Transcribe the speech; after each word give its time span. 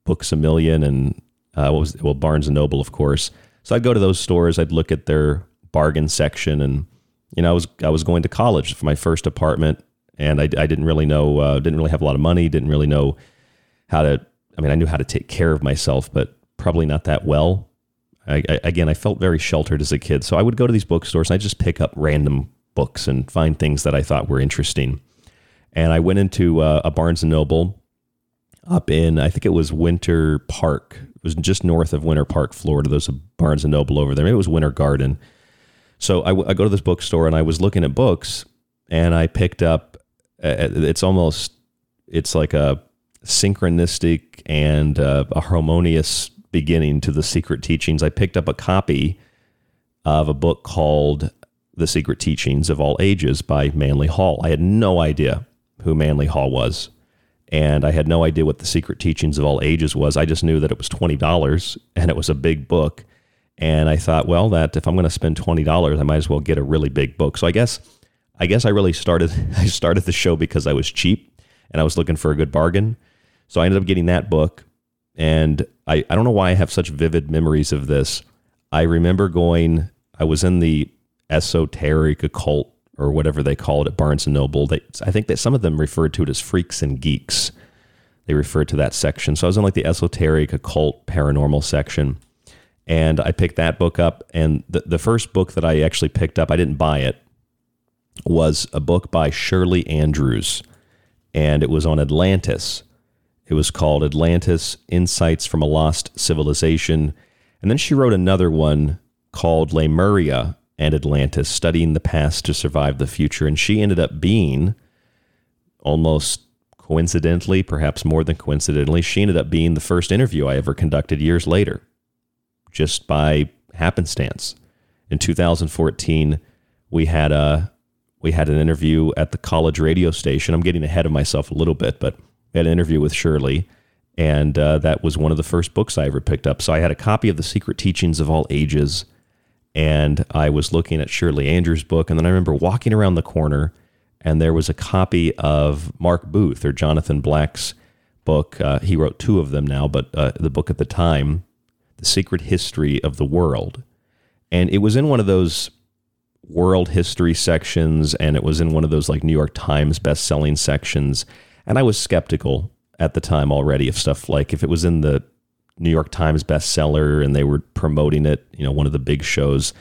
Books 0.04 0.32
a 0.32 0.36
Million 0.36 0.82
and 0.82 1.20
uh, 1.54 1.70
what 1.70 1.80
was 1.80 2.02
well 2.02 2.14
Barnes 2.14 2.48
and 2.48 2.54
Noble, 2.54 2.80
of 2.80 2.90
course. 2.90 3.30
So 3.62 3.76
I'd 3.76 3.84
go 3.84 3.94
to 3.94 4.00
those 4.00 4.18
stores. 4.18 4.58
I'd 4.58 4.72
look 4.72 4.90
at 4.90 5.06
their 5.06 5.46
bargain 5.74 6.08
section, 6.08 6.62
and 6.62 6.86
you 7.36 7.42
know 7.42 7.50
I 7.50 7.52
was 7.52 7.66
I 7.82 7.90
was 7.90 8.02
going 8.02 8.22
to 8.22 8.28
college 8.30 8.72
for 8.74 8.86
my 8.86 8.94
first 8.94 9.26
apartment, 9.26 9.84
and 10.16 10.40
I, 10.40 10.44
I 10.44 10.66
didn't 10.66 10.86
really 10.86 11.04
know 11.04 11.40
uh, 11.40 11.58
didn't 11.58 11.76
really 11.76 11.90
have 11.90 12.00
a 12.00 12.04
lot 12.06 12.14
of 12.14 12.22
money, 12.22 12.48
didn't 12.48 12.70
really 12.70 12.86
know 12.86 13.18
how 13.88 14.02
to 14.02 14.24
I 14.56 14.62
mean, 14.62 14.70
I 14.70 14.74
knew 14.74 14.86
how 14.86 14.96
to 14.96 15.04
take 15.04 15.28
care 15.28 15.52
of 15.52 15.62
myself, 15.62 16.12
but 16.12 16.36
probably 16.56 16.86
not 16.86 17.04
that 17.04 17.24
well. 17.24 17.68
I, 18.26 18.42
I, 18.48 18.60
again, 18.64 18.88
I 18.88 18.94
felt 18.94 19.20
very 19.20 19.38
sheltered 19.38 19.80
as 19.80 19.92
a 19.92 19.98
kid. 19.98 20.24
So 20.24 20.36
I 20.36 20.42
would 20.42 20.56
go 20.56 20.66
to 20.66 20.72
these 20.72 20.84
bookstores 20.84 21.30
and 21.30 21.34
I 21.34 21.38
just 21.38 21.58
pick 21.58 21.80
up 21.80 21.92
random 21.96 22.50
books 22.74 23.06
and 23.06 23.30
find 23.30 23.58
things 23.58 23.82
that 23.82 23.94
I 23.94 24.02
thought 24.02 24.28
were 24.28 24.40
interesting. 24.40 25.00
And 25.72 25.92
I 25.92 26.00
went 26.00 26.18
into 26.18 26.60
uh, 26.60 26.82
a 26.84 26.90
Barnes 26.90 27.22
and 27.22 27.31
Noble 27.31 27.82
up 28.66 28.90
in, 28.90 29.19
I 29.19 29.28
think 29.28 29.44
it 29.44 29.50
was 29.50 29.72
Winter 29.72 30.38
Park. 30.38 30.98
It 31.16 31.24
was 31.24 31.34
just 31.34 31.64
north 31.64 31.93
of 31.93 32.04
Winter 32.04 32.24
Park, 32.24 32.54
Florida. 32.54 32.88
There's 32.88 33.08
a 33.08 33.12
Barnes 33.12 33.64
and 33.64 33.72
Noble 33.72 33.98
over 33.98 34.14
there. 34.14 34.24
Maybe 34.24 34.34
it 34.34 34.38
was 34.38 34.48
Winter 34.48 34.70
Garden. 34.70 35.19
So 36.05 36.23
I, 36.23 36.29
w- 36.29 36.46
I 36.49 36.53
go 36.53 36.65
to 36.65 36.70
this 36.70 36.82
bookstore 36.82 37.27
and 37.27 37.34
I 37.34 37.43
was 37.43 37.61
looking 37.61 37.82
at 37.82 37.94
books 37.94 38.44
and 38.91 39.15
I 39.15 39.27
picked 39.27 39.63
up, 39.63 39.96
uh, 40.43 40.69
it's 40.70 41.03
almost, 41.03 41.53
it's 42.06 42.34
like 42.34 42.53
a, 42.53 42.82
synchronistic 43.25 44.43
and 44.46 44.99
uh, 44.99 45.25
a 45.32 45.41
harmonious 45.41 46.29
beginning 46.29 47.01
to 47.01 47.11
the 47.11 47.23
secret 47.23 47.63
teachings. 47.63 48.03
I 48.03 48.11
picked 48.11 48.37
up 48.37 48.49
a 48.49 48.55
copy 48.55 49.19
of 50.05 50.29
a 50.29 50.34
book 50.34 50.63
called 50.63 51.31
The 51.75 51.87
Secret 51.87 52.20
Teachings 52.20 52.69
of 52.69 52.81
All 52.81 52.96
Ages 53.01 53.43
by 53.43 53.70
Manly 53.70 54.06
Hall. 54.06 54.41
I 54.44 54.51
had 54.51 54.61
no 54.61 55.01
idea 55.01 55.46
who 55.82 55.94
Manly 55.94 56.27
Hall 56.27 56.51
was. 56.51 56.91
And 57.49 57.84
I 57.84 57.93
had 57.93 58.08
no 58.08 58.25
idea 58.25 58.44
what 58.44 58.58
The 58.58 58.67
Secret 58.67 58.99
Teachings 58.99 59.39
of 59.39 59.44
All 59.44 59.61
Ages 59.63 59.96
was. 59.96 60.17
I 60.17 60.25
just 60.25 60.44
knew 60.44 60.61
that 60.61 60.70
it 60.70 60.79
was 60.79 60.89
$20 60.89 61.79
and 61.96 62.11
it 62.11 62.17
was 62.17 62.29
a 62.29 62.34
big 62.34 62.69
book. 62.69 63.05
And 63.58 63.89
I 63.89 63.96
thought, 63.96 64.27
well, 64.27 64.49
that 64.51 64.77
if 64.77 64.87
I'm 64.87 64.96
going 64.96 65.05
to 65.05 65.11
spend 65.11 65.41
$20, 65.41 65.99
I 65.99 66.03
might 66.03 66.17
as 66.17 66.29
well 66.29 66.41
get 66.41 66.58
a 66.58 66.63
really 66.63 66.89
big 66.89 67.17
book. 67.17 67.39
So 67.39 67.46
I 67.46 67.53
guess 67.53 67.81
I 68.39 68.46
guess 68.46 68.65
I 68.65 68.70
really 68.70 68.93
started 68.93 69.31
I 69.56 69.67
started 69.67 70.05
the 70.05 70.13
show 70.13 70.37
because 70.37 70.67
I 70.67 70.73
was 70.73 70.91
cheap 70.91 71.41
and 71.70 71.81
I 71.81 71.84
was 71.84 71.96
looking 71.96 72.17
for 72.17 72.31
a 72.31 72.37
good 72.37 72.53
bargain. 72.53 72.96
So 73.49 73.61
I 73.61 73.67
ended 73.67 73.81
up 73.81 73.87
getting 73.87 74.06
that 74.06 74.31
book. 74.31 74.65
And 75.17 75.65
I, 75.87 76.05
I 76.11 76.15
don't 76.15 76.25
know 76.25 76.31
why 76.31 76.51
I 76.51 76.55
have 76.55 76.73
such 76.73 76.89
vivid 76.89 77.31
memories 77.31 77.73
of 77.73 77.87
this. 77.87 78.23
I 78.73 78.82
remember 78.82 79.29
going, 79.29 79.91
I 80.19 80.25
was 80.25 80.43
in 80.43 80.58
the 80.58 80.91
esoteric 81.31 82.23
occult 82.23 82.73
or 82.99 83.13
whatever 83.13 83.43
they 83.43 83.56
call 83.56 83.82
it 83.82 83.89
at 83.89 83.96
Barnes 83.96 84.27
and 84.27 84.34
Noble. 84.34 84.67
They, 84.67 84.81
I 85.03 85.11
think 85.11 85.27
that 85.29 85.39
some 85.39 85.55
of 85.55 85.63
them 85.63 85.81
referred 85.81 86.15
to 86.15 86.23
it 86.25 86.29
as 86.29 86.41
freaks 86.41 86.82
and 86.82 87.01
geeks. 87.01 87.53
They 88.27 88.34
referred 88.34 88.69
to 88.69 88.77
that 88.77 88.94
section. 88.94 89.37
So 89.37 89.46
I 89.46 89.49
was 89.49 89.56
in 89.56 89.63
like 89.63 89.75
the 89.75 89.87
esoteric, 89.87 90.53
occult, 90.53 91.06
paranormal 91.06 91.63
section. 91.63 92.19
And 92.86 93.20
I 93.20 93.32
picked 93.32 93.56
that 93.56 93.79
book 93.79 93.98
up. 93.98 94.24
And 94.34 94.64
the, 94.69 94.82
the 94.86 94.98
first 94.98 95.32
book 95.32 95.53
that 95.53 95.64
I 95.64 95.81
actually 95.81 96.10
picked 96.10 96.38
up, 96.38 96.50
I 96.50 96.56
didn't 96.56 96.76
buy 96.76 96.98
it, 97.00 97.22
was 98.26 98.67
a 98.72 98.81
book 98.81 99.10
by 99.10 99.31
Shirley 99.31 99.86
Andrews. 99.86 100.62
And 101.32 101.62
it 101.62 101.70
was 101.70 101.86
on 101.86 101.98
Atlantis. 101.98 102.82
It 103.46 103.55
was 103.55 103.70
called 103.70 104.05
Atlantis 104.05 104.76
Insights 104.88 105.46
from 105.46 105.62
a 105.62 105.67
Lost 105.67 106.19
Civilization. 106.19 107.14
And 107.60 107.70
then 107.70 107.79
she 107.79 107.94
wrote 107.94 108.12
another 108.12 108.50
one 108.50 108.98
called 109.32 109.72
Lemuria 109.72 110.56
and 110.79 110.94
Atlantis, 110.94 111.48
studying 111.48 111.93
the 111.93 112.00
past 112.00 112.44
to 112.44 112.55
survive 112.55 112.98
the 112.98 113.06
future. 113.06 113.46
And 113.46 113.58
she 113.58 113.81
ended 113.81 113.98
up 113.98 114.20
being 114.20 114.74
almost 115.81 116.41
coincidentally, 116.79 117.62
perhaps 117.62 118.05
more 118.05 118.24
than 118.24 118.36
coincidentally, 118.36 119.03
she 119.03 119.22
ended 119.22 119.36
up 119.36 119.50
being 119.50 119.74
the 119.74 119.81
first 119.81 120.12
interview 120.12 120.46
I 120.46 120.56
ever 120.56 120.74
conducted 120.74 121.20
years 121.20 121.46
later, 121.46 121.82
just 122.74 123.06
by 123.06 123.48
happenstance. 123.72 124.54
In 125.10 125.19
2014, 125.19 126.38
we 126.90 127.06
had 127.06 127.32
a 127.32 127.72
we 128.20 128.32
had 128.32 128.48
an 128.48 128.58
interview 128.58 129.10
at 129.16 129.32
the 129.32 129.38
college 129.38 129.78
radio 129.78 130.10
station. 130.10 130.54
I'm 130.54 130.62
getting 130.62 130.82
ahead 130.82 131.04
of 131.04 131.12
myself 131.12 131.50
a 131.50 131.54
little 131.54 131.74
bit, 131.74 132.00
but 132.00 132.16
we 132.52 132.58
had 132.58 132.66
an 132.66 132.72
interview 132.72 132.98
with 132.98 133.12
Shirley, 133.12 133.69
and 134.16 134.58
uh, 134.58 134.78
that 134.78 135.02
was 135.02 135.19
one 135.19 135.31
of 135.31 135.36
the 135.36 135.43
first 135.43 135.74
books 135.74 135.98
I 135.98 136.06
ever 136.06 136.22
picked 136.22 136.46
up. 136.46 136.62
So 136.62 136.72
I 136.72 136.78
had 136.78 136.90
a 136.90 136.94
copy 136.94 137.28
of 137.28 137.36
The 137.36 137.43
Secret 137.43 137.76
Teachings 137.76 138.20
of 138.20 138.31
All 138.31 138.46
Ages, 138.48 139.04
and 139.74 140.24
I 140.31 140.48
was 140.48 140.72
looking 140.72 141.02
at 141.02 141.10
Shirley 141.10 141.48
Andrews' 141.48 141.84
book, 141.84 142.08
and 142.08 142.19
then 142.19 142.24
I 142.24 142.31
remember 142.31 142.54
walking 142.54 142.94
around 142.94 143.16
the 143.16 143.22
corner, 143.22 143.74
and 144.22 144.40
there 144.40 144.54
was 144.54 144.70
a 144.70 144.74
copy 144.74 145.34
of 145.36 145.93
Mark 146.00 146.24
Booth 146.32 146.64
or 146.64 146.72
Jonathan 146.72 147.20
Black's 147.20 147.74
book. 148.24 148.58
Uh, 148.58 148.78
he 148.78 148.96
wrote 148.96 149.19
two 149.19 149.38
of 149.38 149.50
them 149.50 149.66
now, 149.66 149.86
but 149.86 150.08
uh, 150.14 150.32
the 150.40 150.48
book 150.48 150.70
at 150.70 150.78
the 150.78 150.86
time, 150.86 151.44
The 152.05 152.11
Secret 152.11 152.43
History 152.43 153.03
of 153.03 153.17
the 153.17 153.25
World. 153.25 153.82
And 154.53 154.69
it 154.69 154.79
was 154.79 154.94
in 154.94 155.08
one 155.08 155.20
of 155.20 155.27
those 155.27 155.70
world 156.46 156.91
history 156.91 157.32
sections 157.32 158.15
and 158.17 158.37
it 158.37 158.44
was 158.44 158.61
in 158.61 158.75
one 158.75 158.84
of 158.84 158.91
those 158.91 159.08
like 159.08 159.25
New 159.25 159.32
York 159.32 159.53
Times 159.55 159.99
best-selling 159.99 160.56
sections 160.56 161.25
and 161.65 161.79
I 161.79 161.82
was 161.82 161.96
skeptical 161.96 162.70
at 162.99 163.15
the 163.15 163.20
time 163.23 163.51
already 163.51 163.89
of 163.89 163.96
stuff 163.96 164.29
like 164.29 164.53
if 164.53 164.63
it 164.63 164.69
was 164.69 164.84
in 164.84 165.01
the 165.01 165.23
New 165.79 165.89
York 165.89 166.11
Times 166.11 166.44
bestseller 166.44 167.25
and 167.25 167.34
they 167.34 167.44
were 167.44 167.61
promoting 167.61 168.27
it, 168.27 168.46
you 168.55 168.63
know, 168.63 168.73
one 168.73 168.84
of 168.84 168.93
the 168.93 168.99
big 168.99 169.25
shows 169.25 169.73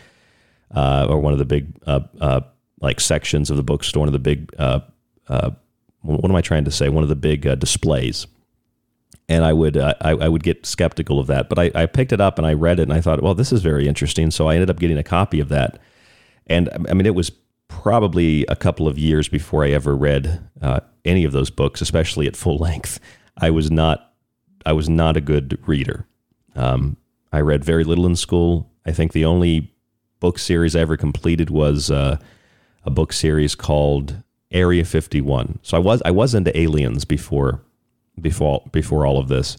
uh, 0.73 1.05
or 1.09 1.19
one 1.19 1.33
of 1.33 1.39
the 1.39 1.45
big 1.45 1.75
uh, 1.85 1.99
uh, 2.21 2.39
like 2.79 3.01
sections 3.01 3.51
of 3.51 3.57
the 3.57 3.63
bookstore, 3.63 3.99
one 3.99 4.07
of 4.07 4.13
the 4.13 4.19
big 4.19 4.49
uh, 4.57 4.79
uh, 5.27 5.51
what 6.03 6.29
am 6.29 6.35
I 6.37 6.41
trying 6.41 6.63
to 6.63 6.71
say? 6.71 6.87
One 6.87 7.03
of 7.03 7.09
the 7.09 7.17
big 7.17 7.45
uh, 7.45 7.55
displays. 7.55 8.27
And 9.29 9.45
I 9.45 9.53
would 9.53 9.77
I, 9.77 9.95
I 10.01 10.27
would 10.27 10.43
get 10.43 10.65
skeptical 10.65 11.19
of 11.19 11.27
that, 11.27 11.47
but 11.49 11.57
I, 11.57 11.71
I 11.73 11.85
picked 11.85 12.11
it 12.11 12.19
up 12.19 12.37
and 12.37 12.45
I 12.45 12.53
read 12.53 12.79
it 12.79 12.83
and 12.83 12.93
I 12.93 13.01
thought, 13.01 13.21
well, 13.21 13.33
this 13.33 13.53
is 13.53 13.61
very 13.61 13.87
interesting. 13.87 14.31
So 14.31 14.49
I 14.49 14.55
ended 14.55 14.69
up 14.69 14.79
getting 14.79 14.97
a 14.97 15.03
copy 15.03 15.39
of 15.39 15.49
that 15.49 15.79
and 16.47 16.69
I 16.89 16.93
mean, 16.93 17.05
it 17.05 17.15
was 17.15 17.31
probably 17.67 18.45
a 18.47 18.55
couple 18.55 18.87
of 18.87 18.97
years 18.97 19.27
before 19.27 19.63
I 19.63 19.71
ever 19.71 19.95
read 19.95 20.47
uh, 20.61 20.81
any 21.05 21.23
of 21.23 21.31
those 21.31 21.49
books, 21.49 21.81
especially 21.81 22.27
at 22.27 22.35
full 22.35 22.57
length. 22.57 22.99
I 23.37 23.49
was 23.49 23.71
not, 23.71 24.13
I 24.65 24.73
was 24.73 24.89
not 24.89 25.17
a 25.17 25.21
good 25.21 25.57
reader. 25.67 26.07
Um, 26.55 26.97
I 27.31 27.39
read 27.39 27.63
very 27.63 27.83
little 27.83 28.05
in 28.05 28.15
school. 28.15 28.71
I 28.85 28.91
think 28.91 29.11
the 29.11 29.25
only 29.25 29.73
book 30.19 30.37
series 30.37 30.75
I 30.75 30.81
ever 30.81 30.97
completed 30.97 31.49
was 31.49 31.89
uh, 31.89 32.17
a 32.85 32.91
book 32.91 33.11
series 33.11 33.55
called 33.55 34.21
Area 34.51 34.85
51. 34.85 35.59
So 35.63 35.77
I 35.77 35.79
was 35.79 36.01
I 36.05 36.11
was 36.11 36.35
into 36.35 36.55
aliens 36.57 37.05
before 37.05 37.61
before 38.19 38.63
before 38.71 39.05
all 39.05 39.19
of 39.19 39.27
this. 39.27 39.57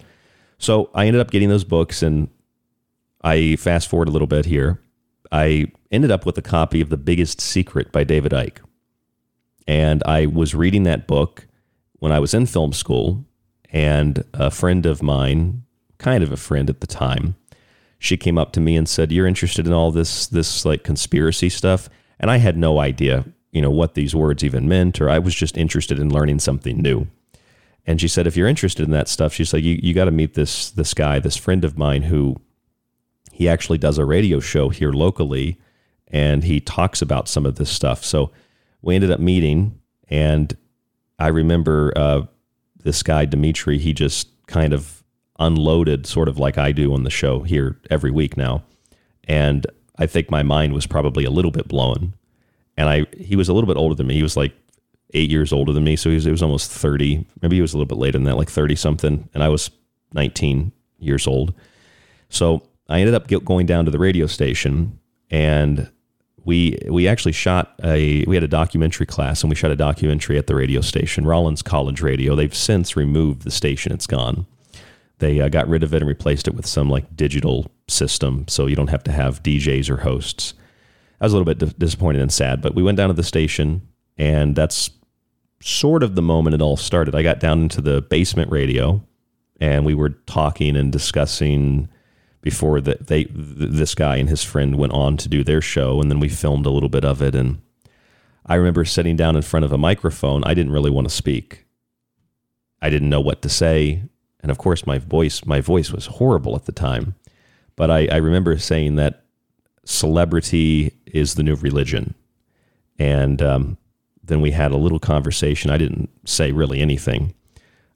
So 0.58 0.90
I 0.94 1.06
ended 1.06 1.20
up 1.20 1.30
getting 1.30 1.48
those 1.48 1.64
books 1.64 2.02
and 2.02 2.28
I 3.22 3.56
fast 3.56 3.88
forward 3.88 4.08
a 4.08 4.12
little 4.12 4.26
bit 4.26 4.46
here. 4.46 4.80
I 5.32 5.66
ended 5.90 6.10
up 6.10 6.26
with 6.26 6.38
a 6.38 6.42
copy 6.42 6.80
of 6.80 6.90
The 6.90 6.96
Biggest 6.96 7.40
Secret 7.40 7.90
by 7.90 8.04
David 8.04 8.32
Icke. 8.32 8.58
And 9.66 10.02
I 10.04 10.26
was 10.26 10.54
reading 10.54 10.82
that 10.84 11.06
book 11.06 11.46
when 11.98 12.12
I 12.12 12.18
was 12.18 12.34
in 12.34 12.44
film 12.46 12.72
school, 12.74 13.24
and 13.70 14.22
a 14.34 14.50
friend 14.50 14.84
of 14.84 15.02
mine, 15.02 15.64
kind 15.96 16.22
of 16.22 16.30
a 16.30 16.36
friend 16.36 16.68
at 16.68 16.80
the 16.80 16.86
time, 16.86 17.34
she 17.98 18.18
came 18.18 18.36
up 18.36 18.52
to 18.52 18.60
me 18.60 18.76
and 18.76 18.86
said, 18.86 19.10
"You're 19.10 19.26
interested 19.26 19.66
in 19.66 19.72
all 19.72 19.90
this 19.90 20.26
this 20.26 20.66
like 20.66 20.84
conspiracy 20.84 21.48
stuff?" 21.48 21.88
And 22.20 22.30
I 22.30 22.36
had 22.36 22.58
no 22.58 22.78
idea, 22.78 23.24
you 23.52 23.62
know, 23.62 23.70
what 23.70 23.94
these 23.94 24.14
words 24.14 24.44
even 24.44 24.68
meant, 24.68 25.00
or 25.00 25.08
I 25.08 25.18
was 25.18 25.34
just 25.34 25.56
interested 25.56 25.98
in 25.98 26.12
learning 26.12 26.40
something 26.40 26.76
new. 26.76 27.08
And 27.86 28.00
she 28.00 28.08
said, 28.08 28.26
"If 28.26 28.36
you're 28.36 28.48
interested 28.48 28.84
in 28.84 28.92
that 28.92 29.08
stuff, 29.08 29.34
she's 29.34 29.52
like, 29.52 29.62
you, 29.62 29.78
you 29.82 29.92
got 29.92 30.06
to 30.06 30.10
meet 30.10 30.34
this 30.34 30.70
this 30.70 30.94
guy, 30.94 31.18
this 31.18 31.36
friend 31.36 31.64
of 31.64 31.76
mine 31.76 32.02
who 32.02 32.36
he 33.32 33.48
actually 33.48 33.78
does 33.78 33.98
a 33.98 34.04
radio 34.04 34.40
show 34.40 34.68
here 34.68 34.92
locally 34.92 35.58
and 36.14 36.44
he 36.44 36.60
talks 36.60 37.02
about 37.02 37.28
some 37.28 37.44
of 37.44 37.56
this 37.56 37.70
stuff. 37.70 38.04
So 38.04 38.30
we 38.82 38.94
ended 38.94 39.10
up 39.10 39.18
meeting, 39.18 39.80
and 40.08 40.56
I 41.18 41.26
remember 41.26 41.92
uh, 41.96 42.22
this 42.84 43.02
guy, 43.02 43.24
Dimitri, 43.24 43.78
he 43.78 43.92
just 43.92 44.28
kind 44.46 44.72
of 44.72 45.02
unloaded, 45.40 46.06
sort 46.06 46.28
of 46.28 46.38
like 46.38 46.56
I 46.56 46.70
do 46.70 46.94
on 46.94 47.02
the 47.02 47.10
show 47.10 47.40
here 47.40 47.80
every 47.90 48.12
week 48.12 48.36
now. 48.36 48.62
And 49.24 49.66
I 49.98 50.06
think 50.06 50.30
my 50.30 50.44
mind 50.44 50.72
was 50.72 50.86
probably 50.86 51.24
a 51.24 51.30
little 51.30 51.50
bit 51.50 51.66
blown. 51.66 52.14
And 52.76 52.88
I 52.88 53.06
he 53.18 53.34
was 53.34 53.48
a 53.48 53.52
little 53.52 53.68
bit 53.68 53.76
older 53.76 53.96
than 53.96 54.06
me. 54.06 54.14
He 54.14 54.22
was 54.22 54.36
like 54.36 54.52
eight 55.14 55.30
years 55.30 55.52
older 55.52 55.72
than 55.72 55.84
me. 55.84 55.96
So 55.96 56.10
he 56.10 56.16
was, 56.16 56.24
he 56.24 56.30
was 56.30 56.42
almost 56.42 56.70
30. 56.70 57.26
Maybe 57.40 57.56
he 57.56 57.62
was 57.62 57.72
a 57.72 57.76
little 57.76 57.88
bit 57.88 57.98
later 57.98 58.18
than 58.18 58.24
that, 58.24 58.36
like 58.36 58.50
30 58.50 58.74
something. 58.76 59.28
And 59.32 59.42
I 59.42 59.48
was 59.48 59.70
19 60.12 60.72
years 60.98 61.26
old. 61.26 61.54
So 62.28 62.62
I 62.88 63.00
ended 63.00 63.14
up 63.14 63.28
going 63.44 63.66
down 63.66 63.84
to 63.84 63.90
the 63.90 63.98
radio 63.98 64.26
station 64.26 64.98
and 65.30 65.90
we 66.44 66.78
we 66.88 67.08
actually 67.08 67.32
shot 67.32 67.74
a 67.82 68.24
we 68.26 68.36
had 68.36 68.42
a 68.42 68.48
documentary 68.48 69.06
class 69.06 69.42
and 69.42 69.50
we 69.50 69.56
shot 69.56 69.70
a 69.70 69.76
documentary 69.76 70.38
at 70.38 70.46
the 70.46 70.54
radio 70.54 70.80
station 70.80 71.26
Rollins 71.26 71.62
College 71.62 72.02
Radio. 72.02 72.34
They've 72.34 72.54
since 72.54 72.96
removed 72.96 73.42
the 73.42 73.50
station; 73.50 73.92
it's 73.92 74.06
gone. 74.06 74.46
They 75.18 75.40
uh, 75.40 75.48
got 75.48 75.68
rid 75.68 75.82
of 75.82 75.94
it 75.94 76.02
and 76.02 76.08
replaced 76.08 76.48
it 76.48 76.54
with 76.54 76.66
some 76.66 76.90
like 76.90 77.16
digital 77.16 77.70
system, 77.88 78.46
so 78.48 78.66
you 78.66 78.76
don't 78.76 78.90
have 78.90 79.04
to 79.04 79.12
have 79.12 79.42
DJs 79.42 79.88
or 79.88 79.98
hosts. 79.98 80.54
I 81.20 81.24
was 81.24 81.32
a 81.32 81.38
little 81.38 81.52
bit 81.52 81.78
disappointed 81.78 82.20
and 82.20 82.32
sad, 82.32 82.60
but 82.60 82.74
we 82.74 82.82
went 82.82 82.98
down 82.98 83.08
to 83.08 83.14
the 83.14 83.22
station, 83.22 83.88
and 84.18 84.54
that's 84.54 84.90
sort 85.64 86.02
of 86.02 86.14
the 86.14 86.22
moment 86.22 86.54
it 86.54 86.60
all 86.60 86.76
started. 86.76 87.14
I 87.14 87.22
got 87.22 87.40
down 87.40 87.62
into 87.62 87.80
the 87.80 88.02
basement 88.02 88.50
radio, 88.50 89.02
and 89.60 89.86
we 89.86 89.94
were 89.94 90.10
talking 90.10 90.76
and 90.76 90.92
discussing 90.92 91.88
before 92.42 92.82
that 92.82 93.06
they 93.06 93.24
this 93.30 93.94
guy 93.94 94.16
and 94.16 94.28
his 94.28 94.44
friend 94.44 94.76
went 94.76 94.92
on 94.92 95.16
to 95.16 95.30
do 95.30 95.42
their 95.42 95.62
show 95.62 96.02
and 96.02 96.10
then 96.10 96.20
we 96.20 96.28
filmed 96.28 96.66
a 96.66 96.70
little 96.70 96.90
bit 96.90 97.04
of 97.04 97.22
it. 97.22 97.34
And 97.34 97.62
I 98.44 98.56
remember 98.56 98.84
sitting 98.84 99.16
down 99.16 99.34
in 99.34 99.40
front 99.40 99.64
of 99.64 99.72
a 99.72 99.78
microphone. 99.78 100.44
I 100.44 100.52
didn't 100.52 100.72
really 100.72 100.90
want 100.90 101.08
to 101.08 101.14
speak. 101.14 101.64
I 102.82 102.90
didn't 102.90 103.08
know 103.08 103.22
what 103.22 103.40
to 103.40 103.48
say. 103.48 104.02
And 104.40 104.50
of 104.50 104.58
course 104.58 104.86
my 104.86 104.98
voice 104.98 105.46
my 105.46 105.62
voice 105.62 105.90
was 105.90 106.04
horrible 106.04 106.54
at 106.54 106.66
the 106.66 106.72
time. 106.72 107.14
But 107.76 107.90
I, 107.90 108.06
I 108.08 108.16
remember 108.16 108.58
saying 108.58 108.96
that 108.96 109.24
celebrity 109.86 110.92
is 111.06 111.36
the 111.36 111.42
new 111.42 111.54
religion. 111.54 112.14
And 112.98 113.40
um, 113.40 113.78
then 114.26 114.40
we 114.40 114.50
had 114.50 114.72
a 114.72 114.76
little 114.76 114.98
conversation 114.98 115.70
I 115.70 115.78
didn't 115.78 116.10
say 116.24 116.52
really 116.52 116.80
anything 116.80 117.34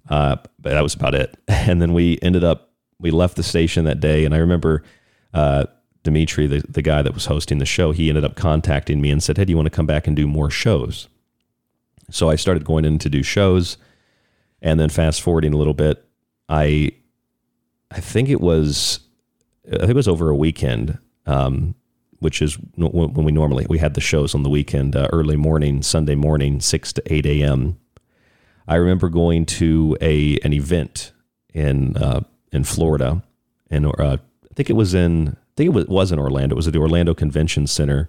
uh, 0.09 0.37
but 0.59 0.71
that 0.71 0.83
was 0.83 0.95
about 0.95 1.15
it 1.15 1.37
and 1.49 1.83
then 1.83 1.93
we 1.93 2.19
ended 2.23 2.45
up 2.45 2.69
we 3.01 3.11
left 3.11 3.37
the 3.37 3.43
station 3.43 3.85
that 3.85 4.01
day, 4.01 4.25
and 4.25 4.35
I 4.35 4.39
remember 4.39 4.83
uh, 5.33 5.67
Dimitri, 6.03 6.47
the, 6.47 6.65
the 6.69 6.83
guy 6.83 7.03
that 7.03 7.15
was 7.15 7.27
hosting 7.27 7.59
the 7.59 7.67
show, 7.67 7.93
he 7.93 8.09
ended 8.09 8.25
up 8.25 8.35
contacting 8.35 9.01
me 9.01 9.11
and 9.11 9.23
said, 9.23 9.37
Hey, 9.37 9.45
do 9.45 9.53
you 9.53 9.57
want 9.57 9.67
to 9.67 9.71
come 9.71 9.87
back 9.87 10.07
and 10.07 10.17
do 10.17 10.27
more 10.27 10.51
shows? 10.51 11.09
So 12.11 12.31
I 12.31 12.37
started 12.37 12.65
going 12.65 12.85
in 12.85 12.99
to 12.99 13.09
do 13.09 13.23
shows. 13.23 13.77
And 14.61 14.81
then 14.81 14.89
fast 14.89 15.23
forwarding 15.23 15.55
a 15.55 15.57
little 15.57 15.75
bit, 15.75 16.05
I 16.49 16.91
I 17.93 18.01
think 18.01 18.29
it 18.29 18.41
was 18.41 18.99
I 19.67 19.79
think 19.79 19.91
it 19.91 19.97
was 19.97 20.09
over 20.09 20.31
a 20.31 20.35
weekend, 20.35 20.99
um, 21.27 21.77
which 22.21 22.43
is 22.43 22.59
when 22.77 23.25
we 23.25 23.33
normally 23.33 23.67
we 23.69 23.79
had 23.79 23.95
the 23.95 24.01
shows 24.01 24.35
on 24.35 24.43
the 24.43 24.51
weekend, 24.51 24.97
uh, 24.97 25.09
early 25.13 25.37
morning, 25.37 25.83
Sunday 25.83 26.15
morning, 26.15 26.61
six 26.61 26.93
to 26.93 27.03
eight 27.13 27.27
a.m. 27.27 27.79
I 28.67 28.77
remember 28.77 29.09
going 29.09 29.47
to 29.47 29.97
a 30.01 30.39
an 30.39 30.53
event 30.53 31.13
in 31.55 31.97
uh, 31.97 32.21
in 32.53 32.65
Florida, 32.65 33.23
and 33.71 33.87
uh, 33.87 34.19
I 34.19 34.55
think 34.55 34.71
it 34.71 34.75
was 34.77 34.95
in 34.95 35.29
I 35.29 35.55
think 35.57 35.69
it 35.69 35.75
was, 35.75 35.87
was 35.87 36.13
in 36.13 36.19
Orlando. 36.19 36.55
It 36.55 36.57
was 36.57 36.67
at 36.67 36.73
the 36.73 36.81
Orlando 36.81 37.15
Convention 37.15 37.67
Center, 37.67 38.09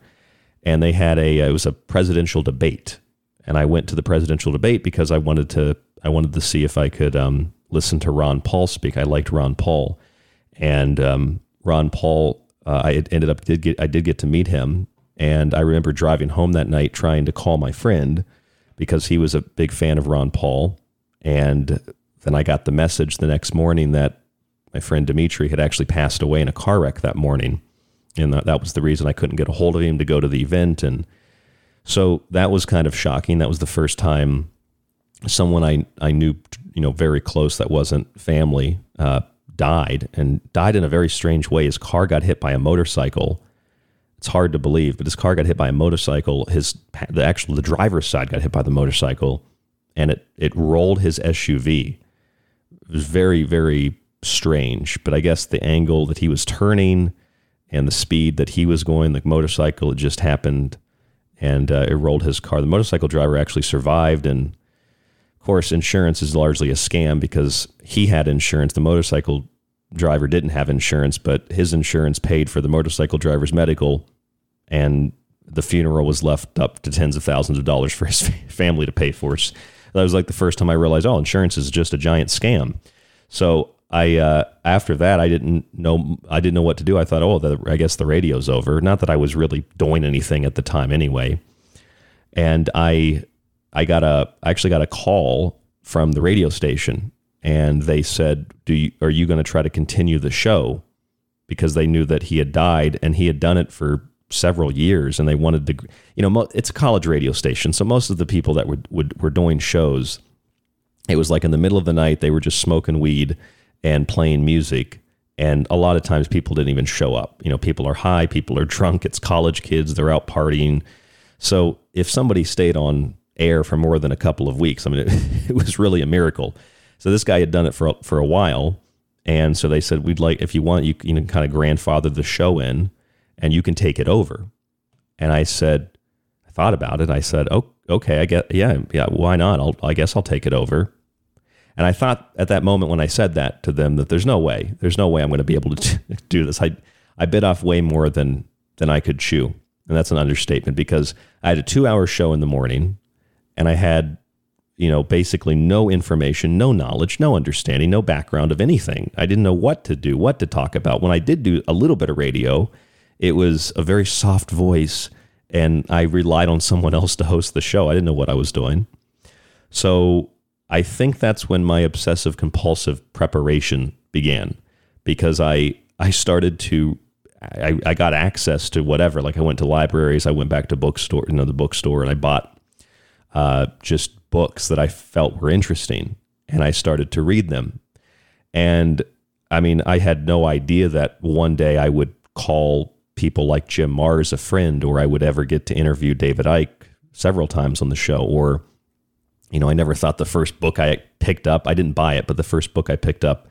and 0.63 0.81
they 0.83 0.91
had 0.91 1.17
a 1.17 1.39
it 1.39 1.51
was 1.51 1.65
a 1.65 1.71
presidential 1.71 2.41
debate, 2.43 2.99
and 3.45 3.57
I 3.57 3.65
went 3.65 3.87
to 3.89 3.95
the 3.95 4.03
presidential 4.03 4.51
debate 4.51 4.83
because 4.83 5.11
I 5.11 5.17
wanted 5.17 5.49
to 5.51 5.77
I 6.03 6.09
wanted 6.09 6.33
to 6.33 6.41
see 6.41 6.63
if 6.63 6.77
I 6.77 6.89
could 6.89 7.15
um, 7.15 7.53
listen 7.69 7.99
to 8.01 8.11
Ron 8.11 8.41
Paul 8.41 8.67
speak. 8.67 8.97
I 8.97 9.03
liked 9.03 9.31
Ron 9.31 9.55
Paul, 9.55 9.99
and 10.57 10.99
um, 10.99 11.39
Ron 11.63 11.89
Paul. 11.89 12.45
Uh, 12.69 12.83
I 12.85 12.91
ended 13.11 13.31
up 13.31 13.41
did 13.41 13.63
get 13.63 13.79
I 13.79 13.87
did 13.87 14.03
get 14.03 14.19
to 14.19 14.27
meet 14.27 14.45
him, 14.45 14.85
and 15.17 15.55
I 15.55 15.61
remember 15.61 15.91
driving 15.91 16.29
home 16.29 16.51
that 16.51 16.67
night 16.67 16.93
trying 16.93 17.25
to 17.25 17.31
call 17.31 17.57
my 17.57 17.71
friend 17.71 18.23
because 18.75 19.07
he 19.07 19.17
was 19.17 19.33
a 19.33 19.41
big 19.41 19.71
fan 19.71 19.97
of 19.97 20.05
Ron 20.05 20.29
Paul, 20.29 20.79
and 21.23 21.79
then 22.21 22.35
I 22.35 22.43
got 22.43 22.65
the 22.65 22.71
message 22.71 23.17
the 23.17 23.25
next 23.25 23.55
morning 23.55 23.91
that 23.93 24.21
my 24.71 24.79
friend 24.79 25.07
Dimitri 25.07 25.49
had 25.49 25.59
actually 25.59 25.87
passed 25.87 26.21
away 26.21 26.41
in 26.41 26.47
a 26.47 26.51
car 26.51 26.79
wreck 26.79 27.01
that 27.01 27.15
morning. 27.15 27.63
And 28.15 28.31
that, 28.33 28.45
that 28.45 28.59
was 28.59 28.73
the 28.73 28.83
reason 28.83 29.07
I 29.07 29.13
couldn't 29.13 29.37
get 29.37 29.49
a 29.49 29.53
hold 29.53 29.75
of 29.75 29.81
him 29.81 29.97
to 29.97 30.05
go 30.05 30.19
to 30.19 30.27
the 30.27 30.41
event. 30.41 30.83
And 30.83 31.07
so 31.83 32.21
that 32.29 32.51
was 32.51 32.67
kind 32.67 32.85
of 32.85 32.95
shocking. 32.95 33.39
That 33.39 33.47
was 33.47 33.59
the 33.59 33.65
first 33.65 33.97
time 33.97 34.51
someone 35.25 35.63
I, 35.63 35.87
I 35.99 36.11
knew, 36.11 36.35
you 36.75 36.83
know, 36.83 36.91
very 36.91 37.19
close 37.19 37.57
that 37.57 37.71
wasn't 37.71 38.19
family, 38.19 38.79
uh, 38.99 39.21
died 39.59 40.07
and 40.13 40.41
died 40.53 40.77
in 40.77 40.85
a 40.85 40.89
very 40.89 41.09
strange 41.09 41.49
way. 41.51 41.65
His 41.65 41.77
car 41.77 42.07
got 42.07 42.23
hit 42.23 42.39
by 42.39 42.53
a 42.53 42.57
motorcycle. 42.57 43.43
It's 44.17 44.27
hard 44.27 44.53
to 44.53 44.59
believe, 44.59 44.95
but 44.95 45.05
his 45.05 45.17
car 45.17 45.35
got 45.35 45.45
hit 45.45 45.57
by 45.57 45.67
a 45.67 45.73
motorcycle. 45.73 46.45
His 46.45 46.77
the 47.09 47.23
actual 47.23 47.55
the 47.55 47.61
driver's 47.61 48.07
side 48.07 48.29
got 48.29 48.41
hit 48.41 48.53
by 48.53 48.63
the 48.63 48.71
motorcycle, 48.71 49.43
and 49.97 50.11
it 50.11 50.25
it 50.37 50.55
rolled 50.55 51.01
his 51.01 51.19
SUV. 51.19 51.97
It 52.71 52.89
was 52.89 53.05
very 53.05 53.43
very 53.43 53.99
strange, 54.21 55.03
but 55.03 55.13
I 55.13 55.19
guess 55.19 55.45
the 55.45 55.61
angle 55.61 56.05
that 56.05 56.19
he 56.19 56.29
was 56.29 56.45
turning 56.45 57.11
and 57.69 57.85
the 57.85 57.91
speed 57.91 58.37
that 58.37 58.49
he 58.49 58.65
was 58.65 58.83
going, 58.85 59.11
the 59.11 59.21
motorcycle, 59.25 59.91
it 59.91 59.95
just 59.95 60.21
happened, 60.21 60.77
and 61.39 61.69
uh, 61.69 61.85
it 61.89 61.95
rolled 61.95 62.23
his 62.23 62.39
car. 62.39 62.61
The 62.61 62.67
motorcycle 62.67 63.09
driver 63.09 63.37
actually 63.37 63.61
survived, 63.63 64.25
and 64.25 64.55
course, 65.45 65.71
insurance 65.71 66.21
is 66.21 66.35
largely 66.35 66.69
a 66.69 66.73
scam 66.75 67.19
because 67.19 67.67
he 67.83 68.07
had 68.07 68.27
insurance. 68.27 68.73
The 68.73 68.81
motorcycle 68.81 69.49
driver 69.93 70.27
didn't 70.27 70.51
have 70.51 70.69
insurance, 70.69 71.17
but 71.17 71.51
his 71.51 71.73
insurance 71.73 72.19
paid 72.19 72.49
for 72.49 72.61
the 72.61 72.67
motorcycle 72.67 73.17
driver's 73.17 73.53
medical, 73.53 74.07
and 74.67 75.11
the 75.45 75.61
funeral 75.61 76.05
was 76.05 76.21
left 76.23 76.59
up 76.59 76.79
to 76.83 76.91
tens 76.91 77.15
of 77.15 77.23
thousands 77.23 77.57
of 77.57 77.65
dollars 77.65 77.93
for 77.93 78.05
his 78.05 78.27
family 78.47 78.85
to 78.85 78.91
pay 78.91 79.11
for. 79.11 79.35
That 79.93 80.03
was 80.03 80.13
like 80.13 80.27
the 80.27 80.33
first 80.33 80.59
time 80.59 80.69
I 80.69 80.73
realized, 80.73 81.05
oh, 81.05 81.17
insurance 81.17 81.57
is 81.57 81.71
just 81.71 81.93
a 81.93 81.97
giant 81.97 82.29
scam. 82.29 82.75
So 83.27 83.75
I 83.89 84.17
uh, 84.17 84.43
after 84.63 84.95
that 84.97 85.19
I 85.19 85.27
didn't 85.27 85.65
know 85.73 86.19
I 86.29 86.39
didn't 86.39 86.53
know 86.53 86.61
what 86.61 86.77
to 86.77 86.83
do. 86.83 86.97
I 86.97 87.05
thought, 87.05 87.23
oh, 87.23 87.39
the, 87.39 87.59
I 87.65 87.75
guess 87.75 87.95
the 87.95 88.05
radio's 88.05 88.49
over. 88.49 88.81
Not 88.81 88.99
that 88.99 89.09
I 89.09 89.15
was 89.15 89.35
really 89.35 89.65
doing 89.77 90.03
anything 90.03 90.45
at 90.45 90.55
the 90.55 90.61
time 90.61 90.91
anyway. 90.91 91.39
And 92.33 92.69
I 92.75 93.23
I 93.73 93.85
got 93.85 94.03
a 94.03 94.33
I 94.43 94.49
actually 94.49 94.71
got 94.71 94.81
a 94.81 94.87
call 94.87 95.59
from 95.83 96.13
the 96.13 96.21
radio 96.21 96.49
station, 96.49 97.11
and 97.43 97.83
they 97.83 98.01
said, 98.01 98.51
"Do 98.65 98.73
you, 98.73 98.91
are 99.01 99.09
you 99.09 99.25
going 99.25 99.37
to 99.37 99.43
try 99.43 99.61
to 99.61 99.69
continue 99.69 100.19
the 100.19 100.31
show?" 100.31 100.83
Because 101.47 101.73
they 101.73 101.87
knew 101.87 102.05
that 102.05 102.23
he 102.23 102.37
had 102.37 102.51
died, 102.51 102.99
and 103.01 103.15
he 103.15 103.27
had 103.27 103.39
done 103.39 103.57
it 103.57 103.71
for 103.71 104.09
several 104.29 104.71
years, 104.71 105.19
and 105.19 105.27
they 105.27 105.35
wanted 105.35 105.65
to, 105.67 105.87
you 106.15 106.27
know, 106.27 106.47
it's 106.53 106.69
a 106.69 106.73
college 106.73 107.07
radio 107.07 107.31
station, 107.31 107.73
so 107.73 107.83
most 107.83 108.09
of 108.09 108.17
the 108.17 108.25
people 108.25 108.53
that 108.53 108.67
would, 108.67 108.87
would 108.91 109.19
were 109.21 109.29
doing 109.29 109.59
shows, 109.59 110.19
it 111.07 111.15
was 111.15 111.31
like 111.31 111.43
in 111.43 111.51
the 111.51 111.57
middle 111.57 111.77
of 111.77 111.85
the 111.85 111.93
night, 111.93 112.21
they 112.21 112.31
were 112.31 112.39
just 112.39 112.59
smoking 112.59 112.99
weed 112.99 113.35
and 113.83 114.07
playing 114.07 114.45
music. 114.45 114.99
And 115.37 115.65
a 115.69 115.77
lot 115.77 115.95
of 115.95 116.03
times 116.03 116.27
people 116.27 116.53
didn't 116.53 116.69
even 116.69 116.85
show 116.85 117.15
up. 117.15 117.41
You 117.43 117.49
know, 117.49 117.57
people 117.57 117.87
are 117.87 117.93
high, 117.93 118.27
people 118.27 118.59
are 118.59 118.65
drunk, 118.77 119.05
it's 119.05 119.19
college 119.19 119.63
kids, 119.63 119.93
they're 119.93 120.11
out 120.11 120.27
partying. 120.27 120.83
So 121.39 121.79
if 121.93 122.09
somebody 122.09 122.43
stayed 122.43 122.77
on 122.77 123.15
air 123.39 123.63
for 123.63 123.77
more 123.77 123.97
than 123.97 124.11
a 124.11 124.17
couple 124.17 124.47
of 124.47 124.59
weeks, 124.59 124.85
I 124.85 124.89
mean, 124.89 125.07
it, 125.07 125.09
it 125.49 125.55
was 125.55 125.79
really 125.79 126.01
a 126.01 126.05
miracle. 126.05 126.55
So 126.97 127.09
this 127.09 127.23
guy 127.23 127.39
had 127.39 127.51
done 127.51 127.65
it 127.65 127.73
for, 127.73 127.95
for 128.03 128.19
a 128.19 128.25
while. 128.25 128.79
And 129.25 129.57
so 129.57 129.67
they 129.67 129.81
said, 129.81 130.03
we'd 130.03 130.19
like, 130.19 130.41
if 130.41 130.53
you 130.53 130.61
want, 130.61 130.85
you 130.85 130.93
can 130.93 131.27
kind 131.27 131.45
of 131.45 131.51
grandfather 131.51 132.09
the 132.09 132.23
show 132.23 132.59
in 132.59 132.91
and 133.37 133.53
you 133.53 133.61
can 133.61 133.75
take 133.75 133.99
it 133.99 134.07
over. 134.07 134.47
And 135.17 135.31
I 135.31 135.43
said, 135.43 135.97
I 136.47 136.51
thought 136.51 136.73
about 136.73 137.01
it. 137.01 137.09
I 137.09 137.19
said, 137.19 137.47
oh, 137.51 137.73
okay, 137.89 138.19
I 138.19 138.25
get, 138.25 138.53
yeah, 138.53 138.79
yeah, 138.91 139.07
why 139.07 139.35
not? 139.35 139.59
I'll, 139.59 139.75
I 139.81 139.93
guess 139.93 140.15
I'll 140.15 140.23
take 140.23 140.45
it 140.45 140.53
over. 140.53 140.93
And 141.77 141.85
I 141.85 141.91
thought 141.93 142.31
at 142.37 142.49
that 142.49 142.63
moment 142.63 142.89
when 142.89 142.99
I 142.99 143.07
said 143.07 143.35
that 143.35 143.63
to 143.63 143.71
them 143.71 143.95
that 143.95 144.09
there's 144.09 144.25
no 144.25 144.37
way, 144.37 144.73
there's 144.79 144.97
no 144.97 145.07
way 145.07 145.21
I'm 145.21 145.29
going 145.29 145.37
to 145.37 145.43
be 145.45 145.55
able 145.55 145.75
to 145.75 145.99
do 146.29 146.45
this. 146.45 146.61
I, 146.61 146.75
I 147.17 147.25
bit 147.25 147.43
off 147.43 147.63
way 147.63 147.81
more 147.81 148.09
than, 148.09 148.45
than 148.77 148.89
I 148.89 148.99
could 148.99 149.19
chew. 149.19 149.53
And 149.87 149.97
that's 149.97 150.11
an 150.11 150.17
understatement 150.17 150.75
because 150.75 151.15
I 151.41 151.49
had 151.49 151.57
a 151.57 151.63
two 151.63 151.87
hour 151.87 152.05
show 152.05 152.31
in 152.33 152.41
the 152.41 152.45
morning 152.45 152.98
and 153.59 153.67
I 153.67 153.73
had, 153.73 154.17
you 154.77 154.89
know, 154.89 155.03
basically 155.03 155.53
no 155.53 155.89
information, 155.89 156.57
no 156.57 156.71
knowledge, 156.71 157.19
no 157.19 157.35
understanding, 157.35 157.89
no 157.89 158.01
background 158.01 158.51
of 158.51 158.61
anything. 158.61 159.11
I 159.17 159.25
didn't 159.25 159.43
know 159.43 159.53
what 159.53 159.83
to 159.83 159.95
do, 159.95 160.17
what 160.17 160.39
to 160.39 160.47
talk 160.47 160.73
about. 160.73 161.01
When 161.01 161.11
I 161.11 161.19
did 161.19 161.43
do 161.43 161.61
a 161.67 161.73
little 161.73 161.97
bit 161.97 162.09
of 162.09 162.17
radio, 162.17 162.71
it 163.19 163.33
was 163.33 163.73
a 163.75 163.83
very 163.83 164.05
soft 164.05 164.49
voice 164.49 165.09
and 165.49 165.85
I 165.89 166.03
relied 166.03 166.47
on 166.47 166.61
someone 166.61 166.93
else 166.93 167.15
to 167.17 167.25
host 167.25 167.53
the 167.53 167.61
show. 167.61 167.89
I 167.89 167.93
didn't 167.93 168.05
know 168.05 168.13
what 168.13 168.29
I 168.29 168.33
was 168.33 168.51
doing. 168.51 168.87
So 169.69 170.29
I 170.69 170.81
think 170.83 171.19
that's 171.19 171.49
when 171.49 171.65
my 171.65 171.81
obsessive 171.81 172.37
compulsive 172.37 173.11
preparation 173.13 173.95
began 174.11 174.55
because 175.03 175.39
I 175.39 175.73
I 175.99 176.11
started 176.11 176.59
to 176.59 176.97
I, 177.41 177.79
I 177.85 177.93
got 177.93 178.13
access 178.13 178.69
to 178.71 178.83
whatever. 178.83 179.21
Like 179.21 179.37
I 179.37 179.41
went 179.41 179.59
to 179.59 179.65
libraries, 179.65 180.25
I 180.25 180.31
went 180.31 180.49
back 180.49 180.67
to 180.69 180.75
bookstore, 180.75 181.25
you 181.27 181.35
know, 181.35 181.45
the 181.45 181.53
bookstore, 181.53 182.01
and 182.01 182.09
I 182.09 182.13
bought 182.13 182.58
uh, 183.33 183.67
just 183.81 184.29
books 184.29 184.67
that 184.67 184.79
I 184.79 184.87
felt 184.87 185.41
were 185.41 185.49
interesting, 185.49 186.15
and 186.47 186.63
I 186.63 186.71
started 186.71 187.11
to 187.11 187.21
read 187.21 187.49
them. 187.49 187.79
And 188.53 189.01
I 189.51 189.59
mean, 189.59 189.81
I 189.85 189.99
had 189.99 190.25
no 190.25 190.45
idea 190.45 190.89
that 190.89 191.17
one 191.21 191.55
day 191.55 191.77
I 191.77 191.89
would 191.89 192.13
call 192.35 192.95
people 193.15 193.45
like 193.45 193.67
Jim 193.67 193.95
Marrs 193.95 194.31
a 194.31 194.37
friend, 194.37 194.83
or 194.83 194.99
I 194.99 195.05
would 195.05 195.23
ever 195.23 195.45
get 195.45 195.65
to 195.67 195.75
interview 195.75 196.13
David 196.13 196.45
Icke 196.45 196.69
several 197.11 197.47
times 197.47 197.81
on 197.81 197.89
the 197.89 197.95
show, 197.95 198.19
or 198.19 198.63
you 199.51 199.59
know, 199.59 199.69
I 199.69 199.73
never 199.73 199.95
thought 199.95 200.17
the 200.17 200.25
first 200.25 200.59
book 200.59 200.79
I 200.79 200.97
picked 201.19 201.47
up, 201.47 201.67
I 201.67 201.73
didn't 201.73 201.93
buy 201.93 202.15
it, 202.15 202.27
but 202.27 202.37
the 202.37 202.43
first 202.43 202.73
book 202.73 202.89
I 202.89 202.95
picked 202.95 203.25
up 203.25 203.47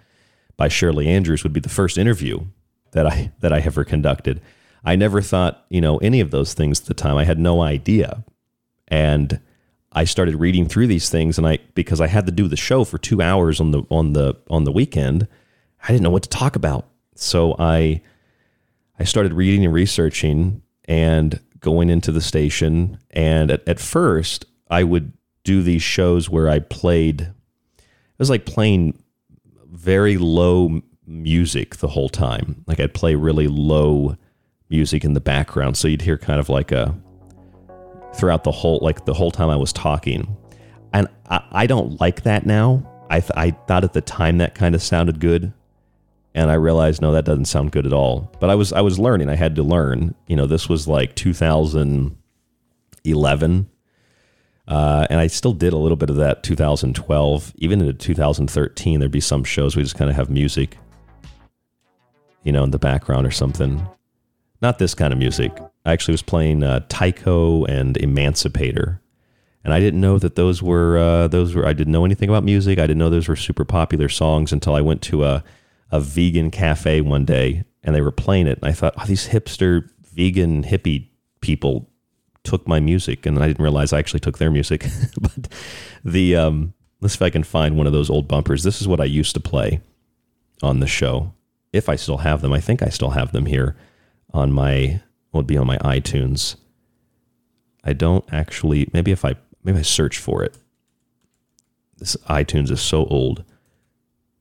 by 0.56 0.68
Shirley 0.68 1.08
Andrews 1.08 1.42
would 1.42 1.52
be 1.52 1.60
the 1.60 1.68
first 1.68 1.98
interview 1.98 2.46
that 2.92 3.06
I 3.06 3.32
that 3.40 3.52
I 3.52 3.60
ever 3.60 3.84
conducted. 3.84 4.40
I 4.84 4.96
never 4.96 5.20
thought, 5.20 5.64
you 5.68 5.80
know, 5.80 5.98
any 5.98 6.20
of 6.20 6.30
those 6.30 6.54
things 6.54 6.80
at 6.80 6.86
the 6.86 6.94
time. 6.94 7.16
I 7.16 7.24
had 7.24 7.38
no 7.38 7.62
idea. 7.62 8.24
And 8.86 9.40
I 9.92 10.04
started 10.04 10.36
reading 10.36 10.68
through 10.68 10.86
these 10.86 11.08
things 11.08 11.38
and 11.38 11.46
I 11.46 11.58
because 11.74 12.00
I 12.00 12.06
had 12.06 12.26
to 12.26 12.32
do 12.32 12.48
the 12.48 12.56
show 12.56 12.84
for 12.84 12.98
2 12.98 13.22
hours 13.22 13.60
on 13.60 13.70
the 13.70 13.82
on 13.90 14.12
the 14.12 14.34
on 14.50 14.64
the 14.64 14.72
weekend, 14.72 15.26
I 15.82 15.88
didn't 15.88 16.02
know 16.02 16.10
what 16.10 16.24
to 16.24 16.28
talk 16.28 16.56
about. 16.56 16.86
So 17.14 17.56
I 17.58 18.02
I 18.98 19.04
started 19.04 19.32
reading 19.32 19.64
and 19.64 19.72
researching 19.72 20.62
and 20.86 21.40
going 21.60 21.90
into 21.90 22.12
the 22.12 22.20
station 22.20 22.98
and 23.10 23.50
at, 23.50 23.66
at 23.66 23.80
first 23.80 24.44
I 24.70 24.84
would 24.84 25.12
do 25.44 25.62
these 25.62 25.82
shows 25.82 26.28
where 26.28 26.48
I 26.48 26.58
played, 26.58 27.22
it 27.22 27.32
was 28.18 28.28
like 28.28 28.44
playing 28.44 29.02
very 29.66 30.18
low 30.18 30.82
music 31.06 31.76
the 31.76 31.88
whole 31.88 32.10
time. 32.10 32.64
Like 32.66 32.80
I'd 32.80 32.92
play 32.92 33.14
really 33.14 33.48
low 33.48 34.16
music 34.68 35.04
in 35.04 35.14
the 35.14 35.20
background. 35.20 35.78
So 35.78 35.88
you'd 35.88 36.02
hear 36.02 36.18
kind 36.18 36.38
of 36.38 36.50
like 36.50 36.70
a, 36.70 36.94
throughout 38.14 38.44
the 38.44 38.52
whole, 38.52 38.78
like 38.82 39.04
the 39.04 39.14
whole 39.14 39.30
time 39.30 39.50
I 39.50 39.56
was 39.56 39.72
talking. 39.72 40.36
And 40.92 41.08
I, 41.28 41.42
I 41.50 41.66
don't 41.66 42.00
like 42.00 42.22
that 42.22 42.46
now. 42.46 42.84
I, 43.10 43.20
th- 43.20 43.32
I 43.36 43.50
thought 43.50 43.84
at 43.84 43.92
the 43.92 44.00
time 44.00 44.38
that 44.38 44.54
kind 44.54 44.74
of 44.74 44.82
sounded 44.82 45.20
good. 45.20 45.52
And 46.34 46.50
I 46.50 46.54
realized, 46.54 47.02
no, 47.02 47.12
that 47.12 47.24
doesn't 47.24 47.46
sound 47.46 47.72
good 47.72 47.86
at 47.86 47.92
all. 47.92 48.30
But 48.38 48.50
I 48.50 48.54
was, 48.54 48.72
I 48.72 48.80
was 48.80 48.98
learning. 48.98 49.28
I 49.28 49.34
had 49.34 49.56
to 49.56 49.62
learn. 49.62 50.14
You 50.26 50.36
know, 50.36 50.46
this 50.46 50.68
was 50.68 50.86
like 50.86 51.16
2011 51.16 53.70
uh, 54.68 55.06
and 55.08 55.18
I 55.18 55.28
still 55.28 55.54
did 55.54 55.72
a 55.72 55.78
little 55.78 55.96
bit 55.96 56.10
of 56.10 56.16
that 56.16 56.42
2012. 56.42 57.54
Even 57.56 57.80
into 57.80 57.94
2013, 57.94 59.00
there'd 59.00 59.10
be 59.10 59.20
some 59.20 59.42
shows 59.42 59.74
we 59.74 59.82
just 59.82 59.96
kind 59.96 60.10
of 60.10 60.16
have 60.16 60.28
music, 60.28 60.76
you 62.42 62.52
know, 62.52 62.64
in 62.64 62.70
the 62.70 62.78
background 62.78 63.26
or 63.26 63.30
something. 63.30 63.86
Not 64.60 64.78
this 64.78 64.94
kind 64.94 65.12
of 65.12 65.18
music. 65.18 65.52
I 65.88 65.92
actually 65.92 66.12
was 66.12 66.22
playing 66.22 66.62
uh, 66.62 66.84
Tycho 66.88 67.64
and 67.64 67.96
Emancipator. 67.96 69.00
And 69.64 69.72
I 69.72 69.80
didn't 69.80 70.00
know 70.00 70.18
that 70.18 70.36
those 70.36 70.62
were, 70.62 70.98
uh, 70.98 71.28
those 71.28 71.54
were, 71.54 71.66
I 71.66 71.72
didn't 71.72 71.92
know 71.92 72.04
anything 72.04 72.28
about 72.28 72.44
music. 72.44 72.78
I 72.78 72.82
didn't 72.82 72.98
know 72.98 73.10
those 73.10 73.28
were 73.28 73.36
super 73.36 73.64
popular 73.64 74.08
songs 74.08 74.52
until 74.52 74.74
I 74.74 74.82
went 74.82 75.00
to 75.02 75.24
a, 75.24 75.42
a 75.90 75.98
vegan 75.98 76.50
cafe 76.50 77.00
one 77.00 77.24
day 77.24 77.64
and 77.82 77.94
they 77.94 78.02
were 78.02 78.12
playing 78.12 78.46
it. 78.46 78.58
And 78.58 78.68
I 78.68 78.72
thought, 78.72 78.94
oh, 78.98 79.06
these 79.06 79.28
hipster, 79.28 79.88
vegan, 80.12 80.62
hippie 80.62 81.08
people 81.40 81.88
took 82.44 82.68
my 82.68 82.80
music, 82.80 83.24
and 83.24 83.38
I 83.38 83.46
didn't 83.46 83.62
realize 83.62 83.92
I 83.92 83.98
actually 83.98 84.20
took 84.20 84.38
their 84.38 84.50
music. 84.50 84.86
but 85.20 85.48
the 86.04 86.36
um, 86.36 86.74
let's 87.00 87.14
see 87.14 87.18
if 87.18 87.22
I 87.22 87.30
can 87.30 87.44
find 87.44 87.76
one 87.76 87.86
of 87.86 87.92
those 87.94 88.10
old 88.10 88.28
bumpers. 88.28 88.62
This 88.62 88.80
is 88.80 88.88
what 88.88 89.00
I 89.00 89.04
used 89.04 89.34
to 89.34 89.40
play 89.40 89.80
on 90.62 90.80
the 90.80 90.86
show, 90.86 91.32
if 91.72 91.88
I 91.88 91.96
still 91.96 92.18
have 92.18 92.42
them. 92.42 92.52
I 92.52 92.60
think 92.60 92.82
I 92.82 92.88
still 92.88 93.10
have 93.10 93.32
them 93.32 93.46
here 93.46 93.76
on 94.34 94.52
my 94.52 95.00
would 95.32 95.46
be 95.46 95.56
on 95.56 95.66
my 95.66 95.78
iTunes. 95.78 96.56
I 97.84 97.92
don't 97.92 98.24
actually. 98.32 98.88
Maybe 98.92 99.12
if 99.12 99.24
I 99.24 99.36
maybe 99.62 99.78
I 99.78 99.82
search 99.82 100.18
for 100.18 100.42
it. 100.42 100.56
This 101.98 102.16
iTunes 102.28 102.70
is 102.70 102.80
so 102.80 103.06
old. 103.06 103.44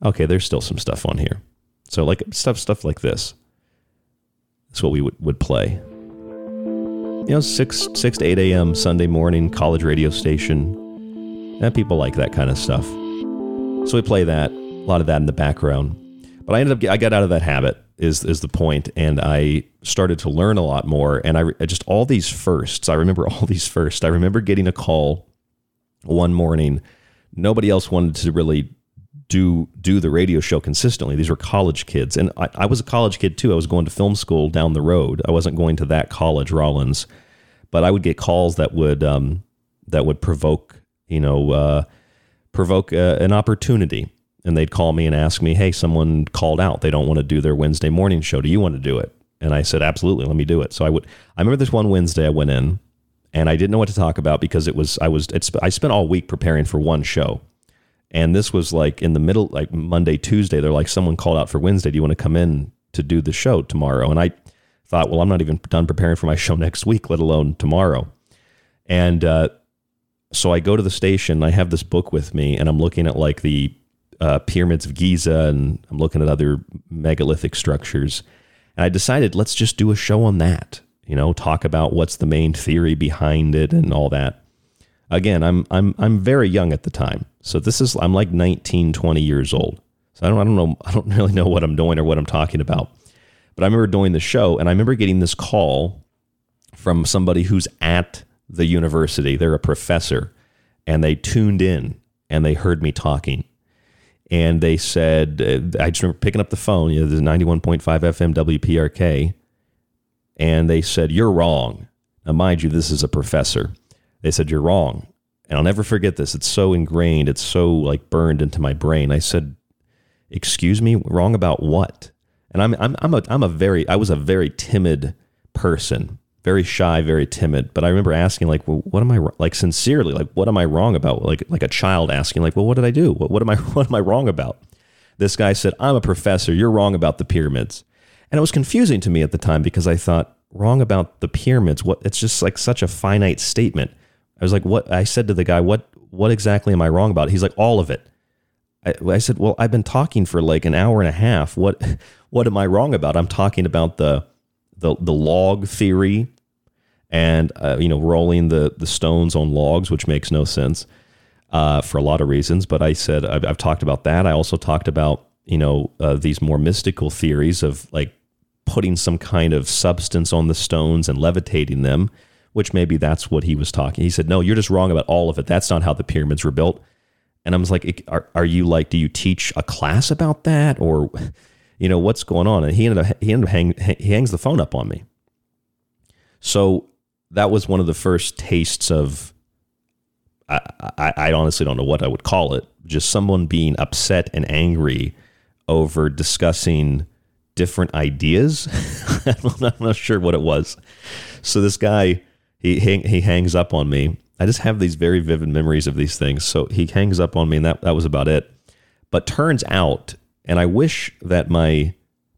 Okay, 0.04 0.26
there's 0.26 0.46
still 0.46 0.62
some 0.62 0.78
stuff 0.78 1.06
on 1.06 1.18
here. 1.18 1.42
So 1.90 2.04
like 2.04 2.24
stuff 2.32 2.58
stuff 2.58 2.84
like 2.84 3.02
this. 3.02 3.34
That's 4.70 4.84
what 4.84 4.92
we 4.92 5.02
would, 5.02 5.16
would 5.20 5.40
play 5.40 5.82
you 7.28 7.34
know, 7.34 7.42
6, 7.42 7.88
6 7.94 8.18
to 8.20 8.26
8 8.26 8.40
a.m. 8.40 8.74
Sunday 8.74 9.06
morning, 9.06 9.50
college 9.50 9.84
radio 9.84 10.10
station. 10.10 10.76
And 11.62 11.76
people 11.76 11.98
like 11.98 12.16
that 12.16 12.32
kind 12.32 12.50
of 12.50 12.58
stuff. 12.58 12.86
So 12.86 13.92
we 13.96 14.02
play 14.02 14.24
that, 14.24 14.50
a 14.50 14.54
lot 14.54 15.02
of 15.02 15.08
that 15.08 15.18
in 15.18 15.26
the 15.26 15.34
background. 15.34 15.98
But 16.48 16.56
I 16.56 16.62
ended 16.62 16.84
up, 16.84 16.90
I 16.90 16.98
got 16.98 17.14
out 17.14 17.22
of 17.22 17.30
that 17.30 17.44
habit, 17.44 17.78
is, 18.00 18.24
is 18.24 18.42
the 18.42 18.48
point, 18.48 18.90
and 18.96 19.22
I 19.22 19.66
started 19.84 20.18
to 20.20 20.30
learn 20.30 20.58
a 20.58 20.64
lot 20.64 20.88
more. 20.88 21.22
And 21.24 21.38
I 21.38 21.52
just, 21.68 21.84
all 21.86 22.06
these 22.06 22.28
firsts, 22.28 22.90
I 22.90 22.96
remember 22.96 23.28
all 23.30 23.46
these 23.46 23.68
firsts. 23.68 24.04
I 24.04 24.08
remember 24.08 24.42
getting 24.42 24.68
a 24.68 24.72
call 24.72 25.28
one 26.04 26.34
morning. 26.34 26.82
Nobody 27.36 27.70
else 27.70 27.92
wanted 27.92 28.16
to 28.16 28.32
really 28.32 28.74
do 29.30 29.68
do 29.82 30.00
the 30.00 30.10
radio 30.10 30.40
show 30.40 30.60
consistently. 30.60 31.16
These 31.16 31.30
were 31.30 31.36
college 31.36 31.86
kids, 31.86 32.18
and 32.18 32.32
I, 32.38 32.48
I, 32.56 32.66
was 32.66 32.80
a 32.80 32.84
college 32.84 33.20
kid 33.20 33.38
too. 33.38 33.52
I 33.52 33.56
was 33.56 33.68
going 33.68 33.84
to 33.84 33.92
film 33.92 34.16
school 34.16 34.50
down 34.50 34.72
the 34.72 34.82
road. 34.82 35.22
I 35.28 35.32
wasn't 35.32 35.58
going 35.58 35.76
to 35.76 35.86
that 35.88 36.10
college, 36.10 36.50
Rollins, 36.50 37.08
but 37.70 37.84
I 37.84 37.92
would 37.92 38.04
get 38.04 38.16
calls 38.16 38.56
that 38.56 38.74
would 38.74 39.04
um, 39.04 39.44
that 39.88 40.06
would 40.06 40.22
provoke 40.22 40.78
you 41.08 41.20
know, 41.20 41.52
uh, 41.52 41.84
provoke 42.52 42.94
uh, 42.94 43.18
an 43.20 43.32
opportunity. 43.32 44.10
And 44.46 44.56
they'd 44.56 44.72
call 44.72 44.94
me 44.94 45.06
and 45.06 45.16
ask 45.16 45.42
me, 45.42 45.56
hey, 45.56 45.72
someone 45.72 46.26
called 46.26 46.62
out. 46.62 46.82
They 46.82 46.92
don't 46.92 47.08
want 47.08 47.18
to 47.18 47.24
do 47.24 47.42
their 47.42 47.56
Wednesday 47.56 47.90
morning 47.90 48.22
show. 48.22 48.42
Do 48.42 48.50
you 48.50 48.60
want 48.60 48.76
to 48.76 48.82
do 48.82 48.98
it? 48.98 49.14
And 49.42 49.54
I 49.54 49.62
said, 49.62 49.82
absolutely, 49.82 50.26
let 50.26 50.36
me 50.36 50.46
do 50.46 50.62
it. 50.62 50.74
So 50.74 50.86
I 50.86 50.90
would, 50.90 51.06
I 51.36 51.42
remember 51.42 51.58
this 51.58 51.72
one 51.72 51.90
Wednesday 51.90 52.26
I 52.26 52.30
went 52.30 52.50
in 52.50 52.80
and 53.34 53.50
I 53.50 53.56
didn't 53.56 53.72
know 53.72 53.78
what 53.78 53.90
to 53.90 53.94
talk 53.96 54.18
about 54.18 54.42
because 54.42 54.68
it 54.68 54.76
was, 54.76 54.98
I 55.00 55.10
was, 55.10 55.28
it's, 55.34 55.52
I 55.62 55.70
spent 55.70 55.92
all 55.92 56.08
week 56.08 56.28
preparing 56.28 56.66
for 56.66 56.80
one 56.80 57.04
show. 57.04 57.42
And 58.12 58.36
this 58.36 58.54
was 58.54 58.72
like 58.72 59.02
in 59.02 59.14
the 59.14 59.20
middle, 59.20 59.48
like 59.52 59.72
Monday, 59.74 60.18
Tuesday, 60.18 60.62
they're 60.62 60.72
like, 60.72 60.88
someone 60.88 61.18
called 61.18 61.38
out 61.38 61.50
for 61.50 61.60
Wednesday. 61.60 61.92
Do 61.92 61.98
you 61.98 62.02
want 62.02 62.12
to 62.12 62.24
come 62.24 62.38
in 62.38 62.72
to 62.94 63.04
do 63.04 63.22
the 63.22 63.34
show 63.34 63.62
tomorrow? 63.62 64.10
And 64.10 64.20
I 64.20 64.32
thought, 64.88 65.10
well, 65.10 65.22
I'm 65.22 65.30
not 65.30 65.42
even 65.42 65.60
done 65.70 65.86
preparing 65.86 66.16
for 66.16 66.26
my 66.26 66.36
show 66.36 66.56
next 66.56 66.86
week, 66.86 67.10
let 67.10 67.20
alone 67.20 67.56
tomorrow. 67.56 68.08
And 68.86 69.24
uh, 69.26 69.50
so 70.32 70.54
I 70.54 70.60
go 70.60 70.76
to 70.76 70.84
the 70.84 70.90
station. 70.90 71.44
I 71.44 71.52
have 71.52 71.70
this 71.70 71.84
book 71.84 72.12
with 72.12 72.34
me, 72.34 72.58
and 72.58 72.70
I'm 72.70 72.80
looking 72.80 73.08
at 73.08 73.18
like 73.18 73.42
the 73.42 73.74
uh, 74.20 74.40
pyramids 74.40 74.86
of 74.86 74.94
Giza, 74.94 75.46
and 75.46 75.86
I'm 75.90 75.98
looking 75.98 76.22
at 76.22 76.28
other 76.28 76.60
megalithic 76.90 77.56
structures. 77.56 78.24
And 78.76 78.84
I 78.86 78.90
decided, 78.90 79.36
let's 79.36 79.56
just 79.56 79.78
do 79.78 79.92
a 79.92 79.96
show 79.96 80.24
on 80.24 80.38
that. 80.40 80.82
You 81.06 81.16
know, 81.16 81.34
talk 81.34 81.64
about 81.64 81.94
what's 81.94 82.18
the 82.18 82.26
main 82.26 82.54
theory 82.54 82.96
behind 82.96 83.56
it 83.56 83.72
and 83.72 83.94
all 83.94 84.10
that. 84.10 84.44
Again, 85.10 85.42
I'm 85.42 85.66
I'm 85.72 85.96
I'm 85.98 86.20
very 86.20 86.50
young 86.50 86.74
at 86.74 86.84
the 86.84 86.90
time, 86.90 87.26
so 87.42 87.62
this 87.62 87.80
is 87.80 87.96
I'm 87.96 88.14
like 88.14 88.32
19, 88.32 88.92
20 88.92 89.22
years 89.22 89.54
old. 89.54 89.82
So 90.14 90.26
I 90.26 90.30
don't 90.30 90.40
I 90.40 90.44
don't 90.44 90.56
know 90.56 90.78
I 90.84 90.92
don't 90.92 91.08
really 91.16 91.34
know 91.34 91.48
what 91.48 91.64
I'm 91.64 91.78
doing 91.78 91.98
or 91.98 92.04
what 92.04 92.18
I'm 92.18 92.26
talking 92.26 92.60
about. 92.60 92.92
But 93.56 93.64
I 93.64 93.68
remember 93.68 93.88
doing 93.88 94.12
the 94.12 94.20
show, 94.20 94.58
and 94.58 94.68
I 94.68 94.72
remember 94.74 94.96
getting 94.96 95.20
this 95.20 95.34
call 95.34 96.04
from 96.76 97.06
somebody 97.06 97.44
who's 97.44 97.68
at 97.80 98.24
the 98.50 98.66
university. 98.66 99.38
They're 99.38 99.54
a 99.54 99.60
professor, 99.60 100.34
and 100.86 101.04
they 101.04 101.16
tuned 101.16 101.62
in 101.62 102.00
and 102.30 102.46
they 102.46 102.54
heard 102.54 102.84
me 102.84 102.92
talking. 102.92 103.46
And 104.30 104.60
they 104.60 104.76
said, 104.78 105.42
uh, 105.42 105.84
I 105.84 105.90
just 105.90 106.04
remember 106.04 106.20
picking 106.20 106.42
up 106.42 106.50
the 106.50 106.58
phone, 106.58 106.92
you 106.92 107.02
know, 107.02 107.08
the 107.08 107.22
91.5 107.22 107.82
FM 107.82 108.34
WPRK, 108.34 109.34
and 110.36 110.70
they 110.70 110.82
said, 110.82 111.12
You're 111.12 111.32
wrong. 111.32 111.88
Now, 112.26 112.34
mind 112.34 112.62
you, 112.62 112.70
this 112.70 112.92
is 112.92 113.04
a 113.04 113.08
professor. 113.08 113.72
They 114.22 114.32
said, 114.32 114.52
You're 114.52 114.62
wrong. 114.62 115.08
And 115.50 115.58
I'll 115.58 115.64
never 115.64 115.84
forget 115.84 116.18
this. 116.18 116.36
It's 116.36 116.48
so 116.48 116.74
ingrained, 116.74 117.30
it's 117.30 117.42
so 117.42 117.72
like 117.72 118.10
burned 118.10 118.42
into 118.42 118.60
my 118.60 118.74
brain. 118.74 119.12
I 119.12 119.20
said, 119.20 119.56
Excuse 120.30 120.82
me, 120.82 120.96
wrong 121.06 121.34
about 121.34 121.64
what? 121.64 122.12
And 122.52 122.62
I'm, 122.62 122.76
I'm, 122.80 122.96
I'm, 123.00 123.14
a, 123.14 123.24
I'm 123.30 123.44
a 123.44 123.50
very, 123.50 123.88
I 123.88 123.96
was 123.96 124.10
a 124.10 124.16
very 124.16 124.50
timid 124.50 125.16
person 125.54 126.20
very 126.48 126.64
shy, 126.64 127.02
very 127.02 127.28
timid. 127.28 127.74
But 127.74 127.84
I 127.84 127.90
remember 127.90 128.14
asking, 128.14 128.48
like, 128.48 128.66
well, 128.66 128.78
what 128.86 129.02
am 129.02 129.12
I 129.12 129.20
like 129.38 129.54
sincerely? 129.54 130.14
Like, 130.14 130.30
what 130.34 130.48
am 130.48 130.58
I 130.58 130.64
wrong 130.64 130.96
about? 130.96 131.22
Like, 131.22 131.44
like 131.50 131.62
a 131.62 131.68
child 131.68 132.10
asking, 132.10 132.42
like, 132.42 132.56
well, 132.56 132.66
what 132.66 132.76
did 132.76 132.86
I 132.86 132.92
do? 132.92 133.12
What, 133.12 133.30
what 133.30 133.42
am 133.42 133.50
I 133.50 133.56
what 133.76 133.88
am 133.88 133.96
I 133.96 134.00
wrong 134.00 134.30
about? 134.30 134.58
This 135.18 135.36
guy 135.36 135.52
said, 135.52 135.74
I'm 135.78 135.98
a 135.98 136.00
professor. 136.00 136.54
You're 136.54 136.72
wrong 136.72 136.96
about 136.96 137.18
the 137.18 137.26
pyramids. 137.26 137.84
And 138.32 138.38
it 138.38 138.42
was 138.42 138.54
confusing 138.54 139.02
to 139.02 139.10
me 139.10 139.22
at 139.24 139.34
the 139.34 139.38
time 139.38 139.62
because 139.62 139.88
I 139.88 139.98
thought, 139.98 140.38
wrong 140.54 140.80
about 140.80 141.20
the 141.20 141.28
pyramids. 141.28 141.84
What? 141.84 142.00
It's 142.06 142.18
just 142.18 142.42
like 142.42 142.58
such 142.58 142.82
a 142.82 142.88
finite 142.88 143.42
statement. 143.42 143.92
I 144.40 144.46
was 144.46 144.54
like, 144.54 144.64
what? 144.64 144.90
I 144.90 145.04
said 145.04 145.28
to 145.28 145.34
the 145.34 145.44
guy, 145.44 145.60
what? 145.60 145.90
What 146.12 146.32
exactly 146.32 146.72
am 146.72 146.82
I 146.82 146.88
wrong 146.88 147.12
about? 147.12 147.30
He's 147.30 147.44
like, 147.44 147.58
all 147.58 147.82
of 147.82 147.90
it. 147.90 148.08
I, 148.86 148.94
I 149.06 149.18
said, 149.18 149.38
well, 149.38 149.56
I've 149.60 149.72
been 149.72 149.84
talking 149.84 150.26
for 150.26 150.42
like 150.42 150.64
an 150.64 150.74
hour 150.74 151.02
and 151.02 151.10
a 151.10 151.20
half. 151.28 151.58
What? 151.58 151.82
What 152.30 152.46
am 152.46 152.58
I 152.58 152.66
wrong 152.66 152.94
about? 152.94 153.16
I'm 153.16 153.30
talking 153.30 153.66
about 153.66 153.96
the 153.96 154.28
the 154.78 154.96
the 155.00 155.14
log 155.14 155.68
theory 155.68 156.28
and 157.10 157.52
uh, 157.56 157.78
you 157.80 157.88
know 157.88 158.00
rolling 158.00 158.50
the 158.50 158.74
the 158.78 158.88
stones 158.88 159.36
on 159.36 159.52
logs, 159.52 159.90
which 159.90 160.08
makes 160.08 160.32
no 160.32 160.44
sense 160.44 160.86
uh, 161.52 161.82
for 161.82 161.98
a 161.98 162.02
lot 162.02 162.22
of 162.22 162.28
reasons. 162.28 162.66
But 162.66 162.82
I 162.82 162.94
said 162.94 163.26
I've, 163.26 163.46
I've 163.46 163.58
talked 163.58 163.84
about 163.84 164.04
that. 164.04 164.26
I 164.26 164.32
also 164.32 164.58
talked 164.58 164.88
about 164.88 165.28
you 165.46 165.58
know 165.58 165.92
uh, 166.00 166.16
these 166.16 166.42
more 166.42 166.58
mystical 166.58 167.10
theories 167.10 167.64
of 167.64 167.92
like 167.92 168.14
putting 168.66 168.96
some 168.96 169.18
kind 169.18 169.54
of 169.54 169.68
substance 169.68 170.34
on 170.34 170.48
the 170.48 170.56
stones 170.56 171.08
and 171.08 171.18
levitating 171.18 171.84
them, 171.84 172.10
which 172.52 172.74
maybe 172.74 172.98
that's 172.98 173.32
what 173.32 173.46
he 173.46 173.56
was 173.56 173.72
talking. 173.72 174.04
He 174.04 174.10
said, 174.10 174.28
"No, 174.28 174.42
you're 174.42 174.56
just 174.56 174.70
wrong 174.70 174.92
about 174.92 175.06
all 175.06 175.30
of 175.30 175.40
it. 175.40 175.48
That's 175.48 175.70
not 175.70 175.84
how 175.84 175.94
the 175.94 176.04
pyramids 176.04 176.44
were 176.44 176.52
built." 176.52 176.82
And 177.46 177.56
I 177.56 177.58
was 177.58 177.72
like, 177.72 178.04
"Are, 178.10 178.28
are 178.36 178.46
you 178.46 178.68
like? 178.68 178.90
Do 178.90 178.98
you 178.98 179.08
teach 179.08 179.54
a 179.56 179.64
class 179.64 180.12
about 180.12 180.44
that, 180.44 180.80
or 180.82 181.10
you 181.80 181.88
know 181.88 182.00
what's 182.00 182.26
going 182.26 182.48
on?" 182.48 182.66
And 182.66 182.76
he 182.76 182.86
ended 182.86 183.06
up 183.06 183.24
he 183.24 183.32
ended 183.32 183.48
up 183.48 183.52
hang, 183.54 183.74
he 184.00 184.12
hangs 184.12 184.32
the 184.32 184.38
phone 184.38 184.60
up 184.60 184.76
on 184.76 184.90
me. 184.90 185.06
So 186.42 186.90
that 187.32 187.52
was 187.52 187.68
one 187.68 187.80
of 187.80 187.86
the 187.86 187.94
first 187.94 188.38
tastes 188.38 188.92
of 188.92 189.34
I, 190.50 190.60
I, 190.98 191.14
I, 191.18 191.34
honestly 191.34 191.66
don't 191.66 191.76
know 191.76 191.84
what 191.84 192.02
I 192.02 192.08
would 192.08 192.24
call 192.24 192.54
it. 192.54 192.66
Just 192.86 193.10
someone 193.10 193.48
being 193.48 193.76
upset 193.78 194.30
and 194.34 194.50
angry 194.50 195.14
over 195.68 196.10
discussing 196.10 197.06
different 197.56 197.94
ideas. 197.94 198.68
I'm 199.62 199.74
not 199.80 199.96
sure 199.98 200.20
what 200.20 200.36
it 200.36 200.42
was. 200.42 200.78
So 201.42 201.60
this 201.60 201.76
guy, 201.76 202.22
he 202.60 202.80
he 202.80 203.22
hangs 203.22 203.56
up 203.56 203.74
on 203.74 203.90
me. 203.90 204.18
I 204.40 204.46
just 204.46 204.60
have 204.60 204.80
these 204.80 204.96
very 204.96 205.20
vivid 205.20 205.50
memories 205.50 205.88
of 205.88 205.96
these 205.96 206.18
things. 206.18 206.46
So 206.46 206.68
he 206.68 206.86
hangs 206.86 207.20
up 207.20 207.36
on 207.36 207.50
me, 207.50 207.58
and 207.58 207.66
that 207.66 207.82
that 207.82 207.96
was 207.96 208.06
about 208.06 208.30
it. 208.30 208.50
But 209.12 209.28
turns 209.28 209.64
out, 209.68 210.16
and 210.46 210.60
I 210.60 210.66
wish 210.66 211.12
that 211.22 211.50
my 211.50 211.94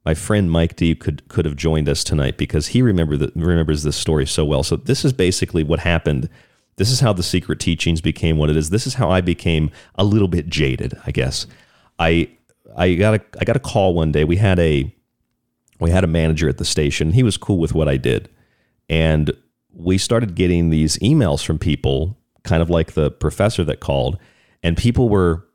my 0.06 0.14
friend 0.14 0.50
Mike 0.50 0.76
D 0.76 0.96
could 0.96 1.28
could 1.28 1.46
have 1.46 1.56
joined 1.56 1.90
us 1.90 2.04
tonight 2.04 2.38
because 2.38 2.68
he 2.68 2.82
remember 2.82 3.18
the, 3.18 3.32
remembers 3.36 3.84
this 3.84 3.98
story 3.98 4.26
so 4.26 4.46
well. 4.46 4.64
So 4.64 4.76
this 4.76 5.04
is 5.04 5.14
basically 5.14 5.64
what 5.64 5.80
happened. 5.80 6.30
This 6.78 6.92
is 6.92 7.02
how 7.02 7.12
the 7.12 7.24
secret 7.24 7.60
teachings 7.60 8.00
became 8.00 8.38
what 8.38 8.50
it 8.50 8.56
is. 8.56 8.70
This 8.70 8.88
is 8.88 8.94
how 8.96 9.10
I 9.10 9.22
became 9.22 9.70
a 9.96 10.04
little 10.04 10.30
bit 10.30 10.48
jaded, 10.48 10.98
I 11.06 11.12
guess. 11.12 11.46
I 11.98 12.30
I 12.78 12.96
got 12.96 13.16
a 13.16 13.22
I 13.40 13.44
got 13.44 13.58
a 13.58 13.60
call 13.60 13.94
one 13.94 14.12
day. 14.12 14.24
We 14.24 14.38
had 14.38 14.60
a 14.60 14.94
we 15.80 15.92
had 15.92 16.04
a 16.04 16.08
manager 16.08 16.48
at 16.50 16.58
the 16.58 16.66
station. 16.66 17.12
He 17.12 17.24
was 17.24 17.38
cool 17.38 17.60
with 17.60 17.74
what 17.74 17.88
I 17.88 17.98
did. 17.98 18.30
And 18.90 19.32
we 19.74 19.98
started 19.98 20.36
getting 20.36 20.70
these 20.70 20.98
emails 20.98 21.46
from 21.46 21.60
people, 21.60 22.18
kind 22.44 22.62
of 22.62 22.70
like 22.70 22.94
the 22.94 23.12
professor 23.12 23.64
that 23.64 23.80
called, 23.80 24.18
and 24.64 24.76
people 24.76 25.10
were 25.10 25.46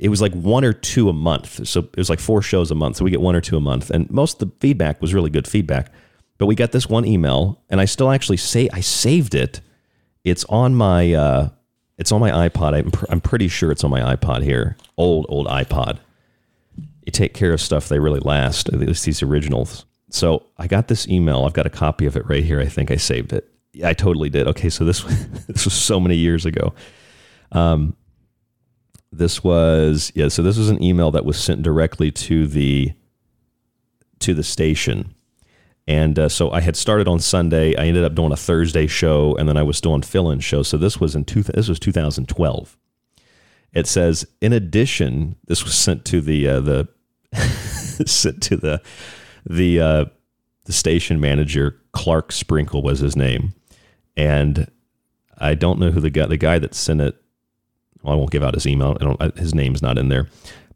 it 0.00 0.08
was 0.08 0.22
like 0.22 0.32
one 0.32 0.64
or 0.64 0.72
two 0.72 1.10
a 1.10 1.12
month. 1.12 1.66
So 1.68 1.80
it 1.80 1.96
was 1.96 2.08
like 2.08 2.20
four 2.20 2.40
shows 2.40 2.70
a 2.70 2.74
month. 2.74 2.96
So 2.96 3.04
we 3.04 3.10
get 3.10 3.20
one 3.20 3.36
or 3.36 3.42
two 3.42 3.58
a 3.58 3.60
month. 3.60 3.90
And 3.90 4.10
most 4.10 4.40
of 4.42 4.48
the 4.48 4.56
feedback 4.58 5.00
was 5.00 5.12
really 5.12 5.28
good 5.28 5.46
feedback. 5.46 5.92
But 6.38 6.46
we 6.46 6.54
got 6.54 6.72
this 6.72 6.88
one 6.88 7.04
email, 7.04 7.62
and 7.68 7.82
I 7.82 7.84
still 7.84 8.10
actually 8.10 8.38
say 8.38 8.70
I 8.72 8.80
saved 8.80 9.34
it. 9.34 9.60
It's 10.24 10.42
on 10.44 10.74
my 10.74 11.12
uh, 11.12 11.50
it's 11.98 12.12
on 12.12 12.20
my 12.20 12.30
iPod. 12.48 12.72
I'm, 12.72 12.90
pr- 12.90 13.04
I'm 13.10 13.20
pretty 13.20 13.48
sure 13.48 13.70
it's 13.70 13.84
on 13.84 13.90
my 13.90 14.16
iPod 14.16 14.42
here. 14.42 14.78
Old 14.96 15.26
old 15.28 15.46
iPod. 15.48 15.98
You 17.04 17.12
take 17.12 17.34
care 17.34 17.52
of 17.52 17.60
stuff; 17.60 17.90
they 17.90 17.98
really 17.98 18.20
last. 18.20 18.70
At 18.70 18.80
least 18.80 19.04
these 19.04 19.22
originals. 19.22 19.84
So 20.08 20.46
I 20.56 20.66
got 20.66 20.88
this 20.88 21.06
email. 21.08 21.44
I've 21.44 21.52
got 21.52 21.66
a 21.66 21.70
copy 21.70 22.06
of 22.06 22.16
it 22.16 22.26
right 22.26 22.42
here. 22.42 22.58
I 22.58 22.66
think 22.66 22.90
I 22.90 22.96
saved 22.96 23.34
it. 23.34 23.46
Yeah, 23.74 23.90
I 23.90 23.92
totally 23.92 24.30
did. 24.30 24.46
Okay, 24.46 24.70
so 24.70 24.86
this 24.86 25.02
this 25.46 25.66
was 25.66 25.74
so 25.74 26.00
many 26.00 26.16
years 26.16 26.46
ago. 26.46 26.72
Um, 27.52 27.96
this 29.12 29.42
was 29.42 30.12
yeah. 30.14 30.28
So 30.28 30.42
this 30.42 30.56
was 30.56 30.70
an 30.70 30.82
email 30.82 31.10
that 31.10 31.24
was 31.24 31.38
sent 31.38 31.62
directly 31.62 32.10
to 32.12 32.46
the 32.46 32.92
to 34.20 34.34
the 34.34 34.44
station, 34.44 35.14
and 35.86 36.18
uh, 36.18 36.28
so 36.28 36.50
I 36.50 36.60
had 36.60 36.76
started 36.76 37.08
on 37.08 37.18
Sunday. 37.18 37.74
I 37.76 37.86
ended 37.86 38.04
up 38.04 38.14
doing 38.14 38.32
a 38.32 38.36
Thursday 38.36 38.86
show, 38.86 39.34
and 39.36 39.48
then 39.48 39.56
I 39.56 39.62
was 39.62 39.80
doing 39.80 40.02
fill-in 40.02 40.40
shows. 40.40 40.68
So 40.68 40.76
this 40.76 41.00
was 41.00 41.16
in 41.16 41.24
two. 41.24 41.42
This 41.42 41.68
was 41.68 41.80
2012. 41.80 42.76
It 43.72 43.86
says, 43.86 44.26
in 44.40 44.52
addition, 44.52 45.36
this 45.46 45.64
was 45.64 45.74
sent 45.74 46.04
to 46.06 46.20
the 46.20 46.46
uh, 46.46 46.60
the 46.60 46.88
sent 48.06 48.42
to 48.44 48.56
the 48.56 48.80
the 49.44 49.80
uh, 49.80 50.04
the 50.66 50.72
station 50.72 51.20
manager. 51.20 51.80
Clark 51.92 52.30
Sprinkle 52.30 52.82
was 52.82 53.00
his 53.00 53.16
name, 53.16 53.54
and 54.16 54.70
I 55.36 55.54
don't 55.56 55.80
know 55.80 55.90
who 55.90 56.00
the 56.00 56.10
guy 56.10 56.26
the 56.26 56.36
guy 56.36 56.60
that 56.60 56.74
sent 56.74 57.00
it 57.00 57.16
well, 58.02 58.14
I 58.14 58.16
won't 58.16 58.30
give 58.30 58.42
out 58.42 58.54
his 58.54 58.66
email. 58.66 58.96
I 59.20 59.30
his 59.36 59.54
name's 59.54 59.82
not 59.82 59.98
in 59.98 60.08
there. 60.08 60.28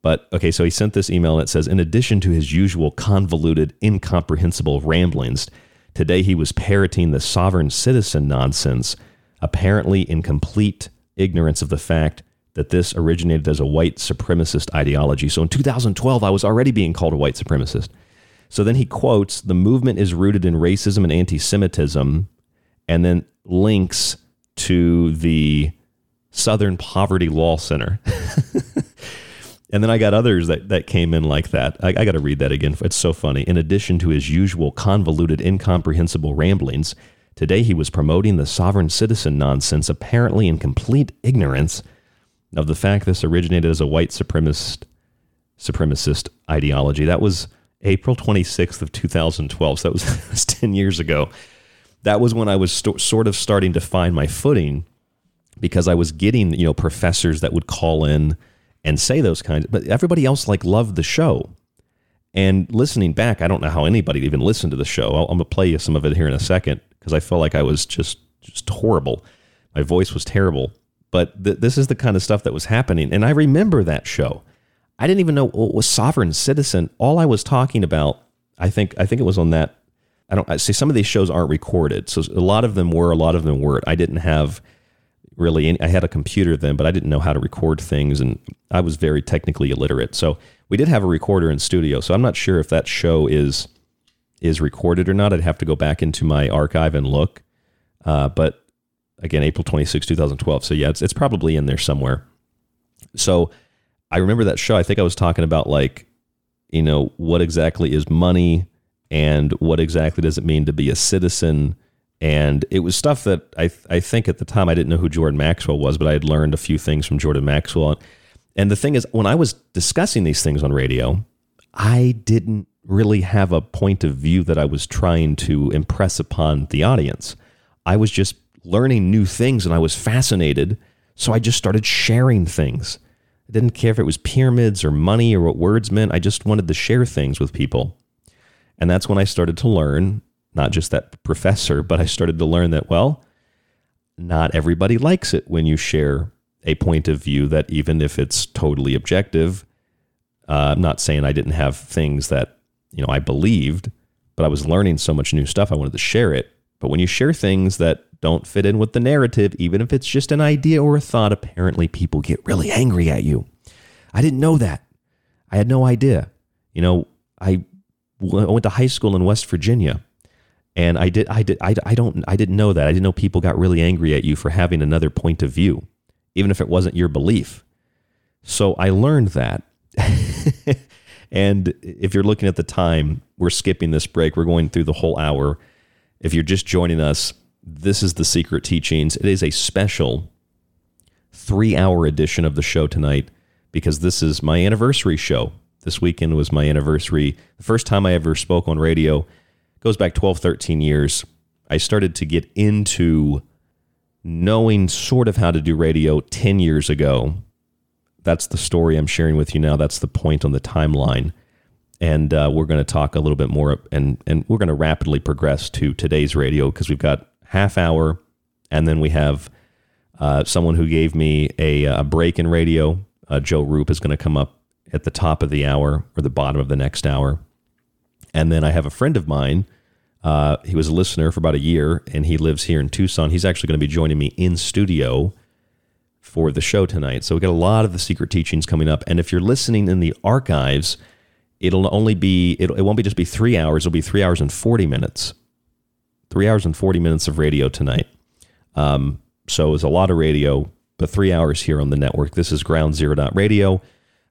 But 0.03 0.29
okay, 0.35 0.51
so 0.51 0.65
he 0.65 0.71
sent 0.71 0.93
this 0.93 1.09
email 1.09 1.39
and 1.39 1.43
it 1.43 1.49
says, 1.49 1.67
in 1.67 1.81
addition 1.81 2.21
to 2.21 2.31
his 2.31 2.53
usual 2.53 2.91
convoluted, 2.91 3.73
incomprehensible 3.83 4.83
ramblings, 4.83 5.49
today 5.95 6.21
he 6.21 6.35
was 6.35 6.53
parroting 6.53 7.11
the 7.11 7.21
sovereign 7.21 7.71
citizen 7.71 8.29
nonsense, 8.29 8.97
apparently 9.41 10.03
in 10.03 10.21
complete 10.21 10.91
ignorance 11.17 11.63
of 11.63 11.71
the 11.71 11.79
fact 11.79 12.23
that 12.53 12.69
this 12.69 12.95
originated 12.95 13.49
as 13.49 13.61
a 13.61 13.67
white 13.67 13.97
supremacist 13.97 14.73
ideology. 14.75 15.29
So 15.29 15.41
in 15.41 15.49
2012, 15.49 16.23
I 16.23 16.31
was 16.31 16.45
already 16.45 16.71
being 16.71 16.93
called 16.93 17.15
a 17.15 17.17
white 17.17 17.35
supremacist. 17.35 17.89
So 18.49 18.63
then 18.63 18.77
he 18.77 18.85
quotes, 18.85 19.41
the 19.41 19.55
movement 19.55 19.99
is 19.99 20.15
rooted 20.15 20.45
in 20.45 20.55
racism 20.55 21.03
and 21.03 21.13
anti 21.13 21.39
Semitism, 21.39 22.29
and 22.89 23.05
then 23.05 23.25
links 23.45 24.17
to 24.57 25.15
the 25.15 25.73
Southern 26.37 26.77
Poverty 26.77 27.29
Law 27.29 27.57
Center. 27.57 28.01
and 29.71 29.83
then 29.83 29.91
I 29.91 29.99
got 29.99 30.15
others 30.15 30.49
that, 30.49 30.69
that 30.69 30.87
came 30.87 31.15
in 31.15 31.25
like 31.25 31.51
that. 31.51 31.77
I, 31.83 31.89
I 31.89 32.05
got 32.05 32.13
to 32.13 32.21
read 32.21 32.39
that 32.41 32.53
again. 32.53 32.77
It's 32.81 32.97
so 32.97 33.13
funny. 33.13 33.43
In 33.43 33.57
addition 33.57 33.99
to 34.01 34.09
his 34.09 34.31
usual 34.31 34.73
convoluted, 34.73 35.41
incomprehensible 35.41 36.35
ramblings, 36.35 36.95
Today 37.35 37.63
he 37.63 37.75
was 37.75 37.91
promoting 37.91 38.37
the 38.37 38.47
sovereign 38.47 38.89
citizen 38.89 39.39
nonsense, 39.39 39.89
apparently 39.89 40.47
in 40.47 40.59
complete 40.59 41.13
ignorance 41.23 41.83
of 42.57 42.69
the 42.69 42.77
fact 42.77 43.07
this 43.07 43.25
originated 43.25 43.69
as 43.69 43.81
a 43.81 43.87
white 43.87 44.11
supremacist 44.11 44.85
supremacist 45.59 46.29
ideology. 46.49 47.05
That 47.05 47.21
was 47.21 47.49
April 47.83 48.15
26th 48.15 48.83
of 48.83 48.93
2012. 48.93 49.81
So 49.81 49.89
that 49.89 49.93
was, 49.93 50.05
that 50.21 50.31
was 50.31 50.45
10 50.45 50.75
years 50.75 51.01
ago. 51.01 51.31
That 52.03 52.21
was 52.21 52.35
when 52.35 52.49
I 52.49 52.57
was 52.57 52.71
st- 52.71 53.01
sort 53.01 53.27
of 53.27 53.35
starting 53.35 53.73
to 53.73 53.81
find 53.81 54.15
my 54.15 54.27
footing 54.27 54.87
because 55.61 55.89
I 55.89 55.95
was 55.95 56.13
getting, 56.13 56.53
you 56.55 56.65
know, 56.65 56.75
professors 56.75 57.41
that 57.41 57.53
would 57.53 57.67
call 57.67 58.05
in 58.05 58.37
and 58.85 59.01
say 59.01 59.21
those 59.21 59.43
kinds. 59.43 59.67
But 59.67 59.87
everybody 59.87 60.25
else 60.25 60.47
like 60.47 60.65
loved 60.65 60.97
the 60.97 61.03
show. 61.03 61.51
And 62.35 62.73
listening 62.75 63.13
back, 63.13 63.41
I 63.41 63.49
don't 63.49 63.63
know 63.63 63.71
how 63.71 63.85
anybody 63.85 64.21
even 64.21 64.41
listened 64.41 64.73
to 64.73 64.77
the 64.77 64.85
show. 64.85 65.11
i 65.11 65.31
am 65.31 65.39
to 65.39 65.45
play 65.45 65.69
you 65.69 65.79
some 65.79 65.97
of 65.97 66.05
it 66.05 66.17
here 66.17 66.27
in 66.27 66.35
a 66.35 66.41
second 66.41 66.81
because 66.99 67.13
I 67.13 67.21
felt 67.21 67.41
like 67.41 67.55
I 67.55 67.63
was 67.63 67.87
just 67.87 68.19
just 68.41 68.69
horrible. 68.69 69.25
My 69.75 69.83
voice 69.83 70.13
was 70.13 70.25
terrible. 70.25 70.73
But 71.11 71.43
th- 71.43 71.59
this 71.59 71.79
is 71.79 71.87
the 71.87 71.95
kind 71.95 72.17
of 72.17 72.23
stuff 72.23 72.43
that 72.43 72.53
was 72.53 72.65
happening, 72.67 73.13
and 73.13 73.25
I 73.25 73.31
remember 73.31 73.85
that 73.85 74.07
show. 74.07 74.43
I 74.99 75.07
didn't 75.07 75.21
even 75.21 75.37
know 75.37 75.47
oh, 75.55 75.67
what 75.67 75.75
was 75.75 75.87
sovereign 75.87 76.33
citizen. 76.33 76.91
All 76.99 77.19
I 77.19 77.25
was 77.25 77.45
talking 77.45 77.85
about, 77.85 78.21
I 78.59 78.69
think, 78.69 78.95
I 78.99 79.07
think 79.07 79.21
it 79.21 79.25
was 79.25 79.39
on 79.39 79.51
that. 79.51 79.77
I 80.29 80.35
don't 80.35 80.51
I 80.51 80.57
see 80.57 80.73
some 80.73 80.89
of 80.89 80.97
these 80.97 81.07
shows 81.07 81.31
aren't 81.31 81.51
recorded, 81.51 82.09
so 82.09 82.23
a 82.23 82.41
lot 82.41 82.65
of 82.65 82.75
them 82.75 82.91
were, 82.91 83.13
a 83.13 83.17
lot 83.17 83.37
of 83.37 83.45
them 83.45 83.61
weren't. 83.61 83.85
I 83.87 83.95
didn't 83.95 84.17
have 84.17 84.61
really. 85.37 85.69
Any, 85.69 85.81
I 85.81 85.89
had 85.89 86.05
a 86.05 86.09
computer 86.09 86.57
then, 86.57 86.77
but 86.77 86.87
I 86.87 86.91
didn't 86.91 87.11
know 87.11 87.21
how 87.21 87.33
to 87.33 87.41
record 87.41 87.81
things, 87.81 88.21
and 88.21 88.39
I 88.71 88.81
was 88.81 88.97
very 88.97 89.23
technically 89.23 89.71
illiterate. 89.71 90.15
So 90.15 90.39
we 90.69 90.77
did 90.77 90.89
have 90.89 91.03
a 91.03 91.07
recorder 91.07 91.51
in 91.51 91.59
studio. 91.59 92.01
So 92.01 92.15
I'm 92.15 92.23
not 92.23 92.37
sure 92.37 92.59
if 92.59 92.69
that 92.69 92.89
show 92.89 93.27
is 93.27 93.69
is 94.41 94.61
recorded 94.61 95.09
or 95.09 95.15
not. 95.15 95.33
I'd 95.33 95.41
have 95.41 95.59
to 95.59 95.65
go 95.65 95.75
back 95.75 96.03
into 96.03 96.25
my 96.25 96.49
archive 96.49 96.95
and 96.95 97.07
look. 97.07 97.43
Uh, 98.05 98.29
but 98.29 98.65
again, 99.21 99.43
April 99.43 99.65
26, 99.65 100.05
2012. 100.07 100.65
So 100.65 100.75
yeah, 100.75 100.91
it's, 100.91 101.01
it's 101.01 101.15
probably 101.15 101.57
in 101.57 101.65
there 101.67 101.79
somewhere. 101.79 102.27
So 103.17 103.51
I 104.11 104.19
remember 104.19 104.45
that 104.45 104.59
show. 104.59 104.77
I 104.77 104.83
think 104.83 104.99
I 104.99 105.03
was 105.03 105.15
talking 105.15 105.45
about 105.45 105.67
like, 105.67 106.07
you 106.69 106.83
know, 106.83 107.13
what 107.17 107.41
exactly 107.41 107.93
is 107.93 108.09
money 108.09 108.67
and 109.11 109.53
what 109.53 109.81
exactly 109.81 110.23
does 110.23 110.37
it 110.37 110.45
mean 110.45 110.67
to 110.67 110.73
be 110.73 110.91
a 110.91 110.97
citizen? 110.97 111.77
And 112.21 112.65
it 112.71 112.81
was 112.81 112.97
stuff 112.97 113.25
that 113.25 113.53
I, 113.59 113.71
I 113.91 114.01
think 114.01 114.29
at 114.29 114.39
the 114.39 114.45
time 114.45 114.69
I 114.69 114.75
didn't 114.75 114.89
know 114.89 114.97
who 114.97 115.09
Jordan 115.09 115.37
Maxwell 115.37 115.79
was, 115.79 115.99
but 115.99 116.09
I 116.09 116.13
had 116.13 116.25
learned 116.25 116.55
a 116.55 116.59
few 116.59 116.79
things 116.79 117.07
from 117.07 117.19
Jordan 117.19 117.45
Maxwell. 117.45 118.01
And 118.57 118.71
the 118.71 118.77
thing 118.77 118.95
is, 118.95 119.07
when 119.13 119.27
I 119.27 119.35
was 119.35 119.53
discussing 119.53 120.25
these 120.25 120.43
things 120.43 120.63
on 120.63 120.73
radio, 120.73 121.25
I 121.75 122.15
didn't 122.25 122.69
really 122.87 123.23
have 123.23 123.53
a 123.53 123.61
point 123.61 124.05
of 124.05 124.17
view 124.17 124.45
that 124.45 124.59
I 124.59 124.65
was 124.65 124.87
trying 124.87 125.37
to 125.37 125.71
impress 125.71 126.21
upon 126.21 126.67
the 126.67 126.83
audience. 126.83 127.37
I 127.85 127.97
was 127.97 128.11
just 128.11 128.37
learning 128.65 129.11
new 129.11 129.27
things 129.27 129.67
and 129.67 129.75
I 129.75 129.79
was 129.79 129.95
fascinated. 129.95 130.79
So 131.15 131.33
I 131.33 131.39
just 131.39 131.59
started 131.59 131.85
sharing 131.85 132.47
things. 132.47 132.99
I 133.49 133.53
didn't 133.53 133.71
care 133.71 133.91
if 133.91 133.99
it 133.99 134.05
was 134.05 134.17
pyramids 134.17 134.85
or 134.85 134.91
money 134.91 135.37
or 135.37 135.41
what 135.41 135.57
words 135.57 135.91
meant. 135.91 136.13
I 136.13 136.19
just 136.19 136.47
wanted 136.47 136.69
to 136.69 136.75
share 136.75 137.05
things 137.05 137.39
with 137.39 137.53
people. 137.53 137.99
And 138.79 138.91
that's 138.91 139.09
when 139.09 139.19
I 139.19 139.25
started 139.25 139.57
to 139.59 139.69
learn, 139.69 140.23
not 140.55 140.71
just 140.71 140.91
that 140.91 141.23
professor, 141.23 141.83
but 141.83 142.01
I 142.01 142.07
started 142.07 142.39
to 142.39 142.45
learn 142.45 142.71
that, 142.71 142.89
well, 142.89 143.25
not 144.17 144.55
everybody 144.55 144.99
likes 144.99 145.35
it 145.35 145.45
when 145.49 145.67
you 145.67 145.77
share 145.77 146.33
a 146.65 146.75
point 146.77 147.09
of 147.09 147.23
view 147.23 147.47
that, 147.49 147.71
even 147.71 148.01
if 148.01 148.19
it's 148.19 148.47
totally 148.47 148.95
objective, 148.95 149.67
uh, 150.49 150.75
I'm 150.77 150.81
not 150.81 151.01
saying 151.01 151.25
I 151.25 151.33
didn't 151.33 151.53
have 151.53 151.77
things 151.77 152.29
that 152.29 152.59
you 152.91 153.03
know 153.03 153.13
I 153.13 153.19
believed, 153.19 153.91
but 154.37 154.45
I 154.45 154.49
was 154.49 154.67
learning 154.67 154.99
so 154.99 155.15
much 155.15 155.33
new 155.33 155.47
stuff. 155.47 155.73
I 155.73 155.77
wanted 155.77 155.93
to 155.93 155.99
share 155.99 156.33
it. 156.33 156.51
But 156.81 156.89
when 156.91 157.01
you 157.01 157.07
share 157.07 157.33
things 157.33 157.79
that 157.79 158.05
don't 158.21 158.47
fit 158.47 158.67
in 158.67 158.79
with 158.79 158.93
the 158.93 159.01
narrative, 159.01 159.55
even 159.59 159.81
if 159.81 159.93
it's 159.93 160.07
just 160.07 160.33
an 160.33 160.41
idea 160.41 160.83
or 160.83 160.97
a 160.97 161.01
thought, 161.01 161.33
apparently 161.33 161.89
people 161.89 162.21
get 162.21 162.45
really 162.45 162.71
angry 162.71 163.11
at 163.11 163.25
you. 163.25 163.47
I 164.13 164.23
didn't 164.23 164.41
know 164.41 164.59
that. 164.59 164.85
I 165.51 165.57
had 165.57 165.69
no 165.69 165.85
idea. 165.85 166.31
You 166.73 166.83
know, 166.83 167.07
I 167.41 167.65
went 168.21 168.63
to 168.65 168.71
high 168.71 168.87
school 168.87 169.15
in 169.17 169.25
West 169.25 169.47
Virginia, 169.47 170.05
and 170.77 170.99
I 170.99 171.09
did. 171.09 171.29
I 171.29 171.43
did. 171.43 171.59
I, 171.61 171.75
I 171.85 171.95
don't. 171.95 172.25
I 172.27 172.37
didn't 172.37 172.57
know 172.57 172.73
that. 172.73 172.87
I 172.87 172.91
didn't 172.93 173.03
know 173.03 173.13
people 173.13 173.41
got 173.41 173.59
really 173.59 173.81
angry 173.81 174.15
at 174.15 174.25
you 174.25 174.37
for 174.37 174.51
having 174.51 174.83
another 174.83 175.11
point 175.11 175.43
of 175.43 175.51
view, 175.51 175.87
even 176.35 176.51
if 176.51 176.61
it 176.61 176.69
wasn't 176.69 176.97
your 176.97 177.09
belief. 177.09 177.65
So 178.43 178.75
I 178.75 178.91
learned 178.91 179.29
that. 179.29 179.63
and 181.31 181.73
if 181.83 182.13
you're 182.13 182.25
looking 182.25 182.49
at 182.49 182.57
the 182.57 182.63
time, 182.63 183.23
we're 183.39 183.51
skipping 183.51 183.93
this 183.93 184.07
break. 184.07 184.37
We're 184.37 184.45
going 184.45 184.69
through 184.69 184.85
the 184.85 184.93
whole 184.93 185.19
hour. 185.19 185.59
If 186.21 186.35
you're 186.35 186.43
just 186.43 186.67
joining 186.67 187.01
us, 187.01 187.33
this 187.63 188.03
is 188.03 188.15
the 188.15 188.25
Secret 188.25 188.65
Teachings. 188.65 189.17
It 189.17 189.27
is 189.27 189.43
a 189.43 189.51
special 189.51 190.31
three 191.33 191.77
hour 191.77 192.07
edition 192.07 192.45
of 192.45 192.55
the 192.55 192.63
show 192.63 192.87
tonight 192.87 193.29
because 193.71 194.01
this 194.01 194.23
is 194.23 194.43
my 194.43 194.65
anniversary 194.65 195.17
show. 195.17 195.53
This 195.83 196.01
weekend 196.01 196.37
was 196.37 196.51
my 196.51 196.65
anniversary. 196.65 197.37
The 197.59 197.63
first 197.63 197.87
time 197.87 198.07
I 198.07 198.15
ever 198.15 198.35
spoke 198.35 198.67
on 198.67 198.79
radio 198.79 199.27
goes 199.85 199.97
back 199.97 200.15
12, 200.15 200.39
13 200.39 200.81
years. 200.81 201.25
I 201.71 201.77
started 201.77 202.15
to 202.17 202.27
get 202.27 202.51
into 202.57 203.43
knowing 204.25 204.89
sort 204.89 205.29
of 205.29 205.37
how 205.37 205.51
to 205.51 205.61
do 205.61 205.77
radio 205.77 206.21
10 206.21 206.59
years 206.59 206.91
ago 206.91 207.45
that's 208.25 208.47
the 208.49 208.57
story 208.57 208.97
I'm 208.97 209.07
sharing 209.07 209.37
with 209.37 209.55
you 209.55 209.61
now. 209.61 209.77
That's 209.77 209.99
the 209.99 210.09
point 210.09 210.45
on 210.45 210.53
the 210.53 210.61
timeline. 210.61 211.33
And 212.01 212.35
uh, 212.35 212.51
we're 212.53 212.65
going 212.65 212.81
to 212.81 212.93
talk 212.93 213.15
a 213.15 213.21
little 213.21 213.37
bit 213.37 213.51
more, 213.51 213.81
and, 213.93 214.21
and 214.27 214.45
we're 214.49 214.59
going 214.59 214.69
to 214.69 214.75
rapidly 214.75 215.21
progress 215.21 215.71
to 215.71 215.95
today's 215.95 216.35
radio 216.35 216.71
because 216.71 216.89
we've 216.89 216.99
got 216.99 217.29
half 217.47 217.79
hour, 217.79 218.21
and 218.71 218.89
then 218.89 218.99
we 218.99 219.11
have 219.11 219.49
uh, 220.19 220.43
someone 220.45 220.75
who 220.75 220.89
gave 220.89 221.15
me 221.15 221.51
a, 221.59 221.85
a 221.85 222.03
break 222.03 222.39
in 222.39 222.49
radio. 222.49 222.99
Uh, 223.29 223.39
Joe 223.41 223.63
Rupe 223.63 223.91
is 223.91 224.01
going 224.01 224.11
to 224.11 224.23
come 224.23 224.37
up 224.37 224.59
at 224.93 225.05
the 225.05 225.11
top 225.11 225.43
of 225.43 225.51
the 225.51 225.65
hour 225.65 226.05
or 226.17 226.23
the 226.23 226.31
bottom 226.31 226.61
of 226.61 226.69
the 226.69 226.77
next 226.77 227.07
hour. 227.07 227.39
And 228.35 228.53
then 228.53 228.65
I 228.65 228.73
have 228.73 228.85
a 228.85 228.91
friend 228.91 229.17
of 229.17 229.27
mine. 229.27 229.65
Uh, 230.25 230.57
he 230.65 230.75
was 230.75 230.89
a 230.89 230.93
listener 230.93 231.31
for 231.31 231.39
about 231.39 231.55
a 231.55 231.61
year, 231.61 232.03
and 232.13 232.27
he 232.27 232.37
lives 232.37 232.65
here 232.65 232.81
in 232.81 232.89
Tucson. 232.89 233.31
He's 233.31 233.45
actually 233.45 233.69
going 233.69 233.79
to 233.81 233.87
be 233.87 233.93
joining 233.93 234.19
me 234.19 234.35
in 234.37 234.57
studio 234.57 235.33
for 236.21 236.51
the 236.51 236.61
show 236.61 236.85
tonight. 236.85 237.23
So 237.23 237.35
we 237.37 237.41
got 237.41 237.51
a 237.51 237.53
lot 237.53 237.85
of 237.85 237.93
the 237.93 237.99
secret 237.99 238.31
teachings 238.31 238.67
coming 238.67 238.89
up. 238.89 239.05
And 239.07 239.21
if 239.21 239.31
you're 239.31 239.41
listening 239.41 239.87
in 239.87 240.01
the 240.01 240.15
archives, 240.25 240.97
it'll 241.61 241.95
only 241.95 242.15
be 242.15 242.57
it, 242.59 242.71
it 242.71 242.83
won't 242.83 242.97
be 242.97 243.03
just 243.03 243.17
be 243.17 243.25
three 243.25 243.57
hours. 243.57 243.85
It'll 243.85 243.93
be 243.93 244.01
three 244.01 244.23
hours 244.23 244.41
and 244.41 244.53
forty 244.53 244.87
minutes. 244.87 245.35
Three 246.31 246.49
hours 246.49 246.65
and 246.65 246.77
forty 246.77 246.99
minutes 246.99 247.29
of 247.29 247.39
radio 247.39 247.69
tonight. 247.69 248.09
Um, 248.75 249.21
so 249.47 249.75
it's 249.75 249.85
a 249.85 249.89
lot 249.89 250.11
of 250.11 250.17
radio, 250.17 250.73
but 250.97 251.11
three 251.11 251.33
hours 251.33 251.63
here 251.63 251.81
on 251.81 251.91
the 251.91 251.97
network. 251.97 252.35
This 252.35 252.51
is 252.51 252.63
Ground 252.63 252.95
Zero 252.95 253.15
Radio. 253.35 253.81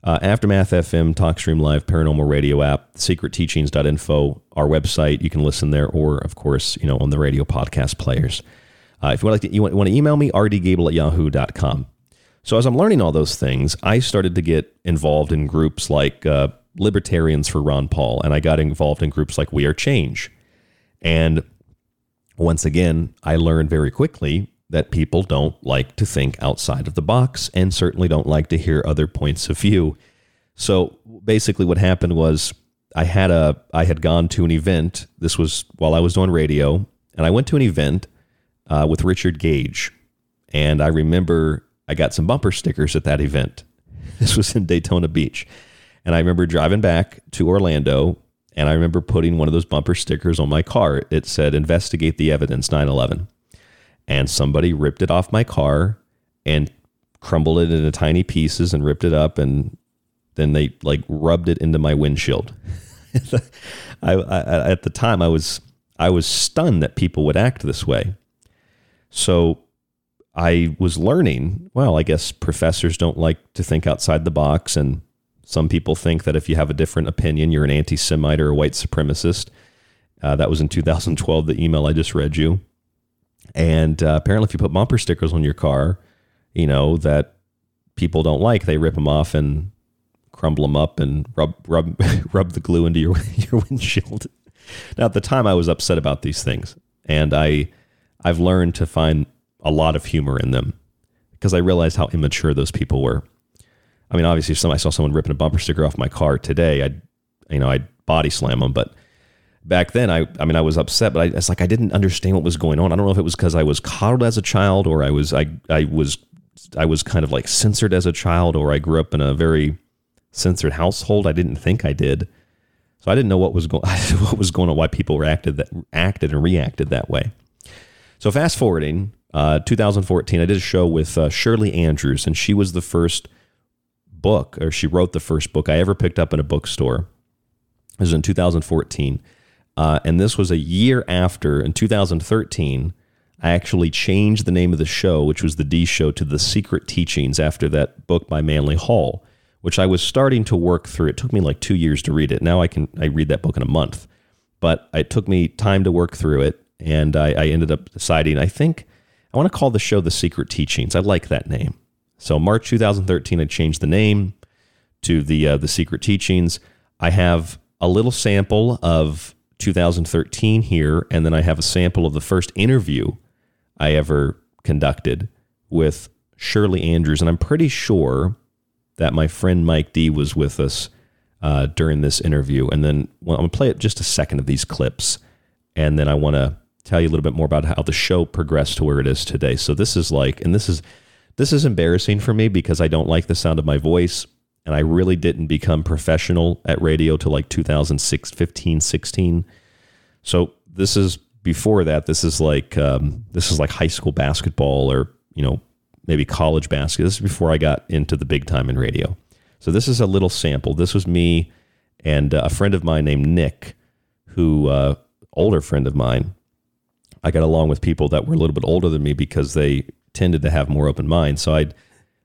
Uh, 0.04 0.20
Aftermath 0.22 0.72
FM, 0.72 1.16
TalkStream 1.16 1.62
Live, 1.62 1.86
Paranormal 1.86 2.28
Radio 2.28 2.62
app, 2.62 2.94
secretteachings.info, 2.96 4.42
our 4.52 4.68
website. 4.68 5.22
You 5.22 5.30
can 5.30 5.44
listen 5.44 5.72
there, 5.72 5.88
or 5.88 6.18
of 6.18 6.36
course, 6.36 6.78
you 6.82 6.88
know, 6.88 6.98
on 6.98 7.10
the 7.10 7.18
radio 7.18 7.46
podcast 7.46 7.98
players. 7.98 8.44
Uh, 9.02 9.12
if 9.14 9.24
you 9.24 9.30
want, 9.30 9.42
to, 9.42 9.54
you 9.54 9.62
want, 9.62 9.74
want 9.74 9.88
to 9.88 9.96
email 9.96 10.18
me, 10.18 10.30
rdgable 10.32 10.88
at 10.88 10.94
yahoo.com. 10.94 11.86
So 12.44 12.58
as 12.58 12.66
I'm 12.66 12.76
learning 12.76 13.02
all 13.02 13.14
those 13.14 13.38
things, 13.38 13.78
I 13.82 14.00
started 14.00 14.36
to 14.36 14.42
get 14.42 14.76
involved 14.84 15.32
in 15.32 15.48
groups 15.48 15.90
like 15.90 16.26
uh, 16.26 16.50
Libertarians 16.78 17.48
for 17.48 17.62
Ron 17.62 17.88
Paul, 17.88 18.22
and 18.24 18.34
I 18.34 18.42
got 18.42 18.60
involved 18.60 19.02
in 19.02 19.10
groups 19.10 19.38
like 19.38 19.54
We 19.54 19.66
Are 19.66 19.74
Change. 19.74 20.30
And 21.02 21.44
once 22.36 22.66
again, 22.66 23.14
I 23.24 23.38
learned 23.38 23.70
very 23.70 23.92
quickly 23.92 24.50
that 24.74 24.90
people 24.90 25.22
don't 25.22 25.56
like 25.64 25.96
to 25.96 26.04
think 26.06 26.36
outside 26.42 26.88
of 26.88 26.96
the 26.96 27.02
box 27.02 27.48
and 27.54 27.72
certainly 27.72 28.08
don't 28.08 28.26
like 28.26 28.48
to 28.48 28.58
hear 28.58 28.84
other 28.88 29.06
points 29.06 29.48
of 29.48 29.60
view. 29.60 29.96
So 30.56 30.98
basically 31.24 31.64
what 31.64 31.78
happened 31.78 32.16
was 32.16 32.56
I 32.96 33.04
had 33.04 33.30
a 33.30 33.62
I 33.72 33.86
had 33.86 34.02
gone 34.02 34.28
to 34.30 34.44
an 34.44 34.50
event. 34.50 35.06
This 35.20 35.38
was 35.38 35.66
while 35.76 35.94
I 35.94 36.00
was 36.00 36.16
doing 36.16 36.32
radio, 36.32 36.88
and 37.16 37.24
I 37.24 37.30
went 37.30 37.46
to 37.48 37.56
an 37.56 37.62
event 37.62 38.08
uh, 38.68 38.88
with 38.90 39.04
Richard 39.04 39.38
Gage. 39.38 39.92
And 40.50 40.82
I 40.82 40.88
remember 40.88 41.68
I 41.88 41.94
got 41.94 42.16
some 42.16 42.26
bumper 42.26 42.52
stickers 42.52 42.96
at 42.96 43.04
that 43.04 43.22
event. 43.22 43.64
This 44.20 44.38
was 44.38 44.56
in 44.56 44.66
Daytona 44.66 45.08
Beach. 45.08 45.46
And 46.06 46.16
I 46.16 46.20
remember 46.20 46.46
driving 46.46 46.82
back 46.82 47.20
to 47.32 47.48
Orlando 47.48 48.18
and 48.56 48.70
I 48.70 48.74
remember 48.74 49.02
putting 49.02 49.38
one 49.38 49.48
of 49.48 49.54
those 49.54 49.66
bumper 49.66 49.96
stickers 49.96 50.40
on 50.40 50.50
my 50.50 50.62
car. 50.62 51.04
It 51.10 51.26
said, 51.26 51.54
Investigate 51.54 52.18
the 52.18 52.32
evidence 52.32 52.72
9 52.72 52.88
11. 52.88 53.28
And 54.08 54.30
somebody 54.30 54.74
ripped 54.74 55.02
it 55.02 55.10
off 55.10 55.32
my 55.32 55.44
car 55.44 55.98
and 56.46 56.72
crumbled 57.20 57.60
it 57.60 57.72
into 57.72 57.92
tiny 57.92 58.24
pieces 58.24 58.74
and 58.74 58.84
ripped 58.84 59.04
it 59.04 59.14
up. 59.14 59.38
And 59.38 59.78
then 60.36 60.54
they 60.54 60.76
like 60.84 61.02
rubbed 61.08 61.50
it 61.50 61.58
into 61.60 61.80
my 61.80 61.94
windshield. 61.94 62.54
I, 64.02 64.14
I, 64.14 64.72
at 64.72 64.84
the 64.84 64.90
time, 64.90 65.22
I 65.22 65.28
was 65.28 65.62
I 65.98 66.10
was 66.10 66.26
stunned 66.26 66.84
that 66.84 66.96
people 66.96 67.26
would 67.26 67.38
act 67.38 67.62
this 67.62 67.86
way. 67.88 68.16
So 69.10 69.64
I 70.36 70.76
was 70.80 70.98
learning, 70.98 71.70
well, 71.74 71.98
I 71.98 72.04
guess 72.04 72.32
professors 72.32 72.98
don't 72.98 73.18
like 73.18 73.54
to 73.54 73.64
think 73.64 73.86
outside 73.86 74.26
the 74.26 74.32
box. 74.32 74.76
And 74.76 75.02
some 75.46 75.70
people 75.70 75.96
think 75.96 76.24
that 76.24 76.36
if 76.36 76.50
you 76.50 76.56
have 76.56 76.70
a 76.70 76.74
different 76.74 77.08
opinion, 77.08 77.52
you're 77.52 77.64
an 77.64 77.70
anti 77.70 77.96
Semite 77.96 78.42
or 78.42 78.50
a 78.50 78.56
white 78.56 78.74
supremacist. 78.74 79.50
Uh, 80.22 80.36
that 80.36 80.50
was 80.50 80.62
in 80.62 80.70
2012, 80.70 81.46
the 81.46 81.64
email 81.64 81.86
I 81.86 81.94
just 81.94 82.16
read 82.16 82.38
you. 82.38 82.62
And 83.56 84.02
uh, 84.02 84.20
apparently, 84.22 84.48
if 84.48 84.54
you 84.54 84.58
put 84.58 84.74
bumper 84.74 84.98
stickers 84.98 85.34
on 85.34 85.44
your 85.44 85.54
car, 85.54 86.00
you 86.54 86.68
know 86.68 86.98
that 86.98 87.36
people 87.96 88.24
don't 88.24 88.42
like, 88.42 88.66
they 88.66 88.78
rip 88.78 88.96
them 88.96 89.08
off 89.08 89.34
and 89.34 89.72
crumble 90.32 90.64
them 90.64 90.76
up 90.76 91.00
and 91.00 91.28
rub 91.36 91.56
rub 91.68 92.02
rub 92.34 92.52
the 92.52 92.60
glue 92.60 92.86
into 92.86 93.00
your 93.00 93.16
your 93.36 93.62
windshield. 93.70 94.28
Now, 94.98 95.06
at 95.06 95.14
the 95.14 95.22
time, 95.22 95.46
I 95.48 95.54
was 95.54 95.68
upset 95.68 95.98
about 95.98 96.22
these 96.22 96.44
things, 96.44 96.76
and 97.06 97.34
I 97.34 97.70
I've 98.24 98.40
learned 98.40 98.76
to 98.76 98.86
find 98.86 99.26
a 99.62 99.72
lot 99.72 99.96
of 99.96 100.06
humor 100.06 100.38
in 100.38 100.52
them 100.52 100.74
because 101.32 101.54
I 101.54 101.60
realized 101.60 101.98
how 101.98 102.08
immature 102.08 102.54
those 102.54 102.72
people 102.72 103.02
were. 103.02 103.24
I 104.12 104.16
mean, 104.16 104.26
obviously, 104.26 104.54
if 104.54 104.60
somebody 104.60 104.80
saw 104.80 104.90
someone 104.90 105.14
ripping 105.14 105.32
a 105.32 105.36
bumper 105.36 105.60
sticker 105.60 105.86
off 105.86 105.98
my 105.98 106.08
car 106.08 106.38
today, 106.38 106.84
I'd 106.84 107.02
you 107.50 107.60
know 107.60 107.70
I'd 107.70 107.88
body 108.06 108.30
slam 108.30 108.60
them, 108.60 108.74
but 108.74 108.94
back 109.66 109.92
then 109.92 110.10
I 110.10 110.28
I 110.40 110.46
mean 110.46 110.56
I 110.56 110.62
was 110.62 110.78
upset, 110.78 111.14
but 111.14 111.20
I, 111.22 111.38
it's 111.38 111.50
like 111.50 111.62
I 111.62 111.68
didn't 111.68 111.94
understand 111.94 112.36
what 112.36 112.44
was 112.44 112.58
going 112.58 112.80
on. 112.80 112.92
I 112.92 112.96
don't 112.96 113.06
know 113.06 113.12
if 113.12 113.18
it 113.18 113.24
was 113.24 113.36
because 113.36 113.56
I 113.56 113.64
was 113.64 113.80
coddled 113.80 114.24
as 114.24 114.38
a 114.38 114.42
child 114.42 114.88
or 114.88 115.04
I 115.04 115.10
was 115.10 115.34
I 115.34 115.48
I 115.70 115.86
was 115.86 116.18
I 116.78 116.86
was 116.86 117.04
kind 117.04 117.24
of 117.24 117.32
like 117.32 117.48
censored 117.48 117.94
as 117.94 118.06
a 118.06 118.12
child 118.12 118.56
or 118.56 118.72
I 118.72 118.80
grew 118.80 119.00
up 119.00 119.14
in 119.14 119.22
a 119.22 119.34
very 119.34 119.78
censored 120.32 120.74
household. 120.74 121.28
I 121.28 121.32
didn't 121.32 121.56
think 121.56 121.86
I 121.86 121.94
did. 121.94 122.28
So 123.00 123.12
I 123.12 123.16
didn't 123.16 123.30
know 123.30 123.38
what 123.38 123.54
was 123.54 123.68
going 123.68 123.84
what 124.22 124.38
was 124.38 124.52
going 124.52 124.70
on, 124.70 124.76
why 124.76 124.88
people 124.88 125.20
reacted 125.20 125.58
that 125.58 125.70
acted 125.92 126.32
and 126.32 126.44
reacted 126.44 126.90
that 126.90 127.10
way. 127.10 127.32
So 128.20 128.32
fast 128.32 128.58
forwarding, 128.58 129.14
uh, 129.34 129.60
2014, 129.60 130.40
I 130.40 130.46
did 130.46 130.58
a 130.58 130.62
show 130.62 130.88
with 130.88 131.18
uh, 131.18 131.30
Shirley 131.30 131.74
Andrews, 131.74 132.26
and 132.26 132.38
she 132.38 132.54
was 132.54 132.72
the 132.72 132.82
first 132.82 133.28
book, 134.08 134.58
or 134.62 134.72
she 134.72 134.88
wrote 134.88 135.12
the 135.12 135.20
first 135.20 135.52
book 135.52 135.68
I 135.68 135.80
ever 135.80 135.94
picked 135.94 136.20
up 136.20 136.34
in 136.34 136.40
a 136.40 136.44
bookstore. 136.44 137.08
It 137.94 138.00
was 138.00 138.14
in 138.14 138.22
2014. 138.22 139.22
Uh, 139.76 140.00
and 140.06 140.20
this 140.20 140.38
was 140.38 140.52
a 140.52 140.58
year 140.58 141.04
after, 141.08 141.62
in 141.62 141.74
2013, 141.74 142.94
I 143.42 143.52
actually 143.52 143.90
changed 143.90 144.46
the 144.46 144.52
name 144.52 144.72
of 144.72 144.80
the 144.80 144.86
show, 144.86 145.24
which 145.24 145.44
was 145.44 145.58
the 145.58 145.64
D 145.64 145.84
Show, 145.86 146.12
to 146.12 146.24
The 146.24 146.40
Secret 146.40 146.88
Teachings 146.88 147.40
after 147.40 147.68
that 147.70 148.08
book 148.08 148.30
by 148.30 148.42
Manly 148.42 148.76
Hall, 148.76 149.26
which 149.62 149.78
I 149.78 149.86
was 149.86 150.02
starting 150.02 150.44
to 150.46 150.56
work 150.56 150.88
through. 150.88 151.10
It 151.10 151.18
took 151.18 151.34
me 151.34 151.42
like 151.42 151.60
two 151.60 151.76
years 151.76 152.02
to 152.04 152.14
read 152.14 152.32
it. 152.32 152.42
Now 152.42 152.62
I 152.62 152.68
can 152.68 152.88
I 153.00 153.06
read 153.06 153.28
that 153.28 153.42
book 153.42 153.58
in 153.58 153.64
a 153.64 153.70
month, 153.70 154.08
but 154.62 154.90
it 154.94 155.10
took 155.10 155.28
me 155.28 155.50
time 155.50 155.84
to 155.84 155.92
work 155.92 156.16
through 156.16 156.42
it, 156.44 156.64
and 156.80 157.18
I, 157.18 157.32
I 157.32 157.48
ended 157.48 157.70
up 157.70 157.90
deciding 157.90 158.38
I 158.38 158.46
think 158.46 158.86
I 159.34 159.38
want 159.38 159.52
to 159.52 159.58
call 159.58 159.72
the 159.72 159.80
show 159.80 160.00
The 160.00 160.12
Secret 160.12 160.50
Teachings. 160.50 160.96
I 160.96 161.00
like 161.00 161.28
that 161.28 161.50
name. 161.50 161.74
So 162.18 162.40
March 162.40 162.70
2013, 162.70 163.42
I 163.42 163.46
changed 163.46 163.82
the 163.82 163.88
name 163.88 164.36
to 165.02 165.22
the 165.22 165.50
uh, 165.50 165.58
the 165.58 165.68
Secret 165.68 166.02
Teachings. 166.02 166.62
I 167.00 167.10
have 167.10 167.60
a 167.82 167.90
little 167.90 168.12
sample 168.12 168.80
of 168.82 169.36
2013 169.64 170.64
here, 170.64 171.08
and 171.10 171.26
then 171.26 171.34
I 171.34 171.42
have 171.42 171.58
a 171.58 171.64
sample 171.64 172.06
of 172.06 172.14
the 172.14 172.20
first 172.22 172.52
interview 172.54 173.14
I 173.78 173.92
ever 173.94 174.38
conducted 174.64 175.30
with 175.70 176.10
Shirley 176.36 176.84
Andrews, 176.84 177.22
and 177.22 177.30
I'm 177.30 177.38
pretty 177.38 177.70
sure 177.70 178.36
that 178.98 179.14
my 179.14 179.28
friend 179.28 179.66
Mike 179.66 179.94
D 179.94 180.10
was 180.10 180.36
with 180.36 180.60
us 180.60 180.90
uh, 181.42 181.68
during 181.68 182.02
this 182.02 182.20
interview. 182.20 182.68
And 182.68 182.84
then 182.84 183.08
well, 183.22 183.38
I'm 183.38 183.44
gonna 183.44 183.50
play 183.50 183.74
just 183.76 184.02
a 184.02 184.04
second 184.04 184.40
of 184.40 184.48
these 184.48 184.66
clips, 184.66 185.18
and 185.78 185.98
then 185.98 186.10
I 186.10 186.14
want 186.14 186.36
to 186.36 186.58
tell 186.84 187.00
you 187.00 187.08
a 187.08 187.12
little 187.12 187.24
bit 187.24 187.34
more 187.34 187.46
about 187.46 187.64
how 187.64 187.82
the 187.82 187.94
show 187.94 188.26
progressed 188.26 188.78
to 188.78 188.84
where 188.84 189.00
it 189.00 189.08
is 189.08 189.24
today. 189.24 189.56
So 189.56 189.74
this 189.74 189.96
is 189.96 190.12
like, 190.12 190.42
and 190.42 190.54
this 190.54 190.68
is 190.68 190.82
this 191.38 191.54
is 191.54 191.64
embarrassing 191.64 192.20
for 192.20 192.34
me 192.34 192.50
because 192.50 192.82
I 192.82 192.90
don't 192.90 193.08
like 193.08 193.28
the 193.28 193.36
sound 193.36 193.60
of 193.60 193.66
my 193.66 193.78
voice 193.78 194.28
and 194.66 194.76
I 194.76 194.80
really 194.80 195.16
didn't 195.16 195.48
become 195.48 195.84
professional 195.84 196.62
at 196.66 196.82
radio 196.82 197.18
till 197.18 197.32
like 197.32 197.50
2006, 197.50 198.32
15, 198.32 198.80
16. 198.80 199.46
So 200.22 200.54
this 200.74 200.96
is 200.96 201.18
before 201.18 201.84
that. 201.84 202.06
This 202.06 202.24
is 202.24 202.40
like 202.40 202.78
um, 202.78 203.26
this 203.32 203.52
is 203.52 203.60
like 203.60 203.70
high 203.70 203.88
school 203.88 204.12
basketball 204.12 204.92
or 204.92 205.12
you 205.36 205.44
know 205.44 205.62
maybe 206.08 206.26
college 206.26 206.70
basketball. 206.70 207.08
This 207.08 207.16
is 207.16 207.22
before 207.22 207.52
I 207.52 207.58
got 207.58 207.84
into 207.90 208.16
the 208.16 208.26
big 208.26 208.46
time 208.46 208.70
in 208.70 208.78
radio. 208.80 209.18
So 209.60 209.72
this 209.72 209.88
is 209.88 210.02
a 210.02 210.06
little 210.06 210.30
sample. 210.30 210.74
This 210.74 210.94
was 210.94 211.08
me 211.08 211.52
and 212.04 212.34
uh, 212.34 212.42
a 212.46 212.50
friend 212.50 212.74
of 212.74 212.84
mine 212.84 213.06
named 213.06 213.26
Nick, 213.28 213.76
who 214.30 214.68
uh, 214.68 214.96
older 215.34 215.62
friend 215.62 215.88
of 215.88 215.96
mine. 215.96 216.34
I 217.24 217.32
got 217.32 217.44
along 217.44 217.70
with 217.70 217.80
people 217.80 218.10
that 218.10 218.28
were 218.28 218.34
a 218.34 218.38
little 218.38 218.54
bit 218.54 218.66
older 218.66 218.90
than 218.90 219.04
me 219.04 219.14
because 219.14 219.54
they 219.54 219.88
tended 220.12 220.42
to 220.42 220.50
have 220.50 220.68
more 220.68 220.88
open 220.88 221.08
minds. 221.08 221.42
So 221.42 221.56
I'd 221.56 221.74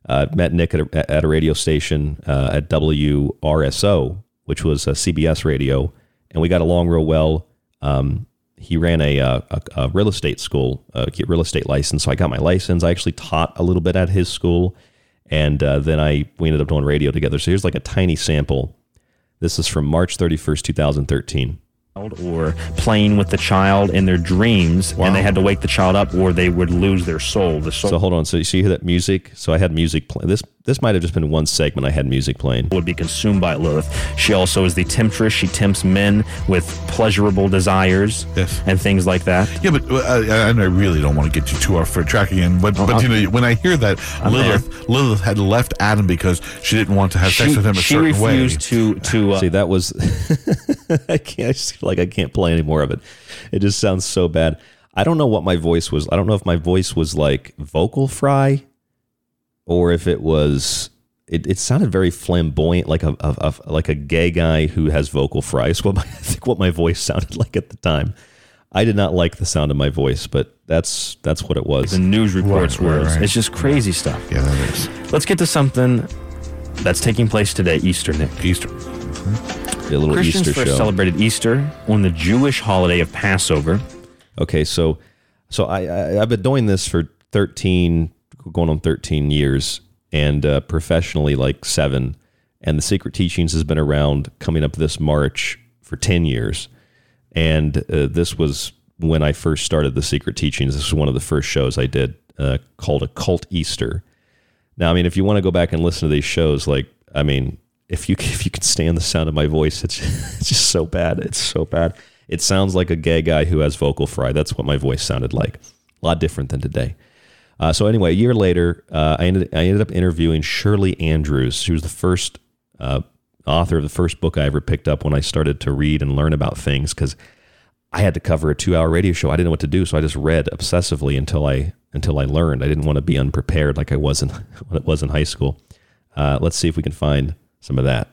uh, 0.09 0.27
met 0.35 0.53
Nick 0.53 0.75
at 0.75 0.81
a, 0.81 1.11
at 1.11 1.25
a 1.25 1.29
radio 1.29 1.53
station 1.53 2.23
uh, 2.27 2.51
at 2.53 2.69
WRSO, 2.69 4.23
which 4.45 4.65
was 4.65 4.87
a 4.87 4.93
CBS 4.93 5.45
radio, 5.45 5.93
and 6.31 6.41
we 6.41 6.49
got 6.49 6.61
along 6.61 6.89
real 6.89 7.05
well. 7.05 7.47
Um, 7.83 8.27
he 8.57 8.77
ran 8.77 9.01
a, 9.01 9.21
uh, 9.21 9.41
a, 9.51 9.63
a, 9.77 9.89
real 9.91 10.09
estate 10.09 10.41
school, 10.41 10.85
a 10.95 11.07
real 11.29 11.41
estate 11.41 11.69
license. 11.69 12.05
So 12.05 12.11
I 12.11 12.17
got 12.17 12.29
my 12.29 12.39
license. 12.39 12.83
I 12.83 12.91
actually 12.91 13.13
taught 13.13 13.53
a 13.57 13.63
little 13.63 13.83
bit 13.83 13.95
at 13.95 14.09
his 14.09 14.29
school, 14.29 14.75
and 15.27 15.63
uh, 15.63 15.79
then 15.79 16.01
I 16.01 16.29
we 16.39 16.49
ended 16.49 16.61
up 16.61 16.69
doing 16.69 16.85
radio 16.85 17.11
together. 17.11 17.39
So 17.39 17.51
here's 17.51 17.65
like 17.65 17.77
a 17.77 17.81
tiny 17.81 18.17
sample. 18.17 18.77
This 19.41 19.59
is 19.59 19.69
from 19.69 19.85
March 19.85 20.17
31st, 20.17 20.63
2013 20.63 21.59
or 21.99 22.53
playing 22.77 23.17
with 23.17 23.31
the 23.31 23.37
child 23.37 23.91
in 23.91 24.07
their 24.07 24.19
dreams 24.19 24.95
wow. 24.95 25.07
and 25.07 25.17
they 25.17 25.23
had 25.23 25.35
to 25.35 25.41
wake 25.41 25.61
the 25.61 25.69
child 25.69 25.97
up 25.97 26.15
or 26.15 26.33
they 26.33 26.49
would 26.49 26.71
lose 26.71 27.07
their 27.07 27.21
soul. 27.21 27.61
The 27.61 27.73
soul 27.73 27.91
so 27.91 27.99
hold 27.99 28.13
on. 28.13 28.25
So 28.25 28.37
you 28.37 28.45
see 28.45 28.63
that 28.63 28.83
music? 28.83 29.31
So 29.35 29.53
i 29.53 29.59
had 29.59 29.73
music 29.73 30.09
playing 30.09 30.29
this 30.29 30.43
this 30.65 30.81
might 30.81 30.95
have 30.95 31.03
just 31.03 31.15
been 31.15 31.31
one 31.31 31.47
segment 31.47 31.87
i 31.87 31.91
had 31.91 32.07
music 32.07 32.39
playing 32.39 32.69
would 32.71 32.85
be 32.85 32.95
consumed 32.95 33.41
by 33.41 33.55
lilith 33.55 33.89
she 34.19 34.33
also 34.33 34.65
is 34.65 34.75
the 34.75 34.85
temptress 34.85 35.33
she 35.33 35.47
tempts 35.49 35.85
men 35.85 36.25
with 36.49 36.67
pleasurable 36.89 37.49
desires 37.49 38.27
yes. 38.37 38.63
and 38.67 38.81
things 38.81 39.07
like 39.07 39.25
that 39.25 39.49
yeah 39.63 39.71
but 39.71 39.83
uh, 39.91 40.23
and 40.49 40.61
i 40.61 40.65
really 40.65 41.01
don't 41.01 41.17
want 41.17 41.33
to 41.33 41.41
get 41.41 41.51
you 41.53 41.59
too 41.59 41.77
off 41.77 41.91
for 41.91 42.05
track 42.05 42.31
again 42.31 42.61
but, 42.61 42.79
uh-huh. 42.79 42.87
but 42.93 43.03
you 43.03 43.09
know 43.09 43.31
when 43.31 43.45
i 43.45 43.55
hear 43.55 43.77
that 43.77 43.99
I'm 44.23 44.33
lilith 44.33 44.71
there. 44.71 44.89
lilith 44.89 45.21
had 45.21 45.39
left 45.39 45.75
adam 45.81 46.07
because 46.07 46.41
she 46.63 46.77
didn't 46.77 46.95
want 46.95 47.13
to 47.13 47.19
have 47.19 47.33
she, 47.33 47.45
sex 47.45 47.57
with 47.57 47.67
him 47.67 47.77
a 47.77 47.81
she 47.81 47.95
certain 47.95 48.21
way 48.21 48.41
refused 48.41 48.61
to 48.63 48.95
to 49.01 49.33
uh, 49.33 49.41
see 49.41 49.49
that 49.49 49.69
was 49.69 49.93
i 51.09 51.19
can't 51.19 51.49
I 51.49 51.53
just 51.53 51.83
like 51.83 51.99
I 51.99 52.07
can't 52.07 52.33
play 52.33 52.53
any 52.53 52.63
more 52.63 52.83
of 52.83 52.91
it. 52.91 53.01
It 53.51 53.61
just 53.61 53.79
sounds 53.79 54.05
so 54.05 54.29
bad. 54.29 54.61
I 54.95 55.05
don't 55.05 55.17
know 55.17 55.27
what 55.27 55.45
my 55.45 55.57
voice 55.57 55.91
was. 55.91 56.09
I 56.13 56.17
don't 56.17 56.27
know 56.27 56.35
if 56.35 56.45
my 56.45 56.57
voice 56.57 56.95
was 56.95 57.15
like 57.15 57.55
vocal 57.57 58.07
fry 58.07 58.65
or 59.69 59.93
if 59.93 60.09
it 60.09 60.21
was 60.21 60.91
it, 61.29 61.47
it 61.47 61.59
sounded 61.59 61.93
very 61.93 62.11
flamboyant, 62.11 62.89
like 62.89 63.03
a, 63.03 63.15
a, 63.21 63.55
a, 63.67 63.73
like 63.73 63.89
a 63.89 63.95
gay 63.95 64.31
guy 64.31 64.67
who 64.67 64.91
has 64.91 65.11
vocal 65.11 65.43
fry. 65.43 65.69
Is 65.69 65.85
what 65.85 65.95
my, 65.95 66.03
I 66.07 66.07
think 66.07 66.47
what 66.47 66.59
my 66.59 66.71
voice 66.71 67.01
sounded 67.01 67.37
like 67.37 67.57
at 67.57 67.69
the 67.69 67.77
time. 67.77 68.15
I 68.73 68.85
did 68.85 68.97
not 68.97 69.15
like 69.15 69.37
the 69.37 69.47
sound 69.47 69.71
of 69.71 69.77
my 69.77 69.89
voice, 69.89 70.27
but 70.27 70.59
that's 70.67 71.17
that's 71.23 71.45
what 71.45 71.57
it 71.57 71.67
was. 71.67 71.93
The 71.93 72.01
news 72.01 72.35
reports 72.35 72.81
right, 72.81 72.87
were. 72.87 72.99
Right, 72.99 73.07
right. 73.07 73.23
It's 73.23 73.33
just 73.33 73.53
crazy 73.53 73.93
stuff. 73.93 74.21
Yeah, 74.31 74.43
that 74.43 74.75
is. 74.75 75.13
Let's 75.13 75.25
get 75.25 75.39
to 75.39 75.47
something 75.47 76.07
that's 76.83 77.01
taking 77.01 77.29
place 77.29 77.55
today, 77.55 77.77
Easter, 77.77 78.13
Nick. 78.13 78.45
Easter. 78.45 78.69
Mm-hmm 78.69 79.69
a 79.95 79.99
little 79.99 80.15
Christians 80.15 80.49
Easter 80.49 80.61
first 80.61 80.73
show. 80.73 80.77
celebrated 80.77 81.21
Easter 81.21 81.71
on 81.89 82.03
the 82.03 82.11
Jewish 82.11 82.61
holiday 82.61 83.01
of 83.01 83.13
Passover. 83.13 83.81
Okay, 84.39 84.65
so 84.65 84.99
so 85.49 85.65
I, 85.65 85.81
I 85.81 86.13
have 86.15 86.29
been 86.29 86.43
doing 86.43 86.67
this 86.67 86.87
for 86.87 87.09
thirteen, 87.33 88.13
going 88.53 88.71
on 88.71 88.81
thirteen 88.81 89.31
years, 89.31 89.81
and 90.13 90.45
uh, 90.45 90.61
professionally 90.61 91.37
like 91.37 91.65
seven. 91.65 92.17
And 92.61 92.77
the 92.77 92.83
Secret 92.83 93.15
Teachings 93.15 93.53
has 93.53 93.63
been 93.63 93.79
around 93.79 94.33
coming 94.41 94.65
up 94.65 94.73
this 94.73 94.99
March 94.99 95.59
for 95.83 95.97
ten 95.97 96.25
years, 96.25 96.69
and 97.33 97.79
uh, 97.91 98.09
this 98.09 98.37
was 98.37 98.73
when 98.99 99.23
I 99.23 99.33
first 99.33 99.65
started 99.65 99.95
the 99.95 100.03
Secret 100.03 100.37
Teachings. 100.37 100.75
This 100.75 100.85
was 100.85 100.95
one 100.95 101.09
of 101.09 101.15
the 101.15 101.21
first 101.21 101.49
shows 101.49 101.79
I 101.79 101.87
did 101.87 102.17
uh, 102.39 102.59
called 102.77 103.03
a 103.03 103.09
Cult 103.09 103.47
Easter. 103.51 104.03
Now, 104.77 104.91
I 104.91 104.95
mean, 104.95 105.07
if 105.07 105.17
you 105.17 105.25
want 105.25 105.37
to 105.37 105.43
go 105.43 105.51
back 105.51 105.73
and 105.73 105.83
listen 105.83 106.09
to 106.09 106.13
these 106.13 106.25
shows, 106.25 106.67
like 106.67 106.87
I 107.15 107.23
mean, 107.23 107.59
if 107.89 108.09
you 108.09 108.17
if 108.19 108.45
you 108.45 108.51
can 108.51 108.63
stand 108.63 108.97
the 108.97 109.03
sound 109.03 109.29
of 109.29 109.35
my 109.35 109.47
voice, 109.47 109.85
it's 109.85 110.01
it's 110.39 110.49
just 110.49 110.71
so 110.71 110.87
bad. 110.87 111.19
It's 111.21 111.39
so 111.39 111.65
bad. 111.65 111.97
It 112.29 112.43
sounds 112.43 112.75
like 112.75 112.91
a 112.91 112.97
gay 112.97 113.23
guy 113.23 113.45
who 113.47 113.61
has 113.61 113.77
vocal 113.77 114.07
fry. 114.07 114.33
That's 114.33 114.57
what 114.57 114.67
my 114.67 114.77
voice 114.77 115.03
sounded 115.03 115.33
like. 115.33 115.57
A 115.57 116.07
lot 116.07 116.21
different 116.21 116.51
than 116.51 116.61
today. 116.61 116.95
Uh, 117.61 117.73
so 117.73 117.87
anyway, 117.87 118.11
a 118.11 118.15
year 118.15 118.35
later, 118.35 118.85
uh, 118.91 119.17
I 119.19 119.27
ended 119.27 119.49
I 119.53 119.65
ended 119.65 119.81
up 119.81 119.91
interviewing 119.91 120.43
Shirley 120.43 120.99
Andrews. 121.01 121.57
She 121.57 121.73
was 121.73 121.83
the 121.83 121.89
first 121.89 122.39
uh, 122.79 123.03
author 123.47 123.79
of 123.79 123.83
the 123.83 123.89
first 123.89 124.21
book 124.21 124.39
I 124.39 124.45
ever 124.45 124.61
picked 124.61 124.89
up 124.89 125.05
when 125.05 125.15
I 125.15 125.21
started 125.21 125.61
to 125.61 125.73
read 125.73 126.03
and 126.03 126.15
learn 126.15 126.33
about 126.33 126.57
things 126.57 126.95
because 126.95 127.17
I 127.93 128.01
had 128.01 128.15
to 128.15 128.21
cover 128.21 128.51
a 128.51 128.55
two 128.55 128.77
hour 128.77 128.89
radio 128.89 129.13
show. 129.13 129.31
I 129.31 129.37
didn't 129.37 129.47
know 129.47 129.51
what 129.51 129.61
to 129.61 129.67
do, 129.67 129.85
so 129.85 129.99
I 129.99 130.01
just 130.01 130.17
read 130.17 130.49
obsessively 130.53 131.19
until 131.19 131.47
I 131.47 131.73
until 131.93 132.19
I 132.19 132.25
learned. 132.25 132.63
I 132.63 132.69
didn't 132.69 132.85
want 132.85 132.97
to 132.97 133.03
be 133.03 133.19
unprepared 133.19 133.77
like 133.77 133.93
I 133.93 133.97
was 133.97 134.23
in 134.23 134.29
when 134.69 134.81
it 134.81 134.87
was 134.87 135.03
in 135.03 135.09
high 135.09 135.25
school. 135.25 135.61
Uh, 136.17 136.39
let's 136.41 136.57
see 136.57 136.69
if 136.69 136.77
we 136.77 136.83
can 136.83 136.93
find 136.93 137.35
some 137.61 137.79
of 137.79 137.85
that 137.85 138.09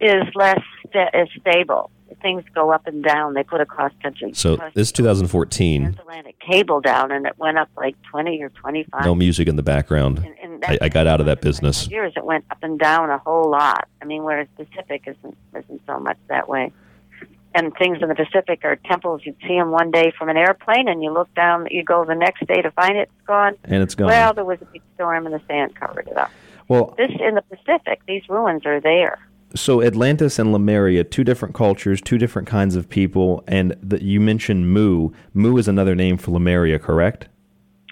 is 0.00 0.24
less 0.34 0.60
sta- 0.88 1.10
is 1.14 1.28
stable. 1.40 1.90
Things 2.22 2.44
go 2.54 2.70
up 2.70 2.86
and 2.86 3.02
down. 3.02 3.34
They 3.34 3.42
put 3.42 3.60
a 3.60 3.66
cross 3.66 3.92
country. 4.02 4.32
So 4.34 4.56
this 4.74 4.88
is 4.88 4.92
2014. 4.92 5.82
Transatlantic 5.82 6.38
cable 6.40 6.80
down, 6.80 7.12
and 7.12 7.26
it 7.26 7.38
went 7.38 7.58
up 7.58 7.68
like 7.76 7.96
20 8.10 8.42
or 8.42 8.50
25. 8.50 9.04
No 9.04 9.14
music 9.14 9.48
in 9.48 9.56
the 9.56 9.62
background. 9.62 10.18
And, 10.18 10.34
and 10.42 10.64
I, 10.64 10.78
I, 10.82 10.88
got 10.88 11.06
out 11.06 11.20
of 11.20 11.26
that 11.26 11.40
business. 11.40 11.88
Years 11.88 12.12
it 12.16 12.24
went 12.24 12.44
up 12.50 12.58
and 12.62 12.78
down 12.78 13.10
a 13.10 13.18
whole 13.18 13.50
lot. 13.50 13.88
I 14.02 14.04
mean, 14.04 14.22
whereas 14.24 14.48
Pacific 14.56 15.02
isn't 15.06 15.36
isn't 15.54 15.82
so 15.86 15.98
much 15.98 16.18
that 16.28 16.48
way. 16.48 16.72
and 17.54 17.74
things 17.76 17.98
in 18.02 18.08
the 18.08 18.14
Pacific 18.14 18.60
are 18.64 18.76
temples. 18.76 19.22
You'd 19.24 19.36
see 19.42 19.56
them 19.56 19.70
one 19.70 19.90
day 19.90 20.12
from 20.18 20.28
an 20.28 20.36
airplane, 20.36 20.88
and 20.88 21.02
you 21.02 21.12
look 21.12 21.32
down. 21.34 21.66
You 21.70 21.82
go 21.82 22.04
the 22.04 22.14
next 22.14 22.46
day 22.46 22.62
to 22.62 22.70
find 22.72 22.96
it's 22.96 23.12
gone. 23.26 23.54
And 23.64 23.82
it's 23.82 23.94
gone. 23.94 24.08
Well, 24.08 24.34
there 24.34 24.44
was 24.44 24.60
a 24.60 24.66
big 24.66 24.82
storm, 24.94 25.26
and 25.26 25.34
the 25.34 25.42
sand 25.48 25.74
covered 25.74 26.08
it 26.08 26.16
up. 26.16 26.30
Well, 26.68 26.94
This 26.96 27.10
in 27.18 27.34
the 27.34 27.42
Pacific, 27.42 28.00
these 28.06 28.22
ruins 28.28 28.64
are 28.64 28.80
there. 28.80 29.18
So 29.54 29.82
Atlantis 29.82 30.38
and 30.38 30.52
Lemuria, 30.52 31.02
two 31.02 31.24
different 31.24 31.54
cultures, 31.54 32.00
two 32.00 32.18
different 32.18 32.46
kinds 32.46 32.76
of 32.76 32.88
people, 32.88 33.42
and 33.48 33.76
the, 33.82 34.02
you 34.02 34.20
mentioned 34.20 34.72
Mu. 34.72 35.10
Mu 35.34 35.56
is 35.56 35.66
another 35.66 35.94
name 35.94 36.16
for 36.18 36.30
Lemuria, 36.30 36.78
correct? 36.78 37.28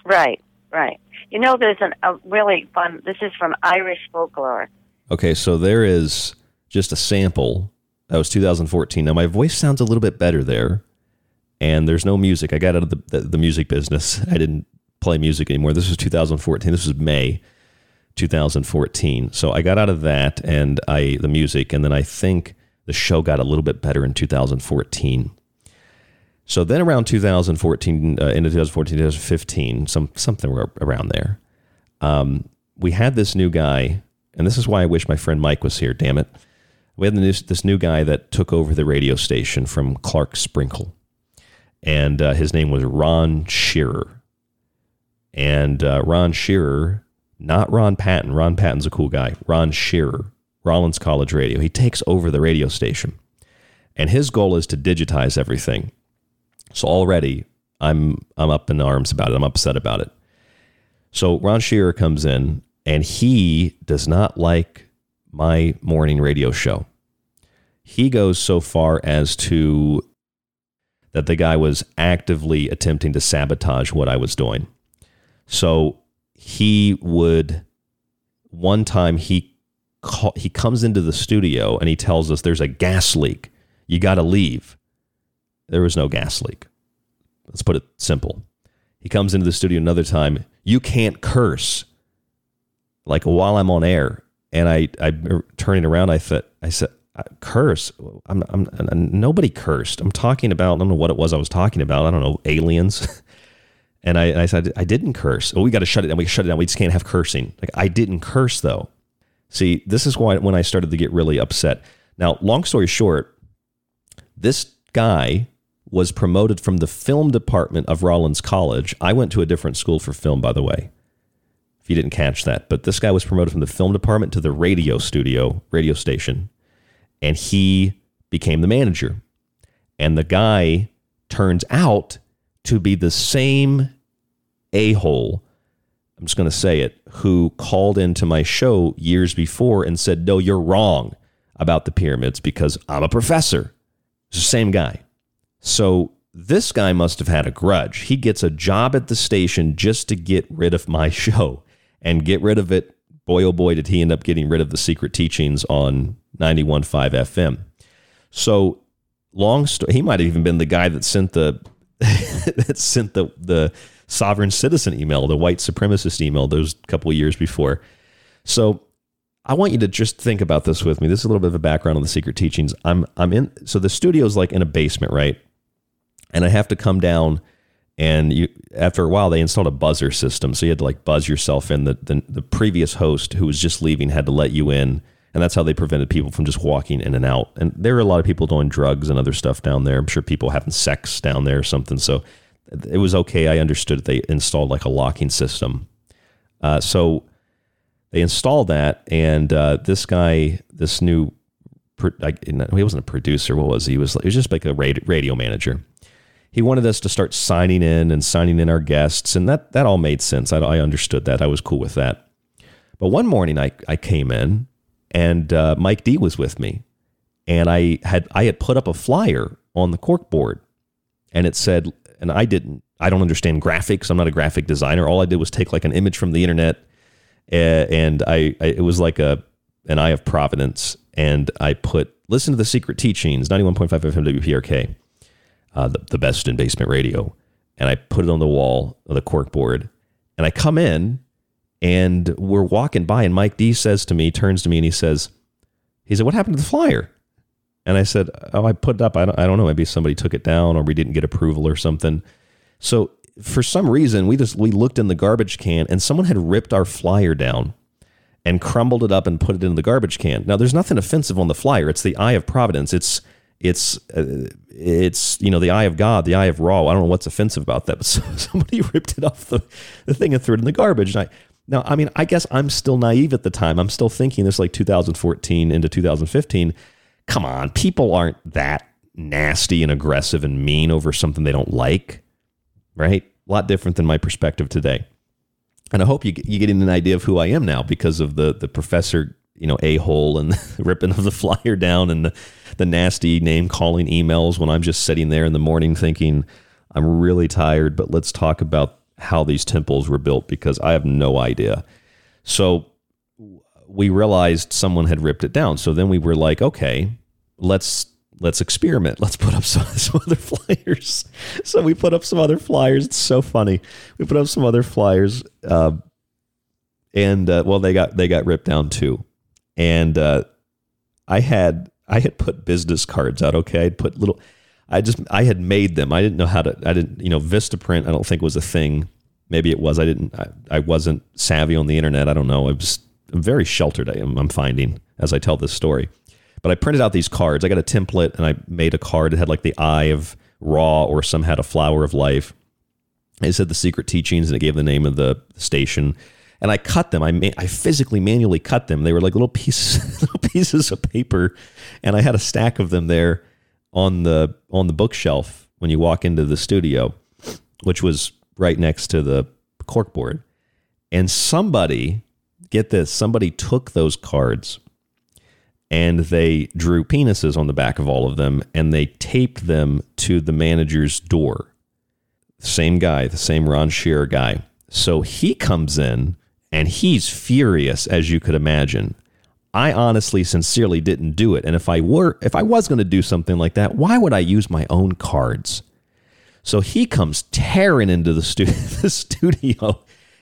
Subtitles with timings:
[0.05, 0.41] Right,
[0.71, 0.99] right.
[1.31, 3.01] You know, there's an, a really fun.
[3.05, 4.69] This is from Irish folklore.
[5.11, 6.35] Okay, so there is
[6.69, 7.71] just a sample.
[8.07, 9.03] That was 2014.
[9.03, 10.83] Now my voice sounds a little bit better there,
[11.59, 12.53] and there's no music.
[12.53, 14.21] I got out of the, the, the music business.
[14.31, 14.65] I didn't
[15.01, 15.73] play music anymore.
[15.73, 16.71] This was 2014.
[16.71, 17.41] This was May
[18.19, 19.31] 2014.
[19.31, 22.55] So I got out of that and I the music, and then I think
[22.85, 25.31] the show got a little bit better in 2014.
[26.45, 30.51] So then around 2014, uh, into 2014, 2015, some something
[30.81, 31.39] around there,
[32.01, 34.01] um, we had this new guy,
[34.33, 35.93] and this is why I wish my friend Mike was here.
[35.93, 36.27] Damn it,
[36.97, 40.95] we had this, this new guy that took over the radio station from Clark Sprinkle,
[41.83, 44.19] and uh, his name was Ron Shearer.
[45.33, 47.05] And uh, Ron Shearer,
[47.39, 48.33] not Ron Patton.
[48.33, 49.35] Ron Patton's a cool guy.
[49.47, 50.31] Ron Shearer,
[50.63, 51.59] Rollins College Radio.
[51.59, 53.17] He takes over the radio station,
[53.95, 55.91] and his goal is to digitize everything.
[56.73, 57.45] So already
[57.81, 59.35] I'm I'm up in arms about it.
[59.35, 60.11] I'm upset about it.
[61.11, 64.87] So Ron Shearer comes in and he does not like
[65.31, 66.85] my morning radio show.
[67.83, 70.03] He goes so far as to
[71.13, 74.67] that the guy was actively attempting to sabotage what I was doing.
[75.47, 75.99] So
[76.41, 77.65] he would
[78.49, 79.57] one time he
[80.01, 83.51] call, he comes into the studio and he tells us there's a gas leak.
[83.87, 84.77] You got to leave.
[85.67, 86.65] There was no gas leak.
[87.45, 88.41] Let's put it simple.
[89.01, 90.45] He comes into the studio another time.
[90.63, 91.83] You can't curse.
[93.05, 94.23] Like while I'm on air,
[94.53, 95.11] and I I
[95.57, 96.89] turning around, I thought I said
[97.41, 97.91] curse.
[98.27, 99.99] I'm, I'm, I'm nobody cursed.
[99.99, 102.05] I'm talking about I don't know what it was I was talking about.
[102.05, 103.21] I don't know aliens.
[104.03, 105.53] and I, and I said I didn't curse.
[105.55, 106.17] Oh, we got to shut it down.
[106.17, 106.57] We shut it down.
[106.57, 107.53] We just can't have cursing.
[107.61, 108.89] Like I didn't curse though.
[109.49, 111.83] See, this is why when I started to get really upset.
[112.17, 113.37] Now, long story short,
[114.37, 115.47] this guy
[115.89, 118.95] was promoted from the film department of Rollins College.
[119.01, 120.91] I went to a different school for film, by the way,
[121.81, 122.69] if you didn't catch that.
[122.69, 126.49] But this guy was promoted from the film department to the radio studio, radio station,
[127.21, 129.21] and he became the manager.
[129.97, 130.89] And the guy
[131.27, 132.19] turns out
[132.65, 133.89] to be the same
[134.73, 135.43] a hole,
[136.17, 140.27] I'm just going to say it, who called into my show years before and said,
[140.27, 141.15] No, you're wrong
[141.55, 143.73] about the pyramids because I'm a professor.
[144.29, 145.01] It's the same guy.
[145.59, 148.01] So this guy must have had a grudge.
[148.01, 151.63] He gets a job at the station just to get rid of my show
[152.01, 152.95] and get rid of it.
[153.25, 157.11] Boy, oh boy, did he end up getting rid of the secret teachings on 91.5
[157.11, 157.59] FM.
[158.31, 158.79] So
[159.33, 161.61] long story, he might have even been the guy that sent the
[162.55, 163.71] that sent the the
[164.07, 167.81] sovereign citizen email, the white supremacist email those couple years before.
[168.43, 168.81] So
[169.45, 171.07] I want you to just think about this with me.
[171.07, 172.73] This is a little bit of a background on the secret teachings.
[172.85, 175.39] I'm I'm in so the studio is like in a basement, right?
[176.31, 177.41] And I have to come down
[177.97, 180.53] and you after a while they installed a buzzer system.
[180.53, 181.83] So you had to like buzz yourself in.
[181.83, 185.01] The the, the previous host who was just leaving had to let you in.
[185.33, 187.51] And that's how they prevented people from just walking in and out.
[187.57, 189.99] And there are a lot of people doing drugs and other stuff down there.
[189.99, 191.99] I'm sure people having sex down there or something.
[191.99, 192.23] So
[192.89, 193.47] it was okay.
[193.47, 195.87] I understood they installed like a locking system.
[196.61, 197.25] Uh, so
[198.11, 201.31] they installed that, and uh, this guy, this new,
[202.01, 203.55] he wasn't a producer.
[203.55, 203.93] What was he?
[203.93, 205.83] he was he was just like a radio manager.
[206.51, 209.85] He wanted us to start signing in and signing in our guests, and that that
[209.85, 210.51] all made sense.
[210.51, 211.41] I, I understood that.
[211.41, 212.29] I was cool with that.
[212.97, 214.67] But one morning, I I came in,
[215.11, 216.83] and uh, Mike D was with me,
[217.47, 220.61] and I had I had put up a flyer on the cork board,
[221.31, 222.83] and it said, and I didn't.
[222.99, 224.09] I don't understand graphics.
[224.09, 225.07] I'm not a graphic designer.
[225.07, 226.85] All I did was take like an image from the internet
[227.51, 229.43] and I, I, it was like a
[229.87, 234.95] an eye of providence and i put listen to the secret teachings 91.5 fm wprk
[235.75, 237.33] uh, the, the best in basement radio
[237.77, 239.89] and i put it on the wall of the cork board
[240.37, 241.19] and i come in
[241.81, 244.91] and we're walking by and mike d says to me turns to me and he
[244.91, 245.29] says
[246.03, 247.09] he said what happened to the flyer
[247.85, 250.15] and i said oh i put it up i don't, I don't know maybe somebody
[250.15, 252.21] took it down or we didn't get approval or something
[252.79, 253.11] so
[253.41, 256.73] for some reason we just we looked in the garbage can and someone had ripped
[256.73, 257.73] our flyer down
[258.45, 260.43] and crumbled it up and put it in the garbage can.
[260.45, 261.89] Now there's nothing offensive on the flyer.
[261.89, 262.93] It's the eye of providence.
[262.93, 263.21] It's
[263.59, 266.87] it's uh, it's you know the eye of God, the eye of Ra.
[266.87, 268.05] I don't know what's offensive about that, but
[268.39, 269.59] somebody ripped it off the,
[270.05, 271.15] the thing and threw it in the garbage.
[271.15, 271.33] And I
[271.69, 273.79] now I mean I guess I'm still naive at the time.
[273.79, 276.73] I'm still thinking this like 2014 into 2015.
[277.27, 282.23] Come on, people aren't that nasty and aggressive and mean over something they don't like,
[282.95, 283.23] right?
[283.23, 285.05] A lot different than my perspective today.
[285.91, 288.35] And I hope you you getting an idea of who I am now because of
[288.35, 292.33] the the professor, you know, a hole and ripping of the flyer down and the,
[292.77, 296.45] the nasty name calling emails when I'm just sitting there in the morning thinking
[296.93, 301.05] I'm really tired, but let's talk about how these temples were built because I have
[301.05, 301.83] no idea.
[302.43, 302.87] So
[303.87, 305.77] we realized someone had ripped it down.
[305.77, 307.11] So then we were like, okay,
[307.57, 308.07] let's
[308.39, 309.19] let's experiment.
[309.19, 311.25] Let's put up some, some other flyers.
[311.63, 313.05] So we put up some other flyers.
[313.05, 313.81] It's so funny.
[314.17, 315.91] We put up some other flyers, uh,
[317.13, 319.25] and uh, well, they got they got ripped down too.
[319.75, 320.43] And uh,
[321.27, 323.55] I had I had put business cards out.
[323.55, 324.39] Okay, I'd put little.
[324.89, 326.11] I just I had made them.
[326.11, 326.75] I didn't know how to.
[326.85, 328.07] I didn't you know Vistaprint.
[328.07, 329.07] I don't think was a thing.
[329.49, 329.99] Maybe it was.
[329.99, 330.37] I didn't.
[330.37, 332.27] I, I wasn't savvy on the internet.
[332.27, 332.67] I don't know.
[332.69, 332.99] I was
[333.33, 334.09] I'm very sheltered.
[334.09, 336.09] I am, I'm finding as I tell this story.
[336.61, 337.63] But I printed out these cards.
[337.63, 340.35] I got a template and I made a card that had like the eye of
[340.59, 342.53] Ra or some had a flower of life.
[343.41, 346.15] It said the secret teachings and it gave the name of the station.
[346.61, 347.23] And I cut them.
[347.23, 349.03] I ma- I physically manually cut them.
[349.03, 351.55] They were like little pieces little pieces of paper,
[352.03, 353.43] and I had a stack of them there
[353.93, 357.13] on the on the bookshelf when you walk into the studio,
[357.83, 359.47] which was right next to the
[359.85, 360.43] corkboard.
[361.11, 362.23] And somebody,
[362.69, 364.79] get this, somebody took those cards
[365.89, 370.01] and they drew penises on the back of all of them and they taped them
[370.17, 371.73] to the manager's door.
[372.59, 374.63] Same guy, the same Ron Shearer guy.
[374.89, 376.35] So he comes in
[376.71, 379.15] and he's furious as you could imagine.
[379.79, 381.63] I honestly sincerely didn't do it.
[381.63, 384.33] And if I were if I was going to do something like that, why would
[384.33, 385.83] I use my own cards?
[386.63, 388.65] So he comes tearing into the, stu-
[389.01, 389.99] the studio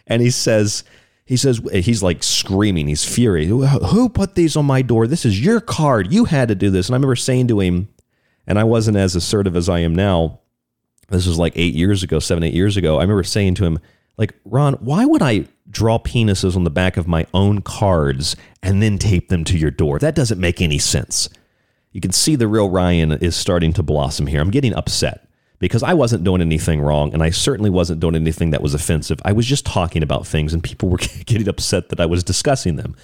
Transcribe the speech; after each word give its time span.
and 0.08 0.24
he 0.24 0.32
says 0.32 0.84
he 1.24 1.38
says 1.38 1.62
he's 1.72 2.02
like 2.02 2.24
screaming 2.24 2.88
he's 2.88 3.06
furious. 3.06 3.50
Who 3.92 4.10
put 4.10 4.34
these 4.34 4.58
on 4.58 4.66
my 4.66 4.82
door? 4.82 5.06
This 5.06 5.24
is 5.24 5.40
your 5.40 5.62
card. 5.62 6.12
You 6.12 6.26
had 6.26 6.48
to 6.48 6.56
do 6.56 6.72
this. 6.72 6.88
And 6.88 6.96
i 6.96 6.98
remember 6.98 7.16
saying 7.16 7.48
to 7.50 7.60
him 7.60 7.90
and 8.48 8.58
i 8.58 8.64
wasn't 8.64 8.98
as 8.98 9.16
assertive 9.16 9.56
as 9.56 9.70
i 9.70 9.80
am 9.80 9.94
now 9.94 10.40
this 11.10 11.28
was 11.28 11.38
like 11.38 11.54
eight 11.56 11.76
years 11.76 12.02
ago 12.02 12.18
seven 12.20 12.44
eight 12.44 12.54
years 12.54 12.78
ago 12.78 12.98
i 12.98 13.02
remember 13.02 13.24
saying 13.24 13.54
to 13.56 13.66
him 13.66 13.78
like 14.18 14.34
ron 14.46 14.74
why 14.76 15.06
would 15.06 15.22
i 15.22 15.46
draw 15.70 16.00
penises 16.00 16.56
on 16.56 16.64
the 16.64 16.70
back 16.70 16.98
of 16.98 17.08
my 17.08 17.26
own 17.34 17.62
cards 17.62 18.36
and 18.64 18.82
then 18.82 18.98
tape 18.98 19.30
them 19.30 19.44
to 19.44 19.58
your 19.58 19.72
door 19.72 20.00
that 20.00 20.16
doesn't 20.16 20.40
make 20.40 20.62
any 20.62 20.78
sense 20.78 21.30
you 21.92 22.02
can 22.02 22.12
see 22.12 22.36
the 22.36 22.48
real 22.48 22.70
ryan 22.70 23.12
is 23.12 23.36
starting 23.36 23.74
to 23.74 23.84
blossom 23.84 24.28
here 24.28 24.42
i'm 24.42 24.52
getting 24.52 24.74
upset 24.74 25.28
because 25.60 25.84
I 25.84 25.94
wasn't 25.94 26.24
doing 26.24 26.42
anything 26.42 26.82
wrong 26.82 27.14
and 27.14 27.24
I 27.24 27.30
certainly 27.30 27.70
wasn't 27.70 28.00
doing 28.00 28.16
anything 28.16 28.52
that 28.52 28.62
was 28.62 28.74
offensive. 28.74 29.20
I 29.26 29.32
was 29.32 29.46
just 29.46 29.66
talking 29.66 30.04
about 30.04 30.28
things 30.28 30.54
and 30.54 30.64
people 30.64 30.90
were 30.92 30.98
getting 30.98 31.48
upset 31.48 31.90
that 31.90 32.00
I 32.00 32.06
was 32.06 32.24
discussing 32.24 32.76
them. 32.76 32.96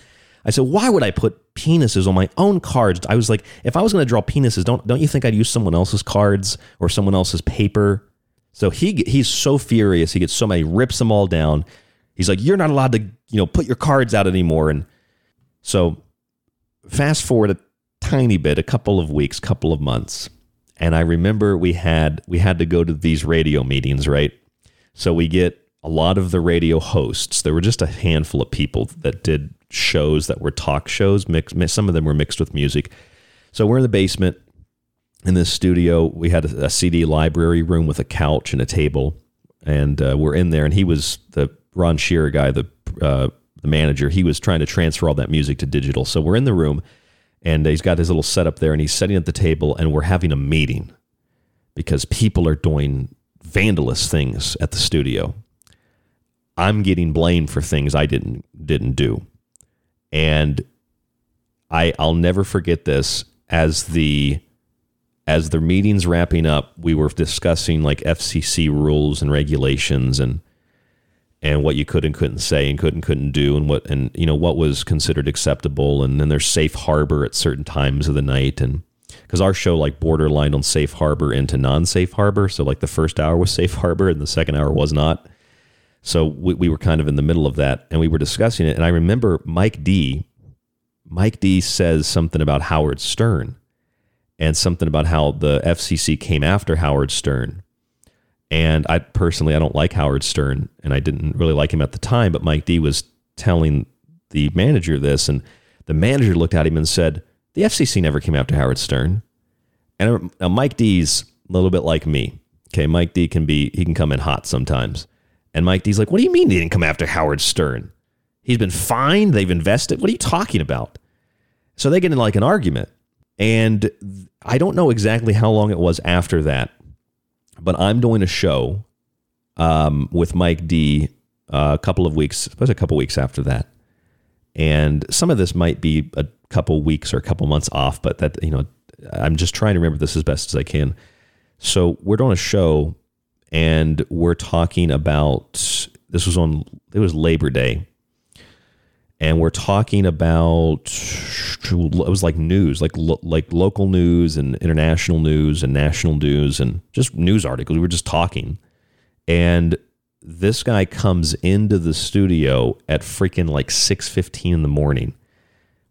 I 0.46 0.50
said, 0.50 0.66
"Why 0.66 0.90
would 0.90 1.04
I 1.04 1.12
put 1.12 1.56
penises 1.56 2.06
on 2.06 2.16
my 2.16 2.30
own 2.38 2.60
cards?" 2.60 3.06
I 3.08 3.16
was 3.16 3.30
like, 3.30 3.44
"If 3.64 3.78
I 3.78 3.82
was 3.82 3.94
going 3.94 4.06
to 4.06 4.10
draw 4.10 4.22
penises, 4.22 4.66
don't 4.66 4.86
don't 4.86 5.00
you 5.00 5.08
think 5.08 5.24
I'd 5.24 5.34
use 5.34 5.50
someone 5.50 5.74
else's 5.74 6.04
cards 6.04 6.58
or 6.80 6.90
someone 6.90 7.16
else's 7.16 7.40
paper?" 7.42 8.06
So 8.54 8.70
he 8.70 9.04
he's 9.06 9.28
so 9.28 9.58
furious. 9.58 10.14
He 10.14 10.20
gets 10.20 10.34
so 10.34 10.48
many, 10.48 10.64
rips 10.64 11.00
them 11.00 11.12
all 11.12 11.28
down. 11.28 11.66
He's 12.16 12.30
like, 12.30 12.42
"You're 12.42 12.58
not 12.58 12.70
allowed 12.70 12.94
to, 12.94 13.00
you 13.00 13.38
know, 13.38 13.46
put 13.46 13.66
your 13.66 13.76
cards 13.76 14.14
out 14.14 14.28
anymore." 14.28 14.70
And 14.70 14.86
so 15.62 16.02
fast 16.88 17.24
forward 17.24 17.52
a 17.52 17.58
tiny 18.00 18.38
bit, 18.38 18.58
a 18.58 18.64
couple 18.64 19.00
of 19.00 19.10
weeks, 19.10 19.40
couple 19.40 19.74
of 19.74 19.82
months 19.82 20.30
and 20.78 20.96
I 20.96 21.02
remember 21.02 21.58
we 21.58 21.74
had 21.74 22.22
we 22.28 22.40
had 22.40 22.60
to 22.60 22.66
go 22.66 22.84
to 22.84 22.94
these 22.94 23.24
radio 23.24 23.64
meetings, 23.64 24.08
right? 24.08 24.32
So 24.94 25.14
we 25.14 25.28
get 25.28 25.60
a 25.84 25.90
lot 25.90 26.18
of 26.18 26.32
the 26.32 26.40
radio 26.40 26.80
hosts. 26.80 27.42
There 27.42 27.54
were 27.54 27.62
just 27.62 27.82
a 27.82 27.88
handful 27.88 28.42
of 28.42 28.52
people 28.52 28.90
that 28.98 29.24
did 29.24 29.54
shows 29.70 30.28
that 30.28 30.42
were 30.42 30.52
talk 30.52 30.88
shows. 30.88 31.28
Mixed, 31.28 31.56
some 31.70 31.88
of 31.88 31.94
them 31.94 32.06
were 32.06 32.14
mixed 32.14 32.40
with 32.40 32.54
music. 32.54 32.92
So 33.52 33.66
we're 33.66 33.78
in 33.78 33.84
the 33.84 33.90
basement 33.90 34.38
in 35.26 35.34
this 35.34 35.52
studio. 35.52 36.06
We 36.06 36.30
had 36.30 36.46
a, 36.46 36.66
a 36.66 36.70
CD 36.70 37.06
library 37.06 37.62
room 37.62 37.88
with 37.88 38.00
a 38.00 38.04
couch 38.04 38.54
and 38.54 38.62
a 38.62 38.66
table, 38.66 39.18
and 39.66 40.02
uh, 40.02 40.16
we're 40.18 40.36
in 40.36 40.50
there. 40.50 40.66
And 40.66 40.74
he 40.74 40.84
was 40.84 41.20
the 41.32 41.50
Ron 41.74 41.98
Shearer 41.98 42.30
guy, 42.30 42.52
the 42.52 42.66
uh, 43.02 43.30
the 43.62 43.68
manager. 43.68 44.10
He 44.10 44.24
was 44.24 44.40
trying 44.40 44.60
to 44.60 44.66
transfer 44.66 45.08
all 45.08 45.16
that 45.16 45.30
music 45.30 45.58
to 45.60 45.66
digital. 45.66 46.06
So 46.06 46.22
we're 46.22 46.36
in 46.36 46.44
the 46.44 46.54
room 46.54 46.82
and 47.44 47.66
he's 47.66 47.82
got 47.82 47.98
his 47.98 48.10
little 48.10 48.24
setup 48.24 48.60
there 48.60 48.72
and 48.72 48.82
he's 48.82 48.94
sitting 48.94 49.16
at 49.16 49.26
the 49.26 49.32
table 49.32 49.76
and 49.76 49.92
we're 49.92 50.04
having 50.04 50.32
a 50.32 50.36
meeting 50.36 50.92
because 51.76 52.06
people 52.06 52.48
are 52.48 52.56
doing 52.56 53.14
vandalous 53.46 54.10
things 54.10 54.56
at 54.62 54.72
the 54.72 54.78
studio 54.78 55.36
i'm 56.58 56.82
getting 56.82 57.12
blamed 57.12 57.50
for 57.50 57.62
things 57.62 57.94
i 57.94 58.06
didn't 58.06 58.46
didn't 58.66 58.94
do 58.94 59.26
and 60.12 60.64
i 61.70 61.94
i'll 62.00 62.14
never 62.14 62.44
forget 62.44 62.86
this 62.86 63.26
as 63.50 63.84
the 63.88 64.40
as 65.26 65.50
the 65.50 65.62
meeting's 65.62 66.06
wrapping 66.06 66.46
up 66.46 66.74
we 66.78 66.94
were 66.94 67.10
discussing 67.10 67.82
like 67.82 68.00
fcc 68.00 68.70
rules 68.70 69.22
and 69.22 69.32
regulations 69.32 70.20
and 70.20 70.42
and 71.44 71.62
what 71.62 71.76
you 71.76 71.84
could 71.84 72.06
and 72.06 72.16
couldn't 72.16 72.40
say 72.40 72.70
and 72.70 72.80
could 72.80 72.94
and 72.94 73.04
couldn't 73.04 73.32
do 73.32 73.58
and 73.58 73.70
what 73.70 73.86
and 73.88 74.10
you 74.16 74.26
know 74.26 74.34
what 74.34 74.56
was 74.56 74.84
considered 74.84 75.28
acceptable. 75.28 76.02
And 76.02 76.20
then 76.20 76.30
there's 76.30 76.48
safe 76.48 76.74
harbor 76.74 77.26
at 77.26 77.36
certain 77.36 77.66
times 77.66 78.08
of 78.08 78.16
the 78.16 78.22
night. 78.22 78.62
And 78.62 78.82
because 79.24 79.42
our 79.42 79.54
show 79.54 79.78
like 79.78 80.00
borderline 80.00 80.56
on 80.56 80.64
safe 80.64 80.94
harbor 80.94 81.34
into 81.34 81.58
non-safe 81.58 82.14
harbor. 82.14 82.48
So 82.48 82.64
like 82.64 82.80
the 82.80 82.88
first 82.88 83.20
hour 83.20 83.36
was 83.36 83.52
safe 83.52 83.76
harbor 83.76 84.08
and 84.08 84.22
the 84.22 84.28
second 84.28 84.56
hour 84.56 84.72
was 84.72 84.94
not. 84.94 85.28
So 86.02 86.26
we, 86.26 86.54
we 86.54 86.70
were 86.70 86.78
kind 86.78 87.02
of 87.02 87.10
in 87.10 87.16
the 87.16 87.22
middle 87.22 87.46
of 87.46 87.58
that 87.58 87.88
and 87.92 88.00
we 88.00 88.08
were 88.08 88.18
discussing 88.18 88.66
it. 88.66 88.78
And 88.78 88.86
i 88.86 88.90
remember 88.90 89.42
mike 89.44 89.84
d 89.84 90.26
mike 91.06 91.42
d 91.42 91.60
says 91.60 92.08
something 92.08 92.42
about 92.42 92.62
howard 92.62 93.02
stern 93.02 93.58
and 94.44 94.56
something 94.58 94.88
about 94.88 95.06
how 95.06 95.32
the 95.32 95.60
fcc 95.62 96.20
came 96.20 96.44
after 96.44 96.76
howard 96.76 97.12
stern 97.12 97.64
and 98.54 98.86
I 98.88 99.00
personally, 99.00 99.56
I 99.56 99.60
don't 99.60 99.74
like 99.74 99.94
Howard 99.94 100.24
Stern, 100.24 100.70
and 100.84 100.94
I 100.94 101.00
didn't 101.00 101.36
really 101.36 101.54
like 101.54 101.74
him 101.74 101.82
at 101.82 101.92
the 101.92 101.98
time. 101.98 102.32
But 102.32 102.44
Mike 102.44 102.66
D 102.66 102.78
was 102.78 103.04
telling 103.36 103.88
the 104.30 104.52
manager 104.54 105.00
this, 105.00 105.28
and 105.28 105.42
the 105.88 105.96
manager 105.96 106.36
looked 106.36 106.54
at 106.54 106.68
him 106.68 106.78
and 106.78 106.88
said, 106.88 107.24
"The 107.56 107.64
FCC 107.64 108.00
never 108.00 108.20
came 108.20 108.36
after 108.36 108.56
Howard 108.56 108.78
Stern." 108.78 109.24
And 110.00 110.10
uh, 110.10 110.30
now 110.40 110.50
Mike 110.50 110.78
D's 110.78 111.24
a 111.50 111.52
little 111.52 111.72
bit 111.72 111.82
like 111.82 112.06
me. 112.06 112.38
Okay, 112.72 112.86
Mike 112.86 113.14
D 113.14 113.28
can 113.28 113.48
be 113.48 113.72
he 113.74 113.84
can 113.84 113.96
come 113.96 114.12
in 114.12 114.20
hot 114.20 114.46
sometimes, 114.46 115.08
and 115.56 115.66
Mike 115.66 115.82
D's 115.82 115.98
like, 115.98 116.12
"What 116.12 116.20
do 116.20 116.24
you 116.24 116.32
mean 116.32 116.48
they 116.48 116.60
didn't 116.60 116.72
come 116.72 116.84
after 116.84 117.08
Howard 117.08 117.42
Stern? 117.42 117.92
He's 118.44 118.60
been 118.60 118.70
fined. 118.70 119.34
They've 119.34 119.50
invested. 119.50 120.00
What 120.00 120.10
are 120.10 120.14
you 120.14 120.20
talking 120.20 120.62
about?" 120.62 121.00
So 121.76 121.90
they 121.90 122.00
get 122.00 122.12
in 122.12 122.20
like 122.20 122.36
an 122.36 122.44
argument, 122.44 122.90
and 123.40 123.90
I 124.44 124.58
don't 124.58 124.76
know 124.76 124.90
exactly 124.90 125.34
how 125.34 125.50
long 125.50 125.72
it 125.72 125.80
was 125.80 126.00
after 126.06 126.42
that 126.44 126.72
but 127.64 127.80
I'm 127.80 128.00
doing 128.00 128.22
a 128.22 128.28
show 128.28 128.84
um, 129.58 130.10
with 130.12 130.36
Mike 130.36 130.68
D 130.68 131.10
uh, 131.50 131.78
a 131.80 131.84
couple 131.84 132.06
of 132.06 132.16
weeks, 132.16 132.38
suppose 132.38 132.70
a 132.70 132.76
couple 132.76 132.98
weeks 132.98 133.18
after 133.18 133.42
that, 133.44 133.68
and 134.56 135.06
some 135.10 135.30
of 135.30 135.38
this 135.38 135.56
might 135.56 135.82
be 135.82 136.12
a 136.16 136.26
couple 136.50 136.84
weeks 136.84 137.14
or 137.14 137.18
a 137.18 137.22
couple 137.22 137.48
months 137.48 137.70
off, 137.72 138.02
but 138.02 138.18
that 138.20 138.42
you 138.44 138.52
know, 138.52 138.66
I'm 139.12 139.36
just 139.36 139.56
trying 139.56 139.76
to 139.76 139.80
remember 139.80 139.98
this 139.98 140.16
as 140.16 140.24
best 140.24 140.50
as 140.50 140.56
I 140.56 140.64
can. 140.64 140.96
So 141.58 141.98
we're 142.02 142.18
doing 142.18 142.32
a 142.32 142.38
show, 142.38 142.96
and 143.52 144.04
we're 144.10 144.36
talking 144.36 144.92
about 144.92 145.54
this 146.10 146.26
was 146.26 146.38
on 146.38 146.64
it 146.94 147.00
was 147.00 147.14
Labor 147.14 147.50
Day, 147.50 147.88
and 149.20 149.40
we're 149.40 149.50
talking 149.50 150.06
about 150.06 150.92
it 151.72 152.10
was 152.10 152.24
like 152.24 152.36
news, 152.36 152.82
like 152.82 152.98
lo, 152.98 153.20
like 153.24 153.54
local 153.54 153.88
news 153.88 154.38
and 154.38 154.56
international 154.58 155.20
news 155.20 155.64
and 155.64 155.74
national 155.74 156.16
news 156.16 156.60
and 156.60 156.82
just 156.92 157.16
news 157.16 157.46
articles. 157.46 157.78
We 157.78 157.82
were 157.82 157.88
just 157.88 158.06
talking, 158.06 158.58
and 159.28 159.78
this 160.22 160.64
guy 160.64 160.86
comes 160.86 161.34
into 161.36 161.80
the 161.80 161.94
studio 161.94 162.78
at 162.88 163.02
freaking 163.02 163.50
like 163.50 163.72
six 163.72 164.10
fifteen 164.10 164.54
in 164.54 164.62
the 164.62 164.68
morning 164.68 165.14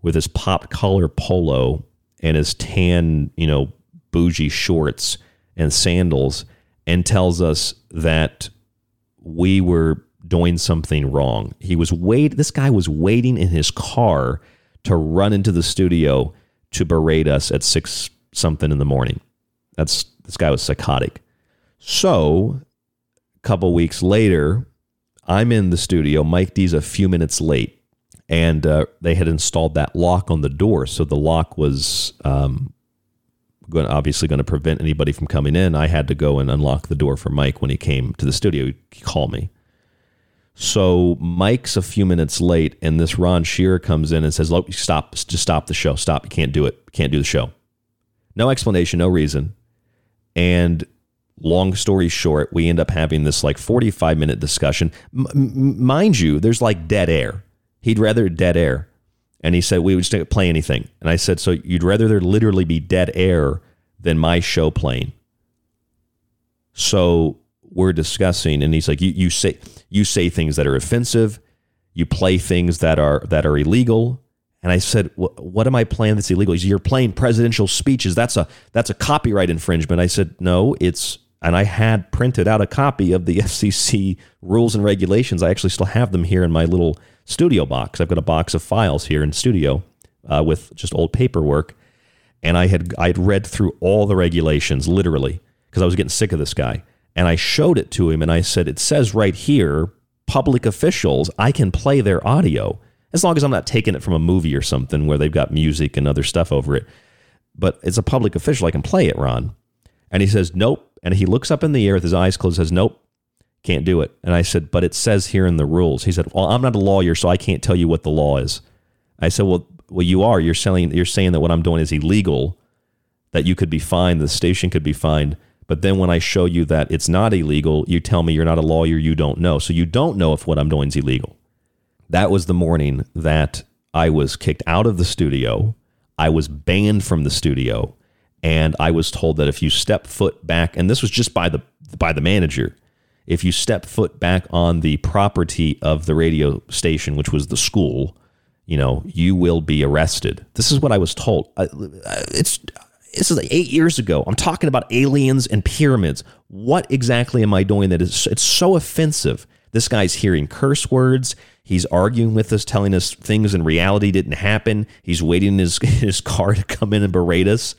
with 0.03 0.15
his 0.15 0.27
pop 0.27 0.71
collar 0.71 1.09
polo 1.09 1.85
and 2.21 2.37
his 2.37 2.55
tan, 2.55 3.31
you 3.37 3.47
know, 3.47 3.73
bougie 4.11 4.49
shorts 4.49 5.19
and 5.57 5.73
sandals, 5.73 6.45
and 6.87 7.07
tells 7.07 7.41
us 7.41 7.75
that 7.91 8.49
we 9.21 9.61
were 9.61 10.05
doing 10.33 10.57
something 10.57 11.13
wrong. 11.13 11.55
He 11.61 11.77
was 11.77 11.93
wait 11.93 12.39
this 12.39 12.51
guy 12.51 12.71
was 12.71 12.89
waiting 12.89 13.37
in 13.37 13.49
his 13.49 13.71
car 13.71 14.41
to 14.83 14.97
run 14.97 15.35
into 15.35 15.53
the 15.53 15.63
studio 15.63 16.33
to 16.71 16.87
berate 16.87 17.29
us 17.29 17.51
at 17.51 17.63
6 17.63 18.09
something 18.33 18.73
in 18.73 18.79
the 18.79 18.87
morning. 18.87 19.21
That's 19.77 20.07
this 20.25 20.39
guy 20.39 20.51
was 20.51 20.63
psychotic. 20.63 21.21
So, 21.79 22.63
a 23.37 23.41
couple 23.47 23.75
weeks 23.75 24.03
later, 24.03 24.67
I'm 25.27 25.53
in 25.53 25.69
the 25.69 25.77
studio. 25.77 26.25
Mike 26.25 26.55
D's 26.55 26.73
a 26.73 26.81
few 26.81 27.11
minutes 27.11 27.39
late, 27.39 27.85
and 28.27 28.67
uh, 28.67 28.87
they 29.03 29.15
had 29.15 29.29
installed 29.29 29.75
that 29.75 29.95
lock 29.95 30.31
on 30.31 30.41
the 30.41 30.49
door, 30.49 30.87
so 30.87 31.05
the 31.05 31.15
lock 31.15 31.59
was 31.59 32.15
um, 32.25 32.73
going 33.69 33.85
obviously 33.85 34.29
going 34.29 34.39
to 34.39 34.45
prevent 34.45 34.81
anybody 34.81 35.13
from 35.13 35.27
coming 35.27 35.57
in. 35.57 35.75
I 35.75 35.89
had 35.89 36.09
to 36.09 36.15
go 36.15 36.39
and 36.39 36.51
unlock 36.51 36.89
the 36.89 36.95
door 36.95 37.19
for 37.19 37.29
Mike 37.29 37.61
when 37.61 37.71
he 37.71 37.77
came 37.77 38.15
to 38.15 38.25
the 38.25 38.33
studio. 38.33 38.73
He 38.91 39.01
called 39.03 39.31
me. 39.31 39.51
So 40.55 41.17
Mike's 41.19 41.77
a 41.77 41.83
few 41.83 42.05
minutes 42.05 42.41
late, 42.41 42.77
and 42.83 43.01
this 43.01 43.19
Ron 43.19 43.43
Shearer 43.43 43.79
comes 43.79 44.13
in 44.13 44.23
and 44.23 44.35
says, 44.35 44.51
"Look, 44.51 44.73
stop! 44.73 45.15
Just 45.15 45.39
stop 45.39 45.67
the 45.67 45.75
show. 45.75 45.95
Stop! 45.95 46.25
You 46.25 46.31
can't 46.31 46.53
do 46.53 46.67
it. 46.67 46.75
You 46.87 46.93
can't 46.93 47.13
do 47.13 47.19
the 47.19 47.25
show." 47.25 47.53
No 48.35 48.51
explanation, 48.51 48.99
no 48.99 49.09
reason. 49.09 49.55
And 50.35 50.85
long 51.41 51.75
story 51.75 52.09
short, 52.09 52.53
we 52.53 52.69
end 52.69 52.81
up 52.81 52.91
having 52.91 53.25
this 53.25 53.45
like 53.45 53.59
45 53.59 54.19
minute 54.19 54.41
discussion. 54.41 54.93
M- 55.15 55.85
mind 55.85 56.19
you, 56.19 56.41
there's 56.41 56.63
like 56.63 56.89
dead 56.89 57.11
air. 57.11 57.45
He'd 57.81 57.99
rather 57.99 58.29
dead 58.29 58.57
air. 58.57 58.89
And 59.45 59.55
he 59.55 59.61
said, 59.61 59.81
we 59.81 59.97
would 59.97 60.05
just 60.05 60.31
play 60.31 60.49
anything. 60.49 60.89
And 61.01 61.11
I 61.11 61.17
said, 61.17 61.41
so 61.41 61.51
you'd 61.51 61.83
rather 61.83 62.07
there 62.07 62.21
literally 62.21 62.65
be 62.65 62.79
dead 62.79 63.11
air 63.15 63.61
than 63.99 64.19
my 64.19 64.39
show 64.39 64.71
playing. 64.71 65.13
So 66.75 67.39
we're 67.75 67.93
discussing, 67.93 68.63
and 68.63 68.75
he's 68.75 68.89
like, 68.89 69.01
you, 69.01 69.11
you 69.11 69.31
say 69.31 69.59
you 69.89 70.05
say 70.05 70.29
things 70.29 70.57
that 70.57 70.67
are 70.67 70.77
offensive, 70.77 71.41
you 71.95 72.07
play 72.07 72.39
things 72.39 72.79
that 72.79 72.99
are 72.99 73.23
that 73.29 73.47
are 73.47 73.57
illegal. 73.57 74.23
And 74.63 74.71
I 74.71 74.79
said, 74.79 75.11
"What 75.17 75.67
am 75.67 75.75
I 75.75 75.85
playing 75.85 76.15
that's 76.15 76.31
illegal?" 76.31 76.57
Said, 76.57 76.65
You're 76.65 76.79
playing 76.79 77.13
presidential 77.13 77.67
speeches. 77.67 78.15
That's 78.15 78.37
a 78.37 78.47
that's 78.73 78.91
a 78.91 78.95
copyright 78.95 79.51
infringement. 79.51 80.01
I 80.01 80.07
said, 80.07 80.35
"No, 80.41 80.77
it's." 80.81 81.19
And 81.45 81.57
I 81.57 81.65
had 81.65 82.13
printed 82.13 82.47
out 82.47 82.61
a 82.61 82.69
copy 82.69 83.13
of 83.13 83.27
the 83.27 83.39
FCC 83.39 84.17
rules 84.43 84.77
and 84.77 84.85
regulations. 84.85 85.43
I 85.43 85.51
actually 85.51 85.71
still 85.71 85.87
have 85.87 86.13
them 86.13 86.23
here 86.23 86.45
in 86.45 86.53
my 86.53 86.65
little 86.65 86.97
studio 87.25 87.67
box. 87.67 88.01
I've 88.01 88.07
got 88.07 88.19
a 88.19 88.23
box 88.23 88.55
of 88.55 88.63
files 88.63 89.07
here 89.07 89.25
in 89.25 89.33
studio 89.33 89.83
uh, 90.29 90.45
with 90.47 90.73
just 90.77 90.95
old 90.95 91.13
paperwork, 91.13 91.75
and 92.43 92.57
I 92.57 92.69
had 92.69 92.95
I 92.97 93.09
had 93.09 93.19
read 93.19 93.45
through 93.45 93.77
all 93.81 94.07
the 94.07 94.15
regulations 94.15 94.87
literally 94.87 95.41
because 95.69 95.83
I 95.83 95.87
was 95.87 95.97
getting 95.97 96.11
sick 96.11 96.31
of 96.33 96.39
this 96.39 96.55
guy. 96.55 96.85
And 97.15 97.29
I 97.29 97.37
showed 97.37 97.79
it 97.79 97.91
to 97.93 98.11
him 98.11 98.23
and 98.23 98.33
I 98.33 98.41
said, 98.41 98.69
It 98.69 98.79
says 98.79 99.15
right 99.15 99.35
here, 99.35 99.93
public 100.27 100.65
officials, 100.65 101.31
I 101.39 101.53
can 101.53 101.71
play 101.71 102.01
their 102.01 102.27
audio 102.27 102.79
as 103.13 103.23
long 103.23 103.37
as 103.37 103.45
I'm 103.45 103.51
not 103.51 103.67
taking 103.67 103.95
it 103.95 104.03
from 104.03 104.15
a 104.15 104.19
movie 104.19 104.57
or 104.57 104.63
something 104.63 105.07
where 105.07 105.19
they've 105.19 105.31
got 105.31 105.53
music 105.53 105.97
and 105.97 106.09
other 106.09 106.23
stuff 106.23 106.51
over 106.51 106.75
it. 106.75 106.87
But 107.55 107.79
it's 107.83 107.99
a 107.99 108.03
public 108.03 108.35
official, 108.35 108.67
I 108.67 108.71
can 108.71 108.83
play 108.83 109.07
it, 109.07 109.19
Ron. 109.19 109.55
And 110.11 110.23
he 110.23 110.27
says, 110.29 110.55
Nope. 110.55 110.89
And 111.03 111.15
he 111.15 111.27
looks 111.27 111.51
up 111.51 111.65
in 111.65 111.73
the 111.73 111.87
air 111.87 111.95
with 111.95 112.03
his 112.05 112.15
eyes 112.15 112.37
closed, 112.37 112.57
says, 112.57 112.73
Nope, 112.73 113.03
can't 113.63 113.85
do 113.85 114.01
it. 114.01 114.13
And 114.23 114.35
I 114.35 114.43
said, 114.43 114.71
But 114.71 114.85
it 114.85 114.95
says 114.95 115.29
here 115.29 115.47
in 115.47 115.57
the 115.57 115.67
rules. 115.67 116.05
He 116.05 116.13
said, 116.13 116.33
Well, 116.33 116.47
I'm 116.47 116.63
not 116.63 116.75
a 116.75 116.81
lawyer, 116.81 117.15
so 117.15 117.29
I 117.29 117.37
can't 117.37 117.63
tell 117.63 117.77
you 117.77 117.89
what 117.89 118.03
the 118.03 118.11
law 118.11 118.39
is. 118.39 118.63
I 119.19 119.29
said, 119.29 119.47
Well, 119.47 119.67
well, 119.91 120.03
you 120.03 120.23
are. 120.23 120.41
You're 120.41 120.55
saying 120.55 120.93
you're 120.93 121.05
saying 121.05 121.33
that 121.33 121.41
what 121.41 121.51
I'm 121.51 121.63
doing 121.63 121.81
is 121.83 121.93
illegal, 121.93 122.59
that 123.33 123.45
you 123.45 123.55
could 123.55 123.71
be 123.71 123.79
fined, 123.79 124.21
the 124.21 124.29
station 124.29 124.71
could 124.71 124.83
be 124.83 124.95
fined. 124.95 125.37
But 125.67 125.83
then 125.83 125.99
when 125.99 126.11
I 126.11 126.19
show 126.19 126.45
you 126.45 126.65
that 126.67 126.91
it's 126.91 127.09
not 127.09 127.33
illegal, 127.33 127.85
you 127.89 128.01
tell 128.01 128.23
me 128.23 128.33
you're 128.33 128.45
not 128.45 128.59
a 128.59 128.63
lawyer, 128.63 128.97
you 128.97 129.15
don't 129.15 129.39
know. 129.39 129.59
So 129.59 129.73
you 129.73 129.87
don't 129.87 130.17
know 130.17 130.33
if 130.33 130.47
what 130.47 130.59
I'm 130.59 130.69
doing 130.69 130.89
is 130.89 130.97
illegal. 130.97 131.37
That 132.11 132.31
was 132.31 132.47
the 132.47 132.55
morning 132.55 133.07
that 133.15 133.63
I 133.95 134.11
was 134.11 134.37
kicked 134.37 134.63
out 134.67 134.87
of 134.87 134.99
the 134.99 135.05
studio. 135.05 135.75
I 136.19 136.29
was 136.29 136.49
banned 136.49 137.05
from 137.05 137.25
the 137.25 137.31
studio. 137.31 137.95
And 138.43 138.75
I 138.81 138.91
was 138.91 139.11
told 139.11 139.37
that 139.37 139.49
if 139.49 139.63
you 139.63 139.71
step 139.71 140.07
foot 140.07 140.45
back, 140.47 140.77
and 140.77 140.91
this 140.91 141.01
was 141.01 141.11
just 141.11 141.33
by 141.33 141.49
the 141.49 141.63
by 141.99 142.13
the 142.13 142.21
manager, 142.21 142.77
if 143.27 143.45
you 143.45 143.53
step 143.53 143.87
foot 143.87 144.19
back 144.19 144.47
on 144.51 144.81
the 144.81 144.97
property 144.99 145.79
of 145.81 146.07
the 146.07 146.15
radio 146.15 146.61
station, 146.69 147.17
which 147.17 147.33
was 147.33 147.47
the 147.49 147.57
school, 147.57 148.17
you 148.67 148.77
know, 148.77 149.03
you 149.07 149.37
will 149.37 149.61
be 149.61 149.85
arrested. 149.85 150.45
This 150.55 150.73
is 150.73 150.81
what 150.81 150.93
I 150.93 150.99
was 150.99 151.15
told. 151.15 151.51
It's 151.57 152.59
this 153.15 153.31
is 153.31 153.37
like 153.37 153.49
eight 153.51 153.69
years 153.69 153.99
ago. 153.99 154.25
I'm 154.27 154.35
talking 154.35 154.69
about 154.69 154.91
aliens 154.93 155.47
and 155.47 155.65
pyramids. 155.65 156.25
What 156.49 156.91
exactly 156.91 157.43
am 157.43 157.53
I 157.53 157.63
doing 157.63 157.91
that 157.91 158.03
is 158.03 158.27
it's 158.27 158.43
so 158.43 158.77
offensive? 158.77 159.47
This 159.73 159.89
guy's 159.89 160.15
hearing 160.15 160.47
curse 160.47 160.91
words. 160.91 161.35
He's 161.63 161.87
arguing 161.87 162.35
with 162.35 162.53
us, 162.53 162.65
telling 162.65 162.95
us 162.95 163.15
things 163.15 163.55
in 163.55 163.65
reality 163.65 164.11
didn't 164.11 164.33
happen. 164.33 164.87
He's 165.03 165.23
waiting 165.23 165.55
in 165.55 165.59
his, 165.59 165.79
his 165.83 166.21
car 166.21 166.55
to 166.55 166.65
come 166.65 166.93
in 166.93 167.03
and 167.03 167.13
berate 167.13 167.49
us 167.49 167.75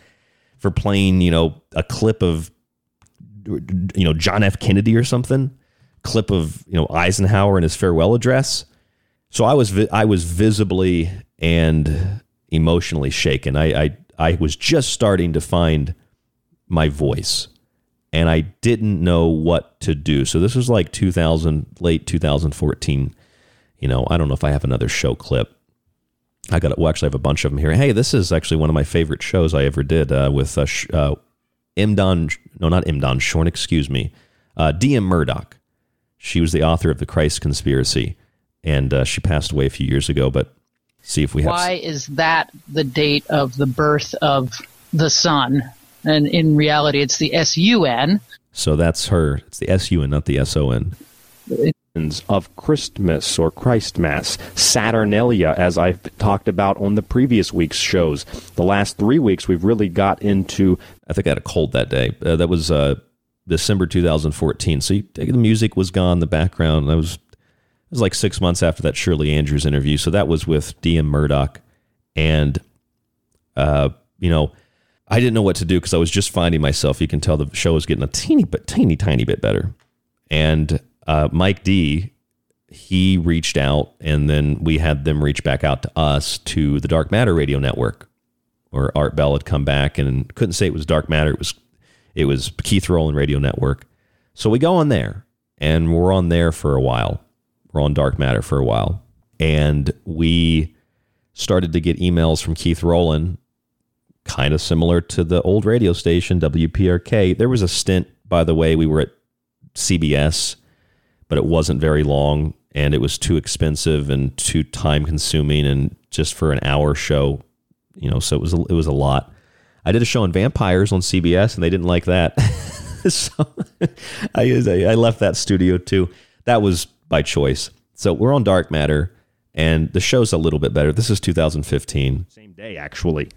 for 0.57 0.71
playing, 0.71 1.21
you 1.21 1.31
know, 1.31 1.61
a 1.73 1.83
clip 1.83 2.23
of, 2.23 2.51
you 3.45 4.03
know, 4.03 4.13
John 4.13 4.43
F. 4.43 4.59
Kennedy 4.59 4.95
or 4.95 5.03
something, 5.03 5.51
clip 6.03 6.31
of, 6.31 6.63
you 6.67 6.73
know, 6.73 6.87
Eisenhower 6.89 7.57
and 7.57 7.63
his 7.63 7.75
farewell 7.75 8.15
address. 8.15 8.65
So 9.29 9.45
I 9.45 9.53
was, 9.53 9.77
I 9.89 10.05
was 10.05 10.23
visibly 10.23 11.11
and 11.39 12.21
emotionally 12.49 13.09
shaken. 13.09 13.55
I, 13.55 13.83
I 13.83 13.97
I 14.17 14.37
was 14.39 14.55
just 14.55 14.91
starting 14.91 15.33
to 15.33 15.41
find 15.41 15.95
my 16.67 16.89
voice 16.89 17.47
and 18.13 18.29
I 18.29 18.41
didn't 18.41 19.03
know 19.03 19.25
what 19.25 19.79
to 19.81 19.95
do. 19.95 20.23
So 20.23 20.39
this 20.39 20.55
was 20.55 20.69
like 20.69 20.91
2000, 20.91 21.65
late 21.79 22.05
2014. 22.05 23.15
You 23.79 23.87
know, 23.87 24.07
I 24.09 24.17
don't 24.17 24.27
know 24.27 24.35
if 24.35 24.43
I 24.43 24.51
have 24.51 24.63
another 24.63 24.87
show 24.87 25.15
clip. 25.15 25.57
I 26.51 26.59
got 26.59 26.77
well, 26.77 26.89
actually 26.89 27.07
I 27.07 27.09
have 27.09 27.15
a 27.15 27.19
bunch 27.19 27.43
of 27.43 27.51
them 27.51 27.57
here. 27.57 27.73
Hey, 27.73 27.91
this 27.91 28.13
is 28.13 28.31
actually 28.31 28.57
one 28.57 28.69
of 28.69 28.73
my 28.73 28.83
favorite 28.83 29.23
shows 29.23 29.53
I 29.53 29.63
ever 29.63 29.81
did 29.81 30.11
uh, 30.11 30.29
with 30.31 30.57
uh, 30.57 30.67
uh, 30.93 31.15
M. 31.75 31.95
Don, 31.95 32.29
no, 32.59 32.69
not 32.69 32.87
M. 32.87 32.99
Don 32.99 33.17
Shorn, 33.17 33.47
excuse 33.47 33.89
me, 33.89 34.13
uh, 34.55 34.71
D.M. 34.71 35.03
Murdock. 35.03 35.57
She 36.17 36.39
was 36.39 36.51
the 36.51 36.63
author 36.63 36.91
of 36.91 36.99
The 36.99 37.05
Christ 37.05 37.41
Conspiracy, 37.41 38.15
and 38.63 38.93
uh, 38.93 39.03
she 39.03 39.21
passed 39.21 39.51
away 39.51 39.65
a 39.65 39.71
few 39.71 39.87
years 39.87 40.07
ago, 40.07 40.29
but 40.29 40.55
see 41.03 41.21
if 41.21 41.35
we 41.35 41.43
have. 41.43 41.51
Why 41.51 41.73
is 41.73 42.07
that 42.07 42.49
the 42.67 42.83
date 42.83 43.27
of 43.27 43.55
the 43.55 43.67
birth 43.67 44.15
of 44.15 44.51
the 44.91 45.09
sun? 45.09 45.63
And 46.03 46.27
in 46.27 46.55
reality, 46.55 47.01
it's 47.01 47.17
the 47.17 47.35
S 47.35 47.55
U 47.57 47.85
N. 47.85 48.19
So 48.51 48.75
that's 48.75 49.07
her. 49.07 49.37
It's 49.47 49.59
the 49.59 49.69
S 49.69 49.91
U 49.91 50.01
N, 50.01 50.09
not 50.09 50.25
the 50.25 50.39
S 50.39 50.57
O 50.57 50.71
N. 50.71 50.95
Of 52.27 52.55
Christmas 52.55 53.37
or 53.37 53.51
Christmas, 53.51 54.39
Saturnalia, 54.55 55.53
as 55.57 55.77
I've 55.77 56.01
talked 56.17 56.47
about 56.47 56.77
on 56.77 56.95
the 56.95 57.03
previous 57.03 57.53
week's 57.53 57.77
shows. 57.77 58.23
The 58.55 58.63
last 58.63 58.97
three 58.97 59.19
weeks, 59.19 59.47
we've 59.47 59.63
really 59.63 59.89
got 59.89 60.21
into. 60.21 60.79
I 61.07 61.13
think 61.13 61.27
I 61.27 61.31
had 61.31 61.37
a 61.37 61.41
cold 61.41 61.73
that 61.73 61.89
day. 61.89 62.15
Uh, 62.25 62.35
that 62.37 62.47
was 62.47 62.71
uh, 62.71 62.95
December 63.47 63.85
2014. 63.85 64.81
So 64.81 64.95
you, 64.95 65.03
the 65.13 65.33
music 65.33 65.77
was 65.77 65.91
gone, 65.91 66.19
the 66.19 66.25
background. 66.25 66.89
I 66.89 66.95
was 66.95 67.19
was 67.93 68.01
like 68.01 68.15
six 68.15 68.41
months 68.41 68.63
after 68.63 68.81
that 68.83 68.97
Shirley 68.97 69.31
Andrews 69.31 69.65
interview. 69.65 69.97
So 69.97 70.09
that 70.11 70.27
was 70.27 70.47
with 70.47 70.79
DM 70.81 71.05
Murdock. 71.05 71.61
And, 72.15 72.59
uh, 73.55 73.89
you 74.19 74.29
know, 74.29 74.51
I 75.07 75.19
didn't 75.19 75.33
know 75.33 75.41
what 75.41 75.55
to 75.57 75.65
do 75.65 75.79
because 75.79 75.93
I 75.93 75.97
was 75.97 76.11
just 76.11 76.31
finding 76.31 76.61
myself. 76.61 77.01
You 77.01 77.07
can 77.07 77.21
tell 77.21 77.37
the 77.37 77.53
show 77.55 77.73
was 77.73 77.85
getting 77.85 78.03
a 78.03 78.07
teeny 78.07 78.45
but 78.45 78.67
teeny, 78.67 78.95
tiny 78.95 79.25
bit 79.25 79.41
better. 79.41 79.73
And 80.31 80.79
uh, 81.05 81.29
Mike 81.31 81.63
D, 81.63 82.13
he 82.67 83.17
reached 83.17 83.57
out, 83.57 83.93
and 83.99 84.29
then 84.29 84.63
we 84.63 84.79
had 84.79 85.05
them 85.05 85.23
reach 85.23 85.43
back 85.43 85.63
out 85.63 85.83
to 85.83 85.91
us 85.95 86.39
to 86.39 86.79
the 86.79 86.87
Dark 86.87 87.11
Matter 87.11 87.35
Radio 87.35 87.59
Network, 87.59 88.09
or 88.71 88.91
Art 88.95 89.15
Bell 89.15 89.33
had 89.33 89.45
come 89.45 89.63
back 89.63 89.99
and 89.99 90.33
couldn't 90.33 90.53
say 90.53 90.65
it 90.65 90.73
was 90.73 90.85
Dark 90.85 91.09
Matter. 91.09 91.31
It 91.31 91.39
was 91.39 91.53
it 92.15 92.25
was 92.25 92.51
Keith 92.63 92.89
Rowland 92.89 93.17
Radio 93.17 93.37
Network. 93.37 93.85
So 94.33 94.49
we 94.49 94.57
go 94.57 94.75
on 94.75 94.89
there, 94.89 95.27
and 95.59 95.93
we're 95.93 96.11
on 96.11 96.29
there 96.29 96.51
for 96.51 96.75
a 96.75 96.81
while 96.81 97.22
were 97.73 97.81
on 97.81 97.93
dark 97.93 98.17
matter 98.17 98.41
for 98.41 98.57
a 98.57 98.63
while. 98.63 99.03
And 99.39 99.91
we 100.05 100.75
started 101.33 101.73
to 101.73 101.81
get 101.81 101.99
emails 101.99 102.41
from 102.41 102.53
Keith 102.53 102.83
Rowland, 102.83 103.39
kind 104.23 104.53
of 104.53 104.61
similar 104.61 105.01
to 105.01 105.23
the 105.23 105.41
old 105.41 105.65
radio 105.65 105.91
station, 105.91 106.39
WPRK. 106.39 107.37
There 107.37 107.49
was 107.49 107.61
a 107.61 107.67
stint, 107.67 108.07
by 108.27 108.43
the 108.43 108.55
way, 108.55 108.75
we 108.75 108.85
were 108.85 109.01
at 109.01 109.09
CBS, 109.73 110.55
but 111.27 111.37
it 111.37 111.45
wasn't 111.45 111.81
very 111.81 112.03
long. 112.03 112.53
and 112.75 112.95
it 112.95 113.01
was 113.01 113.19
too 113.19 113.37
expensive 113.37 114.09
and 114.09 114.35
too 114.35 114.63
time 114.63 115.05
consuming, 115.05 115.65
and 115.67 115.95
just 116.09 116.33
for 116.33 116.51
an 116.51 116.59
hour 116.63 116.95
show, 116.95 117.39
you 117.95 118.09
know. 118.09 118.19
So 118.19 118.35
it 118.35 118.41
was 118.41 118.53
a, 118.53 118.61
it 118.63 118.71
was 118.71 118.87
a 118.87 118.91
lot. 118.91 119.31
I 119.85 119.91
did 119.91 120.01
a 120.01 120.05
show 120.05 120.23
on 120.23 120.31
vampires 120.31 120.91
on 120.91 121.01
CBS, 121.01 121.53
and 121.53 121.63
they 121.63 121.69
didn't 121.69 121.85
like 121.85 122.05
that. 122.05 122.39
so 123.09 123.47
I, 124.35 124.63
I 124.89 124.95
left 124.95 125.19
that 125.19 125.37
studio 125.37 125.77
too. 125.77 126.09
That 126.45 126.63
was 126.63 126.87
by 127.13 127.21
choice. 127.21 127.69
So 127.93 128.11
we're 128.11 128.33
on 128.33 128.43
Dark 128.43 128.71
Matter, 128.71 129.15
and 129.53 129.93
the 129.93 129.99
show's 129.99 130.33
a 130.33 130.37
little 130.37 130.57
bit 130.57 130.73
better. 130.73 130.91
This 130.91 131.11
is 131.11 131.19
2015. 131.19 132.25
Same 132.27 132.53
day, 132.53 132.75
actually. 132.75 133.29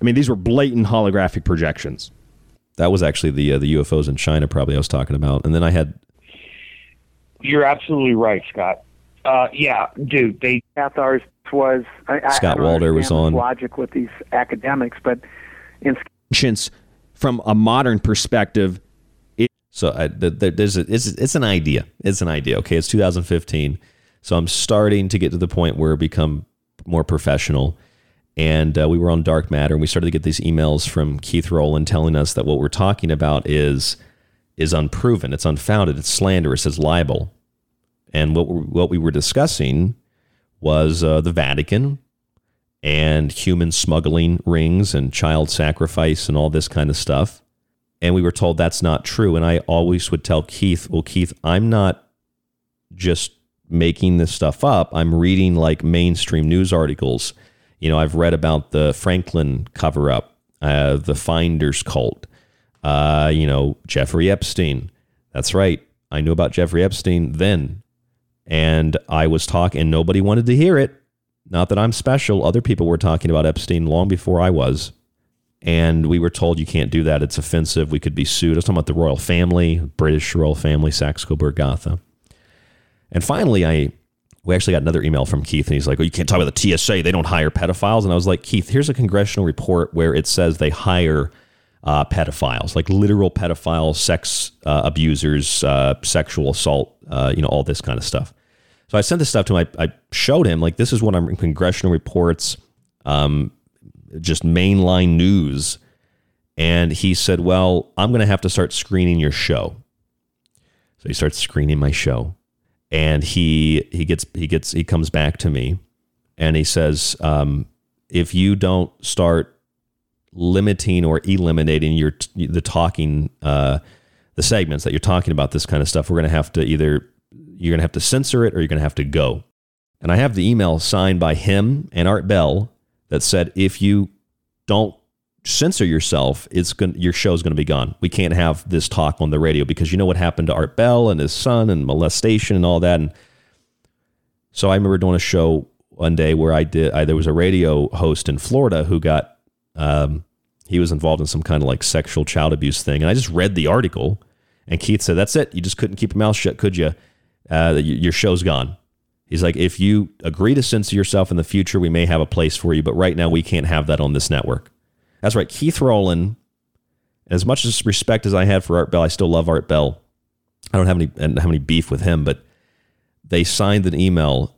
I 0.00 0.04
mean, 0.04 0.14
these 0.14 0.30
were 0.30 0.34
blatant 0.34 0.86
holographic 0.86 1.44
projections. 1.44 2.12
That 2.76 2.90
was 2.90 3.02
actually 3.02 3.32
the 3.32 3.52
uh, 3.52 3.58
the 3.58 3.74
UFOs 3.74 4.08
in 4.08 4.16
China, 4.16 4.48
probably 4.48 4.74
I 4.74 4.78
was 4.78 4.88
talking 4.88 5.14
about. 5.14 5.44
And 5.44 5.54
then 5.54 5.62
I 5.62 5.70
had. 5.70 5.98
You're 7.42 7.64
absolutely 7.64 8.14
right, 8.14 8.42
Scott. 8.48 8.84
Uh, 9.26 9.48
yeah, 9.52 9.88
dude. 10.06 10.40
They 10.40 10.62
Cathars 10.78 11.20
was 11.52 11.84
I, 12.08 12.32
Scott 12.32 12.58
I 12.58 12.62
Walder 12.62 12.94
was 12.94 13.10
on 13.10 13.34
logic 13.34 13.76
with 13.76 13.90
these 13.90 14.08
academics, 14.32 14.96
but 15.04 15.20
in 15.82 15.94
from 17.12 17.42
a 17.44 17.54
modern 17.54 17.98
perspective. 17.98 18.80
So 19.74 19.92
I, 19.92 20.06
there's 20.06 20.76
a, 20.76 20.82
it's 20.82 21.08
it's 21.08 21.34
an 21.34 21.42
idea. 21.42 21.84
It's 22.04 22.22
an 22.22 22.28
idea. 22.28 22.58
Okay, 22.58 22.76
it's 22.76 22.86
2015, 22.86 23.80
so 24.22 24.36
I'm 24.36 24.46
starting 24.46 25.08
to 25.08 25.18
get 25.18 25.32
to 25.32 25.36
the 25.36 25.48
point 25.48 25.76
where 25.76 25.94
it 25.94 25.98
become 25.98 26.46
more 26.86 27.02
professional. 27.02 27.76
And 28.36 28.78
uh, 28.78 28.88
we 28.88 28.98
were 28.98 29.10
on 29.10 29.24
dark 29.24 29.50
matter 29.50 29.74
and 29.74 29.80
we 29.80 29.88
started 29.88 30.06
to 30.06 30.10
get 30.12 30.22
these 30.22 30.38
emails 30.38 30.88
from 30.88 31.18
keith 31.18 31.50
rowland 31.50 31.88
telling 31.88 32.14
us 32.14 32.34
that 32.34 32.46
what 32.46 32.60
we're 32.60 32.68
talking 32.68 33.10
about 33.10 33.50
is 33.50 33.96
is 34.56 34.72
unproven. 34.72 35.32
It's 35.32 35.44
unfounded. 35.44 35.98
It's 35.98 36.08
slanderous. 36.08 36.66
It's 36.66 36.78
libel. 36.78 37.34
And 38.12 38.36
what, 38.36 38.46
what 38.46 38.90
we 38.90 38.98
were 38.98 39.10
discussing 39.10 39.96
was 40.60 41.02
uh, 41.02 41.20
the 41.20 41.32
vatican 41.32 41.98
and 42.80 43.32
human 43.32 43.72
smuggling 43.72 44.40
rings 44.46 44.94
and 44.94 45.12
child 45.12 45.50
sacrifice 45.50 46.28
and 46.28 46.38
all 46.38 46.48
this 46.48 46.68
kind 46.68 46.90
of 46.90 46.96
stuff 46.96 47.42
and 48.04 48.14
we 48.14 48.22
were 48.22 48.32
told 48.32 48.56
that's 48.56 48.82
not 48.82 49.04
true 49.04 49.34
and 49.34 49.44
i 49.44 49.58
always 49.60 50.10
would 50.10 50.22
tell 50.22 50.42
keith 50.42 50.88
well 50.90 51.02
keith 51.02 51.32
i'm 51.42 51.68
not 51.68 52.08
just 52.94 53.32
making 53.68 54.18
this 54.18 54.32
stuff 54.32 54.62
up 54.62 54.90
i'm 54.92 55.14
reading 55.14 55.56
like 55.56 55.82
mainstream 55.82 56.48
news 56.48 56.72
articles 56.72 57.32
you 57.84 57.90
know, 57.90 57.98
I've 57.98 58.14
read 58.14 58.32
about 58.32 58.70
the 58.70 58.94
Franklin 58.94 59.68
cover 59.74 60.10
up, 60.10 60.38
uh, 60.62 60.96
the 60.96 61.14
Finders 61.14 61.82
cult, 61.82 62.26
uh, 62.82 63.30
you 63.30 63.46
know, 63.46 63.76
Jeffrey 63.86 64.30
Epstein. 64.30 64.90
That's 65.34 65.52
right. 65.52 65.86
I 66.10 66.22
knew 66.22 66.32
about 66.32 66.52
Jeffrey 66.52 66.82
Epstein 66.82 67.32
then. 67.32 67.82
And 68.46 68.96
I 69.06 69.26
was 69.26 69.46
talking, 69.46 69.82
and 69.82 69.90
nobody 69.90 70.22
wanted 70.22 70.46
to 70.46 70.56
hear 70.56 70.78
it. 70.78 70.94
Not 71.50 71.68
that 71.68 71.78
I'm 71.78 71.92
special. 71.92 72.42
Other 72.42 72.62
people 72.62 72.86
were 72.86 72.96
talking 72.96 73.30
about 73.30 73.44
Epstein 73.44 73.84
long 73.84 74.08
before 74.08 74.40
I 74.40 74.48
was. 74.48 74.92
And 75.64 76.06
we 76.06 76.18
were 76.18 76.30
told 76.30 76.60
you 76.60 76.66
can't 76.66 76.90
do 76.90 77.02
that. 77.04 77.22
It's 77.22 77.38
offensive. 77.38 77.90
We 77.90 77.98
could 77.98 78.14
be 78.14 78.26
sued. 78.26 78.52
I 78.52 78.56
was 78.56 78.64
talking 78.64 78.76
about 78.76 78.86
the 78.86 78.94
royal 78.94 79.16
family, 79.16 79.78
British 79.78 80.34
royal 80.34 80.54
family, 80.54 80.90
Saxe 80.90 81.24
Coburg 81.24 81.56
Gotha. 81.56 81.98
And 83.10 83.24
finally, 83.24 83.64
I 83.64 83.92
we 84.44 84.54
actually 84.54 84.72
got 84.72 84.82
another 84.82 85.02
email 85.02 85.24
from 85.24 85.42
Keith, 85.42 85.66
and 85.68 85.74
he's 85.74 85.86
like, 85.86 85.98
"Oh, 85.98 86.02
you 86.02 86.10
can't 86.10 86.28
talk 86.28 86.40
about 86.40 86.54
the 86.54 86.76
TSA. 86.76 87.02
They 87.02 87.12
don't 87.12 87.26
hire 87.26 87.50
pedophiles." 87.50 88.04
And 88.04 88.12
I 88.12 88.14
was 88.14 88.26
like, 88.26 88.42
"Keith, 88.42 88.68
here's 88.68 88.90
a 88.90 88.94
congressional 88.94 89.46
report 89.46 89.94
where 89.94 90.14
it 90.14 90.26
says 90.26 90.58
they 90.58 90.68
hire 90.68 91.30
uh, 91.82 92.04
pedophiles, 92.04 92.76
like 92.76 92.90
literal 92.90 93.30
pedophiles, 93.30 93.96
sex 93.96 94.52
uh, 94.66 94.82
abusers, 94.84 95.64
uh, 95.64 95.94
sexual 96.02 96.50
assault, 96.50 96.94
uh, 97.08 97.32
you 97.34 97.40
know, 97.40 97.48
all 97.48 97.62
this 97.62 97.80
kind 97.80 97.96
of 97.96 98.04
stuff." 98.04 98.34
So 98.88 98.98
I 98.98 99.00
sent 99.00 99.18
this 99.18 99.30
stuff 99.30 99.46
to 99.46 99.56
him. 99.56 99.66
I, 99.78 99.84
I 99.84 99.92
showed 100.12 100.46
him 100.46 100.60
like 100.60 100.76
this 100.76 100.92
is 100.92 101.02
what 101.02 101.14
I'm 101.14 101.30
in 101.30 101.36
congressional 101.36 101.90
reports, 101.90 102.58
um, 103.06 103.50
just 104.20 104.44
mainline 104.44 105.16
news, 105.16 105.78
and 106.56 106.92
he 106.92 107.14
said, 107.14 107.40
"Well, 107.40 107.92
I'm 107.96 108.10
going 108.10 108.20
to 108.20 108.26
have 108.26 108.40
to 108.42 108.50
start 108.50 108.72
screening 108.72 109.20
your 109.20 109.32
show." 109.32 109.76
So 111.04 111.08
he 111.10 111.14
starts 111.14 111.38
screening 111.38 111.78
my 111.78 111.90
show. 111.90 112.34
And 112.90 113.22
he 113.22 113.88
he 113.92 114.04
gets 114.04 114.24
he 114.34 114.46
gets 114.46 114.72
he 114.72 114.84
comes 114.84 115.10
back 115.10 115.36
to 115.38 115.50
me 115.50 115.78
and 116.38 116.56
he 116.56 116.64
says 116.64 117.16
um, 117.20 117.66
if 118.08 118.34
you 118.34 118.56
don't 118.56 118.90
start 119.04 119.60
limiting 120.32 121.04
or 121.04 121.20
eliminating 121.24 121.92
your 121.92 122.14
the 122.36 122.60
talking 122.60 123.30
uh, 123.42 123.80
the 124.36 124.42
segments 124.42 124.84
that 124.84 124.92
you're 124.92 125.00
talking 125.00 125.32
about 125.32 125.50
this 125.50 125.66
kind 125.66 125.82
of 125.82 125.88
stuff 125.88 126.08
we're 126.08 126.16
going 126.16 126.24
to 126.24 126.30
have 126.30 126.52
to 126.52 126.62
either 126.62 127.06
you're 127.32 127.70
going 127.70 127.78
to 127.78 127.84
have 127.84 127.92
to 127.92 128.00
censor 128.00 128.44
it 128.44 128.54
or 128.54 128.60
you're 128.60 128.68
going 128.68 128.78
to 128.78 128.82
have 128.82 128.94
to 128.94 129.04
go. 129.04 129.44
And 130.00 130.12
i 130.12 130.16
have 130.16 130.34
the 130.34 130.48
email 130.48 130.78
signed 130.78 131.18
by 131.18 131.34
him 131.34 131.88
and 131.92 132.06
art 132.06 132.28
bell 132.28 132.70
that 133.14 133.22
said 133.22 133.52
if 133.54 133.80
you 133.80 134.10
don't 134.66 134.94
censor 135.44 135.84
yourself, 135.84 136.48
it's 136.50 136.72
going 136.72 136.94
your 136.96 137.12
show's 137.12 137.42
going 137.42 137.52
to 137.52 137.56
be 137.56 137.64
gone. 137.64 137.94
We 138.00 138.08
can't 138.08 138.34
have 138.34 138.68
this 138.68 138.88
talk 138.88 139.20
on 139.20 139.30
the 139.30 139.38
radio 139.38 139.64
because 139.64 139.92
you 139.92 139.98
know 139.98 140.06
what 140.06 140.16
happened 140.16 140.48
to 140.48 140.54
Art 140.54 140.76
Bell 140.76 141.10
and 141.10 141.20
his 141.20 141.32
son 141.32 141.70
and 141.70 141.86
molestation 141.86 142.56
and 142.56 142.66
all 142.66 142.80
that. 142.80 143.00
And 143.00 143.12
so 144.52 144.70
I 144.70 144.74
remember 144.74 144.98
doing 144.98 145.14
a 145.14 145.20
show 145.20 145.68
one 145.90 146.16
day 146.16 146.34
where 146.34 146.52
I 146.52 146.64
did. 146.64 146.92
I, 146.92 147.04
there 147.04 147.16
was 147.16 147.26
a 147.26 147.32
radio 147.32 147.88
host 147.90 148.28
in 148.28 148.38
Florida 148.38 148.84
who 148.84 148.98
got 148.98 149.36
um, 149.76 150.24
he 150.66 150.78
was 150.78 150.90
involved 150.90 151.20
in 151.20 151.26
some 151.26 151.42
kind 151.42 151.62
of 151.62 151.68
like 151.68 151.82
sexual 151.82 152.24
child 152.24 152.52
abuse 152.52 152.82
thing, 152.82 153.02
and 153.02 153.10
I 153.10 153.14
just 153.14 153.28
read 153.28 153.54
the 153.54 153.66
article. 153.68 154.20
And 154.66 154.80
Keith 154.80 155.02
said, 155.02 155.16
"That's 155.16 155.36
it. 155.36 155.54
You 155.54 155.60
just 155.60 155.76
couldn't 155.76 155.96
keep 155.96 156.14
your 156.14 156.18
mouth 156.18 156.36
shut, 156.36 156.56
could 156.56 156.76
you? 156.76 156.94
Uh, 157.50 157.78
your 157.80 158.12
show's 158.12 158.42
gone." 158.42 158.76
He's 159.26 159.42
like, 159.42 159.56
"If 159.56 159.80
you 159.80 160.10
agree 160.22 160.54
to 160.54 160.62
censor 160.62 160.94
yourself 160.94 161.30
in 161.30 161.36
the 161.36 161.44
future, 161.44 161.80
we 161.80 161.88
may 161.88 162.06
have 162.06 162.20
a 162.20 162.26
place 162.26 162.56
for 162.56 162.74
you, 162.74 162.82
but 162.82 162.94
right 162.94 163.16
now 163.16 163.28
we 163.28 163.42
can't 163.42 163.66
have 163.66 163.86
that 163.86 164.00
on 164.00 164.12
this 164.12 164.30
network." 164.30 164.70
That's 165.22 165.34
right. 165.34 165.48
Keith 165.48 165.80
Rowland, 165.80 166.36
as 167.30 167.46
much 167.46 167.64
as 167.64 167.86
respect 167.86 168.26
as 168.26 168.34
I 168.34 168.44
had 168.44 168.62
for 168.62 168.76
Art 168.76 168.90
Bell, 168.90 169.02
I 169.02 169.08
still 169.08 169.30
love 169.30 169.48
Art 169.48 169.66
Bell. 169.66 170.02
I 170.72 170.76
don't 170.76 170.86
have 170.86 170.96
any 170.96 171.10
have 171.16 171.46
any 171.46 171.58
beef 171.58 171.90
with 171.90 172.02
him, 172.02 172.24
but 172.24 172.44
they 173.26 173.44
signed 173.44 173.86
an 173.86 173.98
email. 173.98 174.54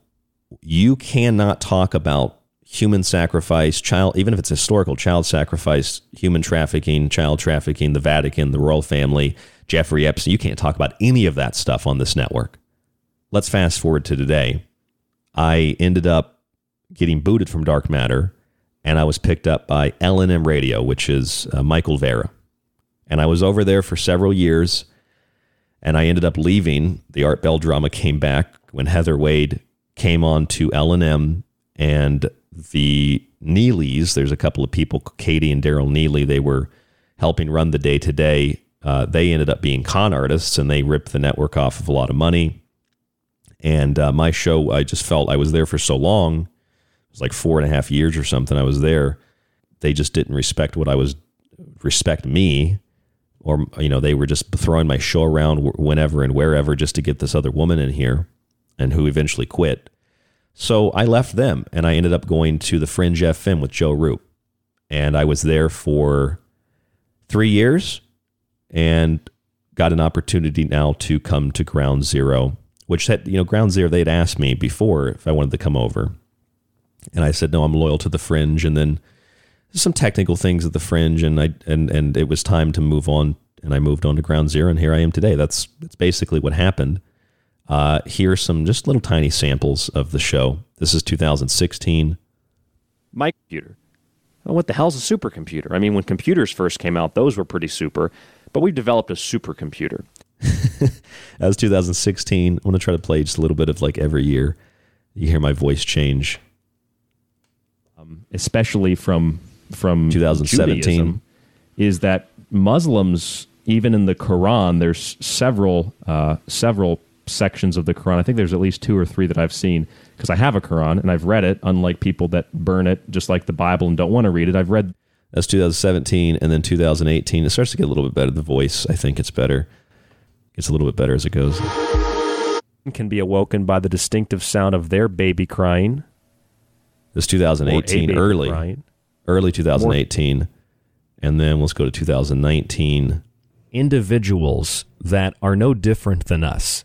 You 0.61 0.95
cannot 0.95 1.61
talk 1.61 1.93
about 1.93 2.39
human 2.65 3.01
sacrifice, 3.01 3.79
child, 3.79 4.17
even 4.17 4.33
if 4.33 4.39
it's 4.39 4.49
historical 4.49 4.97
child 4.97 5.25
sacrifice, 5.25 6.01
human 6.11 6.41
trafficking, 6.41 7.07
child 7.07 7.39
trafficking, 7.39 7.93
the 7.93 7.99
Vatican, 7.99 8.51
the 8.51 8.59
royal 8.59 8.81
family, 8.81 9.37
Jeffrey 9.67 10.05
Epstein. 10.05 10.33
You 10.33 10.37
can't 10.37 10.59
talk 10.59 10.75
about 10.75 10.93
any 10.99 11.25
of 11.25 11.35
that 11.35 11.55
stuff 11.55 11.87
on 11.87 11.97
this 11.97 12.15
network. 12.15 12.59
Let's 13.31 13.49
fast 13.49 13.79
forward 13.79 14.05
to 14.05 14.15
today. 14.15 14.63
I 15.35 15.75
ended 15.79 16.07
up 16.07 16.41
getting 16.93 17.19
booted 17.19 17.49
from 17.49 17.63
Dark 17.63 17.89
Matter 17.89 18.33
and 18.87 18.97
I 18.97 19.03
was 19.03 19.17
picked 19.17 19.47
up 19.47 19.67
by 19.67 19.91
LNM 19.99 20.47
Radio, 20.47 20.81
which 20.81 21.09
is 21.09 21.45
uh, 21.51 21.61
Michael 21.61 21.97
Vara. 21.97 22.29
And 23.07 23.19
I 23.19 23.25
was 23.25 23.43
over 23.43 23.65
there 23.65 23.81
for 23.81 23.97
several 23.97 24.31
years, 24.31 24.85
and 25.81 25.97
I 25.97 26.05
ended 26.05 26.23
up 26.23 26.37
leaving. 26.37 27.01
The 27.09 27.25
Art 27.25 27.41
Bell 27.41 27.57
drama 27.57 27.89
came 27.89 28.17
back 28.17 28.55
when 28.71 28.85
Heather 28.85 29.17
Wade 29.17 29.59
came 29.95 30.23
on 30.23 30.47
to 30.47 30.69
LNM, 30.69 31.43
and 31.75 32.29
the 32.51 33.27
Neelys. 33.43 34.13
There's 34.13 34.31
a 34.31 34.37
couple 34.37 34.63
of 34.63 34.71
people, 34.71 35.01
Katie 35.17 35.51
and 35.51 35.61
Daryl 35.61 35.89
Neely. 35.91 36.23
They 36.23 36.39
were 36.39 36.69
helping 37.17 37.49
run 37.49 37.71
the 37.71 37.77
day 37.77 37.97
to 37.97 38.13
day. 38.13 38.61
They 39.09 39.33
ended 39.33 39.49
up 39.49 39.61
being 39.61 39.83
con 39.83 40.13
artists, 40.13 40.57
and 40.57 40.71
they 40.71 40.81
ripped 40.81 41.11
the 41.11 41.19
network 41.19 41.57
off 41.57 41.81
of 41.81 41.89
a 41.89 41.91
lot 41.91 42.09
of 42.09 42.15
money. 42.15 42.63
And 43.59 43.97
uh, 43.97 44.11
my 44.11 44.31
show, 44.31 44.71
I 44.71 44.83
just 44.83 45.05
felt 45.05 45.29
I 45.29 45.35
was 45.35 45.51
there 45.51 45.65
for 45.65 45.77
so 45.77 45.95
long 45.95 46.41
It 46.41 47.11
was 47.11 47.21
like 47.21 47.33
four 47.33 47.59
and 47.59 47.69
a 47.69 47.73
half 47.73 47.89
years 47.89 48.15
or 48.15 48.23
something 48.23 48.57
I 48.57 48.63
was 48.63 48.81
there. 48.81 49.19
They 49.79 49.93
just 49.93 50.13
didn't 50.13 50.35
respect 50.35 50.75
what 50.75 50.87
I 50.87 50.95
was, 50.95 51.15
respect 51.83 52.25
me. 52.25 52.79
Or, 53.39 53.65
you 53.79 53.89
know, 53.89 53.99
they 53.99 54.13
were 54.13 54.25
just 54.25 54.53
throwing 54.55 54.87
my 54.87 54.97
show 54.97 55.23
around 55.23 55.59
whenever 55.77 56.23
and 56.23 56.33
wherever 56.33 56.75
just 56.75 56.95
to 56.95 57.01
get 57.01 57.19
this 57.19 57.33
other 57.33 57.51
woman 57.51 57.79
in 57.79 57.91
here 57.91 58.27
and 58.77 58.93
who 58.93 59.07
eventually 59.07 59.45
quit. 59.45 59.89
So 60.53 60.89
I 60.91 61.05
left 61.05 61.35
them 61.35 61.65
and 61.71 61.85
I 61.85 61.95
ended 61.95 62.13
up 62.13 62.25
going 62.25 62.59
to 62.59 62.79
the 62.79 62.87
Fringe 62.87 63.21
FM 63.21 63.61
with 63.61 63.71
Joe 63.71 63.91
Rupe. 63.91 64.23
And 64.89 65.17
I 65.17 65.23
was 65.23 65.43
there 65.43 65.69
for 65.69 66.39
three 67.29 67.49
years 67.49 68.01
and 68.69 69.19
got 69.75 69.93
an 69.93 69.99
opportunity 69.99 70.65
now 70.65 70.93
to 70.93 71.19
come 71.19 71.51
to 71.51 71.63
Ground 71.63 72.03
Zero, 72.03 72.57
which 72.87 73.07
had, 73.07 73.27
you 73.27 73.37
know, 73.37 73.43
Ground 73.43 73.71
Zero, 73.71 73.87
they'd 73.87 74.07
asked 74.07 74.39
me 74.39 74.53
before 74.53 75.09
if 75.09 75.27
I 75.27 75.31
wanted 75.31 75.51
to 75.51 75.57
come 75.57 75.77
over. 75.77 76.13
And 77.13 77.23
I 77.23 77.31
said, 77.31 77.51
no, 77.51 77.63
I'm 77.63 77.73
loyal 77.73 77.97
to 77.99 78.09
the 78.09 78.17
fringe. 78.17 78.65
And 78.65 78.75
then 78.75 78.99
some 79.73 79.93
technical 79.93 80.35
things 80.35 80.65
at 80.65 80.73
the 80.73 80.79
fringe 80.79 81.23
and 81.23 81.39
I 81.39 81.49
and 81.65 81.89
and 81.89 82.17
it 82.17 82.27
was 82.27 82.43
time 82.43 82.71
to 82.73 82.81
move 82.81 83.07
on 83.07 83.35
and 83.63 83.73
I 83.73 83.79
moved 83.79 84.05
on 84.05 84.15
to 84.15 84.21
ground 84.21 84.49
zero 84.49 84.69
and 84.69 84.79
here 84.79 84.93
I 84.93 84.99
am 84.99 85.11
today. 85.11 85.35
That's 85.35 85.67
that's 85.79 85.95
basically 85.95 86.39
what 86.39 86.53
happened. 86.53 87.01
Uh, 87.67 87.99
here's 88.05 88.41
some 88.41 88.65
just 88.65 88.87
little 88.87 89.01
tiny 89.01 89.29
samples 89.29 89.89
of 89.89 90.11
the 90.11 90.19
show. 90.19 90.59
This 90.77 90.93
is 90.93 91.03
2016. 91.03 92.17
My 93.11 93.31
computer. 93.31 93.77
Well, 94.45 94.55
what 94.55 94.67
the 94.67 94.73
hell's 94.73 94.95
a 94.95 95.17
supercomputer? 95.17 95.71
I 95.71 95.79
mean, 95.79 95.93
when 95.93 96.05
computers 96.05 96.49
first 96.49 96.79
came 96.79 96.95
out, 96.95 97.13
those 97.13 97.35
were 97.35 97.43
pretty 97.43 97.67
super, 97.67 98.09
but 98.53 98.61
we've 98.61 98.73
developed 98.73 99.11
a 99.11 99.15
supercomputer. 99.15 100.05
That 100.39 101.01
was 101.39 101.57
2016. 101.57 102.53
I'm 102.53 102.57
going 102.59 102.73
to 102.73 102.79
try 102.79 102.95
to 102.95 103.01
play 103.01 103.23
just 103.23 103.37
a 103.37 103.41
little 103.41 103.55
bit 103.55 103.69
of 103.69 103.81
like 103.81 103.97
every 103.97 104.23
year. 104.23 104.55
You 105.13 105.27
hear 105.27 105.39
my 105.39 105.53
voice 105.53 105.83
change. 105.83 106.39
especially 108.31 108.95
from 108.95 109.39
from 109.71 110.09
2017. 110.09 110.81
Judaism, 110.81 111.21
is 111.77 111.99
that 111.99 112.29
Muslims, 112.51 113.47
even 113.65 113.93
in 113.93 114.05
the 114.05 114.15
Quran, 114.15 114.79
there's 114.79 115.17
several 115.19 115.93
uh, 116.05 116.37
several 116.47 116.99
sections 117.25 117.77
of 117.77 117.85
the 117.85 117.93
Quran. 117.93 118.17
I 118.17 118.23
think 118.23 118.37
there's 118.37 118.53
at 118.53 118.59
least 118.59 118.81
two 118.81 118.97
or 118.97 119.05
three 119.05 119.27
that 119.27 119.37
I've 119.37 119.53
seen 119.53 119.87
because 120.15 120.29
I 120.29 120.35
have 120.35 120.55
a 120.55 120.61
Quran 120.61 120.99
and 120.99 121.11
I've 121.11 121.25
read 121.25 121.43
it. 121.43 121.59
Unlike 121.63 121.99
people 121.99 122.27
that 122.29 122.51
burn 122.53 122.87
it 122.87 123.01
just 123.09 123.29
like 123.29 123.45
the 123.45 123.53
Bible 123.53 123.87
and 123.87 123.97
don't 123.97 124.11
want 124.11 124.25
to 124.25 124.31
read 124.31 124.49
it, 124.49 124.55
I've 124.55 124.69
read. 124.69 124.93
That's 125.31 125.47
2017, 125.47 126.37
and 126.41 126.51
then 126.51 126.61
2018. 126.61 127.43
It 127.43 127.49
starts 127.49 127.71
to 127.71 127.77
get 127.77 127.83
a 127.83 127.87
little 127.87 128.05
bit 128.05 128.13
better. 128.13 128.31
The 128.31 128.41
voice, 128.41 128.87
I 128.89 128.95
think, 128.95 129.19
it's 129.19 129.29
better. 129.29 129.67
Gets 130.57 130.67
a 130.67 130.71
little 130.73 130.87
bit 130.87 130.97
better 130.97 131.13
as 131.13 131.25
it 131.25 131.29
goes. 131.29 131.59
Can 132.93 133.07
be 133.07 133.19
awoken 133.19 133.63
by 133.65 133.79
the 133.79 133.87
distinctive 133.89 134.43
sound 134.43 134.75
of 134.75 134.89
their 134.89 135.07
baby 135.07 135.45
crying. 135.45 136.03
This 137.13 137.27
2018, 137.27 138.07
baby 138.07 138.19
early, 138.19 138.49
crying. 138.49 138.83
early 139.27 139.51
2018, 139.51 140.47
and 141.21 141.39
then 141.39 141.59
let's 141.59 141.73
go 141.73 141.85
to 141.85 141.91
2019. 141.91 143.23
individuals 143.71 144.85
that 144.99 145.33
are 145.41 145.55
no 145.55 145.73
different 145.73 146.25
than 146.25 146.43
us. 146.43 146.83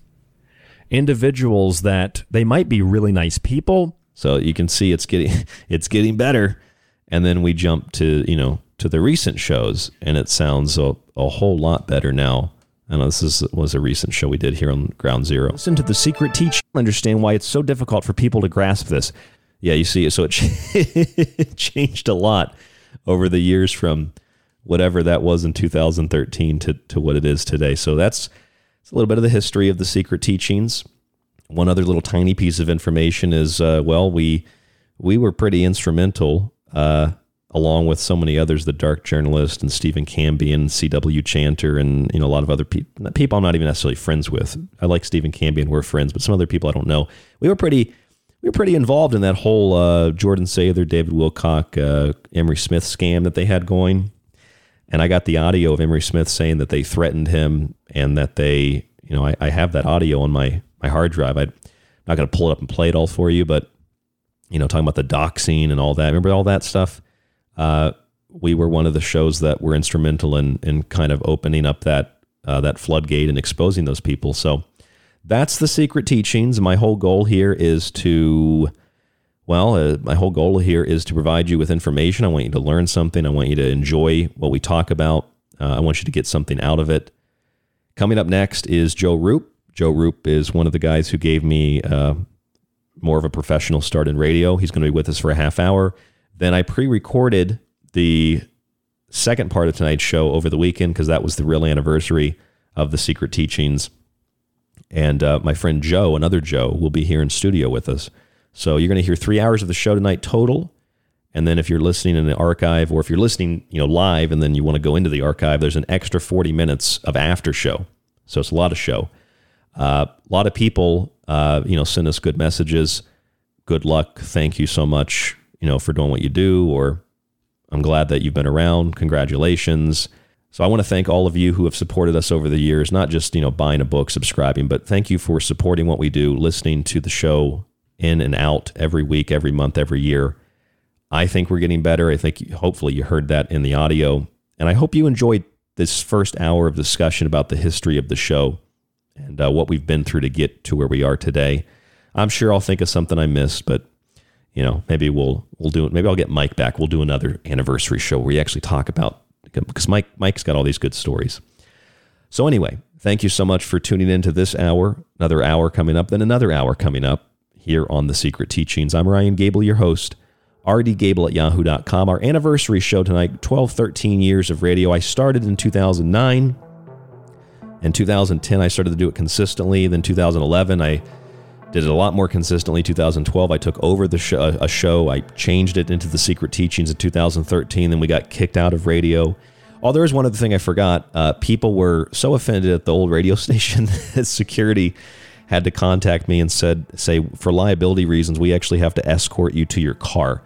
Individuals 0.90 1.82
that 1.82 2.24
they 2.30 2.44
might 2.44 2.68
be 2.68 2.82
really 2.82 3.12
nice 3.12 3.38
people. 3.38 3.96
So 4.14 4.36
you 4.36 4.52
can 4.52 4.68
see 4.68 4.92
it's 4.92 5.06
getting 5.06 5.46
it's 5.68 5.88
getting 5.88 6.16
better, 6.16 6.60
and 7.08 7.24
then 7.24 7.40
we 7.42 7.54
jump 7.54 7.92
to 7.92 8.24
you 8.28 8.36
know 8.36 8.60
to 8.78 8.88
the 8.88 9.00
recent 9.00 9.38
shows, 9.40 9.90
and 10.02 10.16
it 10.18 10.28
sounds 10.28 10.76
a, 10.76 10.96
a 11.16 11.28
whole 11.28 11.56
lot 11.56 11.86
better 11.86 12.12
now. 12.12 12.51
I 12.88 12.96
know 12.96 13.06
this 13.06 13.22
is, 13.22 13.42
was 13.52 13.74
a 13.74 13.80
recent 13.80 14.12
show 14.12 14.28
we 14.28 14.36
did 14.36 14.54
here 14.54 14.70
on 14.70 14.86
Ground 14.98 15.26
Zero. 15.26 15.52
Listen 15.52 15.74
to 15.76 15.82
the 15.82 15.94
secret 15.94 16.34
teaching. 16.34 16.62
Understand 16.74 17.22
why 17.22 17.32
it's 17.34 17.46
so 17.46 17.62
difficult 17.62 18.04
for 18.04 18.12
people 18.12 18.40
to 18.40 18.48
grasp 18.48 18.88
this. 18.88 19.12
Yeah, 19.60 19.74
you 19.74 19.84
see, 19.84 20.08
so 20.10 20.24
it, 20.24 20.36
it 20.74 21.56
changed 21.56 22.08
a 22.08 22.14
lot 22.14 22.54
over 23.06 23.28
the 23.28 23.38
years 23.38 23.72
from 23.72 24.12
whatever 24.64 25.02
that 25.02 25.22
was 25.22 25.44
in 25.44 25.52
2013 25.52 26.58
to, 26.58 26.74
to 26.74 27.00
what 27.00 27.16
it 27.16 27.24
is 27.24 27.44
today. 27.44 27.74
So 27.74 27.94
that's, 27.94 28.28
that's 28.80 28.90
a 28.90 28.94
little 28.94 29.06
bit 29.06 29.18
of 29.18 29.22
the 29.22 29.28
history 29.28 29.68
of 29.68 29.78
the 29.78 29.84
secret 29.84 30.20
teachings. 30.20 30.84
One 31.48 31.68
other 31.68 31.84
little 31.84 32.02
tiny 32.02 32.34
piece 32.34 32.58
of 32.58 32.68
information 32.68 33.32
is, 33.32 33.60
uh, 33.60 33.82
well, 33.84 34.10
we 34.10 34.46
we 35.02 35.18
were 35.18 35.32
pretty 35.32 35.64
instrumental, 35.64 36.54
uh, 36.72 37.10
along 37.54 37.86
with 37.86 37.98
so 37.98 38.16
many 38.16 38.38
others, 38.38 38.64
the 38.64 38.72
Dark 38.72 39.04
Journalist 39.04 39.62
and 39.62 39.70
Stephen 39.70 40.06
Cambion, 40.06 40.70
C.W. 40.70 41.22
Chanter, 41.22 41.78
and 41.78 42.10
you 42.12 42.20
know 42.20 42.26
a 42.26 42.28
lot 42.28 42.42
of 42.42 42.50
other 42.50 42.64
people. 42.64 43.10
People 43.12 43.38
I'm 43.38 43.44
not 43.44 43.54
even 43.54 43.66
necessarily 43.66 43.96
friends 43.96 44.30
with. 44.30 44.56
I 44.80 44.86
like 44.86 45.04
Stephen 45.04 45.32
Cambion, 45.32 45.68
we're 45.68 45.82
friends, 45.82 46.12
but 46.12 46.22
some 46.22 46.34
other 46.34 46.46
people 46.46 46.68
I 46.68 46.72
don't 46.72 46.86
know. 46.86 47.08
We 47.40 47.48
were 47.48 47.56
pretty 47.56 47.94
we 48.42 48.48
were 48.48 48.52
pretty 48.52 48.74
involved 48.74 49.14
in 49.14 49.20
that 49.20 49.36
whole 49.36 49.74
uh, 49.74 50.10
Jordan 50.10 50.46
Sather, 50.46 50.86
David 50.86 51.14
Wilcock, 51.14 51.78
uh, 51.78 52.12
Emery 52.34 52.56
Smith 52.56 52.82
scam 52.82 53.22
that 53.24 53.34
they 53.34 53.44
had 53.44 53.66
going. 53.66 54.10
And 54.88 55.00
I 55.00 55.08
got 55.08 55.24
the 55.24 55.38
audio 55.38 55.72
of 55.72 55.80
Emery 55.80 56.02
Smith 56.02 56.28
saying 56.28 56.58
that 56.58 56.68
they 56.68 56.82
threatened 56.82 57.28
him 57.28 57.74
and 57.90 58.18
that 58.18 58.36
they, 58.36 58.86
you 59.02 59.16
know, 59.16 59.24
I, 59.24 59.36
I 59.40 59.50
have 59.50 59.72
that 59.72 59.86
audio 59.86 60.20
on 60.20 60.32
my, 60.32 60.60
my 60.82 60.88
hard 60.88 61.12
drive. 61.12 61.38
I'm 61.38 61.52
not 62.06 62.16
going 62.16 62.28
to 62.28 62.36
pull 62.36 62.50
it 62.50 62.52
up 62.52 62.58
and 62.58 62.68
play 62.68 62.88
it 62.88 62.96
all 62.96 63.06
for 63.06 63.30
you, 63.30 63.44
but, 63.44 63.70
you 64.50 64.58
know, 64.58 64.66
talking 64.66 64.84
about 64.84 64.96
the 64.96 65.04
doxing 65.04 65.70
and 65.70 65.78
all 65.78 65.94
that. 65.94 66.08
Remember 66.08 66.30
all 66.30 66.44
that 66.44 66.64
stuff? 66.64 67.00
Uh, 67.56 67.92
we 68.28 68.54
were 68.54 68.68
one 68.68 68.86
of 68.86 68.94
the 68.94 69.00
shows 69.00 69.40
that 69.40 69.60
were 69.60 69.74
instrumental 69.74 70.36
in, 70.36 70.58
in 70.62 70.82
kind 70.84 71.12
of 71.12 71.22
opening 71.24 71.66
up 71.66 71.84
that, 71.84 72.18
uh, 72.46 72.60
that 72.60 72.78
floodgate 72.78 73.28
and 73.28 73.38
exposing 73.38 73.84
those 73.84 74.00
people. 74.00 74.32
So, 74.32 74.64
that's 75.24 75.58
the 75.58 75.68
secret 75.68 76.06
teachings. 76.06 76.60
My 76.60 76.76
whole 76.76 76.96
goal 76.96 77.24
here 77.24 77.52
is 77.52 77.90
to, 77.92 78.68
well, 79.46 79.74
uh, 79.74 79.98
my 80.02 80.14
whole 80.14 80.30
goal 80.30 80.58
here 80.58 80.82
is 80.82 81.04
to 81.06 81.14
provide 81.14 81.48
you 81.48 81.58
with 81.58 81.70
information. 81.70 82.24
I 82.24 82.28
want 82.28 82.44
you 82.44 82.50
to 82.50 82.58
learn 82.58 82.86
something. 82.86 83.24
I 83.24 83.30
want 83.30 83.48
you 83.48 83.56
to 83.56 83.68
enjoy 83.68 84.24
what 84.36 84.50
we 84.50 84.58
talk 84.58 84.90
about. 84.90 85.28
Uh, 85.60 85.76
I 85.76 85.80
want 85.80 85.98
you 85.98 86.04
to 86.04 86.10
get 86.10 86.26
something 86.26 86.60
out 86.60 86.80
of 86.80 86.90
it. 86.90 87.12
Coming 87.94 88.18
up 88.18 88.26
next 88.26 88.66
is 88.66 88.94
Joe 88.94 89.14
Rupe. 89.14 89.48
Joe 89.72 89.90
Rupe 89.90 90.26
is 90.26 90.52
one 90.52 90.66
of 90.66 90.72
the 90.72 90.78
guys 90.78 91.10
who 91.10 91.18
gave 91.18 91.44
me 91.44 91.80
uh, 91.82 92.14
more 93.00 93.18
of 93.18 93.24
a 93.24 93.30
professional 93.30 93.80
start 93.80 94.08
in 94.08 94.18
radio. 94.18 94.56
He's 94.56 94.70
going 94.70 94.82
to 94.82 94.90
be 94.90 94.94
with 94.94 95.08
us 95.08 95.18
for 95.18 95.30
a 95.30 95.34
half 95.34 95.58
hour. 95.58 95.94
Then 96.36 96.54
I 96.54 96.62
pre 96.62 96.86
recorded 96.86 97.58
the 97.92 98.42
second 99.10 99.50
part 99.50 99.68
of 99.68 99.76
tonight's 99.76 100.02
show 100.02 100.32
over 100.32 100.48
the 100.48 100.56
weekend 100.56 100.94
because 100.94 101.06
that 101.06 101.22
was 101.22 101.36
the 101.36 101.44
real 101.44 101.66
anniversary 101.66 102.38
of 102.74 102.90
the 102.90 102.98
secret 102.98 103.32
teachings. 103.32 103.90
And 104.90 105.22
uh, 105.22 105.40
my 105.42 105.54
friend 105.54 105.82
Joe, 105.82 106.16
another 106.16 106.40
Joe, 106.40 106.76
will 106.78 106.90
be 106.90 107.04
here 107.04 107.22
in 107.22 107.30
studio 107.30 107.68
with 107.68 107.88
us. 107.88 108.10
So 108.52 108.76
you're 108.76 108.88
going 108.88 109.00
to 109.00 109.06
hear 109.06 109.16
three 109.16 109.40
hours 109.40 109.62
of 109.62 109.68
the 109.68 109.74
show 109.74 109.94
tonight 109.94 110.22
total. 110.22 110.72
And 111.34 111.48
then 111.48 111.58
if 111.58 111.70
you're 111.70 111.80
listening 111.80 112.16
in 112.16 112.26
the 112.26 112.36
archive, 112.36 112.92
or 112.92 113.00
if 113.00 113.08
you're 113.08 113.18
listening, 113.18 113.64
you 113.70 113.78
know, 113.78 113.86
live, 113.86 114.32
and 114.32 114.42
then 114.42 114.54
you 114.54 114.62
want 114.62 114.74
to 114.76 114.82
go 114.82 114.96
into 114.96 115.08
the 115.08 115.22
archive, 115.22 115.60
there's 115.60 115.76
an 115.76 115.86
extra 115.88 116.20
40 116.20 116.52
minutes 116.52 116.98
of 116.98 117.16
after 117.16 117.54
show. 117.54 117.86
So 118.26 118.40
it's 118.40 118.50
a 118.50 118.54
lot 118.54 118.70
of 118.70 118.78
show. 118.78 119.08
Uh, 119.74 120.06
a 120.08 120.14
lot 120.28 120.46
of 120.46 120.52
people, 120.52 121.14
uh, 121.26 121.62
you 121.64 121.76
know, 121.76 121.84
send 121.84 122.06
us 122.06 122.18
good 122.18 122.36
messages. 122.36 123.02
Good 123.64 123.86
luck. 123.86 124.18
Thank 124.18 124.58
you 124.58 124.66
so 124.66 124.84
much, 124.84 125.36
you 125.62 125.68
know, 125.68 125.78
for 125.78 125.94
doing 125.94 126.10
what 126.10 126.20
you 126.20 126.28
do. 126.28 126.68
Or 126.68 127.02
I'm 127.70 127.80
glad 127.80 128.08
that 128.08 128.20
you've 128.20 128.34
been 128.34 128.46
around. 128.46 128.96
Congratulations. 128.96 130.08
So 130.50 130.62
I 130.62 130.66
want 130.66 130.80
to 130.80 130.88
thank 130.88 131.08
all 131.08 131.26
of 131.26 131.36
you 131.36 131.54
who 131.54 131.64
have 131.64 131.74
supported 131.74 132.14
us 132.14 132.30
over 132.30 132.48
the 132.48 132.58
years, 132.58 132.92
not 132.92 133.08
just, 133.08 133.34
you 133.34 133.40
know, 133.40 133.50
buying 133.50 133.80
a 133.80 133.86
book, 133.86 134.10
subscribing, 134.10 134.68
but 134.68 134.86
thank 134.86 135.08
you 135.08 135.18
for 135.18 135.40
supporting 135.40 135.86
what 135.86 135.98
we 135.98 136.10
do, 136.10 136.36
listening 136.36 136.84
to 136.84 137.00
the 137.00 137.08
show 137.08 137.64
in 137.98 138.20
and 138.20 138.34
out 138.34 138.72
every 138.76 139.02
week, 139.02 139.30
every 139.30 139.52
month, 139.52 139.78
every 139.78 140.00
year. 140.00 140.36
I 141.10 141.26
think 141.26 141.48
we're 141.48 141.60
getting 141.60 141.82
better. 141.82 142.10
I 142.10 142.16
think 142.16 142.50
hopefully 142.50 142.92
you 142.92 143.04
heard 143.04 143.28
that 143.28 143.50
in 143.50 143.62
the 143.62 143.72
audio. 143.72 144.26
And 144.58 144.68
I 144.68 144.74
hope 144.74 144.94
you 144.94 145.06
enjoyed 145.06 145.44
this 145.76 146.02
first 146.02 146.38
hour 146.38 146.66
of 146.66 146.74
discussion 146.74 147.26
about 147.26 147.48
the 147.48 147.56
history 147.56 147.96
of 147.96 148.08
the 148.08 148.16
show 148.16 148.58
and 149.16 149.40
uh, 149.40 149.50
what 149.50 149.68
we've 149.68 149.86
been 149.86 150.04
through 150.04 150.20
to 150.20 150.28
get 150.28 150.64
to 150.64 150.76
where 150.76 150.88
we 150.88 151.02
are 151.02 151.16
today. 151.16 151.64
I'm 152.14 152.28
sure 152.28 152.52
I'll 152.52 152.60
think 152.60 152.80
of 152.80 152.88
something 152.88 153.18
I 153.18 153.26
missed, 153.26 153.64
but 153.64 153.86
you 154.54 154.62
know, 154.62 154.82
maybe 154.88 155.08
we'll 155.10 155.46
we'll 155.58 155.70
do 155.70 155.86
it. 155.86 155.92
Maybe 155.92 156.08
I'll 156.08 156.16
get 156.16 156.28
Mike 156.28 156.56
back. 156.56 156.78
We'll 156.78 156.88
do 156.88 157.02
another 157.02 157.40
anniversary 157.44 157.98
show 157.98 158.18
where 158.18 158.26
we 158.26 158.40
actually 158.40 158.60
talk 158.60 158.88
about 158.88 159.22
because 159.52 159.88
Mike 159.88 160.06
Mike's 160.18 160.42
got 160.42 160.56
all 160.56 160.62
these 160.62 160.78
good 160.78 160.94
stories. 160.94 161.40
So 162.30 162.46
anyway, 162.46 162.78
thank 162.98 163.22
you 163.22 163.28
so 163.28 163.44
much 163.44 163.64
for 163.64 163.78
tuning 163.78 164.08
in 164.08 164.22
to 164.22 164.32
this 164.32 164.54
hour. 164.54 165.02
Another 165.18 165.42
hour 165.42 165.68
coming 165.70 165.96
up, 165.96 166.08
then 166.08 166.22
another 166.22 166.50
hour 166.50 166.74
coming 166.74 167.04
up 167.04 167.30
here 167.54 167.86
on 167.90 168.06
The 168.06 168.14
Secret 168.14 168.48
Teachings. 168.50 168.94
I'm 168.94 169.08
Ryan 169.08 169.34
Gable, 169.34 169.62
your 169.62 169.76
host. 169.76 170.16
rdgable 170.66 171.28
at 171.28 171.34
yahoo.com. 171.34 172.08
Our 172.08 172.22
anniversary 172.24 172.80
show 172.80 173.02
tonight, 173.04 173.42
12, 173.42 173.72
13 173.72 174.22
years 174.22 174.50
of 174.50 174.62
radio. 174.62 174.92
I 174.92 174.98
started 174.98 175.44
in 175.44 175.56
2009. 175.56 176.56
In 177.82 177.92
2010, 177.92 178.60
I 178.60 178.68
started 178.68 178.90
to 178.90 178.96
do 178.96 179.08
it 179.08 179.14
consistently. 179.14 179.86
Then 179.86 180.02
2011, 180.02 180.80
I 180.80 181.02
did 181.72 181.84
it 181.84 181.90
a 181.90 181.94
lot 181.94 182.14
more 182.14 182.28
consistently. 182.28 182.82
2012, 182.82 183.50
I 183.50 183.58
took 183.58 183.82
over 183.82 184.06
the 184.06 184.18
show, 184.18 184.56
a 184.60 184.68
show. 184.68 185.08
I 185.08 185.20
changed 185.20 185.78
it 185.78 185.90
into 185.90 186.06
the 186.06 186.18
Secret 186.18 186.52
Teachings 186.52 186.90
in 186.90 186.96
2013. 186.96 187.90
Then 187.90 187.98
we 187.98 188.06
got 188.06 188.30
kicked 188.30 188.56
out 188.56 188.74
of 188.74 188.86
radio. 188.86 189.34
Oh, 189.82 189.90
there 189.90 190.04
is 190.04 190.12
one 190.12 190.26
other 190.26 190.36
thing 190.36 190.54
I 190.54 190.58
forgot. 190.58 191.08
Uh, 191.14 191.32
people 191.32 191.74
were 191.74 192.08
so 192.12 192.34
offended 192.34 192.70
at 192.72 192.84
the 192.84 192.92
old 192.92 193.10
radio 193.10 193.34
station 193.36 193.86
that 194.14 194.26
security 194.26 194.94
had 195.46 195.64
to 195.64 195.70
contact 195.70 196.28
me 196.28 196.40
and 196.40 196.52
said, 196.52 196.86
"Say 196.94 197.26
for 197.36 197.52
liability 197.52 198.04
reasons, 198.04 198.38
we 198.38 198.54
actually 198.54 198.78
have 198.78 198.94
to 198.94 199.08
escort 199.08 199.54
you 199.54 199.64
to 199.66 199.80
your 199.80 199.94
car." 199.94 200.42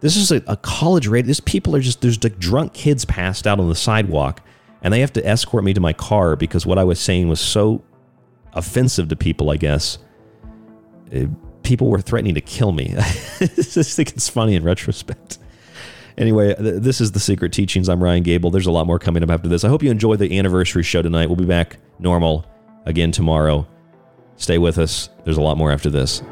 This 0.00 0.16
is 0.16 0.30
a, 0.30 0.42
a 0.46 0.56
college 0.56 1.08
radio. 1.08 1.26
These 1.26 1.40
people 1.40 1.74
are 1.74 1.80
just 1.80 2.00
there's 2.00 2.22
like 2.22 2.38
drunk 2.38 2.72
kids 2.72 3.04
passed 3.04 3.46
out 3.46 3.58
on 3.58 3.68
the 3.68 3.74
sidewalk, 3.74 4.42
and 4.80 4.94
they 4.94 5.00
have 5.00 5.12
to 5.14 5.26
escort 5.26 5.64
me 5.64 5.74
to 5.74 5.80
my 5.80 5.92
car 5.92 6.36
because 6.36 6.64
what 6.64 6.78
I 6.78 6.84
was 6.84 7.00
saying 7.00 7.28
was 7.28 7.40
so 7.40 7.82
offensive 8.52 9.08
to 9.08 9.16
people. 9.16 9.50
I 9.50 9.56
guess 9.56 9.98
Uh, 11.14 11.26
people 11.62 11.88
were 11.88 12.00
threatening 12.00 12.34
to 12.34 12.40
kill 12.40 12.72
me. 12.72 12.94
I 12.98 13.02
just 13.40 13.96
think 13.96 14.10
it's 14.10 14.28
funny 14.28 14.54
in 14.54 14.64
retrospect. 14.64 15.38
Anyway, 16.16 16.54
th- 16.54 16.82
this 16.82 17.00
is 17.00 17.12
the 17.12 17.20
Secret 17.20 17.52
Teachings. 17.52 17.88
I'm 17.88 18.02
Ryan 18.02 18.22
Gable. 18.24 18.50
There's 18.50 18.66
a 18.66 18.72
lot 18.72 18.86
more 18.86 18.98
coming 18.98 19.22
up 19.22 19.30
after 19.30 19.48
this. 19.48 19.64
I 19.64 19.68
hope 19.68 19.82
you 19.82 19.90
enjoy 19.90 20.16
the 20.16 20.38
anniversary 20.38 20.82
show 20.82 21.02
tonight. 21.02 21.26
We'll 21.26 21.36
be 21.36 21.44
back 21.44 21.76
normal 21.98 22.44
again 22.86 23.12
tomorrow. 23.12 23.66
Stay 24.36 24.58
with 24.58 24.78
us. 24.78 25.10
There's 25.24 25.36
a 25.36 25.42
lot 25.42 25.56
more 25.56 25.70
after 25.70 25.90
this. 25.90 26.22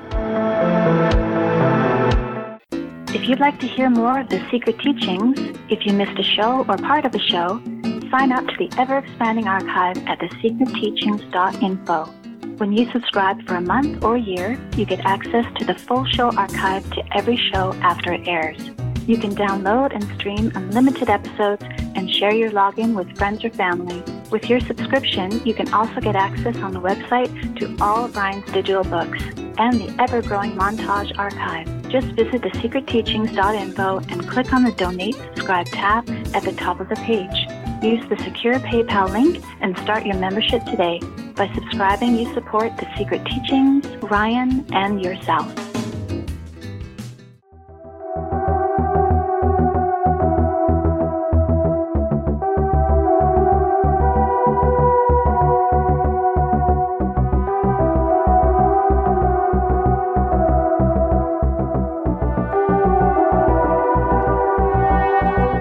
If 3.15 3.29
you'd 3.29 3.41
like 3.41 3.59
to 3.61 3.67
hear 3.67 3.89
more 3.89 4.21
of 4.21 4.29
the 4.29 4.45
secret 4.51 4.79
teachings, 4.81 5.39
if 5.71 5.87
you 5.87 5.93
missed 5.93 6.19
a 6.19 6.23
show 6.23 6.65
or 6.69 6.77
part 6.77 7.05
of 7.05 7.15
a 7.15 7.19
show, 7.19 7.61
sign 8.11 8.33
up 8.33 8.47
to 8.47 8.55
the 8.59 8.69
ever 8.79 8.99
expanding 8.99 9.49
archive 9.49 9.97
at 10.07 10.19
thesecretteachings.info. 10.19 12.26
When 12.57 12.73
you 12.73 12.91
subscribe 12.91 13.47
for 13.47 13.57
a 13.57 13.61
month 13.61 14.03
or 14.03 14.17
year, 14.17 14.59
you 14.79 14.87
get 14.87 15.01
access 15.01 15.45
to 15.59 15.65
the 15.67 15.75
full 15.75 16.07
show 16.07 16.35
archive 16.37 16.89
to 16.93 17.03
every 17.15 17.37
show 17.37 17.75
after 17.83 18.15
it 18.15 18.27
airs. 18.27 18.59
You 19.07 19.19
can 19.19 19.37
download 19.37 19.95
and 19.95 20.03
stream 20.19 20.51
unlimited 20.55 21.11
episodes 21.11 21.63
and 21.95 22.11
share 22.11 22.33
your 22.33 22.51
login 22.51 22.95
with 22.95 23.15
friends 23.19 23.45
or 23.45 23.51
family. 23.51 24.03
With 24.31 24.49
your 24.49 24.61
subscription, 24.61 25.45
you 25.45 25.53
can 25.53 25.71
also 25.75 26.01
get 26.01 26.17
access 26.17 26.57
on 26.57 26.73
the 26.73 26.81
website 26.81 27.59
to 27.59 27.77
all 27.85 28.07
of 28.07 28.17
Ryan's 28.17 28.47
digital 28.47 28.85
books 28.85 29.23
and 29.59 29.79
the 29.79 29.95
ever 29.99 30.23
growing 30.23 30.53
montage 30.53 31.13
archive. 31.19 31.67
Just 31.91 32.07
visit 32.13 32.41
thesecretteachings.info 32.41 33.99
and 34.09 34.29
click 34.29 34.55
on 34.55 34.65
the 34.65 34.73
Donate 34.73 35.15
Subscribe 35.15 35.67
tab 35.67 36.09
at 36.35 36.43
the 36.43 36.53
top 36.53 36.81
of 36.81 36.89
the 36.89 36.97
page. 36.97 37.66
Use 37.83 38.05
the 38.09 38.17
secure 38.25 38.59
PayPal 38.59 39.11
link 39.13 39.45
and 39.61 39.77
start 39.79 40.07
your 40.07 40.17
membership 40.17 40.65
today. 40.65 41.01
By 41.35 41.53
subscribing, 41.55 42.17
you 42.17 42.33
support 42.33 42.77
The 42.79 42.89
Secret 42.97 43.25
Teachings, 43.27 43.87
Ryan, 44.03 44.67
and 44.73 45.03
yourself. 45.03 45.76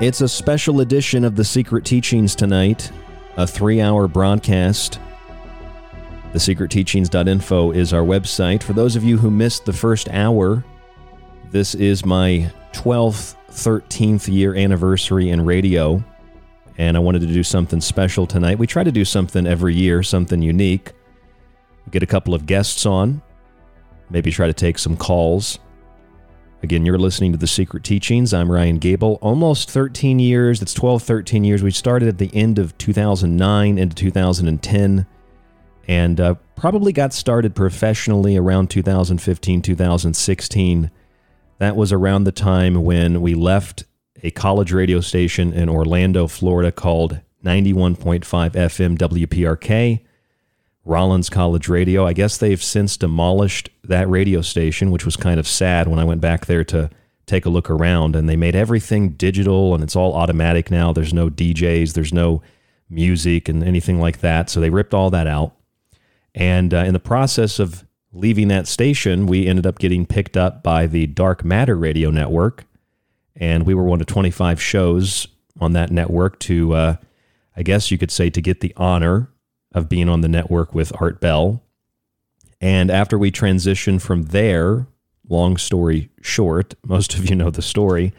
It's 0.05 0.21
a 0.21 0.29
special 0.29 0.81
edition 0.81 1.23
of 1.23 1.35
The 1.35 1.43
Secret 1.43 1.83
Teachings 1.83 2.35
tonight, 2.35 2.91
a 3.37 3.47
three 3.47 3.81
hour 3.81 4.07
broadcast. 4.07 4.99
TheSecretTeachings.info 6.31 7.71
is 7.71 7.91
our 7.91 8.03
website. 8.03 8.61
For 8.61 8.73
those 8.73 8.95
of 8.95 9.03
you 9.03 9.17
who 9.17 9.31
missed 9.31 9.65
the 9.65 9.73
first 9.73 10.07
hour, 10.09 10.63
this 11.49 11.73
is 11.73 12.05
my 12.05 12.53
12th, 12.71 13.35
13th 13.49 14.31
year 14.31 14.53
anniversary 14.53 15.31
in 15.31 15.43
radio, 15.43 16.03
and 16.77 16.95
I 16.95 16.99
wanted 16.99 17.21
to 17.21 17.27
do 17.27 17.41
something 17.41 17.81
special 17.81 18.27
tonight. 18.27 18.59
We 18.59 18.67
try 18.67 18.83
to 18.83 18.91
do 18.91 19.05
something 19.05 19.47
every 19.47 19.73
year, 19.73 20.03
something 20.03 20.39
unique. 20.39 20.91
Get 21.89 22.03
a 22.03 22.05
couple 22.05 22.35
of 22.35 22.45
guests 22.45 22.85
on, 22.85 23.23
maybe 24.11 24.29
try 24.29 24.45
to 24.45 24.53
take 24.53 24.77
some 24.77 24.97
calls. 24.97 25.57
Again, 26.65 26.83
you're 26.83 26.97
listening 26.97 27.31
to 27.31 27.37
The 27.37 27.45
Secret 27.45 27.83
Teachings. 27.83 28.33
I'm 28.33 28.51
Ryan 28.51 28.79
Gable. 28.79 29.19
Almost 29.21 29.69
13 29.69 30.17
years. 30.17 30.59
That's 30.59 30.73
12, 30.73 31.03
13 31.03 31.43
years. 31.43 31.61
We 31.61 31.69
started 31.69 32.09
at 32.09 32.17
the 32.17 32.31
end 32.33 32.57
of 32.57 32.75
2009 32.79 33.77
into 33.77 33.95
2010 33.95 35.05
and 35.87 36.19
uh, 36.19 36.33
probably 36.55 36.91
got 36.91 37.13
started 37.13 37.55
professionally 37.55 38.35
around 38.35 38.71
2015, 38.71 39.61
2016. 39.61 40.89
That 41.59 41.75
was 41.75 41.93
around 41.93 42.23
the 42.23 42.31
time 42.31 42.83
when 42.83 43.21
we 43.21 43.35
left 43.35 43.83
a 44.23 44.31
college 44.31 44.71
radio 44.71 45.01
station 45.01 45.53
in 45.53 45.69
Orlando, 45.69 46.25
Florida 46.25 46.71
called 46.71 47.21
91.5 47.43 48.23
FM 48.25 48.97
WPRK. 48.97 50.03
Rollins 50.85 51.29
College 51.29 51.67
Radio. 51.67 52.05
I 52.05 52.13
guess 52.13 52.37
they've 52.37 52.61
since 52.61 52.95
demolished 52.95 53.69
that 53.83 54.07
radio 54.07 54.41
station, 54.41 54.91
which 54.91 55.03
was 55.03 55.17
kind 55.17 55.39
of 55.39 55.47
sad 55.47 55.87
when 55.87 55.99
I 55.99 56.03
went 56.03 56.21
back 56.21 56.45
there 56.45 56.63
to 56.65 56.91
take 57.25 57.45
a 57.45 57.49
look 57.49 57.69
around. 57.69 58.15
And 58.15 58.29
they 58.29 58.35
made 58.35 58.55
everything 58.55 59.09
digital 59.09 59.73
and 59.73 59.83
it's 59.83 59.95
all 59.95 60.13
automatic 60.13 60.69
now. 60.69 60.93
There's 60.93 61.13
no 61.13 61.29
DJs, 61.29 61.93
there's 61.93 62.13
no 62.13 62.43
music 62.87 63.49
and 63.49 63.63
anything 63.63 63.99
like 63.99 64.19
that. 64.19 64.49
So 64.49 64.59
they 64.59 64.69
ripped 64.69 64.93
all 64.93 65.09
that 65.09 65.25
out. 65.25 65.55
And 66.35 66.73
uh, 66.73 66.77
in 66.77 66.93
the 66.93 66.99
process 66.99 67.57
of 67.57 67.83
leaving 68.13 68.47
that 68.49 68.67
station, 68.67 69.25
we 69.25 69.47
ended 69.47 69.65
up 69.65 69.79
getting 69.79 70.05
picked 70.05 70.37
up 70.37 70.61
by 70.61 70.85
the 70.85 71.07
Dark 71.07 71.43
Matter 71.43 71.75
Radio 71.75 72.11
Network. 72.11 72.65
And 73.35 73.65
we 73.65 73.73
were 73.73 73.83
one 73.83 74.01
of 74.01 74.07
25 74.07 74.61
shows 74.61 75.27
on 75.59 75.73
that 75.73 75.91
network 75.91 76.39
to, 76.41 76.73
uh, 76.73 76.95
I 77.57 77.63
guess 77.63 77.89
you 77.89 77.97
could 77.97 78.11
say, 78.11 78.29
to 78.29 78.41
get 78.41 78.59
the 78.59 78.73
honor 78.77 79.29
of 79.75 79.89
being 79.89 80.09
on 80.09 80.21
the 80.21 80.27
network 80.27 80.73
with 80.73 80.91
Art 80.99 81.19
Bell. 81.19 81.61
And 82.59 82.89
after 82.89 83.19
we 83.19 83.29
transitioned 83.31 84.01
from 84.01 84.23
there, 84.23 84.87
long 85.29 85.57
story 85.57 86.09
short, 86.21 86.73
most 86.85 87.13
of 87.13 87.29
you 87.29 87.35
know 87.35 87.51
the 87.51 87.61
story. 87.61 88.13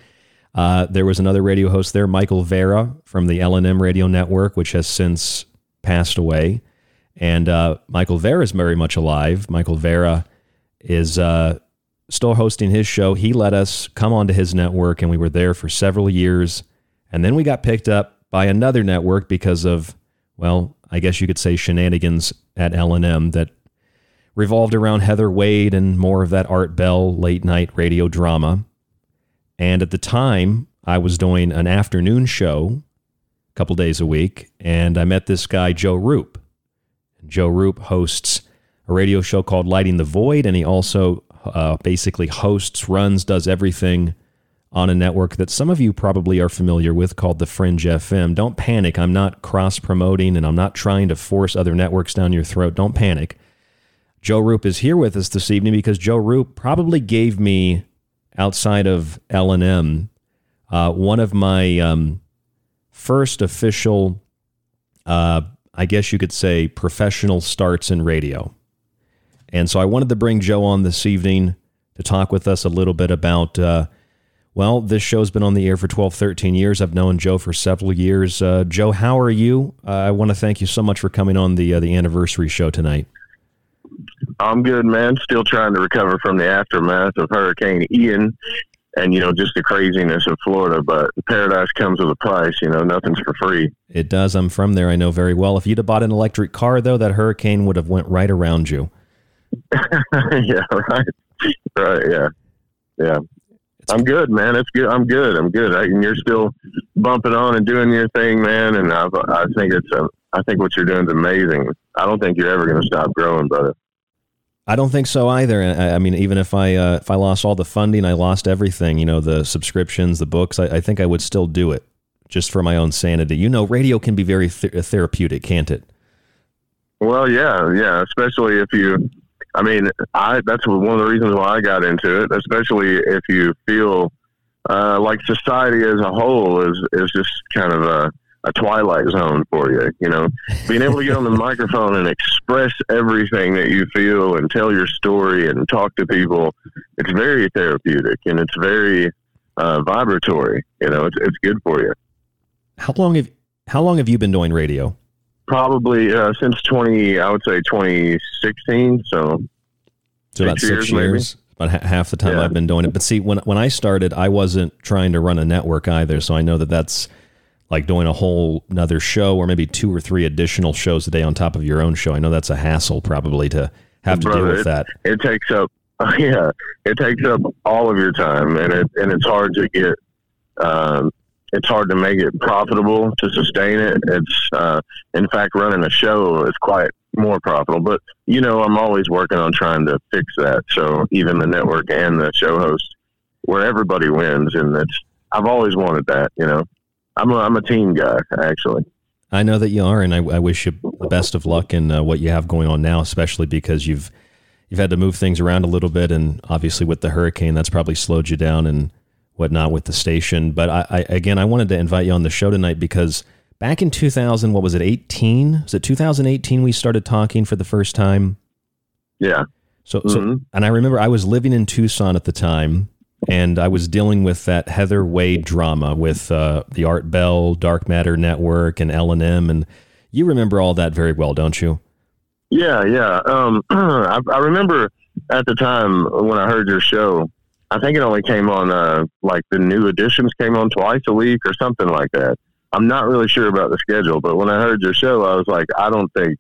Uh, 0.55 0.87
there 0.87 1.05
was 1.05 1.19
another 1.19 1.43
radio 1.43 1.69
host 1.69 1.93
there, 1.93 2.07
Michael 2.07 2.43
Vara 2.43 2.95
from 3.05 3.27
the 3.27 3.41
LNM 3.41 3.81
radio 3.81 4.07
network, 4.07 4.57
which 4.57 4.73
has 4.73 4.87
since 4.87 5.45
passed 5.83 6.17
away. 6.17 6.63
And 7.17 7.49
uh, 7.49 7.79
Michael 7.89 8.19
Vara 8.19 8.43
is 8.43 8.53
very 8.53 8.77
much 8.77 8.97
alive. 8.97 9.51
Michael 9.51 9.77
Vara 9.77 10.25
is 10.81 11.19
uh, 11.19 11.59
still 12.11 12.35
hosting 12.35 12.71
his 12.71 12.87
show. 12.87 13.15
He 13.15 13.33
let 13.33 13.55
us 13.55 13.89
come 13.89 14.13
onto 14.13 14.35
his 14.35 14.55
network, 14.55 15.03
and 15.03 15.11
we 15.11 15.17
were 15.17 15.31
there 15.31 15.55
for 15.55 15.69
several 15.69 16.09
years. 16.11 16.63
And 17.11 17.25
then 17.25 17.35
we 17.35 17.43
got 17.43 17.63
picked 17.63 17.89
up 17.89 18.21
by 18.31 18.47
another 18.47 18.83
network 18.83 19.29
because 19.29 19.65
of, 19.65 19.97
well, 20.37 20.76
I 20.91 21.01
guess 21.01 21.21
you 21.21 21.27
could 21.27 21.39
say, 21.39 21.57
shenanigans 21.57 22.33
at 22.57 22.73
LNM 22.73 23.33
that 23.33 23.51
revolved 24.35 24.75
around 24.75 25.01
Heather 25.01 25.31
Wade 25.31 25.75
and 25.75 25.99
more 25.99 26.23
of 26.23 26.31
that 26.31 26.49
Art 26.49 26.77
Bell 26.77 27.17
late 27.17 27.45
night 27.45 27.71
radio 27.75 28.09
drama. 28.09 28.65
And 29.59 29.83
at 29.83 29.91
the 29.91 29.99
time, 29.99 30.69
I 30.85 30.99
was 30.99 31.19
doing 31.19 31.51
an 31.51 31.67
afternoon 31.67 32.27
show 32.27 32.83
a 33.51 33.55
couple 33.55 33.75
days 33.75 34.01
a 34.01 34.07
week, 34.07 34.51
and 34.61 34.97
I 34.97 35.05
met 35.05 35.27
this 35.27 35.47
guy, 35.47 35.73
Joe 35.73 35.95
Rupe. 35.95 36.39
Joe 37.27 37.49
Rupe 37.49 37.81
hosts 37.81 38.43
a 38.87 38.93
radio 38.93 39.21
show 39.21 39.43
called 39.43 39.67
Lighting 39.67 39.97
the 39.97 40.05
Void, 40.05 40.47
and 40.47 40.55
he 40.55 40.65
also 40.65 41.25
uh, 41.45 41.77
basically 41.83 42.29
hosts, 42.29 42.89
runs, 42.89 43.25
does 43.25 43.49
everything 43.49 44.15
on 44.73 44.91
a 44.91 44.95
network 44.95 45.37
that 45.37 45.51
some 45.51 45.71
of 45.71 45.81
you 45.81 45.93
probably 45.93 46.41
are 46.41 46.49
familiar 46.49 46.93
with 46.93 47.17
called 47.17 47.39
the 47.39 47.47
Fringe 47.47 47.85
FM. 47.85 48.35
Don't 48.35 48.57
panic. 48.57 48.99
I'm 48.99 49.13
not 49.13 49.43
cross 49.43 49.79
promoting 49.79 50.37
and 50.37 50.45
I'm 50.45 50.55
not 50.55 50.75
trying 50.75 51.09
to 51.09 51.17
force 51.17 51.57
other 51.57 51.75
networks 51.75 52.15
down 52.15 52.33
your 52.33 52.45
throat. 52.45 52.75
Don't 52.75 52.95
panic. 52.95 53.39
Joe 54.21 54.41
Rupe 54.41 54.67
is 54.67 54.79
here 54.79 54.97
with 54.97 55.17
us 55.17 55.29
this 55.29 55.51
evening 55.51 55.73
because 55.73 55.99
Joe 55.99 56.17
Rupe 56.17 56.57
probably 56.57 57.01
gave 57.01 57.39
me, 57.39 57.85
outside 58.37 58.87
of 58.87 59.21
LNM, 59.31 60.09
uh, 60.71 60.93
one 60.93 61.21
of 61.21 61.33
my 61.33 61.79
um, 61.79 62.21
first 62.91 63.41
official, 63.41 64.21
uh, 65.07 65.43
I 65.75 65.87
guess 65.87 66.13
you 66.13 66.19
could 66.19 66.33
say, 66.33 66.69
professional 66.69 67.41
starts 67.41 67.91
in 67.91 68.03
radio. 68.03 68.55
And 69.51 69.71
so 69.71 69.79
I 69.81 69.85
wanted 69.85 70.09
to 70.09 70.17
bring 70.17 70.41
Joe 70.41 70.65
on 70.65 70.83
this 70.83 71.07
evening 71.07 71.55
to 71.95 72.03
talk 72.03 72.33
with 72.33 72.49
us 72.49 72.65
a 72.65 72.69
little 72.69 72.95
bit 72.95 73.11
about 73.11 73.59
uh, 73.59 73.87
well, 74.57 74.81
this 74.81 75.03
show's 75.03 75.31
been 75.31 75.43
on 75.43 75.53
the 75.53 75.69
air 75.69 75.77
for 75.77 75.87
12, 75.87 76.15
13 76.15 76.55
years. 76.55 76.81
I've 76.81 76.95
known 76.95 77.19
Joe 77.19 77.37
for 77.37 77.53
several 77.53 77.93
years. 77.93 78.41
Uh, 78.41 78.65
Joe, 78.67 78.91
how 78.91 79.21
are 79.21 79.29
you? 79.29 79.75
Uh, 79.87 79.91
I 79.91 80.11
want 80.13 80.31
to 80.31 80.35
thank 80.35 80.63
you 80.63 80.67
so 80.67 80.83
much 80.83 80.99
for 80.99 81.11
coming 81.11 81.37
on 81.37 81.57
the 81.57 81.75
uh, 81.75 81.81
the 81.81 81.95
anniversary 81.95 82.49
show 82.49 82.71
tonight. 82.71 83.07
I'm 84.41 84.63
good, 84.63 84.87
man. 84.87 85.15
Still 85.23 85.45
trying 85.45 85.75
to 85.75 85.81
recover 85.83 86.19
from 86.23 86.39
the 86.39 86.47
aftermath 86.47 87.19
of 87.19 87.29
Hurricane 87.31 87.87
Ian 87.93 88.35
and, 88.97 89.13
you 89.13 89.21
know, 89.21 89.31
just 89.31 89.53
the 89.55 89.63
craziness 89.63 90.27
of 90.27 90.39
Florida. 90.43 90.83
But 90.83 91.11
paradise 91.29 91.71
comes 91.73 92.01
with 92.01 92.09
a 92.09 92.17
price. 92.17 92.55
You 92.63 92.71
know, 92.71 92.81
nothing's 92.81 93.21
for 93.27 93.35
free. 93.35 93.71
It 93.91 94.09
does. 94.09 94.35
I'm 94.35 94.49
from 94.49 94.73
there. 94.73 94.89
I 94.89 94.97
know 94.97 95.11
very 95.11 95.35
well. 95.35 95.59
If 95.59 95.67
you'd 95.67 95.77
have 95.77 95.87
bought 95.87 96.03
an 96.03 96.11
electric 96.11 96.53
car, 96.53 96.81
though, 96.81 96.97
that 96.97 97.13
hurricane 97.13 97.67
would 97.67 97.77
have 97.77 97.91
went 97.91 98.09
right 98.09 98.31
around 98.31 98.71
you. 98.71 98.89
yeah, 99.73 100.63
right. 100.73 101.07
Right, 101.79 102.03
yeah. 102.11 102.29
Yeah. 102.97 103.19
I'm 103.89 104.03
good, 104.03 104.31
man. 104.31 104.57
It's 104.57 104.71
good. 104.71 104.89
I'm 104.89 105.07
good. 105.07 105.37
I'm 105.37 105.51
good. 105.51 105.75
I, 105.75 105.85
and 105.85 106.03
you're 106.03 106.17
still 106.17 106.53
bumping 106.97 107.35
on 107.35 107.57
and 107.57 107.65
doing 107.65 107.91
your 107.91 108.09
thing, 108.11 108.43
man. 108.43 108.75
And 108.77 108.93
I, 108.93 109.07
I 109.29 109.45
think 109.57 109.73
it's, 109.73 109.91
a, 109.93 110.09
I 110.33 110.43
think 110.43 110.61
what 110.61 110.77
you're 110.77 110.87
doing 110.87 111.07
is 111.07 111.13
amazing. 111.13 111.69
I 111.95 112.05
don't 112.05 112.21
think 112.21 112.37
you're 112.37 112.51
ever 112.51 112.67
going 112.67 112.81
to 112.81 112.87
stop 112.87 113.13
growing, 113.15 113.47
brother. 113.47 113.75
I 114.67 114.75
don't 114.75 114.91
think 114.91 115.07
so 115.07 115.29
either. 115.29 115.63
I, 115.63 115.93
I 115.93 115.99
mean, 115.99 116.15
even 116.15 116.39
if 116.39 116.53
I 116.53 116.75
uh, 116.75 116.97
if 116.97 117.11
I 117.11 117.15
lost 117.15 117.45
all 117.45 117.55
the 117.55 117.65
funding, 117.65 118.05
I 118.05 118.15
lost 118.15 118.49
everything. 118.49 118.99
You 118.99 119.07
know, 119.07 119.21
the 119.21 119.45
subscriptions, 119.45 120.19
the 120.19 120.27
books. 120.27 120.59
I, 120.59 120.65
I 120.65 120.81
think 120.81 120.99
I 120.99 121.07
would 121.07 121.23
still 121.23 121.47
do 121.47 121.71
it 121.71 121.85
just 122.29 122.51
for 122.51 122.65
my 122.65 122.77
own 122.77 122.91
sanity. 122.91 123.37
You 123.37 123.49
know, 123.49 123.65
radio 123.65 124.01
can 124.01 124.17
be 124.17 124.25
very 124.25 124.49
th- 124.49 124.73
therapeutic, 124.73 125.45
can't 125.45 125.71
it? 125.71 125.85
Well, 127.01 127.31
yeah, 127.31 127.73
yeah. 127.75 128.03
Especially 128.03 128.59
if 128.59 128.67
you 128.73 129.09
I 129.57 129.63
mean, 129.63 129.89
I 130.13 130.43
that's 130.45 130.67
one 130.67 130.87
of 130.87 130.99
the 130.99 131.07
reasons 131.07 131.35
why 131.35 131.57
I 131.57 131.61
got 131.63 131.83
into 131.83 132.23
it, 132.23 132.31
especially 132.31 132.97
if 132.99 133.23
you 133.29 133.55
feel 133.67 134.13
uh, 134.69 135.01
like 135.01 135.21
society 135.23 135.83
as 135.83 135.99
a 136.01 136.11
whole 136.11 136.61
is 136.61 136.79
is 136.93 137.11
just 137.17 137.31
kind 137.55 137.73
of 137.73 137.83
a, 137.83 138.13
a 138.45 138.53
twilight 138.53 139.07
zone 139.09 139.45
for 139.51 139.73
you. 139.73 139.91
You 139.99 140.11
know, 140.11 140.29
being 140.69 140.83
able 140.83 140.99
to 140.99 141.05
get 141.05 141.17
on 141.17 141.25
the 141.25 141.31
microphone 141.47 141.97
and 141.97 142.07
express 142.07 142.73
everything 142.91 143.55
that 143.55 143.71
you 143.71 143.87
feel 143.95 144.37
and 144.37 144.51
tell 144.51 144.71
your 144.71 144.87
story 144.87 145.49
and 145.49 145.67
talk 145.69 145.97
to 145.97 146.07
people, 146.07 146.55
it's 146.99 147.11
very 147.13 147.49
therapeutic 147.55 148.19
and 148.27 148.39
it's 148.39 148.55
very 148.61 149.11
uh, 149.57 149.83
vibratory. 149.83 150.65
You 150.83 150.91
know, 150.91 151.07
it's 151.07 151.17
it's 151.23 151.37
good 151.43 151.57
for 151.63 151.81
you. 151.81 151.95
How 152.77 152.93
long 152.99 153.15
have 153.15 153.31
how 153.69 153.81
long 153.81 153.97
have 153.97 154.09
you 154.09 154.19
been 154.19 154.33
doing 154.33 154.53
radio? 154.53 154.97
Probably 155.47 156.13
uh, 156.13 156.33
since 156.41 156.61
twenty, 156.63 157.19
I 157.19 157.31
would 157.31 157.43
say 157.47 157.61
twenty 157.63 158.19
sixteen. 158.43 159.03
So, 159.07 159.43
so 160.35 160.45
about 160.45 160.59
six 160.59 160.91
years, 160.91 160.91
years 160.91 161.37
about 161.59 161.83
half 161.83 162.11
the 162.11 162.17
time 162.17 162.37
yeah. 162.37 162.45
I've 162.45 162.53
been 162.53 162.67
doing 162.67 162.85
it. 162.85 162.93
But 162.93 163.03
see, 163.03 163.21
when 163.21 163.39
when 163.39 163.59
I 163.59 163.69
started, 163.69 164.13
I 164.13 164.29
wasn't 164.29 164.79
trying 164.81 165.13
to 165.13 165.21
run 165.21 165.39
a 165.39 165.45
network 165.45 165.89
either, 165.89 166.21
so 166.21 166.35
I 166.35 166.43
know 166.43 166.59
that 166.59 166.69
that's 166.69 167.09
like 167.71 167.87
doing 167.87 168.07
a 168.07 168.13
whole 168.13 168.65
another 168.71 169.01
show 169.01 169.37
or 169.37 169.47
maybe 169.47 169.67
two 169.67 169.95
or 169.95 170.01
three 170.01 170.25
additional 170.25 170.73
shows 170.73 171.07
a 171.07 171.11
day 171.11 171.23
on 171.23 171.35
top 171.35 171.57
of 171.57 171.65
your 171.65 171.81
own 171.81 171.95
show? 171.95 172.15
I 172.15 172.19
know 172.19 172.31
that's 172.31 172.51
a 172.51 172.57
hassle 172.57 173.01
probably 173.01 173.49
to 173.51 173.71
have 174.05 174.21
to 174.21 174.27
Brother, 174.27 174.41
deal 174.41 174.49
with 174.51 174.61
it, 174.61 174.65
that. 174.65 174.87
It 175.05 175.21
takes 175.21 175.51
up, 175.51 175.73
yeah, 176.19 176.51
it 176.85 176.97
takes 176.97 177.25
up 177.25 177.41
all 177.65 177.91
of 177.91 177.97
your 177.97 178.13
time, 178.13 178.57
and 178.57 178.73
it 178.73 178.91
and 178.97 179.13
it's 179.13 179.27
hard 179.27 179.55
to 179.55 179.69
get. 179.69 179.95
Um, 180.59 181.11
it's 181.53 181.69
hard 181.69 181.89
to 181.91 181.97
make 181.97 182.19
it 182.19 182.39
profitable 182.41 183.13
to 183.17 183.31
sustain 183.31 183.79
it. 183.79 183.99
It's, 184.09 184.49
uh, 184.53 184.81
in 185.15 185.29
fact, 185.29 185.55
running 185.55 185.85
a 185.85 185.91
show 185.91 186.45
is 186.45 186.57
quite 186.61 186.91
more 187.17 187.41
profitable. 187.41 187.81
But 187.81 188.01
you 188.27 188.41
know, 188.41 188.63
I'm 188.63 188.79
always 188.79 189.09
working 189.09 189.39
on 189.39 189.53
trying 189.53 189.87
to 189.87 189.99
fix 190.13 190.25
that. 190.39 190.65
So 190.71 191.07
even 191.11 191.39
the 191.39 191.47
network 191.47 191.91
and 191.91 192.21
the 192.21 192.31
show 192.35 192.59
host, 192.59 192.95
where 193.43 193.65
everybody 193.65 194.09
wins, 194.09 194.55
and 194.55 194.77
it's 194.77 195.01
I've 195.33 195.47
always 195.47 195.77
wanted 195.77 196.07
that. 196.07 196.33
You 196.37 196.47
know, 196.47 196.65
I'm 197.17 197.31
a 197.31 197.39
I'm 197.39 197.57
a 197.57 197.63
team 197.63 197.95
guy 197.95 198.19
actually. 198.39 198.85
I 199.33 199.43
know 199.43 199.59
that 199.59 199.71
you 199.71 199.85
are, 199.85 200.03
and 200.03 200.15
I, 200.15 200.19
I 200.19 200.39
wish 200.39 200.67
you 200.67 200.73
the 201.01 201.09
best 201.09 201.35
of 201.35 201.45
luck 201.45 201.75
in 201.75 201.91
uh, 201.91 202.03
what 202.03 202.21
you 202.21 202.31
have 202.31 202.47
going 202.47 202.69
on 202.69 202.81
now, 202.81 203.01
especially 203.01 203.47
because 203.47 203.87
you've 203.87 204.11
you've 204.69 204.79
had 204.81 204.91
to 204.91 204.97
move 204.97 205.17
things 205.17 205.41
around 205.41 205.65
a 205.65 205.69
little 205.69 205.89
bit, 205.89 206.11
and 206.13 206.41
obviously 206.49 206.87
with 206.87 207.01
the 207.01 207.11
hurricane, 207.11 207.55
that's 207.55 207.71
probably 207.71 207.95
slowed 207.95 208.29
you 208.29 208.37
down 208.37 208.67
and 208.67 208.93
whatnot 209.37 209.73
with 209.73 209.85
the 209.85 209.93
station. 209.93 210.53
But 210.53 210.69
I, 210.69 210.87
I 210.91 210.99
again, 211.09 211.39
I 211.39 211.45
wanted 211.45 211.69
to 211.71 211.79
invite 211.79 212.07
you 212.07 212.13
on 212.13 212.23
the 212.23 212.31
show 212.31 212.51
tonight 212.51 212.81
because 212.81 213.25
back 213.59 213.83
in 213.83 213.91
2000, 213.91 214.53
what 214.53 214.63
was 214.63 214.75
it, 214.75 214.83
18? 214.83 215.63
Was 215.63 215.75
it 215.75 215.83
2018 215.83 216.63
we 216.63 216.73
started 216.73 217.05
talking 217.05 217.45
for 217.45 217.57
the 217.57 217.65
first 217.65 217.95
time? 217.95 218.37
Yeah. 219.19 219.45
So, 219.85 220.03
so 220.07 220.41
and 220.53 220.65
I 220.65 220.69
remember 220.69 220.99
I 220.99 221.07
was 221.07 221.25
living 221.25 221.53
in 221.53 221.65
Tucson 221.65 222.17
at 222.17 222.25
the 222.25 222.33
time, 222.33 222.89
and 223.29 223.57
I 223.57 223.69
was 223.69 223.87
dealing 223.87 224.25
with 224.25 224.45
that 224.47 224.69
Heather 224.69 225.05
Wade 225.05 225.45
drama 225.45 225.95
with 225.95 226.33
uh, 226.33 226.65
the 226.73 226.85
Art 226.85 227.09
Bell, 227.09 227.55
Dark 227.55 227.89
Matter 227.89 228.17
Network, 228.17 228.81
and 228.81 228.91
L 228.91 229.13
and 229.13 229.23
M, 229.23 229.49
and 229.49 229.65
you 230.11 230.25
remember 230.25 230.61
all 230.61 230.75
that 230.75 230.93
very 230.93 231.13
well, 231.13 231.35
don't 231.35 231.61
you? 231.63 231.79
Yeah, 232.51 232.85
yeah. 232.85 233.21
Um, 233.27 233.63
I, 233.71 234.19
I 234.33 234.39
remember 234.39 234.91
at 235.31 235.47
the 235.47 235.55
time 235.55 236.05
when 236.05 236.39
I 236.39 236.49
heard 236.49 236.69
your 236.69 236.81
show, 236.81 237.31
I 237.71 237.81
think 237.81 237.97
it 237.97 238.01
only 238.01 238.23
came 238.23 238.49
on 238.49 238.71
uh, 238.71 239.05
like 239.23 239.43
the 239.51 239.59
new 239.59 239.89
editions 239.89 240.33
came 240.35 240.57
on 240.57 240.71
twice 240.71 241.03
a 241.09 241.13
week 241.13 241.41
or 241.47 241.55
something 241.55 241.89
like 241.89 242.11
that. 242.13 242.37
I'm 242.73 242.87
not 242.87 243.07
really 243.07 243.29
sure 243.29 243.49
about 243.49 243.71
the 243.71 243.79
schedule, 243.79 244.21
but 244.21 244.37
when 244.37 244.49
I 244.51 244.61
heard 244.61 244.83
your 244.83 244.95
show, 244.95 245.25
I 245.25 245.35
was 245.35 245.47
like, 245.47 245.67
I 245.79 245.91
don't 245.91 246.13
think 246.13 246.39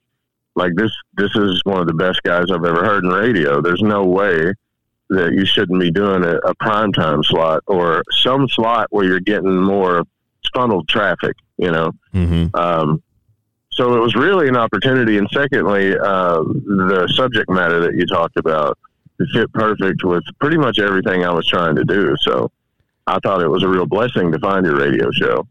like 0.54 0.72
this. 0.74 0.92
This 1.16 1.34
is 1.34 1.60
one 1.64 1.80
of 1.80 1.86
the 1.86 1.94
best 1.94 2.22
guys 2.22 2.46
I've 2.50 2.64
ever 2.64 2.84
heard 2.84 3.04
in 3.04 3.10
radio. 3.10 3.60
There's 3.60 3.82
no 3.82 4.04
way 4.04 4.52
that 5.08 5.32
you 5.32 5.44
shouldn't 5.44 5.80
be 5.80 5.90
doing 5.90 6.24
a, 6.24 6.36
a 6.38 6.54
prime 6.56 6.92
time 6.92 7.22
slot 7.22 7.62
or 7.66 8.02
some 8.10 8.48
slot 8.48 8.88
where 8.90 9.04
you're 9.04 9.20
getting 9.20 9.60
more 9.60 10.04
funneled 10.54 10.88
traffic. 10.88 11.36
You 11.58 11.70
know. 11.70 11.92
Mm-hmm. 12.14 12.54
Um, 12.56 13.02
so 13.70 13.94
it 13.94 14.00
was 14.00 14.14
really 14.14 14.48
an 14.48 14.56
opportunity. 14.56 15.18
And 15.18 15.28
secondly, 15.32 15.96
uh, 15.96 16.42
the 16.42 17.12
subject 17.14 17.50
matter 17.50 17.80
that 17.80 17.94
you 17.94 18.06
talked 18.06 18.38
about 18.38 18.78
it 19.18 19.28
fit 19.32 19.52
perfect 19.52 20.04
with 20.04 20.24
pretty 20.40 20.56
much 20.56 20.78
everything 20.78 21.24
I 21.24 21.32
was 21.32 21.46
trying 21.46 21.76
to 21.76 21.84
do. 21.84 22.14
So 22.20 22.50
I 23.06 23.18
thought 23.20 23.42
it 23.42 23.48
was 23.48 23.62
a 23.62 23.68
real 23.68 23.86
blessing 23.86 24.32
to 24.32 24.38
find 24.38 24.66
your 24.66 24.76
radio 24.76 25.10
show. 25.12 25.46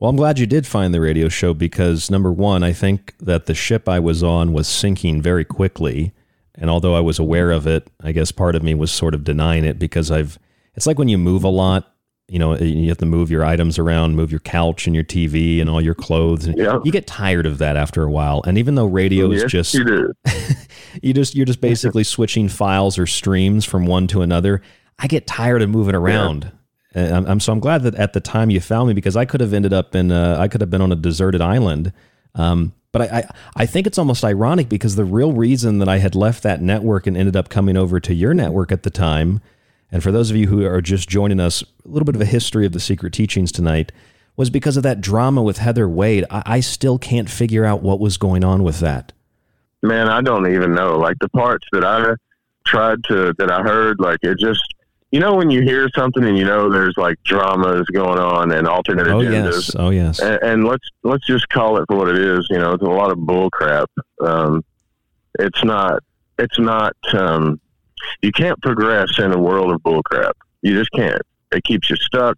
Well, 0.00 0.10
I'm 0.10 0.16
glad 0.16 0.38
you 0.38 0.46
did 0.46 0.66
find 0.66 0.92
the 0.92 1.00
radio 1.00 1.28
show 1.28 1.54
because 1.54 2.10
number 2.10 2.32
one, 2.32 2.62
I 2.62 2.72
think 2.72 3.14
that 3.20 3.46
the 3.46 3.54
ship 3.54 3.88
I 3.88 4.00
was 4.00 4.22
on 4.22 4.52
was 4.52 4.68
sinking 4.68 5.22
very 5.22 5.44
quickly. 5.44 6.12
And 6.56 6.68
although 6.68 6.94
I 6.94 7.00
was 7.00 7.18
aware 7.18 7.50
of 7.50 7.66
it, 7.66 7.88
I 8.02 8.12
guess 8.12 8.30
part 8.32 8.54
of 8.54 8.62
me 8.62 8.74
was 8.74 8.92
sort 8.92 9.14
of 9.14 9.24
denying 9.24 9.64
it 9.64 9.78
because 9.78 10.10
I've, 10.10 10.38
it's 10.74 10.86
like 10.86 10.98
when 10.98 11.08
you 11.08 11.16
move 11.18 11.42
a 11.44 11.48
lot, 11.48 11.90
you 12.28 12.38
know, 12.38 12.56
you 12.56 12.88
have 12.88 12.98
to 12.98 13.06
move 13.06 13.30
your 13.30 13.44
items 13.44 13.78
around, 13.78 14.16
move 14.16 14.30
your 14.30 14.40
couch 14.40 14.86
and 14.86 14.94
your 14.94 15.04
TV 15.04 15.60
and 15.60 15.68
all 15.68 15.80
your 15.80 15.94
clothes. 15.94 16.46
And 16.46 16.56
You 16.84 16.90
get 16.92 17.06
tired 17.06 17.46
of 17.46 17.58
that 17.58 17.76
after 17.76 18.02
a 18.02 18.10
while. 18.10 18.42
And 18.46 18.56
even 18.56 18.74
though 18.76 18.86
radio 18.86 19.30
is 19.30 19.44
just, 19.44 19.74
you 21.02 21.12
just, 21.14 21.34
you're 21.34 21.46
just 21.46 21.60
basically 21.60 22.04
switching 22.04 22.48
files 22.48 22.98
or 22.98 23.06
streams 23.06 23.64
from 23.64 23.86
one 23.86 24.06
to 24.08 24.22
another. 24.22 24.62
I 24.98 25.06
get 25.06 25.26
tired 25.26 25.62
of 25.62 25.70
moving 25.70 25.94
around. 25.94 26.52
And 26.94 27.14
I'm, 27.14 27.26
I'm 27.26 27.40
so 27.40 27.52
I'm 27.52 27.60
glad 27.60 27.82
that 27.82 27.96
at 27.96 28.12
the 28.12 28.20
time 28.20 28.50
you 28.50 28.60
found 28.60 28.88
me 28.88 28.94
because 28.94 29.16
I 29.16 29.24
could 29.24 29.40
have 29.40 29.52
ended 29.52 29.72
up 29.72 29.94
in 29.94 30.12
uh, 30.12 30.36
I 30.38 30.48
could 30.48 30.60
have 30.60 30.70
been 30.70 30.80
on 30.80 30.92
a 30.92 30.96
deserted 30.96 31.40
island. 31.40 31.92
Um, 32.36 32.72
but 32.92 33.02
I, 33.02 33.18
I 33.18 33.24
I 33.56 33.66
think 33.66 33.86
it's 33.86 33.98
almost 33.98 34.24
ironic 34.24 34.68
because 34.68 34.94
the 34.94 35.04
real 35.04 35.32
reason 35.32 35.78
that 35.80 35.88
I 35.88 35.98
had 35.98 36.14
left 36.14 36.44
that 36.44 36.62
network 36.62 37.06
and 37.06 37.16
ended 37.16 37.36
up 37.36 37.48
coming 37.48 37.76
over 37.76 37.98
to 37.98 38.14
your 38.14 38.32
network 38.32 38.70
at 38.70 38.84
the 38.84 38.90
time, 38.90 39.40
and 39.90 40.02
for 40.02 40.12
those 40.12 40.30
of 40.30 40.36
you 40.36 40.46
who 40.46 40.64
are 40.64 40.80
just 40.80 41.08
joining 41.08 41.40
us, 41.40 41.62
a 41.62 41.88
little 41.88 42.06
bit 42.06 42.14
of 42.14 42.20
a 42.20 42.26
history 42.26 42.64
of 42.64 42.72
the 42.72 42.80
secret 42.80 43.12
teachings 43.12 43.50
tonight 43.50 43.90
was 44.36 44.50
because 44.50 44.76
of 44.76 44.84
that 44.84 45.00
drama 45.00 45.42
with 45.42 45.58
Heather 45.58 45.88
Wade. 45.88 46.24
I, 46.30 46.42
I 46.46 46.60
still 46.60 46.98
can't 46.98 47.28
figure 47.28 47.64
out 47.64 47.82
what 47.82 47.98
was 47.98 48.16
going 48.16 48.44
on 48.44 48.62
with 48.62 48.78
that. 48.80 49.12
Man, 49.84 50.08
I 50.08 50.20
don't 50.22 50.50
even 50.52 50.74
know. 50.74 50.96
Like 50.98 51.16
the 51.20 51.28
parts 51.28 51.66
that 51.72 51.84
I 51.84 52.14
tried 52.66 53.04
to, 53.04 53.34
that 53.38 53.50
I 53.50 53.60
heard, 53.62 54.00
like 54.00 54.18
it 54.22 54.38
just, 54.38 54.62
you 55.12 55.20
know, 55.20 55.34
when 55.34 55.50
you 55.50 55.60
hear 55.62 55.88
something 55.94 56.24
and 56.24 56.36
you 56.38 56.44
know 56.44 56.70
there's 56.70 56.94
like 56.96 57.16
dramas 57.24 57.86
going 57.92 58.18
on 58.18 58.50
and 58.50 58.66
alternate 58.66 59.06
Oh 59.08 59.18
agendas. 59.18 59.52
yes, 59.52 59.76
oh 59.76 59.90
yes. 59.90 60.18
and, 60.20 60.38
and 60.42 60.64
let's 60.66 60.88
let's 61.02 61.26
just 61.26 61.48
call 61.50 61.76
it 61.76 61.84
for 61.86 61.96
what 61.96 62.08
it 62.08 62.18
is. 62.18 62.46
You 62.50 62.58
know, 62.58 62.72
it's 62.72 62.82
a 62.82 62.86
lot 62.86 63.12
of 63.12 63.18
bull 63.18 63.50
crap. 63.50 63.90
Um, 64.20 64.64
it's 65.38 65.62
not. 65.62 66.02
It's 66.38 66.58
not. 66.58 66.96
Um, 67.12 67.60
you 68.22 68.32
can't 68.32 68.60
progress 68.62 69.18
in 69.18 69.32
a 69.32 69.38
world 69.38 69.70
of 69.70 69.82
bull 69.82 70.02
crap. 70.02 70.36
You 70.62 70.76
just 70.78 70.90
can't. 70.92 71.22
It 71.52 71.62
keeps 71.64 71.90
you 71.90 71.96
stuck, 71.96 72.36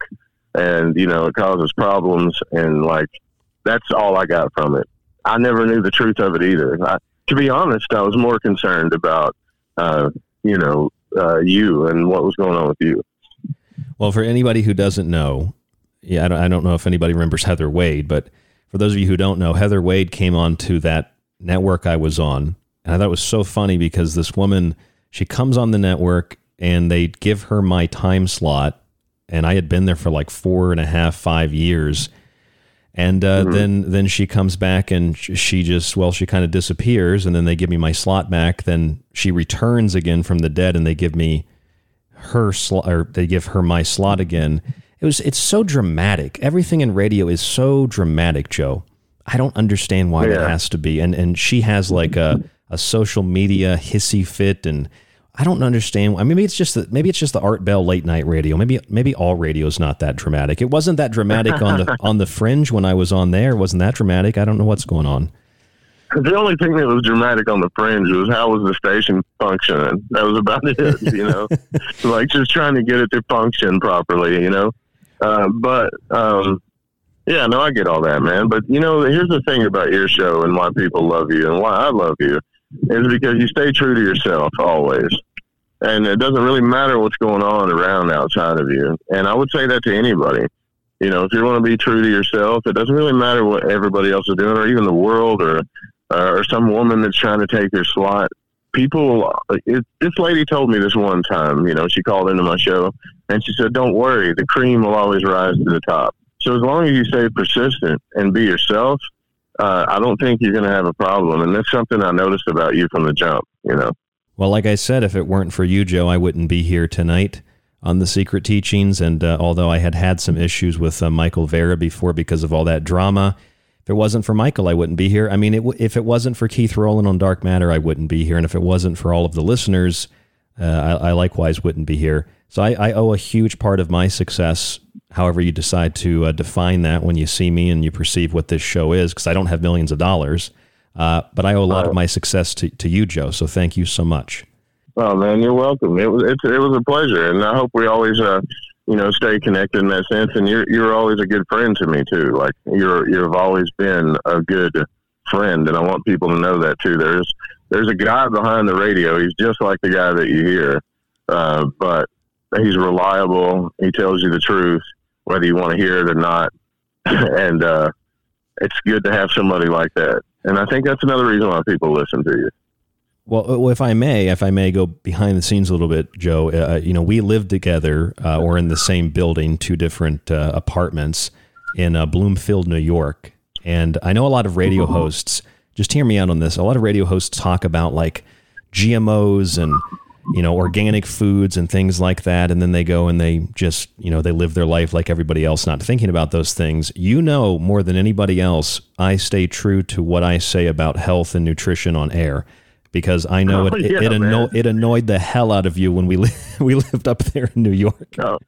and 0.55 0.97
you 0.97 1.07
know 1.07 1.27
it 1.27 1.35
causes 1.35 1.73
problems. 1.73 2.39
And 2.51 2.83
like 2.85 3.09
that's 3.65 3.87
all 3.95 4.17
I 4.17 4.27
got 4.27 4.53
from 4.55 4.75
it. 4.77 4.87
I 5.25 5.39
never 5.39 5.65
knew 5.67 5.81
the 5.81 5.91
truth 5.91 6.19
of 6.19 6.35
it 6.35 6.43
either. 6.43 6.77
I, 6.85 6.99
to 7.29 7.35
be 7.35 7.49
honest, 7.51 7.87
I 7.93 8.03
was 8.03 8.17
more 8.17 8.39
concerned 8.39 8.93
about 8.93 9.37
uh, 9.77 10.11
you 10.43 10.59
know 10.59 10.91
uh, 11.17 11.39
you 11.41 11.87
and 11.87 12.09
what 12.09 12.25
was 12.25 12.35
going 12.37 12.57
on 12.57 12.69
with 12.69 12.79
you. 12.81 13.03
Well, 13.99 14.13
for 14.13 14.23
anybody 14.23 14.63
who 14.63 14.75
doesn't 14.75 15.09
know, 15.09 15.55
yeah, 16.03 16.25
I 16.25 16.29
don't, 16.29 16.39
I 16.39 16.49
don't 16.49 16.65
know 16.65 16.75
if 16.75 16.87
anybody 16.87 17.15
remembers 17.15 17.45
Heather 17.45 17.71
Wade, 17.71 18.09
but 18.09 18.29
for 18.69 18.79
those 18.79 18.93
of 18.93 18.99
you 18.99 19.07
who 19.07 19.17
don't 19.17 19.39
know, 19.39 19.55
Heather 19.55 19.81
Wade 19.81 20.11
came 20.11 20.35
on 20.35 20.57
to 20.59 20.79
that 20.81 21.15
network 21.41 21.87
I 21.87 21.97
was 21.97 22.19
on. 22.19 22.57
And 22.85 22.95
I 22.95 22.99
thought 22.99 23.07
it 23.07 23.11
was 23.11 23.23
so 23.23 23.43
funny 23.43 23.79
because 23.79 24.15
this 24.15 24.35
woman, 24.35 24.77
she 25.11 25.25
comes 25.25 25.57
on 25.57 25.71
the 25.71 25.79
network 25.79 26.37
and 26.59 26.91
they 26.91 27.09
give 27.09 27.45
her 27.45 27.63
my 27.63 27.87
time 27.87 28.29
slot. 28.29 28.83
And 29.29 29.47
I 29.47 29.55
had 29.55 29.69
been 29.69 29.87
there 29.87 29.97
for 29.97 30.11
like 30.11 30.31
four 30.31 30.71
and 30.71 30.81
a 30.81 30.87
half, 30.87 31.17
five 31.17 31.53
years. 31.53 32.09
And 32.99 33.23
uh, 33.25 33.45
then 33.45 33.91
then 33.91 34.07
she 34.07 34.27
comes 34.27 34.57
back 34.57 34.91
and 34.91 35.17
she 35.17 35.63
just 35.63 35.97
well 35.99 36.13
she 36.13 36.25
kind 36.25 36.45
of 36.45 36.51
disappears 36.51 37.27
and 37.27 37.37
then 37.37 37.45
they 37.45 37.55
give 37.55 37.69
me 37.69 37.77
my 37.77 37.93
slot 37.93 38.31
back. 38.31 38.63
Then 38.63 39.03
she 39.13 39.31
returns 39.31 39.95
again 39.95 40.23
from 40.23 40.39
the 40.39 40.49
dead 40.49 40.77
and 40.77 40.87
they 40.87 40.95
give 40.95 41.15
me 41.15 41.47
her 42.13 42.53
slot 42.53 42.89
or 42.89 43.05
they 43.13 43.27
give 43.27 43.47
her 43.47 43.63
my 43.63 43.83
slot 43.83 44.19
again. 44.19 44.63
It 44.99 45.05
was 45.05 45.21
it's 45.21 45.37
so 45.39 45.63
dramatic. 45.63 46.39
Everything 46.41 46.81
in 46.81 46.95
radio 46.95 47.29
is 47.29 47.43
so 47.43 47.87
dramatic, 47.87 48.49
Joe. 48.49 48.83
I 49.27 49.37
don't 49.37 49.55
understand 49.57 50.11
why 50.11 50.27
Yeah. 50.27 50.45
it 50.45 50.49
has 50.49 50.69
to 50.71 50.79
be. 50.79 51.01
And 51.01 51.15
and 51.15 51.39
she 51.39 51.61
has 51.61 51.91
like 51.91 52.17
a 52.17 52.43
a 52.71 52.79
social 52.79 53.23
media 53.23 53.77
hissy 53.77 54.27
fit 54.27 54.65
and 54.65 54.89
I 55.39 55.45
don't 55.45 55.63
understand. 55.63 56.17
I 56.17 56.19
mean, 56.19 56.29
maybe 56.29 56.45
it's 56.45 56.57
just 56.57 56.75
the, 56.75 56.87
maybe 56.91 57.09
it's 57.09 57.19
just 57.19 57.33
the 57.33 57.41
Art 57.41 57.65
Bell 57.65 57.85
late 57.85 58.05
night 58.05 58.27
radio. 58.27 58.57
Maybe 58.57 58.81
maybe 58.89 59.15
all 59.15 59.35
radio 59.35 59.67
is 59.67 59.79
not 59.79 60.01
that 60.01 60.17
dramatic. 60.17 60.63
It 60.63 60.71
wasn't 60.71 60.97
that 60.97 61.13
dramatic 61.13 61.61
on 61.61 61.79
the 61.79 61.97
on 62.01 62.19
the 62.19 62.27
Fringe 62.27 62.71
when 62.71 62.85
I 62.85 62.95
was 62.95 63.13
on 63.13 63.31
there. 63.31 63.51
It 63.51 63.57
wasn't 63.57 63.81
that 63.81 63.95
dramatic. 63.95 64.39
I 64.39 64.45
don't 64.45 64.57
know 64.57 64.65
what's 64.65 64.85
going 64.85 65.07
on. 65.07 65.31
The 66.15 66.37
only 66.37 66.55
thing 66.57 66.77
that 66.77 66.87
was 66.87 67.03
dramatic 67.03 67.51
on 67.51 67.61
the 67.61 67.69
fringe 67.75 68.09
was 68.11 68.29
how 68.29 68.49
was 68.51 68.63
the 68.63 68.75
station 68.75 69.23
functioning. 69.41 70.07
That 70.11 70.23
was 70.23 70.39
about 70.39 70.61
it, 70.63 71.13
you 71.13 71.25
know, 71.25 71.49
like 72.09 72.29
just 72.29 72.51
trying 72.51 72.77
to 72.77 72.83
get 72.85 73.01
it 73.01 73.11
to 73.11 73.23
function 73.29 73.81
properly, 73.81 74.41
you 74.41 74.51
know. 74.51 74.71
Uh, 75.21 75.49
but 75.49 75.91
um, 76.11 76.63
yeah, 77.27 77.47
no, 77.47 77.61
I 77.61 77.73
get 77.73 77.89
all 77.89 78.01
that, 78.03 78.23
man. 78.23 78.49
But 78.49 78.63
you 78.69 78.79
know, 78.79 79.01
here's 79.03 79.29
the 79.29 79.43
thing 79.49 79.65
about 79.65 79.91
your 79.93 80.07
show 80.07 80.43
and 80.43 80.55
why 80.55 80.71
people 80.77 81.09
love 81.09 81.33
you 81.33 81.53
and 81.53 81.61
why 81.61 81.75
I 81.75 81.91
love 81.91 82.15
you 82.21 82.39
is 82.91 83.09
because 83.09 83.35
you 83.39 83.49
stay 83.49 83.73
true 83.73 83.95
to 83.95 84.01
yourself 84.01 84.51
always, 84.59 85.09
and 85.81 86.07
it 86.07 86.19
doesn't 86.19 86.43
really 86.43 86.63
matter 86.63 86.99
what's 86.99 87.17
going 87.17 87.43
on 87.43 87.71
around 87.71 88.11
outside 88.11 88.59
of 88.59 88.71
you. 88.71 88.97
And 89.11 89.29
I 89.29 89.35
would 89.35 89.51
say 89.51 89.67
that 89.67 89.83
to 89.85 89.95
anybody. 89.95 90.47
You 91.01 91.11
know, 91.11 91.25
if 91.25 91.33
you 91.33 91.45
want 91.45 91.63
to 91.63 91.69
be 91.69 91.77
true 91.77 92.03
to 92.03 92.09
yourself, 92.09 92.63
it 92.67 92.73
doesn't 92.73 92.95
really 92.95 93.13
matter 93.13 93.45
what 93.45 93.71
everybody 93.71 94.11
else 94.11 94.27
is 94.29 94.37
doing, 94.37 94.57
or 94.57 94.67
even 94.67 94.85
the 94.85 94.93
world, 94.93 95.43
or 95.43 95.61
uh, 96.11 96.31
or 96.33 96.45
some 96.45 96.71
woman 96.71 97.03
that's 97.03 97.19
trying 97.19 97.41
to 97.41 97.47
take 97.47 97.71
your 97.73 97.85
slot. 97.85 98.31
People, 98.73 99.33
it, 99.67 99.85
this 100.01 100.13
lady 100.19 100.45
told 100.45 100.71
me 100.71 100.79
this 100.79 100.97
one 100.97 101.23
time. 101.23 101.67
You 101.67 101.75
know, 101.75 101.89
she 101.89 102.03
called 102.03 102.31
into 102.31 102.43
my 102.43 102.57
show 102.57 102.93
and 103.29 103.45
she 103.45 103.53
said, 103.55 103.73
"Don't 103.73 103.95
worry, 103.95 104.33
the 104.35 104.47
cream 104.47 104.83
will 104.83 104.95
always 104.95 105.25
rise 105.25 105.57
to 105.57 105.65
the 105.65 105.81
top." 105.81 106.15
So 106.41 106.55
as 106.55 106.63
long 106.63 106.87
as 106.87 106.93
you 106.93 107.05
stay 107.05 107.29
persistent 107.29 108.01
and 108.15 108.33
be 108.33 108.45
yourself, 108.45 109.01
uh, 109.59 109.85
I 109.89 109.99
don't 109.99 110.17
think 110.19 110.41
you're 110.41 110.53
going 110.53 110.65
to 110.65 110.71
have 110.71 110.87
a 110.87 110.95
problem. 110.95 111.41
And 111.43 111.55
that's 111.55 111.71
something 111.71 112.03
I 112.03 112.13
noticed 112.13 112.47
about 112.47 112.77
you 112.77 112.87
from 112.91 113.05
the 113.05 113.13
jump. 113.13 113.45
You 113.65 113.77
know. 113.77 113.93
Well, 114.37 114.51
like 114.51 114.67
I 114.67 114.75
said, 114.75 115.03
if 115.03 115.17
it 115.17 115.27
weren't 115.27 115.53
for 115.53 115.65
you, 115.65 115.85
Joe, 115.85 116.09
I 116.09 116.17
wouldn't 116.17 116.49
be 116.49 116.63
here 116.63 116.87
tonight. 116.87 117.43
on 117.83 118.01
the 118.01 118.07
Secret 118.07 118.45
Teachings. 118.45 119.01
And 119.01 119.23
uh, 119.23 119.37
although 119.39 119.71
I 119.71 119.79
had 119.79 119.95
had 119.95 120.21
some 120.21 120.37
issues 120.37 120.79
with 120.79 121.03
uh, 121.03 121.11
Michael 121.11 121.47
Vara 121.47 121.77
before 121.77 122.13
because 122.13 122.43
of 122.43 122.53
all 122.53 122.65
that 122.65 122.85
drama, 122.85 123.37
if 123.83 123.91
it 123.91 123.95
wasn't 123.95 124.25
for 124.25 124.35
Michael, 124.35 124.67
I 124.67 124.75
wouldn't 124.75 124.99
be 124.99 125.09
here. 125.09 125.31
I 125.31 125.37
mean, 125.37 125.55
it 125.55 125.59
w- 125.59 125.77
if 125.79 125.97
it 125.97 126.05
wasn't 126.05 126.37
for 126.37 126.49
Keith 126.49 126.77
Rowland 126.77 127.07
on 127.07 127.19
Dark 127.19 127.45
Matter, 127.45 127.71
I 127.71 127.79
wouldn't 127.79 128.09
be 128.09 128.25
here. 128.25 128.37
And 128.37 128.45
if 128.45 128.55
it 128.55 128.63
wasn't 128.63 128.99
for 128.99 129.13
all 129.13 129.25
of 129.25 129.35
the 129.35 129.41
listeners, 129.43 130.09
uh, 130.61 130.65
I, 131.01 131.09
I, 131.09 131.13
likewise 131.13 131.63
wouldn't 131.63 131.87
be 131.87 131.97
here. 131.97 132.27
So 132.49 132.63
I, 132.63 132.73
I, 132.73 132.93
owe 132.93 133.13
a 133.13 133.19
huge 133.19 133.59
part 133.59 133.79
of 133.79 133.91
my 133.91 134.09
success, 134.09 134.81
however 135.13 135.41
you 135.41 135.53
decide 135.53 135.95
to 135.97 136.27
uh, 136.27 136.33
define 136.33 136.83
that 136.83 137.03
when 137.03 137.17
you 137.17 137.27
see 137.27 137.51
me 137.51 137.71
and 137.71 137.85
you 137.85 137.91
perceive 137.93 138.35
what 138.35 138.49
this 138.49 138.63
show 138.63 138.93
is, 138.93 139.13
because 139.13 139.27
I 139.27 139.35
don't 139.35 139.47
have 139.47 139.63
millions 139.63 139.93
of 139.93 139.99
dollars. 139.99 140.51
Uh, 140.97 141.23
but 141.35 141.45
I 141.45 141.55
owe 141.55 141.63
a 141.63 141.65
lot 141.65 141.87
of 141.87 141.95
my 141.95 142.07
success 142.07 142.55
to, 142.57 142.71
to 142.71 142.89
you, 142.89 143.05
Joe. 143.05 143.31
So 143.31 143.47
thank 143.47 143.77
you 143.77 143.85
so 143.85 144.05
much. 144.05 144.45
Oh 144.97 145.15
man, 145.15 145.43
you're 145.43 145.53
welcome. 145.53 145.99
It 145.99 146.11
was 146.11 146.23
it 146.25 146.59
was 146.59 146.77
a 146.77 146.83
pleasure, 146.83 147.31
and 147.31 147.45
I 147.45 147.55
hope 147.55 147.71
we 147.75 147.87
always 147.87 148.19
uh 148.19 148.41
you 148.87 148.97
know 148.97 149.11
stay 149.11 149.39
connected 149.39 149.83
in 149.83 149.89
that 149.89 150.07
sense. 150.11 150.31
And 150.35 150.49
you're 150.49 150.65
you're 150.69 150.95
always 150.95 151.21
a 151.21 151.27
good 151.27 151.43
friend 151.51 151.77
to 151.77 151.87
me 151.87 152.03
too. 152.11 152.31
Like 152.31 152.53
you're 152.65 153.09
you've 153.11 153.35
always 153.35 153.71
been 153.73 154.17
a 154.25 154.41
good 154.41 154.73
friend, 155.29 155.69
and 155.69 155.77
I 155.77 155.83
want 155.83 156.07
people 156.07 156.29
to 156.31 156.39
know 156.39 156.59
that 156.61 156.79
too. 156.79 156.97
There's 156.97 157.31
there's 157.69 157.89
a 157.89 157.95
guy 157.95 158.29
behind 158.29 158.67
the 158.67 158.75
radio. 158.75 159.21
He's 159.21 159.35
just 159.39 159.61
like 159.61 159.79
the 159.83 159.91
guy 159.91 160.13
that 160.15 160.29
you 160.29 160.47
hear, 160.47 160.81
uh, 161.29 161.67
but 161.79 162.09
he's 162.57 162.77
reliable. 162.79 163.71
He 163.79 163.91
tells 163.91 164.23
you 164.23 164.31
the 164.31 164.39
truth, 164.39 164.83
whether 165.25 165.45
you 165.45 165.57
want 165.57 165.73
to 165.73 165.77
hear 165.77 165.99
it 165.99 166.11
or 166.11 166.15
not. 166.15 166.53
and 167.05 167.63
uh, 167.63 167.91
it's 168.63 168.81
good 168.87 169.05
to 169.05 169.13
have 169.13 169.31
somebody 169.31 169.67
like 169.67 169.93
that. 169.95 170.23
And 170.47 170.59
I 170.59 170.65
think 170.67 170.87
that's 170.87 171.03
another 171.03 171.27
reason 171.27 171.49
why 171.49 171.61
people 171.69 171.93
listen 171.93 172.25
to 172.25 172.31
you. 172.31 172.51
Well, 173.29 173.69
if 173.71 173.81
I 173.81 173.93
may, 173.93 174.29
if 174.29 174.41
I 174.41 174.51
may 174.51 174.71
go 174.71 174.87
behind 174.87 175.37
the 175.37 175.43
scenes 175.43 175.69
a 175.69 175.73
little 175.73 175.89
bit, 175.89 176.09
Joe, 176.17 176.51
uh, 176.51 176.77
you 176.77 176.93
know, 176.93 177.03
we 177.03 177.21
lived 177.21 177.51
together 177.51 178.15
uh, 178.25 178.41
or 178.41 178.57
in 178.57 178.69
the 178.69 178.77
same 178.77 179.11
building, 179.11 179.59
two 179.59 179.75
different 179.75 180.31
uh, 180.31 180.53
apartments 180.55 181.33
in 181.75 181.97
uh, 181.97 182.07
Bloomfield, 182.07 182.69
New 182.69 182.77
York. 182.77 183.33
And 183.65 183.99
I 184.01 184.13
know 184.13 184.25
a 184.25 184.29
lot 184.29 184.47
of 184.47 184.57
radio 184.57 184.85
mm-hmm. 184.85 184.93
hosts, 184.93 185.43
just 185.75 185.93
hear 185.93 186.05
me 186.05 186.19
out 186.19 186.31
on 186.31 186.39
this. 186.39 186.57
A 186.57 186.63
lot 186.63 186.77
of 186.77 186.83
radio 186.83 187.05
hosts 187.05 187.37
talk 187.37 187.65
about 187.65 187.93
like 187.93 188.25
GMOs 188.73 189.61
and, 189.61 189.75
you 190.35 190.43
know, 190.43 190.57
organic 190.57 191.07
foods 191.07 191.57
and 191.57 191.71
things 191.71 192.01
like 192.01 192.23
that. 192.23 192.51
And 192.51 192.61
then 192.61 192.73
they 192.73 192.85
go 192.85 193.09
and 193.09 193.21
they 193.21 193.47
just, 193.55 193.89
you 193.99 194.11
know, 194.11 194.23
they 194.23 194.33
live 194.33 194.55
their 194.55 194.67
life 194.67 194.93
like 194.93 195.09
everybody 195.09 195.45
else, 195.45 195.67
not 195.67 195.83
thinking 195.83 196.09
about 196.09 196.31
those 196.31 196.55
things. 196.55 196.91
You 196.95 197.23
know, 197.23 197.59
more 197.59 197.83
than 197.83 197.97
anybody 197.97 198.41
else, 198.41 198.81
I 198.99 199.17
stay 199.17 199.47
true 199.47 199.83
to 199.85 200.03
what 200.03 200.23
I 200.23 200.39
say 200.39 200.67
about 200.67 200.97
health 200.97 201.35
and 201.35 201.45
nutrition 201.45 201.97
on 201.97 202.11
air 202.13 202.45
because 202.93 203.27
I 203.29 203.45
know 203.45 203.69
oh, 203.73 203.77
it 203.77 203.91
yeah, 203.91 204.03
it, 204.03 204.13
anno- 204.13 204.49
it, 204.53 204.67
annoyed 204.67 205.07
the 205.07 205.19
hell 205.19 205.53
out 205.53 205.67
of 205.67 205.79
you 205.79 205.93
when 205.93 206.07
we 206.07 206.17
li- 206.17 206.31
we 206.61 206.75
lived 206.75 207.07
up 207.07 207.19
there 207.19 207.51
in 207.55 207.63
New 207.63 207.73
York. 207.73 208.15
Oh. 208.19 208.39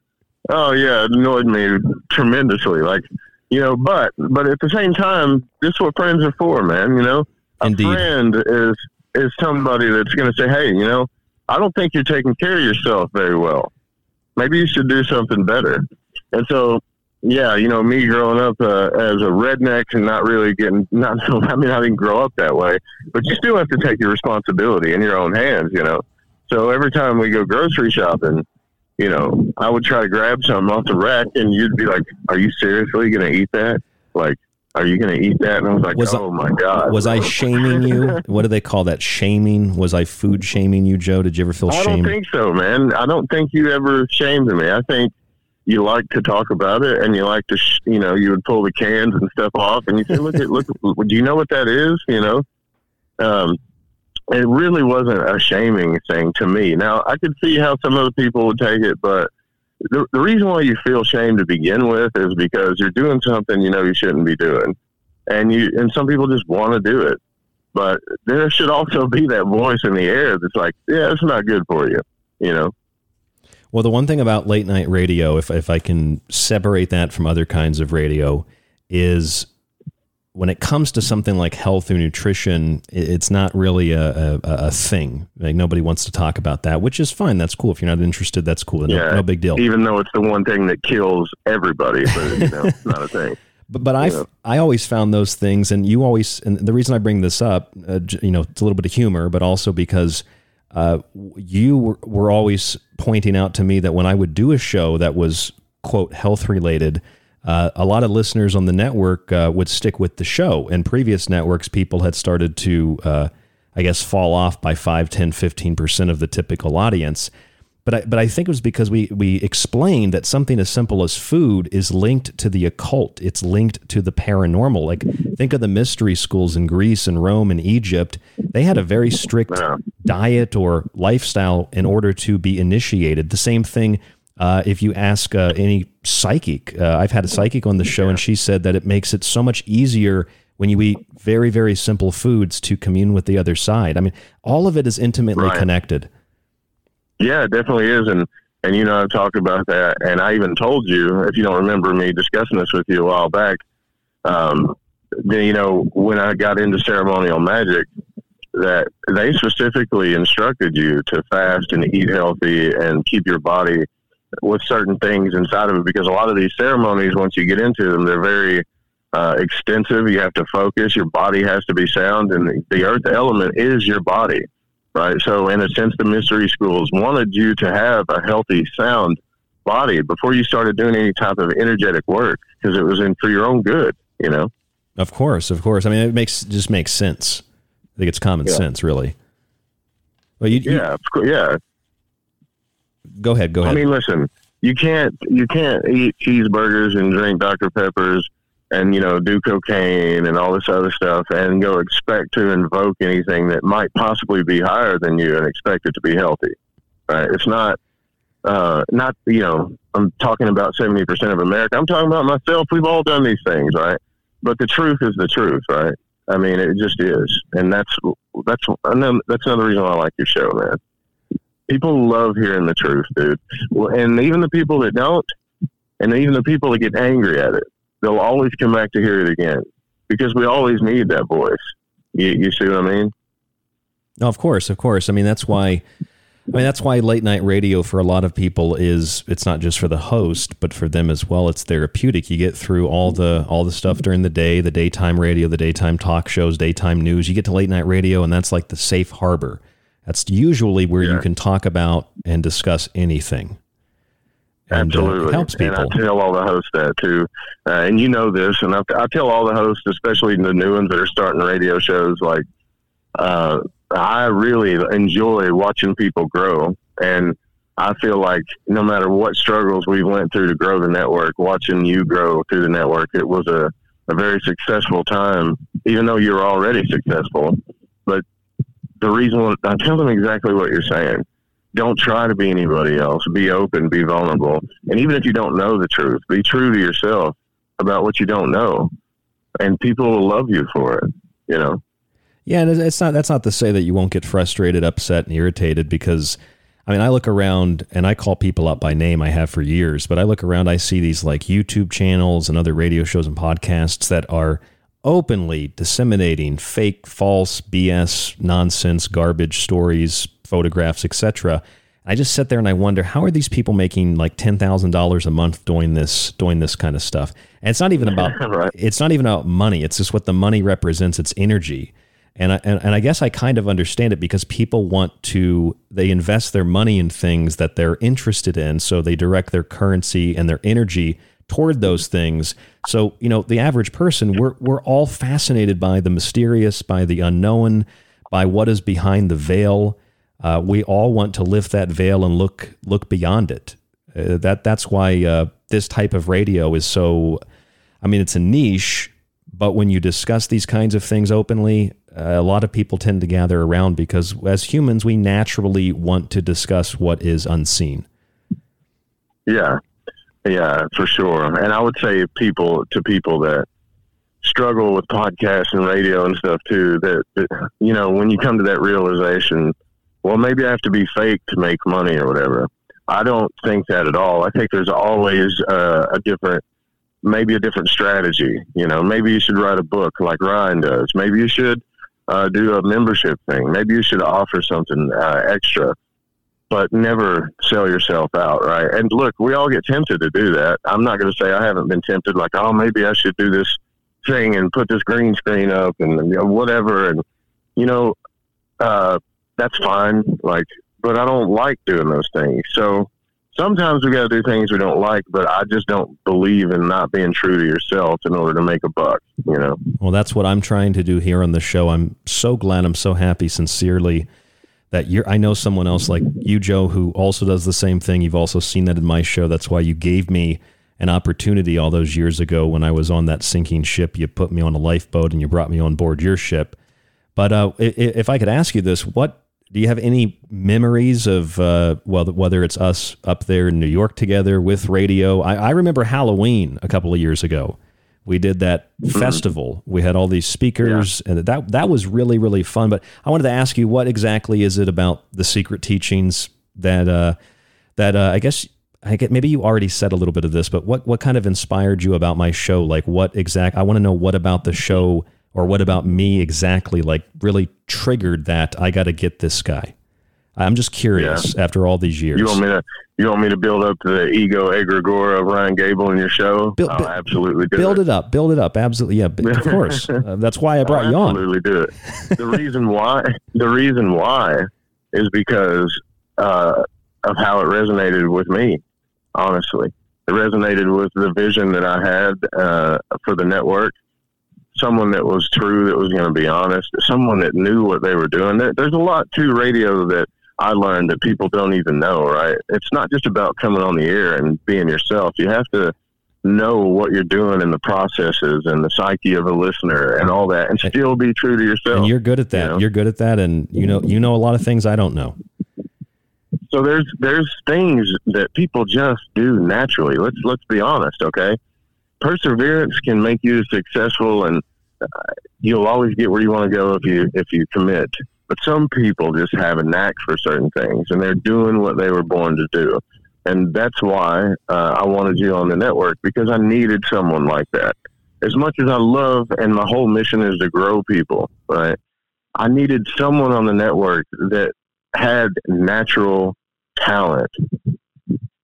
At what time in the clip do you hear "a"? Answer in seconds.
7.61-7.67, 19.21-19.29, 55.29-55.37, 83.91-84.35, 84.35-84.39, 84.43-84.71, 93.01-93.07, 98.61-98.63, 104.53-104.57, 107.75-107.85, 128.77-128.83, 137.25-137.27, 153.03-153.05, 166.07-166.11, 175.61-175.69, 178.09-178.21, 237.99-238.03, 273.45-273.71, 274.07-274.15, 315.25-315.31, 348.37-348.39, 352.15-352.41, 376.11-376.19, 377.55-377.59, 379.79-379.83, 382.75-382.87, 408.83-408.89, 424.75-424.79, 436.81-436.87, 450.11-450.15, 488.93-488.97, 499.45-499.51, 504.35-504.37, 519.77-519.83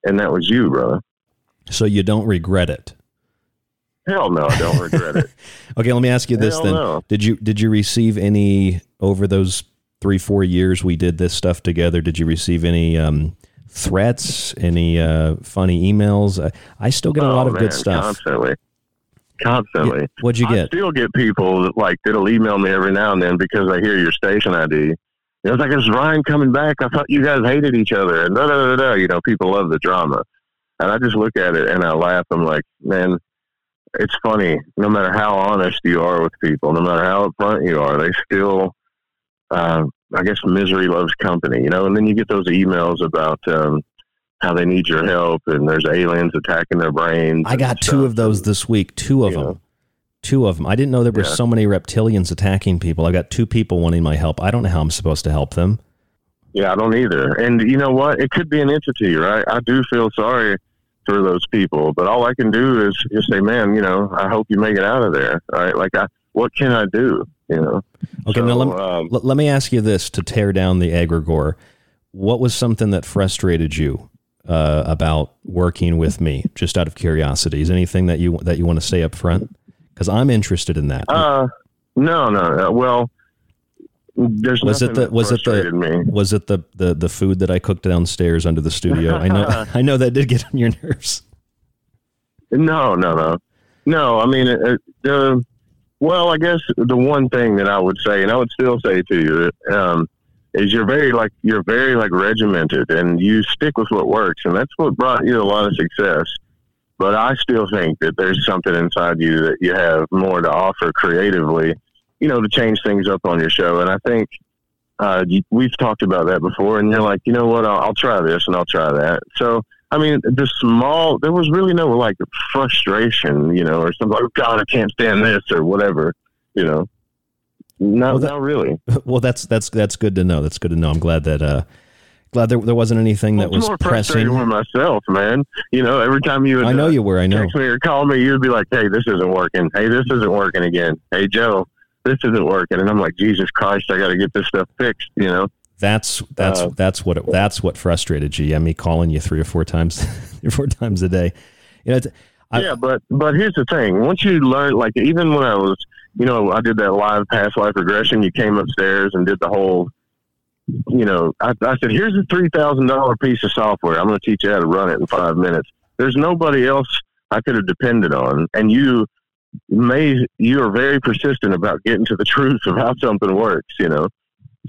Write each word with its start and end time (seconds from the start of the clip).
and 0.04 0.20
that 0.20 0.32
was 0.32 0.50
you, 0.50 0.70
brother. 0.70 1.00
So 1.70 1.86
you 1.86 2.04
don't 2.04 2.26
regret 2.26 2.70
it. 2.70 2.94
Hell 4.08 4.30
no, 4.30 4.48
I 4.48 4.58
don't 4.58 4.80
regret 4.80 5.16
it. 5.16 5.30
Okay, 5.78 5.92
let 5.92 6.02
me 6.02 6.10
ask 6.10 6.30
you 6.30 6.38
this 6.38 6.54
Hell 6.54 6.64
then: 6.64 6.74
no. 6.74 7.04
Did 7.10 7.24
you 7.24 7.36
did 7.36 7.60
you 7.60 7.70
receive 7.70 8.18
any 8.18 8.82
over 9.02 9.28
those 9.28 9.64
three 10.06 10.20
four 10.20 10.44
years 10.44 10.84
we 10.84 10.96
did 10.96 11.18
this 11.18 11.34
stuff 11.34 11.64
together? 11.64 12.00
Did 12.00 12.20
you 12.20 12.28
receive 12.28 12.64
any 12.64 12.96
um, 12.96 13.36
threats, 13.68 14.54
any 14.56 15.00
uh, 15.00 15.38
funny 15.42 15.92
emails? 15.92 16.40
I, 16.40 16.52
I 16.80 16.92
still 16.92 17.12
get 17.12 17.24
a 17.24 17.28
lot 17.28 17.48
Oh, 17.48 17.50
of 17.50 17.54
man, 17.54 17.64
good 17.64 17.74
stuff. 17.74 18.04
Constantly. 18.04 18.54
Constantly. 19.42 20.08
What'd 20.22 20.38
you 20.38 20.48
get? 20.48 20.66
I 20.66 20.68
still 20.68 20.92
get 20.92 21.12
people 21.16 21.64
that, 21.64 21.76
like 21.76 21.98
that'll 22.06 22.30
email 22.30 22.60
me 22.60 22.70
every 22.70 22.92
now 22.92 23.14
and 23.14 23.22
then 23.22 23.36
because 23.36 23.68
they 23.68 23.82
hear 23.82 23.98
your 23.98 24.12
station 24.12 24.54
ID. 24.54 24.94
Know, 25.44 25.54
it's 25.54 25.60
like, 25.60 25.76
is 25.76 25.90
Ryan 25.90 26.22
coming 26.24 26.52
back? 26.52 26.76
I 26.82 26.88
thought 26.90 27.08
you 27.10 27.24
guys 27.24 27.40
hated 27.44 27.76
each 27.76 27.92
other. 27.92 28.26
And 28.26 28.36
da 28.36 28.46
da 28.46 28.68
da 28.68 28.76
da. 28.76 28.94
You 28.94 29.08
know, 29.08 29.20
people 29.26 29.54
love 29.54 29.72
the 29.72 29.80
drama. 29.80 30.22
And 30.80 30.92
I 30.92 31.00
just 31.00 31.16
look 31.16 31.36
at 31.36 31.56
it 31.56 31.68
and 31.68 31.84
I 31.84 31.94
laugh. 31.94 32.26
I'm 32.30 32.44
like, 32.44 32.64
man, 32.84 33.18
it's 33.98 34.16
funny. 34.22 34.60
No 34.78 34.88
matter 34.88 35.12
how 35.12 35.36
honest 35.36 35.80
you 35.84 36.04
are 36.04 36.22
with 36.22 36.34
people, 36.44 36.74
no 36.74 36.82
matter 36.82 37.04
how 37.04 37.30
upfront 37.30 37.68
you 37.68 37.82
are, 37.82 37.98
they 37.98 38.12
still, 38.32 38.76
uh, 39.52 39.84
I 40.14 40.24
guess, 40.24 40.38
misery 40.46 40.88
loves 40.88 41.14
company. 41.16 41.64
You 41.64 41.70
know. 41.70 41.86
And 41.86 41.96
then 41.96 42.06
you 42.08 42.14
get 42.14 42.28
those 42.28 42.48
emails 42.48 43.04
about 43.04 43.40
um, 43.48 43.82
how 44.42 44.54
they 44.54 44.66
need 44.66 44.88
your 44.88 45.06
help 45.06 45.42
and 45.48 45.68
there's 45.68 45.86
aliens 45.86 46.32
attacking 46.36 46.78
their 46.78 46.92
brains. 46.92 47.44
I 47.48 47.56
got 47.56 47.82
two 47.82 48.06
of 48.06 48.16
those 48.16 48.42
this 48.44 48.68
week. 48.70 48.94
Two 48.96 49.26
of 49.26 49.34
them. 49.34 49.62
Two 50.22 50.48
of 50.48 50.58
them. 50.58 50.66
I 50.66 50.76
didn't 50.76 50.92
know 50.92 51.04
there 51.04 51.12
were 51.12 51.22
Yeah. 51.22 51.30
so 51.36 51.46
many 51.48 51.66
reptilians 51.68 52.32
attacking 52.32 52.80
people. 52.80 53.06
I 53.06 53.12
got 53.12 53.30
two 53.30 53.46
people 53.46 53.80
wanting 53.80 54.04
my 54.04 54.16
help. 54.16 54.42
I 54.42 54.50
don't 54.52 54.64
know 54.64 54.70
how 54.70 54.82
I'm 54.82 54.92
supposed 54.92 55.24
to 55.26 55.32
help 55.32 55.54
them. 55.54 55.80
Yeah, 56.54 56.72
I 56.72 56.76
don't 56.76 56.96
either. 56.96 57.34
And 57.34 57.62
you 57.62 57.78
know 57.78 57.92
what? 57.92 58.20
It 58.20 58.30
could 58.32 58.50
be 58.50 58.62
an 58.62 58.70
entity, 58.70 59.16
right? 59.16 59.44
I 59.48 59.60
do 59.60 59.84
feel 59.90 60.10
sorry 60.16 60.58
for 61.06 61.22
those 61.22 61.46
people, 61.52 61.94
but 61.94 62.08
all 62.08 62.26
I 62.26 62.34
can 62.34 62.50
do 62.50 62.88
is 62.88 62.98
just 63.12 63.30
say, 63.30 63.40
man, 63.40 63.76
you 63.76 63.82
know, 63.82 64.10
I 64.18 64.28
hope 64.28 64.48
you 64.50 64.58
make 64.60 64.78
it 64.78 64.84
out 64.84 65.04
of 65.04 65.14
there, 65.14 65.42
right? 65.52 65.76
Like, 65.76 65.94
I, 65.96 66.08
what 66.36 66.54
can 66.54 66.74
I 66.74 66.86
do? 66.86 67.26
You 67.48 67.62
know? 67.62 67.82
Okay, 68.28 68.42
now 68.42 68.56
let 68.56 68.68
me, 68.68 68.74
um, 68.74 69.08
let, 69.10 69.38
me 69.38 69.48
ask 69.48 69.72
you 69.72 69.80
this 69.80 70.10
to 70.12 70.22
tear 70.22 70.52
down 70.52 70.80
the 70.80 70.92
egregore. 70.92 71.54
What 72.12 72.40
was 72.40 72.54
something 72.54 72.90
that 72.92 73.06
frustrated 73.06 73.78
you 73.78 74.10
uh, 74.48 74.84
about 74.86 75.34
working 75.46 75.98
with 75.98 76.20
me? 76.20 76.44
Just 76.54 76.78
out 76.78 76.88
of 76.88 76.96
curiosity, 76.96 77.62
is 77.62 77.72
anything 77.72 78.08
that 78.08 78.20
you 78.20 78.38
that 78.40 78.58
you 78.58 78.66
want 78.66 78.82
to 78.82 78.86
say 78.86 79.02
up 79.02 79.16
front? 79.16 79.56
Because 79.94 80.10
I'm 80.10 80.30
interested 80.30 80.76
in 80.76 80.90
that. 80.90 81.06
Uh, 81.08 81.48
no, 81.96 82.30
no. 82.30 82.68
Uh, 82.68 82.72
well, 82.72 83.10
there's 84.18 84.62
was 84.62 84.82
it 84.82 84.94
the 84.94 85.02
that 85.02 85.12
was 85.14 85.32
it 85.32 85.42
the 85.46 85.72
me. 85.72 86.04
was 86.06 86.34
it 86.34 86.48
the, 86.48 86.60
the 86.76 86.94
the 86.94 87.10
food 87.10 87.40
that 87.40 87.50
I 87.50 87.60
cooked 87.60 87.84
downstairs 87.84 88.46
under 88.46 88.60
the 88.60 88.72
studio? 88.72 89.16
I 89.16 89.30
know 89.30 89.66
I 89.74 89.82
know 89.82 89.96
that 89.96 90.12
did 90.12 90.28
get 90.28 90.46
on 90.46 90.58
your 90.58 90.72
nerves. 90.84 91.22
No, 92.52 92.96
no, 92.96 93.14
no, 93.14 93.38
no. 93.86 94.20
I 94.20 94.26
mean, 94.26 94.48
uh, 94.48 94.78
the 95.02 95.44
well, 96.06 96.32
I 96.32 96.38
guess 96.38 96.60
the 96.78 96.96
one 96.96 97.30
thing 97.30 97.56
that 97.56 97.68
I 97.68 97.80
would 97.80 97.98
say, 98.06 98.22
and 98.22 98.32
I 98.32 98.38
would 98.38 98.52
still 98.52 98.80
say 98.80 99.02
to 99.02 99.20
you, 99.20 99.76
um, 99.76 100.08
is 100.54 100.72
you're 100.72 100.86
very 100.86 101.12
like 101.12 101.32
you're 101.42 101.64
very 101.64 101.96
like 101.96 102.12
regimented, 102.12 102.92
and 102.92 103.20
you 103.20 103.42
stick 103.42 103.78
with 103.78 103.90
what 103.90 104.08
works, 104.08 104.44
and 104.46 104.56
that's 104.56 104.72
what 104.78 104.96
brought 104.96 105.26
you 105.26 105.42
a 105.42 105.44
lot 105.44 105.66
of 105.66 105.76
success. 105.76 106.32
But 107.00 107.16
I 107.16 107.34
still 107.36 107.68
think 107.70 107.98
that 108.00 108.16
there's 108.18 108.46
something 108.46 108.74
inside 108.76 109.20
you 109.20 109.42
that 109.48 109.58
you 109.60 109.74
have 109.74 110.06
more 110.12 110.42
to 110.42 110.50
offer 110.50 110.94
creatively, 110.94 111.74
you 112.20 112.28
know, 112.28 112.40
to 112.40 112.48
change 112.48 112.80
things 112.86 113.08
up 113.08 113.22
on 113.26 113.40
your 113.40 113.50
show. 113.50 113.82
And 113.82 113.90
I 113.90 113.98
think 114.06 114.30
uh, 115.00 115.26
you, 115.28 115.42
we've 115.50 115.76
talked 115.78 116.04
about 116.04 116.28
that 116.28 116.42
before, 116.42 116.80
and 116.80 116.92
you're 116.92 117.02
like, 117.02 117.22
you 117.26 117.34
know 117.34 117.48
what, 117.48 117.66
I'll, 117.66 117.80
I'll 117.80 117.94
try 117.96 118.22
this 118.22 118.46
and 118.48 118.56
I'll 118.56 118.66
try 118.66 118.92
that. 118.94 119.24
So, 119.36 119.64
I 119.96 119.98
mean, 119.98 120.20
the 120.24 120.46
small, 120.60 121.18
there 121.20 121.32
was 121.32 121.50
really 121.50 121.74
no 121.74 121.88
like 121.88 122.18
frustration, 122.52 123.56
you 123.56 123.64
know, 123.64 123.82
or 123.82 123.94
something 123.94 124.20
like, 124.22 124.34
God, 124.34 124.60
I 124.60 124.66
can't 124.66 124.92
stand 124.92 125.24
this 125.24 125.42
or 125.52 125.64
whatever, 125.64 126.14
you 126.54 126.66
know. 126.66 126.86
No, 127.80 128.06
Well, 128.14 128.20
that- 128.20 128.28
not 128.28 128.42
really. 128.42 128.78
Well, 129.06 129.22
that's 129.22 129.46
that's 129.48 129.70
that's 129.70 129.96
good 129.96 130.16
to 130.16 130.24
know. 130.26 130.42
That's 130.42 130.58
good 130.58 130.72
to 130.72 130.76
know. 130.76 130.90
I'm 130.90 131.00
glad 131.00 131.24
that 131.24 131.42
uh 131.42 131.64
glad 132.32 132.50
there, 132.50 132.60
there 132.60 132.76
wasn't 132.76 133.00
anything 133.00 133.38
that 133.38 133.50
was 133.50 133.68
more 133.68 133.78
pressing. 133.78 134.34
with 134.38 134.48
myself, 134.48 135.04
man. 135.08 135.44
You 135.72 135.84
know, 135.84 136.02
every 136.02 136.20
time 136.22 136.46
you 136.46 136.58
would, 136.58 136.66
I 136.66 136.74
know 136.74 136.88
uh, 136.88 136.90
you 136.90 137.02
were. 137.02 137.20
I 137.20 137.28
know. 137.28 137.42
text 137.42 137.56
me 137.56 137.64
or 137.64 137.80
call 137.80 138.06
me, 138.06 138.22
you'd 138.22 138.42
be 138.42 138.50
like, 138.50 138.68
"Hey, 138.72 138.90
this 138.90 139.04
isn't 139.08 139.32
working. 139.32 139.70
Hey, 139.74 139.88
this 139.88 140.06
isn't 140.12 140.30
working 140.32 140.64
again. 140.64 141.00
Hey, 141.12 141.28
Joe, 141.28 141.66
this 142.04 142.18
isn't 142.26 142.46
working." 142.46 142.80
And 142.82 142.90
I'm 142.90 143.00
like, 143.00 143.16
"Jesus 143.16 143.50
Christ, 143.52 143.90
I 143.90 143.98
got 143.98 144.10
to 144.10 144.18
get 144.18 144.34
this 144.34 144.48
stuff 144.48 144.68
fixed." 144.78 145.10
You 145.16 145.28
know. 145.28 145.48
That's 145.80 146.22
that's 146.34 146.62
Uh, 146.62 146.70
that's 146.76 147.06
what 147.06 147.18
it, 147.18 147.26
that's 147.32 147.62
what 147.62 147.78
frustrated 147.78 148.38
you. 148.38 148.46
Yeah, 148.46 148.60
me 148.60 148.74
calling 148.74 149.10
you 149.10 149.20
three 149.20 149.40
or 149.40 149.44
four 149.44 149.66
times, 149.66 150.04
three 150.40 150.48
or 150.48 150.52
four 150.52 150.68
times 150.68 151.02
a 151.02 151.10
day. 151.10 151.34
You 151.84 151.94
know, 151.94 152.00
I, 152.52 152.62
yeah, 152.62 152.76
but 152.76 153.02
but 153.10 153.36
here's 153.36 153.54
the 153.54 153.66
thing. 153.66 154.00
Once 154.02 154.24
you 154.24 154.40
learn, 154.40 154.74
like 154.74 154.94
even 154.96 155.34
when 155.34 155.44
I 155.44 155.56
was, 155.56 155.76
you 156.18 156.26
know, 156.26 156.52
I 156.52 156.62
did 156.62 156.78
that 156.78 156.92
live 156.94 157.26
past 157.32 157.58
life 157.58 157.74
regression. 157.76 158.24
You 158.24 158.32
came 158.32 158.58
upstairs 158.58 159.12
and 159.14 159.26
did 159.26 159.40
the 159.42 159.50
whole, 159.50 159.90
you 160.88 161.06
know, 161.06 161.34
I, 161.42 161.54
I 161.62 161.76
said, 161.78 161.92
here's 161.92 162.16
a 162.16 162.24
three 162.30 162.50
thousand 162.54 162.88
dollar 162.88 163.18
piece 163.18 163.44
of 163.44 163.52
software. 163.52 164.00
I'm 164.00 164.08
going 164.08 164.20
to 164.20 164.30
teach 164.30 164.44
you 164.44 164.52
how 164.52 164.60
to 164.60 164.66
run 164.66 164.90
it 164.90 165.00
in 165.00 165.08
five 165.08 165.36
minutes. 165.36 165.70
There's 165.98 166.16
nobody 166.16 166.68
else 166.68 166.88
I 167.32 167.42
could 167.42 167.56
have 167.56 167.68
depended 167.68 168.14
on, 168.14 168.48
and 168.54 168.72
you 168.72 169.06
may 169.70 170.26
you 170.38 170.62
are 170.62 170.72
very 170.72 171.02
persistent 171.02 171.54
about 171.54 171.84
getting 171.84 172.06
to 172.06 172.16
the 172.16 172.26
truth 172.36 172.62
of 172.68 172.78
how 172.78 172.94
something 173.02 173.36
works. 173.36 173.76
You 173.80 173.90
know, 173.90 174.08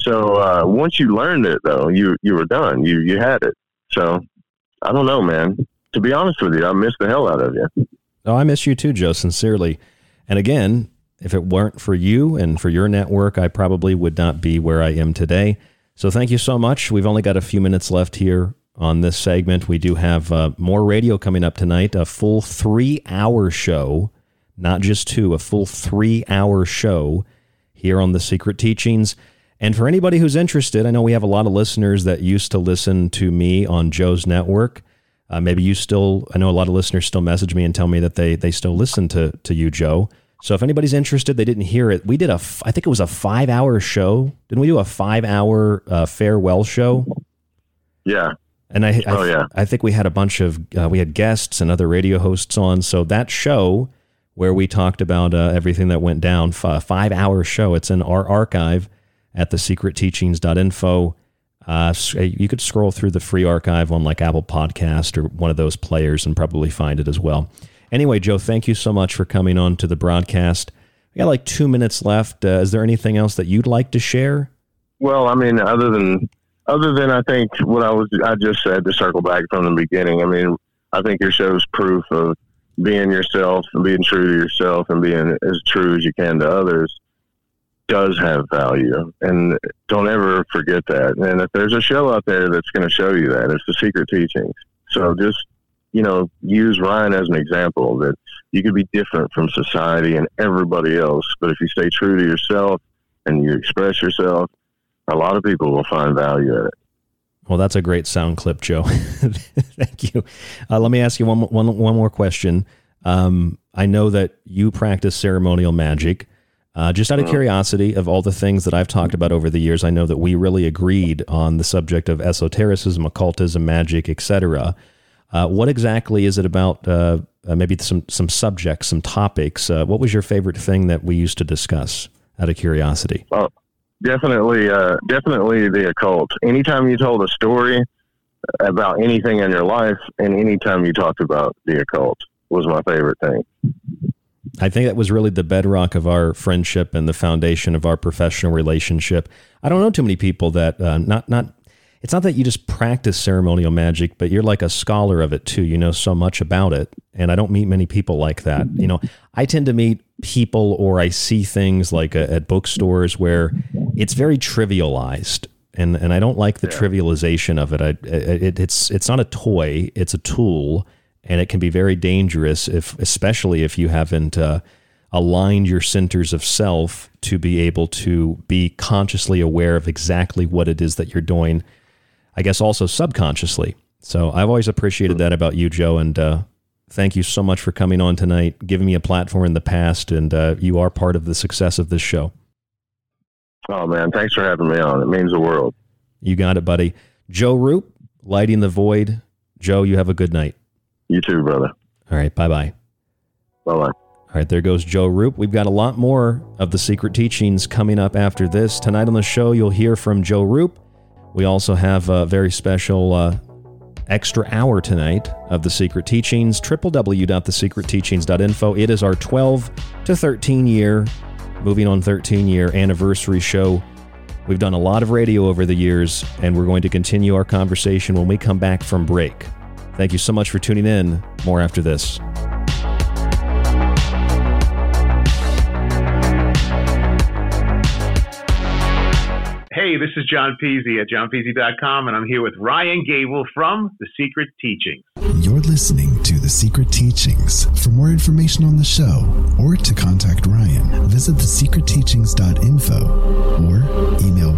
so 0.00 0.36
uh, 0.36 0.66
once 0.66 0.98
you 0.98 1.14
learned 1.14 1.46
it, 1.46 1.58
though, 1.64 1.88
you 1.88 2.16
you 2.22 2.34
were 2.34 2.44
done. 2.44 2.84
You 2.84 3.00
you 3.00 3.18
had 3.18 3.42
it. 3.42 3.54
So 3.92 4.20
I 4.82 4.92
don't 4.92 5.06
know, 5.06 5.22
man. 5.22 5.56
To 5.94 6.00
be 6.00 6.12
honest 6.12 6.42
with 6.42 6.54
you, 6.54 6.66
I 6.66 6.72
miss 6.72 6.94
the 7.00 7.08
hell 7.08 7.28
out 7.28 7.40
of 7.40 7.54
you. 7.54 7.86
oh, 8.26 8.36
I 8.36 8.44
miss 8.44 8.66
you 8.66 8.74
too, 8.74 8.92
Joe. 8.92 9.12
Sincerely. 9.12 9.78
And 10.28 10.38
again, 10.38 10.90
if 11.20 11.32
it 11.32 11.44
weren't 11.44 11.80
for 11.80 11.94
you 11.94 12.36
and 12.36 12.60
for 12.60 12.68
your 12.68 12.88
network, 12.88 13.38
I 13.38 13.48
probably 13.48 13.94
would 13.94 14.18
not 14.18 14.40
be 14.40 14.58
where 14.58 14.82
I 14.82 14.90
am 14.90 15.14
today. 15.14 15.56
So 15.94 16.10
thank 16.10 16.30
you 16.30 16.38
so 16.38 16.58
much. 16.58 16.90
We've 16.90 17.06
only 17.06 17.22
got 17.22 17.38
a 17.38 17.40
few 17.40 17.60
minutes 17.60 17.90
left 17.90 18.16
here 18.16 18.54
on 18.74 19.00
this 19.00 19.16
segment. 19.16 19.68
We 19.68 19.78
do 19.78 19.94
have 19.94 20.30
uh, 20.30 20.50
more 20.58 20.84
radio 20.84 21.16
coming 21.16 21.42
up 21.42 21.54
tonight. 21.56 21.94
A 21.94 22.04
full 22.04 22.42
three-hour 22.42 23.50
show, 23.50 24.10
not 24.58 24.82
just 24.82 25.08
two, 25.08 25.32
a 25.32 25.38
full 25.38 25.64
three-hour 25.64 26.66
show 26.66 27.24
here 27.72 27.98
on 28.00 28.12
the 28.12 28.20
Secret 28.20 28.58
Teachings. 28.58 29.16
And 29.60 29.74
for 29.74 29.88
anybody 29.88 30.18
who's 30.18 30.36
interested, 30.36 30.84
I 30.86 30.90
know 30.90 31.02
we 31.02 31.12
have 31.12 31.22
a 31.22 31.26
lot 31.26 31.46
of 31.46 31.52
listeners 31.52 32.04
that 32.04 32.20
used 32.20 32.50
to 32.52 32.58
listen 32.58 33.08
to 33.10 33.30
me 33.30 33.64
on 33.64 33.90
Joe's 33.90 34.26
network. 34.26 34.82
Uh, 35.30 35.40
maybe 35.40 35.62
you 35.62 35.74
still, 35.74 36.28
I 36.34 36.38
know 36.38 36.50
a 36.50 36.52
lot 36.52 36.68
of 36.68 36.74
listeners 36.74 37.06
still 37.06 37.20
message 37.22 37.54
me 37.54 37.64
and 37.64 37.74
tell 37.74 37.88
me 37.88 37.98
that 38.00 38.14
they 38.14 38.36
they 38.36 38.50
still 38.50 38.76
listen 38.76 39.08
to 39.08 39.32
to 39.42 39.54
you, 39.54 39.70
Joe. 39.70 40.08
So 40.42 40.54
if 40.54 40.62
anybody's 40.62 40.92
interested, 40.92 41.36
they 41.36 41.44
didn't 41.46 41.64
hear 41.64 41.90
it. 41.90 42.06
We 42.06 42.16
did 42.18 42.28
a, 42.30 42.34
I 42.34 42.70
think 42.70 42.86
it 42.86 42.90
was 42.90 43.00
a 43.00 43.06
five 43.06 43.48
hour 43.48 43.80
show. 43.80 44.32
Didn't 44.48 44.60
we 44.60 44.66
do 44.66 44.78
a 44.78 44.84
five 44.84 45.24
hour 45.24 45.82
uh, 45.88 46.06
farewell 46.06 46.62
show? 46.62 47.06
Yeah. 48.04 48.32
And 48.70 48.84
I, 48.84 48.90
I, 48.90 49.02
Oh, 49.06 49.24
yeah. 49.24 49.46
I 49.54 49.64
think 49.64 49.82
we 49.82 49.92
had 49.92 50.06
a 50.06 50.10
bunch 50.10 50.40
of 50.40 50.60
uh, 50.78 50.88
we 50.88 50.98
had 50.98 51.14
guests 51.14 51.60
and 51.60 51.70
other 51.70 51.88
radio 51.88 52.18
hosts 52.18 52.58
on. 52.58 52.82
So 52.82 53.02
that 53.04 53.30
show 53.30 53.88
where 54.34 54.52
we 54.52 54.66
talked 54.68 55.00
about 55.00 55.32
uh, 55.32 55.52
everything 55.54 55.88
that 55.88 56.02
went 56.02 56.20
down, 56.20 56.50
f- 56.50 56.84
five 56.84 57.10
hour 57.10 57.42
show. 57.42 57.74
It's 57.74 57.90
in 57.90 58.02
our 58.02 58.28
archive 58.28 58.88
at 59.36 59.50
thesecretteachings.info. 59.50 61.14
Uh, 61.66 61.92
you 62.14 62.48
could 62.48 62.60
scroll 62.60 62.92
through 62.92 63.10
the 63.10 63.20
free 63.20 63.44
archive 63.44 63.92
on 63.92 64.04
like 64.04 64.20
Apple 64.20 64.42
Podcast 64.42 65.18
or 65.18 65.24
one 65.28 65.50
of 65.50 65.56
those 65.56 65.76
players 65.76 66.24
and 66.24 66.36
probably 66.36 66.70
find 66.70 67.00
it 67.00 67.08
as 67.08 67.20
well. 67.20 67.50
Anyway, 67.92 68.18
Joe, 68.18 68.38
thank 68.38 68.66
you 68.66 68.74
so 68.74 68.92
much 68.92 69.14
for 69.14 69.24
coming 69.24 69.58
on 69.58 69.76
to 69.76 69.86
the 69.86 69.96
broadcast. 69.96 70.72
We 71.14 71.20
got 71.20 71.26
like 71.26 71.44
two 71.44 71.68
minutes 71.68 72.04
left. 72.04 72.44
Uh, 72.44 72.60
is 72.60 72.72
there 72.72 72.82
anything 72.82 73.16
else 73.16 73.34
that 73.36 73.46
you'd 73.46 73.66
like 73.66 73.90
to 73.92 73.98
share? 73.98 74.50
Well, 74.98 75.28
I 75.28 75.34
mean, 75.34 75.60
other 75.60 75.90
than 75.90 76.28
other 76.66 76.92
than 76.94 77.10
I 77.10 77.22
think 77.22 77.50
what 77.60 77.82
I 77.82 77.90
was 77.90 78.08
I 78.24 78.34
just 78.36 78.62
said 78.62 78.84
to 78.84 78.92
circle 78.92 79.22
back 79.22 79.44
from 79.50 79.64
the 79.64 79.70
beginning. 79.70 80.22
I 80.22 80.26
mean, 80.26 80.56
I 80.92 81.02
think 81.02 81.20
your 81.20 81.30
show's 81.30 81.64
proof 81.72 82.04
of 82.10 82.36
being 82.82 83.10
yourself 83.10 83.64
being 83.82 84.02
true 84.04 84.32
to 84.32 84.42
yourself 84.42 84.88
and 84.90 85.00
being 85.00 85.36
as 85.48 85.60
true 85.66 85.96
as 85.96 86.04
you 86.04 86.12
can 86.12 86.38
to 86.40 86.48
others. 86.48 86.94
Does 87.88 88.18
have 88.18 88.44
value, 88.50 89.12
and 89.20 89.58
don't 89.88 90.08
ever 90.08 90.44
forget 90.50 90.84
that. 90.88 91.16
And 91.18 91.40
if 91.40 91.50
there's 91.52 91.72
a 91.72 91.80
show 91.80 92.12
out 92.12 92.24
there 92.26 92.50
that's 92.50 92.70
going 92.70 92.88
to 92.88 92.94
show 92.94 93.12
you 93.12 93.28
that, 93.28 93.50
it's 93.50 93.64
the 93.66 93.74
Secret 93.74 94.08
Teachings. 94.08 94.54
So 94.90 95.14
just 95.14 95.38
you 95.96 96.02
know, 96.02 96.30
use 96.42 96.78
Ryan 96.78 97.14
as 97.14 97.26
an 97.30 97.36
example 97.36 97.96
that 98.00 98.16
you 98.52 98.62
could 98.62 98.74
be 98.74 98.86
different 98.92 99.32
from 99.32 99.48
society 99.48 100.14
and 100.16 100.28
everybody 100.38 100.98
else, 100.98 101.24
but 101.40 101.50
if 101.50 101.58
you 101.58 101.66
stay 101.68 101.88
true 101.88 102.18
to 102.18 102.22
yourself 102.22 102.82
and 103.24 103.42
you 103.42 103.54
express 103.54 104.02
yourself, 104.02 104.50
a 105.08 105.16
lot 105.16 105.38
of 105.38 105.42
people 105.42 105.72
will 105.72 105.84
find 105.84 106.14
value 106.14 106.54
in 106.54 106.66
it. 106.66 106.74
Well, 107.48 107.56
that's 107.56 107.76
a 107.76 107.80
great 107.80 108.06
sound 108.06 108.36
clip, 108.36 108.60
Joe. 108.60 108.82
Thank 108.82 110.12
you. 110.14 110.22
Uh, 110.68 110.80
let 110.80 110.90
me 110.90 111.00
ask 111.00 111.18
you 111.18 111.24
one, 111.24 111.40
one, 111.40 111.78
one 111.78 111.94
more 111.94 112.10
question. 112.10 112.66
Um, 113.02 113.56
I 113.72 113.86
know 113.86 114.10
that 114.10 114.34
you 114.44 114.70
practice 114.70 115.16
ceremonial 115.16 115.72
magic. 115.72 116.28
Uh, 116.76 116.92
just 116.92 117.10
out 117.10 117.18
of 117.18 117.26
curiosity, 117.26 117.94
of 117.94 118.06
all 118.06 118.20
the 118.20 118.30
things 118.30 118.66
that 118.66 118.74
I've 118.74 118.86
talked 118.86 119.14
about 119.14 119.32
over 119.32 119.48
the 119.48 119.58
years, 119.58 119.82
I 119.82 119.88
know 119.88 120.04
that 120.04 120.18
we 120.18 120.34
really 120.34 120.66
agreed 120.66 121.24
on 121.26 121.56
the 121.56 121.64
subject 121.64 122.10
of 122.10 122.20
esotericism, 122.20 123.06
occultism, 123.06 123.64
magic, 123.64 124.10
etc. 124.10 124.76
Uh, 125.32 125.48
what 125.48 125.70
exactly 125.70 126.26
is 126.26 126.36
it 126.36 126.44
about? 126.44 126.86
Uh, 126.86 127.20
uh, 127.48 127.56
maybe 127.56 127.78
some 127.80 128.04
some 128.08 128.28
subjects, 128.28 128.88
some 128.88 129.00
topics. 129.00 129.70
Uh, 129.70 129.86
what 129.86 130.00
was 130.00 130.12
your 130.12 130.20
favorite 130.20 130.58
thing 130.58 130.88
that 130.88 131.02
we 131.02 131.16
used 131.16 131.38
to 131.38 131.44
discuss? 131.44 132.10
Out 132.38 132.50
of 132.50 132.56
curiosity. 132.56 133.24
Oh, 133.32 133.48
definitely, 134.02 134.68
uh, 134.68 134.98
definitely 135.08 135.70
the 135.70 135.88
occult. 135.88 136.30
Anytime 136.42 136.90
you 136.90 136.98
told 136.98 137.22
a 137.22 137.28
story 137.28 137.82
about 138.60 139.02
anything 139.02 139.38
in 139.38 139.50
your 139.50 139.64
life, 139.64 139.96
and 140.18 140.38
anytime 140.38 140.84
you 140.84 140.92
talked 140.92 141.20
about 141.20 141.56
the 141.64 141.80
occult, 141.80 142.18
was 142.50 142.66
my 142.66 142.82
favorite 142.82 143.18
thing. 143.20 143.42
I 144.60 144.68
think 144.68 144.86
that 144.86 144.96
was 144.96 145.10
really 145.10 145.30
the 145.30 145.44
bedrock 145.44 145.94
of 145.94 146.06
our 146.06 146.34
friendship 146.34 146.94
and 146.94 147.08
the 147.08 147.12
foundation 147.12 147.74
of 147.74 147.84
our 147.84 147.96
professional 147.96 148.52
relationship. 148.52 149.28
I 149.62 149.68
don't 149.68 149.80
know 149.80 149.90
too 149.90 150.02
many 150.02 150.16
people 150.16 150.50
that 150.52 150.80
uh, 150.80 150.98
not 150.98 151.28
not. 151.28 151.52
It's 152.02 152.12
not 152.12 152.22
that 152.22 152.32
you 152.32 152.44
just 152.44 152.66
practice 152.68 153.16
ceremonial 153.16 153.70
magic, 153.70 154.16
but 154.16 154.30
you're 154.30 154.42
like 154.42 154.62
a 154.62 154.68
scholar 154.68 155.22
of 155.22 155.32
it 155.32 155.44
too. 155.44 155.62
You 155.62 155.76
know 155.76 155.92
so 155.92 156.14
much 156.14 156.40
about 156.40 156.72
it, 156.72 156.94
and 157.14 157.32
I 157.32 157.36
don't 157.36 157.50
meet 157.50 157.66
many 157.66 157.86
people 157.86 158.16
like 158.18 158.42
that. 158.42 158.66
You 158.74 158.86
know, 158.86 159.00
I 159.34 159.44
tend 159.44 159.66
to 159.66 159.72
meet 159.72 160.02
people 160.22 160.76
or 160.78 161.00
I 161.00 161.08
see 161.08 161.42
things 161.42 161.92
like 161.92 162.14
uh, 162.14 162.26
at 162.30 162.48
bookstores 162.48 163.18
where 163.18 163.52
it's 163.96 164.14
very 164.14 164.38
trivialized, 164.38 165.48
and 165.74 165.96
and 165.96 166.12
I 166.12 166.20
don't 166.20 166.38
like 166.38 166.60
the 166.60 166.68
trivialization 166.68 167.60
of 167.60 167.72
it. 167.72 167.82
I, 167.82 167.96
it. 168.06 168.60
It's 168.60 168.90
it's 168.90 169.08
not 169.08 169.20
a 169.20 169.24
toy; 169.24 169.90
it's 169.94 170.14
a 170.14 170.18
tool 170.18 170.86
and 171.26 171.40
it 171.40 171.48
can 171.48 171.60
be 171.60 171.68
very 171.68 171.96
dangerous 171.96 172.68
if 172.68 172.98
especially 172.98 173.62
if 173.62 173.76
you 173.76 173.88
haven't 173.88 174.38
uh, 174.38 174.60
aligned 175.12 175.68
your 175.68 175.80
centers 175.80 176.32
of 176.32 176.44
self 176.44 177.10
to 177.20 177.38
be 177.38 177.60
able 177.60 177.86
to 177.86 178.42
be 178.48 178.70
consciously 178.70 179.40
aware 179.40 179.76
of 179.76 179.88
exactly 179.88 180.46
what 180.46 180.68
it 180.68 180.80
is 180.80 180.96
that 180.96 181.12
you're 181.14 181.20
doing 181.20 181.62
i 182.36 182.42
guess 182.42 182.60
also 182.60 182.86
subconsciously. 182.86 183.76
So 184.00 184.30
i've 184.32 184.48
always 184.48 184.68
appreciated 184.68 185.18
that 185.18 185.32
about 185.32 185.54
you 185.54 185.68
joe 185.68 185.98
and 185.98 186.18
uh, 186.18 186.42
thank 186.90 187.16
you 187.16 187.22
so 187.22 187.42
much 187.42 187.60
for 187.60 187.72
coming 187.72 188.00
on 188.00 188.16
tonight 188.16 188.66
giving 188.66 188.86
me 188.86 188.94
a 188.94 189.00
platform 189.00 189.44
in 189.44 189.54
the 189.54 189.60
past 189.60 190.12
and 190.12 190.32
uh, 190.32 190.54
you 190.58 190.78
are 190.78 190.90
part 190.90 191.16
of 191.16 191.24
the 191.24 191.34
success 191.34 191.78
of 191.78 191.88
this 191.88 192.02
show. 192.02 192.32
Oh 193.68 193.86
man, 193.86 194.12
thanks 194.12 194.32
for 194.34 194.44
having 194.44 194.68
me 194.68 194.78
on. 194.78 195.02
It 195.02 195.06
means 195.06 195.32
the 195.32 195.40
world. 195.40 195.74
you 196.20 196.36
got 196.36 196.56
it 196.56 196.64
buddy. 196.64 196.94
Joe 197.28 197.54
Rupe 197.54 197.92
lighting 198.22 198.60
the 198.60 198.68
void. 198.68 199.22
Joe 199.58 199.82
you 199.82 199.96
have 199.96 200.08
a 200.08 200.14
good 200.14 200.32
night 200.32 200.54
You 201.08 201.20
too, 201.20 201.42
brother. 201.42 201.70
all 202.10 202.18
right 202.18 202.34
bye-bye 202.34 202.72
Bye 203.64 203.74
bye. 203.74 203.90
All 203.90 204.34
right, 204.34 204.48
there 204.48 204.60
goes 204.60 204.84
Joe 204.84 205.06
Rupe. 205.06 205.38
We've 205.38 205.50
got 205.50 205.66
a 205.66 205.70
lot 205.70 205.98
more 205.98 206.42
of 206.58 206.70
the 206.70 206.78
secret 206.78 207.14
teachings 207.14 207.66
coming 207.66 207.98
up 207.98 208.14
after 208.14 208.46
this. 208.46 208.78
Tonight 208.78 209.08
on 209.08 209.14
the 209.14 209.22
show, 209.22 209.52
you'll 209.52 209.70
hear 209.70 209.96
from 209.96 210.22
Joe 210.22 210.42
Rupe. 210.42 210.78
We 211.34 211.44
also 211.44 211.74
have 211.74 212.08
a 212.08 212.26
very 212.26 212.50
special 212.50 213.12
uh, 213.12 213.38
extra 214.08 214.46
hour 214.52 214.80
tonight 214.80 215.28
of 215.48 215.62
the 215.62 215.70
secret 215.70 216.06
teachings. 216.06 216.60
www.thesecretteachings.info. 216.60 218.76
It 218.76 218.90
is 218.90 219.02
our 219.02 219.14
12 219.14 219.70
to 220.04 220.14
13 220.14 220.66
year, 220.66 221.06
moving 221.62 221.86
on 221.86 222.02
13 222.02 222.46
year 222.46 222.70
anniversary 222.74 223.40
show. 223.40 223.82
We've 224.46 224.58
done 224.60 224.74
a 224.74 224.78
lot 224.78 225.02
of 225.02 225.10
radio 225.10 225.46
over 225.46 225.66
the 225.66 225.74
years, 225.74 226.24
and 226.42 226.56
we're 226.56 226.66
going 226.66 226.82
to 226.82 226.88
continue 226.88 227.34
our 227.34 227.44
conversation 227.44 228.14
when 228.14 228.28
we 228.28 228.38
come 228.38 228.58
back 228.58 228.84
from 228.84 229.06
break. 229.06 229.46
Thank 229.96 230.12
you 230.12 230.18
so 230.18 230.32
much 230.32 230.50
for 230.50 230.58
tuning 230.58 230.86
in. 230.86 231.22
More 231.44 231.60
after 231.60 231.80
this. 231.80 232.20
Hey, 239.76 239.96
this 239.98 240.10
is 240.16 240.24
John 240.24 240.56
Peasy 240.60 241.00
at 241.00 241.06
johnpeasy.com, 241.08 242.08
and 242.08 242.16
I'm 242.16 242.26
here 242.26 242.42
with 242.42 242.54
Ryan 242.58 243.04
Gable 243.06 243.44
from 243.54 243.96
The 244.00 244.08
Secret 244.18 244.48
Teachings. 244.60 245.04
You're 245.44 245.60
listening 245.60 246.20
to 246.24 246.40
The 246.40 246.48
Secret 246.48 246.90
Teachings. 246.90 247.66
For 247.82 247.90
more 247.90 248.08
information 248.08 248.64
on 248.64 248.76
the 248.76 248.84
show 248.84 249.24
or 249.60 249.76
to 249.76 249.94
contact 249.94 250.46
Ryan, 250.46 251.06
visit 251.08 251.36
thesecretteachings.info 251.36 253.66
or 253.66 253.84
email 254.26 254.54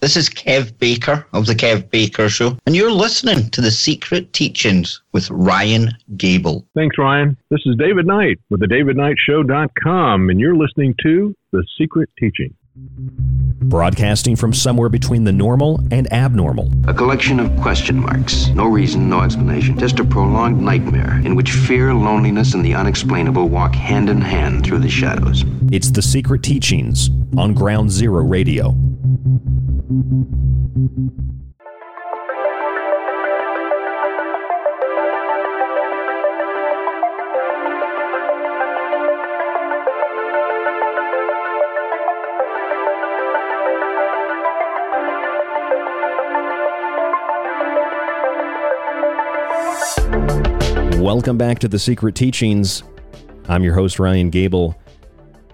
This 0.00 0.16
is 0.16 0.30
Kev 0.30 0.78
Baker 0.78 1.26
of 1.34 1.44
The 1.44 1.54
Kev 1.54 1.90
Baker 1.90 2.30
Show, 2.30 2.56
and 2.64 2.74
you're 2.74 2.90
listening 2.90 3.50
to 3.50 3.60
The 3.60 3.70
Secret 3.70 4.32
Teachings 4.32 5.02
with 5.12 5.30
Ryan 5.30 5.90
Gable. 6.16 6.66
Thanks, 6.74 6.96
Ryan. 6.96 7.36
This 7.50 7.60
is 7.66 7.76
David 7.76 8.06
Knight 8.06 8.38
with 8.48 8.60
the 8.60 8.66
DavidKnightShow.com, 8.66 10.30
and 10.30 10.40
you're 10.40 10.56
listening 10.56 10.94
to 11.02 11.36
The 11.52 11.62
Secret 11.76 12.08
Teaching. 12.18 12.54
Broadcasting 12.76 14.36
from 14.36 14.52
somewhere 14.52 14.88
between 14.88 15.24
the 15.24 15.32
normal 15.32 15.80
and 15.90 16.12
abnormal. 16.12 16.72
A 16.88 16.94
collection 16.94 17.38
of 17.38 17.54
question 17.60 17.98
marks. 17.98 18.48
No 18.48 18.66
reason, 18.66 19.08
no 19.08 19.20
explanation. 19.20 19.78
Just 19.78 19.98
a 19.98 20.04
prolonged 20.04 20.60
nightmare 20.60 21.20
in 21.24 21.34
which 21.34 21.52
fear, 21.52 21.92
loneliness, 21.92 22.54
and 22.54 22.64
the 22.64 22.74
unexplainable 22.74 23.48
walk 23.48 23.74
hand 23.74 24.08
in 24.08 24.20
hand 24.20 24.64
through 24.64 24.78
the 24.78 24.88
shadows. 24.88 25.44
It's 25.70 25.90
The 25.90 26.02
Secret 26.02 26.42
Teachings 26.42 27.10
on 27.36 27.54
Ground 27.54 27.90
Zero 27.90 28.24
Radio. 28.24 28.74
Welcome 51.00 51.38
back 51.38 51.60
to 51.60 51.68
The 51.68 51.78
Secret 51.78 52.14
Teachings. 52.14 52.82
I'm 53.48 53.64
your 53.64 53.74
host, 53.74 53.98
Ryan 53.98 54.28
Gable. 54.28 54.78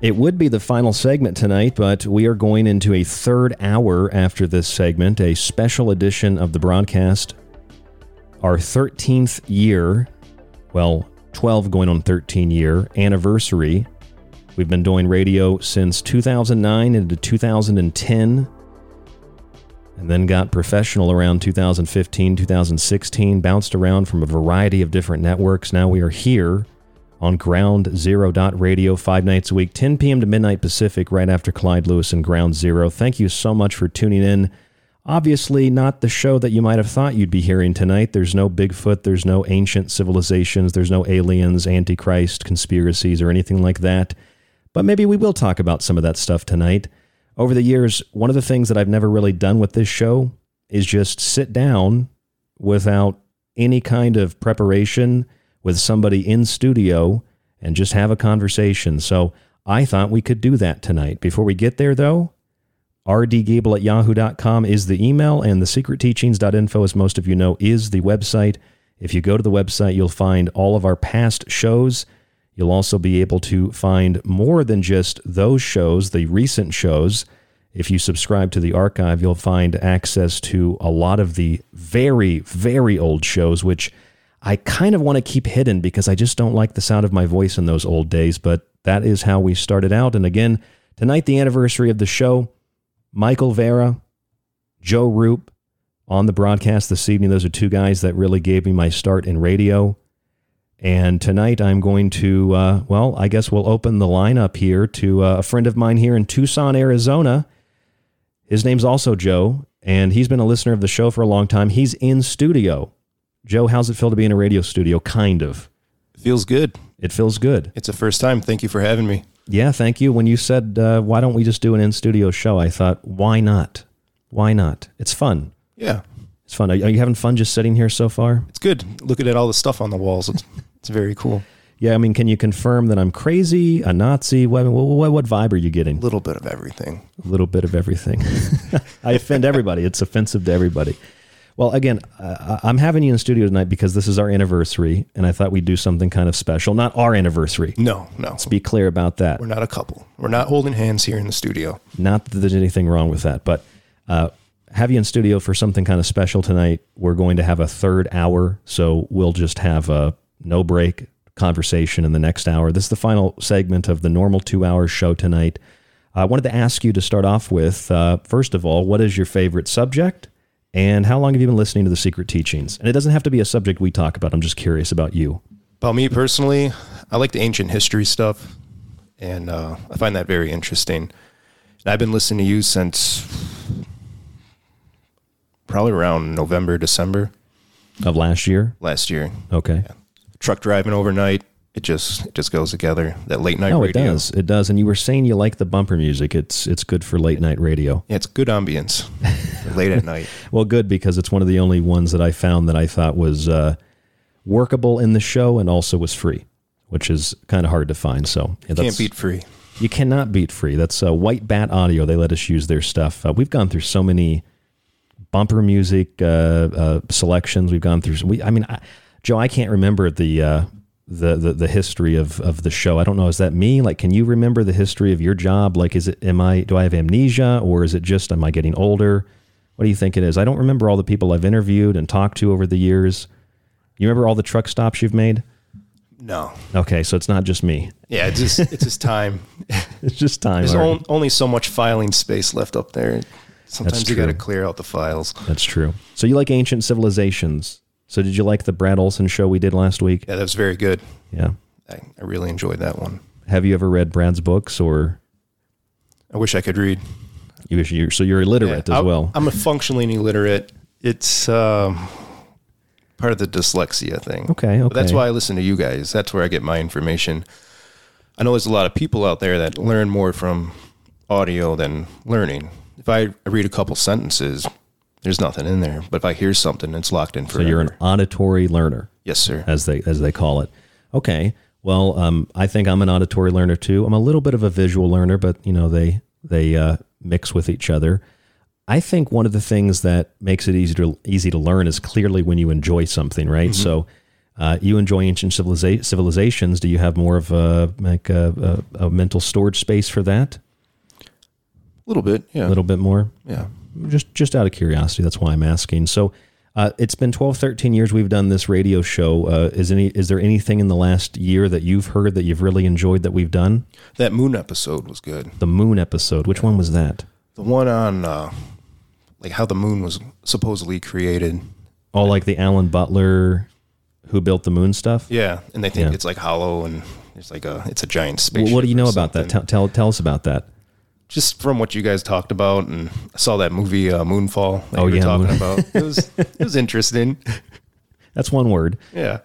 It 0.03 0.17
would 0.17 0.39
be 0.39 0.49
the 0.49 0.59
final 0.59 0.93
segment 0.93 1.37
tonight, 1.37 1.77
but 1.77 2.05
we 2.05 2.27
are 2.27 2.35
going 2.35 2.67
into 2.67 2.93
a 2.95 3.05
third 3.05 3.55
hour 3.61 4.13
after 4.13 4.49
this 4.49 4.67
segment, 4.67 5.21
a 5.21 5.37
special 5.37 5.93
edition 5.93 6.37
of 6.37 6.53
the 6.53 6.59
broadcast. 6.59 7.35
Our 8.43 8.57
13th 8.57 9.41
year, 9.47 10.09
well, 10.73 11.09
12 11.33 11.71
going 11.71 11.89
on 11.89 12.03
13 12.03 12.51
year 12.51 12.89
anniversary. 12.97 13.87
We've 14.57 14.69
been 14.69 14.83
doing 14.83 15.07
radio 15.07 15.59
since 15.59 16.03
2009 16.03 16.97
into 16.97 17.15
2010 17.15 18.49
and 19.97 20.11
then 20.11 20.27
got 20.27 20.53
professional 20.53 21.11
around 21.11 21.41
2015, 21.43 22.37
2016, 22.37 23.41
bounced 23.41 23.75
around 23.75 24.07
from 24.07 24.23
a 24.23 24.27
variety 24.27 24.83
of 24.83 24.91
different 24.91 25.23
networks. 25.23 25.73
Now 25.73 25.89
we 25.89 26.01
are 26.01 26.11
here 26.11 26.67
on 27.21 27.37
Ground 27.37 27.97
Zero 27.97 28.31
Radio 28.53 28.97
five 28.97 29.25
nights 29.25 29.51
a 29.51 29.55
week, 29.55 29.73
10 29.73 29.99
p.m. 29.99 30.21
to 30.21 30.27
midnight 30.27 30.61
Pacific, 30.61 31.11
right 31.11 31.29
after 31.29 31.51
Clyde 31.51 31.87
Lewis 31.87 32.13
and 32.13 32.23
Ground 32.23 32.55
Zero. 32.55 32.91
Thank 32.91 33.19
you 33.19 33.29
so 33.29 33.55
much 33.55 33.75
for 33.75 33.89
tuning 33.89 34.23
in. 34.23 34.51
Obviously, 35.09 35.71
not 35.71 36.01
the 36.01 36.09
show 36.09 36.39
that 36.41 36.51
you 36.51 36.61
might 36.61 36.79
have 36.79 36.91
thought 36.91 37.15
you'd 37.15 37.31
be 37.31 37.41
hearing 37.41 37.73
tonight. 37.73 38.13
There's 38.13 38.35
no 38.35 38.51
Bigfoot, 38.51 39.05
there's 39.05 39.25
no 39.25 39.47
ancient 39.47 39.93
civilizations, 39.93 40.73
there's 40.73 40.91
no 40.91 41.07
aliens, 41.07 41.67
antichrist, 41.67 42.45
conspiracies, 42.45 43.23
or 43.23 43.31
anything 43.31 43.63
like 43.63 43.81
that. 43.81 44.15
But 44.73 44.85
maybe 44.85 45.07
we 45.07 45.17
will 45.17 45.33
talk 45.33 45.59
about 45.59 45.81
some 45.81 45.97
of 45.97 46.03
that 46.03 46.17
stuff 46.17 46.45
tonight. 46.45 46.89
Over 47.37 47.55
the 47.55 47.63
years, 47.63 48.03
one 48.13 48.31
of 48.31 48.35
the 48.35 48.43
things 48.43 48.69
that 48.69 48.79
I've 48.79 48.89
never 48.89 49.11
really 49.11 49.33
done 49.33 49.59
with 49.59 49.73
this 49.73 49.89
show 49.89 50.33
is 50.69 50.87
just 50.87 51.21
sit 51.21 51.53
down 51.53 52.09
without 52.59 53.21
any 53.57 53.81
kind 53.81 54.17
of 54.17 54.41
preparation 54.41 55.27
with 55.63 55.79
somebody 55.79 56.27
in 56.27 56.45
studio 56.45 57.23
and 57.61 57.77
just 57.77 57.93
have 57.93 58.11
a 58.11 58.17
conversation. 58.17 59.01
So 59.01 59.33
I 59.65 59.85
thought 59.85 60.11
we 60.11 60.23
could 60.23 60.41
do 60.41 60.57
that 60.57 60.83
tonight. 60.83 61.21
Before 61.21 61.45
we 61.45 61.55
get 61.55 61.77
there, 61.77 61.95
though, 61.95 62.33
rdgable 63.07 63.77
at 63.77 63.83
yahoo.com 63.83 64.65
is 64.65 64.87
the 64.87 65.07
email, 65.07 65.43
and 65.43 65.61
the 65.61 65.67
secretteachings.info, 65.67 66.83
as 66.83 66.97
most 66.97 67.19
of 67.19 67.27
you 67.27 67.35
know, 67.35 67.57
is 67.61 67.91
the 67.91 68.01
website. 68.01 68.57
If 68.99 69.13
you 69.13 69.21
go 69.21 69.37
to 69.37 69.43
the 69.43 69.51
website, 69.51 69.95
you'll 69.95 70.09
find 70.09 70.49
all 70.51 70.77
of 70.77 70.85
our 70.85 70.97
past 70.97 71.51
shows. 71.51 72.07
You'll 72.57 72.73
also 72.73 72.99
be 72.99 73.21
able 73.21 73.39
to 73.41 73.71
find 73.71 74.25
more 74.25 74.65
than 74.65 74.83
just 74.83 75.21
those 75.25 75.61
shows, 75.61 76.11
the 76.11 76.25
recent 76.27 76.73
shows. 76.73 77.27
If 77.75 77.91
you 77.91 77.99
subscribe 77.99 78.51
to 78.53 78.61
the 78.61 78.73
archive, 78.73 79.21
you'll 79.21 79.35
find 79.35 79.77
access 79.77 80.41
to 80.41 80.79
a 80.81 80.91
lot 80.91 81.21
of 81.21 81.35
the 81.35 81.61
very, 81.75 82.39
very 82.41 82.99
old 82.99 83.27
shows, 83.27 83.63
which 83.63 83.93
I 84.41 84.57
kind 84.57 84.95
of 84.95 85.03
want 85.03 85.17
to 85.17 85.23
keep 85.23 85.47
hidden 85.47 85.83
because 85.83 86.09
I 86.09 86.15
just 86.15 86.39
don't 86.39 86.55
like 86.55 86.73
the 86.73 86.81
sound 86.81 87.05
of 87.05 87.13
my 87.13 87.27
voice 87.27 87.59
in 87.59 87.67
those 87.67 87.85
old 87.85 88.09
days. 88.09 88.39
But 88.39 88.67
that 88.85 89.05
is 89.05 89.23
how 89.23 89.39
we 89.39 89.55
started 89.55 89.93
out. 89.93 90.15
And 90.15 90.25
again, 90.25 90.63
tonight, 90.97 91.27
the 91.27 91.39
anniversary 91.39 91.91
of 91.91 91.99
the 91.99 92.07
show, 92.07 92.49
Michael 93.13 93.53
Vara, 93.53 94.01
Joe 94.81 95.09
Rupe 95.09 95.51
on 96.09 96.25
the 96.25 96.33
broadcast 96.33 96.89
this 96.89 97.09
evening. 97.11 97.29
Those 97.29 97.45
are 97.45 97.51
two 97.51 97.69
guys 97.69 98.01
that 98.01 98.15
really 98.15 98.41
gave 98.41 98.65
me 98.65 98.73
my 98.73 98.89
start 98.89 99.27
in 99.27 99.39
radio. 99.39 99.99
And 100.79 101.21
tonight 101.23 101.61
I'm 101.61 101.81
going 101.81 102.11
to, 102.11 102.55
uh, 102.55 102.81
well, 102.87 103.17
I 103.17 103.29
guess 103.29 103.51
we'll 103.51 103.69
open 103.69 103.99
the 103.99 104.07
lineup 104.07 104.57
here 104.57 104.87
to 104.89 105.25
uh, 105.25 105.37
a 105.39 105.43
friend 105.43 105.67
of 105.67 105.77
mine 105.77 105.97
here 105.97 106.15
in 106.15 106.27
Tucson, 106.27 106.77
Arizona. 106.77 107.47
His 108.45 108.65
name's 108.65 108.85
also 108.85 109.15
Joe, 109.15 109.67
and 109.83 110.13
he's 110.13 110.29
been 110.29 110.39
a 110.41 110.47
listener 110.47 110.73
of 110.73 110.81
the 110.81 110.89
show 110.89 111.11
for 111.11 111.23
a 111.23 111.27
long 111.27 111.49
time. 111.49 111.71
He's 111.71 111.95
in 111.95 112.23
studio. 112.23 112.93
Joe, 113.47 113.69
how's 113.69 113.89
it 113.89 113.95
feel 113.95 114.11
to 114.11 114.17
be 114.17 114.25
in 114.25 114.33
a 114.33 114.37
radio 114.37 114.61
studio? 114.61 115.01
Kind 115.01 115.43
of. 115.43 115.71
Feels 116.19 116.45
good. 116.45 116.79
It 116.99 117.13
feels 117.13 117.39
good. 117.39 117.73
It's 117.75 117.89
a 117.89 117.93
first 117.93 118.21
time. 118.21 118.41
Thank 118.41 118.63
you 118.63 118.69
for 118.69 118.81
having 118.81 119.07
me. 119.07 119.25
Yeah, 119.49 119.73
thank 119.73 120.01
you. 120.01 120.13
When 120.13 120.27
you 120.27 120.37
said, 120.37 120.79
uh, 120.79 121.01
why 121.01 121.21
don't 121.21 121.35
we 121.35 121.45
just 121.45 121.63
do 121.63 121.75
an 121.75 121.81
in 121.81 121.93
studio 121.93 122.31
show, 122.31 122.59
I 122.59 122.69
thought, 122.69 123.07
why 123.07 123.41
not? 123.41 123.85
Why 124.29 124.53
not? 124.53 124.89
It's 124.99 125.15
fun. 125.15 125.53
Yeah. 125.77 126.03
It's 126.45 126.55
fun. 126.55 126.71
Are 126.71 126.75
you 126.75 126.99
having 126.99 127.15
fun 127.15 127.37
just 127.37 127.53
sitting 127.55 127.77
here 127.77 127.89
so 127.89 128.09
far? 128.09 128.45
It's 128.49 128.59
good. 128.59 129.01
Looking 129.01 129.29
at 129.29 129.37
all 129.37 129.47
the 129.47 129.55
stuff 129.55 129.81
on 129.81 129.91
the 129.91 129.97
walls. 129.97 130.31
It's, 130.87 130.91
it's 130.91 130.97
very 130.97 131.15
cool. 131.15 131.43
Yeah, 131.79 131.95
I 131.95 131.99
mean, 131.99 132.15
can 132.15 132.27
you 132.27 132.37
confirm 132.37 132.87
that 132.87 132.99
I'm 132.99 133.11
crazy, 133.11 133.83
a 133.83 133.93
Nazi? 133.93 134.47
What, 134.47 134.67
what, 134.67 135.13
what 135.13 135.25
vibe 135.27 135.53
are 135.53 135.59
you 135.59 135.69
getting? 135.69 135.99
A 135.99 136.01
little 136.01 136.21
bit 136.21 136.37
of 136.37 136.47
everything. 136.47 137.07
A 137.23 137.29
little 137.29 137.47
bit 137.47 137.65
of 137.65 137.75
everything. 137.75 138.23
I 139.05 139.13
offend 139.13 139.45
everybody. 139.45 139.85
It's 139.85 140.01
offensive 140.01 140.45
to 140.47 140.53
everybody. 140.53 140.97
Well, 141.59 141.73
again, 141.73 142.01
uh, 142.19 142.61
I'm 142.63 142.79
having 142.79 143.03
you 143.03 143.13
in 143.13 143.19
studio 143.19 143.47
tonight 143.47 143.69
because 143.69 143.95
this 143.95 144.09
is 144.09 144.19
our 144.19 144.31
anniversary, 144.31 145.07
and 145.15 145.27
I 145.27 145.33
thought 145.33 145.53
we'd 145.53 145.65
do 145.65 145.77
something 145.77 146.09
kind 146.09 146.29
of 146.29 146.37
special. 146.37 146.75
Not 146.75 146.97
our 146.97 147.15
anniversary. 147.15 147.75
No, 147.77 148.09
no. 148.17 148.31
Let's 148.31 148.47
be 148.47 148.61
clear 148.61 148.87
about 148.87 149.17
that. 149.19 149.41
We're 149.41 149.47
not 149.47 149.63
a 149.63 149.67
couple. 149.67 150.07
We're 150.19 150.29
not 150.29 150.49
holding 150.49 150.75
hands 150.75 151.05
here 151.05 151.19
in 151.19 151.27
the 151.27 151.33
studio. 151.33 151.81
Not 151.99 152.27
that 152.27 152.39
there's 152.39 152.55
anything 152.55 152.89
wrong 152.89 153.11
with 153.11 153.23
that, 153.23 153.45
but 153.45 153.65
uh, 154.09 154.31
have 154.71 154.91
you 154.91 154.99
in 154.99 155.05
studio 155.05 155.41
for 155.41 155.53
something 155.53 155.85
kind 155.85 156.01
of 156.01 156.07
special 156.07 156.43
tonight. 156.43 156.81
We're 156.97 157.15
going 157.15 157.39
to 157.39 157.43
have 157.43 157.61
a 157.61 157.67
third 157.67 158.09
hour, 158.13 158.61
so 158.65 159.07
we'll 159.11 159.33
just 159.33 159.59
have 159.59 159.89
a 159.89 160.15
no 160.43 160.65
break 160.65 161.07
conversation 161.35 162.05
in 162.05 162.13
the 162.13 162.19
next 162.19 162.49
hour. 162.49 162.73
This 162.73 162.85
is 162.85 162.91
the 162.91 162.97
final 162.97 163.35
segment 163.41 163.89
of 163.89 164.03
the 164.03 164.09
normal 164.09 164.41
two 164.41 164.65
hour 164.65 164.89
show 164.89 165.15
tonight. 165.15 165.59
I 166.15 166.25
wanted 166.25 166.43
to 166.45 166.55
ask 166.55 166.83
you 166.83 166.93
to 166.95 167.01
start 167.01 167.25
off 167.27 167.51
with 167.53 167.91
uh, 167.91 168.19
first 168.25 168.55
of 168.55 168.65
all, 168.65 168.87
what 168.87 169.01
is 169.01 169.17
your 169.17 169.27
favorite 169.27 169.69
subject? 169.69 170.29
And 170.73 171.07
how 171.07 171.19
long 171.19 171.35
have 171.35 171.41
you 171.41 171.47
been 171.47 171.57
listening 171.57 171.85
to 171.85 171.91
the 171.91 171.97
secret 171.97 172.29
teachings? 172.29 172.79
And 172.79 172.89
it 172.89 172.93
doesn't 172.93 173.13
have 173.13 173.23
to 173.23 173.31
be 173.31 173.41
a 173.41 173.45
subject 173.45 173.81
we 173.81 173.91
talk 173.91 174.17
about. 174.17 174.35
I'm 174.35 174.41
just 174.41 174.57
curious 174.57 174.93
about 174.93 175.15
you. 175.15 175.41
About 175.81 175.95
me 175.95 176.09
personally, 176.09 176.73
I 177.11 177.19
like 177.19 177.33
the 177.33 177.41
ancient 177.41 177.71
history 177.71 178.05
stuff, 178.05 178.57
and 179.19 179.49
uh, 179.49 179.77
I 179.91 179.97
find 179.97 180.17
that 180.17 180.27
very 180.27 180.51
interesting. 180.51 181.11
And 181.85 181.93
I've 181.93 181.99
been 181.99 182.13
listening 182.13 182.47
to 182.47 182.51
you 182.51 182.63
since 182.63 183.27
probably 185.67 185.93
around 185.93 186.35
November, 186.35 186.79
December 186.79 187.31
of 188.05 188.17
last 188.17 188.47
year. 188.47 188.75
Last 188.81 189.11
year, 189.11 189.31
okay. 189.53 189.85
Yeah. 189.87 189.95
Truck 190.39 190.61
driving 190.61 190.93
overnight, 190.93 191.43
it 191.77 191.83
just 191.83 192.25
it 192.27 192.35
just 192.35 192.53
goes 192.53 192.71
together. 192.71 193.15
That 193.27 193.43
late 193.43 193.61
night. 193.61 193.69
No, 193.69 193.83
radio. 193.83 194.03
it 194.03 194.07
does. 194.07 194.31
It 194.31 194.47
does. 194.47 194.71
And 194.71 194.79
you 194.79 194.87
were 194.87 194.95
saying 194.95 195.27
you 195.27 195.37
like 195.37 195.57
the 195.57 195.67
bumper 195.67 195.99
music. 195.99 196.35
It's 196.35 196.67
it's 196.67 196.83
good 196.85 197.05
for 197.05 197.19
late 197.19 197.39
night 197.39 197.61
radio. 197.61 198.03
Yeah, 198.09 198.17
it's 198.17 198.25
good 198.25 198.49
ambience 198.49 199.07
late 199.77 199.93
at 199.93 200.03
night. 200.03 200.27
Well, 200.51 200.65
good 200.65 200.89
because 200.89 201.19
it's 201.19 201.31
one 201.31 201.43
of 201.43 201.49
the 201.49 201.59
only 201.59 201.83
ones 201.83 202.13
that 202.13 202.23
I 202.23 202.33
found 202.33 202.67
that 202.71 202.77
I 202.77 202.87
thought 202.87 203.15
was 203.15 203.47
uh, 203.47 203.77
workable 204.47 204.99
in 204.99 205.13
the 205.13 205.21
show 205.21 205.59
and 205.59 205.69
also 205.69 205.99
was 205.99 206.15
free, 206.15 206.47
which 206.89 207.11
is 207.11 207.35
kind 207.47 207.67
of 207.67 207.71
hard 207.71 207.89
to 207.89 207.95
find. 207.95 208.27
So 208.27 208.57
yeah, 208.67 208.75
can't 208.77 208.97
beat 208.97 209.15
free. 209.15 209.43
You 209.79 209.91
cannot 209.91 210.33
beat 210.33 210.51
free. 210.51 210.77
That's 210.77 211.03
uh, 211.03 211.13
White 211.13 211.47
Bat 211.47 211.73
Audio. 211.73 212.07
They 212.07 212.17
let 212.17 212.33
us 212.33 212.49
use 212.49 212.69
their 212.69 212.81
stuff. 212.81 213.27
Uh, 213.27 213.35
we've 213.35 213.51
gone 213.51 213.69
through 213.69 213.83
so 213.83 214.03
many 214.03 214.45
bumper 215.31 215.61
music 215.61 216.23
uh, 216.23 216.25
uh, 216.75 217.01
selections. 217.11 217.71
We've 217.71 217.83
gone 217.83 218.01
through. 218.01 218.27
We, 218.27 218.43
I 218.43 218.49
mean. 218.49 218.65
I, 218.67 218.81
Joe, 219.27 219.41
I 219.41 219.49
can't 219.49 219.73
remember 219.73 220.09
the 220.09 220.41
uh, 220.41 220.65
the, 221.09 221.35
the 221.35 221.53
the 221.53 221.67
history 221.67 222.15
of 222.15 222.41
of 222.41 222.63
the 222.63 222.71
show. 222.71 223.01
I 223.01 223.03
don't 223.03 223.17
know. 223.17 223.27
Is 223.27 223.39
that 223.39 223.53
me? 223.53 223.83
Like, 223.83 223.99
can 223.99 224.13
you 224.13 224.25
remember 224.25 224.63
the 224.63 224.73
history 224.73 225.13
of 225.13 225.21
your 225.21 225.35
job? 225.35 225.77
Like, 225.77 225.97
is 225.97 226.07
it 226.07 226.23
am 226.23 226.41
I 226.41 226.61
do 226.61 226.77
I 226.77 226.85
have 226.85 226.95
amnesia 226.95 227.61
or 227.61 227.83
is 227.83 227.93
it 227.93 228.05
just 228.05 228.31
am 228.31 228.45
I 228.45 228.53
getting 228.53 228.73
older? 228.77 229.27
What 229.75 229.83
do 229.83 229.89
you 229.89 229.97
think 229.97 230.17
it 230.17 230.23
is? 230.23 230.39
I 230.39 230.45
don't 230.45 230.59
remember 230.59 230.89
all 230.89 230.97
the 230.97 231.03
people 231.03 231.33
I've 231.33 231.45
interviewed 231.45 231.97
and 231.97 232.09
talked 232.09 232.39
to 232.39 232.53
over 232.53 232.69
the 232.69 232.77
years. 232.77 233.27
You 233.99 234.07
remember 234.07 234.29
all 234.29 234.37
the 234.37 234.45
truck 234.45 234.69
stops 234.69 235.03
you've 235.03 235.13
made? 235.13 235.43
No. 236.21 236.53
Okay, 236.73 237.03
so 237.03 237.17
it's 237.17 237.29
not 237.29 237.43
just 237.43 237.65
me. 237.65 237.91
Yeah, 238.07 238.29
it's 238.29 238.39
just 238.39 238.61
it's 238.61 238.85
just 238.85 239.01
time. 239.01 239.41
it's 240.03 240.15
just 240.15 240.41
time. 240.41 240.65
There's 240.65 240.77
on, 240.77 241.03
only 241.09 241.31
so 241.31 241.49
much 241.49 241.67
filing 241.67 242.13
space 242.13 242.55
left 242.55 242.77
up 242.77 242.93
there. 242.93 243.23
Sometimes 243.65 244.09
you 244.09 244.15
got 244.15 244.27
to 244.27 244.35
clear 244.35 244.65
out 244.65 244.77
the 244.77 244.85
files. 244.85 245.35
That's 245.49 245.65
true. 245.65 245.95
So 246.15 246.29
you 246.29 246.37
like 246.37 246.53
ancient 246.53 246.85
civilizations. 246.85 247.83
So 248.09 248.23
did 248.23 248.37
you 248.37 248.45
like 248.45 248.65
the 248.65 248.73
Brad 248.73 248.99
Olson 248.99 249.27
show 249.27 249.49
we 249.49 249.59
did 249.59 249.75
last 249.75 250.01
week? 250.01 250.25
Yeah, 250.29 250.37
that 250.37 250.43
was 250.43 250.55
very 250.55 250.77
good. 250.77 251.01
Yeah. 251.33 251.51
I, 251.89 251.95
I 252.21 252.25
really 252.25 252.51
enjoyed 252.51 252.79
that 252.79 252.99
one. 252.99 253.21
Have 253.49 253.65
you 253.65 253.75
ever 253.75 253.89
read 253.91 254.13
Brad's 254.13 254.41
books 254.41 254.81
or 254.81 255.21
I 256.33 256.39
wish 256.39 256.55
I 256.55 256.61
could 256.61 256.77
read. 256.77 256.99
you 257.69 257.77
wish 257.77 257.91
you 257.93 258.11
so 258.11 258.25
you're 258.25 258.43
illiterate 258.43 258.89
Yeah, 258.89 258.99
as 258.99 259.05
well? 259.05 259.31
I'm 259.35 259.49
a 259.49 259.53
functionally 259.53 260.13
illiterate. 260.13 260.73
It's 261.01 261.49
um, 261.49 262.09
part 263.17 263.33
of 263.33 263.39
the 263.39 263.47
dyslexia 263.47 264.21
thing. 264.21 264.51
Okay, 264.51 264.81
But 264.83 264.95
that's 264.95 265.13
why 265.13 265.27
I 265.27 265.31
listen 265.31 265.57
to 265.57 265.63
you 265.63 265.77
guys. 265.77 266.13
That's 266.13 266.33
where 266.35 266.43
I 266.43 266.49
get 266.49 266.63
my 266.63 266.81
information. 266.81 267.45
I 268.39 268.43
know 268.45 268.53
there's 268.53 268.67
a 268.67 268.73
lot 268.73 268.87
of 268.87 268.95
people 268.95 269.25
out 269.25 269.41
there 269.41 269.59
that 269.59 269.79
learn 269.79 270.11
more 270.11 270.33
from 270.33 270.73
audio 271.31 271.77
than 271.77 272.07
learning. 272.25 272.71
If 272.99 273.09
I 273.09 273.29
read 273.47 273.65
a 273.65 273.69
couple 273.69 273.95
sentences, 273.97 274.67
there's 275.27 275.41
nothing 275.41 275.67
in 275.67 275.81
there. 275.81 276.05
But 276.09 276.19
if 276.19 276.25
I 276.25 276.35
hear 276.35 276.55
something, 276.55 276.95
it's 276.95 277.11
locked 277.11 277.37
in 277.37 277.47
for 277.47 277.55
So 277.55 277.61
you're 277.63 277.81
an 277.81 277.91
auditory 277.99 278.69
learner. 278.69 279.11
Yes, 279.25 279.41
sir. 279.41 279.65
As 279.67 279.85
they 279.85 280.01
as 280.07 280.21
they 280.21 280.31
call 280.31 280.61
it. 280.61 280.71
Okay. 281.13 281.53
Well, 281.83 282.17
um, 282.17 282.49
I 282.55 282.69
think 282.69 282.87
I'm 282.87 283.03
an 283.03 283.11
auditory 283.11 283.51
learner 283.51 283.75
too. 283.75 284.07
I'm 284.07 284.13
a 284.13 284.21
little 284.21 284.41
bit 284.41 284.55
of 284.55 284.63
a 284.63 284.71
visual 284.71 285.11
learner, 285.11 285.37
but 285.37 285.57
you 285.67 285.73
know 285.73 285.89
they 285.89 286.21
they 286.45 286.77
uh, 286.77 286.99
mix 287.21 287.53
with 287.53 287.69
each 287.69 287.91
other. 287.91 288.23
I 288.87 289.01
think 289.01 289.33
one 289.33 289.47
of 289.47 289.53
the 289.53 289.61
things 289.61 290.03
that 290.03 290.31
makes 290.41 290.69
it 290.69 290.77
easy 290.77 290.95
to 290.95 291.19
easy 291.25 291.51
to 291.51 291.59
learn 291.59 291.89
is 291.89 291.99
clearly 291.99 292.43
when 292.43 292.57
you 292.57 292.71
enjoy 292.71 293.05
something, 293.05 293.49
right? 293.49 293.71
Mhm. 293.71 293.75
So. 293.75 294.07
Uh, 294.59 294.79
you 294.81 294.97
enjoy 294.97 295.21
ancient 295.21 295.53
civiliza- 295.53 296.03
civilizations. 296.03 296.81
Do 296.81 296.89
you 296.89 296.97
have 296.97 297.15
more 297.19 297.37
of 297.37 297.53
a 297.53 297.93
like 298.01 298.31
a, 298.31 298.83
a, 298.99 299.07
a 299.07 299.11
mental 299.11 299.39
storage 299.39 299.79
space 299.79 300.09
for 300.09 300.23
that? 300.23 300.57
A 301.21 301.27
little 302.07 302.23
bit, 302.23 302.45
yeah. 302.55 302.67
A 302.67 302.71
little 302.71 302.83
bit 302.83 302.99
more. 302.99 303.31
Yeah. 303.45 303.67
Just 304.09 304.33
just 304.35 304.55
out 304.57 304.67
of 304.67 304.73
curiosity, 304.73 305.23
that's 305.23 305.39
why 305.41 305.53
I'm 305.53 305.63
asking. 305.63 306.07
So, 306.07 306.33
uh, 306.75 306.91
it's 306.99 307.15
been 307.15 307.33
12, 307.33 307.57
13 307.57 307.95
years 307.95 308.13
we've 308.13 308.29
done 308.29 308.49
this 308.51 308.69
radio 308.69 309.01
show. 309.01 309.47
Uh, 309.47 309.71
is 309.73 309.91
any 309.91 310.09
is 310.09 310.29
there 310.29 310.39
anything 310.41 310.81
in 310.81 310.89
the 310.89 310.95
last 310.97 311.37
year 311.37 311.69
that 311.69 311.83
you've 311.83 312.09
heard 312.09 312.35
that 312.35 312.43
you've 312.45 312.61
really 312.63 312.85
enjoyed 312.85 313.23
that 313.23 313.31
we've 313.33 313.51
done? 313.51 313.87
That 314.17 314.33
moon 314.33 314.55
episode 314.55 315.09
was 315.09 315.21
good. 315.21 315.51
The 315.59 315.67
moon 315.67 315.99
episode. 315.99 316.47
Which 316.47 316.63
one 316.63 316.77
was 316.77 316.93
that? 316.93 317.25
The 317.55 317.63
one 317.63 317.89
on 317.89 318.25
uh, 318.25 318.53
like 319.41 319.53
how 319.53 319.65
the 319.67 319.75
moon 319.75 320.03
was 320.03 320.21
supposedly 320.45 321.01
created. 321.01 321.61
Oh, 322.13 322.25
like 322.25 322.45
the 322.45 322.59
Alan 322.59 322.89
Butler, 322.89 323.69
who 324.29 324.41
built 324.41 324.65
the 324.65 324.71
moon 324.71 324.93
stuff. 324.93 325.27
Yeah, 325.31 325.61
and 325.75 325.83
they 325.85 325.91
think 325.91 326.09
Yeah. 326.09 326.15
it's 326.15 326.25
like 326.25 326.37
hollow 326.37 326.85
and 326.85 327.03
it's 327.37 327.51
like 327.51 327.65
a 327.65 327.83
it's 327.87 328.03
a 328.03 328.07
giant 328.07 328.51
Well, 328.55 328.73
what 328.75 328.83
do 328.83 328.89
you 328.89 328.95
know 328.95 329.09
about 329.09 329.33
that? 329.35 329.49
Tell, 329.49 329.63
tell 329.63 329.89
tell 329.89 330.09
us 330.09 330.19
about 330.21 330.45
that. 330.45 330.69
Just 331.29 331.61
from 331.61 331.79
what 331.81 331.95
you 331.95 332.03
guys 332.03 332.23
talked 332.23 332.53
about, 332.53 332.87
and 332.87 333.11
I 333.35 333.39
saw 333.39 333.57
that 333.57 333.73
movie 333.73 334.13
uh, 334.13 334.23
Moonfall. 334.25 334.89
That 334.91 335.01
Oh, 335.01 335.07
you 335.07 335.11
were 335.13 335.17
yeah, 335.17 335.23
talking 335.25 335.47
Moon- 335.49 335.57
about. 335.57 335.79
It 335.95 336.03
was 336.03 336.31
it 336.39 336.59
was 336.61 336.77
interesting. 336.77 337.37
That's 338.35 338.53
one 338.53 338.71
word. 338.71 338.97
Yeah. 339.13 339.39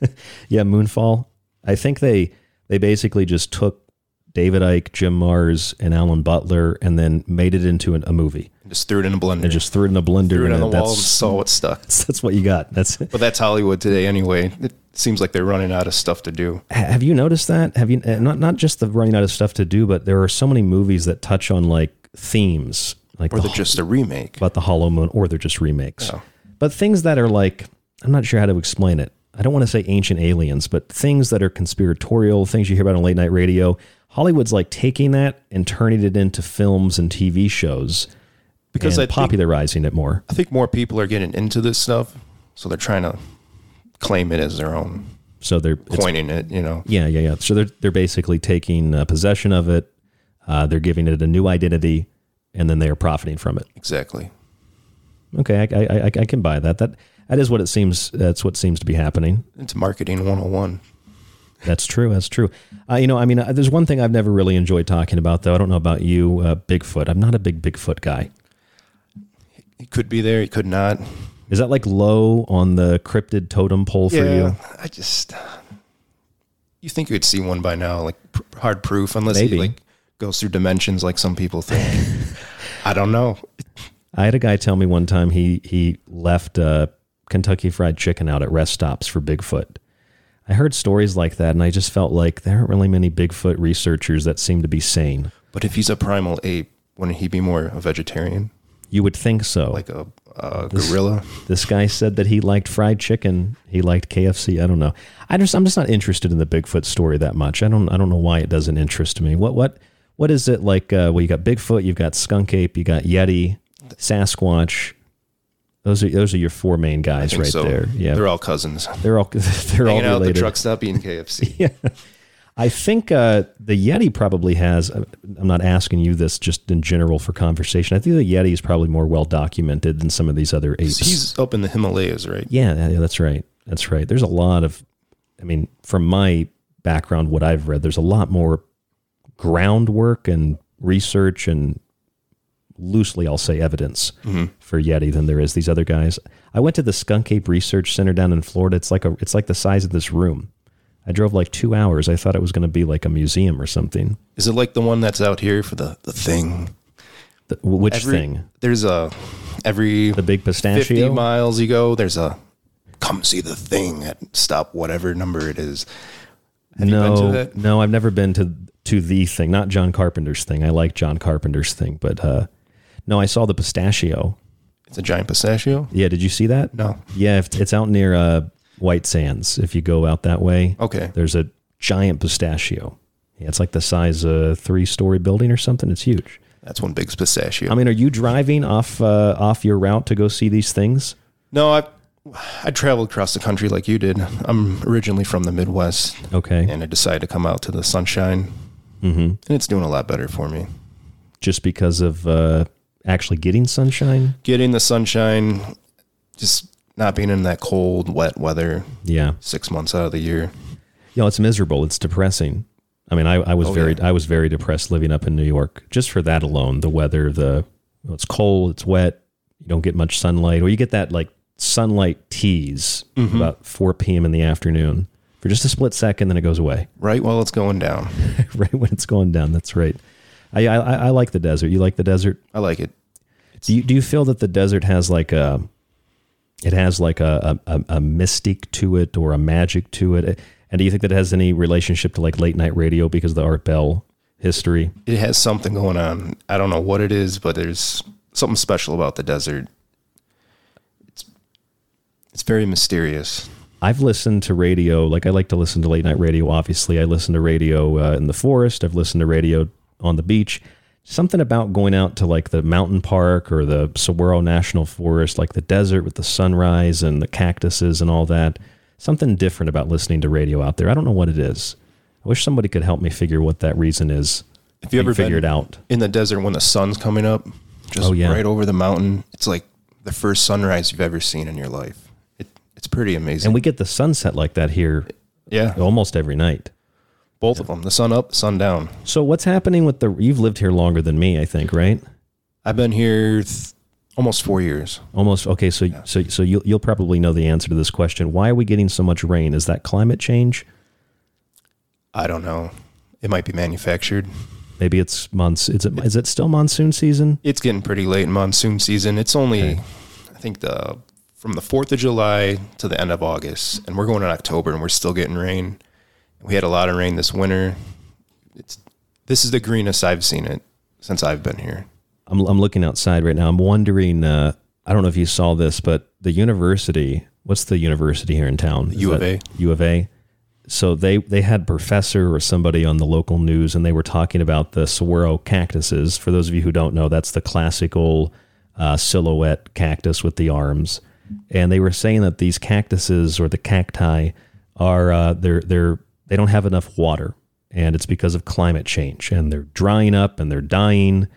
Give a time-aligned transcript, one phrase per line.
[0.48, 1.26] yeah, Moonfall.
[1.64, 2.32] I think they
[2.68, 3.90] they basically just took
[4.34, 8.50] David Icke, Jim Marrs, and Alan Butler, and then made it into an, a movie.
[8.68, 9.44] Just threw it in a blender.
[9.44, 10.28] And just threw it in a blender.
[10.30, 11.80] Threw it and on the wall saw what stuck.
[11.86, 12.70] That's what you got.
[12.72, 14.52] That's But that's Hollywood today, anyway.
[14.60, 16.62] It seems like they're running out of stuff to do.
[16.70, 17.76] Have you noticed that?
[17.76, 20.22] Have you uh, not not just the running out of stuff to do, but there
[20.22, 23.78] are so many movies that touch on like themes, like Or the they're ho- just
[23.78, 24.36] a remake.
[24.36, 26.10] about the Hollow Moon, or they're just remakes.
[26.12, 26.22] Oh.
[26.58, 27.66] But things that are like,
[28.02, 29.12] I'm not sure how to explain it.
[29.36, 32.82] I don't want to say ancient aliens, but things that are conspiratorial, things you hear
[32.82, 33.76] about on late night radio.
[34.08, 38.08] Hollywood's like taking that and turning it into films and TV shows
[38.72, 40.24] Because and I think- popularizing it more.
[40.28, 42.16] I think more people are getting into this stuff,
[42.56, 43.16] so they're trying to
[44.00, 45.06] claim it as their own,
[45.40, 46.50] So they're it's- coining it.
[46.50, 47.34] You know, Yeah, yeah, yeah.
[47.38, 49.92] So they're they're basically taking uh, possession of it.
[50.46, 52.06] Uh, they're giving it a new identity,
[52.54, 53.66] and then they are profiting from it.
[53.76, 54.30] exactly.
[55.38, 56.78] Okay, I, I, I, I can buy that.
[56.78, 56.94] That
[57.28, 58.10] that is what it seems.
[58.12, 59.44] That's what seems to be happening.
[59.58, 60.80] It's marketing 101.
[61.66, 62.08] That's true.
[62.10, 62.50] That's true.
[62.88, 65.42] Uh, you know, I mean, uh, there's one thing I've never really enjoyed talking about,
[65.42, 65.54] though.
[65.54, 67.08] I don't know about you, uh, Bigfoot.
[67.08, 68.30] I'm not a big Bigfoot guy.
[69.78, 70.40] He could be there.
[70.40, 70.98] He could not.
[71.50, 74.56] Is that like low on the cryptid totem pole for yeah, you?
[74.78, 75.32] I just.
[76.80, 79.56] You think you'd see one by now, like pr- hard proof, unless Maybe.
[79.56, 79.82] he like
[80.18, 82.36] goes through dimensions, like some people think.
[82.84, 83.38] I don't know.
[84.14, 86.88] I had a guy tell me one time he he left uh,
[87.30, 89.76] Kentucky Fried Chicken out at rest stops for Bigfoot.
[90.48, 93.56] I heard stories like that, and I just felt like there aren't really many Bigfoot
[93.58, 95.30] researchers that seem to be sane.
[95.52, 98.50] But if he's a primal ape, wouldn't he be more a vegetarian?
[98.90, 99.70] You would think so.
[99.70, 101.22] Like a, a This- gorilla?
[101.46, 103.56] This guy said that he liked fried chicken.
[103.68, 104.62] He liked KFC.
[104.62, 104.94] I don't know.
[105.28, 107.62] I just I'm just not interested in the Bigfoot story that much.
[107.62, 109.34] I don't I don't know why it doesn't interest me.
[109.36, 109.78] What what
[110.16, 110.92] what is it like?
[110.92, 113.58] Uh, well, you got Bigfoot, you've got skunk ape, you got Yeti,
[113.96, 114.94] Sasquatch.
[115.84, 117.62] Those are those are your four main guys right so.
[117.62, 117.88] there.
[117.94, 118.88] Yeah, They're all cousins.
[119.02, 121.54] They're all they're all Hanging out the truck stop eating KFC.
[121.58, 121.68] yeah.
[122.60, 124.90] I think uh, the Yeti probably has.
[124.90, 125.04] uh,
[125.38, 127.96] I'm not asking you this just in general for conversation.
[127.96, 130.98] I think the Yeti is probably more well documented than some of these other apes.
[130.98, 132.46] He's up in the Himalayas, right?
[132.50, 133.44] Yeah, yeah, that's right.
[133.66, 134.08] That's right.
[134.08, 134.84] There's a lot of,
[135.40, 136.48] I mean, from my
[136.82, 138.64] background, what I've read, there's a lot more
[139.36, 141.78] groundwork and research and
[142.76, 144.50] loosely, I'll say, evidence Mhm.
[144.60, 146.18] for Yeti than there is these other guys.
[146.54, 148.76] I went to the Skunk Ape Research Center down in Florida.
[148.76, 150.48] It's like a, it's like the size of this room.
[151.08, 152.08] I drove like two hours.
[152.08, 154.18] I thought it was going to be like a museum or something.
[154.36, 156.68] Is it like the one that's out here for the, the thing?
[157.48, 158.44] The, which Every- thing?
[158.60, 159.10] There's a
[159.64, 160.80] every The big pistachio.
[160.80, 161.14] 50 pistachio.
[161.14, 162.38] miles you go, there's a
[163.00, 165.86] come see the thing at stop whatever number it is.
[166.78, 167.56] Have no, you been to that?
[167.56, 168.52] no, I've never been to
[168.84, 169.50] to the thing.
[169.50, 170.62] Not John Carpenter's thing.
[170.62, 172.46] I like John Carpenter's thing, but uh,
[173.06, 174.36] no, I saw the pistachio.
[174.86, 175.88] It's a giant pistachio.
[175.90, 176.74] Yeah, did you see that?
[176.74, 176.98] No.
[177.16, 178.42] Yeah, it's out near uh,
[178.80, 179.58] White Sands.
[179.58, 181.10] If you go out that way, Okay.
[181.14, 181.48] there's a
[181.78, 182.98] giant pistachio.
[183.38, 185.90] Yeah, it's like the size of a three-story building or something.
[185.90, 186.40] It's huge.
[186.62, 187.70] That's one big pistachio.
[187.70, 191.14] I mean, are you driving off uh, off your route to go see these things?
[191.52, 191.84] No, I
[192.64, 194.18] I traveled across the country like you did.
[194.44, 196.16] I'm originally from the Midwest.
[196.34, 196.66] Okay.
[196.68, 198.52] And I decided to come out to the sunshine.
[199.02, 199.20] Mm-hmm.
[199.20, 200.66] And it's doing a lot better for me.
[201.40, 202.64] Just because of uh,
[203.06, 204.34] actually getting sunshine.
[204.42, 205.60] Getting the sunshine,
[206.36, 208.84] just not being in that cold, wet weather.
[209.04, 209.32] Yeah.
[209.40, 210.50] Six months out of the year.
[211.14, 211.84] You know, it's miserable.
[211.84, 212.66] It's depressing.
[213.10, 214.08] I mean, I, I was Oh, very, yeah.
[214.08, 216.80] I was very depressed living up in New York just for that alone.
[216.80, 217.64] The weather, the
[218.10, 219.22] it's cold, it's wet.
[219.60, 223.36] You don't get much sunlight, or you get that like sunlight tease Mhm.
[223.36, 224.24] about 4 p.m.
[224.24, 225.08] in the afternoon
[225.40, 226.86] for just a split second, then it goes away.
[226.98, 228.08] Right while it's going down.
[228.54, 229.52] right when it's going down.
[229.52, 229.96] That's right.
[230.52, 231.68] I, I I I like the desert.
[231.68, 232.42] You like the desert?
[232.54, 232.90] I like it.
[233.62, 235.60] Do you do you feel that the desert has like a
[236.64, 240.38] it has like a a, a mystique to it or a magic to it?
[240.70, 243.32] And do you think that it has any relationship to like late night radio because
[243.32, 244.04] of the Art Bell
[244.38, 244.90] history?
[245.06, 246.36] It has something going on.
[246.48, 248.02] I don't know what it is, but there's
[248.32, 249.68] something special about the desert.
[251.08, 251.24] It's
[252.32, 253.48] it's very mysterious.
[253.80, 256.48] I've listened to radio, like I like to listen to late night radio.
[256.50, 258.82] Obviously, I listen to radio uh, in the forest.
[258.82, 259.68] I've listened to radio
[260.00, 260.60] on the beach.
[261.04, 265.54] Something about going out to like the mountain park or the Saguaro National Forest, like
[265.54, 268.58] the desert with the sunrise and the cactuses and all that.
[268.98, 270.90] Something different about listening to radio out there.
[270.90, 271.76] I don't know what it is.
[272.24, 274.44] I wish somebody could help me figure what that reason is.
[274.82, 275.78] If you ever figure been it out?
[275.88, 277.46] in the desert when the sun's coming up,
[277.90, 278.30] just Oh, yeah.
[278.30, 279.64] right over the mountain, it's like
[280.04, 282.08] the first sunrise you've ever seen in your life.
[282.38, 283.48] It, it's pretty amazing.
[283.48, 285.06] And we get the sunset like that here.
[285.50, 285.74] Yeah.
[285.78, 286.70] almost every night.
[287.40, 288.88] Both of them, the sun up, sun down.
[289.04, 290.10] So what's happening with the?
[290.18, 292.02] You've lived here longer than me, I think, right?
[292.64, 293.72] I've been here th-
[294.16, 295.00] almost four years.
[295.14, 295.70] Almost okay.
[295.70, 298.32] So so so you'll you'll probably know the answer to this question.
[298.32, 299.54] Why are we getting so much rain?
[299.54, 300.66] Is that climate change?
[302.12, 302.70] I don't know.
[303.22, 304.26] It might be manufactured.
[304.80, 305.68] Maybe it's months.
[305.68, 307.38] Is it is it still monsoon season?
[307.42, 309.18] It's getting pretty late in monsoon season.
[309.18, 310.98] It's only, I think the
[311.34, 314.72] from the Fourth of July to the end of August, and we're going in October,
[314.72, 315.78] and we're still getting rain.
[316.42, 317.76] We had a lot of rain this winter.
[318.54, 318.78] It's
[319.26, 320.62] this is the greenest I've seen it
[321.00, 321.86] since I've been here.
[322.26, 323.48] I'm I'm looking outside right now.
[323.48, 324.24] I'm wondering.
[324.24, 324.52] Uh,
[324.86, 327.26] I don't know if you saw this, but the university.
[327.42, 328.90] What's the university here in town?
[328.90, 329.40] Is U of A.
[329.58, 330.08] U of A.
[330.66, 334.40] So they they had professor or somebody on the local news, and they were talking
[334.40, 336.18] about the saguaro cactuses.
[336.18, 338.32] For those of you who don't know, that's the classical
[338.76, 341.00] uh, silhouette cactus with the arms.
[341.50, 344.30] And they were saying that these cactuses or the cacti
[344.76, 345.98] are uh, they're they're
[346.28, 347.34] they don't have enough water,
[347.70, 351.28] and it's because of climate change, and they're drying up and they're dying.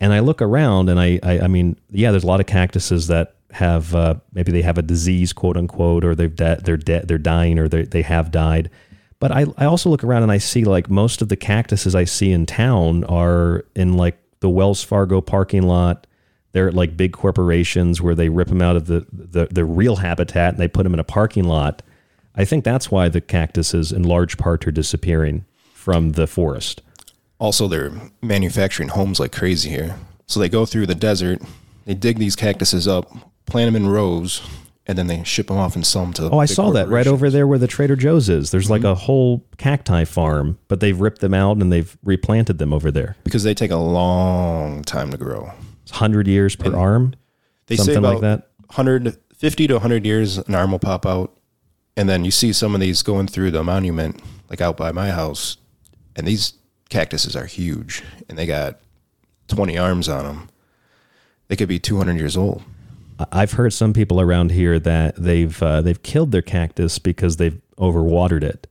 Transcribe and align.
And 0.00 0.12
I 0.12 0.20
look 0.20 0.40
around, 0.40 0.88
and 0.88 1.00
I 1.00 1.18
I, 1.22 1.40
I 1.40 1.46
mean, 1.48 1.76
yeah, 1.90 2.10
there's 2.10 2.24
a 2.24 2.28
lot 2.28 2.40
of 2.40 2.46
cactuses 2.46 3.08
that 3.08 3.34
have 3.52 3.94
uh, 3.94 4.14
maybe 4.32 4.52
they 4.52 4.62
have 4.62 4.78
a 4.78 4.82
disease, 4.82 5.32
quote 5.32 5.56
unquote, 5.56 6.04
or 6.04 6.14
they've 6.14 6.34
de- 6.34 6.60
they're 6.62 6.76
dead, 6.76 7.08
they're 7.08 7.18
dying, 7.18 7.58
or 7.58 7.68
they 7.68 7.82
they 7.82 8.02
have 8.02 8.30
died. 8.30 8.70
But 9.18 9.32
I 9.32 9.46
I 9.58 9.66
also 9.66 9.90
look 9.90 10.04
around 10.04 10.22
and 10.22 10.32
I 10.32 10.38
see 10.38 10.64
like 10.64 10.88
most 10.88 11.20
of 11.22 11.28
the 11.28 11.36
cactuses 11.36 11.94
I 11.94 12.04
see 12.04 12.32
in 12.32 12.46
town 12.46 13.04
are 13.04 13.64
in 13.74 13.96
like 13.96 14.18
the 14.40 14.48
Wells 14.48 14.82
Fargo 14.82 15.20
parking 15.20 15.62
lot. 15.62 16.06
They're 16.52 16.72
like 16.72 16.96
big 16.96 17.12
corporations 17.12 18.00
where 18.00 18.14
they 18.14 18.28
rip 18.28 18.48
them 18.48 18.62
out 18.62 18.74
of 18.74 18.86
the, 18.86 19.06
the, 19.12 19.46
the 19.50 19.64
real 19.64 19.96
habitat 19.96 20.54
and 20.54 20.58
they 20.60 20.66
put 20.66 20.82
them 20.82 20.94
in 20.94 20.98
a 20.98 21.04
parking 21.04 21.44
lot. 21.44 21.82
I 22.40 22.46
think 22.46 22.64
that's 22.64 22.90
why 22.90 23.10
the 23.10 23.20
cactuses 23.20 23.92
in 23.92 24.02
large 24.02 24.38
part 24.38 24.66
are 24.66 24.70
disappearing 24.70 25.44
from 25.74 26.12
the 26.12 26.26
forest. 26.26 26.80
Also, 27.38 27.68
they're 27.68 27.92
manufacturing 28.22 28.88
homes 28.88 29.20
like 29.20 29.30
crazy 29.30 29.68
here. 29.68 29.96
So 30.26 30.40
they 30.40 30.48
go 30.48 30.64
through 30.64 30.86
the 30.86 30.94
desert, 30.94 31.42
they 31.84 31.92
dig 31.92 32.18
these 32.18 32.34
cactuses 32.34 32.88
up, 32.88 33.10
plant 33.44 33.70
them 33.70 33.76
in 33.76 33.90
rows, 33.90 34.40
and 34.86 34.96
then 34.96 35.06
they 35.06 35.22
ship 35.22 35.48
them 35.48 35.58
off 35.58 35.76
and 35.76 35.86
sell 35.86 36.04
them 36.04 36.14
to. 36.14 36.30
Oh, 36.30 36.38
I 36.38 36.46
saw 36.46 36.70
that 36.70 36.88
right 36.88 37.06
over 37.06 37.28
there 37.28 37.46
where 37.46 37.58
the 37.58 37.66
Trader 37.66 37.94
Joe's 37.94 38.30
is. 38.30 38.50
There's 38.52 38.70
like 38.70 38.80
mm-hmm. 38.80 38.92
a 38.92 38.94
whole 38.94 39.44
cacti 39.58 40.04
farm, 40.04 40.58
but 40.68 40.80
they've 40.80 40.98
ripped 40.98 41.20
them 41.20 41.34
out 41.34 41.58
and 41.58 41.70
they've 41.70 41.94
replanted 42.02 42.56
them 42.56 42.72
over 42.72 42.90
there. 42.90 43.16
because 43.22 43.44
they 43.44 43.52
take 43.52 43.70
a 43.70 43.76
long 43.76 44.82
time 44.84 45.10
to 45.10 45.18
grow. 45.18 45.52
It's 45.82 45.92
100 45.92 46.26
years 46.26 46.56
per 46.56 46.74
arm, 46.74 47.16
They 47.66 47.76
something 47.76 47.96
say 47.96 47.98
about 47.98 48.14
like 48.14 48.22
that. 48.22 48.48
150 48.68 49.66
to 49.66 49.74
100 49.74 50.06
years, 50.06 50.38
an 50.38 50.54
arm 50.54 50.70
will 50.70 50.78
pop 50.78 51.04
out. 51.04 51.36
And 52.00 52.08
then 52.08 52.24
you 52.24 52.30
see 52.30 52.54
some 52.54 52.74
of 52.74 52.80
these 52.80 53.02
going 53.02 53.26
through 53.26 53.50
the 53.50 53.62
monument, 53.62 54.22
like 54.48 54.62
out 54.62 54.78
by 54.78 54.90
my 54.90 55.10
house. 55.10 55.58
And 56.16 56.26
these 56.26 56.54
cactuses 56.88 57.36
are 57.36 57.44
huge 57.44 58.02
and 58.26 58.38
they 58.38 58.46
got 58.46 58.80
20 59.48 59.76
arms 59.76 60.08
on 60.08 60.24
them. 60.24 60.48
They 61.48 61.56
could 61.56 61.68
be 61.68 61.78
200 61.78 62.16
years 62.16 62.38
old. 62.38 62.62
I've 63.30 63.52
heard 63.52 63.74
some 63.74 63.92
people 63.92 64.18
around 64.18 64.50
here 64.50 64.78
that 64.78 65.16
they've 65.16 65.62
uh, 65.62 65.82
they've 65.82 66.02
killed 66.02 66.32
their 66.32 66.40
cactus 66.40 66.98
because 66.98 67.36
they've 67.36 67.60
overwatered 67.76 68.44
it. 68.44 68.66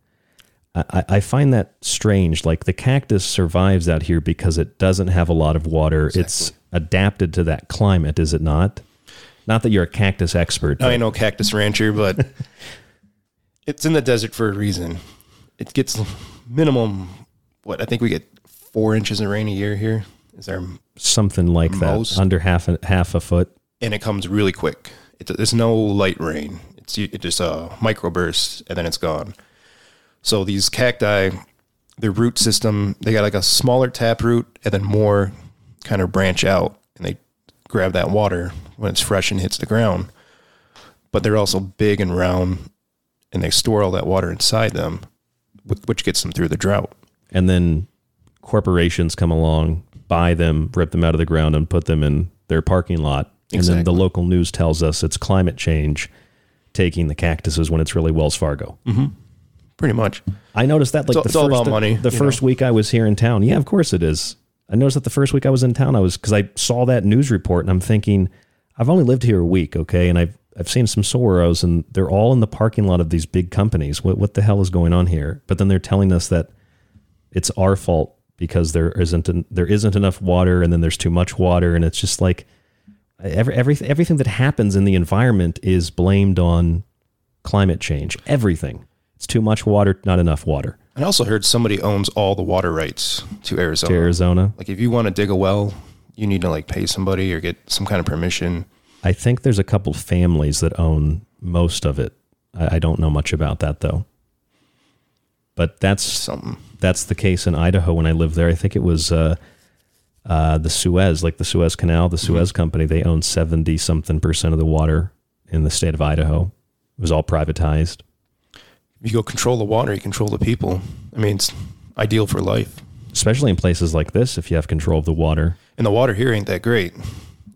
I, 0.73 1.03
I- 1.07 1.19
find 1.19 1.53
that 1.53 1.75
strange. 1.81 2.45
Like 2.45 2.63
the 2.63 2.73
cactus 2.73 3.23
survives 3.23 3.87
out 3.87 4.01
here 4.01 4.21
because 4.21 4.57
it 4.57 4.79
doesn't 4.79 5.09
have 5.09 5.29
a 5.29 5.33
lot 5.33 5.55
of 5.55 5.67
water. 5.67 6.09
It's 6.15 6.51
adapted 6.71 7.35
to 7.35 7.43
that 7.43 7.67
climate, 7.67 8.17
is 8.17 8.33
it 8.33 8.41
not? 8.41 8.81
Not 9.45 9.61
that 9.61 9.69
you're 9.69 9.83
a 9.83 9.87
cactus 9.87 10.33
expert. 10.33 10.81
I 10.81 10.93
ain't 10.93 10.99
no 10.99 11.11
cactus 11.11 11.53
rancher, 11.53 11.93
but 11.93 12.25
it's 13.69 13.85
in 13.85 13.93
the 13.93 14.01
desert 14.01 14.33
for 14.33 14.49
a 14.49 14.53
reason. 14.53 14.97
It 15.59 15.73
gets 15.73 16.01
minimum, 16.47 17.09
what, 17.63 17.81
I 17.81 17.85
think 17.85 18.01
we 18.01 18.09
get 18.09 18.27
four 18.47 18.95
inches 18.95 19.21
of 19.21 19.29
rain 19.29 19.47
a 19.47 19.51
year 19.51 19.75
here. 19.75 20.05
Is 20.35 20.47
there 20.47 20.63
something 20.95 21.47
like 21.47 21.71
Most. 21.71 22.15
that, 22.15 22.21
under 22.21 22.39
half 22.39 22.67
a, 22.67 22.79
half 22.83 23.13
a 23.13 23.19
foot. 23.19 23.55
and 23.81 23.93
it 23.93 24.01
comes 24.01 24.27
really 24.27 24.51
quick. 24.51 24.91
It, 25.19 25.27
there's 25.27 25.53
no 25.53 25.75
light 25.75 26.19
rain. 26.19 26.59
It's 26.77 26.97
it 26.97 27.21
just 27.21 27.39
uh, 27.39 27.69
a 27.71 27.75
microburst 27.75 28.63
and 28.67 28.77
then 28.77 28.85
it's 28.85 28.97
gone. 28.97 29.35
So 30.23 30.43
these 30.43 30.69
cacti, 30.69 31.29
their 31.97 32.11
root 32.11 32.39
system, 32.39 32.95
they 33.01 33.13
got 33.13 33.21
like 33.21 33.35
a 33.35 33.43
smaller 33.43 33.89
tap 33.89 34.23
root 34.23 34.47
and 34.63 34.73
then 34.73 34.83
more 34.83 35.31
kind 35.83 36.01
of 36.01 36.11
branch 36.11 36.43
out 36.43 36.79
and 36.97 37.05
they 37.05 37.17
grab 37.67 37.93
that 37.93 38.09
water 38.09 38.51
when 38.77 38.89
it's 38.89 39.01
fresh 39.01 39.29
and 39.29 39.39
hits 39.39 39.57
the 39.57 39.65
ground. 39.67 40.07
But 41.11 41.21
they're 41.21 41.37
also 41.37 41.59
big 41.59 41.99
and 42.01 42.15
round 42.15 42.69
and 43.31 43.43
they 43.43 43.49
store 43.49 43.83
all 43.83 43.91
that 43.91 44.07
water 44.07 44.31
inside 44.31 44.71
them, 44.73 45.01
which 45.85 46.03
gets 46.03 46.21
them 46.21 46.31
through 46.31 46.47
the 46.47 46.57
drought. 46.57 46.91
And 47.31 47.47
then 47.49 47.87
corporations 48.41 49.15
come 49.15 49.31
along, 49.31 49.83
buy 50.07 50.33
them, 50.33 50.71
rip 50.73 50.91
them 50.91 51.03
out 51.03 51.13
of 51.13 51.19
the 51.19 51.25
ground, 51.25 51.55
and 51.55 51.69
put 51.69 51.85
them 51.85 52.03
in 52.03 52.31
their 52.47 52.61
parking 52.61 52.97
lot. 52.99 53.31
And 53.53 53.63
then 53.63 53.83
the 53.83 53.93
local 53.93 54.23
news 54.23 54.51
tells 54.51 54.83
us 54.83 55.03
it's 55.03 55.17
climate 55.17 55.57
change 55.57 56.09
taking 56.73 57.07
the 57.07 57.15
cactuses 57.15 57.71
when 57.71 57.81
it's 57.81 57.95
really 57.95 58.11
Wells 58.11 58.35
Fargo. 58.35 58.77
Mm-hmm. 58.85 59.07
Pretty 59.77 59.93
much. 59.93 60.21
I 60.53 60.65
noticed 60.65 60.93
that 60.93 61.07
like 61.07 61.09
It's 61.09 61.17
all- 61.17 61.23
the 61.23 61.27
it's 61.29 61.35
all 61.35 61.49
first 61.49 61.61
about 61.61 61.71
money, 61.71 61.95
the 61.95 62.11
first 62.11 62.41
week 62.41 62.61
I 62.61 62.69
was 62.71 62.91
here 62.91 63.05
in 63.05 63.15
town. 63.15 63.43
Yeah, 63.43 63.57
of 63.57 63.65
course 63.65 63.93
it 63.93 64.03
is. 64.03 64.35
I 64.69 64.75
noticed 64.75 64.95
that 64.95 65.03
the 65.03 65.09
first 65.09 65.33
week 65.33 65.45
I 65.47 65.49
was 65.49 65.63
in 65.63 65.73
town, 65.73 65.95
I 65.95 65.99
was 65.99 66.15
because 66.17 66.33
I 66.33 66.49
saw 66.55 66.85
that 66.85 67.03
news 67.05 67.31
report 67.31 67.65
and 67.65 67.71
I'm 67.71 67.79
thinking, 67.79 68.29
I've 68.77 68.89
only 68.89 69.03
lived 69.03 69.23
here 69.23 69.39
a 69.39 69.45
week, 69.45 69.75
okay, 69.75 70.09
and 70.09 70.19
I've 70.19 70.37
I've 70.59 70.69
seen 70.69 70.87
some 70.87 71.03
saguaros 71.03 71.63
and 71.63 71.85
they're 71.89 72.09
all 72.09 72.33
in 72.33 72.41
the 72.41 72.47
parking 72.47 72.85
lot 72.85 72.99
of 72.99 73.09
these 73.09 73.25
big 73.25 73.49
companies. 73.49 74.03
What 74.03 74.17
what 74.17 74.33
the 74.33 74.41
hell 74.41 74.59
is 74.59 74.69
going 74.69 74.91
on 74.91 75.07
here? 75.07 75.41
But 75.47 75.57
then 75.57 75.69
they're 75.69 75.79
telling 75.79 76.11
us 76.11 76.27
that 76.27 76.49
it's 77.31 77.49
our 77.51 77.77
fault 77.77 78.15
because 78.35 78.73
there 78.73 78.91
isn't 78.91 79.29
an, 79.29 79.45
there 79.49 79.65
isn't 79.65 79.95
enough 79.95 80.21
water 80.21 80.61
and 80.61 80.71
then 80.71 80.81
there's 80.81 80.97
too 80.97 81.09
much 81.09 81.39
water 81.39 81.75
and 81.75 81.85
it's 81.85 81.99
just 81.99 82.19
like 82.19 82.45
every, 83.23 83.55
everything 83.55 83.89
everything 83.89 84.17
that 84.17 84.27
happens 84.27 84.75
in 84.75 84.83
the 84.83 84.95
environment 84.95 85.59
is 85.63 85.89
blamed 85.89 86.39
on 86.39 86.83
climate 87.43 87.79
change. 87.79 88.17
Everything. 88.27 88.85
It's 89.15 89.27
too 89.27 89.41
much 89.41 89.65
water, 89.65 89.99
not 90.05 90.19
enough 90.19 90.45
water. 90.45 90.77
I 90.95 91.03
also 91.03 91.23
heard 91.23 91.45
somebody 91.45 91.81
owns 91.81 92.09
all 92.09 92.35
the 92.35 92.43
water 92.43 92.73
rights 92.73 93.23
to 93.43 93.57
Arizona. 93.57 93.93
To 93.93 93.97
Arizona. 93.97 94.53
Like 94.57 94.67
if 94.67 94.79
you 94.79 94.91
want 94.91 95.07
to 95.07 95.11
dig 95.11 95.29
a 95.29 95.35
well, 95.35 95.73
you 96.15 96.27
need 96.27 96.41
to 96.41 96.49
like 96.49 96.67
pay 96.67 96.85
somebody 96.85 97.33
or 97.33 97.39
get 97.39 97.57
some 97.67 97.85
kind 97.85 98.01
of 98.01 98.05
permission. 98.05 98.65
I 99.03 99.13
think 99.13 99.41
there's 99.41 99.59
a 99.59 99.63
couple 99.63 99.93
families 99.93 100.59
that 100.59 100.77
own 100.79 101.25
most 101.39 101.85
of 101.85 101.99
it. 101.99 102.13
I, 102.57 102.75
I 102.75 102.79
don't 102.79 102.99
know 102.99 103.09
much 103.09 103.33
about 103.33 103.59
that 103.59 103.79
though. 103.79 104.05
But 105.55 105.79
that's 105.79 106.03
something. 106.03 106.57
That's 106.79 107.03
the 107.03 107.15
case 107.15 107.45
in 107.45 107.53
Idaho 107.53 107.93
when 107.93 108.05
I 108.05 108.13
lived 108.13 108.35
there. 108.35 108.47
I 108.47 108.55
think 108.55 108.75
it 108.75 108.83
was 108.83 109.11
uh, 109.11 109.35
uh, 110.25 110.57
the 110.57 110.69
Suez, 110.69 111.21
like 111.23 111.37
the 111.37 111.43
Suez 111.43 111.75
Canal, 111.75 112.07
the 112.07 112.17
Suez 112.17 112.53
Company. 112.53 112.85
They 112.85 113.03
own 113.03 113.21
seventy 113.21 113.77
something 113.77 114.21
percent 114.21 114.53
of 114.53 114.59
the 114.59 114.65
water 114.65 115.11
in 115.49 115.65
the 115.65 115.69
state 115.69 115.93
of 115.93 116.01
Idaho. 116.01 116.51
It 116.97 117.01
was 117.01 117.11
all 117.11 117.23
privatized. 117.23 118.01
You 119.01 119.11
go 119.11 119.23
control 119.23 119.57
the 119.57 119.65
water, 119.65 119.93
you 119.93 120.01
control 120.01 120.29
the 120.29 120.39
people. 120.39 120.81
I 121.15 121.19
mean, 121.19 121.35
it's 121.35 121.51
ideal 121.97 122.27
for 122.27 122.41
life. 122.41 122.81
Especially 123.11 123.49
in 123.49 123.55
places 123.55 123.93
like 123.93 124.11
this, 124.11 124.37
if 124.37 124.51
you 124.51 124.55
have 124.55 124.67
control 124.67 124.99
of 124.99 125.05
the 125.05 125.13
water. 125.13 125.57
And 125.77 125.85
the 125.85 125.91
water 125.91 126.13
here 126.13 126.31
ain't 126.31 126.47
that 126.47 126.61
great. 126.61 126.93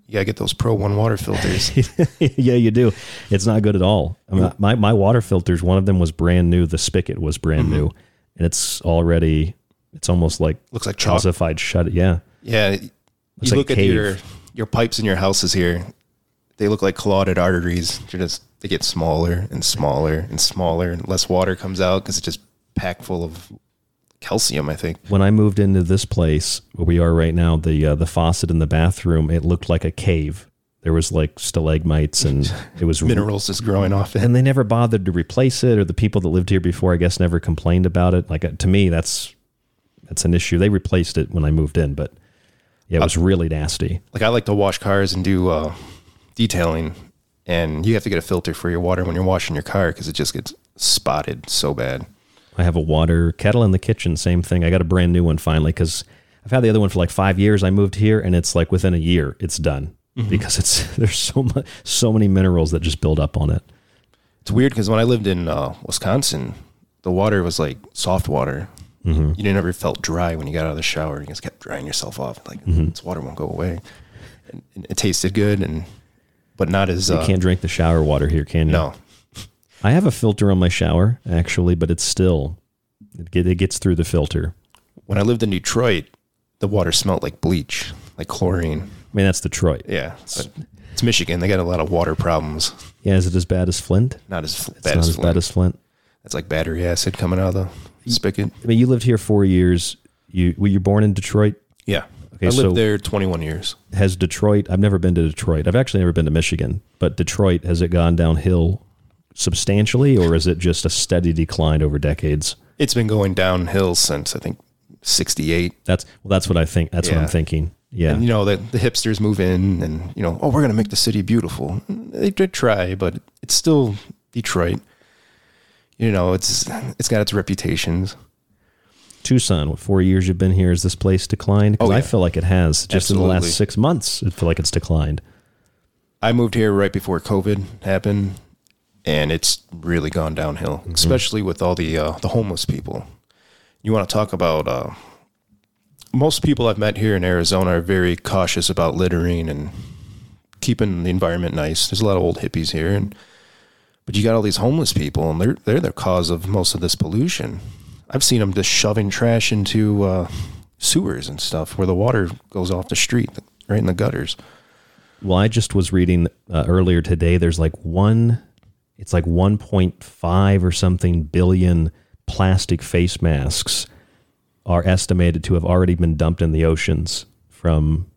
You 0.07 0.13
gotta 0.13 0.25
get 0.25 0.35
those 0.35 0.53
Pro 0.53 0.73
One 0.73 0.95
water 0.97 1.17
filters. 1.17 1.71
yeah, 2.19 2.55
you 2.55 2.71
do. 2.71 2.91
It's 3.29 3.45
not 3.45 3.61
good 3.61 3.75
at 3.75 3.81
all. 3.81 4.17
I 4.29 4.35
mean, 4.35 4.51
my 4.57 4.75
my 4.75 4.93
water 4.93 5.21
filters, 5.21 5.63
one 5.63 5.77
of 5.77 5.85
them 5.85 5.99
was 5.99 6.11
brand 6.11 6.49
new. 6.49 6.65
The 6.65 6.77
spigot 6.77 7.19
was 7.19 7.37
brand 7.37 7.63
mm-hmm. 7.63 7.73
new, 7.73 7.91
and 8.37 8.45
it's 8.45 8.81
already. 8.81 9.55
It's 9.93 10.09
almost 10.09 10.39
like 10.41 10.57
Looks 10.71 10.87
like 10.87 10.97
chalk. 10.97 11.21
calcified. 11.21 11.59
Shut 11.59 11.87
it. 11.87 11.93
Yeah. 11.93 12.19
Yeah, 12.41 12.71
Looks 12.71 12.81
you 13.41 13.51
like 13.51 13.69
look 13.69 13.71
at 13.71 13.77
your 13.77 14.17
your 14.53 14.65
pipes 14.65 14.99
in 14.99 15.05
your 15.05 15.15
houses 15.15 15.53
here. 15.53 15.85
They 16.57 16.67
look 16.67 16.81
like 16.81 16.95
clotted 16.95 17.37
arteries. 17.37 17.99
They're 17.99 18.19
just 18.19 18.43
they 18.59 18.67
get 18.67 18.83
smaller 18.83 19.47
and 19.51 19.63
smaller 19.63 20.19
and 20.29 20.39
smaller, 20.39 20.91
and 20.91 21.07
less 21.07 21.29
water 21.29 21.55
comes 21.55 21.81
out 21.81 22.03
because 22.03 22.17
it's 22.17 22.25
just 22.25 22.41
packed 22.75 23.03
full 23.03 23.23
of 23.23 23.51
calcium. 24.23 24.69
I 24.69 24.75
think. 24.75 24.97
When 25.09 25.21
I 25.21 25.29
moved 25.31 25.59
into 25.59 25.83
this 25.83 26.05
place 26.05 26.61
where 26.73 26.85
we 26.85 26.99
are 26.99 27.13
right 27.13 27.35
now, 27.35 27.57
the 27.57 27.85
uh, 27.85 27.95
the 27.95 28.05
faucet 28.05 28.49
in 28.49 28.59
the 28.59 28.67
bathroom, 28.67 29.29
it 29.29 29.45
looked 29.45 29.69
like 29.69 29.85
a 29.85 29.91
cave. 29.91 30.47
There 30.81 30.93
was 30.93 31.11
like 31.11 31.39
stalagmites 31.39 32.25
and 32.25 32.51
it 32.79 32.85
was 32.85 33.01
Minerals 33.01 33.47
just 33.47 33.63
growing 33.63 33.93
off 33.93 34.15
it. 34.15 34.23
and 34.23 34.35
they 34.35 34.41
never 34.41 34.63
bothered 34.63 35.05
to 35.05 35.11
replace 35.11 35.63
it, 35.63 35.77
or 35.77 35.85
the 35.85 35.93
people 35.93 36.19
that 36.21 36.27
lived 36.27 36.49
here 36.49 36.59
before, 36.59 36.93
I 36.93 36.97
guess, 36.97 37.19
never 37.19 37.39
complained 37.39 37.85
about 37.85 38.13
it. 38.13 38.29
Like 38.29 38.43
uh, 38.43 38.51
to 38.57 38.67
me, 38.67 38.89
that's 38.89 39.33
that's 40.03 40.25
an 40.25 40.33
issue. 40.33 40.57
They 40.57 40.69
replaced 40.69 41.17
it 41.17 41.31
when 41.31 41.45
I 41.45 41.51
moved 41.51 41.77
in, 41.77 41.93
but 41.93 42.13
yeah, 42.87 42.99
it 42.99 43.03
was 43.03 43.17
really 43.17 43.49
nasty. 43.49 44.01
Like 44.13 44.23
I 44.23 44.27
like 44.27 44.45
to 44.45 44.53
wash 44.53 44.77
cars 44.77 45.13
and 45.13 45.23
do 45.23 45.49
uh, 45.49 45.73
detailing, 46.35 46.95
and 47.45 47.85
you 47.85 47.93
have 47.93 48.03
to 48.03 48.09
get 48.09 48.17
a 48.17 48.21
filter 48.21 48.53
for 48.53 48.69
your 48.69 48.79
water 48.81 49.03
when 49.05 49.15
you're 49.15 49.23
washing 49.23 49.55
your 49.55 49.63
car 49.63 49.87
because 49.89 50.07
it 50.07 50.13
just 50.13 50.33
gets 50.33 50.53
spotted 50.75 51.49
so 51.49 51.73
bad. 51.73 52.05
I 52.57 52.63
have 52.63 52.75
a 52.75 52.79
water 52.81 53.31
kettle 53.33 53.63
in 53.63 53.71
the 53.71 53.79
kitchen. 53.79 54.15
Same 54.15 54.41
thing. 54.41 54.63
I 54.63 54.69
got 54.69 54.81
a 54.81 54.85
brand 54.85 55.11
new 55.13 55.23
one 55.23 55.37
finally 55.37 55.71
because 55.71 56.03
I've 56.45 56.51
had 56.51 56.61
the 56.61 56.69
other 56.69 56.79
one 56.79 56.89
for 56.89 56.99
like 56.99 57.09
five 57.09 57.39
years. 57.39 57.63
I 57.63 57.69
moved 57.69 57.95
here, 57.95 58.19
and 58.19 58.35
it's 58.35 58.55
like 58.55 58.71
within 58.71 58.93
a 58.93 58.97
year, 58.97 59.35
it's 59.39 59.57
done 59.57 59.95
Mhm. 60.17 60.29
because 60.29 60.59
it's 60.59 60.83
there's 60.97 61.17
so 61.17 61.43
much, 61.43 61.65
so 61.83 62.13
many 62.13 62.27
minerals 62.27 62.71
that 62.71 62.81
just 62.81 63.01
build 63.01 63.19
up 63.19 63.37
on 63.37 63.49
it. 63.49 63.63
It's 64.41 64.51
weird 64.51 64.71
because 64.71 64.89
when 64.89 64.99
I 64.99 65.03
lived 65.03 65.25
in 65.25 65.47
uh, 65.47 65.73
Wisconsin, 65.85 66.53
the 67.03 67.11
water 67.11 67.41
was 67.43 67.59
like 67.59 67.77
soft 67.93 68.27
water. 68.27 68.67
Mhm. 69.05 69.29
You 69.37 69.43
didn't 69.43 69.57
ever 69.57 69.73
felt 69.73 70.01
dry 70.01 70.35
when 70.35 70.47
you 70.47 70.53
got 70.53 70.65
out 70.65 70.71
of 70.71 70.77
the 70.77 70.83
shower. 70.83 71.19
You 71.21 71.27
just 71.27 71.41
kept 71.41 71.59
drying 71.61 71.85
yourself 71.87 72.19
off. 72.19 72.39
Like 72.47 72.63
Mhm. 72.65 72.91
this 72.91 73.03
water 73.03 73.19
won't 73.21 73.35
go 73.35 73.47
away. 73.49 73.79
And, 74.51 74.61
and 74.75 74.85
it 74.89 74.97
tasted 74.97 75.33
good, 75.33 75.61
and 75.61 75.85
but 76.55 76.69
not 76.69 76.89
as 76.89 77.09
You 77.09 77.15
uh, 77.15 77.25
can't 77.25 77.41
drink 77.41 77.61
the 77.61 77.67
shower 77.67 78.03
water 78.03 78.27
here, 78.27 78.45
can 78.45 78.67
you? 78.67 78.73
No. 78.73 78.93
I 79.83 79.91
have 79.91 80.05
a 80.05 80.11
filter 80.11 80.49
on 80.51 80.57
my 80.57 80.69
shower 80.69 81.19
actually, 81.29 81.75
but 81.75 81.91
it's 81.91 82.03
still 82.03 82.57
it, 83.19 83.31
get, 83.31 83.45
it 83.47 83.55
gets 83.55 83.77
through 83.77 83.95
the 83.95 84.03
filter. 84.05 84.55
When 85.05 85.17
I 85.17 85.21
lived 85.21 85.43
in 85.43 85.49
Detroit, 85.49 86.05
the 86.59 86.67
water 86.67 86.91
smelled 86.91 87.23
like 87.23 87.41
bleach, 87.41 87.91
like 88.17 88.27
chlorine. 88.27 88.81
I 88.81 89.15
mean, 89.15 89.25
that's 89.25 89.41
Detroit. 89.41 89.83
Yeah, 89.87 90.15
but 90.35 90.49
it's 90.91 91.03
Michigan. 91.03 91.39
They 91.39 91.47
got 91.47 91.59
a 91.59 91.63
lot 91.63 91.79
of 91.79 91.91
water 91.91 92.15
problems. 92.15 92.73
Yeah, 93.01 93.15
is 93.15 93.27
it 93.27 93.35
as 93.35 93.45
bad 93.45 93.67
as 93.67 93.81
Flint? 93.81 94.17
Not 94.29 94.43
as 94.43 94.69
It's 94.69 94.81
bad 94.81 94.95
not 94.95 95.01
as 95.01 95.09
as 95.09 95.15
Flint. 95.15 95.27
bad 95.27 95.37
as 95.37 95.51
Flint. 95.51 95.79
It's 96.23 96.33
like 96.33 96.47
battery 96.47 96.85
acid 96.85 97.17
coming 97.17 97.39
out 97.39 97.55
of 97.55 97.69
the 98.05 98.09
spigot. 98.11 98.51
I 98.63 98.67
mean, 98.67 98.79
you 98.79 98.87
lived 98.87 99.03
here 99.03 99.17
four 99.17 99.43
years. 99.43 99.97
You 100.29 100.55
were 100.57 100.69
you 100.69 100.79
born 100.79 101.03
in 101.03 101.13
Detroit? 101.13 101.55
Yeah. 101.85 102.05
Okay, 102.35 102.47
I 102.47 102.49
lived 102.49 102.69
so 102.69 102.71
there 102.71 102.97
21 102.97 103.41
years. 103.41 103.75
Has 103.93 104.15
Detroit? 104.15 104.67
I've 104.69 104.79
never 104.79 104.97
been 104.97 105.13
to 105.15 105.27
Detroit. 105.27 105.67
I've 105.67 105.75
actually 105.75 105.99
never 105.99 106.13
been 106.13 106.25
to 106.25 106.31
Michigan, 106.31 106.81
but 106.97 107.17
Detroit 107.17 107.63
has 107.65 107.81
it 107.81 107.89
gone 107.89 108.15
downhill 108.15 108.81
substantially, 109.33 110.17
or 110.17 110.35
is 110.35 110.47
it 110.47 110.57
just 110.57 110.85
a 110.85 110.89
steady 110.89 111.33
decline 111.33 111.81
over 111.81 111.99
decades? 111.99 112.55
It's 112.77 112.93
been 112.93 113.07
going 113.07 113.33
downhill 113.33 113.95
since 113.95 114.35
I 114.35 114.39
think 114.39 114.59
68. 115.01 115.85
That's 115.85 116.05
well, 116.23 116.29
that's 116.29 116.47
what 116.49 116.57
I 116.57 116.65
think. 116.65 116.91
That's 116.91 117.09
what 117.09 117.17
I'm 117.17 117.27
thinking. 117.27 117.71
Yeah. 117.91 118.13
And, 118.13 118.23
you 118.23 118.29
know, 118.29 118.43
the, 118.43 118.57
the 118.57 118.79
hipsters 118.79 119.19
move 119.19 119.39
in 119.39 119.83
and, 119.83 120.13
you 120.15 120.23
know, 120.23 120.39
oh, 120.41 120.47
we're 120.47 120.61
going 120.61 120.71
to 120.71 120.75
make 120.75 120.89
the 120.89 120.95
city 120.95 121.21
beautiful. 121.21 121.81
They 121.87 122.31
did 122.31 122.51
try, 122.51 122.95
but 122.95 123.19
it's 123.43 123.53
still 123.53 123.95
Detroit. 124.31 124.79
You 125.97 126.11
know, 126.11 126.33
it's 126.33 126.67
it's 126.97 127.07
got 127.07 127.21
its 127.21 127.33
reputations. 127.33 128.15
Tucson, 129.21 129.69
what 129.69 129.79
four 129.79 130.01
years 130.01 130.27
you've 130.27 130.37
been 130.39 130.51
here? 130.51 130.69
Has 130.71 130.83
this 130.83 130.95
place 130.95 131.27
declined? 131.27 131.77
Because 131.77 131.91
Oh, 131.91 131.93
I 131.93 132.01
feel 132.01 132.19
like 132.19 132.35
it 132.35 132.43
has. 132.43 132.87
Just 132.87 133.09
in 133.11 133.17
the 133.17 133.23
last 133.23 133.55
six 133.55 133.77
months, 133.77 134.23
I 134.23 134.29
feel 134.31 134.47
like 134.47 134.59
it's 134.59 134.71
declined. 134.71 135.21
I 136.21 136.31
moved 136.33 136.55
here 136.55 136.71
right 136.73 136.91
before 136.91 137.19
COVID 137.19 137.83
happened, 137.83 138.33
and 139.05 139.31
it's 139.31 139.63
really 139.71 140.09
gone 140.09 140.33
downhill, 140.35 140.79
Mm-hmm. 140.79 140.93
especially 140.93 141.41
with 141.41 141.61
all 141.61 141.75
the 141.75 141.97
uh, 141.97 142.11
the 142.19 142.29
homeless 142.29 142.65
people. 142.65 143.05
You 143.81 143.91
want 143.93 144.07
to 144.09 144.13
talk 144.13 144.31
about 144.33 144.67
uh, 144.67 144.91
most 146.13 146.43
people 146.43 146.67
I've 146.67 146.77
met 146.77 146.97
here 146.97 147.15
in 147.15 147.23
Arizona 147.23 147.71
are 147.71 147.81
very 147.81 148.15
cautious 148.15 148.69
about 148.69 148.95
littering 148.95 149.49
and 149.49 149.71
keeping 150.61 151.03
the 151.03 151.09
environment 151.09 151.55
nice. 151.55 151.89
There's 151.89 152.01
a 152.01 152.05
lot 152.05 152.15
of 152.17 152.23
old 152.23 152.37
hippies 152.37 152.71
here, 152.71 152.89
and 152.91 153.13
but 154.05 154.15
you 154.15 154.23
got 154.23 154.35
all 154.35 154.41
these 154.41 154.57
homeless 154.57 154.93
people, 154.93 155.29
and 155.31 155.41
they're 155.41 155.57
they're 155.65 155.79
the 155.79 155.91
cause 155.91 156.29
of 156.29 156.47
most 156.47 156.75
of 156.75 156.81
this 156.81 156.95
pollution. 156.95 157.59
I've 158.09 158.23
seen 158.23 158.39
them 158.41 158.53
just 158.53 158.69
shoving 158.69 159.09
trash 159.09 159.51
into 159.51 160.03
uh, 160.03 160.27
sewers 160.77 161.27
and 161.27 161.41
stuff 161.41 161.77
where 161.77 161.87
the 161.87 161.95
water 161.95 162.29
goes 162.51 162.69
off 162.69 162.89
the 162.89 162.95
street, 162.95 163.29
right 163.67 163.79
in 163.79 163.87
the 163.87 163.93
gutters. 163.93 164.37
Well, 165.21 165.37
I 165.37 165.47
just 165.47 165.73
was 165.73 165.91
reading 165.91 166.27
uh, 166.51 166.65
earlier 166.67 167.01
today. 167.01 167.37
There's 167.37 167.59
like 167.59 167.73
one, 167.83 168.43
it's 168.97 169.13
like 169.13 169.25
1.5 169.25 170.63
or 170.63 170.71
something 170.71 171.23
billion 171.23 171.91
plastic 172.25 172.81
face 172.81 173.21
masks 173.21 173.87
are 174.65 174.85
estimated 174.87 175.43
to 175.43 175.55
have 175.55 175.65
already 175.65 175.95
been 175.95 176.15
dumped 176.15 176.41
in 176.41 176.51
the 176.51 176.63
oceans 176.65 177.25
from 177.49 178.07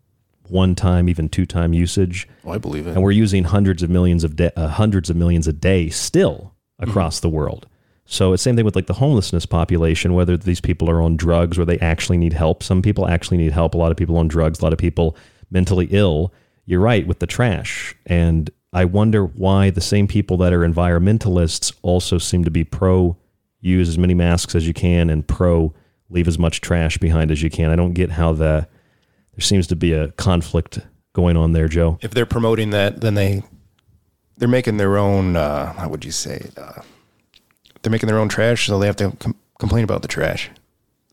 one 0.49 0.75
time, 0.75 1.09
even 1.09 1.29
two 1.29 1.47
time 1.47 1.73
usage. 1.73 2.29
Oh, 2.45 2.53
I 2.53 2.59
believe 2.59 2.87
it. 2.87 2.91
And 2.91 3.03
we're 3.03 3.11
using 3.11 3.45
hundreds 3.45 3.83
of 3.83 3.91
millions 3.91 4.25
of 4.25 4.37
da- 4.37 4.53
uh, 4.57 4.69
hundreds 4.69 5.11
of 5.11 5.17
millions 5.17 5.49
a 5.49 5.53
day 5.53 5.89
still 5.89 6.55
across 6.79 7.21
the 7.21 7.29
world. 7.29 7.67
So 8.05 8.33
it's 8.33 8.43
same 8.43 8.55
thing 8.55 8.65
with 8.65 8.77
like 8.77 8.87
the 8.87 8.95
homelessness 8.95 9.47
population, 9.47 10.15
whether 10.15 10.37
these 10.37 10.61
people 10.61 10.89
are 10.89 11.03
on 11.03 11.17
drugs 11.17 11.59
or 11.59 11.65
they 11.65 11.79
actually 11.81 12.19
need 12.19 12.33
help. 12.33 12.63
Some 12.63 12.81
people 12.81 13.09
actually 13.09 13.39
need 13.39 13.53
help. 13.53 13.75
A 13.75 13.79
lot 13.79 13.91
of 13.91 13.97
people 13.97 14.17
on 14.17 14.29
drugs. 14.29 14.61
A 14.61 14.63
lot 14.63 14.73
of 14.73 14.79
people 14.79 15.17
mentally 15.51 15.89
ill. 15.91 16.33
You're 16.65 16.81
right 16.81 17.07
with 17.07 17.19
the 17.21 17.27
trash, 17.27 17.95
and 18.07 18.51
I 18.77 18.85
wonder 18.85 19.25
why 19.25 19.71
the 19.71 19.81
same 19.81 20.07
people 20.07 20.37
that 20.37 20.53
are 20.53 20.61
environmentalists 20.61 21.73
also 21.81 22.19
seem 22.19 22.45
to 22.45 22.51
be 22.51 22.63
pro 22.63 23.17
use 23.59 23.89
as 23.89 23.97
many 23.97 24.13
masks 24.13 24.55
as 24.55 24.67
you 24.67 24.75
can 24.75 25.09
and 25.09 25.27
pro 25.27 25.73
leave 26.11 26.29
as 26.29 26.39
much 26.39 26.61
trash 26.61 26.99
behind 26.99 27.31
as 27.31 27.43
you 27.43 27.49
can. 27.49 27.71
I 27.71 27.77
don't 27.77 27.95
get 27.95 28.11
how 28.11 28.35
the 28.35 28.69
there 29.33 29.41
seems 29.41 29.67
to 29.69 29.77
be 29.77 29.95
a 29.95 30.13
conflict 30.13 30.81
going 31.15 31.39
on 31.39 31.53
there, 31.53 31.69
Joe. 31.69 31.99
if 32.03 32.11
they're 32.13 32.27
promoting 32.27 32.69
that, 32.71 33.01
then 33.01 33.15
they 33.15 33.43
they're 34.37 34.47
making 34.47 34.77
their 34.77 34.99
own. 34.99 35.37
Uh, 35.37 35.73
how 35.73 35.89
would 35.89 36.05
you 36.05 36.13
say? 36.13 36.37
It? 36.37 36.59
Uh, 36.59 36.83
they're 37.81 37.91
making 37.91 38.09
their 38.09 38.19
own 38.19 38.29
trash, 38.29 38.67
so 38.67 38.79
they 38.79 38.87
have 38.87 38.97
to 38.97 39.13
com- 39.13 39.37
complain 39.59 39.85
about 39.85 40.03
the 40.03 40.09
trash. 40.09 40.51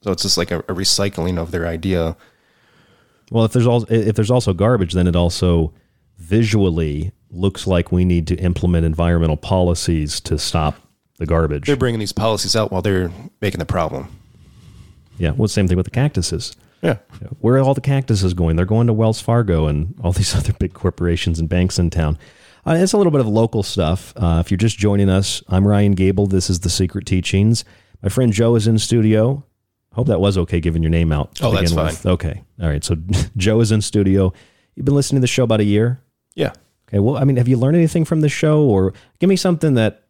So 0.02 0.12
it's 0.12 0.24
just 0.24 0.38
like 0.38 0.52
a, 0.52 0.60
a 0.60 0.74
recycling 0.74 1.38
of 1.38 1.52
their 1.52 1.66
idea. 1.66 2.18
Well, 3.32 3.46
if 3.46 3.54
there's 3.54 3.68
also 3.68 3.88
if 3.90 4.18
there's 4.18 4.32
also 4.32 4.52
garbage, 4.52 4.92
then 4.92 5.08
it 5.08 5.16
also 5.16 5.74
visually 6.18 7.14
looks 7.34 7.68
like 7.68 7.92
we 7.92 8.06
need 8.06 8.28
to 8.28 8.36
implement 8.36 8.86
environmental 8.86 9.38
policies 9.38 10.20
to 10.22 10.38
stop 10.38 10.76
the 11.18 11.26
garbage. 11.26 11.66
They're 11.66 11.76
bringing 11.76 12.00
these 12.00 12.12
policies 12.14 12.56
out 12.56 12.72
while 12.72 12.82
they're 12.82 13.12
making 13.42 13.60
the 13.60 13.66
problem. 13.66 14.08
Yeah, 15.18 15.32
well, 15.32 15.48
same 15.48 15.68
thing 15.68 15.78
with 15.78 15.86
the 15.86 15.92
cactuses. 15.92 16.56
Yeah. 16.82 16.98
Where 17.40 17.56
are 17.56 17.60
all 17.60 17.74
the 17.74 17.82
cactuses 17.82 18.34
going? 18.34 18.56
They're 18.58 18.66
going 18.66 18.88
to 18.88 18.94
Wells 18.94 19.22
Fargo 19.22 19.68
and 19.68 19.96
all 20.04 20.12
these 20.14 20.36
other 20.36 20.54
big 20.54 20.74
corporations 20.74 21.40
and 21.40 21.48
banks 21.48 21.80
in 21.80 21.90
town. 21.90 22.18
Uh, 22.66 22.78
it's 22.80 22.94
a 22.94 22.98
little 22.98 23.12
bit 23.12 23.22
of 23.22 23.28
local 23.28 23.64
stuff. 23.64 24.14
Uh, 24.16 24.42
if 24.44 24.50
you're 24.50 24.58
just 24.58 24.78
joining 24.78 25.10
us, 25.10 25.44
I'm 25.50 25.68
Ryan 25.68 25.94
Gable. 25.94 26.28
This 26.28 26.50
is 26.50 26.62
The 26.62 26.70
Secret 26.70 27.06
Teachings. 27.06 27.66
My 28.02 28.10
friend 28.10 28.32
Joe 28.34 28.56
is 28.56 28.68
in 28.68 28.80
studio. 28.80 29.46
Hope 29.94 30.08
that 30.08 30.20
was 30.20 30.38
okay 30.40 30.60
giving 30.60 30.82
your 30.82 30.90
name 30.90 31.12
out. 31.12 31.36
to 31.36 31.46
Oh, 31.46 31.52
that's 31.52 31.74
with. 31.74 32.06
Okay. 32.06 32.42
All 32.62 32.68
right. 32.68 32.84
So 32.84 32.96
Joe 33.38 33.60
is 33.60 33.72
in 33.72 33.82
studio. 33.82 34.34
You've 34.76 34.86
been 34.86 34.96
listening 34.96 35.18
to 35.18 35.22
the 35.22 35.28
show 35.28 35.44
about 35.44 35.60
a 35.60 35.66
year? 35.66 36.02
Yeah. 36.36 36.54
Okay. 36.94 37.00
Well, 37.00 37.18
I 37.18 37.24
mean, 37.24 37.38
have 37.38 37.48
you 37.48 37.58
learned 37.58 37.76
anything 37.76 38.06
from 38.06 38.22
the 38.22 38.30
show 38.30 38.62
or 38.64 38.94
give 39.20 39.28
me 39.28 39.36
something 39.36 39.74
that 39.74 40.04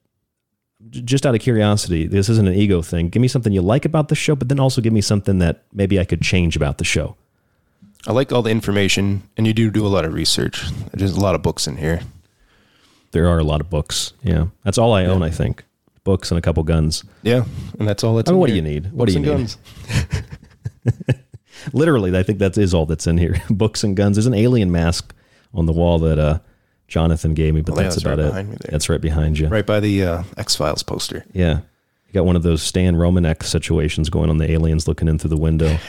just 0.89 1.25
out 1.25 1.33
of 1.33 1.39
curiosity, 1.39 2.07
this 2.07 2.27
isn't 2.27 2.47
an 2.47 2.53
ego 2.53 2.81
thing. 2.81 3.07
Give 3.07 3.21
me 3.21 3.29
something 3.29 3.53
you 3.53 3.61
like 3.61 3.85
about 3.85 4.09
the 4.09 4.15
show, 4.15 4.35
but 4.35 4.49
then 4.49 4.59
also 4.59 4.81
give 4.81 4.91
me 4.91 4.99
something 4.99 5.39
that 5.39 5.63
maybe 5.71 5.97
I 5.99 6.03
could 6.03 6.21
change 6.21 6.57
about 6.57 6.77
the 6.77 6.83
show. 6.83 7.15
I 8.05 8.11
like 8.11 8.33
all 8.33 8.41
the 8.41 8.51
information, 8.51 9.23
and 9.37 9.47
you 9.47 9.53
do 9.53 9.71
do 9.71 9.85
a 9.85 9.87
lot 9.87 10.03
of 10.03 10.13
research. 10.13 10.65
There's 10.91 11.15
a 11.15 11.21
lot 11.21 11.35
of 11.35 11.41
books 11.41 11.67
in 11.67 11.77
here. 11.77 12.01
There 13.11 13.27
are 13.29 13.39
a 13.39 13.43
lot 13.45 13.61
of 13.61 13.69
books. 13.69 14.11
Yeah. 14.23 14.47
That's 14.63 14.77
all 14.77 14.91
I 14.91 15.05
own, 15.05 15.23
I 15.23 15.29
think. 15.29 15.63
Books 16.03 16.29
and 16.31 16.37
a 16.37 16.41
couple 16.41 16.63
guns. 16.63 17.05
Yeah, 17.21 17.45
and 17.79 17.87
that's 17.87 18.03
all 18.03 18.15
that's. 18.15 18.29
I 18.29 18.33
mean, 18.33 18.35
in 18.35 18.39
what 18.41 18.49
do 18.49 18.55
you 18.55 18.61
need? 18.61 18.91
What 18.91 19.05
Books 19.05 19.13
do 19.13 19.21
you 19.21 19.31
and 19.31 19.39
need? 19.39 19.55
guns. 20.83 21.13
Literally, 21.73 22.17
I 22.17 22.23
think 22.23 22.39
that 22.39 22.57
is 22.57 22.73
all 22.73 22.85
that's 22.85 23.07
in 23.07 23.17
here. 23.17 23.41
Books 23.49 23.85
and 23.85 23.95
guns. 23.95 24.17
There's 24.17 24.25
an 24.25 24.33
alien 24.33 24.69
mask 24.69 25.15
on 25.53 25.65
the 25.65 25.71
wall 25.71 25.99
that 25.99 26.19
uh, 26.19 26.39
Jonathan 26.87 27.33
gave 27.33 27.53
me, 27.55 27.61
but 27.61 27.73
Well, 27.75 27.83
yeah, 27.83 27.89
that's 27.89 28.01
about 28.01 28.17
right 28.17 28.25
it. 28.25 28.29
behind 28.29 28.49
me 28.49 28.57
there. 28.61 28.71
That's 28.71 28.89
right 28.89 29.01
behind 29.01 29.39
you. 29.39 29.47
Right 29.47 29.65
by 29.65 29.79
the 29.79 30.03
uh, 30.03 30.23
X 30.37 30.55
Files 30.55 30.83
poster. 30.83 31.25
Yeah. 31.33 31.59
You 32.07 32.13
got 32.13 32.25
one 32.25 32.35
of 32.35 32.43
those 32.43 32.61
Stan 32.61 32.95
Romanek 32.95 33.43
situations 33.43 34.09
going 34.09 34.29
on 34.29 34.37
the 34.37 34.51
aliens 34.51 34.87
looking 34.87 35.07
in 35.07 35.17
through 35.17 35.31
the 35.31 35.37
window. 35.37 35.77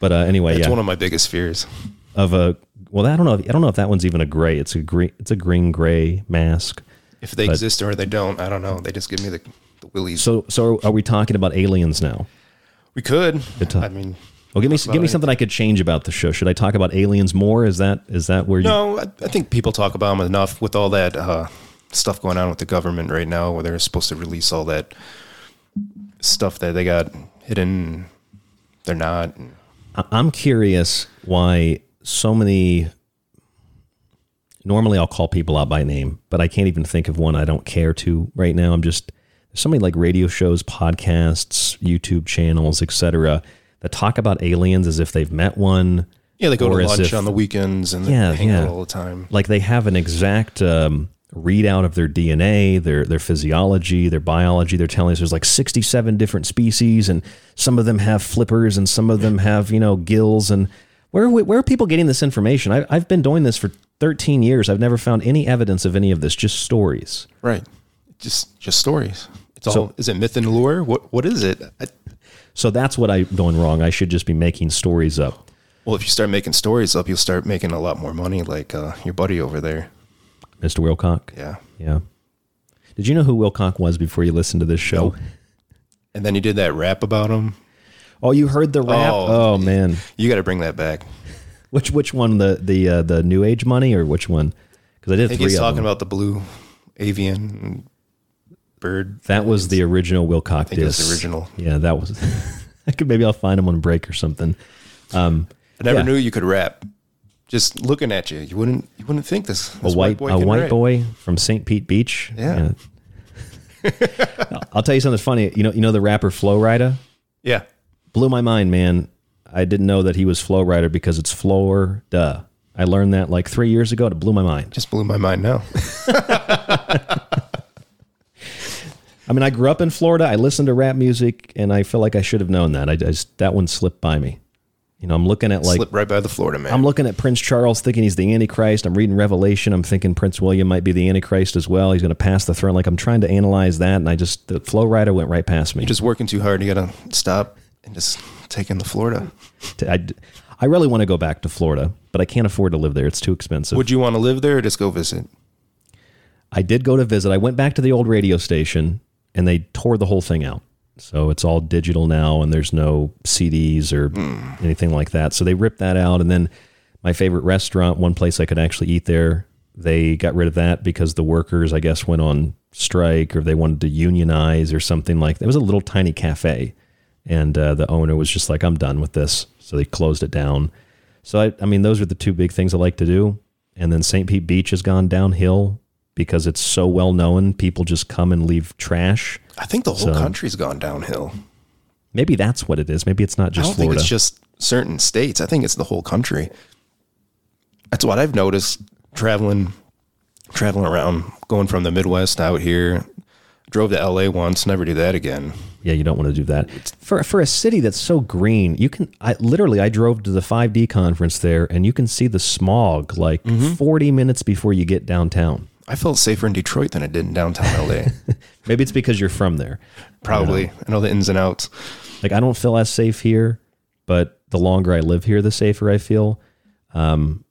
But 0.00 0.12
uh, 0.12 0.16
anyway, 0.18 0.52
That's 0.54 0.66
yeah. 0.66 0.70
one 0.70 0.78
of 0.78 0.84
my 0.84 0.94
biggest 0.94 1.28
fears. 1.28 1.66
of 2.14 2.32
a 2.32 2.56
well, 2.92 3.04
I 3.04 3.16
don't 3.16 3.26
know. 3.26 3.34
I 3.34 3.38
don't 3.52 3.60
know 3.60 3.66
if 3.68 3.74
that 3.74 3.88
one's 3.88 4.06
even 4.06 4.20
a 4.20 4.26
gray. 4.26 4.56
It's 4.56 4.76
a 4.76 4.80
green. 4.80 5.10
It's 5.18 5.32
a 5.32 5.36
green 5.36 5.72
gray 5.72 6.22
mask. 6.28 6.82
If 7.20 7.32
they 7.32 7.46
But- 7.46 7.54
exist 7.54 7.82
or 7.82 7.96
they 7.96 8.06
don't, 8.06 8.40
I 8.40 8.48
don't 8.48 8.62
know. 8.62 8.78
They 8.78 8.92
just 8.92 9.10
give 9.10 9.20
me 9.20 9.28
the, 9.28 9.40
the 9.80 9.88
willies. 9.88 10.22
So, 10.22 10.44
so 10.48 10.78
are 10.84 10.92
we 10.92 11.02
talking 11.02 11.34
about 11.34 11.52
aliens 11.56 12.00
now? 12.00 12.26
we 12.94 13.02
could. 13.02 13.42
I 13.74 13.88
mean, 13.88 14.14
Well, 14.58 14.62
give 14.62 14.70
me 14.72 14.76
give 14.78 14.94
me 14.94 14.98
about 14.98 15.10
something 15.10 15.30
I 15.30 15.36
could 15.36 15.50
change 15.50 15.80
about 15.80 16.02
the 16.02 16.10
show. 16.10 16.32
Should 16.32 16.48
I 16.48 16.52
talk 16.52 16.74
about 16.74 16.92
aliens 16.92 17.32
more? 17.32 17.64
Is 17.64 17.78
that 17.78 18.02
is 18.08 18.26
that 18.26 18.48
where 18.48 18.58
you? 18.58 18.68
No, 18.68 18.98
I, 18.98 19.02
I 19.02 19.28
think 19.28 19.50
people 19.50 19.70
talk 19.70 19.94
about 19.94 20.16
them 20.16 20.26
enough 20.26 20.60
with 20.60 20.74
all 20.74 20.90
that 20.90 21.14
uh, 21.14 21.46
stuff 21.92 22.20
going 22.20 22.36
on 22.36 22.48
with 22.48 22.58
the 22.58 22.64
government 22.64 23.10
right 23.10 23.28
now, 23.28 23.52
where 23.52 23.62
they're 23.62 23.78
supposed 23.78 24.08
to 24.08 24.16
release 24.16 24.50
all 24.50 24.64
that 24.64 24.94
stuff 26.20 26.58
that 26.58 26.72
they 26.72 26.82
got 26.84 27.12
hidden. 27.44 28.06
They're 28.82 28.96
not. 28.96 29.32
I'm 29.94 30.32
curious 30.32 31.06
why 31.24 31.82
so 32.02 32.34
many. 32.34 32.88
Normally, 34.64 34.98
I'll 34.98 35.06
call 35.06 35.28
people 35.28 35.56
out 35.56 35.68
by 35.68 35.84
name, 35.84 36.18
but 36.30 36.40
I 36.40 36.48
can't 36.48 36.66
even 36.66 36.84
think 36.84 37.06
of 37.06 37.16
one 37.16 37.36
I 37.36 37.44
don't 37.44 37.64
care 37.64 37.94
to 37.94 38.32
right 38.34 38.56
now. 38.56 38.72
I'm 38.72 38.82
just 38.82 39.12
there's 39.52 39.60
so 39.60 39.68
many 39.68 39.78
like 39.78 39.94
radio 39.94 40.26
shows, 40.26 40.64
podcasts, 40.64 41.78
YouTube 41.78 42.26
channels, 42.26 42.82
etc. 42.82 43.40
that 43.80 43.92
talk 43.92 44.18
about 44.18 44.42
aliens 44.42 44.86
as 44.86 44.98
if 45.00 45.12
they've 45.12 45.30
met 45.32 45.56
one. 45.56 46.06
Yeah, 46.38 46.50
they 46.50 46.56
go 46.56 46.68
to 46.68 46.86
lunch 46.86 47.00
if- 47.00 47.14
on 47.14 47.24
the 47.24 47.32
weekends 47.32 47.94
and 47.94 48.06
yeah, 48.06 48.32
hang 48.32 48.48
yeah. 48.48 48.62
out 48.62 48.68
all 48.68 48.80
the 48.80 48.86
time. 48.86 49.26
Like 49.30 49.46
they 49.48 49.58
have 49.58 49.86
an 49.86 49.96
exact 49.96 50.62
um, 50.62 51.08
readout 51.34 51.84
of 51.84 51.94
their 51.96 52.08
DNA, 52.08 52.80
their 52.82 53.04
their 53.04 53.18
physiology, 53.18 54.08
their 54.08 54.20
biology. 54.20 54.76
They're 54.76 54.86
telling 54.86 55.12
us 55.12 55.18
there's 55.18 55.32
like 55.32 55.44
67 55.44 56.16
different 56.16 56.46
species, 56.46 57.08
and 57.08 57.22
some 57.56 57.78
of 57.78 57.86
them 57.86 57.98
have 57.98 58.22
flippers, 58.22 58.76
and 58.78 58.88
some 58.88 59.10
of 59.10 59.20
them 59.20 59.38
have 59.38 59.70
you 59.72 59.80
know 59.80 59.96
gills. 59.96 60.50
And 60.50 60.68
where 61.10 61.24
are 61.24 61.30
we, 61.30 61.42
where 61.42 61.58
are 61.58 61.62
people 61.64 61.86
getting 61.86 62.06
this 62.06 62.22
information? 62.22 62.70
I, 62.70 62.86
I've 62.88 63.08
been 63.08 63.22
doing 63.22 63.42
this 63.42 63.56
for 63.56 63.72
13 64.00 64.42
years. 64.44 64.68
I've 64.68 64.78
never 64.78 64.96
found 64.98 65.24
any 65.24 65.46
evidence 65.46 65.84
of 65.84 65.96
any 65.96 66.12
of 66.12 66.20
this. 66.20 66.36
Just 66.36 66.60
stories. 66.60 67.26
Right. 67.42 67.64
Just 68.18 68.58
just 68.60 68.78
stories. 68.78 69.28
It's 69.56 69.64
So- 69.72 69.80
all. 69.80 69.92
Is 69.96 70.08
it 70.08 70.14
myth 70.16 70.36
and 70.36 70.48
lore? 70.48 70.84
What 70.84 71.12
What 71.12 71.26
is 71.26 71.42
it? 71.42 71.60
I, 71.80 71.86
So 72.58 72.70
that's 72.70 72.98
what 72.98 73.08
I'm 73.08 73.22
doing 73.26 73.56
wrong. 73.56 73.82
I 73.82 73.90
should 73.90 74.10
just 74.10 74.26
be 74.26 74.34
making 74.34 74.70
stories 74.70 75.20
up. 75.20 75.48
well, 75.84 75.94
if 75.94 76.02
you 76.02 76.08
start 76.08 76.28
making 76.28 76.54
stories 76.54 76.96
up, 76.96 77.06
you'll 77.06 77.16
start 77.16 77.46
making 77.46 77.70
a 77.70 77.78
lot 77.78 77.98
more 78.00 78.12
money, 78.12 78.42
like 78.42 78.74
uh, 78.74 78.94
your 79.04 79.14
buddy 79.14 79.40
over 79.40 79.60
there. 79.60 79.90
Mr. 80.60 80.80
Wilcock. 80.80 81.36
Yeah. 81.36 81.56
Yeah. 81.78 82.00
Did 82.96 83.06
you 83.06 83.14
know 83.14 83.22
who 83.22 83.36
Wilcock 83.36 83.78
was 83.78 83.96
before 83.96 84.24
you 84.24 84.32
listened 84.32 84.58
to 84.58 84.66
this 84.66 84.80
show? 84.80 85.14
And 86.16 86.26
then 86.26 86.34
you 86.34 86.40
did 86.40 86.56
that 86.56 86.72
rap 86.74 87.04
about 87.04 87.30
him. 87.30 87.54
Oh, 88.24 88.32
you 88.32 88.48
heard 88.48 88.72
the 88.72 88.82
rap? 88.82 89.12
Oh, 89.12 89.52
Oh, 89.54 89.58
man. 89.58 89.96
You 90.16 90.28
got 90.28 90.34
to 90.34 90.42
bring 90.42 90.58
that 90.58 90.74
back. 90.74 91.06
Which 91.70 91.92
which 91.92 92.12
one? 92.12 92.38
The 92.38 92.58
the 92.60 92.88
uh, 92.88 93.02
the 93.02 93.22
New 93.22 93.44
Age 93.44 93.64
money 93.66 93.94
or 93.94 94.04
which 94.04 94.28
one? 94.28 94.52
Because 94.96 95.12
I 95.12 95.14
I 95.14 95.16
did 95.18 95.28
think 95.28 95.40
three 95.42 95.50
he's 95.50 95.58
talking 95.60 95.80
about 95.80 95.98
the 95.98 96.06
blue 96.06 96.40
avian 96.96 97.87
bird. 98.80 99.22
that 99.24 99.44
was 99.44 99.68
the 99.68 99.82
original 99.82 100.26
Wilcock 100.26 100.68
think 100.68 100.80
it 100.80 100.84
was 100.84 100.96
disc. 100.96 101.08
the 101.08 101.14
original. 101.14 101.48
Yeah, 101.56 101.78
that 101.78 101.98
was. 101.98 102.18
I 102.86 102.92
could 102.92 103.08
maybe 103.08 103.24
I'll 103.24 103.32
find 103.32 103.58
him 103.58 103.68
on 103.68 103.80
break 103.80 104.08
or 104.08 104.12
something. 104.12 104.56
Um, 105.12 105.48
I 105.80 105.84
never 105.84 105.98
yeah. 105.98 106.04
knew 106.04 106.14
you 106.14 106.30
could 106.30 106.44
rap. 106.44 106.84
Just 107.46 107.80
looking 107.80 108.12
at 108.12 108.30
you, 108.30 108.40
you 108.40 108.56
wouldn't 108.56 108.88
you 108.98 109.06
wouldn't 109.06 109.26
think 109.26 109.46
this. 109.46 109.74
a 109.76 109.78
this 109.80 109.94
white 109.94 110.18
boy 110.18 110.28
a 110.28 110.38
white 110.38 110.60
rap. 110.62 110.70
boy 110.70 111.04
from 111.16 111.36
St. 111.36 111.64
Pete 111.64 111.86
Beach. 111.86 112.32
Yeah. 112.36 112.72
Yeah. 113.84 113.92
I'll 114.72 114.82
tell 114.82 114.94
you 114.94 115.00
something 115.00 115.18
funny. 115.18 115.50
You 115.54 115.62
know 115.62 115.72
you 115.72 115.80
know 115.80 115.92
the 115.92 116.00
rapper 116.00 116.30
Flo 116.30 116.58
Rida. 116.60 116.94
Yeah. 117.42 117.62
Blew 118.12 118.28
my 118.28 118.40
mind, 118.40 118.70
man. 118.70 119.08
I 119.50 119.64
didn't 119.64 119.86
know 119.86 120.02
that 120.02 120.16
he 120.16 120.24
was 120.24 120.40
Flow 120.40 120.62
Rider 120.62 120.88
because 120.88 121.18
it's 121.18 121.32
Floor. 121.32 122.02
Duh. 122.10 122.42
I 122.76 122.84
learned 122.84 123.14
that 123.14 123.30
like 123.30 123.48
three 123.48 123.70
years 123.70 123.92
ago. 123.92 124.06
It 124.06 124.20
blew 124.20 124.32
my 124.32 124.42
mind. 124.42 124.72
Just 124.72 124.90
blew 124.90 125.04
my 125.04 125.16
mind 125.16 125.42
now. 125.42 125.62
I 129.28 129.32
mean, 129.32 129.42
I 129.42 129.50
grew 129.50 129.70
up 129.70 129.80
in 129.80 129.90
Florida. 129.90 130.24
I 130.24 130.36
listened 130.36 130.66
to 130.66 130.74
rap 130.74 130.96
music, 130.96 131.52
and 131.54 131.72
I 131.72 131.82
feel 131.82 132.00
like 132.00 132.16
I 132.16 132.22
should 132.22 132.40
have 132.40 132.50
known 132.50 132.72
that. 132.72 132.88
I 132.88 132.96
just 132.96 133.36
that 133.38 133.54
one 133.54 133.66
slipped 133.66 134.00
by 134.00 134.18
me. 134.18 134.38
You 135.00 135.06
know, 135.06 135.14
I'm 135.14 135.28
looking 135.28 135.52
at 135.52 135.62
like 135.62 135.76
Slipped 135.76 135.92
right 135.92 136.08
by 136.08 136.18
the 136.18 136.28
Florida 136.28 136.58
man. 136.58 136.72
I'm 136.72 136.82
looking 136.82 137.06
at 137.06 137.16
Prince 137.16 137.40
Charles, 137.40 137.80
thinking 137.80 138.02
he's 138.02 138.16
the 138.16 138.34
Antichrist. 138.34 138.84
I'm 138.84 138.94
reading 138.94 139.14
Revelation. 139.14 139.72
I'm 139.72 139.84
thinking 139.84 140.14
Prince 140.14 140.40
William 140.40 140.66
might 140.66 140.82
be 140.82 140.90
the 140.90 141.08
Antichrist 141.08 141.54
as 141.54 141.68
well. 141.68 141.92
He's 141.92 142.02
going 142.02 142.08
to 142.08 142.16
pass 142.16 142.46
the 142.46 142.54
throne. 142.54 142.74
Like 142.74 142.88
I'm 142.88 142.96
trying 142.96 143.20
to 143.20 143.30
analyze 143.30 143.78
that, 143.78 143.96
and 143.96 144.08
I 144.08 144.16
just 144.16 144.48
the 144.48 144.58
flow 144.58 144.84
rider 144.84 145.12
went 145.12 145.28
right 145.28 145.46
past 145.46 145.76
me. 145.76 145.82
You're 145.82 145.88
just 145.88 146.02
working 146.02 146.26
too 146.26 146.40
hard. 146.40 146.62
You 146.62 146.74
got 146.74 146.88
to 146.88 147.14
stop 147.14 147.58
and 147.84 147.94
just 147.94 148.18
take 148.48 148.70
in 148.70 148.78
the 148.78 148.84
Florida. 148.84 149.30
I, 149.82 150.04
I 150.60 150.66
really 150.66 150.88
want 150.88 151.02
to 151.02 151.06
go 151.06 151.16
back 151.16 151.42
to 151.42 151.48
Florida, 151.48 151.92
but 152.10 152.20
I 152.20 152.24
can't 152.24 152.46
afford 152.46 152.72
to 152.72 152.78
live 152.78 152.94
there. 152.94 153.06
It's 153.06 153.20
too 153.20 153.32
expensive. 153.32 153.76
Would 153.76 153.90
you 153.90 154.00
want 154.00 154.16
to 154.16 154.20
live 154.20 154.42
there 154.42 154.58
or 154.58 154.62
just 154.62 154.80
go 154.80 154.90
visit? 154.90 155.26
I 156.50 156.62
did 156.62 156.82
go 156.82 156.96
to 156.96 157.04
visit. 157.04 157.30
I 157.30 157.36
went 157.36 157.56
back 157.56 157.74
to 157.74 157.82
the 157.82 157.92
old 157.92 158.08
radio 158.08 158.36
station, 158.36 159.00
and 159.38 159.46
they 159.46 159.60
tore 159.72 159.96
the 159.96 160.06
whole 160.06 160.20
thing 160.20 160.44
out. 160.44 160.62
So 160.98 161.30
it's 161.30 161.44
all 161.44 161.60
digital 161.60 162.08
now, 162.08 162.42
and 162.42 162.52
there's 162.52 162.72
no 162.72 163.14
CDs 163.22 163.92
or 163.92 164.10
anything 164.60 164.92
like 164.92 165.12
that. 165.12 165.32
So 165.32 165.44
they 165.44 165.54
ripped 165.54 165.78
that 165.78 165.96
out, 165.96 166.20
and 166.20 166.28
then 166.28 166.50
my 167.04 167.12
favorite 167.12 167.44
restaurant, 167.44 167.98
one 167.98 168.14
place 168.14 168.40
I 168.40 168.46
could 168.46 168.58
actually 168.58 168.88
eat 168.88 169.04
there, 169.04 169.46
they 169.76 170.16
got 170.16 170.34
rid 170.34 170.48
of 170.48 170.54
that 170.54 170.82
because 170.82 171.14
the 171.14 171.22
workers, 171.22 171.72
I 171.72 171.78
guess, 171.78 172.04
went 172.04 172.20
on 172.20 172.54
strike 172.72 173.36
or 173.36 173.40
they 173.40 173.54
wanted 173.54 173.80
to 173.82 173.88
unionize 173.88 174.72
or 174.72 174.80
something 174.80 175.20
like 175.20 175.38
that. 175.38 175.44
It 175.44 175.46
was 175.46 175.54
a 175.54 175.60
little 175.60 175.80
tiny 175.80 176.12
cafe, 176.12 176.74
and 177.24 177.56
uh, 177.56 177.74
the 177.76 177.88
owner 177.88 178.16
was 178.16 178.28
just 178.28 178.50
like, 178.50 178.64
"I'm 178.64 178.76
done 178.76 179.00
with 179.00 179.12
this," 179.12 179.46
so 179.60 179.76
they 179.76 179.84
closed 179.84 180.24
it 180.24 180.32
down. 180.32 180.72
So 181.22 181.40
I, 181.40 181.54
I 181.62 181.66
mean, 181.66 181.82
those 181.82 182.00
are 182.00 182.06
the 182.06 182.16
two 182.16 182.32
big 182.32 182.50
things 182.50 182.74
I 182.74 182.78
like 182.78 182.96
to 182.96 183.06
do. 183.06 183.38
And 183.76 183.92
then 183.92 184.02
St. 184.02 184.28
Pete 184.28 184.48
Beach 184.48 184.70
has 184.70 184.82
gone 184.82 185.06
downhill 185.06 185.80
because 186.18 186.46
it's 186.46 186.60
so 186.60 186.86
well 186.86 187.14
known. 187.14 187.54
People 187.54 187.84
just 187.84 188.08
come 188.08 188.32
and 188.32 188.44
leave 188.44 188.76
trash. 188.76 189.38
I 189.56 189.64
think 189.64 189.84
the 189.84 189.94
whole 189.94 190.12
So- 190.12 190.20
country's 190.20 190.56
gone 190.56 190.78
downhill. 190.78 191.32
Maybe 192.12 192.34
that's 192.36 192.66
what 192.66 192.78
it 192.78 192.90
is. 192.90 193.06
Maybe 193.06 193.22
it's 193.22 193.38
not 193.38 193.48
I 193.48 193.50
just 193.50 193.68
don't 193.68 193.74
Florida. 193.76 193.92
think 193.94 194.00
it's 194.00 194.08
just 194.08 194.40
certain 194.58 194.98
states. 194.98 195.40
I 195.40 195.46
think 195.46 195.62
it's 195.64 195.76
the 195.76 195.84
whole 195.84 196.02
country. 196.02 196.50
That's 197.90 198.04
what 198.04 198.18
I've 198.18 198.34
noticed 198.34 198.80
traveling, 199.14 199.72
traveling 200.52 200.86
around, 200.86 201.24
going 201.48 201.66
from 201.68 201.84
the 201.84 201.90
Midwest 201.90 202.40
out 202.40 202.60
here. 202.60 203.04
Drove 203.70 203.90
to 203.90 203.98
LA 204.02 204.28
once. 204.30 204.66
Never 204.66 204.84
do 204.84 204.94
that 204.94 205.14
again. 205.14 205.52
Yeah, 205.82 205.92
you 205.92 206.02
don't 206.02 206.16
want 206.16 206.28
to 206.28 206.34
do 206.34 206.44
that. 206.44 206.70
For 207.00 207.22
for 207.22 207.40
a 207.40 207.46
city 207.46 207.80
that's 207.80 208.00
so 208.00 208.20
green, 208.20 208.74
you 208.76 208.88
can 208.88 209.08
I 209.20 209.36
literally 209.40 209.78
I 209.78 209.90
drove 209.90 210.22
to 210.24 210.30
the 210.30 210.40
5D 210.40 210.88
conference 210.88 211.38
there 211.38 211.66
and 211.70 211.84
you 211.86 211.92
can 211.92 212.06
see 212.06 212.26
the 212.26 212.38
smog 212.40 213.16
like 213.18 213.42
Mm-hmm. 213.44 213.74
40 213.74 214.10
minutes 214.10 214.42
before 214.42 214.72
you 214.72 214.84
get 214.86 215.04
downtown. 215.06 215.68
I 215.88 215.94
felt 215.96 216.18
safer 216.18 216.46
in 216.46 216.52
Detroit 216.52 216.90
than 216.92 217.02
I 217.02 217.06
did 217.06 217.24
in 217.26 217.32
downtown 217.32 217.88
LA. 217.88 218.02
Maybe 218.66 218.82
it's 218.82 218.92
because 218.92 219.18
you're 219.18 219.28
from 219.30 219.56
there. 219.56 219.80
Probably. 220.22 220.70
I 220.86 220.90
know 220.90 221.00
the 221.00 221.10
ins 221.10 221.28
and 221.28 221.38
outs. 221.38 221.70
Like 222.22 222.32
I 222.32 222.40
don't 222.40 222.56
feel 222.56 222.76
as 222.76 222.90
safe 222.90 223.20
here, 223.20 223.60
but 224.06 224.40
the 224.50 224.58
longer 224.58 224.92
I 224.92 225.00
live 225.00 225.24
here, 225.24 225.40
the 225.42 225.50
safer 225.50 225.90
I 225.90 225.98
feel. 225.98 226.40
Um, 226.94 227.44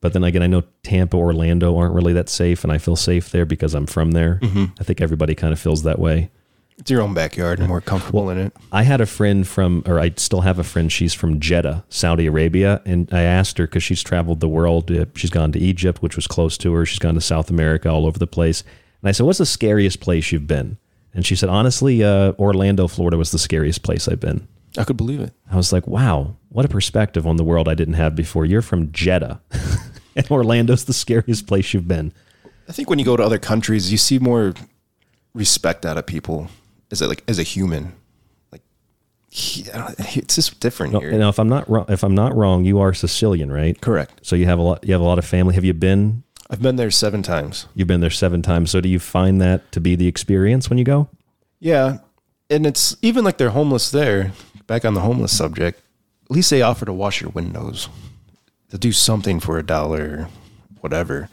but 0.00 0.12
then 0.12 0.22
again, 0.24 0.42
I 0.42 0.46
know 0.46 0.62
Tampa, 0.82 1.16
Orlando 1.16 1.76
aren't 1.76 1.94
really 1.94 2.12
that 2.12 2.28
safe, 2.28 2.62
and 2.62 2.72
I 2.72 2.78
feel 2.78 2.96
safe 2.96 3.30
there 3.30 3.46
because 3.46 3.74
I'm 3.74 3.86
from 3.86 4.12
there. 4.12 4.38
Mhm. 4.42 4.72
I 4.78 4.84
think 4.84 5.00
everybody 5.00 5.34
kind 5.34 5.52
of 5.52 5.58
feels 5.58 5.82
that 5.82 5.98
way. 5.98 6.30
It's 6.78 6.90
your 6.90 7.00
own 7.00 7.14
backyard 7.14 7.58
and 7.58 7.70
we're 7.70 7.80
comfortable 7.80 8.28
in 8.30 8.38
it. 8.38 8.52
I 8.70 8.82
had 8.82 9.00
a 9.00 9.06
friend 9.06 9.46
from, 9.48 9.82
or 9.86 9.98
I 9.98 10.12
still 10.16 10.42
have 10.42 10.58
a 10.58 10.64
friend. 10.64 10.92
She's 10.92 11.14
from 11.14 11.40
Jeddah, 11.40 11.84
Saudi 11.88 12.26
Arabia, 12.26 12.82
and 12.84 13.08
I 13.12 13.22
asked 13.22 13.56
her 13.58 13.66
because 13.66 13.82
she's 13.82 14.02
traveled 14.02 14.40
the 14.40 14.48
world. 14.48 14.90
uh, 14.90 15.06
She's 15.14 15.30
gone 15.30 15.52
to 15.52 15.58
Egypt, 15.58 16.02
which 16.02 16.16
was 16.16 16.26
close 16.26 16.58
to 16.58 16.72
her. 16.74 16.84
She's 16.84 16.98
gone 16.98 17.14
to 17.14 17.20
South 17.20 17.48
America, 17.50 17.88
all 17.88 18.04
over 18.06 18.18
the 18.18 18.26
place. 18.26 18.62
And 19.02 19.08
I 19.08 19.12
said, 19.12 19.24
"What's 19.24 19.38
the 19.38 19.46
scariest 19.46 20.00
place 20.00 20.30
you've 20.32 20.46
been?" 20.46 20.76
And 21.14 21.24
she 21.24 21.34
said, 21.34 21.48
"Honestly, 21.48 22.04
uh, 22.04 22.32
Orlando, 22.38 22.88
Florida, 22.88 23.16
was 23.16 23.30
the 23.30 23.38
scariest 23.38 23.82
place 23.82 24.06
I've 24.06 24.20
been." 24.20 24.46
I 24.76 24.84
could 24.84 24.98
believe 24.98 25.20
it. 25.20 25.32
I 25.50 25.56
was 25.56 25.72
like, 25.72 25.86
"Wow, 25.86 26.36
what 26.50 26.66
a 26.66 26.68
perspective 26.68 27.26
on 27.26 27.36
the 27.36 27.44
world 27.44 27.68
I 27.68 27.74
didn't 27.74 27.94
have 27.94 28.14
before." 28.14 28.44
You're 28.44 28.60
from 28.62 28.92
Jeddah, 28.92 29.40
and 30.16 30.30
Orlando's 30.30 30.84
the 30.84 30.92
scariest 30.92 31.46
place 31.46 31.72
you've 31.72 31.88
been. 31.88 32.12
I 32.68 32.72
think 32.72 32.90
when 32.90 32.98
you 32.98 33.04
go 33.04 33.16
to 33.16 33.22
other 33.22 33.38
countries, 33.38 33.90
you 33.90 33.96
see 33.96 34.18
more 34.18 34.52
respect 35.34 35.86
out 35.86 35.96
of 35.96 36.04
people 36.06 36.48
as 36.90 37.00
a, 37.00 37.08
like 37.08 37.22
as 37.28 37.38
a 37.38 37.42
human. 37.42 37.92
Like 38.52 38.62
he, 39.30 39.70
I 39.72 39.78
don't- 39.78 40.16
it's 40.16 40.34
just 40.36 40.60
different 40.60 40.92
No, 40.92 41.00
here. 41.00 41.12
know, 41.12 41.28
if 41.28 41.38
I'm 41.38 41.48
not 41.48 41.68
wrong, 41.68 41.86
if 41.88 42.02
I'm 42.04 42.14
not 42.14 42.34
wrong, 42.36 42.64
you 42.64 42.78
are 42.80 42.92
Sicilian, 42.94 43.50
right? 43.52 43.80
Correct. 43.80 44.20
So 44.22 44.36
you 44.36 44.46
have 44.46 44.58
a 44.58 44.62
lot. 44.62 44.84
You 44.86 44.92
have 44.92 45.00
a 45.00 45.04
lot 45.04 45.18
of 45.18 45.24
family. 45.24 45.54
Have 45.54 45.64
you 45.64 45.74
been? 45.74 46.22
I've 46.48 46.62
been 46.62 46.76
there 46.76 46.90
seven 46.92 47.22
times. 47.22 47.66
You've 47.74 47.88
been 47.88 48.00
there 48.00 48.10
seven 48.10 48.40
times. 48.40 48.70
So 48.70 48.80
do 48.80 48.88
you 48.88 49.00
find 49.00 49.40
that 49.40 49.72
to 49.72 49.80
be 49.80 49.96
the 49.96 50.06
experience 50.06 50.70
when 50.70 50.78
you 50.78 50.84
go? 50.84 51.08
Yeah, 51.58 51.98
and 52.50 52.64
it's 52.66 52.96
even 53.02 53.24
like 53.24 53.38
they're 53.38 53.50
homeless 53.50 53.90
there. 53.90 54.32
Back 54.68 54.84
on 54.84 54.94
the 54.94 55.00
homeless 55.00 55.36
subject, 55.36 55.80
at 56.24 56.30
least 56.30 56.50
they 56.50 56.60
offer 56.62 56.84
to 56.84 56.92
wash 56.92 57.20
your 57.20 57.30
windows, 57.30 57.88
to 58.70 58.78
do 58.78 58.90
something 58.92 59.38
for 59.40 59.58
a 59.58 59.62
dollar, 59.64 60.28
whatever. 60.80 61.28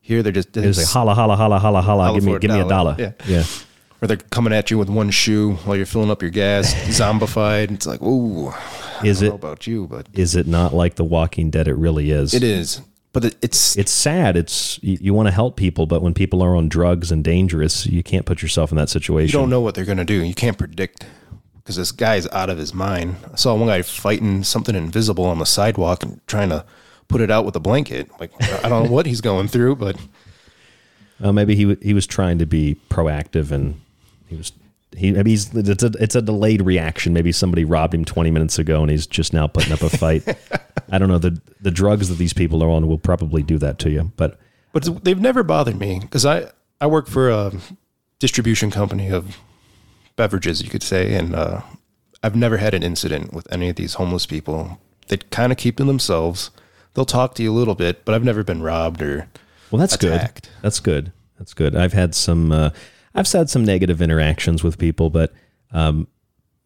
Here 0.00 0.22
they're 0.22 0.32
just 0.32 0.56
It's 0.56 0.78
like 0.78 0.86
holla, 0.86 1.14
holla, 1.14 1.36
holla, 1.36 1.58
holla, 1.58 1.82
holla. 1.82 2.14
Give 2.14 2.24
me, 2.24 2.38
give 2.38 2.50
me 2.50 2.60
a 2.60 2.68
dollar. 2.68 2.94
Yeah, 2.98 3.12
yeah. 3.26 3.44
Or 4.00 4.06
they're 4.06 4.16
coming 4.16 4.52
at 4.52 4.70
you 4.70 4.78
with 4.78 4.88
one 4.88 5.10
shoe 5.10 5.54
while 5.64 5.76
you're 5.76 5.86
filling 5.86 6.10
up 6.10 6.22
your 6.22 6.30
gas, 6.30 6.72
zombified. 7.00 7.70
It's 7.72 7.86
like, 7.86 8.00
ooh, 8.00 8.52
Is 9.04 9.22
I 9.22 9.26
it 9.26 9.34
about 9.34 9.66
you, 9.66 9.86
but 9.88 10.06
Is 10.12 10.36
it 10.36 10.46
not 10.46 10.72
like 10.72 10.94
The 10.94 11.04
Walking 11.04 11.50
Dead? 11.50 11.66
It 11.66 11.74
really 11.74 12.10
is. 12.12 12.32
it 12.32 12.44
is. 12.44 12.80
But 13.12 13.24
it, 13.24 13.36
it's 13.42 13.76
It's 13.76 13.90
sad. 13.90 14.36
It's 14.36 14.78
you, 14.82 14.98
you 15.00 15.14
want 15.14 15.26
to 15.26 15.32
help 15.32 15.56
people, 15.56 15.86
but 15.86 16.02
when 16.02 16.14
people 16.14 16.42
are 16.42 16.54
on 16.54 16.68
drugs 16.68 17.10
and 17.10 17.24
dangerous, 17.24 17.86
you 17.86 18.02
can't 18.04 18.24
put 18.26 18.40
yourself 18.42 18.70
in 18.70 18.76
that 18.76 18.88
situation. 18.90 19.26
you 19.36 19.42
don't 19.42 19.50
know 19.50 19.60
what 19.62 19.74
they're 19.74 19.84
gonna 19.86 20.04
do. 20.04 20.22
You 20.22 20.34
can't 20.34 20.58
predict 20.58 21.04
because 21.56 21.74
this 21.76 21.90
guy's 21.90 22.28
out 22.28 22.50
of 22.50 22.58
his 22.58 22.72
mind. 22.72 23.16
I 23.32 23.36
saw 23.36 23.54
one 23.56 23.66
guy 23.66 23.82
fighting 23.82 24.44
something 24.44 24.74
invisible 24.76 25.24
on 25.24 25.38
the 25.38 25.46
sidewalk 25.46 26.02
and 26.04 26.20
trying 26.28 26.50
to 26.50 26.64
put 27.08 27.20
it 27.20 27.30
out 27.30 27.44
with 27.46 27.56
a 27.56 27.60
blanket. 27.60 28.10
Like 28.20 28.30
I 28.64 28.68
don't 28.68 28.84
know 28.84 28.90
what 28.90 29.06
he's 29.06 29.20
going 29.22 29.48
through, 29.48 29.76
but 29.76 29.96
Well, 31.18 31.32
maybe 31.32 31.56
he 31.56 31.64
w- 31.64 31.80
he 31.82 31.94
was 31.94 32.06
trying 32.06 32.38
to 32.38 32.46
be 32.46 32.76
proactive 32.90 33.50
and 33.50 33.80
he 34.28 34.36
was 34.36 34.52
he 34.96 35.12
maybe 35.12 35.30
he's 35.30 35.54
it's 35.54 35.82
a, 35.82 35.92
it's 36.00 36.14
a 36.14 36.22
delayed 36.22 36.62
reaction. 36.62 37.12
Maybe 37.12 37.32
somebody 37.32 37.64
robbed 37.64 37.94
him 37.94 38.04
20 38.04 38.30
minutes 38.30 38.58
ago 38.58 38.80
and 38.82 38.90
he's 38.90 39.06
just 39.06 39.32
now 39.32 39.46
putting 39.46 39.72
up 39.72 39.82
a 39.82 39.90
fight. 39.90 40.22
I 40.90 40.98
don't 40.98 41.08
know 41.08 41.18
the 41.18 41.40
the 41.60 41.70
drugs 41.70 42.08
that 42.08 42.16
these 42.16 42.32
people 42.32 42.62
are 42.64 42.70
on 42.70 42.86
will 42.88 42.98
probably 42.98 43.42
do 43.42 43.58
that 43.58 43.78
to 43.80 43.90
you, 43.90 44.12
but 44.16 44.38
but 44.72 45.04
they've 45.04 45.20
never 45.20 45.42
bothered 45.42 45.78
me 45.78 45.98
because 46.00 46.24
I 46.24 46.50
I 46.80 46.86
work 46.86 47.06
for 47.08 47.28
a 47.30 47.52
distribution 48.18 48.70
company 48.70 49.10
of 49.10 49.36
beverages, 50.16 50.62
you 50.62 50.70
could 50.70 50.82
say, 50.82 51.14
and 51.14 51.34
uh, 51.34 51.60
I've 52.22 52.34
never 52.36 52.56
had 52.56 52.74
an 52.74 52.82
incident 52.82 53.32
with 53.32 53.46
any 53.52 53.68
of 53.68 53.76
these 53.76 53.94
homeless 53.94 54.26
people. 54.26 54.78
They 55.08 55.18
kind 55.18 55.52
of 55.52 55.58
keep 55.58 55.76
to 55.76 55.84
themselves. 55.84 56.50
They'll 56.94 57.04
talk 57.04 57.34
to 57.36 57.42
you 57.42 57.52
a 57.52 57.54
little 57.56 57.74
bit, 57.74 58.04
but 58.04 58.14
I've 58.14 58.24
never 58.24 58.42
been 58.42 58.62
robbed 58.62 59.02
or 59.02 59.28
Well, 59.70 59.78
that's 59.80 59.94
attacked. 59.94 60.42
good. 60.44 60.50
That's 60.62 60.80
good. 60.80 61.12
That's 61.38 61.54
good. 61.54 61.76
I've 61.76 61.92
had 61.92 62.14
some. 62.14 62.50
Uh, 62.52 62.70
I've 63.14 63.30
had 63.30 63.50
some 63.50 63.64
negative 63.64 64.00
interactions 64.02 64.62
with 64.62 64.78
people, 64.78 65.10
but 65.10 65.32
um, 65.72 66.06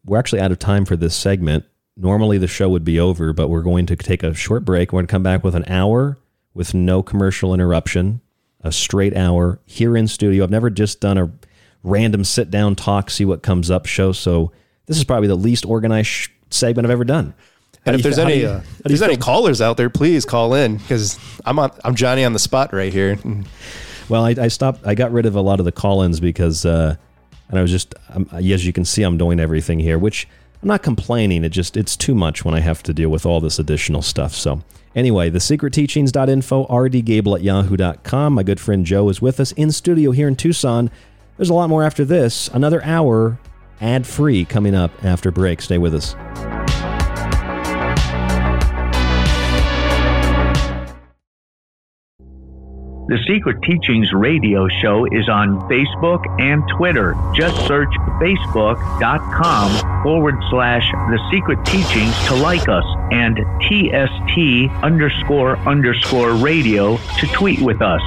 we're 0.05 0.17
actually 0.19 0.41
out 0.41 0.51
of 0.51 0.59
time 0.59 0.85
for 0.85 0.95
this 0.95 1.15
segment. 1.15 1.65
Normally, 1.95 2.37
the 2.37 2.47
show 2.47 2.69
would 2.69 2.83
be 2.83 2.99
over, 2.99 3.33
but 3.33 3.47
we're 3.49 3.61
going 3.61 3.85
to 3.87 3.95
take 3.95 4.23
a 4.23 4.33
short 4.33 4.65
break. 4.65 4.91
We're 4.91 4.97
going 4.97 5.07
to 5.07 5.11
come 5.11 5.23
back 5.23 5.43
with 5.43 5.55
an 5.55 5.65
hour 5.67 6.17
with 6.53 6.73
no 6.73 7.01
commercial 7.03 7.53
interruption, 7.53 8.19
a 8.61 8.71
straight 8.71 9.15
hour 9.15 9.59
here 9.65 9.95
in 9.97 10.07
studio. 10.07 10.43
I've 10.43 10.49
never 10.51 10.69
just 10.69 10.99
done 10.99 11.17
a 11.17 11.31
random 11.83 12.23
sit 12.23 12.49
down 12.49 12.75
talk, 12.75 13.09
see 13.09 13.25
what 13.25 13.43
comes 13.43 13.69
up 13.69 13.85
show. 13.85 14.11
So 14.11 14.51
this 14.85 14.97
is 14.97 15.03
probably 15.03 15.27
the 15.27 15.35
least 15.35 15.65
organized 15.65 16.07
sh- 16.07 16.29
segment 16.49 16.85
I've 16.85 16.91
ever 16.91 17.03
done. 17.03 17.33
And 17.85 17.95
if 17.95 18.03
there's 18.03 18.17
any 18.19 18.39
you- 18.41 18.47
uh, 18.47 18.61
if 18.79 18.83
there's 18.83 19.01
any 19.01 19.17
callers 19.17 19.61
out 19.61 19.77
there, 19.77 19.89
please 19.89 20.25
call 20.25 20.53
in 20.53 20.77
because 20.77 21.19
I'm 21.45 21.59
on, 21.59 21.71
I'm 21.83 21.95
Johnny 21.95 22.23
on 22.23 22.33
the 22.33 22.39
spot 22.39 22.73
right 22.73 22.93
here. 22.93 23.17
Well, 24.09 24.25
I, 24.25 24.35
I 24.39 24.47
stopped. 24.47 24.85
I 24.85 24.95
got 24.95 25.11
rid 25.11 25.25
of 25.25 25.35
a 25.35 25.41
lot 25.41 25.59
of 25.59 25.65
the 25.65 25.71
call-ins 25.71 26.19
because, 26.19 26.65
uh, 26.65 26.95
and 27.49 27.59
I 27.59 27.61
was 27.61 27.71
just, 27.71 27.95
um, 28.09 28.27
as 28.31 28.65
you 28.65 28.73
can 28.73 28.85
see, 28.85 29.03
I'm 29.03 29.17
doing 29.17 29.39
everything 29.39 29.79
here, 29.79 29.97
which 29.97 30.27
I'm 30.61 30.67
not 30.67 30.83
complaining. 30.83 31.43
It 31.43 31.49
just, 31.49 31.77
it's 31.77 31.95
too 31.95 32.15
much 32.15 32.45
when 32.45 32.53
I 32.53 32.59
have 32.59 32.83
to 32.83 32.93
deal 32.93 33.09
with 33.09 33.25
all 33.25 33.39
this 33.39 33.59
additional 33.59 34.01
stuff. 34.01 34.33
So, 34.33 34.61
anyway, 34.95 35.29
the 35.29 35.39
secretteachings.info, 35.39 36.67
rdgable 36.67 37.35
at 37.35 37.43
yahoo.com. 37.43 38.33
My 38.33 38.43
good 38.43 38.59
friend 38.59 38.85
Joe 38.85 39.09
is 39.09 39.21
with 39.21 39.39
us 39.39 39.51
in 39.53 39.71
studio 39.71 40.11
here 40.11 40.27
in 40.27 40.35
Tucson. 40.35 40.91
There's 41.37 41.49
a 41.49 41.53
lot 41.53 41.69
more 41.69 41.83
after 41.83 42.05
this. 42.05 42.47
Another 42.49 42.83
hour, 42.83 43.39
ad-free, 43.81 44.45
coming 44.45 44.75
up 44.75 44.91
after 45.03 45.31
break. 45.31 45.61
Stay 45.61 45.77
with 45.77 45.95
us. 45.95 46.15
The 53.05 53.19
Secret 53.27 53.61
Teachings 53.63 54.13
radio 54.13 54.69
show 54.81 55.03
is 55.03 55.27
on 55.27 55.59
Facebook 55.69 56.23
and 56.39 56.63
Twitter. 56.77 57.17
Just 57.35 57.57
search 57.67 57.89
facebook.com 58.21 60.03
forward 60.03 60.35
slash 60.49 60.89
The 60.89 61.19
Secret 61.29 61.65
Teachings 61.65 62.15
to 62.27 62.35
like 62.35 62.69
us 62.69 62.85
and 63.11 63.39
TST 63.63 64.71
underscore 64.81 65.57
underscore 65.67 66.35
radio 66.35 66.95
to 66.95 67.27
tweet 67.33 67.59
with 67.59 67.81
us. 67.81 68.01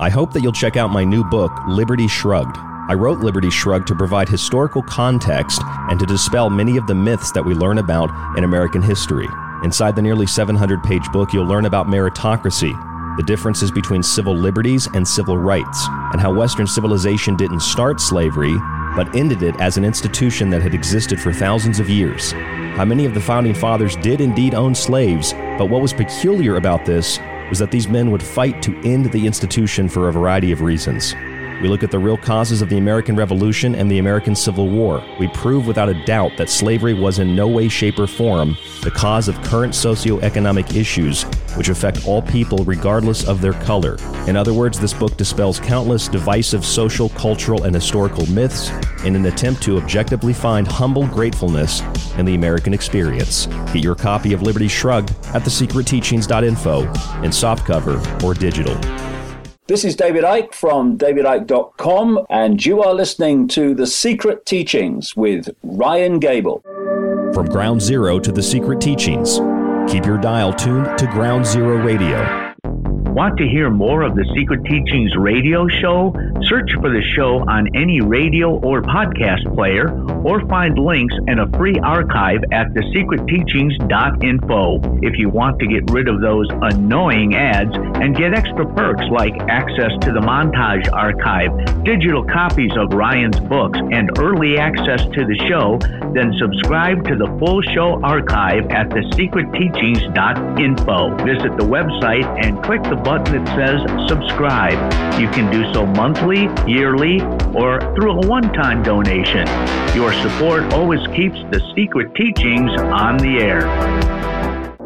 I 0.00 0.08
hope 0.10 0.32
that 0.32 0.42
you'll 0.42 0.52
check 0.52 0.78
out 0.78 0.88
my 0.88 1.04
new 1.04 1.22
book, 1.22 1.52
Liberty 1.68 2.08
Shrugged. 2.08 2.56
I 2.56 2.94
wrote 2.94 3.18
Liberty 3.18 3.50
Shrugged 3.50 3.88
to 3.88 3.94
provide 3.94 4.30
historical 4.30 4.82
context 4.84 5.60
and 5.90 6.00
to 6.00 6.06
dispel 6.06 6.48
many 6.48 6.78
of 6.78 6.86
the 6.86 6.94
myths 6.94 7.30
that 7.32 7.44
we 7.44 7.52
learn 7.52 7.76
about 7.76 8.38
in 8.38 8.44
American 8.44 8.80
history. 8.80 9.28
Inside 9.64 9.96
the 9.96 10.02
nearly 10.02 10.26
700 10.26 10.82
page 10.82 11.12
book, 11.12 11.34
you'll 11.34 11.46
learn 11.46 11.66
about 11.66 11.88
meritocracy, 11.88 12.72
the 13.16 13.22
differences 13.22 13.70
between 13.70 14.02
civil 14.02 14.34
liberties 14.34 14.88
and 14.94 15.06
civil 15.06 15.38
rights, 15.38 15.86
and 16.12 16.20
how 16.20 16.32
Western 16.32 16.66
civilization 16.66 17.36
didn't 17.36 17.60
start 17.60 18.00
slavery, 18.00 18.54
but 18.94 19.14
ended 19.14 19.42
it 19.42 19.54
as 19.60 19.76
an 19.76 19.84
institution 19.84 20.50
that 20.50 20.62
had 20.62 20.74
existed 20.74 21.20
for 21.20 21.32
thousands 21.32 21.80
of 21.80 21.88
years. 21.88 22.32
How 22.76 22.84
many 22.84 23.04
of 23.04 23.14
the 23.14 23.20
founding 23.20 23.54
fathers 23.54 23.96
did 23.96 24.20
indeed 24.20 24.54
own 24.54 24.74
slaves, 24.74 25.32
but 25.58 25.70
what 25.70 25.82
was 25.82 25.92
peculiar 25.92 26.56
about 26.56 26.84
this 26.84 27.18
was 27.48 27.58
that 27.58 27.70
these 27.70 27.88
men 27.88 28.10
would 28.10 28.22
fight 28.22 28.60
to 28.62 28.76
end 28.84 29.12
the 29.12 29.26
institution 29.26 29.88
for 29.88 30.08
a 30.08 30.12
variety 30.12 30.52
of 30.52 30.62
reasons. 30.62 31.14
We 31.62 31.68
look 31.68 31.82
at 31.82 31.90
the 31.90 31.98
real 31.98 32.18
causes 32.18 32.60
of 32.60 32.68
the 32.68 32.76
American 32.76 33.16
Revolution 33.16 33.74
and 33.74 33.90
the 33.90 33.98
American 33.98 34.34
Civil 34.34 34.68
War. 34.68 35.02
We 35.18 35.28
prove 35.28 35.66
without 35.66 35.88
a 35.88 36.04
doubt 36.04 36.32
that 36.36 36.50
slavery 36.50 36.92
was 36.92 37.18
in 37.18 37.34
no 37.34 37.48
way, 37.48 37.68
shape, 37.68 37.98
or 37.98 38.06
form 38.06 38.56
the 38.82 38.90
cause 38.90 39.26
of 39.26 39.40
current 39.42 39.72
socioeconomic 39.72 40.76
issues 40.76 41.24
which 41.56 41.70
affect 41.70 42.06
all 42.06 42.20
people 42.20 42.58
regardless 42.64 43.26
of 43.26 43.40
their 43.40 43.54
color. 43.54 43.96
In 44.28 44.36
other 44.36 44.52
words, 44.52 44.78
this 44.78 44.92
book 44.92 45.16
dispels 45.16 45.58
countless 45.58 46.08
divisive 46.08 46.64
social, 46.64 47.08
cultural, 47.10 47.64
and 47.64 47.74
historical 47.74 48.26
myths 48.26 48.70
in 49.04 49.16
an 49.16 49.24
attempt 49.26 49.62
to 49.62 49.78
objectively 49.78 50.34
find 50.34 50.68
humble 50.68 51.06
gratefulness 51.06 51.80
in 52.18 52.26
the 52.26 52.34
American 52.34 52.74
experience. 52.74 53.46
Get 53.72 53.82
your 53.82 53.94
copy 53.94 54.34
of 54.34 54.42
Liberty 54.42 54.68
Shrugged 54.68 55.10
at 55.28 55.42
thesecretteachings.info 55.42 56.82
in 56.82 57.30
softcover 57.30 58.22
or 58.22 58.34
digital. 58.34 58.76
This 59.68 59.84
is 59.84 59.96
David 59.96 60.22
Icke 60.22 60.54
from 60.54 60.96
davidicke.com, 60.96 62.24
and 62.30 62.64
you 62.64 62.84
are 62.84 62.94
listening 62.94 63.48
to 63.48 63.74
The 63.74 63.86
Secret 63.88 64.46
Teachings 64.46 65.16
with 65.16 65.48
Ryan 65.64 66.20
Gable. 66.20 66.62
From 67.34 67.46
Ground 67.46 67.82
Zero 67.82 68.20
to 68.20 68.30
the 68.30 68.44
Secret 68.44 68.80
Teachings, 68.80 69.40
keep 69.90 70.06
your 70.06 70.18
dial 70.18 70.52
tuned 70.52 70.96
to 70.98 71.06
Ground 71.08 71.44
Zero 71.44 71.78
Radio. 71.78 72.45
Want 73.16 73.38
to 73.38 73.48
hear 73.48 73.70
more 73.70 74.02
of 74.02 74.14
the 74.14 74.26
Secret 74.36 74.62
Teachings 74.66 75.16
radio 75.16 75.66
show? 75.68 76.12
Search 76.42 76.70
for 76.82 76.90
the 76.90 77.00
show 77.16 77.42
on 77.48 77.74
any 77.74 78.02
radio 78.02 78.58
or 78.58 78.82
podcast 78.82 79.54
player 79.54 79.88
or 80.22 80.46
find 80.48 80.78
links 80.78 81.14
and 81.26 81.40
a 81.40 81.46
free 81.56 81.78
archive 81.82 82.40
at 82.52 82.74
thesecretteachings.info. 82.74 84.98
If 85.00 85.16
you 85.16 85.30
want 85.30 85.58
to 85.60 85.66
get 85.66 85.90
rid 85.92 86.08
of 86.08 86.20
those 86.20 86.46
annoying 86.60 87.36
ads 87.36 87.74
and 87.74 88.14
get 88.14 88.34
extra 88.34 88.70
perks 88.74 89.06
like 89.10 89.32
access 89.48 89.92
to 90.02 90.12
the 90.12 90.20
montage 90.20 90.92
archive, 90.92 91.84
digital 91.84 92.22
copies 92.22 92.72
of 92.76 92.92
Ryan's 92.92 93.40
books, 93.40 93.78
and 93.92 94.10
early 94.18 94.58
access 94.58 95.00
to 95.00 95.24
the 95.24 95.38
show, 95.48 95.78
then 96.12 96.34
subscribe 96.36 97.02
to 97.08 97.16
the 97.16 97.28
full 97.38 97.62
show 97.62 97.98
archive 98.02 98.70
at 98.70 98.90
thesecretteachings.info. 98.90 101.16
Visit 101.24 101.56
the 101.56 101.64
website 101.64 102.26
and 102.44 102.62
click 102.62 102.82
the 102.82 103.05
button 103.06 103.44
that 103.44 103.54
says 103.54 104.08
subscribe. 104.08 104.74
You 105.20 105.28
can 105.28 105.48
do 105.52 105.72
so 105.72 105.86
monthly, 105.86 106.48
yearly, 106.66 107.20
or 107.54 107.78
through 107.94 108.20
a 108.20 108.26
one 108.26 108.52
time 108.52 108.82
donation. 108.82 109.46
Your 109.94 110.12
support 110.12 110.74
always 110.74 111.06
keeps 111.14 111.38
the 111.52 111.60
secret 111.76 112.16
teachings 112.16 112.72
on 112.80 113.16
the 113.18 113.38
air. 113.38 114.35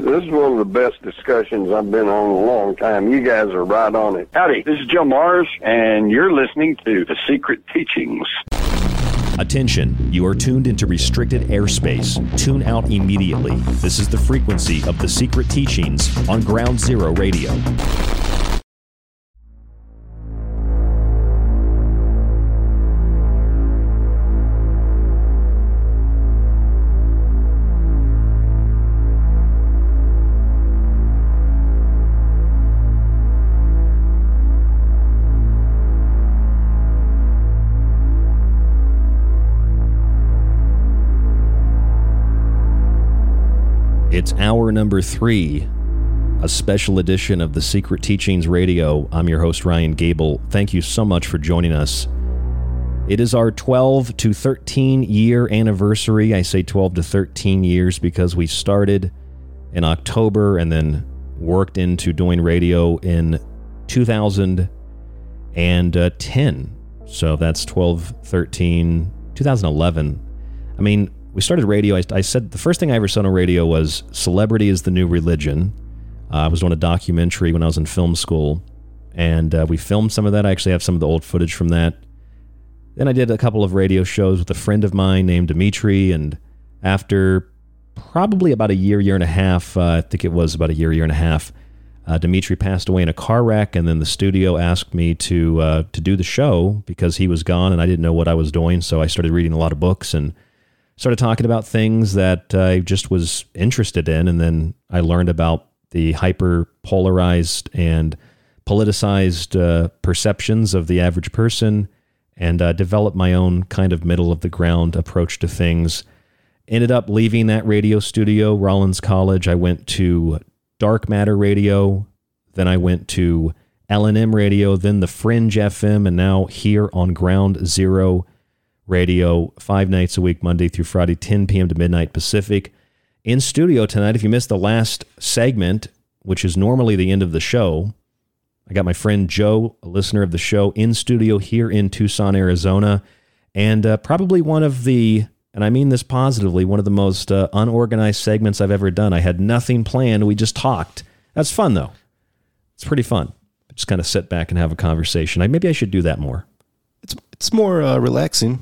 This 0.00 0.24
is 0.24 0.30
one 0.30 0.52
of 0.52 0.58
the 0.58 0.64
best 0.64 1.02
discussions 1.02 1.70
I've 1.70 1.90
been 1.90 2.08
on 2.08 2.30
in 2.30 2.36
a 2.42 2.46
long 2.46 2.74
time. 2.74 3.12
You 3.12 3.20
guys 3.20 3.48
are 3.48 3.64
right 3.64 3.94
on 3.94 4.16
it. 4.16 4.30
Howdy, 4.32 4.62
this 4.62 4.80
is 4.80 4.86
Joe 4.86 5.04
Mars, 5.04 5.46
and 5.60 6.10
you're 6.10 6.32
listening 6.32 6.76
to 6.86 7.04
The 7.04 7.16
Secret 7.28 7.60
Teachings. 7.72 8.26
Attention, 9.38 9.96
you 10.10 10.24
are 10.24 10.34
tuned 10.34 10.66
into 10.66 10.86
restricted 10.86 11.42
airspace. 11.48 12.16
Tune 12.38 12.62
out 12.62 12.90
immediately. 12.90 13.56
This 13.82 13.98
is 13.98 14.08
the 14.08 14.18
frequency 14.18 14.82
of 14.88 14.98
the 14.98 15.08
secret 15.08 15.50
teachings 15.50 16.16
on 16.30 16.40
Ground 16.40 16.80
Zero 16.80 17.12
Radio. 17.12 17.50
It's 44.20 44.34
hour 44.34 44.70
number 44.70 45.00
three, 45.00 45.66
a 46.42 46.48
special 46.48 46.98
edition 46.98 47.40
of 47.40 47.54
the 47.54 47.62
Secret 47.62 48.02
Teachings 48.02 48.46
Radio. 48.46 49.08
I'm 49.10 49.30
your 49.30 49.40
host, 49.40 49.64
Ryan 49.64 49.94
Gable. 49.94 50.42
Thank 50.50 50.74
you 50.74 50.82
so 50.82 51.06
much 51.06 51.26
for 51.26 51.38
joining 51.38 51.72
us. 51.72 52.06
It 53.08 53.18
is 53.18 53.32
our 53.32 53.50
12 53.50 54.14
to 54.18 54.34
13 54.34 55.04
year 55.04 55.50
anniversary. 55.50 56.34
I 56.34 56.42
say 56.42 56.62
12 56.62 56.96
to 56.96 57.02
13 57.02 57.64
years 57.64 57.98
because 57.98 58.36
we 58.36 58.46
started 58.46 59.10
in 59.72 59.84
October 59.84 60.58
and 60.58 60.70
then 60.70 61.06
worked 61.38 61.78
into 61.78 62.12
doing 62.12 62.42
radio 62.42 62.98
in 62.98 63.40
2010. 63.86 66.76
Uh, 67.00 67.06
so 67.06 67.36
that's 67.36 67.64
12, 67.64 68.16
13, 68.24 69.10
2011. 69.34 70.20
I 70.76 70.82
mean, 70.82 71.10
we 71.32 71.40
started 71.40 71.64
radio. 71.64 71.96
I, 71.96 72.02
I, 72.12 72.20
said 72.20 72.50
the 72.50 72.58
first 72.58 72.80
thing 72.80 72.90
I 72.90 72.96
ever 72.96 73.08
said 73.08 73.24
on 73.24 73.32
radio 73.32 73.66
was 73.66 74.02
"Celebrity 74.12 74.68
is 74.68 74.82
the 74.82 74.90
new 74.90 75.06
religion." 75.06 75.72
Uh, 76.32 76.38
I 76.38 76.48
was 76.48 76.60
doing 76.60 76.72
a 76.72 76.76
documentary 76.76 77.52
when 77.52 77.62
I 77.62 77.66
was 77.66 77.76
in 77.78 77.86
film 77.86 78.16
school, 78.16 78.62
and 79.14 79.54
uh, 79.54 79.66
we 79.68 79.76
filmed 79.76 80.12
some 80.12 80.26
of 80.26 80.32
that. 80.32 80.46
I 80.46 80.50
actually 80.50 80.72
have 80.72 80.82
some 80.82 80.94
of 80.94 81.00
the 81.00 81.06
old 81.06 81.24
footage 81.24 81.54
from 81.54 81.68
that. 81.68 81.94
Then 82.96 83.08
I 83.08 83.12
did 83.12 83.30
a 83.30 83.38
couple 83.38 83.64
of 83.64 83.74
radio 83.74 84.04
shows 84.04 84.38
with 84.38 84.50
a 84.50 84.54
friend 84.54 84.84
of 84.84 84.92
mine 84.92 85.26
named 85.26 85.48
Dimitri, 85.48 86.12
and 86.12 86.38
after 86.82 87.52
probably 87.94 88.52
about 88.52 88.70
a 88.70 88.74
year, 88.74 89.00
year 89.00 89.14
and 89.14 89.24
a 89.24 89.28
half, 89.28 89.76
uh, 89.76 89.82
I 89.82 90.00
think 90.00 90.24
it 90.24 90.32
was 90.32 90.54
about 90.54 90.70
a 90.70 90.74
year, 90.74 90.92
year 90.92 91.04
and 91.04 91.12
a 91.12 91.16
half, 91.16 91.52
uh, 92.06 92.18
Dimitri 92.18 92.56
passed 92.56 92.88
away 92.88 93.02
in 93.02 93.08
a 93.08 93.12
car 93.12 93.44
wreck, 93.44 93.76
and 93.76 93.86
then 93.86 94.00
the 94.00 94.06
studio 94.06 94.56
asked 94.56 94.94
me 94.94 95.14
to 95.14 95.60
uh, 95.60 95.82
to 95.92 96.00
do 96.00 96.16
the 96.16 96.24
show 96.24 96.82
because 96.86 97.18
he 97.18 97.28
was 97.28 97.44
gone, 97.44 97.72
and 97.72 97.80
I 97.80 97.86
didn't 97.86 98.02
know 98.02 98.12
what 98.12 98.26
I 98.26 98.34
was 98.34 98.50
doing. 98.50 98.80
So 98.80 99.00
I 99.00 99.06
started 99.06 99.30
reading 99.30 99.52
a 99.52 99.58
lot 99.58 99.70
of 99.70 99.78
books 99.78 100.12
and 100.12 100.34
started 101.00 101.16
talking 101.16 101.46
about 101.46 101.66
things 101.66 102.12
that 102.12 102.54
I 102.54 102.80
just 102.80 103.10
was 103.10 103.46
interested 103.54 104.06
in. 104.06 104.28
And 104.28 104.38
then 104.38 104.74
I 104.90 105.00
learned 105.00 105.30
about 105.30 105.68
the 105.92 106.12
hyper 106.12 106.68
polarized 106.82 107.70
and 107.72 108.18
politicized 108.66 109.58
uh, 109.58 109.88
perceptions 110.02 110.74
of 110.74 110.88
the 110.88 111.00
average 111.00 111.32
person 111.32 111.88
and 112.36 112.60
uh, 112.60 112.74
developed 112.74 113.16
my 113.16 113.32
own 113.32 113.62
kind 113.64 113.94
of 113.94 114.04
middle 114.04 114.30
of 114.30 114.40
the 114.40 114.50
ground 114.50 114.94
approach 114.94 115.38
to 115.38 115.48
things. 115.48 116.04
Ended 116.68 116.90
up 116.90 117.08
leaving 117.08 117.46
that 117.46 117.66
radio 117.66 117.98
studio, 117.98 118.54
Rollins 118.54 119.00
College. 119.00 119.48
I 119.48 119.54
went 119.54 119.86
to 119.86 120.38
Dark 120.78 121.08
Matter 121.08 121.34
Radio. 121.34 122.06
Then 122.52 122.68
I 122.68 122.76
went 122.76 123.08
to 123.08 123.54
LNM 123.88 124.34
Radio, 124.34 124.76
then 124.76 125.00
the 125.00 125.06
Fringe 125.06 125.56
FM, 125.56 126.06
and 126.06 126.14
now 126.14 126.44
here 126.44 126.90
on 126.92 127.14
Ground 127.14 127.66
Zero 127.66 128.26
radio 128.90 129.52
five 129.58 129.88
nights 129.88 130.18
a 130.18 130.20
week, 130.20 130.42
Monday 130.42 130.68
through 130.68 130.84
Friday, 130.84 131.14
10 131.14 131.46
p.m. 131.46 131.68
to 131.68 131.74
midnight 131.74 132.12
Pacific. 132.12 132.74
In 133.24 133.40
studio 133.40 133.86
tonight, 133.86 134.16
if 134.16 134.22
you 134.22 134.28
missed 134.28 134.48
the 134.48 134.58
last 134.58 135.04
segment, 135.18 135.88
which 136.20 136.44
is 136.44 136.56
normally 136.56 136.96
the 136.96 137.10
end 137.10 137.22
of 137.22 137.32
the 137.32 137.40
show, 137.40 137.94
I 138.68 138.74
got 138.74 138.84
my 138.84 138.92
friend 138.92 139.30
Joe, 139.30 139.76
a 139.82 139.88
listener 139.88 140.22
of 140.22 140.32
the 140.32 140.38
show, 140.38 140.72
in 140.72 140.94
studio 140.94 141.38
here 141.38 141.70
in 141.70 141.88
Tucson, 141.90 142.34
Arizona, 142.34 143.02
and 143.54 143.86
uh, 143.86 143.96
probably 143.98 144.42
one 144.42 144.62
of 144.62 144.84
the, 144.84 145.26
and 145.54 145.64
I 145.64 145.70
mean 145.70 145.88
this 145.88 146.02
positively, 146.02 146.64
one 146.64 146.78
of 146.78 146.84
the 146.84 146.90
most 146.90 147.30
uh, 147.30 147.48
unorganized 147.52 148.20
segments 148.20 148.60
I've 148.60 148.70
ever 148.70 148.90
done. 148.90 149.12
I 149.12 149.20
had 149.20 149.40
nothing 149.40 149.84
planned. 149.84 150.26
We 150.26 150.34
just 150.34 150.56
talked. 150.56 151.02
That's 151.34 151.52
fun, 151.52 151.74
though. 151.74 151.92
It's 152.74 152.84
pretty 152.84 153.02
fun. 153.02 153.32
Just 153.74 153.88
kind 153.88 154.00
of 154.00 154.06
sit 154.06 154.28
back 154.28 154.50
and 154.50 154.58
have 154.58 154.72
a 154.72 154.76
conversation. 154.76 155.42
I, 155.42 155.46
maybe 155.46 155.68
I 155.68 155.72
should 155.72 155.90
do 155.90 156.02
that 156.02 156.18
more. 156.18 156.46
It's 157.02 157.16
it's 157.32 157.52
more 157.52 157.82
uh, 157.82 157.98
relaxing 157.98 158.58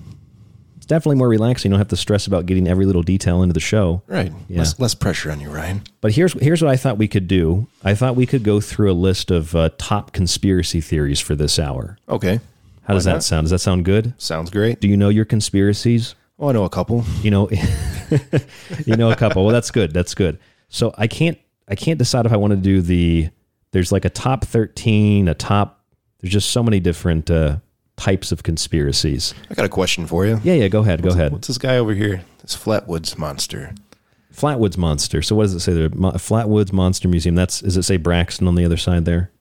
definitely 0.88 1.16
more 1.16 1.28
relaxing. 1.28 1.70
You 1.70 1.74
don't 1.74 1.78
have 1.80 1.88
to 1.88 1.96
stress 1.96 2.26
about 2.26 2.46
getting 2.46 2.66
every 2.66 2.84
little 2.84 3.02
detail 3.02 3.42
into 3.42 3.52
the 3.52 3.60
show. 3.60 4.02
Right. 4.08 4.32
Yeah. 4.48 4.58
Less, 4.58 4.80
less 4.80 4.94
pressure 4.94 5.30
on 5.30 5.40
you, 5.40 5.50
Ryan. 5.50 5.82
But 6.00 6.12
here's 6.12 6.32
here's 6.32 6.60
what 6.60 6.70
I 6.70 6.76
thought 6.76 6.98
we 6.98 7.06
could 7.06 7.28
do. 7.28 7.68
I 7.84 7.94
thought 7.94 8.16
we 8.16 8.26
could 8.26 8.42
go 8.42 8.60
through 8.60 8.90
a 8.90 8.94
list 8.94 9.30
of 9.30 9.54
uh, 9.54 9.70
top 9.78 10.12
conspiracy 10.12 10.80
theories 10.80 11.20
for 11.20 11.36
this 11.36 11.58
hour. 11.58 11.98
Okay. 12.08 12.40
How 12.82 12.94
does 12.94 13.04
that 13.04 13.22
sound? 13.22 13.44
Does 13.44 13.50
that 13.50 13.58
sound 13.58 13.84
good? 13.84 14.14
Sounds 14.16 14.50
great. 14.50 14.80
Do 14.80 14.88
you 14.88 14.96
know 14.96 15.10
your 15.10 15.26
conspiracies? 15.26 16.14
Oh, 16.38 16.48
I 16.48 16.52
know 16.52 16.64
a 16.64 16.70
couple. 16.70 17.04
You 17.20 17.30
know, 17.30 17.50
you 18.86 18.96
know 18.96 19.10
a 19.10 19.16
couple. 19.16 19.44
Well, 19.44 19.52
that's 19.52 19.70
good. 19.70 19.92
That's 19.92 20.14
good. 20.14 20.38
So 20.70 20.94
I 20.96 21.06
can't 21.06 21.38
I 21.68 21.74
can't 21.74 21.98
decide 21.98 22.24
if 22.26 22.32
I 22.32 22.36
want 22.36 22.52
to 22.52 22.56
do 22.56 22.80
the. 22.80 23.28
There's 23.72 23.92
like 23.92 24.06
a 24.06 24.10
top 24.10 24.46
thirteen, 24.46 25.28
a 25.28 25.34
top. 25.34 25.84
There's 26.20 26.32
just 26.32 26.50
so 26.50 26.62
many 26.62 26.80
different 26.80 27.30
uh, 27.30 27.58
types 27.98 28.32
of 28.32 28.42
conspiracies. 28.42 29.34
I 29.50 29.54
got 29.54 29.66
a 29.66 29.68
question 29.68 30.06
for 30.06 30.24
you. 30.24 30.40
Yeah, 30.42 30.54
yeah, 30.54 30.68
go 30.68 30.80
ahead, 30.80 31.02
what's, 31.02 31.14
go 31.14 31.20
ahead. 31.20 31.32
What's 31.32 31.48
this 31.48 31.58
guy 31.58 31.76
over 31.76 31.92
here? 31.92 32.22
This 32.40 32.56
Flatwoods 32.56 33.18
monster. 33.18 33.74
Flatwoods 34.32 34.76
monster. 34.78 35.20
So 35.20 35.34
what 35.36 35.44
does 35.44 35.54
it 35.54 35.60
say 35.60 35.72
there? 35.72 35.88
Flatwoods 35.90 36.72
Monster 36.72 37.08
Museum. 37.08 37.34
That's 37.34 37.60
is 37.62 37.76
it 37.76 37.82
say 37.82 37.96
Braxton 37.96 38.46
on 38.46 38.54
the 38.54 38.64
other 38.64 38.76
side 38.76 39.04
there? 39.04 39.32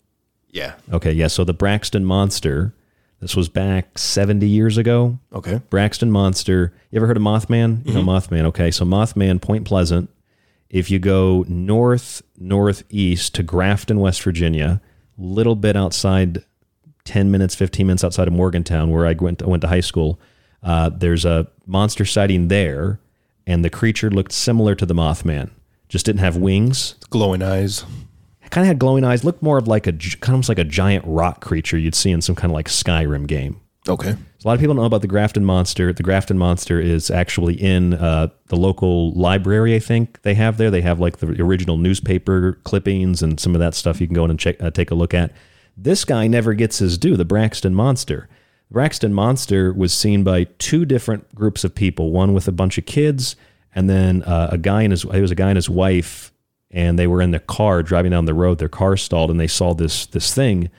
Yeah. 0.50 0.74
Okay, 0.92 1.12
yeah. 1.12 1.28
So 1.28 1.44
the 1.44 1.54
Braxton 1.54 2.04
Monster. 2.04 2.74
This 3.20 3.36
was 3.36 3.50
back 3.50 3.98
70 3.98 4.48
years 4.48 4.78
ago. 4.78 5.18
Okay. 5.34 5.60
Braxton 5.72 6.12
Monster. 6.12 6.72
You 6.92 6.98
ever 6.98 7.08
heard 7.08 7.18
of 7.18 7.24
Mothman? 7.24 7.84
You 7.86 7.94
know 7.94 8.02
Mm-hmm. 8.02 8.10
Mothman. 8.10 8.46
Okay. 8.46 8.70
So 8.70 8.86
Mothman, 8.86 9.42
Point 9.42 9.66
Pleasant. 9.66 10.10
If 10.70 10.92
you 10.92 11.00
go 11.00 11.44
north, 11.48 12.22
northeast 12.38 13.34
to 13.36 13.44
Grafton, 13.44 14.00
West 14.00 14.22
Virginia, 14.22 14.82
little 15.18 15.56
bit 15.56 15.76
outside 15.76 16.44
10 17.08 17.32
minutes, 17.32 17.56
15 17.56 17.88
minutes 17.88 18.04
outside 18.04 18.28
of 18.28 18.34
Morgantown, 18.34 18.92
where 18.92 19.08
I 19.08 19.14
went, 19.14 19.42
I 19.42 19.48
went 19.48 19.62
to 19.62 19.68
high 19.68 19.80
school. 19.80 20.20
Uh, 20.62 20.90
there's 20.90 21.24
a 21.24 21.48
monster 21.66 22.04
sighting 22.04 22.50
there, 22.50 23.00
and 23.48 23.64
the 23.64 23.70
creature 23.70 24.12
looked 24.12 24.34
similar 24.34 24.76
to 24.76 24.86
the 24.86 24.94
Mothman, 24.94 25.52
just 25.88 26.06
didn't 26.06 26.20
have 26.20 26.36
wings. 26.36 26.96
Glowing 27.10 27.42
eyes. 27.42 27.86
kind 28.50 28.66
of 28.66 28.68
had 28.68 28.78
glowing 28.78 29.06
eyes. 29.06 29.24
Looked 29.24 29.42
more 29.42 29.58
of 29.58 29.70
like 29.70 29.88
a 29.88 29.94
kind 29.94 30.24
of 30.24 30.30
almost 30.30 30.50
like 30.50 30.60
a 30.60 30.66
giant 30.66 31.06
rock 31.08 31.40
creature 31.40 31.78
you'd 31.78 31.96
see 31.96 32.12
in 32.12 32.22
some 32.22 32.36
kind 32.36 32.52
of 32.52 32.56
like 32.56 32.68
Skyrim 32.68 33.26
game. 33.26 33.62
Okay. 33.88 34.16
So 34.40 34.48
a 34.48 34.50
lot 34.50 34.56
of 34.56 34.60
people 34.60 34.76
don't 34.76 34.84
know 34.84 34.88
about 34.88 35.02
the 35.02 35.08
Grafton 35.08 35.46
Monster. 35.46 35.94
The 35.94 36.04
Grafton 36.04 36.38
Monster 36.38 36.82
is 36.82 37.10
actually 37.10 37.56
in 37.56 37.94
uh, 37.94 38.28
the 38.48 38.58
local 38.58 39.14
library. 39.14 39.76
I 39.76 39.80
think 39.80 40.22
they 40.24 40.34
have 40.34 40.58
there. 40.58 40.70
They 40.70 40.82
have 40.82 41.00
like 41.00 41.18
the 41.18 41.42
original 41.42 41.78
newspaper 41.78 42.60
clippings 42.66 43.24
and 43.24 43.40
some 43.40 43.56
of 43.56 43.60
that 43.60 43.74
stuff 43.76 44.02
you 44.02 44.08
can 44.08 44.14
go 44.14 44.26
in 44.26 44.32
and 44.32 44.40
check, 44.40 44.62
uh, 44.62 44.72
take 44.72 44.92
a 44.92 44.96
look 44.96 45.14
at. 45.14 45.32
This 45.78 46.04
guy 46.04 46.28
never 46.28 46.56
gets 46.56 46.80
his 46.80 46.98
due. 46.98 47.16
The 47.16 47.24
Braxton 47.24 47.76
Monster. 47.76 48.28
The 48.70 48.74
Braxton 48.74 49.14
Monster 49.14 49.72
was 49.72 49.94
seen 49.94 50.24
by 50.24 50.45
two 50.58 50.86
different 50.86 51.34
groups 51.36 51.64
of 51.64 51.76
people. 51.76 52.12
One 52.12 52.34
with 52.34 52.48
a 52.48 52.52
bunch 52.52 52.80
of 52.80 52.88
kids, 52.88 53.36
and 53.76 53.88
then 53.88 54.24
uh, 54.24 54.49
a 54.52 54.58
guy 54.58 54.82
and 54.82 54.91
his. 54.91 55.04
It 55.06 55.22
was 55.22 55.32
a 55.32 55.36
guy 55.36 55.49
and 55.49 55.56
his 55.56 55.70
wife, 55.70 56.34
and 56.72 56.98
they 56.98 57.06
were 57.06 57.22
in 57.22 57.30
the 57.30 57.40
car 57.40 57.84
driving 57.84 58.12
down 58.12 58.26
the 58.26 58.34
road. 58.34 58.58
Their 58.58 58.68
car 58.68 58.98
stalled, 58.98 59.30
and 59.30 59.40
they 59.40 59.48
saw 59.48 59.76
this 59.76 60.08
this 60.08 60.34
thing. 60.34 60.72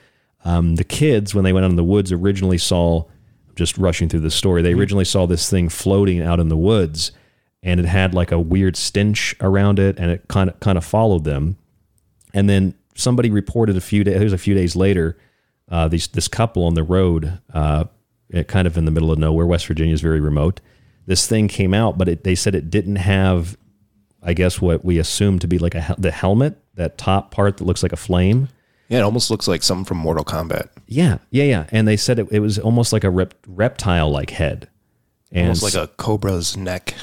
Um, 0.45 0.75
the 0.75 0.85
kids, 0.85 1.35
when 1.35 1.45
they 1.45 1.53
went 1.53 1.65
out 1.65 1.70
in 1.70 1.77
the 1.77 1.85
woods, 1.85 2.11
originally 2.11 2.59
saw 2.59 3.05
just 3.55 3.79
rushing 3.79 4.09
through 4.09 4.20
the 4.20 4.31
story. 4.31 4.62
They 4.62 4.73
originally 4.73 5.05
saw 5.05 5.27
this 5.27 5.49
thing 5.49 5.69
floating 5.69 6.23
out 6.23 6.41
in 6.41 6.49
the 6.49 6.57
woods, 6.57 7.12
and 7.62 7.79
it 7.79 7.87
had 7.87 8.15
like 8.15 8.33
a 8.33 8.41
weird 8.41 8.77
stench 8.77 9.35
around 9.41 9.79
it, 9.79 9.99
and 9.99 10.11
it 10.11 10.27
kind 10.29 10.51
of 10.51 10.59
kind 10.61 10.77
of 10.77 10.85
followed 10.85 11.25
them. 11.25 11.57
And 12.35 12.49
then 12.49 12.75
somebody 12.99 13.31
reported 13.31 13.77
a 13.77 13.81
few 13.81 14.05
days. 14.05 14.20
It 14.20 14.25
was 14.25 14.33
a 14.33 14.39
few 14.39 14.55
days 14.55 14.77
later. 14.77 15.16
Uh, 15.70 15.89
these 15.89 16.09
this 16.09 16.29
couple 16.29 16.65
on 16.65 16.75
the 16.75 16.83
road, 16.83 17.41
uh, 17.53 17.85
kind 18.47 18.66
of 18.66 18.77
in 18.77 18.85
the 18.85 18.91
middle 18.91 19.12
of 19.12 19.19
nowhere. 19.19 19.47
West 19.47 19.66
Virginia 19.66 19.95
is 19.95 20.01
very 20.01 20.20
remote. 20.20 20.61
This 21.07 21.27
thing 21.27 21.49
came 21.49 21.73
out, 21.73 21.97
but 21.97 22.09
it, 22.09 22.25
they 22.25 22.35
said 22.35 22.55
it 22.55 22.70
didn't 22.70 22.97
have, 22.97 23.57
I 24.23 24.35
guess, 24.35 24.61
what 24.61 24.85
we 24.85 24.99
assume 24.99 25.39
to 25.39 25.47
be 25.47 25.59
like 25.59 25.75
a 25.75 25.95
the 25.99 26.11
helmet, 26.11 26.59
that 26.75 26.99
top 26.99 27.31
part 27.31 27.59
that 27.59 27.65
looks 27.65 27.83
like 27.83 27.93
a 27.93 27.97
flame. 27.97 28.49
Yeah, 28.89 29.01
it 29.01 29.03
almost 29.03 29.31
looks 29.31 29.47
like 29.47 29.62
something 29.62 29.85
from 29.85 29.99
Mortal 29.99 30.25
Kombat. 30.25 30.69
Yeah, 30.87 31.19
yeah, 31.31 31.45
yeah. 31.45 31.66
And 31.70 31.87
they 31.87 31.99
said 31.99 32.19
it, 32.19 32.29
it 32.31 32.41
was 32.41 32.59
almost 32.59 32.93
like 32.93 33.05
a 33.05 33.11
rep, 33.11 33.35
reptile 33.47 34.11
like 34.11 34.31
head. 34.31 34.69
And 35.31 35.49
almost 35.49 35.62
like 35.62 35.75
a 35.75 35.89
cobra's 35.89 36.57
neck. 36.57 36.95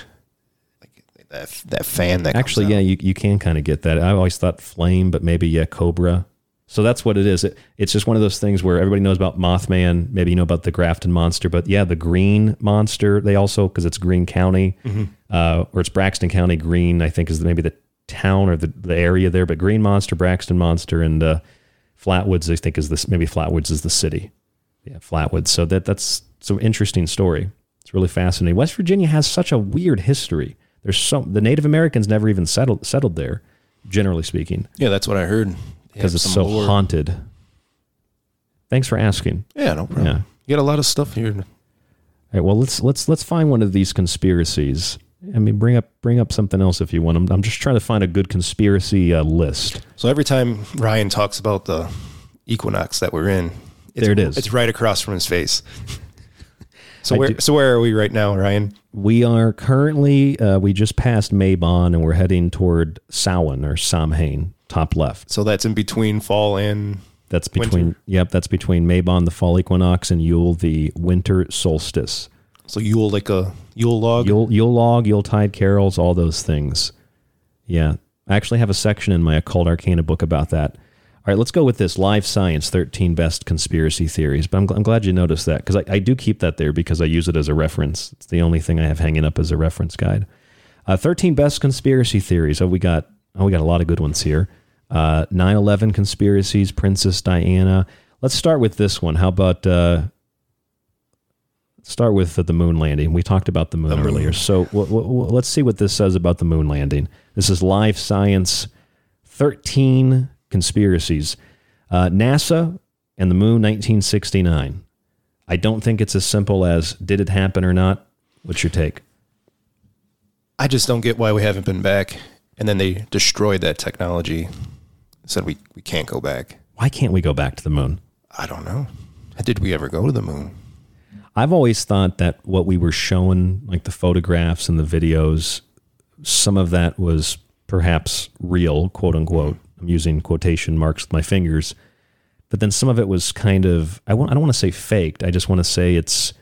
That 1.35 1.61
that 1.67 1.85
fan 1.85 2.23
that 2.23 2.35
Actually, 2.35 2.67
yeah, 2.67 2.79
you, 2.79 2.97
you 2.99 3.13
can 3.13 3.39
kind 3.39 3.57
of 3.57 3.63
get 3.63 3.81
that. 3.83 3.99
I 3.99 4.11
always 4.11 4.37
thought 4.37 4.61
flame, 4.61 5.11
but 5.11 5.21
maybe, 5.23 5.47
yeah, 5.47 5.65
cobra. 5.65 6.25
So 6.67 6.81
that's 6.81 7.05
what 7.05 7.15
it 7.17 7.27
is. 7.27 7.43
It, 7.43 7.57
it's 7.77 7.91
just 7.91 8.07
one 8.07 8.15
of 8.15 8.21
those 8.21 8.39
things 8.39 8.63
where 8.63 8.79
everybody 8.79 9.01
knows 9.01 9.17
about 9.17 9.37
Mothman. 9.39 10.09
Maybe 10.11 10.31
you 10.31 10.35
know 10.35 10.43
about 10.43 10.63
the 10.63 10.71
Grafton 10.71 11.11
monster, 11.11 11.47
but 11.49 11.67
yeah, 11.67 11.83
the 11.83 11.95
Green 11.95 12.55
monster. 12.59 13.21
They 13.21 13.35
also 13.35 13.67
because 13.67 13.85
it's 13.85 13.97
Green 13.99 14.25
County, 14.25 14.77
Mhm. 14.83 15.09
uh, 15.29 15.65
or 15.73 15.81
it's 15.81 15.89
Braxton 15.89 16.29
County. 16.29 16.55
Green, 16.55 17.01
I 17.01 17.09
think, 17.09 17.29
is 17.29 17.39
maybe 17.41 17.61
the 17.61 17.73
town 18.07 18.49
or 18.49 18.55
the, 18.55 18.67
the 18.67 18.95
area 18.95 19.29
there. 19.29 19.45
But 19.45 19.57
Green 19.59 19.81
monster, 19.81 20.15
Braxton 20.15 20.57
monster, 20.57 21.01
and 21.03 21.21
uh, 21.21 21.39
Flatwoods, 22.01 22.51
I 22.51 22.55
think, 22.55 22.77
is 22.77 22.89
this 22.89 23.07
maybe 23.07 23.25
Flatwoods 23.27 23.69
is 23.69 23.81
the 23.81 23.89
city. 23.89 24.31
Yeah, 24.83 24.97
Flatwoods. 24.97 25.49
So 25.49 25.65
that 25.65 25.85
that's 25.85 26.23
some 26.39 26.59
interesting 26.59 27.07
story. 27.07 27.51
It's 27.81 27.93
really 27.93 28.07
fascinating. 28.07 28.55
West 28.55 28.73
Virginia 28.75 29.07
has 29.07 29.27
such 29.27 29.51
a 29.51 29.57
weird 29.59 30.01
history. 30.01 30.55
There's 30.85 30.99
so 30.99 31.21
the 31.21 31.41
Native 31.41 31.65
Americans 31.65 32.07
never 32.07 32.29
even 32.29 32.45
settled 32.45 32.85
settled 32.85 33.15
there, 33.15 33.41
generally 33.89 34.21
speaking, 34.21 34.67
Yeah, 34.77 34.89
that's 34.89 35.07
what 35.07 35.17
I 35.17 35.25
heard. 35.25 35.55
Because 35.91 36.13
it's 36.13 36.31
so 36.31 36.45
lore. 36.45 36.67
haunted. 36.67 37.15
Thanks 38.69 38.87
for 38.87 38.95
asking. 38.95 39.45
Yeah, 39.55 39.73
no 39.73 39.87
problem. 39.87 40.05
Yeah. 40.05 40.21
You 40.45 40.55
got 40.55 40.61
a 40.61 40.63
lot 40.63 40.77
of 40.77 40.85
stuff 40.85 41.15
here. 41.15 41.31
All 41.33 41.43
right. 42.33 42.43
Well, 42.43 42.55
let's 42.59 42.81
let's 42.83 43.09
let's 43.09 43.23
find 43.23 43.49
one 43.49 43.63
of 43.63 43.73
these 43.73 43.93
conspiracies. 43.93 44.99
I 45.33 45.39
mean, 45.39 45.57
bring 45.57 45.75
up 45.75 45.89
bring 46.03 46.19
up 46.19 46.31
something 46.31 46.61
else 46.61 46.81
if 46.81 46.93
you 46.93 47.01
want. 47.01 47.17
I'm, 47.17 47.31
I'm 47.31 47.41
just 47.41 47.59
trying 47.59 47.77
to 47.77 47.79
find 47.79 48.03
a 48.03 48.07
good 48.07 48.29
conspiracy 48.29 49.11
uh, 49.11 49.23
list. 49.23 49.81
So 49.95 50.07
every 50.07 50.23
time 50.23 50.65
Ryan 50.75 51.09
talks 51.09 51.39
about 51.39 51.65
the 51.65 51.91
equinox 52.45 52.99
that 52.99 53.11
we're 53.11 53.29
in, 53.29 53.45
it's, 53.95 54.01
There 54.05 54.11
it 54.11 54.19
is. 54.19 54.37
It's 54.37 54.53
right 54.53 54.69
across 54.69 55.01
from 55.01 55.15
his 55.15 55.25
face. 55.25 55.63
So 57.05 57.15
I 57.15 57.19
where 57.19 57.27
do- 57.29 57.35
so 57.39 57.53
where 57.53 57.73
are 57.73 57.79
we 57.79 57.93
right 57.93 58.11
now, 58.11 58.35
Ryan? 58.35 58.73
We 58.91 59.23
are 59.23 59.53
currently 59.53 60.39
uh, 60.39 60.57
we 60.59 60.73
just 60.73 60.95
passed 60.95 61.33
Mabon 61.33 61.87
and 61.87 62.01
we're 62.01 62.13
heading 62.13 62.49
toward 62.49 62.99
Samhain 63.09 63.63
or 63.63 63.77
Samhain, 63.77 64.53
top 64.67 64.95
left. 64.95 65.29
So 65.29 65.43
that's 65.43 65.65
in 65.65 65.73
between 65.73 66.19
fall 66.19 66.57
and 66.57 66.97
That's 67.29 67.47
between 67.47 67.95
yep, 68.07 68.29
that's 68.29 68.47
between 68.47 68.87
Mabon, 68.87 69.25
the 69.25 69.31
fall 69.31 69.59
equinox, 69.59 70.09
and 70.09 70.21
Yule, 70.21 70.55
the 70.55 70.91
winter 70.95 71.45
solstice. 71.51 72.29
So 72.67 72.79
Yule 72.79 73.09
like 73.11 73.29
a 73.29 73.53
Yule 73.75 73.99
log. 73.99 74.27
Yule 74.27 74.51
Yule 74.51 74.73
log, 74.73 75.05
Yule 75.05 75.21
tide 75.21 75.53
carols, 75.53 75.99
all 75.99 76.15
those 76.15 76.41
things. 76.41 76.91
Yeah, 77.67 77.95
I 78.27 78.35
actually 78.35 78.59
have 78.59 78.69
a 78.71 78.75
section 78.75 79.13
in 79.13 79.21
my 79.21 79.35
occult 79.35 79.67
arcana 79.67 80.01
book 80.01 80.21
about 80.23 80.49
that. 80.49 80.77
All 81.25 81.31
right, 81.31 81.39
let's 81.39 81.49
go 81.49 81.63
with 81.63 81.79
this 81.79 81.97
live 81.97 82.23
science 82.23 82.69
13 82.69 83.15
best 83.15 83.47
conspiracy 83.47 84.07
theories. 84.07 84.45
But 84.45 84.59
I'm, 84.59 84.67
gl- 84.67 84.75
I'm 84.75 84.83
glad 84.83 85.05
you 85.05 85.13
noticed 85.13 85.47
that 85.47 85.65
because 85.65 85.75
I, 85.75 85.83
I 85.87 85.97
do 85.97 86.15
keep 86.15 86.39
that 86.41 86.57
there 86.57 86.71
because 86.71 87.01
I 87.01 87.05
use 87.05 87.27
it 87.27 87.35
as 87.35 87.47
a 87.47 87.55
reference. 87.55 88.13
It's 88.13 88.27
the 88.27 88.43
only 88.43 88.59
thing 88.59 88.79
I 88.79 88.85
have 88.85 88.99
hanging 88.99 89.25
up 89.25 89.39
as 89.39 89.49
a 89.49 89.57
reference 89.57 89.95
guide. 89.95 90.27
Uh, 90.85 90.97
13 90.97 91.33
best 91.33 91.61
conspiracy 91.61 92.19
theories. 92.19 92.61
Oh, 92.61 92.67
we 92.67 92.77
got 92.77 93.07
oh, 93.35 93.45
we 93.45 93.51
got 93.51 93.59
a 93.59 93.63
lot 93.63 93.81
of 93.81 93.87
good 93.87 93.99
ones 93.99 94.21
here. 94.21 94.49
Uh, 94.91 95.25
9/11 95.31 95.95
conspiracies, 95.95 96.71
Princess 96.71 97.19
Diana. 97.23 97.87
Let's 98.21 98.35
start 98.35 98.59
with 98.59 98.77
this 98.77 99.01
one. 99.01 99.15
How 99.15 99.29
about 99.29 99.65
uh, 99.65 100.03
start 101.81 102.13
with 102.13 102.35
the 102.35 102.53
moon 102.53 102.77
landing. 102.77 103.13
We 103.13 103.23
talked 103.23 103.49
about 103.49 103.71
the 103.71 103.77
moon 103.77 103.99
earlier. 103.99 104.31
So 104.31 104.65
w- 104.65 104.85
w- 104.85 105.23
let's 105.23 105.47
see 105.47 105.63
what 105.63 105.77
this 105.79 105.93
says 105.93 106.13
about 106.13 106.37
the 106.37 106.45
moon 106.45 106.67
landing. 106.67 107.07
This 107.33 107.49
is 107.49 107.63
Live 107.63 107.97
Science 107.97 108.67
13 109.25 110.29
conspiracies. 110.55 111.35
Uh, 111.91 112.07
NASA 112.07 112.79
and 113.17 113.29
the 113.29 113.35
moon 113.35 113.61
1969. 113.61 114.85
I 115.49 115.55
don't 115.57 115.83
think 115.83 115.99
it's 115.99 116.15
as 116.15 116.23
simple 116.23 116.63
as 116.63 116.93
did 116.93 117.19
it 117.19 117.27
happen 117.27 117.65
or 117.65 117.73
not. 117.73 118.07
What's 118.43 118.63
your 118.63 118.69
take? 118.69 119.01
I 120.57 120.69
just 120.69 120.87
don't 120.87 121.01
get 121.01 121.17
why 121.17 121.33
we 121.33 121.43
haven't 121.43 121.65
been 121.65 121.81
back. 121.81 122.15
And 122.57 122.69
then 122.69 122.77
they 122.77 123.05
destroyed 123.11 123.59
that 123.61 123.77
technology. 123.77 124.47
Said 125.25 125.43
we, 125.43 125.57
we 125.75 125.81
can't 125.81 126.07
go 126.07 126.21
back. 126.21 126.57
Why 126.75 126.87
can't 126.87 127.11
we 127.11 127.19
go 127.19 127.33
back 127.33 127.57
to 127.57 127.63
the 127.63 127.69
moon? 127.69 127.99
I 128.31 128.45
don't 128.45 128.63
know. 128.63 128.87
Did 129.43 129.59
we 129.59 129.73
ever 129.73 129.89
go 129.89 130.05
to 130.05 130.13
the 130.13 130.21
moon? 130.21 130.55
I've 131.35 131.51
always 131.51 131.83
thought 131.83 132.17
that 132.19 132.39
what 132.45 132.65
we 132.65 132.77
were 132.77 132.93
showing, 132.93 133.61
like 133.65 133.83
the 133.83 133.91
photographs 133.91 134.69
and 134.69 134.79
the 134.79 134.83
videos, 134.83 135.59
some 136.23 136.55
of 136.55 136.69
that 136.69 136.97
was 136.97 137.39
perhaps 137.67 138.29
real, 138.39 138.87
quote 138.87 139.15
unquote. 139.15 139.57
I'm 139.79 139.87
using 139.87 140.21
quotation 140.21 140.77
marks 140.77 141.03
with 141.03 141.13
my 141.13 141.21
fingers. 141.21 141.75
But 142.49 142.59
then 142.59 142.71
some 142.71 142.89
of 142.89 142.99
it 142.99 143.07
was 143.07 143.31
kind 143.31 143.65
of, 143.65 144.01
I, 144.07 144.13
want, 144.13 144.31
I 144.31 144.33
don't 144.33 144.41
want 144.41 144.53
to 144.53 144.59
say 144.59 144.71
faked. 144.71 145.23
I 145.23 145.31
just 145.31 145.49
want 145.49 145.59
to 145.59 145.63
say 145.63 145.95
it's, 145.95 146.33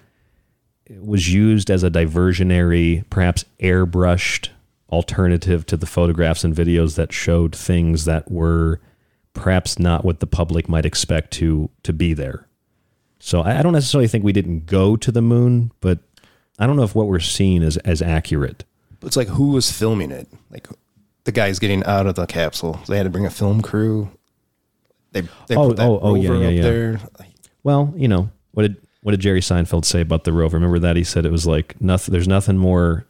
it 0.86 1.04
was 1.04 1.34
used 1.34 1.72
as 1.72 1.84
a 1.84 1.90
diversionary, 1.90 3.10
perhaps 3.10 3.46
airbrushed 3.60 4.50
alternative 4.92 5.66
to 5.66 5.76
the 5.76 5.88
photographs 5.88 6.44
and 6.44 6.56
videos 6.56 6.96
that 6.96 7.12
showed 7.12 7.56
things 7.56 8.06
that 8.06 8.30
were 8.30 8.80
perhaps 9.34 9.80
not 9.80 10.06
what 10.06 10.20
the 10.20 10.28
public 10.28 10.70
might 10.70 10.86
expect 10.86 11.32
to 11.32 11.70
to 11.82 11.92
be 11.92 12.14
there. 12.14 12.48
So 13.20 13.42
I, 13.42 13.60
I 13.60 13.64
don't 13.64 13.74
necessarily 13.74 14.08
think 14.08 14.24
we 14.24 14.34
didn't 14.34 14.68
go 14.68 14.96
to 14.96 15.12
the 15.12 15.22
moon, 15.22 15.72
but 15.82 16.00
I 16.60 16.68
don't 16.68 16.76
know 16.76 16.84
if 16.84 16.94
what 16.94 17.08
we're 17.08 17.20
seeing 17.20 17.64
is 17.64 17.78
as 17.78 18.02
accurate. 18.02 18.64
It's 19.02 19.18
like 19.18 19.30
who 19.30 19.50
was 19.50 19.72
filming 19.72 20.12
it? 20.12 20.28
Like 20.52 20.68
the 21.24 21.32
guys 21.32 21.60
getting 21.60 21.84
out 21.86 22.08
of 22.08 22.16
the 22.16 22.26
capsule. 22.26 22.80
They 22.88 22.98
had 22.98 23.04
to 23.04 23.10
bring 23.10 23.26
a 23.26 23.30
film 23.30 23.62
crew. 23.62 24.10
They 25.12 25.22
they 25.48 25.56
oh, 25.56 25.70
put 25.70 25.78
that 25.78 25.88
oh, 25.88 26.00
oh, 26.02 26.16
yeah, 26.16 26.30
rover 26.30 26.44
yeah, 26.44 26.48
up 26.48 26.54
yeah. 26.54 26.62
there. 26.62 27.00
Well, 27.64 27.94
you 27.96 28.08
know 28.08 28.30
what 28.52 28.64
did 28.64 28.78
what 29.02 29.12
did 29.12 29.20
Jerry 29.20 29.42
Seinfeld 29.42 29.86
say 29.86 30.02
about 30.02 30.24
the 30.24 30.34
rover? 30.34 30.58
Remember 30.58 30.80
that 30.80 30.96
he 30.96 31.04
said 31.04 31.26
it 31.26 31.32
was 31.32 31.46
like 31.46 31.80
nothing. 31.82 32.12
There's 32.12 32.28
nothing 32.28 32.58
more 32.58 33.06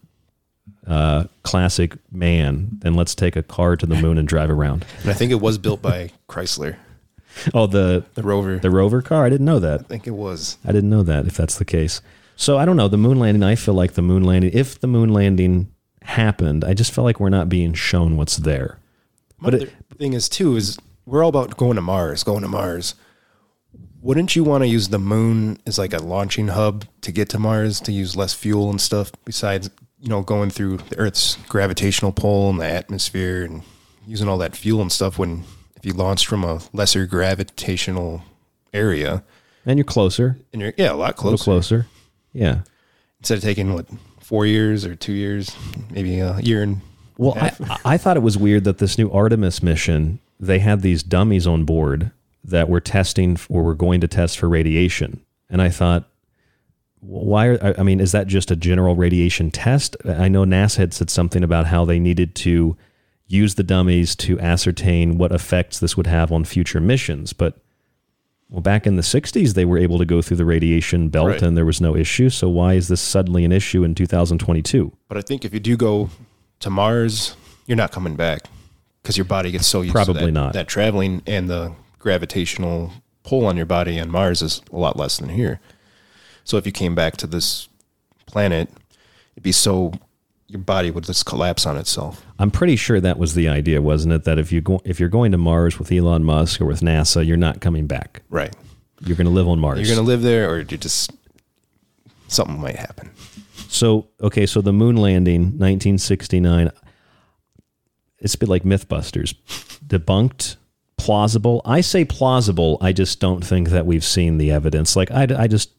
uh, 0.87 1.25
classic 1.43 1.97
man 2.11 2.69
than 2.79 2.93
let's 2.93 3.15
take 3.15 3.35
a 3.35 3.43
car 3.43 3.75
to 3.75 3.85
the 3.85 3.95
moon 3.95 4.17
and 4.17 4.27
drive 4.27 4.49
around. 4.49 4.85
And 5.01 5.09
I 5.09 5.13
think 5.13 5.31
it 5.31 5.41
was 5.41 5.57
built 5.57 5.81
by 5.81 6.11
Chrysler. 6.27 6.77
Oh, 7.51 7.65
the 7.65 8.05
the 8.13 8.21
rover, 8.21 8.59
the 8.59 8.69
rover 8.69 9.01
car. 9.01 9.25
I 9.25 9.29
didn't 9.29 9.47
know 9.47 9.57
that. 9.57 9.79
I 9.79 9.83
think 9.85 10.05
it 10.05 10.11
was. 10.11 10.57
I 10.63 10.71
didn't 10.71 10.91
know 10.91 11.01
that. 11.01 11.25
If 11.25 11.35
that's 11.35 11.57
the 11.57 11.65
case, 11.65 11.99
so 12.35 12.59
I 12.59 12.65
don't 12.65 12.77
know 12.77 12.87
the 12.87 12.95
moon 12.95 13.17
landing. 13.17 13.41
I 13.41 13.55
feel 13.55 13.73
like 13.73 13.93
the 13.93 14.03
moon 14.03 14.23
landing. 14.23 14.51
If 14.53 14.79
the 14.81 14.85
moon 14.85 15.11
landing 15.11 15.72
happened, 16.03 16.63
I 16.63 16.73
just 16.73 16.91
felt 16.91 17.05
like 17.05 17.19
we're 17.19 17.29
not 17.29 17.49
being 17.49 17.73
shown 17.73 18.17
what's 18.17 18.37
there. 18.37 18.79
But 19.41 19.59
the 19.59 19.69
thing 19.97 20.13
is, 20.13 20.29
too, 20.29 20.55
is 20.55 20.77
we're 21.05 21.23
all 21.23 21.29
about 21.29 21.57
going 21.57 21.75
to 21.75 21.81
Mars, 21.81 22.23
going 22.23 22.41
to 22.43 22.47
Mars. 22.47 22.95
Wouldn't 24.01 24.35
you 24.35 24.43
want 24.43 24.63
to 24.63 24.67
use 24.67 24.89
the 24.89 24.99
moon 24.99 25.57
as 25.65 25.77
like 25.77 25.93
a 25.93 25.99
launching 25.99 26.49
hub 26.49 26.85
to 27.01 27.11
get 27.11 27.29
to 27.29 27.39
Mars 27.39 27.79
to 27.81 27.91
use 27.91 28.15
less 28.15 28.33
fuel 28.33 28.69
and 28.69 28.79
stuff 28.79 29.11
besides, 29.25 29.69
you 30.01 30.09
know, 30.09 30.21
going 30.21 30.49
through 30.49 30.77
the 30.89 30.97
Earth's 30.97 31.37
gravitational 31.47 32.11
pull 32.11 32.49
and 32.49 32.59
the 32.59 32.65
atmosphere 32.65 33.43
and 33.43 33.63
using 34.05 34.27
all 34.27 34.37
that 34.39 34.55
fuel 34.57 34.81
and 34.81 34.91
stuff 34.91 35.17
when 35.17 35.43
if 35.77 35.85
you 35.85 35.93
launched 35.93 36.25
from 36.27 36.43
a 36.43 36.59
lesser 36.73 37.05
gravitational 37.05 38.21
area 38.73 39.23
And 39.65 39.77
you're 39.77 39.85
closer. 39.85 40.37
and 40.51 40.61
you're 40.61 40.73
yeah, 40.77 40.91
a 40.91 40.95
lot 40.95 41.15
closer. 41.15 41.41
A 41.41 41.43
closer. 41.43 41.87
Yeah. 42.33 42.61
Instead 43.19 43.37
of 43.37 43.43
taking 43.43 43.73
what 43.73 43.85
four 44.23 44.45
years 44.45 44.85
or 44.85 44.95
two 44.95 45.13
years, 45.13 45.55
maybe 45.91 46.19
a 46.19 46.39
year 46.39 46.63
and 46.63 46.81
Well, 47.17 47.37
I, 47.37 47.51
I 47.85 47.97
thought 47.97 48.17
it 48.17 48.21
was 48.21 48.37
weird 48.37 48.63
that 48.63 48.79
this 48.79 48.97
new 48.97 49.11
Artemis 49.11 49.61
mission 49.61 50.19
they 50.39 50.59
had 50.59 50.81
these 50.81 51.03
dummies 51.03 51.47
on 51.47 51.63
board 51.63 52.11
that 52.43 52.67
were 52.67 52.81
testing 52.81 53.37
or 53.49 53.63
were 53.63 53.75
going 53.75 54.01
to 54.01 54.07
test 54.07 54.37
for 54.37 54.49
radiation. 54.49 55.21
And 55.49 55.61
I 55.61 55.69
thought, 55.69 56.09
why 56.99 57.47
are, 57.47 57.75
I 57.77 57.83
mean, 57.83 57.99
is 57.99 58.11
that 58.11 58.27
just 58.27 58.51
a 58.51 58.55
general 58.55 58.95
radiation 58.95 59.51
test? 59.51 59.95
I 60.05 60.27
know 60.27 60.43
NASA 60.43 60.77
had 60.77 60.93
said 60.93 61.09
something 61.09 61.43
about 61.43 61.67
how 61.67 61.85
they 61.85 61.99
needed 61.99 62.35
to 62.35 62.75
use 63.27 63.55
the 63.55 63.63
dummies 63.63 64.15
to 64.17 64.39
ascertain 64.39 65.17
what 65.17 65.31
effects 65.31 65.79
this 65.79 65.95
would 65.95 66.07
have 66.07 66.31
on 66.31 66.43
future 66.43 66.81
missions. 66.81 67.33
But 67.33 67.57
well, 68.53 68.61
back 68.61 68.85
in 68.85 68.95
the 68.97 69.01
60s, 69.01 69.55
they 69.55 69.65
were 69.65 69.79
able 69.79 69.97
to 69.97 70.05
go 70.05 70.21
through 70.21 70.37
the 70.37 70.45
radiation 70.45 71.09
belt 71.09 71.27
Right. 71.27 71.41
and 71.41 71.57
there 71.57 71.65
was 71.65 71.81
no 71.81 71.95
issue. 71.95 72.29
So 72.29 72.47
why 72.47 72.75
is 72.75 72.87
this 72.87 73.01
suddenly 73.01 73.43
an 73.45 73.51
issue 73.51 73.83
in 73.83 73.95
2022? 73.95 74.93
But 75.09 75.17
I 75.17 75.21
think 75.21 75.43
if 75.43 75.53
you 75.55 75.59
do 75.59 75.75
go 75.75 76.11
to 76.59 76.69
Mars, 76.69 77.35
you're 77.65 77.75
not 77.75 77.91
coming 77.91 78.15
back 78.15 78.43
because 79.01 79.17
your 79.17 79.25
body 79.25 79.49
gets 79.49 79.65
so 79.65 79.81
used 79.81 79.91
Probably 79.93 80.19
to 80.21 80.25
that, 80.27 80.31
not. 80.31 80.53
that 80.53 80.67
traveling 80.67 81.23
and 81.25 81.49
the 81.49 81.73
gravitational 81.97 82.93
pull 83.23 83.45
on 83.47 83.57
your 83.57 83.65
body 83.65 83.99
on 83.99 84.11
Mars 84.11 84.43
is 84.43 84.61
a 84.71 84.77
lot 84.77 84.97
less 84.97 85.17
than 85.17 85.29
here. 85.29 85.59
So 86.43 86.57
if 86.57 86.65
you 86.67 86.71
came 86.71 86.93
back 86.93 87.17
to 87.17 87.27
this 87.27 87.67
planet, 88.27 88.69
it'd 89.33 89.43
be 89.43 89.51
so 89.51 89.93
your 90.53 90.61
body 90.61 90.91
would 90.91 91.03
just 91.03 91.25
collapse 91.25 91.65
on 91.65 91.77
itself. 91.77 92.25
I'm 92.39 92.51
pretty 92.51 92.75
sure 92.75 93.01
that 93.01 93.17
was 93.17 93.33
the 93.33 93.49
idea, 93.49 93.81
wasn't 93.81 94.13
it? 94.13 94.23
That 94.23 94.37
if 94.37 94.51
you 94.51 94.61
go, 94.61 94.79
if 94.85 94.99
you're 94.99 95.09
going 95.09 95.31
to 95.31 95.37
Mars 95.37 95.79
with 95.79 95.91
Elon 95.91 96.23
Musk 96.23 96.61
or 96.61 96.65
with 96.65 96.81
NASA, 96.81 97.25
you're 97.25 97.37
not 97.37 97.59
coming 97.59 97.87
back. 97.87 98.21
Right. 98.29 98.55
You're 99.01 99.17
going 99.17 99.25
to 99.25 99.33
live 99.33 99.47
on 99.47 99.59
Mars. 99.59 99.79
You're 99.79 99.95
going 99.95 100.05
to 100.05 100.09
live 100.09 100.21
there, 100.21 100.49
or 100.49 100.59
you 100.59 100.77
just 100.77 101.11
something 102.27 102.61
might 102.61 102.77
happen. 102.77 103.09
So 103.67 104.07
okay, 104.21 104.45
so 104.45 104.61
the 104.61 104.71
moon 104.71 104.95
landing, 104.95 105.41
1969. 105.41 106.71
It's 108.19 108.35
a 108.35 108.37
bit 108.37 108.47
like 108.47 108.63
MythBusters, 108.63 109.33
debunked, 109.85 110.55
plausible. 110.95 111.61
I 111.65 111.81
say 111.81 112.05
plausible. 112.05 112.77
I 112.79 112.93
just 112.93 113.19
don't 113.19 113.43
think 113.43 113.69
that 113.69 113.85
we've 113.85 114.03
seen 114.03 114.37
the 114.37 114.51
evidence. 114.51 114.95
Like 114.95 115.11
I, 115.11 115.27
I 115.37 115.47
just, 115.47 115.71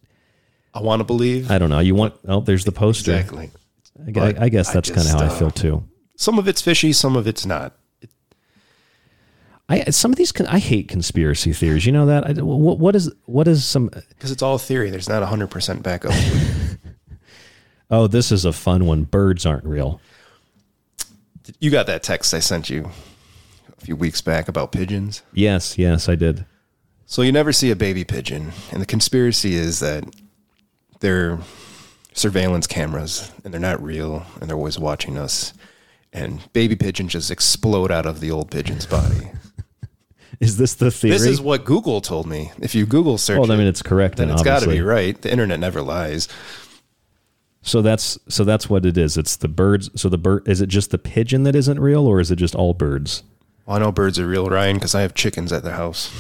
I 0.75 0.83
want 0.83 1.01
to 1.01 1.05
believe. 1.05 1.51
I 1.51 1.59
don't 1.59 1.71
know. 1.71 1.79
You 1.79 1.95
want? 1.95 2.15
Oh, 2.29 2.41
there's 2.41 2.67
the 2.67 2.73
poster. 2.73 3.15
Exactly. 3.15 3.51
I, 4.17 4.35
I 4.39 4.49
guess 4.49 4.73
that's 4.73 4.91
kind 4.91 5.07
of 5.07 5.13
how 5.13 5.21
I 5.21 5.27
uh, 5.27 5.39
feel 5.39 5.51
too. 5.51 5.85
Some 6.17 6.39
of 6.39 6.49
it's 6.49 6.61
fishy, 6.63 6.93
some 6.93 7.17
of 7.17 7.27
it's 7.27 7.47
not. 7.47 7.77
I 9.69 9.85
some 9.91 10.13
of 10.13 10.19
these 10.19 10.33
con- 10.33 10.47
I 10.47 10.59
hate 10.59 10.89
conspiracy 10.89 11.53
theories. 11.53 11.87
You 11.87 11.93
know 11.93 12.07
that? 12.07 12.27
I, 12.27 12.43
what, 12.43 12.79
what 12.79 12.95
is 12.95 13.11
what 13.25 13.49
is 13.49 13.65
some? 13.65 13.89
Because 14.09 14.31
it's 14.31 14.43
all 14.43 14.59
theory. 14.59 14.91
There's 14.91 15.09
not 15.09 15.23
100% 15.23 15.83
backup. 15.83 16.13
Oh, 17.91 18.07
this 18.07 18.33
is 18.33 18.45
a 18.45 18.53
fun 18.53 18.87
one. 18.87 19.05
Birds 19.05 19.45
aren't 19.47 19.65
real. 19.65 20.01
you 21.61 21.71
got 21.71 21.87
that 21.87 22.03
text 22.03 22.33
I 22.35 22.39
sent 22.39 22.71
you 22.71 22.91
a 23.77 23.81
few 23.81 23.95
weeks 23.95 24.21
back 24.21 24.49
about 24.49 24.73
pigeons. 24.73 25.23
Yes, 25.33 25.79
yes, 25.79 26.09
I 26.09 26.15
did. 26.15 26.47
So 27.07 27.23
you 27.23 27.31
never 27.31 27.53
see 27.53 27.71
a 27.71 27.77
baby 27.77 28.03
pigeon, 28.03 28.53
and 28.73 28.81
the 28.81 28.87
conspiracy 28.87 29.55
is 29.55 29.81
that 29.81 30.05
they're 31.01 31.39
surveillance 32.15 32.67
cameras 32.67 33.31
and 33.45 33.53
they're 33.53 33.61
not 33.61 33.83
real, 33.83 34.25
and 34.41 34.49
they're 34.49 34.57
always 34.57 34.79
watching 34.79 35.19
us. 35.19 35.53
And 36.13 36.51
baby 36.53 36.77
pigeons 36.77 37.13
just 37.13 37.31
explode 37.31 37.91
out 37.91 38.07
of 38.07 38.21
the 38.21 38.31
old 38.31 38.51
pigeon's 38.51 38.87
body. 38.87 39.31
Is 40.41 40.57
this 40.57 40.75
the 40.75 40.91
theory? 40.91 41.13
This 41.13 41.27
is 41.27 41.41
what 41.41 41.65
Google 41.65 42.01
told 42.01 42.27
me. 42.27 42.53
If 42.61 42.75
you 42.75 42.87
Google 42.87 43.19
search, 43.19 43.39
Well, 43.39 43.53
I 43.53 43.57
mean, 43.57 43.67
it's 43.67 43.83
correct 43.83 44.17
Then 44.17 44.29
then, 44.29 44.35
it's 44.35 44.43
got 44.43 44.63
to 44.63 44.69
be 44.69 44.81
right. 44.81 45.21
The 45.21 45.31
internet 45.31 45.61
never 45.61 45.83
lies. 45.83 46.29
So 47.63 47.81
that's 47.83 48.19
so 48.29 48.45
that's 48.45 48.69
what 48.69 48.85
it 48.85 48.99
is. 48.99 49.17
It's 49.17 49.37
the 49.37 49.49
birds. 49.49 49.91
So 50.01 50.09
the 50.09 50.19
bird 50.19 50.47
is 50.47 50.61
it 50.61 50.69
just 50.69 50.91
the 50.91 50.99
pigeon 50.99 51.45
that 51.45 51.57
isn't 51.57 51.81
real, 51.81 52.07
or 52.07 52.21
is 52.21 52.31
it 52.31 52.37
just 52.37 52.55
all 52.55 52.75
birds? 52.75 53.23
Well, 53.65 53.77
I 53.77 53.81
know 53.81 53.91
birds 53.91 54.19
are 54.19 54.27
real, 54.27 54.49
Ryan, 54.49 54.77
because 54.77 54.95
I 54.95 55.01
have 55.01 55.15
chickens 55.15 55.53
at 55.53 55.63
the 55.63 55.73
house. 55.73 56.13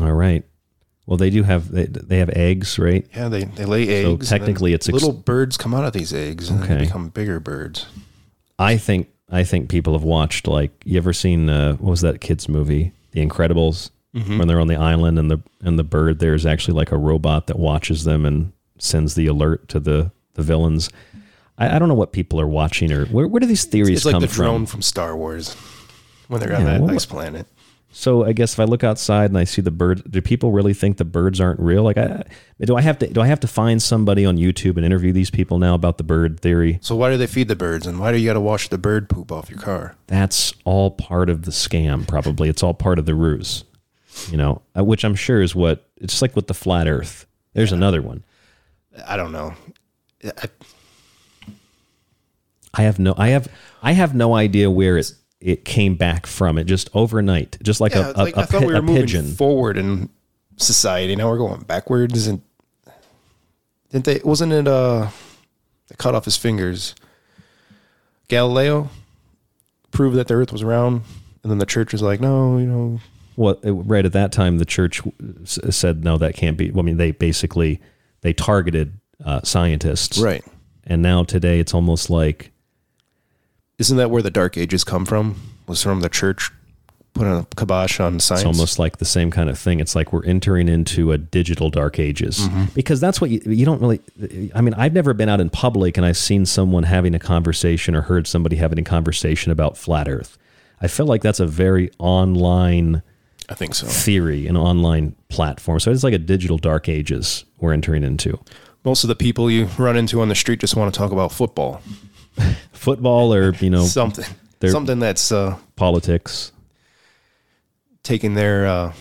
All 0.00 0.12
right. 0.12 0.44
Well, 1.10 1.16
they 1.16 1.28
do 1.30 1.42
have 1.42 1.72
they, 1.72 1.86
they 1.86 2.18
have 2.18 2.30
eggs, 2.30 2.78
right? 2.78 3.04
Yeah, 3.12 3.28
they, 3.28 3.42
they 3.42 3.64
lay 3.64 3.88
eggs. 3.88 4.28
So 4.28 4.36
technically, 4.38 4.74
it's 4.74 4.88
ex- 4.88 4.92
little 4.94 5.12
birds 5.12 5.56
come 5.56 5.74
out 5.74 5.84
of 5.84 5.92
these 5.92 6.12
eggs 6.14 6.48
and 6.50 6.62
Okay. 6.62 6.74
they 6.76 6.80
become 6.84 7.08
bigger 7.08 7.40
birds. 7.40 7.86
I 8.60 8.76
think 8.76 9.08
I 9.28 9.42
think 9.42 9.68
people 9.68 9.94
have 9.94 10.04
watched 10.04 10.46
like 10.46 10.70
you 10.84 10.96
ever 10.98 11.12
seen 11.12 11.50
uh, 11.50 11.74
what 11.78 11.90
was 11.90 12.00
that 12.02 12.20
kids 12.20 12.48
movie, 12.48 12.92
The 13.10 13.26
Incredibles, 13.26 13.90
Mhm. 14.14 14.38
when 14.38 14.46
they're 14.46 14.60
on 14.60 14.68
the 14.68 14.76
island 14.76 15.18
and 15.18 15.28
the 15.28 15.38
and 15.62 15.76
the 15.76 15.82
bird 15.84 16.20
there's 16.20 16.46
actually 16.46 16.74
like 16.74 16.92
a 16.92 16.96
robot 16.96 17.48
that 17.48 17.58
watches 17.58 18.04
them 18.04 18.24
and 18.24 18.52
sends 18.78 19.16
the 19.16 19.26
alert 19.26 19.68
to 19.70 19.80
the 19.80 20.12
the 20.34 20.42
villains. 20.42 20.90
I, 21.58 21.74
I 21.74 21.78
don't 21.80 21.88
know 21.88 21.94
what 21.94 22.12
people 22.12 22.40
are 22.40 22.46
watching 22.46 22.92
or 22.92 23.06
where 23.06 23.26
where 23.26 23.40
do 23.40 23.46
these 23.48 23.64
theories 23.64 23.96
It's 23.98 24.04
like 24.06 24.12
come 24.12 24.22
the 24.22 24.28
from? 24.28 24.44
drone 24.44 24.66
from 24.66 24.82
Star 24.82 25.16
Wars 25.16 25.54
when 26.28 26.40
they're 26.40 26.54
on 26.54 26.60
Yeah, 26.64 26.72
that 26.74 26.80
what- 26.82 26.94
ice 26.94 27.04
planet. 27.04 27.48
So 27.92 28.24
I 28.24 28.32
guess 28.32 28.52
if 28.52 28.60
I 28.60 28.64
look 28.64 28.84
outside 28.84 29.30
and 29.30 29.38
I 29.38 29.44
see 29.44 29.62
the 29.62 29.72
birds, 29.72 30.02
do 30.02 30.20
people 30.22 30.52
really 30.52 30.74
think 30.74 30.96
the 30.96 31.04
birds 31.04 31.40
aren't 31.40 31.58
real? 31.58 31.82
Like, 31.82 31.98
I, 31.98 32.22
do 32.60 32.76
I 32.76 32.82
have 32.82 32.98
to 33.00 33.08
do 33.08 33.20
I 33.20 33.26
have 33.26 33.40
to 33.40 33.48
find 33.48 33.82
somebody 33.82 34.24
on 34.24 34.36
YouTube 34.36 34.76
and 34.76 34.86
interview 34.86 35.12
these 35.12 35.30
people 35.30 35.58
now 35.58 35.74
about 35.74 35.98
the 35.98 36.04
bird 36.04 36.38
theory? 36.40 36.78
So 36.82 36.94
why 36.94 37.10
do 37.10 37.16
they 37.16 37.26
feed 37.26 37.48
the 37.48 37.56
birds 37.56 37.86
and 37.86 37.98
why 37.98 38.12
do 38.12 38.18
you 38.18 38.28
got 38.28 38.34
to 38.34 38.40
wash 38.40 38.68
the 38.68 38.78
bird 38.78 39.08
poop 39.08 39.32
off 39.32 39.50
your 39.50 39.58
car? 39.58 39.96
That's 40.06 40.54
all 40.64 40.92
part 40.92 41.28
of 41.28 41.42
the 41.42 41.50
scam. 41.50 42.06
Probably 42.06 42.48
it's 42.48 42.62
all 42.62 42.74
part 42.74 42.98
of 42.98 43.06
the 43.06 43.14
ruse. 43.14 43.64
You 44.30 44.36
know, 44.36 44.62
uh, 44.76 44.84
which 44.84 45.04
I'm 45.04 45.14
sure 45.14 45.42
is 45.42 45.54
what 45.54 45.88
it's 45.96 46.22
like 46.22 46.36
with 46.36 46.46
the 46.46 46.54
flat 46.54 46.86
Earth. 46.86 47.26
There's 47.54 47.72
another 47.72 48.02
one. 48.02 48.24
I 49.06 49.16
don't 49.16 49.32
know. 49.32 49.54
I, 50.24 50.48
I 52.72 52.82
have 52.82 52.98
no 53.00 53.14
I 53.18 53.28
have 53.28 53.48
I 53.82 53.92
have 53.92 54.14
no 54.14 54.34
idea 54.34 54.70
where 54.70 54.96
it 54.96 55.12
it 55.40 55.64
came 55.64 55.94
back 55.94 56.26
from. 56.26 56.58
It 56.58 56.64
just 56.64 56.90
overnight, 56.94 57.56
just 57.62 57.80
like 57.80 57.92
yeah, 57.94 58.08
a, 58.08 58.12
a, 58.12 58.22
like 58.24 58.36
a, 58.36 58.40
I 58.40 58.44
thought 58.44 58.60
we 58.66 58.72
were 58.74 58.82
moving 58.82 59.02
pigeon. 59.02 59.26
forward 59.34 59.76
in 59.78 60.10
society. 60.56 61.16
Now 61.16 61.30
we're 61.30 61.38
going 61.38 61.62
backwards. 61.62 62.26
And 62.26 62.42
didn't 63.90 64.04
they? 64.04 64.20
Wasn't 64.24 64.52
it? 64.52 64.68
Uh, 64.68 65.08
they 65.88 65.96
cut 65.96 66.14
off 66.14 66.24
his 66.24 66.36
fingers. 66.36 66.94
Galileo 68.28 68.88
proved 69.90 70.16
that 70.16 70.28
the 70.28 70.34
Earth 70.34 70.52
was 70.52 70.62
round, 70.62 71.02
and 71.42 71.50
then 71.50 71.58
the 71.58 71.66
church 71.66 71.92
was 71.92 72.02
like, 72.02 72.20
no, 72.20 72.58
you 72.58 72.66
know, 72.66 73.00
Well, 73.36 73.58
it- 73.62 73.70
right 73.72 74.04
at 74.04 74.12
that 74.12 74.30
time, 74.32 74.58
the 74.58 74.64
church 74.64 75.00
said 75.44 76.04
no, 76.04 76.16
that 76.18 76.34
can't 76.34 76.56
be. 76.56 76.70
Well, 76.70 76.80
I 76.80 76.86
mean, 76.86 76.96
they 76.96 77.10
basically 77.10 77.80
they 78.20 78.32
targeted 78.32 78.98
uh, 79.24 79.40
scientists, 79.42 80.18
Right. 80.18 80.44
And 80.84 81.02
now 81.02 81.24
today, 81.24 81.60
it's 81.60 81.74
almost 81.74 82.08
like 82.10 82.50
isn't 83.80 83.96
that 83.96 84.10
where 84.10 84.22
the 84.22 84.30
Dark 84.30 84.56
Ages 84.56 84.84
come 84.84 85.04
from? 85.04 85.34
Was 85.66 85.82
from 85.82 86.00
the 86.00 86.08
church 86.08 86.50
putting 87.14 87.32
a 87.32 87.46
kibosh 87.56 87.98
on 87.98 88.20
science? 88.20 88.42
it's 88.42 88.46
almost 88.46 88.78
like 88.78 88.98
the 88.98 89.04
same 89.04 89.30
kind 89.32 89.50
of 89.50 89.58
thing. 89.58 89.80
It's 89.80 89.94
like 89.96 90.12
we're 90.12 90.24
entering 90.24 90.68
into 90.68 91.10
a 91.10 91.18
digital 91.18 91.68
dark 91.70 91.98
ages 91.98 92.38
Mhm. 92.40 92.72
because 92.74 93.00
that's 93.00 93.20
what 93.20 93.30
you 93.30 93.40
you 93.46 93.64
don't 93.64 93.80
really. 93.80 94.00
I 94.54 94.60
mean, 94.60 94.74
I've 94.74 94.92
never 94.92 95.12
been 95.14 95.28
out 95.28 95.40
in 95.40 95.50
public 95.50 95.96
and 95.96 96.06
I've 96.06 96.16
seen 96.16 96.46
someone 96.46 96.84
having 96.84 97.14
a 97.14 97.18
conversation 97.18 97.94
or 97.96 98.02
heard 98.02 98.26
somebody 98.28 98.56
having 98.56 98.78
a 98.78 98.82
conversation 98.84 99.50
about 99.50 99.76
flat 99.76 100.08
Earth. 100.08 100.38
I 100.80 100.86
feel 100.88 101.06
like 101.06 101.22
that's 101.22 101.40
a 101.40 101.46
very 101.46 101.90
online. 101.98 103.02
I 103.48 103.54
think 103.54 103.74
so. 103.74 103.86
Theory, 103.88 104.46
an 104.46 104.56
online 104.56 105.16
platform. 105.28 105.80
So 105.80 105.90
it's 105.90 106.04
like 106.04 106.14
a 106.14 106.18
digital 106.18 106.56
dark 106.58 106.88
ages 106.88 107.44
we're 107.58 107.72
entering 107.72 108.04
into. 108.04 108.38
Most 108.84 109.02
of 109.04 109.08
the 109.08 109.16
people 109.16 109.50
you 109.50 109.68
run 109.76 109.96
into 109.96 110.20
on 110.22 110.28
the 110.28 110.34
street 110.36 110.60
just 110.60 110.76
want 110.76 110.94
to 110.94 110.96
talk 110.96 111.10
about 111.12 111.32
football, 111.32 111.82
Football 112.72 113.34
or 113.34 113.54
you 113.54 113.70
know 113.70 113.84
something, 113.84 114.24
something 114.66 114.98
that's 114.98 115.30
uh, 115.32 115.56
politics, 115.76 116.52
taking 118.02 118.34
their 118.34 118.66
uh, 118.66 118.92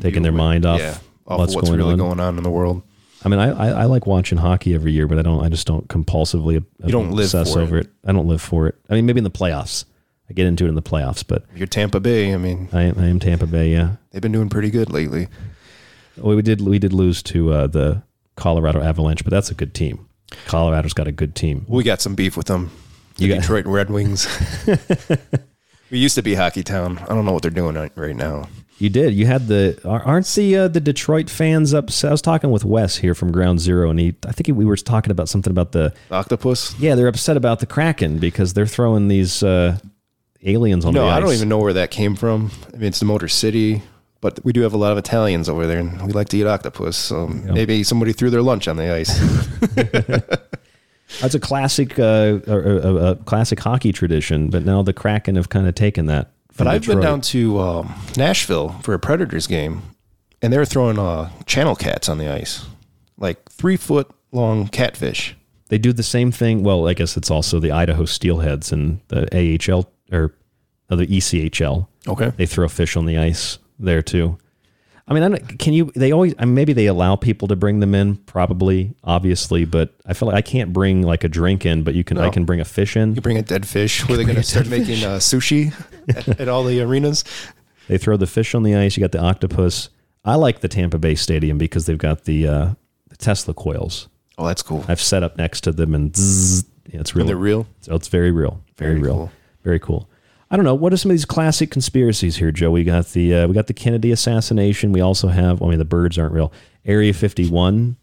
taking 0.00 0.22
their 0.22 0.32
mind 0.32 0.64
off, 0.66 0.80
yeah, 0.80 0.98
off 1.26 1.38
what's, 1.38 1.54
what's 1.54 1.68
going 1.68 1.78
really 1.78 1.92
on. 1.92 1.98
going 1.98 2.20
on 2.20 2.38
in 2.38 2.42
the 2.44 2.50
world. 2.50 2.82
I 3.22 3.28
mean, 3.28 3.38
I, 3.38 3.50
I, 3.50 3.68
I 3.82 3.84
like 3.84 4.06
watching 4.06 4.38
hockey 4.38 4.74
every 4.74 4.92
year, 4.92 5.06
but 5.06 5.18
I 5.18 5.22
don't. 5.22 5.44
I 5.44 5.48
just 5.48 5.66
don't 5.66 5.86
compulsively. 5.88 6.64
You 6.84 6.92
don't 6.92 7.10
live 7.12 7.30
for 7.30 7.60
over 7.60 7.78
it. 7.78 7.88
I 8.06 8.12
don't 8.12 8.26
live 8.26 8.40
for 8.40 8.66
it. 8.66 8.76
I 8.88 8.94
mean, 8.94 9.04
maybe 9.06 9.18
in 9.18 9.24
the 9.24 9.30
playoffs, 9.30 9.84
I 10.30 10.32
get 10.32 10.46
into 10.46 10.64
it 10.64 10.68
in 10.68 10.74
the 10.74 10.82
playoffs, 10.82 11.24
but 11.26 11.44
You're 11.54 11.66
Tampa 11.66 12.00
Bay. 12.00 12.32
I 12.32 12.38
mean, 12.38 12.68
I, 12.72 12.82
am- 12.84 12.98
I 12.98 13.08
am 13.08 13.18
Tampa 13.18 13.46
Bay. 13.46 13.70
Yeah, 13.72 13.96
they've 14.10 14.22
been 14.22 14.32
doing 14.32 14.48
pretty 14.48 14.70
good 14.70 14.90
lately. 14.90 15.28
we 16.16 16.40
did 16.40 16.62
we 16.62 16.78
did 16.78 16.94
lose 16.94 17.22
to 17.24 17.52
uh, 17.52 17.66
the 17.66 18.02
Colorado 18.36 18.80
Avalanche, 18.80 19.22
but 19.22 19.30
that's 19.30 19.50
a 19.50 19.54
good 19.54 19.74
team. 19.74 20.06
Colorado's 20.46 20.92
got 20.92 21.06
a 21.08 21.12
good 21.12 21.34
team. 21.34 21.64
We 21.68 21.84
got 21.84 22.00
some 22.00 22.14
beef 22.14 22.36
with 22.36 22.46
them. 22.46 22.70
The 23.16 23.24
You 23.26 23.34
got- 23.34 23.40
Detroit 23.40 23.66
Red 23.66 23.90
Wings. 23.90 24.26
we 25.90 25.98
used 25.98 26.14
to 26.14 26.22
be 26.22 26.34
hockey 26.34 26.62
town. 26.62 26.98
I 26.98 27.06
don't 27.14 27.24
know 27.24 27.32
what 27.32 27.42
they're 27.42 27.50
doing 27.50 27.74
right- 27.76 28.16
now. 28.16 28.48
You 28.78 28.88
did. 28.88 29.12
You 29.12 29.26
had 29.26 29.46
the 29.46 29.78
aren't 29.84 30.26
the 30.28 30.56
uh, 30.56 30.68
the 30.68 30.80
Detroit 30.80 31.28
fans 31.28 31.74
upset? 31.74 32.08
I 32.08 32.12
was 32.12 32.22
talking 32.22 32.50
with 32.50 32.64
Wes 32.64 32.96
here 32.96 33.14
from 33.14 33.30
Ground 33.30 33.60
Zero, 33.60 33.90
and 33.90 34.00
he 34.00 34.14
I 34.26 34.32
think 34.32 34.56
we 34.56 34.64
were 34.64 34.76
talking 34.76 35.10
about 35.10 35.28
something 35.28 35.50
about 35.50 35.72
the 35.72 35.92
octopus. 36.10 36.74
Yeah, 36.78 36.94
they're 36.94 37.06
upset 37.06 37.36
about 37.36 37.60
the 37.60 37.66
Kraken 37.66 38.18
because 38.18 38.54
they're 38.54 38.66
throwing 38.66 39.08
these 39.08 39.42
uh, 39.42 39.76
aliens 40.42 40.86
on 40.86 40.94
no, 40.94 41.02
the 41.04 41.08
ice. 41.10 41.16
I 41.18 41.20
don't 41.20 41.34
even 41.34 41.50
know 41.50 41.58
where 41.58 41.74
that 41.74 41.90
came 41.90 42.16
from. 42.16 42.50
I 42.72 42.78
mean, 42.78 42.84
it's 42.88 43.00
the 43.00 43.04
Motor 43.04 43.28
City, 43.28 43.82
but 44.20 44.44
we 44.44 44.52
do 44.52 44.60
have 44.62 44.74
a 44.74 44.76
lot 44.76 44.92
of 44.92 44.98
Italians 44.98 45.48
over 45.48 45.66
there, 45.66 45.78
and 45.78 46.02
we 46.06 46.12
like 46.12 46.28
to 46.30 46.36
eat 46.36 46.46
octopus. 46.46 46.96
So 46.96 47.26
maybe 47.28 47.82
somebody 47.82 48.12
threw 48.12 48.30
their 48.30 48.42
lunch 48.42 48.68
on 48.68 48.76
the 48.76 48.92
ice. 48.92 49.18
That's 51.20 51.34
a 51.34 51.40
classic, 51.40 51.98
uh, 51.98 52.38
a, 52.46 52.56
a, 52.56 52.96
a 53.12 53.16
classic 53.16 53.58
hockey 53.60 53.92
tradition. 53.92 54.48
But 54.50 54.64
now 54.64 54.82
the 54.82 54.92
Kraken 54.92 55.36
have 55.36 55.48
kind 55.48 55.66
of 55.66 55.74
taken 55.74 56.06
that. 56.06 56.30
But 56.56 56.66
I've 56.66 56.86
been 56.86 57.00
down 57.00 57.22
to 57.22 57.58
um, 57.58 57.94
Nashville 58.16 58.70
for 58.82 58.92
a 58.92 58.98
Predators 58.98 59.46
game, 59.46 59.82
and 60.42 60.52
they 60.52 60.58
were 60.58 60.66
throwing 60.66 60.98
uh, 60.98 61.30
channel 61.46 61.74
cats 61.74 62.08
on 62.08 62.18
the 62.18 62.28
ice, 62.28 62.66
like 63.16 63.50
three 63.50 63.76
foot 63.76 64.10
long 64.30 64.68
catfish. 64.68 65.36
They 65.68 65.78
do 65.78 65.92
the 65.92 66.02
same 66.02 66.30
thing. 66.32 66.62
Well, 66.62 66.86
I 66.88 66.94
guess 66.94 67.16
it's 67.16 67.30
also 67.30 67.60
the 67.60 67.70
Idaho 67.70 68.02
Steelheads 68.02 68.72
and 68.72 69.00
the 69.08 69.26
AHL 69.32 69.90
or 70.12 70.34
uh, 70.90 70.96
the 70.96 71.06
ECHL. 71.06 71.86
Okay. 72.06 72.30
They 72.36 72.46
throw 72.46 72.68
fish 72.68 72.96
on 72.96 73.06
the 73.06 73.16
ice 73.16 73.58
there 73.84 74.02
too. 74.02 74.38
I 75.08 75.12
mean, 75.14 75.22
I 75.24 75.28
don't, 75.28 75.58
can 75.58 75.72
you? 75.72 75.90
They 75.96 76.12
always 76.12 76.34
I 76.38 76.44
mean, 76.44 76.54
maybe 76.54 76.72
they 76.72 76.86
allow 76.86 77.16
people 77.16 77.48
to 77.48 77.56
bring 77.56 77.80
them 77.80 77.96
in, 77.96 78.16
probably, 78.16 78.94
obviously, 79.02 79.64
but 79.64 79.92
I 80.06 80.12
feel 80.14 80.28
like 80.28 80.36
I 80.36 80.42
can't 80.42 80.72
bring 80.72 81.02
like 81.02 81.24
a 81.24 81.28
drink 81.28 81.66
in, 81.66 81.82
but 81.82 81.94
you 81.94 82.04
can. 82.04 82.16
I 82.18 82.30
can 82.30 82.44
bring 82.44 82.60
a 82.60 82.64
fish 82.64 82.96
in. 82.96 83.16
You 83.16 83.20
bring 83.20 83.36
a 83.36 83.42
dead 83.42 83.66
fish. 83.66 84.08
Were 84.08 84.16
they 84.16 84.22
going 84.22 84.36
to 84.36 84.42
start 84.44 84.68
making 84.68 85.02
uh, 85.02 85.16
sushi 85.18 85.74
at, 86.08 86.40
at 86.40 86.48
all 86.48 86.62
the 86.62 86.80
arenas? 86.80 87.24
They 87.88 87.98
throw 87.98 88.16
the 88.16 88.28
fish 88.28 88.54
on 88.54 88.62
the 88.62 88.76
ice. 88.76 88.96
You 88.96 89.00
got 89.00 89.10
the 89.10 89.20
octopus. 89.20 89.88
I 90.24 90.36
like 90.36 90.60
the 90.60 90.68
Tampa 90.68 90.98
Bay 90.98 91.16
Stadium 91.16 91.58
because 91.58 91.86
they've 91.86 91.98
got 91.98 92.24
the 92.24 92.46
uh, 92.46 92.74
the 93.08 93.16
Tesla 93.16 93.52
coils. 93.52 94.08
Oh, 94.38 94.46
that's 94.46 94.62
cool. 94.62 94.84
I've 94.86 95.00
set 95.00 95.24
up 95.24 95.36
next 95.36 95.62
to 95.62 95.72
them 95.72 95.94
and 95.94 96.16
zzz, 96.16 96.64
yeah, 96.88 97.00
it's 97.00 97.14
real. 97.16 97.26
they're 97.26 97.36
real? 97.36 97.66
So 97.80 97.94
it's 97.96 98.08
very 98.08 98.30
real. 98.30 98.62
Very, 98.76 98.92
Very 98.92 99.02
real. 99.02 99.14
cool. 99.14 99.32
Very 99.64 99.78
cool. 99.80 100.08
I 100.50 100.56
don't 100.56 100.64
know. 100.64 100.74
What 100.74 100.92
are 100.92 100.96
some 100.96 101.10
of 101.10 101.14
these 101.14 101.24
classic 101.24 101.70
conspiracies 101.70 102.36
here, 102.36 102.50
Joe? 102.50 102.70
We 102.72 102.82
got 102.84 103.06
the 103.08 103.34
uh, 103.34 103.46
we 103.48 103.54
got 103.54 103.68
the 103.68 103.72
Kennedy 103.74 104.10
assassination. 104.10 104.92
We 104.92 105.00
also 105.00 105.28
have. 105.28 105.62
I 105.62 105.66
mean, 105.66 105.78
the 105.78 105.84
birds 105.84 106.18
aren't 106.18 106.32
real. 106.32 106.52
Area 106.84 107.12
fifty 107.12 107.48
one. 107.48 107.96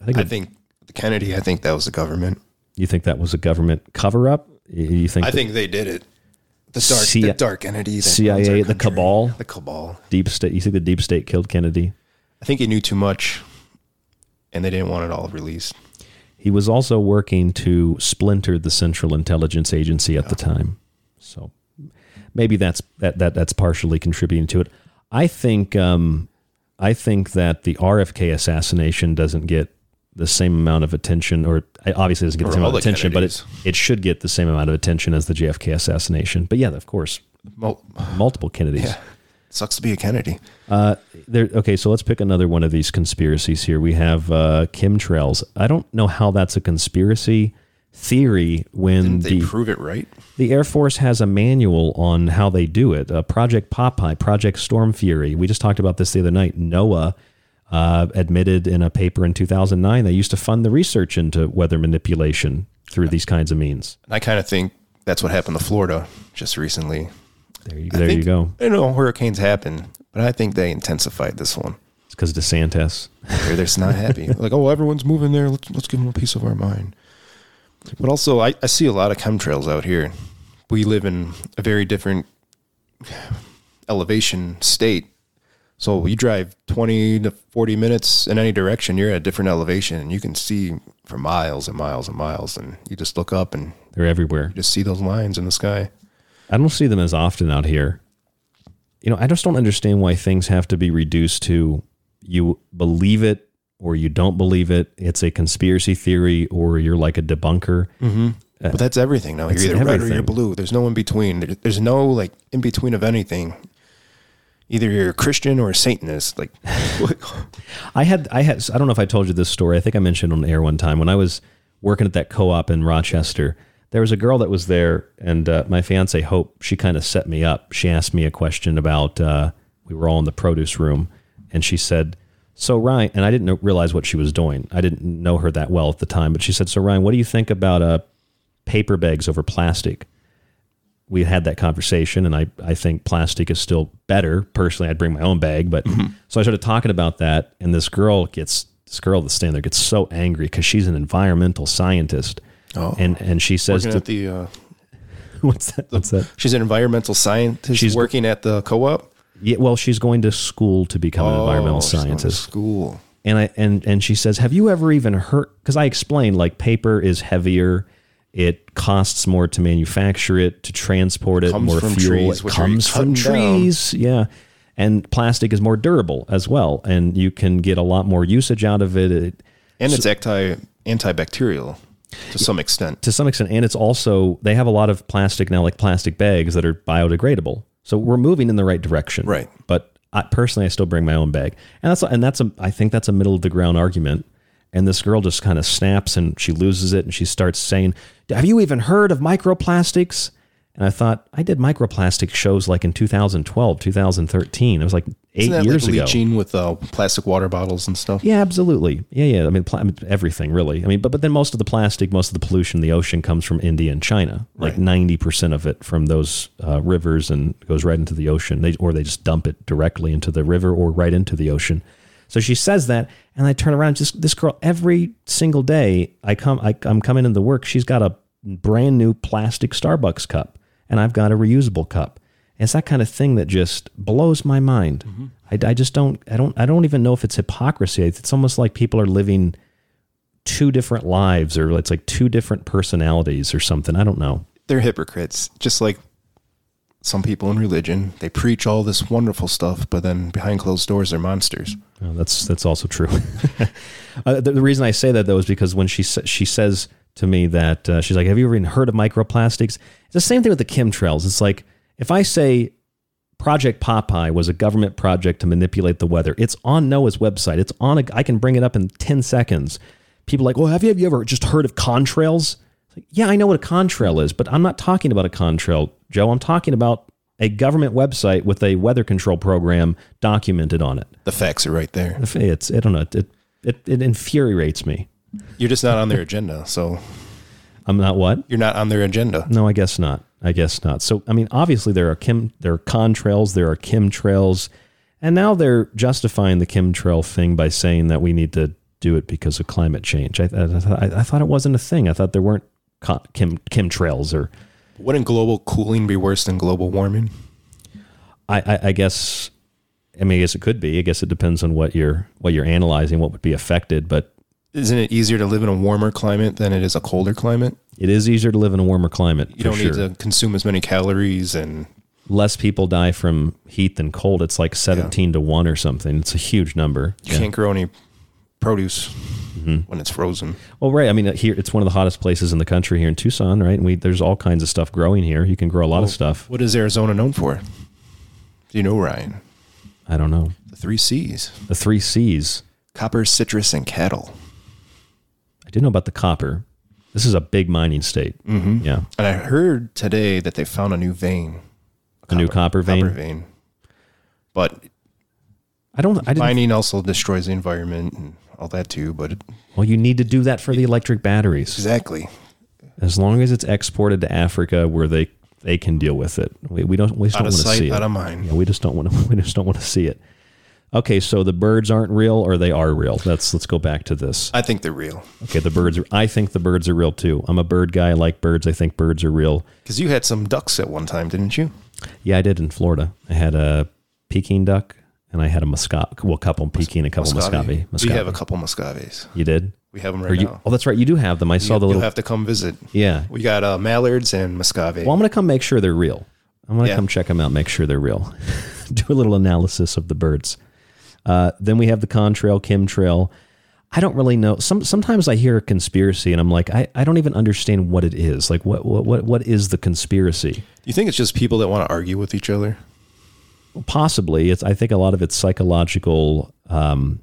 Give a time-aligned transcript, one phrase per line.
[0.00, 0.18] I think.
[0.18, 0.50] I think
[0.86, 1.36] the Kennedy.
[1.36, 2.40] I think that was the government.
[2.76, 4.48] you think that was a government cover up.
[4.68, 5.26] You think?
[5.26, 6.04] I that- think they did it.
[6.72, 8.02] The dark, C- the dark entity.
[8.02, 9.98] CIA, the cabal, the cabal.
[10.10, 10.52] deep state.
[10.52, 11.94] You think the deep state killed Kennedy?
[12.42, 13.40] I think he knew too much,
[14.52, 15.74] and they didn't want it all released.
[16.36, 20.78] He was also working to splinter the Central Intelligence Agency at the time.
[21.20, 21.50] So
[22.34, 24.68] maybe that's that, that that's partially contributing to it.
[25.10, 26.28] I think um,
[26.78, 29.74] I think that the RFK assassination doesn't get
[30.14, 32.80] the same amount of attention, or it obviously doesn't get the Or same amount of
[32.80, 36.44] attention, but it, it should get the same amount of attention as the JFK assassination.
[36.44, 37.20] But yeah, of course,
[37.56, 37.82] Mul-
[38.16, 38.84] multiple Kennedys.
[38.84, 39.00] Yeah.
[39.50, 40.38] Sucks to be a Kennedy.
[40.68, 40.96] Uh,
[41.26, 41.48] there.
[41.54, 43.80] Okay, so let's pick another one of these conspiracies here.
[43.80, 45.42] We have uh, chemtrails.
[45.56, 47.54] I don't know how that's a conspiracy
[47.98, 50.06] theory when Didn't they the prove it right?
[50.36, 53.10] the Air Force has a manual on how they do it.
[53.10, 55.34] Uh, Project Popeye, Project Storm Fury.
[55.34, 56.58] We just talked about this the other night.
[56.58, 57.14] NOAA
[57.72, 61.76] uh, admitted in a paper in 2009 they used to fund the research into weather
[61.78, 63.98] manipulation through these kinds of means.
[64.04, 64.72] And I kind of think
[65.04, 67.08] that's what happened to Florida just recently.
[67.64, 68.52] There you, I there you think- go.
[68.60, 71.74] I know hurricanes happen, but I think they intensified this one.
[72.06, 73.08] It's because DeSantis.
[73.46, 74.28] They're just not happy.
[74.44, 75.50] like, oh, everyone's moving there.
[75.50, 76.96] Let's let's give them a piece of our mind.
[77.98, 80.12] But also, I, I see a lot of chemtrails out here.
[80.70, 82.26] We live in a very different
[83.88, 85.06] elevation state.
[85.78, 90.00] So you drive 20 to 40 minutes in any direction, you're at a different elevation
[90.00, 90.74] and you can see
[91.06, 92.56] for miles and miles and miles.
[92.56, 94.48] And you just look up and They're everywhere.
[94.48, 95.90] you just see those lines in the sky.
[96.50, 98.00] I don't see them as often out here.
[99.00, 101.84] You know, I just don't understand why things have to be reduced to
[102.22, 103.47] you believe it
[103.78, 104.92] or you don't believe it.
[104.96, 107.86] It's a conspiracy theory or you're like a debunker.
[108.00, 108.28] Mm-hmm.
[108.62, 109.48] Uh, but that's everything now.
[109.48, 110.54] You're either red or you're blue.
[110.56, 111.40] There's no in between.
[111.40, 113.54] There- There's no like in between of anything.
[114.70, 116.38] Either you're a Christian or a Satanist.
[116.38, 116.50] Like,
[117.94, 119.76] I had I had I don't know if I told you this story.
[119.76, 121.40] I think I mentioned on air one time when I was
[121.80, 123.56] working at that co-op in Rochester.
[123.90, 126.62] There was a girl that was there, and uh, my fiance Hope.
[126.62, 127.72] She kind of set me up.
[127.72, 129.20] She asked me a question about.
[129.20, 129.52] Uh,
[129.86, 131.08] we were all in the produce room,
[131.50, 132.14] and she said,
[132.60, 134.68] "So Ryan," and I didn't know, realize what she was doing.
[134.72, 137.12] I didn't know her that well at the time, but she said, "So Ryan, what
[137.12, 137.98] do you think about uh,
[138.66, 140.06] paper bags over plastic?"
[141.10, 144.42] we had that conversation and I, I think plastic is still better.
[144.42, 145.86] Personally, I'd bring my own bag, but
[146.28, 149.62] so I started talking about that and this girl gets this girl that's standing there
[149.62, 152.42] gets so angry because she's an environmental scientist.
[152.76, 152.94] Oh.
[152.98, 154.28] And and she says working to, at the.
[154.28, 154.46] Uh,
[155.40, 155.90] what's that?
[155.90, 156.30] What's that?
[156.36, 157.68] She's an environmental scientist.
[157.68, 159.07] She's- She's working at the co-op.
[159.42, 162.42] Yeah, well, she's going to school to become an Oh, environmental she's going to scientist.
[162.44, 163.00] School.
[163.24, 166.58] And I and and she says, "Have you ever even heard?" Because I explained like
[166.58, 167.86] paper is heavier.
[168.32, 172.08] It costs more to manufacture it, to transport it, Comes more from fuel.
[172.10, 173.60] trees, it which are comes from cutting down.
[173.60, 174.26] trees, yeah.
[174.76, 178.64] And plastic is more durable as well, and you can get a lot more usage
[178.64, 179.10] out of it.
[179.10, 179.42] it
[179.80, 181.76] And it's anti antibacterial
[182.32, 183.02] to some extent.
[183.02, 186.16] to some extent and it's also they have a lot of plastic now like plastic
[186.16, 189.26] bags that are biodegradable so we're moving in the right direction.
[189.26, 189.48] Right.
[189.66, 191.56] but I, personally i still bring my own bag.
[191.82, 194.26] And that's and that's a i think that's a middle of the ground argument.
[194.74, 197.94] And this girl just kind of snaps and she loses it and she starts saying
[198.28, 200.32] have you even heard of microplastics
[200.78, 205.42] and i thought i did microplastic shows like in 2012 2013 it was like eight
[205.42, 208.24] Isn't that years like ago leaching with uh, plastic water bottles and stuff?
[208.24, 209.04] yeah, absolutely.
[209.10, 209.46] Yeah, yeah.
[209.46, 210.82] I mean, mean, everything really.
[210.82, 212.90] I mean, but but then most of the plastic, most of the pollution in the
[212.90, 214.48] ocean comes from India and China.
[214.56, 218.62] Like ninety percent of it from those uh, rivers and goes right into the ocean.
[218.62, 221.82] They or they just dump it directly into the river or right into the ocean.
[222.26, 223.96] So she says that, and I turn around.
[223.96, 226.14] Just this girl every single day.
[226.24, 226.58] I come.
[226.60, 227.64] I, I'm coming into work.
[227.64, 230.57] She's got a brand new plastic Starbucks cup,
[230.88, 232.20] and I've got a reusable cup.
[232.58, 235.30] And it's that kind of thing that just blows my mind.
[235.50, 236.20] I, I just don't.
[236.30, 236.58] I don't.
[236.58, 238.02] I don't even know if it's hypocrisy.
[238.02, 239.54] It's almost like people are living
[240.44, 243.94] two different lives or it's like two different personalities or something.
[243.94, 244.46] I don't know.
[244.66, 245.98] They're hypocrites, just like
[247.02, 248.12] some people in religion.
[248.18, 251.76] They preach all this wonderful stuff, but then behind closed doors, they're monsters.
[252.02, 253.08] Oh, that's that's also true.
[254.26, 256.88] uh, the, the reason I say that though is because when she sa- she says
[257.18, 260.20] to me that uh, she's like, "Have you ever even heard of microplastics?" It's the
[260.20, 261.24] same thing with the chemtrails.
[261.24, 261.64] It's like
[261.98, 262.72] if I say
[263.38, 266.34] Project Popeye was a government project to manipulate the weather.
[266.38, 267.58] It's on NOAA's website.
[267.58, 267.98] It's on.
[267.98, 269.78] A, I can bring it up in ten seconds.
[270.26, 272.56] People are like, well, have you, have you ever just heard of contrails?
[272.96, 275.92] Like, yeah, I know what a contrail is, but I'm not talking about a contrail,
[276.10, 276.30] Joe.
[276.30, 281.06] I'm talking about a government website with a weather control program documented on it.
[281.24, 282.18] The facts are right there.
[282.34, 283.04] It's I don't know.
[283.12, 283.30] It
[283.62, 285.08] it, it infuriates me.
[285.58, 286.98] You're just not on their agenda, so
[287.86, 288.44] I'm not what?
[288.48, 289.46] you're not on their agenda.
[289.50, 290.24] No, I guess not.
[290.42, 291.02] I guess not.
[291.02, 294.68] So, I mean, obviously there are chem, there are contrails, there are chemtrails,
[295.20, 299.26] and now they're justifying the chemtrail thing by saying that we need to do it
[299.26, 300.40] because of climate change.
[300.40, 302.08] I, I, I, thought it wasn't a thing.
[302.08, 302.64] I thought there weren't
[303.00, 304.50] chem, chemtrails or.
[304.98, 307.30] Wouldn't global cooling be worse than global warming?
[308.48, 309.50] I, I, I guess.
[310.20, 310.98] I mean, I guess it could be.
[310.98, 314.08] I guess it depends on what you're what you're analyzing, what would be affected.
[314.08, 314.34] But
[314.74, 317.76] Isn't it easier to live in a warmer climate than it is a colder climate?
[317.98, 319.50] it is easier to live in a warmer climate.
[319.56, 319.86] You don't sure.
[319.86, 321.86] need to consume as many calories and
[322.28, 324.40] less people die from heat than cold.
[324.40, 326.18] It's like 17 to 1 or something.
[326.18, 327.16] It's a huge number.
[327.24, 327.88] you can't grow any
[328.60, 329.08] produce
[329.58, 329.90] Mm-hmm.
[329.90, 330.54] when it's frozen.
[330.78, 331.08] Well, right.
[331.08, 333.60] I mean, here it's one of the hottest places in the country here in Tucson,
[333.60, 333.72] right?
[333.72, 335.44] And we there's all kinds of stuff growing here.
[335.44, 336.48] You can grow a lot of stuff.
[336.48, 337.56] What is Arizona known for?
[337.56, 339.40] Do you know, Ryan?
[340.08, 340.52] I don't know.
[340.70, 342.62] The three C's The three C's.
[342.94, 344.32] copper, citrus, and cattle.
[345.68, 346.64] I didn't know about the copper.
[347.12, 348.42] This is a big mining state.
[348.46, 348.86] Mm-hmm.
[348.86, 349.02] Yeah.
[349.18, 351.60] And I heard today that they found a new vein.
[352.30, 353.02] A new copper vein.
[353.02, 353.44] Copper vein.
[354.54, 354.82] But
[355.94, 356.16] I don't.
[356.20, 356.38] I didn't.
[356.38, 359.12] mining also destroys the environment and all that too.
[359.12, 359.44] But it,
[359.76, 361.74] Well, you need to do that for the electric batteries.
[361.74, 362.28] exactly,
[363.00, 365.30] As long as it's exported to Africa where they
[365.60, 366.50] they can deal with it.
[366.70, 367.92] We, we don't we just Out don't want to see it.
[367.92, 368.46] out of mind.
[368.46, 370.18] Yeah, we just don't want to we just don't want to see it.
[370.94, 373.20] Okay, so the birds aren't real or they are real.
[373.26, 374.50] Let's let's go back to this.
[374.54, 375.22] I think they're real.
[375.44, 377.44] Okay, the birds are I think the birds are real too.
[377.46, 378.66] I'm a bird guy, I like birds.
[378.66, 379.66] I think birds are real.
[379.82, 381.70] Because you had some ducks at one time, didn't you?
[382.22, 383.12] Yeah, I did in Florida.
[383.28, 383.88] I had a
[384.30, 384.96] Peking duck
[385.30, 387.86] and I had a muscat well, a couple Peking, and a couple muscovy.
[388.02, 389.26] We have a couple Muscovies.
[389.34, 389.72] You did?
[389.92, 390.60] We have them right you, now.
[390.64, 390.96] Oh, that's right.
[390.96, 391.50] You do have them.
[391.50, 392.76] I saw You- the You'll little have to come visit.
[392.92, 393.24] Yeah.
[393.28, 395.02] We got uh, mallards and muscovy.
[395.04, 396.26] Well, I'm going to come make sure they're real.
[396.68, 396.96] I'm going to Yeah.
[396.96, 398.34] come check them out, make sure they're real.
[398.92, 400.56] Do a little analysis of the birds.
[401.28, 403.30] Uh, then we have the contrail, chemtrail.
[403.92, 404.56] I don't really know.
[404.56, 408.02] Some sometimes I hear a conspiracy and I'm like, I, I don't even understand what
[408.02, 408.50] it is.
[408.50, 410.52] Like, what what what, is the conspiracy?
[410.52, 412.76] Do you think it's just people that want to argue with each other?
[413.86, 414.62] Possibly, it's.
[414.62, 416.52] I think a lot of it's psychological.
[416.68, 417.20] Um,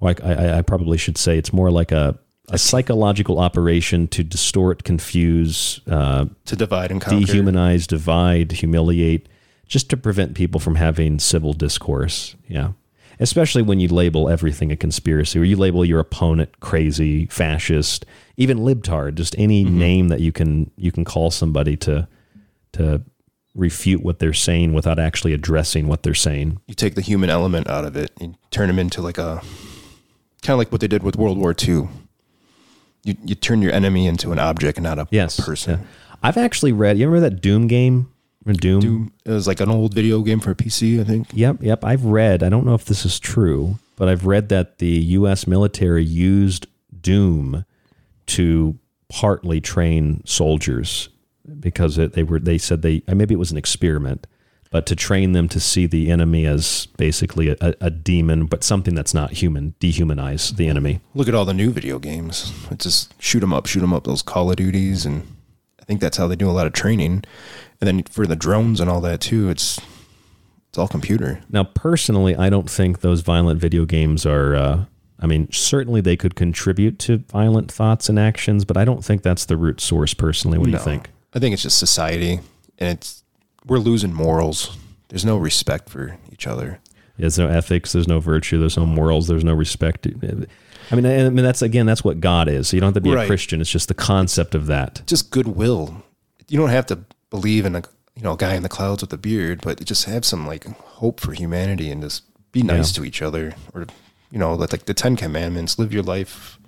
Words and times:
like 0.00 0.22
I, 0.22 0.58
I 0.58 0.62
probably 0.62 0.98
should 0.98 1.16
say, 1.16 1.38
it's 1.38 1.52
more 1.52 1.70
like 1.70 1.92
a 1.92 2.18
a 2.48 2.58
psychological 2.58 3.38
operation 3.38 4.06
to 4.08 4.22
distort, 4.22 4.84
confuse, 4.84 5.80
uh, 5.88 6.26
To 6.44 6.56
divide 6.56 6.90
and 6.92 7.00
conquer. 7.00 7.26
dehumanize, 7.26 7.86
divide, 7.88 8.52
humiliate, 8.52 9.28
just 9.66 9.90
to 9.90 9.96
prevent 9.96 10.34
people 10.34 10.60
from 10.60 10.76
having 10.76 11.18
civil 11.18 11.52
discourse. 11.54 12.36
Yeah. 12.46 12.72
Especially 13.18 13.62
when 13.62 13.80
you 13.80 13.88
label 13.88 14.28
everything 14.28 14.70
a 14.70 14.76
conspiracy, 14.76 15.38
or 15.38 15.44
you 15.44 15.56
label 15.56 15.84
your 15.84 16.00
opponent 16.00 16.60
crazy, 16.60 17.26
fascist, 17.26 18.04
even 18.36 18.58
libtard, 18.58 19.14
just 19.14 19.34
any 19.38 19.64
mm-hmm. 19.64 19.78
name 19.78 20.08
that 20.08 20.20
you 20.20 20.32
can 20.32 20.70
you 20.76 20.92
can 20.92 21.04
call 21.04 21.30
somebody 21.30 21.76
to 21.78 22.06
to 22.72 23.02
refute 23.54 24.02
what 24.02 24.18
they're 24.18 24.34
saying 24.34 24.74
without 24.74 24.98
actually 24.98 25.32
addressing 25.32 25.88
what 25.88 26.02
they're 26.02 26.14
saying. 26.14 26.60
You 26.66 26.74
take 26.74 26.94
the 26.94 27.00
human 27.00 27.30
element 27.30 27.68
out 27.68 27.84
of 27.86 27.96
it 27.96 28.12
and 28.20 28.36
turn 28.50 28.68
them 28.68 28.78
into 28.78 29.00
like 29.00 29.16
a 29.18 29.40
kind 30.42 30.54
of 30.54 30.58
like 30.58 30.70
what 30.70 30.80
they 30.80 30.88
did 30.88 31.02
with 31.02 31.16
World 31.16 31.38
War 31.38 31.54
II. 31.58 31.88
You 33.02 33.14
you 33.24 33.34
turn 33.34 33.62
your 33.62 33.72
enemy 33.72 34.06
into 34.06 34.32
an 34.32 34.38
object, 34.38 34.80
not 34.80 34.98
a 34.98 35.08
Yes, 35.10 35.40
person. 35.40 35.80
yeah. 35.80 35.86
I've 36.22 36.36
actually 36.36 36.72
read. 36.72 36.98
You 36.98 37.06
remember 37.06 37.28
that 37.30 37.40
Doom 37.40 37.66
game? 37.66 38.10
Doom? 38.54 38.80
Doom. 38.80 39.12
It 39.24 39.30
was 39.30 39.46
like 39.46 39.60
an 39.60 39.68
old 39.70 39.92
video 39.94 40.22
game 40.22 40.40
for 40.40 40.52
a 40.52 40.54
PC, 40.54 41.00
I 41.00 41.04
think. 41.04 41.28
Yep, 41.32 41.62
yep. 41.62 41.84
I've 41.84 42.04
read. 42.04 42.42
I 42.42 42.48
don't 42.48 42.64
know 42.64 42.74
if 42.74 42.84
this 42.84 43.04
is 43.04 43.18
true, 43.18 43.78
but 43.96 44.08
I've 44.08 44.24
read 44.26 44.48
that 44.50 44.78
the 44.78 44.86
U.S. 44.88 45.46
military 45.46 46.04
used 46.04 46.66
Doom 47.00 47.64
to 48.26 48.78
partly 49.08 49.60
train 49.60 50.22
soldiers 50.24 51.08
because 51.60 51.98
it, 51.98 52.12
they 52.14 52.22
were. 52.22 52.40
They 52.40 52.58
said 52.58 52.82
they 52.82 53.02
uh, 53.08 53.14
maybe 53.14 53.34
it 53.34 53.38
was 53.38 53.50
an 53.52 53.56
experiment, 53.56 54.26
but 54.70 54.86
to 54.86 54.96
train 54.96 55.32
them 55.32 55.48
to 55.48 55.60
see 55.60 55.86
the 55.86 56.10
enemy 56.10 56.46
as 56.46 56.86
basically 56.96 57.48
a, 57.50 57.56
a 57.80 57.90
demon, 57.90 58.46
but 58.46 58.64
something 58.64 58.94
that's 58.94 59.14
not 59.14 59.32
human. 59.32 59.74
Dehumanize 59.80 60.56
the 60.56 60.68
enemy. 60.68 61.00
Look 61.14 61.28
at 61.28 61.34
all 61.34 61.44
the 61.44 61.54
new 61.54 61.70
video 61.70 61.98
games. 61.98 62.52
It's 62.70 62.84
just 62.84 63.22
shoot 63.22 63.42
'em 63.42 63.52
up, 63.52 63.66
shoot 63.66 63.82
'em 63.82 63.92
up. 63.92 64.04
Those 64.04 64.22
Call 64.22 64.50
of 64.50 64.56
Duties, 64.56 65.06
and 65.06 65.22
I 65.80 65.84
think 65.84 66.00
that's 66.00 66.16
how 66.16 66.26
they 66.26 66.36
do 66.36 66.50
a 66.50 66.52
lot 66.52 66.66
of 66.66 66.72
training. 66.72 67.24
And 67.80 67.88
then 67.88 68.02
for 68.04 68.26
the 68.26 68.36
drones 68.36 68.80
and 68.80 68.88
all 68.88 69.00
that 69.02 69.20
too, 69.20 69.48
it's 69.50 69.78
it's 70.68 70.78
all 70.78 70.88
computer. 70.88 71.40
Now, 71.50 71.64
personally, 71.64 72.34
I 72.36 72.50
don't 72.50 72.68
think 72.70 73.00
those 73.00 73.20
violent 73.20 73.60
video 73.60 73.84
games 73.84 74.24
are. 74.26 74.54
Uh, 74.56 74.84
I 75.18 75.26
mean, 75.26 75.50
certainly 75.50 76.00
they 76.02 76.16
could 76.16 76.34
contribute 76.34 76.98
to 77.00 77.18
violent 77.18 77.72
thoughts 77.72 78.08
and 78.10 78.18
actions, 78.18 78.64
but 78.66 78.76
I 78.76 78.84
don't 78.84 79.02
think 79.02 79.22
that's 79.22 79.46
the 79.46 79.56
root 79.56 79.80
source. 79.80 80.12
Personally, 80.12 80.58
what 80.58 80.66
do 80.66 80.72
No. 80.72 80.78
you 80.78 80.84
think? 80.84 81.08
I 81.34 81.38
think 81.38 81.52
it's 81.54 81.62
just 81.62 81.78
society, 81.78 82.40
and 82.78 82.90
it's 82.98 83.22
we're 83.66 83.78
losing 83.78 84.12
morals. 84.12 84.76
There's 85.08 85.24
no 85.24 85.36
respect 85.38 85.88
for 85.88 86.18
each 86.32 86.46
other. 86.46 86.80
There's 87.18 87.38
no 87.38 87.48
ethics. 87.48 87.92
There's 87.92 88.08
no 88.08 88.20
virtue. 88.20 88.58
There's 88.58 88.76
no 88.76 88.84
morals. 88.86 89.26
There's 89.28 89.44
no 89.44 89.54
respect. 89.54 90.06
I 90.06 90.94
mean, 90.94 91.06
I 91.06 91.28
mean 91.30 91.36
that's 91.44 91.62
again, 91.62 91.86
that's 91.86 92.04
what 92.04 92.20
God 92.20 92.48
is. 92.48 92.68
So 92.68 92.76
you 92.76 92.80
don't 92.82 92.88
have 92.88 92.94
to 92.94 93.00
be 93.00 93.12
a 93.12 93.26
Christian. 93.26 93.60
It's 93.60 93.70
just 93.70 93.88
the 93.88 93.94
concept 93.94 94.54
of 94.54 94.66
that. 94.66 95.02
Just 95.06 95.30
goodwill. 95.30 96.02
You 96.48 96.58
don't 96.58 96.68
have 96.70 96.86
to 96.86 97.00
believe 97.30 97.64
in 97.66 97.74
a 97.76 97.82
you 98.14 98.22
know 98.22 98.32
a 98.32 98.36
guy 98.36 98.54
in 98.54 98.62
the 98.62 98.68
clouds 98.68 99.02
with 99.02 99.12
a 99.12 99.18
beard, 99.18 99.60
but 99.62 99.84
just 99.84 100.04
have 100.06 100.24
some 100.24 100.46
like 100.46 100.64
hope 100.66 101.20
for 101.20 101.32
humanity 101.32 101.90
and 101.90 102.02
just 102.02 102.24
be 102.52 102.62
nice 102.62 102.90
Yeah. 102.96 103.02
to 103.02 103.04
each 103.06 103.22
other, 103.22 103.54
or 103.74 103.86
you 104.30 104.38
know, 104.38 104.54
like 104.54 104.72
like 104.72 104.86
the 104.86 104.94
Ten 104.94 105.16
Commandments. 105.16 105.78
Live 105.78 105.92
your 105.92 106.02
life 106.02 106.58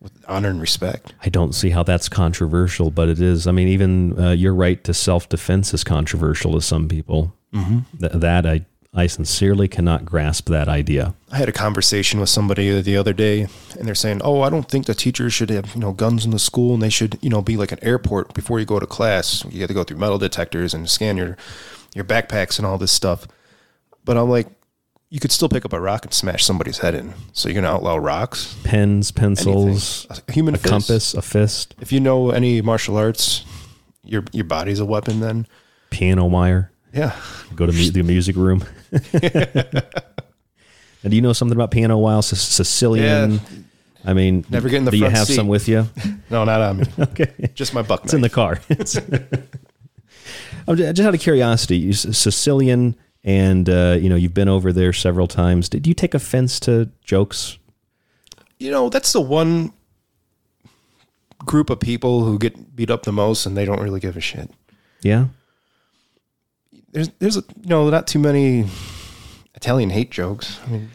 with 0.00 0.12
honor 0.28 0.48
and 0.48 0.60
respect. 0.60 1.12
I 1.24 1.28
don't 1.28 1.54
see 1.54 1.70
how 1.70 1.82
that's 1.82 2.08
controversial, 2.08 2.90
but 2.90 3.08
it 3.08 3.20
is. 3.20 3.46
I 3.46 3.52
mean, 3.52 3.68
even 3.68 4.18
uh, 4.18 4.30
your 4.30 4.54
right 4.54 4.82
to 4.84 4.94
self 4.94 5.28
defense 5.28 5.74
is 5.74 5.84
controversial 5.84 6.52
to 6.52 6.60
some 6.60 6.88
people. 6.88 7.34
Mhm. 7.54 7.84
Th- 7.98 8.12
that 8.12 8.46
I 8.46 8.64
I 8.94 9.06
sincerely 9.06 9.68
cannot 9.68 10.06
grasp 10.06 10.48
that 10.48 10.66
idea. 10.66 11.14
I 11.30 11.36
had 11.36 11.48
a 11.48 11.52
conversation 11.52 12.20
with 12.20 12.30
somebody 12.30 12.80
the 12.80 12.96
other 12.96 13.12
day, 13.12 13.42
and 13.78 13.86
they're 13.86 13.94
saying, 13.94 14.22
"Oh, 14.24 14.40
I 14.40 14.48
don't 14.50 14.68
think 14.68 14.86
the 14.86 14.94
teachers 14.94 15.34
should 15.34 15.50
have 15.50 15.74
you 15.74 15.80
know 15.80 15.92
guns 15.92 16.24
in 16.24 16.30
the 16.30 16.38
school, 16.38 16.72
and 16.74 16.82
they 16.82 16.88
should 16.88 17.18
you 17.20 17.28
know 17.28 17.42
be 17.42 17.56
like 17.56 17.70
an 17.70 17.78
airport 17.82 18.32
before 18.34 18.58
you 18.58 18.64
go 18.66 18.80
to 18.80 18.86
class. 18.86 19.44
You 19.50 19.60
have 19.60 19.68
to 19.68 19.74
go 19.74 19.84
through 19.84 19.98
metal 19.98 20.18
detectors 20.18 20.72
and 20.72 20.88
scan 20.88 21.16
your 21.18 21.36
your 21.94 22.04
backpacks 22.04 22.58
and 22.58 22.66
all 22.66 22.78
this 22.78 22.90
stuff." 22.92 23.28
But 24.04 24.16
I'm 24.16 24.30
like, 24.30 24.48
you 25.10 25.20
could 25.20 25.32
still 25.32 25.50
pick 25.50 25.66
up 25.66 25.74
a 25.74 25.80
rock 25.80 26.06
and 26.06 26.14
smash 26.14 26.42
somebody's 26.44 26.78
head 26.78 26.94
in. 26.94 27.12
So 27.34 27.48
you're 27.50 27.60
gonna 27.60 27.72
outlaw 27.74 27.96
rocks, 27.96 28.56
Pens, 28.64 29.10
pencils, 29.10 30.06
Anything. 30.08 30.24
a 30.28 30.32
human 30.32 30.54
a 30.54 30.58
fist. 30.58 30.70
compass, 30.70 31.14
a 31.14 31.20
fist, 31.22 31.74
If 31.78 31.92
you 31.92 32.00
know 32.00 32.30
any 32.30 32.62
martial 32.62 32.96
arts, 32.96 33.44
your 34.02 34.24
your 34.32 34.44
body's 34.46 34.80
a 34.80 34.86
weapon. 34.86 35.20
Then 35.20 35.46
piano 35.90 36.24
wire. 36.24 36.72
Yeah. 36.94 37.14
Go 37.54 37.66
to 37.66 37.72
mu- 37.72 37.90
the 37.90 38.02
music 38.02 38.34
room. 38.34 38.64
and 41.02 41.10
do 41.10 41.16
you 41.16 41.22
know 41.22 41.32
something 41.32 41.56
about 41.56 41.70
piano 41.70 41.98
while 41.98 42.22
Sic- 42.22 42.38
Sicilian. 42.38 43.32
Yeah. 43.32 43.38
I 44.04 44.14
mean, 44.14 44.44
Never 44.48 44.68
get 44.68 44.78
in 44.78 44.84
the 44.84 44.90
Do 44.92 44.96
you 44.96 45.06
have 45.06 45.26
seat. 45.26 45.34
some 45.34 45.48
with 45.48 45.68
you? 45.68 45.88
no, 46.30 46.44
not 46.44 46.60
on 46.60 46.78
me. 46.78 46.84
okay, 46.98 47.50
just 47.54 47.74
my 47.74 47.82
buck. 47.82 48.04
It's 48.04 48.14
in 48.14 48.20
the 48.20 48.30
car. 48.30 48.60
I'm 50.66 50.76
ju- 50.76 50.92
just 50.92 51.06
out 51.06 51.14
of 51.14 51.20
curiosity, 51.20 51.92
Sicilian, 51.92 52.94
and 53.24 53.68
uh, 53.68 53.96
you 54.00 54.08
know 54.08 54.16
you've 54.16 54.34
been 54.34 54.48
over 54.48 54.72
there 54.72 54.92
several 54.92 55.26
times. 55.26 55.68
Did 55.68 55.86
you 55.86 55.94
take 55.94 56.14
offense 56.14 56.60
to 56.60 56.90
jokes? 57.02 57.58
You 58.58 58.70
know, 58.70 58.88
that's 58.88 59.12
the 59.12 59.20
one 59.20 59.72
group 61.44 61.70
of 61.70 61.80
people 61.80 62.24
who 62.24 62.38
get 62.38 62.74
beat 62.76 62.90
up 62.90 63.02
the 63.02 63.12
most, 63.12 63.46
and 63.46 63.56
they 63.56 63.64
don't 63.64 63.80
really 63.80 64.00
give 64.00 64.16
a 64.16 64.20
shit. 64.20 64.50
Yeah. 65.02 65.26
There's 66.92 67.08
there's 67.18 67.36
a, 67.36 67.44
you 67.62 67.68
know 67.68 67.88
not 67.90 68.06
too 68.06 68.18
many 68.18 68.66
Italian 69.54 69.90
hate 69.90 70.10
jokes. 70.10 70.58
I 70.66 70.70
mean, 70.70 70.88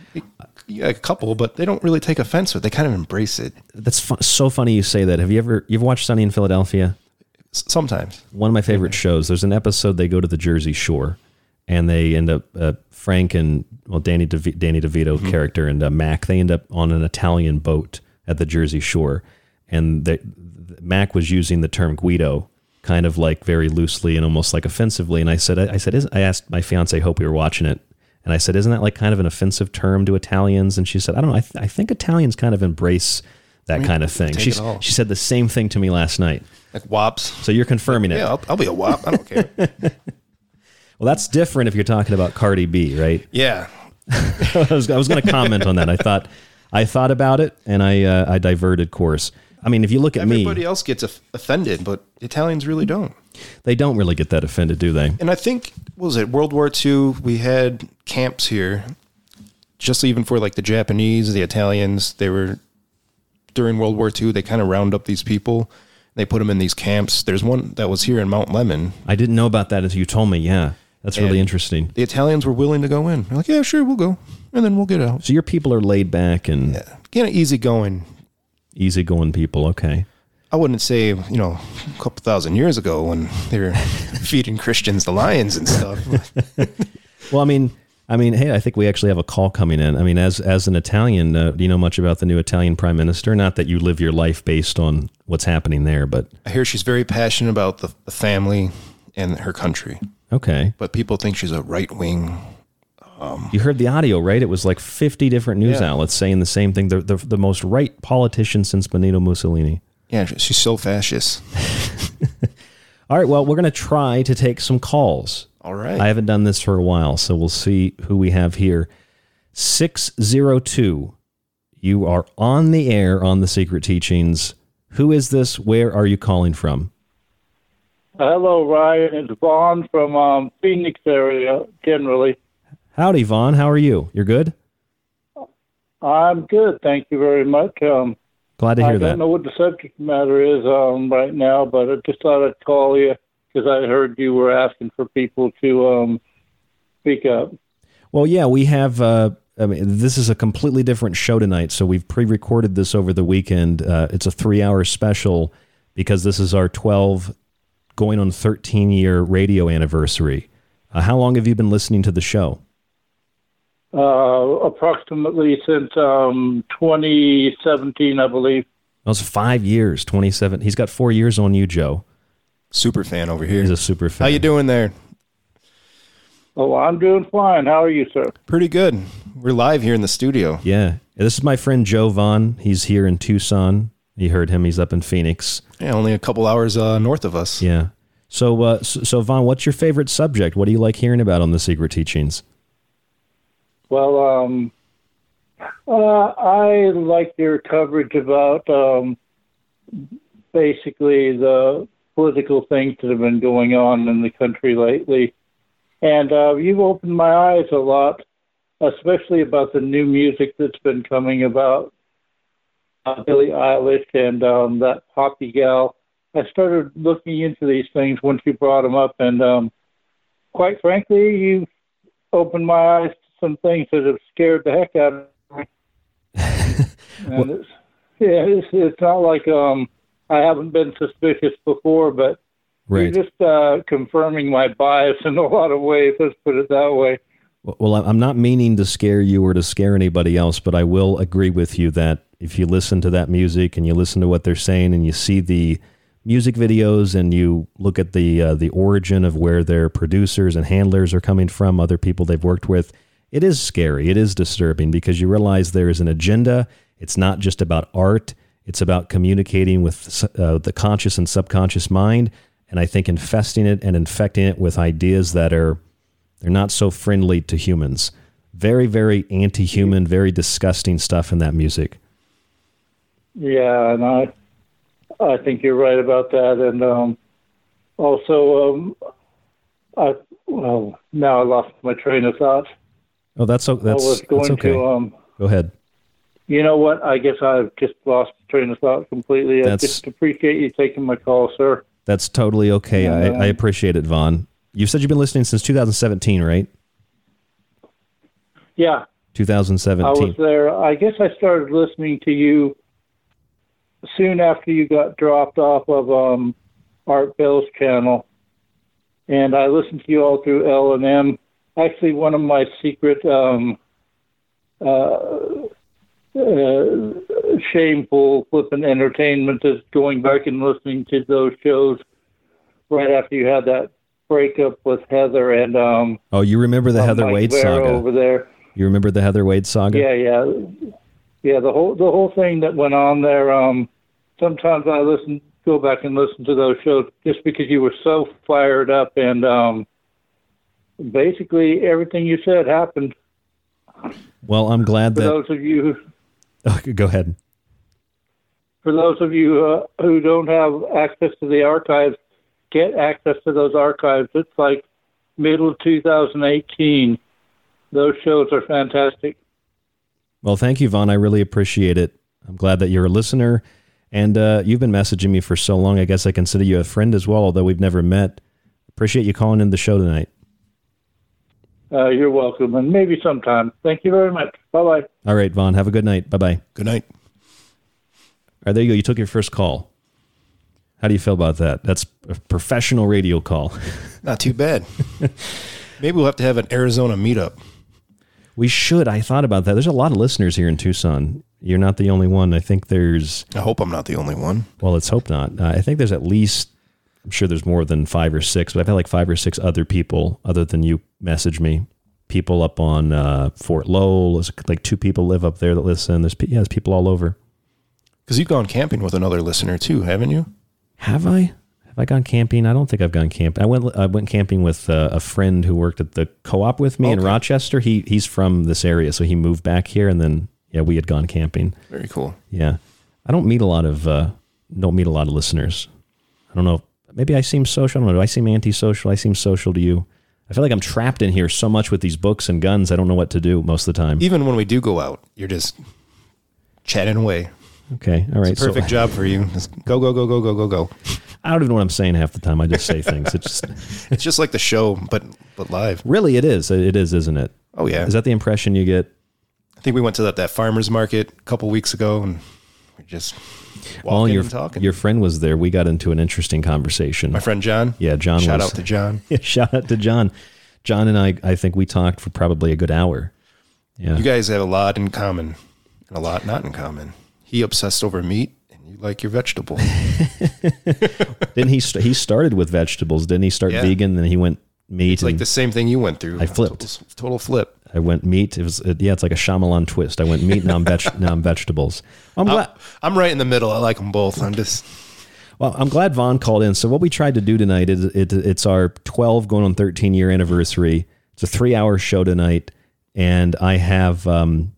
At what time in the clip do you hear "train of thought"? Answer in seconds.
281.95-282.67, 288.49-289.09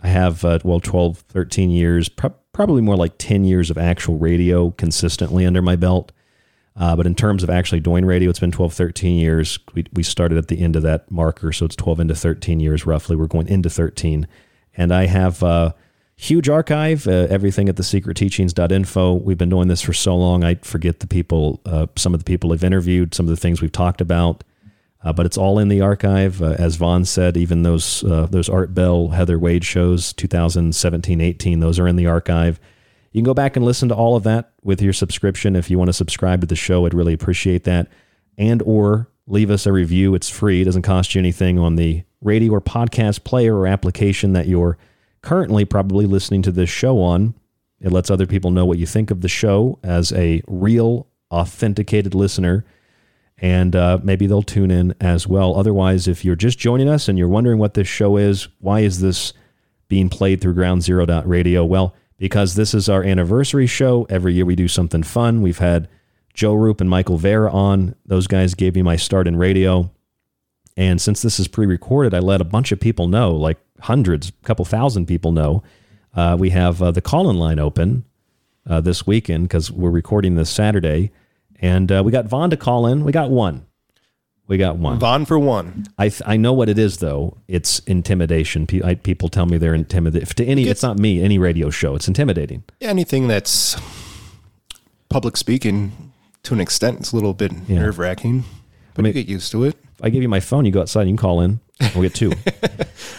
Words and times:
I 0.00 0.08
have 0.08 0.44
uh, 0.44 0.60
well 0.64 0.80
12, 0.80 1.18
13 1.18 1.70
years, 1.70 2.08
pro- 2.08 2.34
probably 2.52 2.82
more 2.82 2.96
like 2.96 3.14
10 3.18 3.44
years 3.44 3.70
of 3.70 3.78
actual 3.78 4.16
radio 4.18 4.70
consistently 4.72 5.44
under 5.44 5.62
my 5.62 5.76
belt. 5.76 6.12
Uh, 6.78 6.94
but 6.94 7.06
in 7.06 7.14
terms 7.14 7.42
of 7.42 7.50
actually 7.50 7.80
doing 7.80 8.04
radio, 8.04 8.30
it's 8.30 8.38
been 8.38 8.52
12, 8.52 8.72
13 8.72 9.16
years. 9.16 9.58
We, 9.74 9.84
we 9.92 10.04
started 10.04 10.38
at 10.38 10.46
the 10.46 10.62
end 10.62 10.76
of 10.76 10.82
that 10.82 11.10
marker, 11.10 11.52
so 11.52 11.66
it's 11.66 11.74
12 11.74 12.00
into 12.00 12.14
13 12.14 12.60
years 12.60 12.86
roughly. 12.86 13.16
We're 13.16 13.26
going 13.26 13.48
into 13.48 13.68
13. 13.68 14.28
And 14.76 14.94
I 14.94 15.06
have 15.06 15.42
a 15.42 15.74
huge 16.14 16.48
archive, 16.48 17.08
uh, 17.08 17.26
everything 17.30 17.68
at 17.68 17.76
the 17.76 17.82
secretteachings.info. 17.82 19.14
We've 19.14 19.36
been 19.36 19.48
doing 19.48 19.66
this 19.66 19.82
for 19.82 19.92
so 19.92 20.16
long, 20.16 20.44
I 20.44 20.54
forget 20.56 21.00
the 21.00 21.08
people, 21.08 21.60
uh, 21.66 21.88
some 21.96 22.14
of 22.14 22.20
the 22.20 22.24
people 22.24 22.52
I've 22.52 22.62
interviewed, 22.62 23.12
some 23.12 23.26
of 23.26 23.30
the 23.30 23.36
things 23.36 23.60
we've 23.60 23.72
talked 23.72 24.00
about. 24.00 24.44
Uh, 25.02 25.12
but 25.12 25.26
it's 25.26 25.38
all 25.38 25.58
in 25.58 25.68
the 25.68 25.80
archive. 25.80 26.42
Uh, 26.42 26.56
as 26.58 26.76
Vaughn 26.76 27.04
said, 27.04 27.36
even 27.36 27.62
those 27.62 28.02
uh, 28.02 28.26
those 28.26 28.48
Art 28.48 28.74
Bell, 28.74 29.08
Heather 29.08 29.38
Wade 29.38 29.64
shows, 29.64 30.12
2017, 30.12 31.20
18, 31.20 31.60
those 31.60 31.78
are 31.78 31.86
in 31.86 31.94
the 31.94 32.06
archive. 32.06 32.58
You 33.18 33.22
can 33.22 33.30
go 33.30 33.34
back 33.34 33.56
and 33.56 33.64
listen 33.64 33.88
to 33.88 33.96
all 33.96 34.14
of 34.14 34.22
that 34.22 34.52
with 34.62 34.80
your 34.80 34.92
subscription. 34.92 35.56
If 35.56 35.70
you 35.70 35.76
want 35.76 35.88
to 35.88 35.92
subscribe 35.92 36.40
to 36.42 36.46
the 36.46 36.54
show, 36.54 36.86
I'd 36.86 36.94
really 36.94 37.14
appreciate 37.14 37.64
that. 37.64 37.88
And 38.36 38.62
or 38.62 39.08
leave 39.26 39.50
us 39.50 39.66
a 39.66 39.72
review. 39.72 40.14
It's 40.14 40.30
free, 40.30 40.62
it 40.62 40.66
doesn't 40.66 40.82
cost 40.82 41.16
you 41.16 41.18
anything 41.18 41.58
on 41.58 41.74
the 41.74 42.04
radio 42.20 42.52
or 42.52 42.60
podcast 42.60 43.24
player 43.24 43.56
or 43.56 43.66
application 43.66 44.34
that 44.34 44.46
you're 44.46 44.78
currently 45.20 45.64
probably 45.64 46.06
listening 46.06 46.42
to 46.42 46.52
this 46.52 46.70
show 46.70 47.00
on. 47.00 47.34
It 47.80 47.90
lets 47.90 48.08
other 48.08 48.24
people 48.24 48.52
know 48.52 48.64
what 48.64 48.78
you 48.78 48.86
think 48.86 49.10
of 49.10 49.22
the 49.22 49.28
show 49.28 49.80
as 49.82 50.12
a 50.12 50.40
real, 50.46 51.08
authenticated 51.32 52.14
listener. 52.14 52.64
And 53.38 53.74
uh, 53.74 53.98
maybe 54.00 54.28
they'll 54.28 54.42
tune 54.44 54.70
in 54.70 54.94
as 55.00 55.26
well. 55.26 55.56
Otherwise, 55.56 56.06
if 56.06 56.24
you're 56.24 56.36
just 56.36 56.60
joining 56.60 56.88
us 56.88 57.08
and 57.08 57.18
you're 57.18 57.26
wondering 57.26 57.58
what 57.58 57.74
this 57.74 57.88
show 57.88 58.16
is, 58.16 58.46
why 58.60 58.78
is 58.78 59.00
this 59.00 59.32
being 59.88 60.08
played 60.08 60.40
through 60.40 60.54
Ground 60.54 60.84
Zero 60.84 61.04
Radio? 61.24 61.64
Well, 61.64 61.96
because 62.18 62.54
this 62.54 62.74
is 62.74 62.88
our 62.88 63.02
anniversary 63.02 63.66
show. 63.66 64.06
Every 64.10 64.34
year 64.34 64.44
we 64.44 64.56
do 64.56 64.68
something 64.68 65.02
fun. 65.02 65.40
We've 65.40 65.58
had 65.58 65.88
Joe 66.34 66.54
Rupe 66.54 66.80
and 66.80 66.90
Michael 66.90 67.16
Vara 67.16 67.50
on. 67.50 67.94
Those 68.04 68.26
guys 68.26 68.54
gave 68.54 68.74
me 68.74 68.82
my 68.82 68.96
start 68.96 69.26
in 69.26 69.36
radio. 69.36 69.90
And 70.76 71.00
since 71.00 71.22
this 71.22 71.40
is 71.40 71.48
pre 71.48 71.66
recorded, 71.66 72.14
I 72.14 72.18
let 72.18 72.40
a 72.40 72.44
bunch 72.44 72.70
of 72.72 72.80
people 72.80 73.08
know, 73.08 73.34
like 73.34 73.58
hundreds, 73.80 74.28
a 74.28 74.46
couple 74.46 74.64
thousand 74.64 75.06
people 75.06 75.32
know. 75.32 75.62
Uh, 76.14 76.36
we 76.38 76.50
have 76.50 76.82
uh, 76.82 76.90
the 76.90 77.00
call 77.00 77.30
in 77.30 77.38
line 77.38 77.58
open 77.58 78.04
uh, 78.68 78.80
this 78.80 79.06
weekend 79.06 79.44
because 79.44 79.70
we're 79.70 79.90
recording 79.90 80.34
this 80.34 80.50
Saturday. 80.50 81.10
And 81.60 81.90
uh, 81.90 82.02
we 82.04 82.12
got 82.12 82.26
Vaughn 82.26 82.50
to 82.50 82.56
call 82.56 82.86
in. 82.86 83.04
We 83.04 83.12
got 83.12 83.30
one. 83.30 83.66
We 84.48 84.56
got 84.56 84.76
one. 84.78 84.98
Vaughn 84.98 85.26
for 85.26 85.38
one. 85.38 85.84
I 85.98 86.08
th- 86.08 86.22
I 86.26 86.36
know 86.38 86.52
what 86.54 86.68
it 86.70 86.78
is 86.78 86.96
though. 86.98 87.36
It's 87.48 87.78
intimidation. 87.80 88.66
Pe- 88.66 88.82
I, 88.82 88.94
people 88.94 89.28
tell 89.28 89.44
me 89.46 89.58
they're 89.58 89.74
intimidated. 89.74 90.34
To 90.38 90.44
any, 90.44 90.68
it's 90.68 90.82
not 90.82 90.98
me. 90.98 91.22
Any 91.22 91.38
radio 91.38 91.68
show, 91.70 91.94
it's 91.94 92.08
intimidating. 92.08 92.64
Yeah, 92.80 92.88
anything 92.88 93.28
that's 93.28 93.76
public 95.10 95.36
speaking 95.36 96.12
to 96.44 96.54
an 96.54 96.60
extent, 96.60 97.00
it's 97.00 97.12
a 97.12 97.16
little 97.16 97.34
bit 97.34 97.52
Yeah. 97.66 97.80
nerve 97.80 97.98
wracking, 97.98 98.44
but 98.94 99.04
you 99.04 99.12
get 99.12 99.28
used 99.28 99.50
to 99.52 99.64
it. 99.64 99.76
If 99.98 100.02
I 100.04 100.08
give 100.10 100.22
you 100.22 100.28
my 100.30 100.40
phone, 100.40 100.64
you 100.64 100.72
go 100.72 100.80
outside, 100.80 101.02
you 101.02 101.08
can 101.10 101.16
call 101.18 101.40
in. 101.42 101.60
We'll 101.94 102.02
get 102.02 102.14
two. 102.14 102.32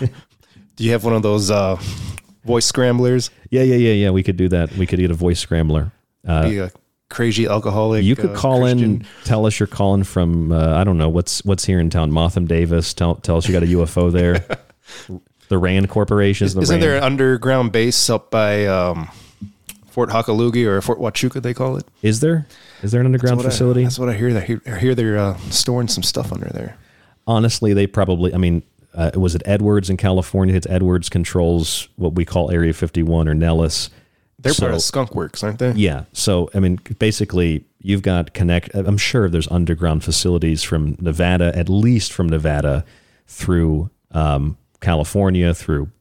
Do 0.75 0.83
you 0.85 0.91
have 0.93 1.03
one 1.03 1.13
of 1.13 1.21
those 1.21 1.51
uh, 1.51 1.77
voice 2.45 2.65
scramblers? 2.65 3.29
yeah, 3.51 3.63
yeah, 3.63 3.75
yeah, 3.75 3.93
yeah. 3.93 4.09
We 4.11 4.23
could 4.23 4.37
do 4.37 4.47
that. 4.49 4.71
We 4.77 4.85
could 4.87 4.99
get 4.99 5.11
a 5.11 5.13
voice 5.13 5.39
scrambler. 5.39 5.91
Uh, 6.27 6.49
Be 6.49 6.57
a 6.59 6.71
crazy 7.09 7.47
alcoholic. 7.47 8.03
you 8.03 8.15
could 8.15 8.31
uh, 8.31 8.35
call 8.35 8.65
in, 8.65 9.05
tell 9.23 9.45
us 9.45 9.59
you're 9.59 9.67
calling 9.67 10.03
from. 10.03 10.51
Uh, 10.51 10.75
I 10.77 10.83
don't 10.83 10.97
know 10.97 11.09
what's 11.09 11.43
what's 11.45 11.65
here 11.65 11.79
in 11.79 11.89
town. 11.89 12.11
Monthan 12.11 12.47
Davis. 12.47 12.93
Tell 12.93 13.15
tell 13.15 13.37
us 13.37 13.47
you 13.47 13.53
got 13.53 13.63
a 13.63 13.67
UFO 13.67 14.11
there. 14.11 14.45
the 15.49 15.57
Rand 15.57 15.89
Corporation. 15.89 16.45
Is, 16.45 16.53
the 16.53 16.61
isn't 16.61 16.73
Rand. 16.75 16.83
there 16.83 16.97
an 16.97 17.03
underground 17.03 17.71
base 17.71 18.09
up 18.09 18.29
by 18.31 18.65
um, 18.67 19.09
Fort 19.87 20.09
Hakalugi 20.09 20.65
or 20.65 20.81
Fort 20.81 20.99
Huachuca? 20.99 21.41
They 21.41 21.53
call 21.53 21.77
it. 21.77 21.85
Is 22.01 22.19
there? 22.19 22.47
Is 22.83 22.91
there 22.91 23.01
an 23.01 23.07
underground 23.07 23.39
That's 23.39 23.45
what 23.45 23.49
I- 23.49 23.51
facility? 23.51 23.83
that's 23.83 23.99
what 23.99 24.09
I 24.09 24.13
hear. 24.13 24.37
I 24.37 24.41
hear, 24.41 24.61
I 24.67 24.77
hear 24.79 24.95
they're 24.95 25.17
uh, 25.17 25.37
storing 25.49 25.87
some 25.87 26.03
stuff 26.03 26.31
under 26.31 26.49
there. 26.49 26.77
honestly, 27.27 27.73
they 27.73 27.87
probably. 27.87 28.33
I 28.33 28.37
mean, 28.37 28.63
uh, 28.93 29.11
was 29.15 29.35
it 29.35 29.41
Edwards 29.45 29.89
in 29.89 29.97
California? 29.97 30.55
It's 30.55 30.67
Edwards 30.67 31.09
controls 31.09 31.89
what 31.95 32.13
we 32.13 32.25
call 32.25 32.51
Area 32.51 32.73
51 32.73 33.27
or 33.27 33.33
Nellis. 33.33 33.89
They're 34.41 34.53
part 34.53 34.73
of 34.73 34.81
Skunk 34.81 35.15
Works, 35.15 35.43
aren't 35.43 35.59
they? 35.59 35.71
Yeah. 35.71 36.05
So 36.13 36.49
I 36.53 36.59
mean, 36.59 36.79
basically, 36.97 37.65
you've 37.79 38.01
got 38.01 38.33
connect. 38.33 38.73
I'm 38.73 38.97
sure 38.97 39.29
there's 39.29 39.49
underground 39.49 40.03
facilities 40.03 40.63
from 40.63 40.97
Nevada, 40.99 41.51
at 41.55 41.69
least 41.69 42.13
from 42.13 42.29
Nevada, 42.29 42.85
through 43.27 43.89
um, 44.11 44.57
California, 44.79 45.53
through 45.53 45.91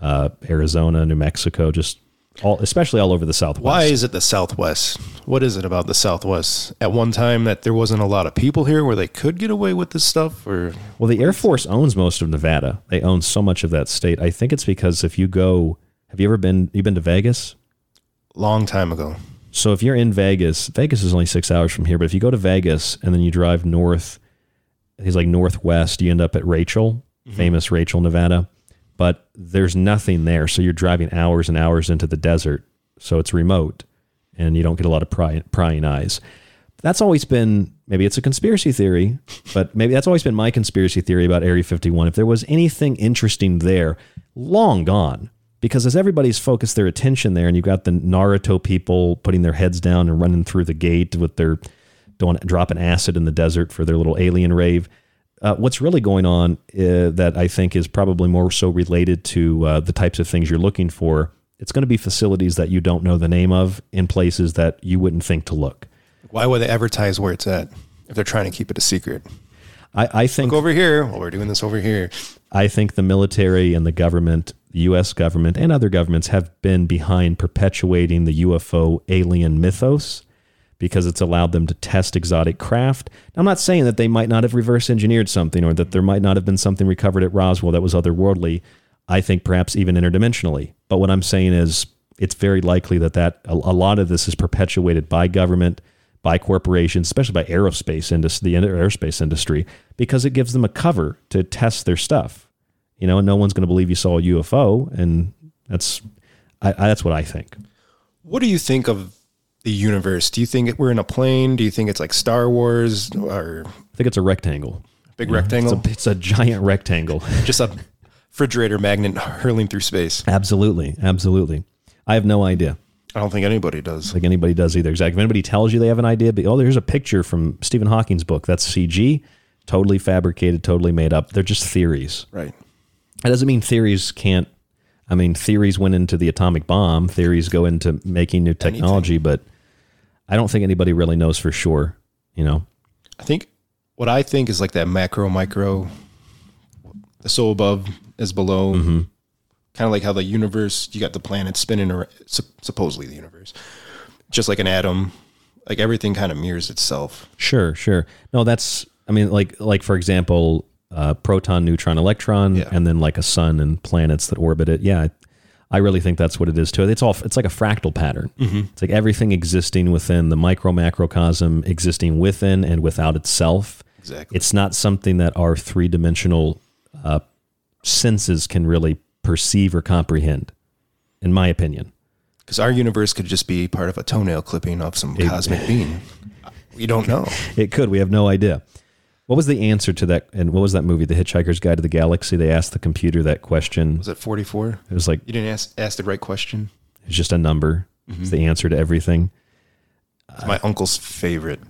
uh, 0.00 0.28
Arizona, 0.48 1.06
New 1.06 1.14
Mexico, 1.16 1.70
just 1.70 1.98
all, 2.42 2.58
especially 2.60 3.00
all 3.00 3.12
over 3.12 3.24
the 3.24 3.32
Southwest. 3.32 3.64
Why 3.64 3.84
is 3.84 4.04
it 4.04 4.12
the 4.12 4.20
Southwest? 4.20 4.98
What 5.24 5.42
is 5.42 5.56
it 5.56 5.64
about 5.64 5.86
the 5.86 5.94
Southwest? 5.94 6.74
At 6.80 6.92
one 6.92 7.12
time, 7.12 7.44
that 7.44 7.62
there 7.62 7.74
wasn't 7.74 8.02
a 8.02 8.06
lot 8.06 8.26
of 8.26 8.34
people 8.34 8.64
here 8.66 8.84
where 8.84 8.96
they 8.96 9.08
could 9.08 9.38
get 9.38 9.50
away 9.50 9.72
with 9.72 9.90
this 9.90 10.04
stuff, 10.04 10.46
or 10.46 10.74
Well, 10.98 11.08
the 11.08 11.22
Air 11.22 11.32
Force 11.32 11.66
owns 11.66 11.96
most 11.96 12.20
of 12.22 12.28
Nevada. 12.28 12.82
They 12.88 13.00
own 13.00 13.22
so 13.22 13.40
much 13.40 13.64
of 13.64 13.70
that 13.70 13.88
state. 13.88 14.20
I 14.20 14.30
think 14.30 14.52
it's 14.52 14.64
because 14.64 15.02
if 15.02 15.18
you 15.18 15.28
go, 15.28 15.78
have 16.08 16.20
you 16.20 16.28
ever 16.28 16.36
been? 16.36 16.70
You 16.72 16.82
been 16.82 16.94
to 16.94 17.00
Vegas? 17.00 17.54
Long 18.36 18.66
time 18.66 18.92
ago. 18.92 19.16
So 19.50 19.72
if 19.72 19.82
you're 19.82 19.96
in 19.96 20.12
Vegas, 20.12 20.68
Vegas 20.68 21.02
is 21.02 21.12
only 21.12 21.26
six 21.26 21.50
hours 21.50 21.72
from 21.72 21.86
here. 21.86 21.98
But 21.98 22.04
if 22.04 22.14
you 22.14 22.20
go 22.20 22.30
to 22.30 22.36
Vegas 22.36 22.98
and 23.02 23.12
then 23.14 23.22
you 23.22 23.30
drive 23.30 23.64
north, 23.64 24.18
he's 25.02 25.16
like 25.16 25.26
northwest, 25.26 26.02
you 26.02 26.10
end 26.10 26.20
up 26.20 26.36
at 26.36 26.46
Rachel, 26.46 27.04
mm-hmm. 27.26 27.36
famous 27.36 27.70
Rachel, 27.70 28.00
Nevada. 28.00 28.48
But 28.96 29.28
there's 29.34 29.76
nothing 29.76 30.24
there, 30.24 30.48
so 30.48 30.62
you're 30.62 30.72
driving 30.72 31.12
hours 31.12 31.48
and 31.48 31.58
hours 31.58 31.90
into 31.90 32.06
the 32.06 32.16
desert. 32.16 32.64
So 32.98 33.18
it's 33.18 33.34
remote, 33.34 33.84
and 34.36 34.56
you 34.56 34.62
don't 34.62 34.76
get 34.76 34.86
a 34.86 34.90
lot 34.90 35.02
of 35.02 35.10
pry, 35.10 35.42
prying 35.50 35.84
eyes. 35.84 36.20
That's 36.82 37.00
always 37.00 37.24
been 37.24 37.74
maybe 37.86 38.06
it's 38.06 38.18
a 38.18 38.22
conspiracy 38.22 38.72
theory, 38.72 39.18
but 39.54 39.74
maybe 39.74 39.92
that's 39.92 40.06
always 40.06 40.22
been 40.22 40.34
my 40.34 40.50
conspiracy 40.50 41.00
theory 41.00 41.24
about 41.24 41.42
Area 41.42 41.62
51. 41.64 42.08
If 42.08 42.14
there 42.14 42.26
was 42.26 42.44
anything 42.48 42.96
interesting 42.96 43.58
there, 43.58 43.96
long 44.34 44.84
gone. 44.84 45.30
Because 45.60 45.86
as 45.86 45.96
everybody's 45.96 46.38
focused 46.38 46.76
their 46.76 46.86
attention 46.86 47.34
there, 47.34 47.46
and 47.46 47.56
you've 47.56 47.64
got 47.64 47.84
the 47.84 47.90
Naruto 47.92 48.62
people 48.62 49.16
putting 49.16 49.42
their 49.42 49.54
heads 49.54 49.80
down 49.80 50.08
and 50.08 50.20
running 50.20 50.44
through 50.44 50.64
the 50.64 50.74
gate 50.74 51.16
with 51.16 51.36
their 51.36 51.58
doing 52.18 52.36
dropping 52.44 52.78
acid 52.78 53.16
in 53.16 53.24
the 53.24 53.32
desert 53.32 53.72
for 53.72 53.84
their 53.84 53.96
little 53.96 54.16
alien 54.18 54.52
rave. 54.52 54.88
Uh, 55.42 55.54
what's 55.56 55.80
really 55.80 56.00
going 56.00 56.24
on 56.24 56.52
uh, 56.74 57.10
that 57.10 57.34
I 57.36 57.46
think 57.46 57.76
is 57.76 57.86
probably 57.86 58.28
more 58.28 58.50
so 58.50 58.68
related 58.70 59.24
to 59.24 59.66
uh, 59.66 59.80
the 59.80 59.92
types 59.92 60.18
of 60.18 60.26
things 60.26 60.48
you're 60.48 60.58
looking 60.58 60.88
for. 60.88 61.32
It's 61.58 61.72
going 61.72 61.82
to 61.82 61.86
be 61.86 61.96
facilities 61.96 62.56
that 62.56 62.68
you 62.68 62.80
don't 62.80 63.02
know 63.02 63.18
the 63.18 63.28
name 63.28 63.52
of 63.52 63.82
in 63.92 64.08
places 64.08 64.54
that 64.54 64.82
you 64.82 64.98
wouldn't 64.98 65.24
think 65.24 65.46
to 65.46 65.54
look. 65.54 65.88
Why 66.30 66.46
would 66.46 66.60
they 66.60 66.68
advertise 66.68 67.20
where 67.20 67.32
it's 67.32 67.46
at 67.46 67.70
if 68.08 68.14
they're 68.14 68.24
trying 68.24 68.50
to 68.50 68.50
keep 68.50 68.70
it 68.70 68.78
a 68.78 68.80
secret? 68.80 69.22
I, 69.94 70.08
I 70.12 70.26
think 70.26 70.52
Look 70.52 70.58
over 70.58 70.70
here. 70.70 71.04
Well, 71.04 71.20
we're 71.20 71.30
doing 71.30 71.48
this 71.48 71.62
over 71.62 71.80
here. 71.80 72.10
I 72.52 72.68
think 72.68 72.94
the 72.94 73.02
military 73.02 73.74
and 73.74 73.86
the 73.86 73.92
government, 73.92 74.52
the 74.76 74.82
U.S. 74.82 75.14
government 75.14 75.56
and 75.56 75.72
other 75.72 75.88
governments 75.88 76.26
have 76.26 76.50
been 76.60 76.84
behind 76.84 77.38
perpetuating 77.38 78.26
the 78.26 78.42
UFO 78.42 79.00
alien 79.08 79.58
mythos 79.58 80.22
because 80.76 81.06
it's 81.06 81.22
allowed 81.22 81.52
them 81.52 81.66
to 81.66 81.72
test 81.72 82.14
exotic 82.14 82.58
craft. 82.58 83.08
I'm 83.36 83.46
not 83.46 83.58
saying 83.58 83.86
that 83.86 83.96
they 83.96 84.06
might 84.06 84.28
not 84.28 84.44
have 84.44 84.52
reverse 84.52 84.90
engineered 84.90 85.30
something 85.30 85.64
or 85.64 85.72
that 85.72 85.92
there 85.92 86.02
might 86.02 86.20
not 86.20 86.36
have 86.36 86.44
been 86.44 86.58
something 86.58 86.86
recovered 86.86 87.22
at 87.22 87.32
Roswell 87.32 87.72
that 87.72 87.80
was 87.80 87.94
otherworldly. 87.94 88.60
I 89.08 89.22
think 89.22 89.44
perhaps 89.44 89.76
even 89.76 89.94
interdimensionally. 89.94 90.74
But 90.90 90.98
what 90.98 91.10
I'm 91.10 91.22
saying 91.22 91.54
is 91.54 91.86
it's 92.18 92.34
very 92.34 92.60
likely 92.60 92.98
that, 92.98 93.14
that 93.14 93.40
a, 93.46 93.54
a 93.54 93.72
lot 93.72 93.98
of 93.98 94.08
this 94.08 94.28
is 94.28 94.34
perpetuated 94.34 95.08
by 95.08 95.26
government, 95.26 95.80
by 96.20 96.36
corporations, 96.36 97.08
especially 97.08 97.32
by 97.32 97.44
aerospace 97.44 98.12
industry, 98.12 98.50
the 98.50 98.58
aerospace 98.58 99.22
industry, 99.22 99.64
because 99.96 100.26
it 100.26 100.34
gives 100.34 100.52
them 100.52 100.66
a 100.66 100.68
cover 100.68 101.18
to 101.30 101.42
test 101.42 101.86
their 101.86 101.96
stuff. 101.96 102.45
You 102.98 103.06
know, 103.06 103.18
and 103.18 103.26
no 103.26 103.36
one's 103.36 103.52
going 103.52 103.62
to 103.62 103.66
believe 103.66 103.88
you 103.90 103.94
saw 103.94 104.18
a 104.18 104.22
UFO, 104.22 104.90
and 104.92 105.32
that's 105.68 106.00
I, 106.62 106.70
I, 106.70 106.88
that's 106.88 107.04
what 107.04 107.12
I 107.12 107.22
think. 107.22 107.56
What 108.22 108.40
do 108.40 108.48
you 108.48 108.58
think 108.58 108.88
of 108.88 109.14
the 109.64 109.70
universe? 109.70 110.30
Do 110.30 110.40
you 110.40 110.46
think 110.46 110.78
we're 110.78 110.90
in 110.90 110.98
a 110.98 111.04
plane? 111.04 111.56
Do 111.56 111.64
you 111.64 111.70
think 111.70 111.90
it's 111.90 112.00
like 112.00 112.12
Star 112.14 112.48
Wars 112.48 113.10
or 113.14 113.64
I 113.66 113.96
think 113.96 114.06
it's 114.06 114.16
a 114.16 114.22
rectangle, 114.22 114.82
big 115.16 115.28
Yeah, 115.28 115.36
rectangle? 115.36 115.74
It's 115.74 115.86
a, 115.86 115.90
it's 115.90 116.06
a 116.06 116.14
giant 116.14 116.62
rectangle. 116.62 117.20
Just 117.44 117.60
a 117.60 117.70
refrigerator 118.30 118.78
magnet 118.78 119.16
hurling 119.16 119.68
through 119.68 119.80
space. 119.80 120.22
absolutely, 120.26 120.94
absolutely. 121.02 121.64
I 122.06 122.14
have 122.14 122.24
no 122.24 122.44
idea. 122.44 122.78
I 123.14 123.20
don't 123.20 123.30
think 123.30 123.46
anybody 123.46 123.80
does. 123.80 124.10
I 124.10 124.12
think 124.14 124.24
anybody 124.24 124.52
does 124.52 124.76
either. 124.76 124.90
Exactly. 124.90 125.16
If 125.16 125.20
anybody 125.20 125.42
tells 125.42 125.72
you 125.72 125.80
they 125.80 125.86
have 125.86 125.98
an 125.98 126.04
idea, 126.04 126.32
but 126.32 126.44
oh, 126.44 126.56
there's 126.56 126.76
a 126.76 126.82
picture 126.82 127.22
from 127.22 127.58
Stephen 127.62 127.88
Hawking's 127.88 128.24
book. 128.24 128.46
That's 128.46 128.66
CG, 128.70 129.22
totally 129.66 129.98
fabricated, 129.98 130.62
totally 130.62 130.92
made 130.92 131.12
up. 131.14 131.30
They're 131.32 131.42
just 131.42 131.66
theories. 131.66 132.26
Right. 132.30 132.54
That 133.22 133.30
doesn't 133.30 133.46
mean 133.46 133.60
theories 133.60 134.12
can't. 134.12 134.48
I 135.08 135.14
mean, 135.14 135.34
theories 135.34 135.78
went 135.78 135.94
into 135.94 136.16
the 136.16 136.28
atomic 136.28 136.66
bomb. 136.66 137.08
Theories 137.08 137.48
go 137.48 137.64
into 137.64 138.00
making 138.04 138.42
new 138.42 138.54
technology, 138.54 139.18
but 139.18 139.40
I 140.28 140.36
don't 140.36 140.50
think 140.50 140.64
anybody 140.64 140.92
really 140.92 141.16
knows 141.16 141.38
for 141.38 141.52
sure. 141.52 141.96
You 142.34 142.44
know, 142.44 142.66
I 143.18 143.22
think 143.22 143.48
what 143.94 144.08
I 144.08 144.22
think 144.22 144.48
is 144.48 144.60
like 144.60 144.72
that 144.72 144.88
macro 144.88 145.28
micro, 145.28 145.88
the 147.20 147.28
so 147.28 147.50
above 147.50 147.88
is 148.18 148.32
below. 148.32 148.74
Mm-hmm. 148.74 149.00
Kind 149.74 149.86
of 149.86 149.92
like 149.92 150.02
how 150.02 150.14
the 150.14 150.24
universe, 150.24 150.88
you 150.92 151.00
got 151.00 151.12
the 151.12 151.20
planet 151.20 151.54
spinning 151.56 151.90
around, 151.90 152.08
supposedly 152.26 153.06
the 153.06 153.14
universe, 153.14 153.52
just 154.30 154.48
like 154.48 154.58
an 154.58 154.66
atom. 154.66 155.12
Like 155.68 155.78
everything 155.80 156.14
kind 156.14 156.32
of 156.32 156.38
mirrors 156.38 156.70
itself. 156.70 157.28
Sure, 157.36 157.74
sure. 157.74 158.06
No, 158.32 158.44
that's. 158.44 158.86
I 159.08 159.12
mean, 159.12 159.30
like 159.30 159.60
like 159.60 159.82
for 159.82 159.96
example, 159.96 160.66
uh, 160.94 161.14
proton, 161.14 161.64
neutron, 161.64 161.98
electron, 161.98 162.56
yeah. 162.56 162.68
and 162.72 162.86
then 162.86 162.98
like 163.00 163.18
a 163.18 163.22
sun 163.22 163.60
and 163.60 163.82
planets 163.82 164.26
that 164.28 164.38
orbit 164.38 164.68
it. 164.68 164.80
Yeah, 164.80 165.02
I, 165.02 165.10
I 165.70 165.78
really 165.78 166.00
think 166.00 166.16
that's 166.16 166.38
what 166.38 166.48
it 166.48 166.56
is 166.56 166.70
too. 166.70 166.88
It's 166.88 167.02
all. 167.02 167.16
It's 167.24 167.36
like 167.36 167.44
a 167.46 167.48
fractal 167.50 167.92
pattern. 167.94 168.30
Mhm. 168.38 168.70
It's 168.72 168.82
like 168.82 168.90
everything 168.92 169.32
existing 169.32 169.90
within 169.90 170.28
the 170.28 170.36
micro 170.36 170.72
macrocosm, 170.72 171.64
existing 171.66 172.18
within 172.20 172.64
and 172.64 172.82
without 172.82 173.16
itself. 173.16 173.82
Exactly. 173.98 174.36
It's 174.36 174.52
not 174.52 174.74
something 174.74 175.16
that 175.16 175.36
our 175.36 175.56
three 175.56 175.88
dimensional 175.88 176.60
uh, 177.04 177.18
senses 177.82 178.46
can 178.46 178.66
really 178.66 178.98
perceive 179.22 179.74
or 179.74 179.82
comprehend, 179.82 180.52
in 181.20 181.32
my 181.32 181.48
opinion. 181.48 181.92
Because 182.38 182.60
our 182.60 182.70
universe 182.70 183.12
could 183.12 183.26
just 183.26 183.48
be 183.48 183.66
part 183.66 183.88
of 183.88 183.98
a 183.98 184.04
toenail 184.04 184.42
clipping 184.42 184.80
of 184.80 184.96
some 184.96 185.16
It- 185.18 185.26
cosmic 185.28 185.66
being. 185.66 186.00
We 186.76 186.86
don't 186.86 187.08
know. 187.08 187.26
It 187.56 187.72
could. 187.72 187.88
We 187.88 187.98
have 187.98 188.10
no 188.10 188.28
idea. 188.28 188.62
What 189.26 189.36
was 189.36 189.46
the 189.46 189.70
answer 189.70 189.92
to 189.92 190.06
that? 190.06 190.28
And 190.32 190.50
what 190.52 190.60
was 190.60 190.72
that 190.72 190.82
movie, 190.82 191.04
The 191.04 191.14
Hitchhiker's 191.14 191.58
Guide 191.60 191.78
to 191.78 191.82
the 191.82 191.88
Galaxy? 191.88 192.36
They 192.36 192.50
asked 192.50 192.72
the 192.72 192.78
computer 192.78 193.22
that 193.24 193.42
question. 193.42 193.98
Was 193.98 194.08
it 194.08 194.18
44? 194.18 194.78
It 194.90 194.94
was 194.94 195.08
like 195.08 195.20
You 195.26 195.32
didn't 195.32 195.48
ask, 195.48 195.72
ask 195.78 195.96
the 195.96 196.04
right 196.04 196.20
question. 196.20 196.70
it's 197.06 197.16
just 197.16 197.32
a 197.32 197.38
number. 197.38 197.88
It's 198.08 198.28
Mhm. 198.28 198.30
the 198.30 198.44
answer 198.46 198.68
to 198.68 198.76
everything. 198.76 199.30
It's 200.32 200.46
my 200.46 200.58
uncle's 200.62 200.96
favorite. 200.96 201.60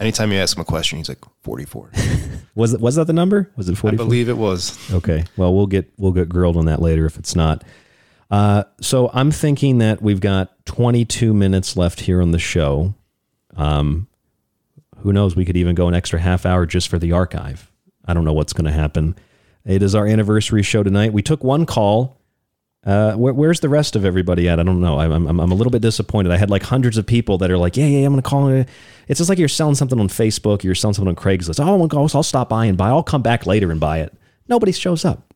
Anytime 0.00 0.32
you 0.32 0.38
ask 0.38 0.56
him 0.56 0.60
a 0.60 0.64
question, 0.64 0.98
he's 0.98 1.08
like 1.08 1.24
44. 1.42 1.90
Was 2.56 2.74
it 2.74 2.80
was 2.80 2.94
that 2.96 3.06
the 3.06 3.12
number? 3.12 3.50
Was 3.56 3.68
it 3.68 3.76
forty? 3.76 3.94
I 3.94 3.98
believe 3.98 4.28
it 4.28 4.36
was. 4.36 4.78
Okay. 4.92 5.24
Well, 5.36 5.52
we'll 5.54 5.66
get 5.66 5.90
we'll 5.98 6.12
get 6.12 6.28
grilled 6.28 6.56
on 6.56 6.66
that 6.66 6.80
later 6.80 7.04
if 7.04 7.16
it's 7.18 7.34
not. 7.34 7.64
Uh, 8.30 8.62
so 8.80 9.10
I'm 9.12 9.32
thinking 9.32 9.78
that 9.78 10.00
we've 10.02 10.20
got 10.20 10.64
22 10.66 11.34
minutes 11.34 11.76
left 11.76 12.00
here 12.02 12.22
on 12.22 12.30
the 12.30 12.38
show. 12.38 12.94
Um, 13.56 14.06
who 15.04 15.12
knows? 15.12 15.36
We 15.36 15.44
could 15.44 15.56
even 15.56 15.74
go 15.74 15.86
an 15.86 15.94
extra 15.94 16.18
half 16.18 16.44
hour 16.46 16.64
just 16.66 16.88
for 16.88 16.98
the 16.98 17.12
archive. 17.12 17.70
I 18.06 18.14
don't 18.14 18.24
know 18.24 18.32
what's 18.32 18.54
going 18.54 18.64
to 18.64 18.72
happen. 18.72 19.14
It 19.66 19.82
is 19.82 19.94
our 19.94 20.06
anniversary 20.06 20.62
show 20.62 20.82
tonight. 20.82 21.12
We 21.12 21.22
took 21.22 21.44
one 21.44 21.66
call. 21.66 22.18
Uh, 22.84 23.12
where, 23.14 23.32
where's 23.32 23.60
the 23.60 23.68
rest 23.68 23.96
of 23.96 24.04
everybody 24.04 24.48
at? 24.48 24.58
I 24.58 24.62
don't 24.62 24.80
know. 24.80 24.98
I'm, 24.98 25.12
I'm, 25.12 25.40
I'm 25.40 25.52
a 25.52 25.54
little 25.54 25.70
bit 25.70 25.82
disappointed. 25.82 26.32
I 26.32 26.38
had 26.38 26.48
like 26.50 26.62
hundreds 26.62 26.96
of 26.96 27.06
people 27.06 27.36
that 27.38 27.50
are 27.50 27.58
like, 27.58 27.76
yeah, 27.76 27.86
yeah, 27.86 28.06
I'm 28.06 28.12
going 28.12 28.22
to 28.22 28.28
call. 28.28 28.48
it." 28.48 28.68
It's 29.06 29.18
just 29.18 29.28
like 29.28 29.38
you're 29.38 29.48
selling 29.48 29.74
something 29.74 30.00
on 30.00 30.08
Facebook. 30.08 30.62
You're 30.62 30.74
selling 30.74 30.94
something 30.94 31.10
on 31.10 31.16
Craigslist. 31.16 31.60
Oh, 31.62 31.82
I'll, 31.98 32.10
I'll 32.16 32.22
stop 32.22 32.48
by 32.48 32.64
and 32.64 32.76
buy. 32.78 32.88
I'll 32.88 33.02
come 33.02 33.22
back 33.22 33.46
later 33.46 33.70
and 33.70 33.78
buy 33.78 34.00
it. 34.00 34.12
Nobody 34.48 34.72
shows 34.72 35.04
up. 35.04 35.34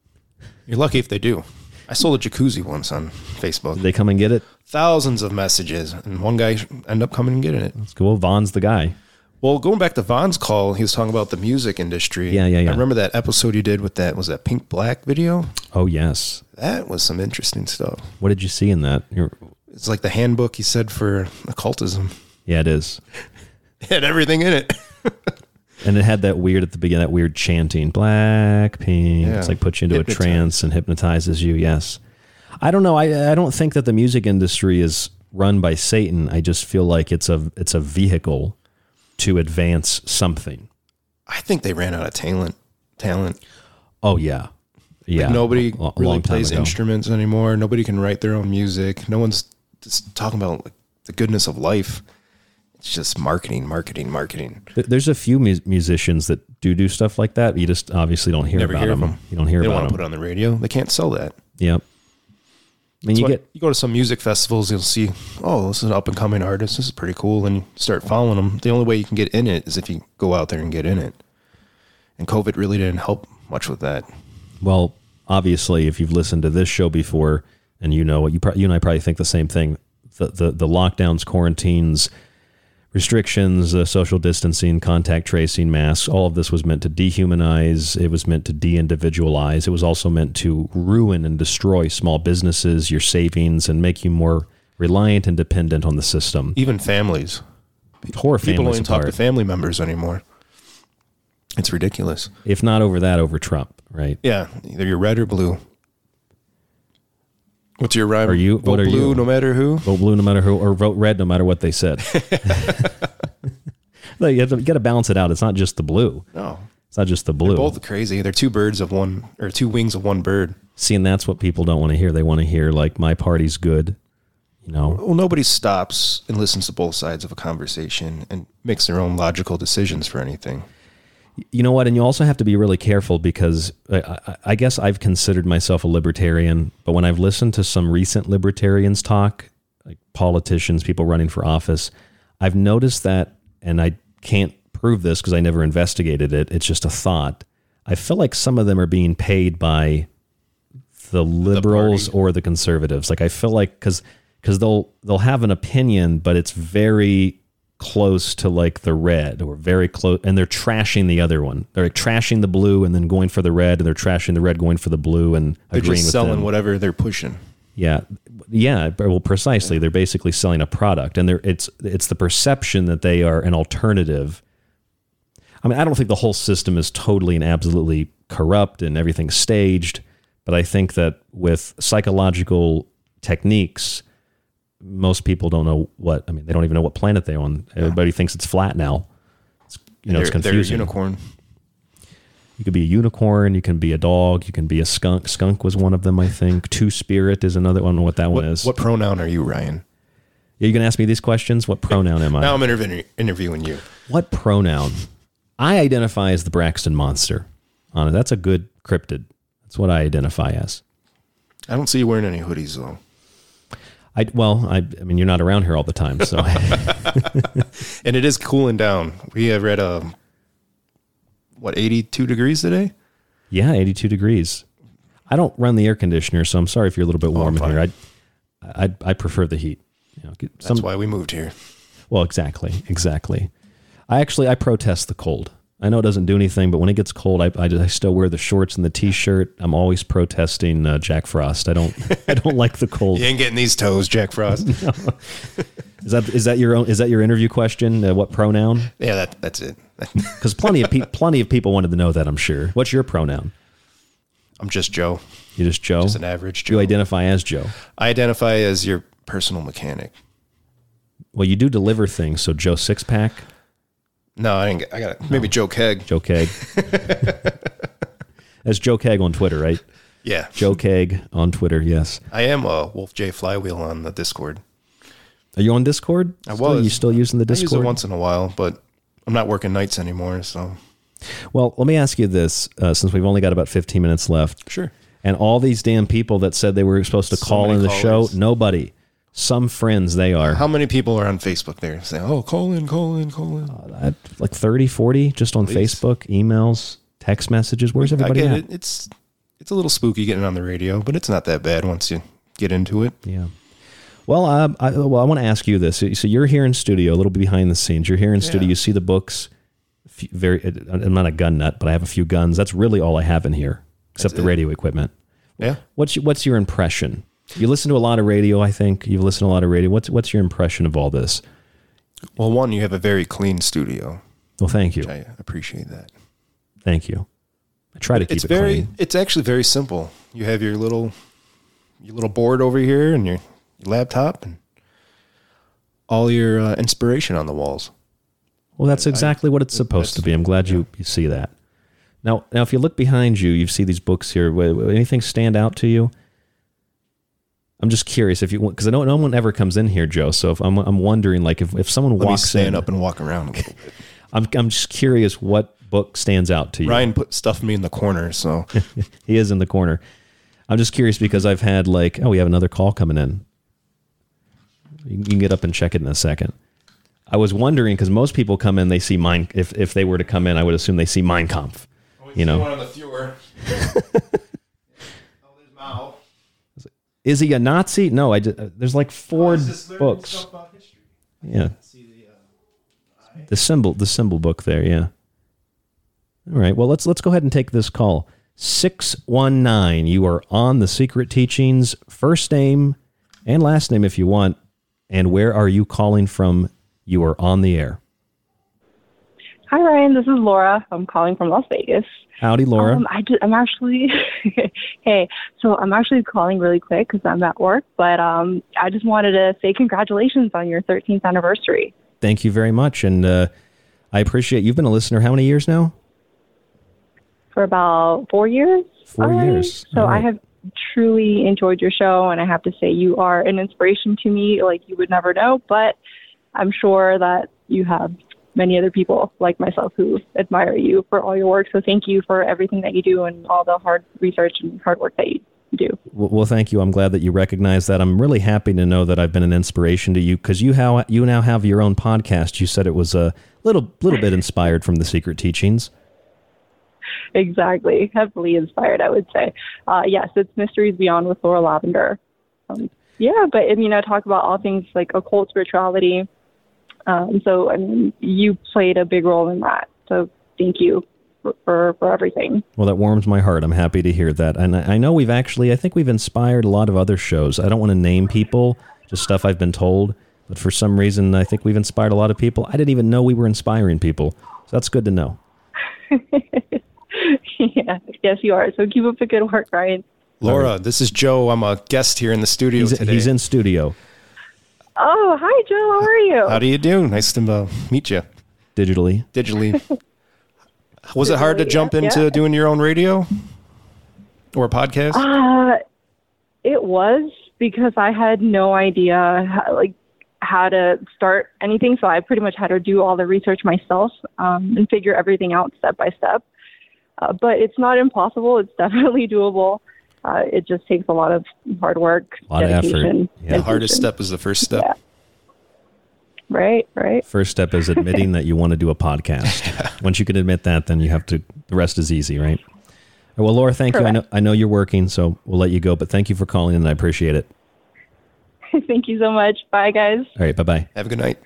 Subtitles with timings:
[0.67, 1.45] You're lucky if they do.
[1.91, 3.75] I sold a jacuzzi once on Facebook.
[3.75, 4.43] Did they come and get it?
[4.67, 6.57] Thousands of messages, and one guy
[6.87, 7.75] ended up coming and getting it.
[7.79, 8.15] Let's go.
[8.17, 8.95] Vaughn's the guy.
[9.41, 12.31] Well, going back to Vaughn's call, he was talking about the music industry.
[12.31, 12.71] Yeah, yeah, yeah.
[12.71, 15.45] I remember that episode you did with that was that Pink Black video.
[15.75, 18.01] Oh yes, That was some interesting stuff.
[18.19, 19.05] What did you see in that?
[19.13, 19.31] You're,
[19.73, 22.11] It's like the handbook he said for occultism.
[22.47, 23.01] yeah, it is.
[23.81, 24.73] It had everything in it.
[25.87, 29.29] And it had that weird at the beginning, that weird chanting, black pink.
[29.29, 29.39] Yeah.
[29.39, 30.17] It's like puts you into Hypnotize.
[30.17, 31.55] a trance and hypnotizes you.
[31.55, 32.01] Yes.
[32.61, 32.97] I don't know.
[32.97, 36.29] I I don't think that the music industry is run by Satan.
[36.31, 38.57] I just feel like it's a it's a vehicle
[39.19, 40.69] to advance something.
[41.27, 42.55] I think they ran out of talent.
[42.99, 43.39] Talent.
[44.03, 44.49] Oh yeah,
[45.07, 45.27] yeah.
[45.27, 46.61] Like nobody A- a really plays ago.
[46.61, 47.57] instruments anymore.
[47.57, 49.09] Nobody can write their own music.
[49.09, 49.45] No one's
[50.15, 50.75] talking about like,
[51.05, 52.03] the goodness of life.
[52.77, 54.63] It's just marketing, marketing, marketing.
[54.77, 57.59] There's a few mus- musicians that do do stuff like that.
[57.59, 59.01] You just obviously don't hear Never about hear them.
[59.01, 59.19] them.
[59.31, 60.55] You don't hear they don't about want to put it on the radio.
[60.55, 61.35] They can't sell that.
[61.59, 61.83] Yep.
[63.03, 65.11] I mean, That's you why- get you go to some music festivals, you'll see,
[65.43, 66.77] oh, this is an up and coming artist.
[66.79, 68.59] This is pretty cool, and you start following them.
[68.59, 70.73] The only way you can get in it is if you go out there and
[70.73, 71.15] get in it.
[72.19, 74.03] And COVID really didn't help much with that.
[74.61, 74.95] Well,
[75.29, 77.45] obviously, if you've listened to this show before,
[77.81, 79.79] and you know what you, pro- you and I probably think the same thing.
[80.17, 82.11] The the, the lockdowns, quarantines,
[82.93, 86.09] restrictions, uh, social distancing, contact tracing, masks.
[86.09, 88.01] All of this was meant to dehumanize.
[88.01, 89.67] It was meant to de-individualize.
[89.67, 94.11] It was also meant to ruin and destroy small businesses, your savings, and make you
[94.11, 96.55] more reliant and dependent on the system.
[96.57, 97.43] Even families.
[98.13, 100.23] Tore People don't even talk to family members anymore.
[101.57, 102.31] It's ridiculous.
[102.45, 104.19] If not over that, over Trump, right?
[104.23, 105.59] Yeah, either you're red or blue.
[107.79, 108.29] What's your rhyme?
[108.29, 108.59] Are you?
[108.59, 109.15] Vote what are blue you?
[109.15, 109.79] no matter who?
[109.79, 112.03] Vote blue no matter who, or vote red no matter what they said.
[114.21, 115.31] no, you have to, you got to balance it out.
[115.31, 116.25] It's not just the blue.
[116.35, 116.59] No.
[116.89, 117.51] It's not just the blue.
[117.51, 118.23] They're both crazy.
[118.23, 120.55] They're two birds of one, or two wings of one bird.
[120.75, 122.13] See, and that's what people don't want to hear.
[122.13, 123.95] They want to hear like my party's good.
[124.65, 128.87] You know, Well, nobody stops and listens to both sides of a conversation and makes
[128.87, 130.63] their own logical decisions for anything.
[131.51, 131.87] You know what?
[131.87, 135.47] And you also have to be really careful because I, I, I guess I've considered
[135.47, 139.49] myself a libertarian, but when I've listened to some recent libertarians talk,
[139.85, 141.91] like politicians, people running for office,
[142.41, 146.51] I've noticed that, and I can't prove this because I never investigated it.
[146.51, 147.45] It's just a thought.
[147.87, 150.07] I feel like some of them are being paid by
[151.11, 153.11] the liberals or the conservatives.
[153.11, 154.03] Like I feel like because
[154.41, 157.41] because they'll they'll have an opinion, but it's very
[157.79, 161.67] close to like the red or very close, and they're trashing the other one.
[161.73, 164.41] They're like trashing the blue and then going for the red, and they're trashing the
[164.41, 166.43] red, going for the blue, and They're agreeing just with selling them.
[166.43, 167.39] whatever they're pushing.
[167.75, 168.01] Yeah,
[168.49, 168.91] yeah.
[168.99, 169.79] Well, precisely.
[169.79, 173.55] They're basically selling a product, and they're it's it's the perception that they are an
[173.55, 174.43] alternative.
[175.63, 179.35] I mean, I don't think the whole system is totally and absolutely corrupt and everything's
[179.35, 180.01] staged,
[180.45, 182.87] but I think that with psychological
[183.23, 184.03] techniques,
[184.81, 186.25] most people don't know what.
[186.29, 187.67] I mean, they don't even know what planet they're on.
[187.77, 189.07] Everybody thinks it's flat now.
[189.67, 190.79] It's, you know, it's They're- they're a confusing.
[190.79, 191.17] unicorn.
[192.59, 193.55] You could be a unicorn.
[193.55, 194.47] You can be a dog.
[194.47, 195.29] You can be a skunk.
[195.29, 196.69] Skunk was one of them, I think.
[196.71, 197.81] Two spirit is another.
[197.81, 198.65] I don't know what that What, one is.
[198.65, 199.85] what pronoun are you, Ryan?
[200.61, 201.69] Are you going to ask me these questions?
[201.69, 202.41] What pronoun am I?
[202.41, 203.79] Now I'm interview- interviewing you.
[204.09, 204.91] What pronoun?
[205.57, 207.47] I identify as the Braxton Monster.
[207.93, 209.25] On it, that's a good cryptid.
[209.63, 210.83] That's what I identify as.
[211.69, 212.99] I don't see you wearing any hoodies though.
[214.19, 216.39] I well, I, I mean, you're not around here all the time, so
[218.05, 219.13] and it is cooling down.
[219.33, 220.17] We have read um,
[221.55, 222.95] what 82 degrees today.
[223.49, 224.65] yeah, 82 degrees.
[225.31, 227.59] I don't run the air conditioner, so I'm sorry if you're a little bit warm
[227.59, 227.81] in here.
[227.81, 229.81] I, I I prefer the heat.
[230.17, 231.53] You know, get That's why we moved here.
[232.11, 233.53] Well, exactly, exactly.
[234.09, 235.53] I actually I protest the cold.
[235.81, 238.13] I know it doesn't do anything, but when it gets cold, I, I, I still
[238.13, 239.55] wear the shorts and the t-shirt.
[239.61, 241.69] I'm always protesting uh, Jack Frost.
[241.69, 241.95] I don't
[242.29, 243.21] I don't like the cold.
[243.21, 244.69] You ain't getting these toes, Jack Frost.
[246.05, 248.05] Is that is that your own is that your interview question?
[248.05, 248.81] Uh, what pronoun?
[248.99, 249.77] Yeah, that that's it.
[250.15, 252.29] Because plenty of pe- plenty of people wanted to know that.
[252.29, 252.69] I'm sure.
[252.69, 253.51] What's your pronoun?
[254.61, 255.19] I'm just Joe.
[255.57, 256.03] You just Joe.
[256.03, 256.75] Just an average Joe.
[256.75, 257.67] You identify as Joe.
[257.99, 260.13] I identify as your personal mechanic.
[261.33, 262.41] Well, you do deliver things.
[262.43, 263.33] So Joe Six Pack.
[264.39, 264.79] No, I didn't.
[264.81, 266.07] Get, I got maybe Joe Keg.
[266.07, 266.49] Joe Keg.
[268.65, 269.83] That's Joe Keg on Twitter, right?
[270.23, 270.49] Yeah.
[270.53, 271.81] Joe Keg on Twitter.
[271.81, 272.21] Yes.
[272.33, 274.61] I am a Wolf J Flywheel on the Discord.
[275.57, 276.35] Are you on Discord?
[276.47, 276.85] I Still- was.
[276.85, 277.83] You still using the I use Discord?
[277.83, 278.83] it once in a while, but
[279.27, 280.43] I'm not working nights anymore.
[280.43, 280.77] So
[281.53, 284.71] Well, let me ask you this, uh, since we've only got about 15 minutes left.
[284.71, 284.93] Sure.
[285.25, 287.89] And all these damn people that said they were supposed to So call in the
[287.89, 288.93] show, nobody.
[289.39, 290.55] Some friends they are.
[290.55, 293.71] how many people are on Facebook there saying, "Oh, call in, call in, call in"?
[293.71, 294.11] Uh,
[294.41, 295.95] like 30, 40 just on Please.
[295.95, 297.95] Facebook, emails, text messages.
[297.95, 298.59] Where's I everybody at?
[298.59, 298.67] it.
[298.69, 299.09] It's
[299.61, 302.21] it's a little spooky getting on the radio, but it's not that bad once you
[302.57, 303.13] get into it.
[303.25, 303.47] Yeah.
[304.27, 305.99] Well, uh, I, well, I want to ask you this.
[305.99, 308.09] So you're here in studio, a little bit behind the scenes.
[308.09, 308.69] You're here in studio.
[308.69, 309.51] You see the books.
[310.33, 310.61] Very.
[310.91, 312.57] I'm not a gun nut, but I have a few guns.
[312.57, 313.85] That's really all I have in here,
[314.15, 314.47] except the it.
[314.47, 315.13] radio equipment.
[315.59, 315.77] Yeah.
[315.95, 317.23] What's your, what's your impression?
[317.57, 318.61] You listen to a lot of radio.
[318.61, 319.91] I think you've listened to a lot of radio.
[319.91, 321.43] What's what's your impression of all this?
[322.37, 324.21] Well, one, you have a very clean studio.
[324.61, 325.05] Well, thank you.
[325.09, 326.11] I appreciate that.
[326.83, 327.27] Thank you.
[327.95, 328.95] I try to keep it's it very clean.
[328.99, 330.11] it's actually very simple.
[330.35, 331.13] You have your little
[332.01, 333.39] your little board over here and your,
[333.79, 334.59] your laptop and
[336.09, 337.91] all your uh, inspiration on the walls.
[338.77, 340.33] Well, that's exactly what it's supposed to be.
[340.33, 341.51] I'm glad you, you see that.
[342.23, 344.49] Now, now, if you look behind you, you see these books here.
[344.61, 346.13] Anything stand out to you?
[347.81, 350.07] I'm just curious if you want, because I know no one ever comes in here,
[350.07, 350.31] Joe.
[350.33, 352.89] So if I'm I'm wondering like if, if someone Let me walks stand in, up
[352.89, 353.93] and walk around a little bit.
[354.33, 356.91] I'm I'm just curious what book stands out to you.
[356.91, 358.67] Ryan put stuff me in the corner, so
[359.27, 360.01] he is in the corner.
[360.69, 363.45] I'm just curious because I've had like, oh, we have another call coming in.
[365.07, 366.53] You can get up and check it in a second.
[367.31, 369.49] I was wondering because most people come in, they see mine.
[369.55, 371.87] If if they were to come in, I would assume they see Mein Kampf.
[372.35, 373.35] You know, one on the viewer.
[377.29, 378.09] is he a Nazi?
[378.09, 379.59] No, I just, uh, there's like four
[379.99, 380.47] books.
[381.43, 381.69] Yeah,
[383.49, 384.83] the symbol, the symbol book there.
[384.83, 385.09] Yeah.
[386.51, 386.75] All right.
[386.75, 388.27] Well, let's let's go ahead and take this call.
[388.57, 390.07] Six one nine.
[390.07, 391.95] You are on the Secret Teachings.
[392.09, 392.97] First name
[393.45, 394.57] and last name, if you want.
[395.11, 396.71] And where are you calling from?
[397.05, 398.01] You are on the air.
[399.71, 400.15] Hi, Ryan.
[400.15, 400.87] This is Laura.
[400.91, 402.05] I'm calling from Las Vegas.
[402.41, 402.95] Howdy, Laura.
[402.95, 404.09] Um, I am actually,
[405.03, 405.29] hey,
[405.61, 409.33] so I'm actually calling really quick because I'm at work, but um, I just wanted
[409.33, 411.95] to say congratulations on your 13th anniversary.
[412.21, 413.49] Thank you very much, and uh,
[414.13, 414.63] I appreciate.
[414.63, 415.93] You've been a listener how many years now?
[417.51, 418.85] For about four years.
[419.07, 419.85] Four years.
[419.93, 420.39] So All I have
[420.95, 424.63] truly enjoyed your show, and I have to say you are an inspiration to me,
[424.63, 425.61] like you would never know.
[425.69, 425.97] But
[426.55, 428.13] I'm sure that you have
[428.59, 431.69] many other people like myself who admire you for all your work.
[431.73, 434.99] So thank you for everything that you do and all the hard research and hard
[434.99, 435.41] work that you
[435.77, 435.89] do.
[436.13, 436.81] Well, thank you.
[436.81, 438.01] I'm glad that you recognize that.
[438.01, 441.05] I'm really happy to know that I've been an inspiration to you because you how
[441.09, 442.61] you now have your own podcast.
[442.61, 445.91] You said it was a little little bit inspired from the Secret Teachings.
[447.35, 448.11] exactly.
[448.15, 449.53] Heavily inspired, I would say.
[449.87, 452.19] Uh, yes, it's Mysteries Beyond with Laura Lavender.
[452.71, 456.29] Um, yeah, but I mean, I talk about all things like occult spirituality.
[457.07, 459.89] Um, so, I mean, you played a big role in that.
[460.09, 460.29] So,
[460.59, 461.03] thank you
[461.43, 462.63] for, for, for everything.
[462.77, 463.65] Well, that warms my heart.
[463.65, 464.57] I'm happy to hear that.
[464.57, 467.59] And I I know we've actually, I think we've inspired a lot of other shows.
[467.59, 468.77] I don't want to name people,
[469.09, 470.15] just stuff I've been told.
[470.49, 472.67] But for some reason, I think we've inspired a lot of people.
[472.69, 474.33] I didn't even know we were inspiring people.
[474.67, 475.39] So that's good to know.
[477.59, 478.73] yeah, yes, you are.
[478.77, 480.05] So, keep up the good work, Ryan.
[480.41, 481.51] Laura, this is Joe.
[481.51, 483.13] I'm a guest here in the studio He's, today.
[483.13, 483.95] he's in studio.
[485.01, 485.99] Oh, hi, Joe.
[486.01, 486.49] How are you?
[486.49, 487.07] How do you do?
[487.07, 488.23] Nice to uh, meet you.
[488.75, 489.25] Digitally.
[489.33, 489.81] Digitally.
[491.15, 492.31] Was it hard to jump yeah, into yeah.
[492.31, 493.27] doing your own radio
[494.57, 495.15] or a podcast?
[495.15, 495.79] Uh,
[496.65, 499.17] it was because I had no idea
[499.49, 499.95] how, like
[500.41, 504.13] how to start anything, so I pretty much had to do all the research myself
[504.39, 506.45] um, and figure everything out step by step.
[507.23, 508.59] Uh, but it's not impossible.
[508.59, 509.81] It's definitely doable.
[510.25, 511.45] Uh, it just takes a lot of
[511.81, 513.29] hard work, A lot of effort.
[513.43, 513.57] Yeah.
[513.59, 514.83] the hardest step is the first step.
[514.85, 514.95] Yeah.
[516.51, 517.25] Right, right.
[517.25, 520.01] First step is admitting that you want to do a podcast.
[520.03, 521.43] Once you can admit that, then you have to.
[521.67, 522.59] The rest is easy, right?
[523.37, 524.01] Well, Laura, thank you.
[524.01, 525.95] I know I know you're working, so we'll let you go.
[525.95, 527.47] But thank you for calling, and I appreciate it.
[528.87, 529.59] Thank you so much.
[529.71, 530.21] Bye, guys.
[530.39, 530.89] All right, bye bye.
[530.95, 531.39] Have a good night.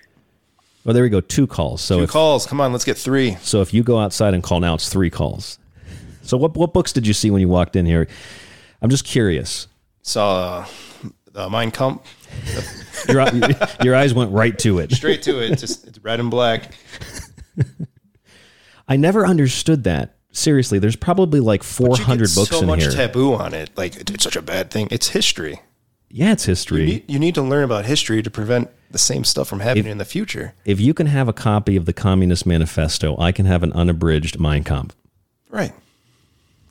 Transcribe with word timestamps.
Oh, 0.84 0.92
there 0.92 1.05
we 1.05 1.09
go. 1.09 1.20
Two 1.20 1.47
calls. 1.47 1.81
So 1.81 1.99
Two 1.99 2.05
if, 2.05 2.10
calls. 2.10 2.47
Come 2.47 2.60
on, 2.60 2.73
let's 2.73 2.84
get 2.84 2.97
three. 2.99 3.36
So 3.42 3.60
if 3.60 3.73
you 3.73 3.84
go 3.84 3.99
outside 3.99 4.34
and 4.34 4.42
call 4.42 4.59
now, 4.59 4.75
it's 4.75 4.89
three 4.89 5.10
calls. 5.10 5.59
So 6.23 6.36
what 6.36 6.57
what 6.57 6.73
books 6.73 6.92
did 6.92 7.07
you 7.07 7.12
see 7.12 7.31
when 7.31 7.41
you 7.41 7.49
walked 7.49 7.76
in 7.76 7.86
here? 7.86 8.09
I'm 8.83 8.91
just 8.91 9.05
curious. 9.05 9.69
Saw 10.02 10.67
uh, 11.35 11.49
Mein 11.49 11.70
Kampf. 11.70 12.02
Your, 13.09 13.27
your 13.85 13.94
eyes 13.94 14.12
went 14.12 14.33
right 14.33 14.59
to 14.59 14.78
it. 14.81 14.93
Straight 14.93 15.23
to 15.23 15.39
it. 15.41 15.59
Just 15.59 15.86
it's 15.86 15.99
red 16.01 16.20
and 16.20 16.31
black. 16.31 16.75
I 18.89 18.97
never 18.97 19.25
understood 19.27 19.85
that. 19.85 20.17
Seriously, 20.33 20.78
there's 20.78 20.97
probably 20.97 21.41
like 21.41 21.61
But 21.61 21.81
you 21.81 21.89
get 21.89 21.97
400 21.99 22.31
books 22.35 22.51
so 22.51 22.61
in 22.61 22.67
much 22.67 22.93
taboo 22.94 23.35
on 23.35 23.55
it. 23.55 23.70
Like 23.77 23.97
it's 23.97 24.25
such 24.25 24.36
a 24.36 24.43
bad 24.43 24.70
thing. 24.70 24.89
It's 24.91 25.09
history. 25.09 25.61
yeah, 26.11 26.33
it's 26.33 26.44
history. 26.44 26.81
You 26.81 26.86
need, 26.86 27.05
you 27.07 27.19
need 27.19 27.35
to 27.36 27.43
learn 27.43 27.65
about 27.65 27.85
history 27.85 28.23
to 28.23 28.31
prevent 28.31 28.70
the 28.91 28.99
same 28.99 29.25
stuff 29.25 29.49
from 29.49 29.61
happening 29.61 29.86
in 29.86 29.99
the 29.99 30.05
future. 30.05 30.55
if 30.65 30.81
you 30.81 30.93
can 30.94 31.07
have 31.07 31.28
a 31.28 31.33
copy 31.33 31.77
of 31.77 31.86
the 31.86 31.93
Communist 31.93 32.44
Manifesto, 32.47 33.17
I 33.19 33.33
can 33.33 33.47
have 33.47 33.62
an 33.62 33.73
unabridged 33.73 34.39
Mein 34.41 34.65
Kampf. 34.65 34.94
Right. 35.49 35.73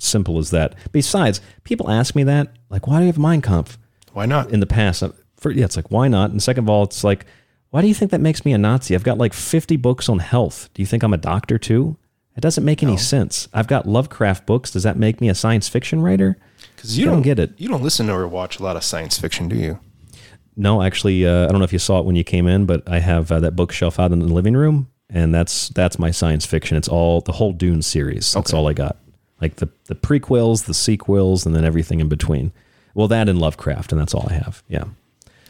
Simple 0.02 0.38
as 0.40 0.50
that. 0.52 0.76
Besides, 0.92 1.42
people 1.64 1.90
ask 1.90 2.16
me 2.16 2.24
that, 2.24 2.54
like, 2.70 2.88
why 2.88 2.98
do 2.98 3.02
you 3.06 3.12
have 3.12 3.20
Mein 3.20 3.42
Kampf? 3.42 3.78
Why 4.14 4.26
not? 4.26 4.52
In 4.52 4.60
the 4.60 4.66
past, 4.66 5.04
Uh, 5.04 5.12
for, 5.38 5.52
yeah, 5.52 5.66
it's 5.66 5.76
like, 5.76 5.92
why 5.92 6.08
not? 6.08 6.32
And 6.32 6.42
second 6.42 6.66
of 6.66 6.70
all, 6.70 6.84
it's 6.84 7.04
like, 7.04 7.26
why 7.70 7.82
do 7.82 7.88
you 7.88 7.94
think 7.94 8.12
that 8.12 8.22
makes 8.22 8.44
me 8.44 8.52
a 8.54 8.58
Nazi? 8.58 8.96
I've 8.96 9.04
got 9.04 9.18
like 9.18 9.34
50 9.34 9.78
books 9.78 10.10
on 10.10 10.20
health. 10.20 10.70
Do 10.74 10.82
you 10.82 10.86
think 10.86 11.04
I'm 11.04 11.14
a 11.14 11.18
doctor 11.18 11.58
too? 11.58 11.98
It 12.36 12.42
doesn't 12.42 12.64
make 12.66 12.82
any 12.82 12.98
sense. 12.98 13.48
I've 13.54 13.68
got 13.68 13.88
Lovecraft 13.88 14.46
books. 14.46 14.72
Does 14.72 14.84
that 14.84 14.98
make 14.98 15.20
me 15.22 15.30
a 15.30 15.36
science 15.36 15.68
fiction 15.70 16.02
writer? 16.02 16.38
Because 16.76 16.98
you 16.98 17.06
don't, 17.06 17.16
don't 17.16 17.22
get 17.24 17.40
it. 17.40 17.52
You 17.58 17.68
don't 17.70 17.84
listen 17.84 18.10
or 18.10 18.28
watch 18.28 18.60
a 18.60 18.64
lot 18.64 18.76
of 18.76 18.84
science 18.84 19.20
fiction, 19.20 19.48
do 19.48 19.56
you? 19.56 19.80
No, 20.56 20.82
actually, 20.82 21.26
uh, 21.26 21.46
I 21.46 21.48
don't 21.48 21.60
know 21.60 21.66
if 21.66 21.74
you 21.74 21.80
saw 21.80 22.00
it 22.00 22.06
when 22.06 22.16
you 22.16 22.24
came 22.24 22.48
in, 22.48 22.66
but 22.66 22.88
I 22.90 23.00
have 23.00 23.32
uh, 23.32 23.40
that 23.42 23.56
bookshelf 23.56 24.00
out 24.00 24.12
in 24.12 24.20
the 24.20 24.26
living 24.26 24.56
room, 24.56 24.90
and 25.10 25.34
that's 25.34 25.70
that's 25.70 25.98
my 26.00 26.12
science 26.12 26.46
fiction. 26.46 26.78
It's 26.78 26.88
all 26.90 27.22
the 27.22 27.32
whole 27.34 27.52
Dune 27.54 27.82
series. 27.82 28.32
That's 28.34 28.54
all 28.54 28.68
I 28.68 28.74
got, 28.74 28.98
like 29.42 29.58
the 29.58 29.70
the 29.86 29.96
prequels, 29.96 30.66
the 30.66 30.74
sequels, 30.74 31.46
and 31.46 31.56
then 31.56 31.66
everything 31.66 32.00
in 32.00 32.10
between. 32.10 32.52
Well, 32.94 33.08
that 33.08 33.30
and 33.30 33.40
Lovecraft, 33.40 33.92
and 33.92 34.00
that's 34.00 34.14
all 34.14 34.28
I 34.30 34.34
have. 34.34 34.64
Yeah, 34.68 34.86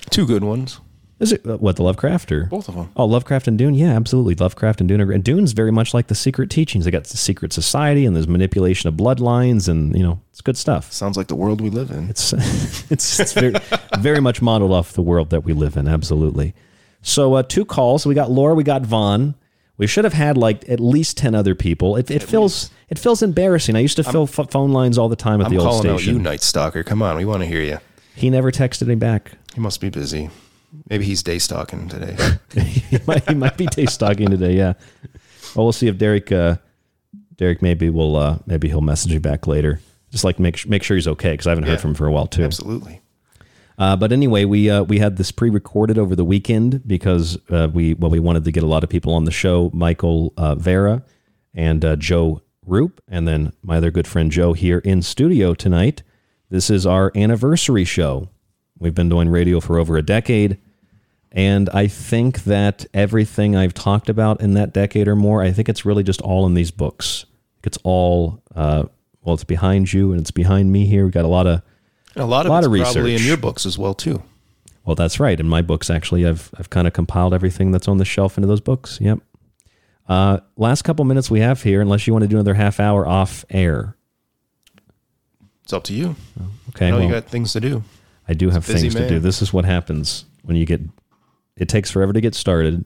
two 0.10 0.26
good 0.26 0.44
ones. 0.44 0.80
Is 1.22 1.32
it 1.32 1.46
uh, 1.46 1.58
what 1.58 1.76
the 1.76 1.84
Lovecraft 1.84 2.32
or 2.32 2.46
Both 2.46 2.68
of 2.68 2.74
them. 2.74 2.90
Oh, 2.96 3.06
Lovecraft 3.06 3.48
and 3.48 3.56
Dune. 3.56 3.76
Yeah, 3.76 3.96
absolutely. 3.96 4.34
Lovecraft 4.34 4.80
and 4.80 4.90
Dune. 4.90 5.02
Are, 5.02 5.12
and 5.12 5.24
Dune's 5.24 5.52
very 5.52 5.72
much 5.72 5.94
like 5.94 6.08
the 6.08 6.16
Secret 6.16 6.50
Teachings. 6.50 6.86
They 6.86 6.90
got 6.92 7.04
the 7.04 7.16
secret 7.16 7.54
society, 7.54 8.08
and 8.08 8.16
there's 8.16 8.28
manipulation 8.28 8.88
of 8.88 8.96
bloodlines, 8.96 9.70
and 9.70 9.96
you 9.96 10.02
know, 10.02 10.20
it's 10.32 10.42
good 10.42 10.58
stuff. 10.58 10.92
Sounds 10.92 11.18
like 11.18 11.28
the 11.28 11.36
world 11.36 11.62
we 11.62 11.70
live 11.70 11.92
in. 11.92 12.10
It's 12.10 12.34
it's, 12.90 13.20
it's 13.20 13.34
very, 13.34 13.54
very 14.00 14.20
much 14.20 14.42
modeled 14.42 14.72
off 14.72 14.94
the 14.94 15.04
world 15.04 15.30
that 15.30 15.42
we 15.42 15.54
live 15.54 15.78
in. 15.78 15.88
Absolutely. 15.88 16.56
So 17.04 17.36
uh, 17.36 17.44
two 17.44 17.66
calls. 17.66 18.06
We 18.06 18.16
got 18.16 18.32
Laura. 18.32 18.56
We 18.56 18.64
got 18.64 18.82
Vaughn. 18.82 19.36
We 19.78 19.88
should 19.88 20.04
have 20.04 20.14
had 20.14 20.38
like 20.38 20.68
at 20.70 20.80
least 20.80 21.18
ten 21.18 21.34
other 21.34 21.56
people. 21.56 21.96
It, 21.96 22.12
it 22.12 22.22
feels 22.24 22.70
it 22.90 23.00
feels 23.00 23.24
embarrassing. 23.24 23.76
I 23.76 23.80
used 23.80 23.96
to 23.98 24.04
fill 24.04 24.24
f- 24.24 24.50
phone 24.52 24.72
lines 24.72 24.98
all 24.98 25.10
the 25.10 25.16
time 25.16 25.42
at 25.42 25.48
I'm 25.48 25.54
the 25.54 25.60
old 25.60 25.82
station. 25.82 26.16
you, 26.16 26.20
Night 26.22 26.42
Stalker. 26.42 26.84
Come 26.84 27.02
on, 27.02 27.18
we 27.18 27.26
want 27.26 27.42
to 27.42 27.48
hear 27.48 27.62
you. 27.62 27.80
He 28.16 28.30
never 28.30 28.52
texted 28.52 28.88
me 28.88 28.96
back. 28.96 29.32
He 29.56 29.62
must 29.62 29.82
be 29.82 29.90
busy. 29.90 30.30
Maybe 30.90 31.04
he's 31.06 31.24
day 31.24 31.40
stalking 31.40 31.90
today. 31.90 32.16
he, 32.62 32.98
might, 33.08 33.28
he 33.28 33.36
might 33.36 33.58
be 33.58 33.66
day 33.66 33.86
stalking 33.88 34.30
today. 34.30 34.54
Yeah. 34.56 34.74
Well, 35.56 35.66
we'll 35.66 35.74
see 35.74 35.88
if 35.88 35.98
Derek. 35.98 36.32
Uh, 36.32 36.58
Derek 37.38 37.62
maybe 37.62 37.90
will. 37.90 38.16
Uh, 38.16 38.38
maybe 38.46 38.68
he'll 38.68 38.82
message 38.82 39.12
me 39.12 39.18
back 39.20 39.48
later. 39.48 39.80
Just 40.12 40.24
like 40.24 40.40
make 40.40 40.68
make 40.68 40.84
sure 40.84 40.96
he's 40.96 41.08
okay 41.08 41.32
because 41.32 41.48
I 41.48 41.52
haven't 41.52 41.64
Yeah. 41.66 41.72
heard 41.72 41.82
from 41.82 41.92
him 41.92 41.96
for 41.96 42.06
a 42.08 42.12
while 42.12 42.28
too. 42.28 42.44
Absolutely. 42.44 43.01
Uh, 43.78 43.96
but 43.96 44.12
anyway, 44.12 44.46
we 44.46 44.70
uh, 44.70 44.84
we 44.84 45.00
had 45.00 45.18
this 45.18 45.32
pre-recorded 45.32 45.98
over 45.98 46.16
the 46.16 46.26
weekend 46.26 46.86
because 46.88 47.38
uh, 47.50 47.70
we 47.74 47.94
well 47.96 48.12
we 48.12 48.20
wanted 48.20 48.44
to 48.44 48.52
get 48.52 48.64
a 48.64 48.68
lot 48.68 48.84
of 48.84 48.90
people 48.90 49.14
on 49.14 49.26
the 49.26 49.32
show. 49.32 49.70
Michael 49.74 50.34
uh, 50.38 50.56
Vara 50.56 51.04
and 51.54 51.84
uh, 51.84 51.96
Joe 51.96 52.42
Rupe, 52.66 53.02
and 53.08 53.28
then 53.28 53.54
my 53.64 53.78
other 53.78 53.92
good 53.92 54.08
friend 54.08 54.32
Joe 54.32 54.54
here 54.54 54.80
in 54.80 55.02
studio 55.02 55.54
tonight. 55.54 56.04
This 56.50 56.70
is 56.70 56.86
our 56.86 57.12
anniversary 57.16 57.86
show. 57.86 58.30
We've 58.78 58.96
been 58.96 59.10
doing 59.10 59.30
radio 59.30 59.60
for 59.60 59.80
over 59.80 59.98
a 59.98 60.02
decade, 60.02 60.58
and 61.32 61.70
I 61.70 61.88
think 61.88 62.44
that 62.44 62.86
everything 62.94 63.56
I've 63.56 63.74
talked 63.74 64.10
about 64.10 64.42
in 64.42 64.54
that 64.56 64.74
decade 64.74 65.08
or 65.08 65.16
more, 65.16 65.42
I 65.42 65.52
think 65.52 65.70
it's 65.70 65.86
really 65.86 66.04
just 66.04 66.22
all 66.22 66.46
in 66.46 66.54
these 66.54 66.72
books. 66.72 67.26
It's 67.64 67.78
all 67.84 68.44
uh, 68.56 68.84
well, 69.22 69.36
it's 69.36 69.44
behind 69.44 69.94
you 69.94 70.12
and 70.12 70.20
it's 70.20 70.32
behind 70.32 70.72
me 70.72 70.86
here. 70.86 71.06
We 71.06 71.12
got 71.12 71.26
a 71.26 71.30
lot 71.30 71.48
of 71.48 71.62
And 72.16 72.24
a 72.24 72.26
lot 72.26 72.46
of 72.46 72.50
a 72.50 72.54
lot 72.54 72.66
of 72.66 72.72
probably 72.72 73.16
in 73.16 73.24
your 73.24 73.38
books 73.38 73.66
as 73.66 73.78
well 73.78 73.94
too. 73.94 74.22
Well, 74.86 74.96
that's 74.96 75.20
right. 75.20 75.40
In 75.40 75.48
my 75.48 75.62
books, 75.62 75.90
actually, 75.90 76.26
I've 76.26 76.52
I've 76.58 76.70
kind 76.70 76.88
of 76.88 76.94
compiled 76.94 77.34
everything 77.34 77.72
that's 77.72 77.88
on 77.88 77.98
the 77.98 78.06
shelf 78.06 78.38
into 78.38 78.48
those 78.48 78.62
books. 78.62 79.00
Yep. 79.00 79.20
Uh, 80.10 80.40
last 80.58 80.82
couple 80.82 81.06
minutes 81.06 81.32
we 81.32 81.40
have 81.40 81.62
here, 81.64 81.80
unless 81.80 82.06
you 82.08 82.14
want 82.14 82.24
to 82.24 82.28
do 82.28 82.36
another 82.36 82.56
half 82.56 82.80
hour 82.80 83.08
off 83.08 83.46
air. 83.50 83.96
It's 85.64 85.74
up 85.74 85.84
to 85.86 85.94
you. 85.94 86.16
Okay. 86.70 86.88
I 86.88 86.92
know 86.92 87.00
you 87.00 87.10
got 87.10 87.26
things 87.26 87.54
to 87.54 87.62
do. 87.62 87.84
I 88.28 88.34
do 88.34 88.50
have 88.50 88.66
things 88.66 88.94
to 88.94 89.08
do. 89.08 89.20
This 89.20 89.42
is 89.42 89.54
what 89.54 89.64
happens 89.64 90.26
when 90.44 90.58
you 90.58 90.66
get. 90.66 90.82
It 91.56 91.70
takes 91.70 91.92
forever 91.92 92.12
to 92.12 92.22
get 92.22 92.34
started, 92.34 92.84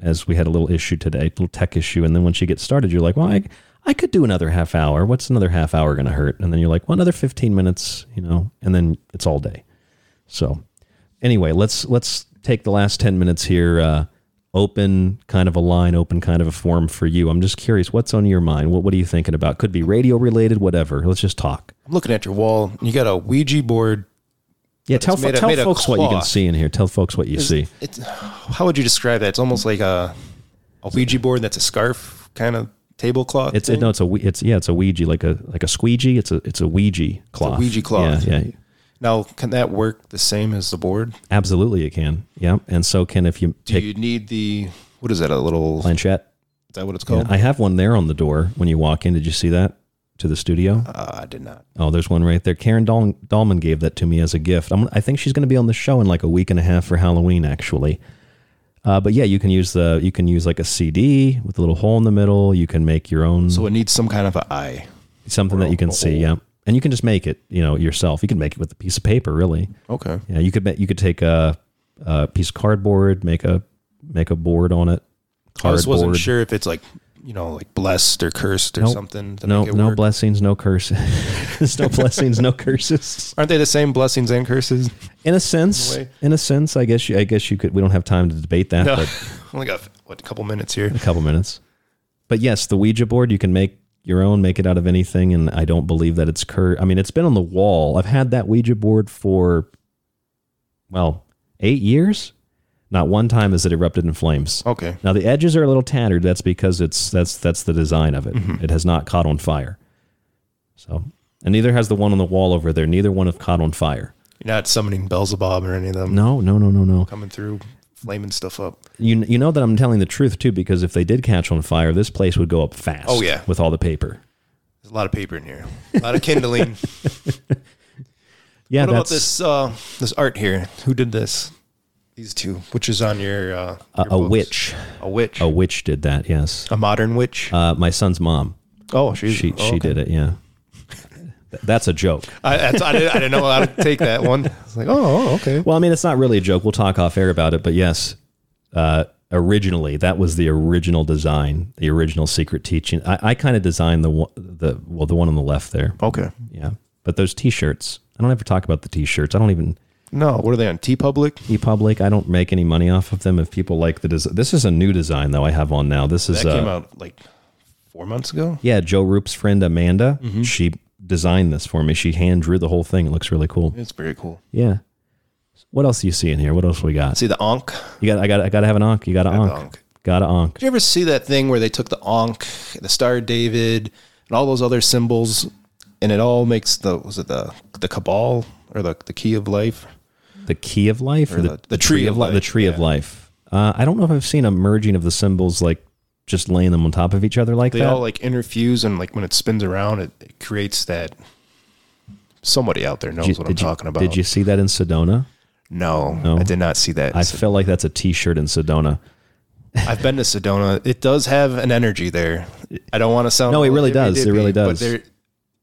as 0.00 0.26
we 0.26 0.34
had 0.34 0.46
a 0.46 0.50
little 0.50 0.70
issue 0.70 0.96
today, 0.96 1.20
a 1.20 1.24
little 1.24 1.48
tech 1.48 1.76
issue, 1.76 2.04
and 2.04 2.16
then 2.16 2.24
once 2.24 2.40
you 2.40 2.46
get 2.46 2.60
started, 2.60 2.90
you're 2.90 3.02
like, 3.02 3.16
well, 3.16 3.28
I, 3.28 3.42
I 3.86 3.94
could 3.94 4.10
do 4.10 4.24
another 4.24 4.50
half 4.50 4.74
hour. 4.74 5.06
What's 5.06 5.30
another 5.30 5.48
half 5.50 5.74
hour 5.74 5.94
going 5.94 6.06
to 6.06 6.12
hurt? 6.12 6.40
And 6.40 6.52
then 6.52 6.58
you're 6.60 6.68
like, 6.68 6.88
well, 6.88 6.94
another 6.94 7.12
15 7.12 7.54
minutes, 7.54 8.04
you 8.14 8.22
know, 8.22 8.50
and 8.60 8.74
then 8.74 8.98
it's 9.14 9.26
all 9.26 9.38
day. 9.38 9.64
So, 10.26 10.64
anyway, 11.22 11.52
let's 11.52 11.84
let's 11.84 12.26
take 12.42 12.64
the 12.64 12.72
last 12.72 12.98
10 13.00 13.18
minutes 13.18 13.44
here. 13.44 13.80
Uh, 13.80 14.04
open 14.54 15.18
kind 15.26 15.48
of 15.48 15.54
a 15.54 15.60
line, 15.60 15.94
open 15.94 16.20
kind 16.20 16.40
of 16.40 16.48
a 16.48 16.52
form 16.52 16.88
for 16.88 17.06
you. 17.06 17.28
I'm 17.28 17.40
just 17.40 17.58
curious, 17.58 17.92
what's 17.92 18.14
on 18.14 18.24
your 18.26 18.40
mind? 18.40 18.72
What 18.72 18.82
what 18.82 18.92
are 18.94 18.96
you 18.96 19.04
thinking 19.04 19.34
about? 19.34 19.58
Could 19.58 19.70
be 19.70 19.82
radio 19.82 20.16
related, 20.16 20.58
whatever. 20.58 21.06
Let's 21.06 21.20
just 21.20 21.38
talk. 21.38 21.72
I'm 21.86 21.92
looking 21.92 22.12
at 22.12 22.24
your 22.24 22.34
wall. 22.34 22.72
You 22.80 22.92
got 22.92 23.06
a 23.06 23.16
Ouija 23.16 23.62
board. 23.62 24.06
Yeah, 24.86 24.98
tell 24.98 25.16
fo- 25.16 25.32
tell 25.32 25.54
folks 25.56 25.86
what 25.86 26.00
you 26.00 26.08
can 26.08 26.22
see 26.22 26.46
in 26.46 26.54
here. 26.54 26.68
Tell 26.68 26.86
folks 26.88 27.16
what 27.16 27.28
you 27.28 27.36
Is- 27.38 27.48
see. 27.48 27.66
It's, 27.80 27.98
how 27.98 28.64
would 28.66 28.78
you 28.78 28.84
describe 28.84 29.20
that? 29.20 29.28
It's 29.28 29.38
almost 29.38 29.64
like 29.64 29.80
a 29.80 30.14
a 30.82 30.90
Ouija 30.94 31.18
board 31.20 31.42
that's 31.42 31.56
a 31.56 31.60
scarf 31.60 32.30
kind 32.34 32.56
of 32.56 32.68
tablecloth. 32.98 33.54
It's 33.54 33.68
it, 33.68 33.80
no, 33.80 33.90
it's 33.90 34.00
a 34.00 34.14
it's 34.16 34.42
yeah, 34.42 34.56
it's 34.56 34.68
a 34.68 34.74
Ouija 34.74 35.06
like 35.06 35.24
a 35.24 35.38
like 35.46 35.62
a 35.62 35.68
squeegee. 35.68 36.18
It's 36.18 36.30
a 36.32 36.36
it's 36.44 36.60
a 36.60 36.68
Ouija 36.68 37.18
cloth. 37.32 37.58
Ouija 37.58 37.82
cloth. 37.82 38.24
Yeah, 38.26 38.38
yeah, 38.38 38.50
Now, 39.00 39.22
can 39.24 39.50
that 39.50 39.70
work 39.70 40.08
the 40.08 40.18
same 40.18 40.54
as 40.54 40.70
the 40.70 40.78
board? 40.78 41.14
absolutely 41.30 41.84
it 41.84 41.90
can. 41.90 42.26
Yeah, 42.38 42.58
and 42.68 42.84
so 42.86 43.04
can 43.06 43.26
if 43.26 43.42
you 43.42 43.54
Do 43.64 43.78
you 43.78 43.94
need 43.94 44.28
the 44.28 44.68
what 45.00 45.10
is 45.12 45.18
that? 45.20 45.30
A 45.30 45.38
little 45.38 45.82
planchette. 45.82 46.32
Is 46.70 46.74
that 46.76 46.86
what 46.86 46.94
it's 46.94 47.04
Yeah, 47.08 47.16
called? 47.22 47.26
I 47.30 47.36
have 47.36 47.58
one 47.58 47.76
there 47.76 47.96
on 47.96 48.06
the 48.06 48.14
door 48.14 48.50
when 48.56 48.68
you 48.68 48.78
walk 48.78 49.06
in. 49.06 49.14
Did 49.14 49.24
you 49.26 49.32
see 49.32 49.48
that 49.50 49.76
to 50.18 50.28
the 50.28 50.36
studio? 50.36 50.82
Uh, 50.86 51.20
I 51.22 51.26
did 51.26 51.42
not. 51.42 51.64
Oh, 51.78 51.90
there's 51.90 52.08
one 52.10 52.24
right 52.24 52.42
there. 52.42 52.54
Karen 52.54 52.84
Dahl- 52.86 53.14
Dahlman 53.26 53.60
gave 53.60 53.80
that 53.80 53.96
to 53.96 54.06
me 54.06 54.20
as 54.20 54.32
a 54.34 54.38
gift. 54.38 54.72
I'm, 54.72 54.88
I 54.92 55.00
think 55.00 55.18
she's 55.18 55.32
going 55.34 55.42
to 55.42 55.46
be 55.46 55.56
on 55.58 55.66
the 55.66 55.72
show 55.74 56.00
in 56.00 56.06
like 56.06 56.22
a 56.22 56.28
week 56.28 56.48
and 56.50 56.58
a 56.58 56.62
half 56.62 56.84
for 56.86 56.96
Halloween, 56.96 57.44
actually. 57.44 58.00
Uh, 58.86 59.00
but 59.00 59.12
yeah, 59.12 59.24
you 59.24 59.40
can 59.40 59.50
use 59.50 59.72
the 59.72 59.98
you 60.00 60.12
can 60.12 60.28
use 60.28 60.46
like 60.46 60.60
a 60.60 60.64
CD 60.64 61.40
with 61.44 61.58
a 61.58 61.60
little 61.60 61.74
hole 61.74 61.98
in 61.98 62.04
the 62.04 62.12
middle. 62.12 62.54
You 62.54 62.68
can 62.68 62.84
make 62.84 63.10
your 63.10 63.24
own. 63.24 63.50
So 63.50 63.66
it 63.66 63.70
needs 63.70 63.90
some 63.90 64.08
kind 64.08 64.26
of 64.28 64.36
an 64.36 64.44
eye. 64.48 64.86
something 65.26 65.58
that 65.58 65.70
you 65.70 65.76
can 65.76 65.90
see. 65.90 66.18
Yeah, 66.18 66.36
and 66.66 66.76
you 66.76 66.80
can 66.80 66.92
just 66.92 67.02
make 67.02 67.26
it, 67.26 67.42
you 67.48 67.60
know, 67.60 67.74
yourself. 67.74 68.22
You 68.22 68.28
can 68.28 68.38
make 68.38 68.52
it 68.52 68.58
with 68.58 68.70
a 68.70 68.76
piece 68.76 68.96
of 68.96 69.02
paper, 69.02 69.32
really. 69.32 69.68
Okay. 69.90 70.20
Yeah, 70.28 70.38
you 70.38 70.52
could 70.52 70.78
you 70.78 70.86
could 70.86 70.98
take 70.98 71.20
a, 71.20 71.58
a 72.04 72.28
piece 72.28 72.48
of 72.50 72.54
cardboard, 72.54 73.24
make 73.24 73.42
a 73.42 73.62
make 74.08 74.30
a 74.30 74.36
board 74.36 74.72
on 74.72 74.88
it. 74.88 75.02
I 75.64 75.72
just 75.72 75.86
wasn't 75.86 76.08
Cardboard. 76.08 76.20
sure 76.20 76.40
if 76.40 76.52
it's 76.52 76.66
like 76.66 76.80
you 77.26 77.32
know 77.34 77.54
like 77.54 77.74
blessed 77.74 78.22
or 78.22 78.30
cursed 78.30 78.78
or 78.78 78.82
Nope. 78.82 78.92
something. 78.92 79.38
No, 79.44 79.66
it 79.66 79.74
no 79.74 79.94
blessings, 79.94 80.40
no 80.40 80.54
curses. 80.54 80.96
There's 81.58 81.78
no 81.78 81.88
blessings, 81.88 82.40
no 82.40 82.52
curses. 82.52 83.34
Aren't 83.36 83.48
they 83.48 83.58
the 83.58 83.66
same 83.66 83.92
blessings 83.92 84.30
and 84.30 84.46
curses? 84.46 84.88
In 85.24 85.34
a 85.34 85.40
sense, 85.40 85.96
In 85.96 86.02
a 86.02 86.26
in 86.26 86.32
a 86.32 86.38
sense, 86.38 86.76
I 86.76 86.84
guess 86.84 87.08
you, 87.08 87.18
I 87.18 87.24
guess 87.24 87.50
you 87.50 87.56
could. 87.56 87.74
We 87.74 87.82
don't 87.82 87.90
have 87.90 88.04
time 88.04 88.28
to 88.28 88.34
debate 88.36 88.70
that, 88.70 88.86
No, 88.86 88.96
but 88.96 89.30
only 89.54 89.66
got 89.66 89.80
what 90.04 90.20
a 90.20 90.24
couple 90.24 90.44
minutes 90.44 90.74
here. 90.74 90.86
a 90.86 90.98
couple 91.00 91.20
minutes. 91.20 91.60
But 92.28 92.38
yes, 92.40 92.66
the 92.66 92.76
Ouija 92.76 93.06
board 93.06 93.30
you 93.32 93.38
can 93.38 93.52
make 93.52 93.78
your 94.04 94.22
own, 94.22 94.40
make 94.40 94.60
it 94.60 94.66
out 94.66 94.78
of 94.78 94.86
anything, 94.86 95.34
and 95.34 95.50
I 95.50 95.64
don't 95.64 95.86
believe 95.88 96.14
that 96.16 96.28
it's 96.28 96.44
cur. 96.44 96.76
I 96.78 96.84
mean, 96.84 96.96
it's 96.96 97.10
been 97.10 97.24
on 97.24 97.34
the 97.34 97.40
wall. 97.40 97.98
I've 97.98 98.04
had 98.06 98.30
that 98.30 98.46
Ouija 98.46 98.76
board 98.76 99.10
for 99.10 99.68
well 100.90 101.24
eight 101.60 101.82
years. 101.82 102.32
Not 102.90 103.08
one 103.08 103.28
time 103.28 103.52
has 103.52 103.66
it 103.66 103.72
erupted 103.72 104.04
in 104.04 104.12
flames. 104.12 104.62
Okay. 104.64 104.96
Now 105.02 105.12
the 105.12 105.24
edges 105.26 105.56
are 105.56 105.64
a 105.64 105.66
little 105.66 105.82
tattered. 105.82 106.22
That's 106.22 106.40
because 106.40 106.80
it's 106.80 107.10
that's 107.10 107.36
that's 107.36 107.62
the 107.64 107.72
design 107.72 108.14
of 108.14 108.26
it. 108.26 108.34
Mhm. 108.34 108.62
It 108.62 108.70
has 108.70 108.86
not 108.86 109.06
caught 109.06 109.26
on 109.26 109.38
fire. 109.38 109.78
So, 110.76 111.04
and 111.44 111.52
neither 111.52 111.72
has 111.72 111.88
the 111.88 111.96
one 111.96 112.12
on 112.12 112.18
the 112.18 112.24
wall 112.24 112.52
over 112.52 112.72
there. 112.72 112.86
Neither 112.86 113.10
one 113.10 113.26
have 113.26 113.38
caught 113.38 113.60
on 113.60 113.72
fire. 113.72 114.14
You're 114.44 114.54
not 114.54 114.68
summoning 114.68 115.08
Beelzebub 115.08 115.64
or 115.64 115.74
any 115.74 115.88
of 115.88 115.94
them. 115.94 116.14
No, 116.14 116.40
no, 116.40 116.58
no, 116.58 116.70
no, 116.70 116.84
no. 116.84 117.04
Coming 117.06 117.30
through, 117.30 117.60
flaming 117.94 118.30
stuff 118.30 118.60
up. 118.60 118.78
You 118.98 119.24
you 119.26 119.38
know 119.38 119.50
that 119.50 119.62
I'm 119.62 119.76
telling 119.76 119.98
the 119.98 120.06
truth 120.06 120.38
too, 120.38 120.52
because 120.52 120.82
if 120.82 120.92
they 120.92 121.02
did 121.04 121.22
catch 121.22 121.50
on 121.50 121.62
fire, 121.62 121.92
this 121.92 122.10
place 122.10 122.36
would 122.36 122.48
go 122.48 122.62
up 122.62 122.74
fast. 122.74 123.06
Oh, 123.08 123.20
yeah. 123.22 123.42
with 123.46 123.58
all 123.58 123.70
the 123.70 123.78
paper. 123.78 124.20
There's 124.82 124.92
a 124.92 124.94
lot 124.94 125.06
of 125.06 125.12
paper 125.12 125.36
in 125.36 125.42
here. 125.44 125.64
A 125.94 125.98
lot 126.00 126.14
of 126.14 126.22
kindling. 126.22 126.76
Yeah, 128.68 128.82
what 128.82 128.90
about 128.90 129.08
this 129.08 129.40
uh, 129.40 129.72
this 130.00 130.12
art 130.14 130.36
here? 130.36 130.68
Who 130.86 130.92
did 130.94 131.12
this? 131.12 131.52
These 132.16 132.32
two, 132.32 132.54
which 132.72 132.88
is 132.88 133.02
on 133.02 133.20
your, 133.20 133.54
uh, 133.54 133.76
A, 133.94 134.04
your 134.04 134.06
a 134.06 134.08
books. 134.18 134.30
witch. 134.30 134.74
A 135.02 135.08
witch. 135.08 135.40
A 135.42 135.48
witch 135.48 135.84
did 135.84 136.00
that. 136.02 136.28
Yes. 136.30 136.66
A 136.70 136.76
modern 136.76 137.14
witch. 137.14 137.52
Uh, 137.52 137.74
my 137.74 137.90
son's 137.90 138.20
mom. 138.20 138.54
Oh, 138.94 139.12
she's- 139.12 139.34
she 139.34 139.52
oh, 139.52 139.56
she 139.58 139.68
okay. 139.76 139.78
did 139.80 139.98
it. 139.98 140.08
Yeah. 140.08 140.32
That's 141.62 141.88
a 141.88 141.92
joke. 141.92 142.24
I, 142.42 142.56
that's, 142.56 142.80
I, 142.82 142.92
didn't, 142.92 143.10
I 143.10 143.12
didn't 143.14 143.30
know 143.32 143.44
how 143.44 143.64
to 143.66 143.82
take 143.82 143.98
that 144.00 144.22
one. 144.22 144.46
It's 144.46 144.76
like, 144.76 144.88
oh, 144.88 145.28
oh, 145.28 145.34
okay. 145.36 145.60
Well, 145.60 145.76
I 145.76 145.78
mean, 145.78 145.92
it's 145.92 146.04
not 146.04 146.18
really 146.18 146.38
a 146.38 146.40
joke. 146.40 146.64
We'll 146.64 146.72
talk 146.72 146.98
off 146.98 147.16
air 147.18 147.30
about 147.30 147.54
it, 147.54 147.62
but 147.62 147.72
yes, 147.74 148.16
uh, 148.74 149.04
originally 149.32 149.96
that 149.98 150.18
was 150.18 150.36
the 150.36 150.48
original 150.48 151.04
design, 151.04 151.72
the 151.76 151.88
original 151.90 152.26
secret 152.26 152.62
teaching. 152.64 153.00
I, 153.06 153.18
I 153.22 153.34
kind 153.34 153.56
of 153.56 153.62
designed 153.62 154.04
the 154.04 154.10
one- 154.10 154.30
the 154.36 154.78
well, 154.86 155.06
the 155.06 155.14
one 155.14 155.28
on 155.28 155.34
the 155.34 155.42
left 155.42 155.72
there. 155.72 155.94
Okay. 156.02 156.30
Yeah, 156.50 156.70
but 157.04 157.16
those 157.16 157.32
T-shirts, 157.34 158.00
I 158.18 158.22
don't 158.22 158.30
ever 158.30 158.44
talk 158.44 158.64
about 158.64 158.82
the 158.82 158.88
T-shirts. 158.88 159.34
I 159.34 159.38
don't 159.38 159.50
even. 159.50 159.78
No, 160.12 160.36
what 160.38 160.52
are 160.52 160.56
they 160.56 160.68
on 160.68 160.78
TeePublic? 160.78 161.46
T 161.46 161.58
Public. 161.58 162.00
I 162.00 162.08
don't 162.08 162.28
make 162.28 162.52
any 162.52 162.64
money 162.64 162.88
off 162.88 163.12
of 163.12 163.20
them. 163.24 163.38
If 163.38 163.50
people 163.50 163.78
like 163.78 164.00
the 164.00 164.08
design, 164.08 164.34
this 164.34 164.54
is 164.54 164.64
a 164.64 164.70
new 164.70 164.92
design 164.92 165.32
though. 165.32 165.44
I 165.44 165.50
have 165.50 165.72
on 165.72 165.88
now. 165.88 166.06
This 166.06 166.28
is 166.30 166.42
That 166.42 166.54
came 166.54 166.68
uh, 166.68 166.76
out 166.76 166.98
like 166.98 167.20
four 167.90 168.06
months 168.06 168.32
ago. 168.32 168.58
Yeah, 168.62 168.80
Joe 168.80 169.02
Rupe's 169.02 169.34
friend 169.34 169.62
Amanda. 169.62 170.18
Mhm. 170.22 170.44
She 170.44 170.74
designed 171.04 171.52
this 171.52 171.66
for 171.66 171.82
me. 171.82 171.94
She 171.94 172.12
hand 172.12 172.42
drew 172.42 172.58
the 172.58 172.68
whole 172.68 172.84
thing. 172.84 173.06
It 173.06 173.10
looks 173.10 173.32
really 173.32 173.48
cool. 173.48 173.74
It's 173.76 173.92
very 173.92 174.14
cool. 174.14 174.40
Yeah. 174.52 174.78
What 175.70 175.84
else 175.84 176.00
do 176.00 176.06
you 176.06 176.12
see 176.12 176.30
in 176.30 176.38
here? 176.38 176.54
What 176.54 176.64
else 176.64 176.82
we 176.82 176.92
got? 176.92 177.16
See 177.18 177.26
the 177.26 177.40
Ankh? 177.42 177.72
You 178.00 178.12
got. 178.12 178.18
I 178.22 178.26
got. 178.26 178.40
I 178.40 178.48
got 178.48 178.60
to 178.60 178.66
have 178.66 178.76
an 178.76 178.82
ankh. 178.82 179.06
You 179.06 179.14
got 179.14 179.26
an 179.26 179.32
Got 179.34 179.46
the 179.46 179.54
ankh. 179.54 179.82
Got 180.04 180.22
an 180.22 180.30
ankh. 180.30 180.54
Did 180.54 180.62
you 180.62 180.68
ever 180.68 180.80
see 180.80 181.04
that 181.04 181.26
thing 181.26 181.48
where 181.48 181.58
they 181.60 181.68
took 181.68 181.88
the 181.88 181.98
Ankh, 182.06 182.46
the 182.80 182.88
Star 182.88 183.16
of 183.16 183.26
David, 183.26 183.90
and 184.28 184.36
all 184.36 184.46
those 184.46 184.62
other 184.62 184.80
symbols, 184.80 185.50
and 186.00 186.12
it 186.12 186.20
all 186.20 186.46
makes 186.46 186.76
the 186.76 186.96
was 186.98 187.18
it 187.18 187.26
the 187.26 187.52
the 187.80 187.88
Cabal 187.88 188.46
or 188.74 188.82
the 188.82 188.96
the 189.04 189.12
Key 189.12 189.34
of 189.34 189.48
Life? 189.48 189.86
The 190.46 190.54
key 190.54 190.88
of 190.88 191.00
life, 191.00 191.32
Or 191.32 191.38
or 191.38 191.42
the, 191.42 191.48
the- 191.48 191.60
the 191.70 191.78
tree 191.78 192.06
of 192.06 192.16
li- 192.16 192.28
the 192.28 192.34
life, 192.34 192.42
tree 192.42 192.66
of 192.66 192.78
life. 192.78 193.30
Uh, 193.52 193.72
I 193.76 193.84
don't 193.84 193.96
know 193.96 194.04
if 194.04 194.10
I've 194.10 194.24
seen 194.24 194.44
a 194.44 194.50
merging 194.50 194.96
of 194.96 195.02
the 195.02 195.10
symbols, 195.10 195.62
like 195.62 195.84
just 196.26 196.48
laying 196.48 196.72
them 196.72 196.84
on 196.84 196.90
top 196.90 197.14
of 197.14 197.24
each 197.24 197.38
other 197.38 197.54
like 197.54 197.72
They 197.72 197.78
that. 197.80 197.88
all 197.88 198.00
like 198.00 198.18
interfuse, 198.18 198.84
and 198.84 198.98
like 198.98 199.14
when 199.14 199.22
it 199.24 199.32
spins 199.32 199.62
around, 199.62 200.00
it, 200.00 200.10
it 200.20 200.40
creates 200.40 200.84
that. 200.86 201.12
Somebody 202.42 202.86
out 202.86 203.00
there 203.00 203.12
knows 203.12 203.26
you- 203.28 203.34
what 203.34 203.46
I'm 203.46 203.50
you- 203.52 203.56
talking 203.56 203.86
about. 203.88 204.00
Did 204.00 204.16
you 204.16 204.22
see 204.22 204.42
that 204.44 204.58
in 204.58 204.66
Sedona? 204.66 205.26
No, 205.68 206.36
I 206.38 206.44
did 206.44 206.58
not 206.60 206.76
see 206.76 206.92
that. 206.92 207.16
I 207.16 207.24
feel 207.24 207.50
like 207.50 207.66
that's 207.66 207.84
a 207.84 207.88
T-shirt 207.88 208.38
in 208.38 208.44
Sedona. 208.44 209.00
I've 209.74 210.00
been 210.00 210.16
to 210.16 210.22
Sedona. 210.22 210.80
It 210.86 211.00
does 211.00 211.26
have 211.26 211.58
an 211.58 211.72
energy 211.72 212.08
there. 212.08 212.46
I 212.92 212.98
don't 212.98 213.12
want 213.12 213.26
to 213.26 213.30
sound 213.32 213.52
No, 213.52 213.62
it 213.64 213.70
really 213.70 213.90
does. 213.90 214.24
It 214.24 214.30
really 214.30 214.52
but 214.52 214.68
does. 214.68 214.80
there- 214.80 215.02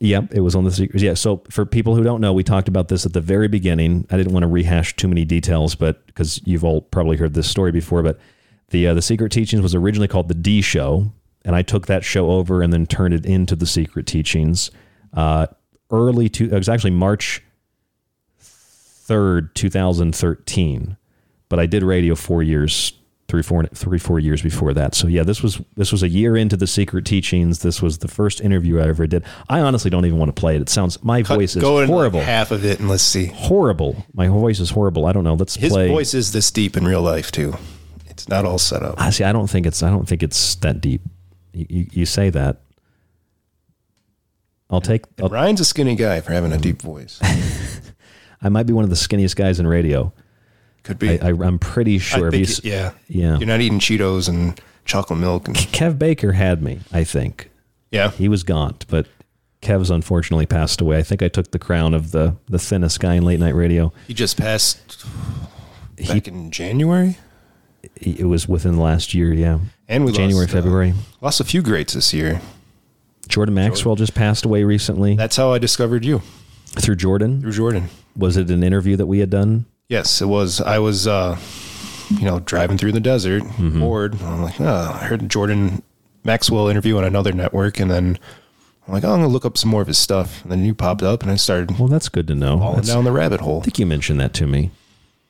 Yep, 0.00 0.32
it 0.32 0.40
was 0.40 0.54
on 0.54 0.64
the 0.64 0.70
secret. 0.70 1.02
Yeah, 1.02 1.14
so 1.14 1.42
for 1.50 1.66
people 1.66 1.96
who 1.96 2.04
don't 2.04 2.20
know, 2.20 2.32
we 2.32 2.44
talked 2.44 2.68
about 2.68 2.86
this 2.86 3.04
at 3.04 3.12
the 3.12 3.20
very 3.20 3.48
beginning. 3.48 4.06
I 4.10 4.16
didn't 4.16 4.32
want 4.32 4.44
to 4.44 4.48
rehash 4.48 4.94
too 4.94 5.08
many 5.08 5.24
details, 5.24 5.74
but 5.74 6.06
because 6.06 6.40
you've 6.46 6.62
all 6.62 6.82
probably 6.82 7.16
heard 7.16 7.34
this 7.34 7.50
story 7.50 7.72
before, 7.72 8.04
but 8.04 8.18
the 8.70 8.86
uh, 8.86 8.94
the 8.94 9.02
Secret 9.02 9.32
Teachings 9.32 9.60
was 9.60 9.74
originally 9.74 10.06
called 10.06 10.28
the 10.28 10.34
D 10.34 10.60
Show, 10.62 11.12
and 11.44 11.56
I 11.56 11.62
took 11.62 11.86
that 11.86 12.04
show 12.04 12.30
over 12.30 12.62
and 12.62 12.72
then 12.72 12.86
turned 12.86 13.12
it 13.12 13.26
into 13.26 13.56
the 13.56 13.66
Secret 13.66 14.06
Teachings. 14.06 14.70
Uh, 15.12 15.46
early 15.90 16.28
to 16.28 16.44
it 16.44 16.52
was 16.52 16.68
actually 16.68 16.92
March 16.92 17.42
third, 18.38 19.54
two 19.56 19.70
thousand 19.70 20.14
thirteen, 20.14 20.96
but 21.48 21.58
I 21.58 21.66
did 21.66 21.82
radio 21.82 22.14
four 22.14 22.42
years, 22.42 22.92
three, 23.28 23.42
four, 23.42 23.64
three, 23.66 23.98
four 23.98 24.18
years 24.18 24.40
before 24.42 24.72
that. 24.74 24.94
So 24.94 25.06
yeah, 25.06 25.22
this 25.22 25.42
was 25.42 25.60
this 25.76 25.92
was 25.92 26.02
a 26.02 26.08
year 26.08 26.36
into 26.36 26.56
the 26.56 26.66
Secret 26.66 27.04
Teachings. 27.04 27.60
This 27.60 27.80
was 27.82 27.98
the 27.98 28.08
first 28.08 28.40
interview 28.40 28.80
I 28.80 28.88
ever 28.88 29.06
did. 29.06 29.22
I 29.48 29.60
honestly 29.60 29.90
don't 29.90 30.04
even 30.06 30.18
want 30.18 30.34
to 30.34 30.38
play 30.40 30.56
it. 30.56 30.62
It 30.62 30.68
sounds 30.68 31.02
my 31.04 31.22
voice 31.22 31.54
is 31.54 31.62
Go 31.62 31.84
horrible, 31.86 32.20
half 32.20 32.50
of 32.50 32.64
it 32.64 32.80
and 32.80 32.88
let's 32.88 33.02
see. 33.02 33.26
horrible. 33.26 34.04
My 34.14 34.28
voice 34.28 34.60
is 34.60 34.70
horrible. 34.70 35.06
I 35.06 35.12
don't 35.12 35.24
know. 35.24 35.34
Let's 35.34 35.56
His 35.56 35.72
play. 35.72 35.88
voice 35.88 36.14
is 36.14 36.32
this 36.32 36.50
deep 36.50 36.76
in 36.76 36.86
real 36.86 37.02
life 37.02 37.30
too. 37.30 37.54
It's 38.08 38.28
not 38.28 38.44
all 38.44 38.58
set 38.58 38.82
up. 38.82 39.00
I 39.00 39.10
see. 39.10 39.24
I 39.24 39.32
don't 39.32 39.48
think 39.48 39.66
it's. 39.66 39.82
I 39.82 39.90
don't 39.90 40.08
think 40.08 40.22
it's 40.22 40.56
that 40.56 40.80
deep. 40.80 41.02
You, 41.52 41.66
you, 41.68 41.86
you 41.92 42.06
say 42.06 42.30
that. 42.30 42.60
I'll 44.70 44.80
take. 44.80 45.04
I'll, 45.22 45.28
Ryan's 45.28 45.60
a 45.60 45.64
skinny 45.64 45.94
guy 45.94 46.20
for 46.20 46.32
having 46.32 46.52
a 46.52 46.58
deep 46.58 46.82
voice. 46.82 47.20
I 48.42 48.48
might 48.48 48.66
be 48.66 48.72
one 48.72 48.84
of 48.84 48.90
the 48.90 48.96
skinniest 48.96 49.36
guys 49.36 49.60
in 49.60 49.66
radio. 49.66 50.12
Could 50.82 50.98
be. 50.98 51.20
I, 51.20 51.28
I'm 51.30 51.58
pretty 51.58 51.98
sure. 51.98 52.34
you- 52.34 52.42
s- 52.42 52.64
yeah. 52.64 52.92
Yeah. 53.08 53.36
You're 53.38 53.46
not 53.46 53.60
eating 53.60 53.78
Cheetos 53.78 54.28
and 54.28 54.60
chocolate 54.84 55.18
milk 55.18 55.48
and 55.48 55.56
Kev 55.56 55.98
Baker 55.98 56.32
had 56.32 56.62
me. 56.62 56.80
I 56.92 57.04
think. 57.04 57.50
Yeah. 57.90 58.10
He 58.10 58.28
was 58.28 58.42
gaunt, 58.42 58.86
but 58.88 59.06
Kev's 59.60 59.90
unfortunately 59.90 60.46
passed 60.46 60.80
away. 60.80 60.98
I 60.98 61.02
think 61.02 61.22
I 61.22 61.28
took 61.28 61.50
the 61.50 61.58
crown 61.58 61.92
of 61.94 62.10
the 62.12 62.36
the 62.46 62.58
thinnest 62.58 63.00
guy 63.00 63.14
in 63.14 63.24
late 63.24 63.40
night 63.40 63.54
radio. 63.54 63.92
he 64.06 64.14
just 64.14 64.36
passed 64.38 65.04
back 66.06 66.28
in 66.28 66.50
January. 66.50 67.16
It 67.96 68.26
was 68.26 68.48
within 68.48 68.76
the 68.76 68.82
last 68.82 69.14
year. 69.14 69.32
Yeah. 69.32 69.58
And 69.88 70.04
we 70.04 70.12
January, 70.12 70.46
lost, 70.46 70.54
uh, 70.54 70.58
February. 70.62 70.94
Lost 71.20 71.40
a 71.40 71.44
few 71.44 71.62
greats 71.62 71.94
this 71.94 72.12
year. 72.12 72.40
Jordan 73.28 73.54
Maxwell 73.54 73.94
just 73.96 74.14
passed 74.14 74.44
away 74.44 74.64
recently. 74.64 75.14
That's 75.16 75.36
how 75.36 75.52
I 75.52 75.58
discovered 75.58 76.04
you. 76.04 76.22
Through 76.66 76.96
Jordan? 76.96 77.40
Through 77.40 77.52
Jordan. 77.52 77.88
Was 78.16 78.36
it 78.36 78.50
an 78.50 78.62
interview 78.62 78.96
that 78.96 79.06
we 79.06 79.18
had 79.20 79.30
done? 79.30 79.66
Yes, 79.88 80.20
it 80.20 80.26
was. 80.26 80.60
I 80.60 80.78
was, 80.78 81.06
uh, 81.06 81.38
you 82.10 82.24
know, 82.24 82.40
driving 82.40 82.76
through 82.78 82.92
the 82.92 83.00
desert, 83.00 83.42
Mm-hmm. 83.42 83.80
bored. 83.80 84.20
I'm 84.22 84.42
like, 84.42 84.60
oh, 84.60 84.92
I 84.94 85.04
heard 85.04 85.28
Jordan 85.30 85.82
Maxwell 86.24 86.68
interview 86.68 86.98
on 86.98 87.04
another 87.04 87.32
network, 87.32 87.80
and 87.80 87.90
then 87.90 88.18
I'm 88.86 88.92
like, 88.92 89.04
oh, 89.04 89.12
I'm 89.12 89.20
gonna 89.20 89.28
look 89.28 89.46
up 89.46 89.56
some 89.56 89.70
more 89.70 89.80
of 89.80 89.88
his 89.88 89.98
stuff. 89.98 90.42
And 90.42 90.52
then 90.52 90.64
you 90.64 90.74
popped 90.74 91.02
up, 91.02 91.22
and 91.22 91.30
I 91.30 91.36
started. 91.36 91.78
Well, 91.78 91.88
that's 91.88 92.08
good 92.10 92.26
to 92.28 92.34
know. 92.34 92.58
Falling 92.58 92.74
That's- 92.76 92.94
down 92.94 93.04
the 93.04 93.12
rabbit 93.12 93.40
hole. 93.40 93.60
I 93.60 93.64
think 93.64 93.78
you 93.78 93.86
mentioned 93.86 94.20
that 94.20 94.34
to 94.34 94.46
me. 94.46 94.70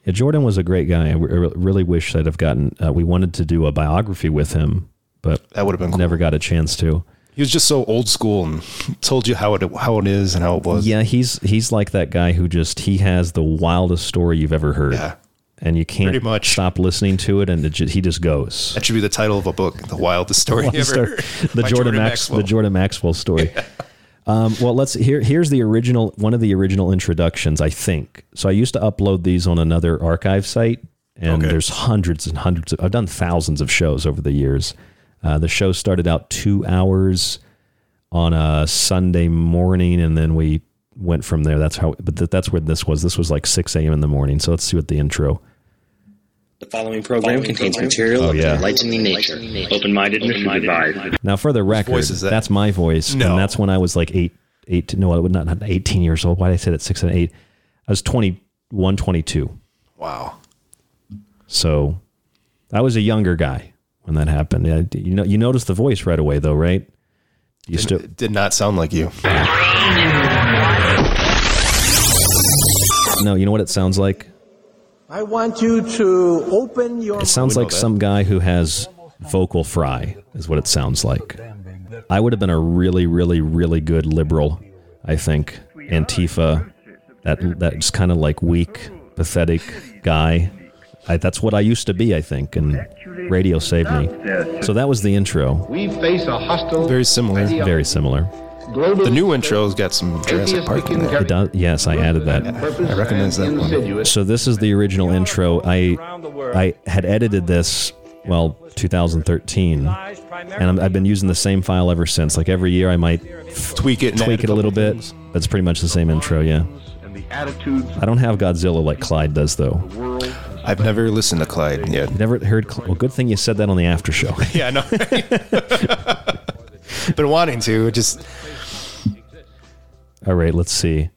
Yeah, 0.04 0.12
Jordan 0.12 0.42
was 0.42 0.56
a 0.58 0.62
great 0.62 0.88
guy. 0.88 1.10
I 1.10 1.12
re- 1.14 1.52
really 1.54 1.82
wish 1.84 2.16
I'd 2.16 2.26
have 2.26 2.38
gotten. 2.38 2.74
Uh, 2.84 2.92
we 2.92 3.04
wanted 3.04 3.34
to 3.34 3.44
do 3.44 3.66
a 3.66 3.72
biography 3.72 4.28
with 4.28 4.54
him, 4.54 4.88
but 5.22 5.48
that 5.50 5.66
would 5.66 5.78
have 5.78 5.90
been 5.90 5.96
never 5.98 6.16
got 6.16 6.34
a 6.34 6.38
chance 6.38 6.74
to. 6.76 7.04
He 7.38 7.42
was 7.42 7.52
just 7.52 7.68
so 7.68 7.84
old 7.84 8.08
school 8.08 8.44
and 8.46 8.62
told 9.00 9.28
you 9.28 9.36
how 9.36 9.54
it 9.54 9.62
how 9.76 10.00
it 10.00 10.08
is 10.08 10.34
and 10.34 10.42
how 10.42 10.56
it 10.56 10.64
was. 10.64 10.84
Yeah, 10.88 11.04
he's 11.04 11.38
he's 11.38 11.70
like 11.70 11.92
that 11.92 12.10
guy 12.10 12.32
who 12.32 12.48
just 12.48 12.80
he 12.80 12.98
has 12.98 13.30
the 13.30 13.44
wildest 13.44 14.08
story 14.08 14.38
you've 14.38 14.52
ever 14.52 14.72
heard. 14.72 14.94
Yeah. 14.94 15.14
And 15.60 15.78
you 15.78 15.84
can't 15.84 16.10
Pretty 16.10 16.24
much. 16.24 16.50
stop 16.50 16.80
listening 16.80 17.16
to 17.18 17.40
it, 17.40 17.48
and 17.48 17.64
it 17.64 17.74
ju- 17.74 17.86
he 17.86 18.00
just 18.00 18.22
goes. 18.22 18.74
That 18.74 18.84
should 18.84 18.94
be 18.94 19.00
the 19.00 19.08
title 19.08 19.38
of 19.38 19.46
a 19.46 19.52
book, 19.52 19.76
"The 19.86 19.96
Wildest 19.96 20.40
Story 20.40 20.64
You 20.64 20.80
Ever 20.80 20.82
Story- 20.84 21.16
the 21.54 21.62
by 21.62 21.68
Jordan, 21.68 21.94
Max, 21.94 22.26
the 22.26 22.42
Jordan 22.42 22.72
Maxwell 22.72 23.14
story. 23.14 23.52
Um, 24.26 24.54
well, 24.60 24.74
let's 24.74 24.92
here. 24.94 25.20
Here's 25.22 25.48
the 25.48 25.62
original 25.62 26.12
one 26.18 26.34
of 26.34 26.40
the 26.40 26.52
original 26.54 26.92
introductions, 26.92 27.60
I 27.62 27.70
think. 27.70 28.24
So 28.34 28.48
I 28.48 28.52
used 28.52 28.74
to 28.74 28.80
upload 28.80 29.22
these 29.22 29.46
on 29.46 29.58
another 29.58 30.02
archive 30.02 30.44
site, 30.44 30.80
and 31.16 31.40
Okay. 31.42 31.50
there's 31.52 31.68
hundreds 31.70 32.26
and 32.26 32.36
hundreds. 32.36 32.72
Of, 32.74 32.80
I've 32.82 32.90
done 32.90 33.06
thousands 33.06 33.60
of 33.62 33.70
shows 33.70 34.04
over 34.04 34.20
the 34.20 34.32
years. 34.32 34.74
Uh, 35.22 35.38
the 35.38 35.48
show 35.48 35.72
started 35.72 36.06
out 36.06 36.30
two 36.30 36.64
hours 36.66 37.38
on 38.12 38.32
a 38.32 38.66
Sunday 38.66 39.28
morning, 39.28 40.00
and 40.00 40.16
then 40.16 40.34
we 40.34 40.62
went 40.96 41.24
from 41.24 41.42
there. 41.42 41.58
That's 41.58 41.76
how. 41.76 41.94
But 42.00 42.16
th- 42.16 42.30
that's 42.30 42.50
where 42.52 42.60
this 42.60 42.86
was. 42.86 43.02
This 43.02 43.18
was 43.18 43.30
like 43.30 43.46
6 43.46 43.74
a.m. 43.76 43.92
in 43.92 44.00
the 44.00 44.08
morning. 44.08 44.38
So 44.38 44.50
let's 44.52 44.64
see 44.64 44.76
what 44.76 44.88
the 44.88 44.98
intro. 44.98 45.40
The 46.60 46.66
following 46.66 47.02
program 47.04 47.42
contains 47.44 47.78
material 47.80 48.24
Oh, 48.24 48.30
of 48.30 48.36
yeah. 48.36 48.50
an 48.50 48.56
enlightening 48.56 49.02
nature. 49.04 49.34
Open-mindedness 49.70 50.38
is 50.38 50.46
advised. 50.46 51.18
Now, 51.22 51.36
for 51.36 51.52
the 51.52 51.62
record, 51.62 52.02
that? 52.02 52.30
that's 52.30 52.50
my 52.50 52.72
voice, 52.72 53.14
No. 53.14 53.30
and 53.30 53.38
that's 53.38 53.56
when 53.56 53.70
I 53.70 53.78
was 53.78 53.94
like 53.94 54.12
eight, 54.14 54.32
eight. 54.66 54.96
No, 54.96 55.12
I 55.12 55.18
would 55.18 55.30
not, 55.30 55.46
not 55.46 55.62
eighteen 55.62 56.02
years 56.02 56.24
old. 56.24 56.38
Why 56.38 56.48
did 56.48 56.54
I 56.54 56.56
say 56.56 56.70
that 56.72 56.82
six 56.82 57.02
and 57.04 57.12
eight? 57.12 57.30
I 57.86 57.92
was 57.92 58.02
21, 58.02 58.96
22. 58.96 59.56
Wow. 59.96 60.38
So 61.46 62.00
I 62.72 62.80
was 62.80 62.96
a 62.96 63.00
younger 63.00 63.36
guy 63.36 63.72
when 64.08 64.16
that 64.16 64.28
happened. 64.28 64.66
Yeah, 64.66 64.82
you 64.94 65.14
know, 65.14 65.24
you 65.24 65.38
noticed 65.38 65.66
the 65.66 65.74
voice 65.74 66.06
right 66.06 66.18
away, 66.18 66.38
though, 66.38 66.54
right? 66.54 66.88
You 67.66 67.76
Did, 67.76 67.82
still 67.82 67.98
did 67.98 68.30
not 68.30 68.54
sound 68.54 68.78
like 68.78 68.92
you. 68.94 69.10
no. 73.22 73.34
You 73.34 73.44
know 73.44 73.52
what 73.52 73.60
it 73.60 73.68
sounds 73.68 73.98
like? 73.98 74.26
I 75.10 75.22
want 75.22 75.60
you 75.60 75.86
to 75.96 76.46
open 76.50 77.02
your. 77.02 77.20
It 77.20 77.26
sounds 77.26 77.56
like 77.56 77.70
some 77.70 77.98
guy 77.98 78.22
who 78.22 78.38
has 78.38 78.88
vocal 79.20 79.64
fry, 79.64 80.16
is 80.34 80.48
what 80.48 80.58
it 80.58 80.66
sounds 80.66 81.04
like. 81.04 81.38
I 82.08 82.20
would 82.20 82.32
have 82.32 82.40
been 82.40 82.50
a 82.50 82.58
really, 82.58 83.06
really, 83.06 83.40
really 83.40 83.80
good 83.80 84.06
liberal, 84.06 84.60
I 85.04 85.16
think. 85.16 85.58
Antifa, 85.76 86.72
that 87.22 87.58
that 87.60 87.74
just 87.74 87.92
kind 87.92 88.10
of 88.10 88.16
like 88.18 88.42
weak, 88.42 88.90
pathetic 89.14 89.62
guy. 90.02 90.50
I, 91.08 91.16
that's 91.16 91.42
what 91.42 91.54
I 91.54 91.60
used 91.60 91.86
to 91.86 91.94
be, 91.94 92.14
I 92.14 92.20
think, 92.20 92.56
and 92.56 92.86
radio 93.30 93.58
saved 93.58 93.90
me. 93.90 94.08
So 94.62 94.72
that 94.74 94.88
was 94.88 95.02
the 95.02 95.14
intro. 95.14 95.54
We 95.68 95.88
face 95.88 96.26
a 96.26 96.38
hostile. 96.38 96.86
Very 96.86 97.04
similar. 97.04 97.46
Very 97.46 97.84
similar. 97.84 98.28
The 98.74 99.10
new 99.10 99.32
intro's 99.32 99.74
got 99.74 99.94
some 99.94 100.22
Jurassic 100.26 100.66
Park 100.66 100.90
in 100.90 101.00
there. 101.00 101.22
It 101.22 101.28
does, 101.28 101.48
yes, 101.54 101.86
I 101.86 101.96
added 101.96 102.26
that. 102.26 102.46
I 102.46 102.94
recognize 102.94 103.38
that 103.38 103.50
one. 103.54 104.04
So 104.04 104.24
this 104.24 104.46
is 104.46 104.58
the 104.58 104.74
original 104.74 105.08
intro. 105.10 105.62
I 105.64 105.96
I 106.54 106.74
had 106.86 107.06
edited 107.06 107.46
this 107.46 107.94
well 108.26 108.58
2013, 108.74 109.86
and 109.86 110.62
I'm, 110.62 110.78
I've 110.78 110.92
been 110.92 111.06
using 111.06 111.28
the 111.28 111.34
same 111.34 111.62
file 111.62 111.90
ever 111.90 112.04
since. 112.04 112.36
Like 112.36 112.50
every 112.50 112.70
year, 112.70 112.90
I 112.90 112.98
might 112.98 113.22
tweak 113.74 114.02
it, 114.02 114.18
tweak 114.18 114.44
it 114.44 114.50
a 114.50 114.54
little 114.54 114.70
bit. 114.70 115.14
That's 115.32 115.46
pretty 115.46 115.64
much 115.64 115.80
the 115.80 115.88
same 115.88 116.10
intro. 116.10 116.42
Yeah. 116.42 116.64
I 117.30 118.04
don't 118.04 118.18
have 118.18 118.38
Godzilla 118.38 118.84
like 118.84 119.00
Clyde 119.00 119.34
does 119.34 119.56
though. 119.56 119.80
I've 120.68 120.80
never 120.80 121.10
listened 121.10 121.40
to 121.40 121.46
Clyde 121.46 121.88
yet. 121.88 122.18
Never 122.18 122.38
heard? 122.44 122.70
Cl- 122.70 122.86
Well, 122.88 122.94
good 122.94 123.12
thing 123.12 123.28
you 123.28 123.36
said 123.36 123.56
that 123.56 123.68
on 123.70 123.76
the 123.76 123.86
after 123.86 124.12
show. 124.12 124.34
yeah, 124.52 124.66
I 124.66 124.70
know. 124.70 124.84
Been 127.16 127.28
wanting 127.28 127.60
to. 127.60 127.90
Just 127.90 128.20
All 130.26 130.34
right, 130.34 130.52
let's 130.54 130.72
see. 130.72 131.08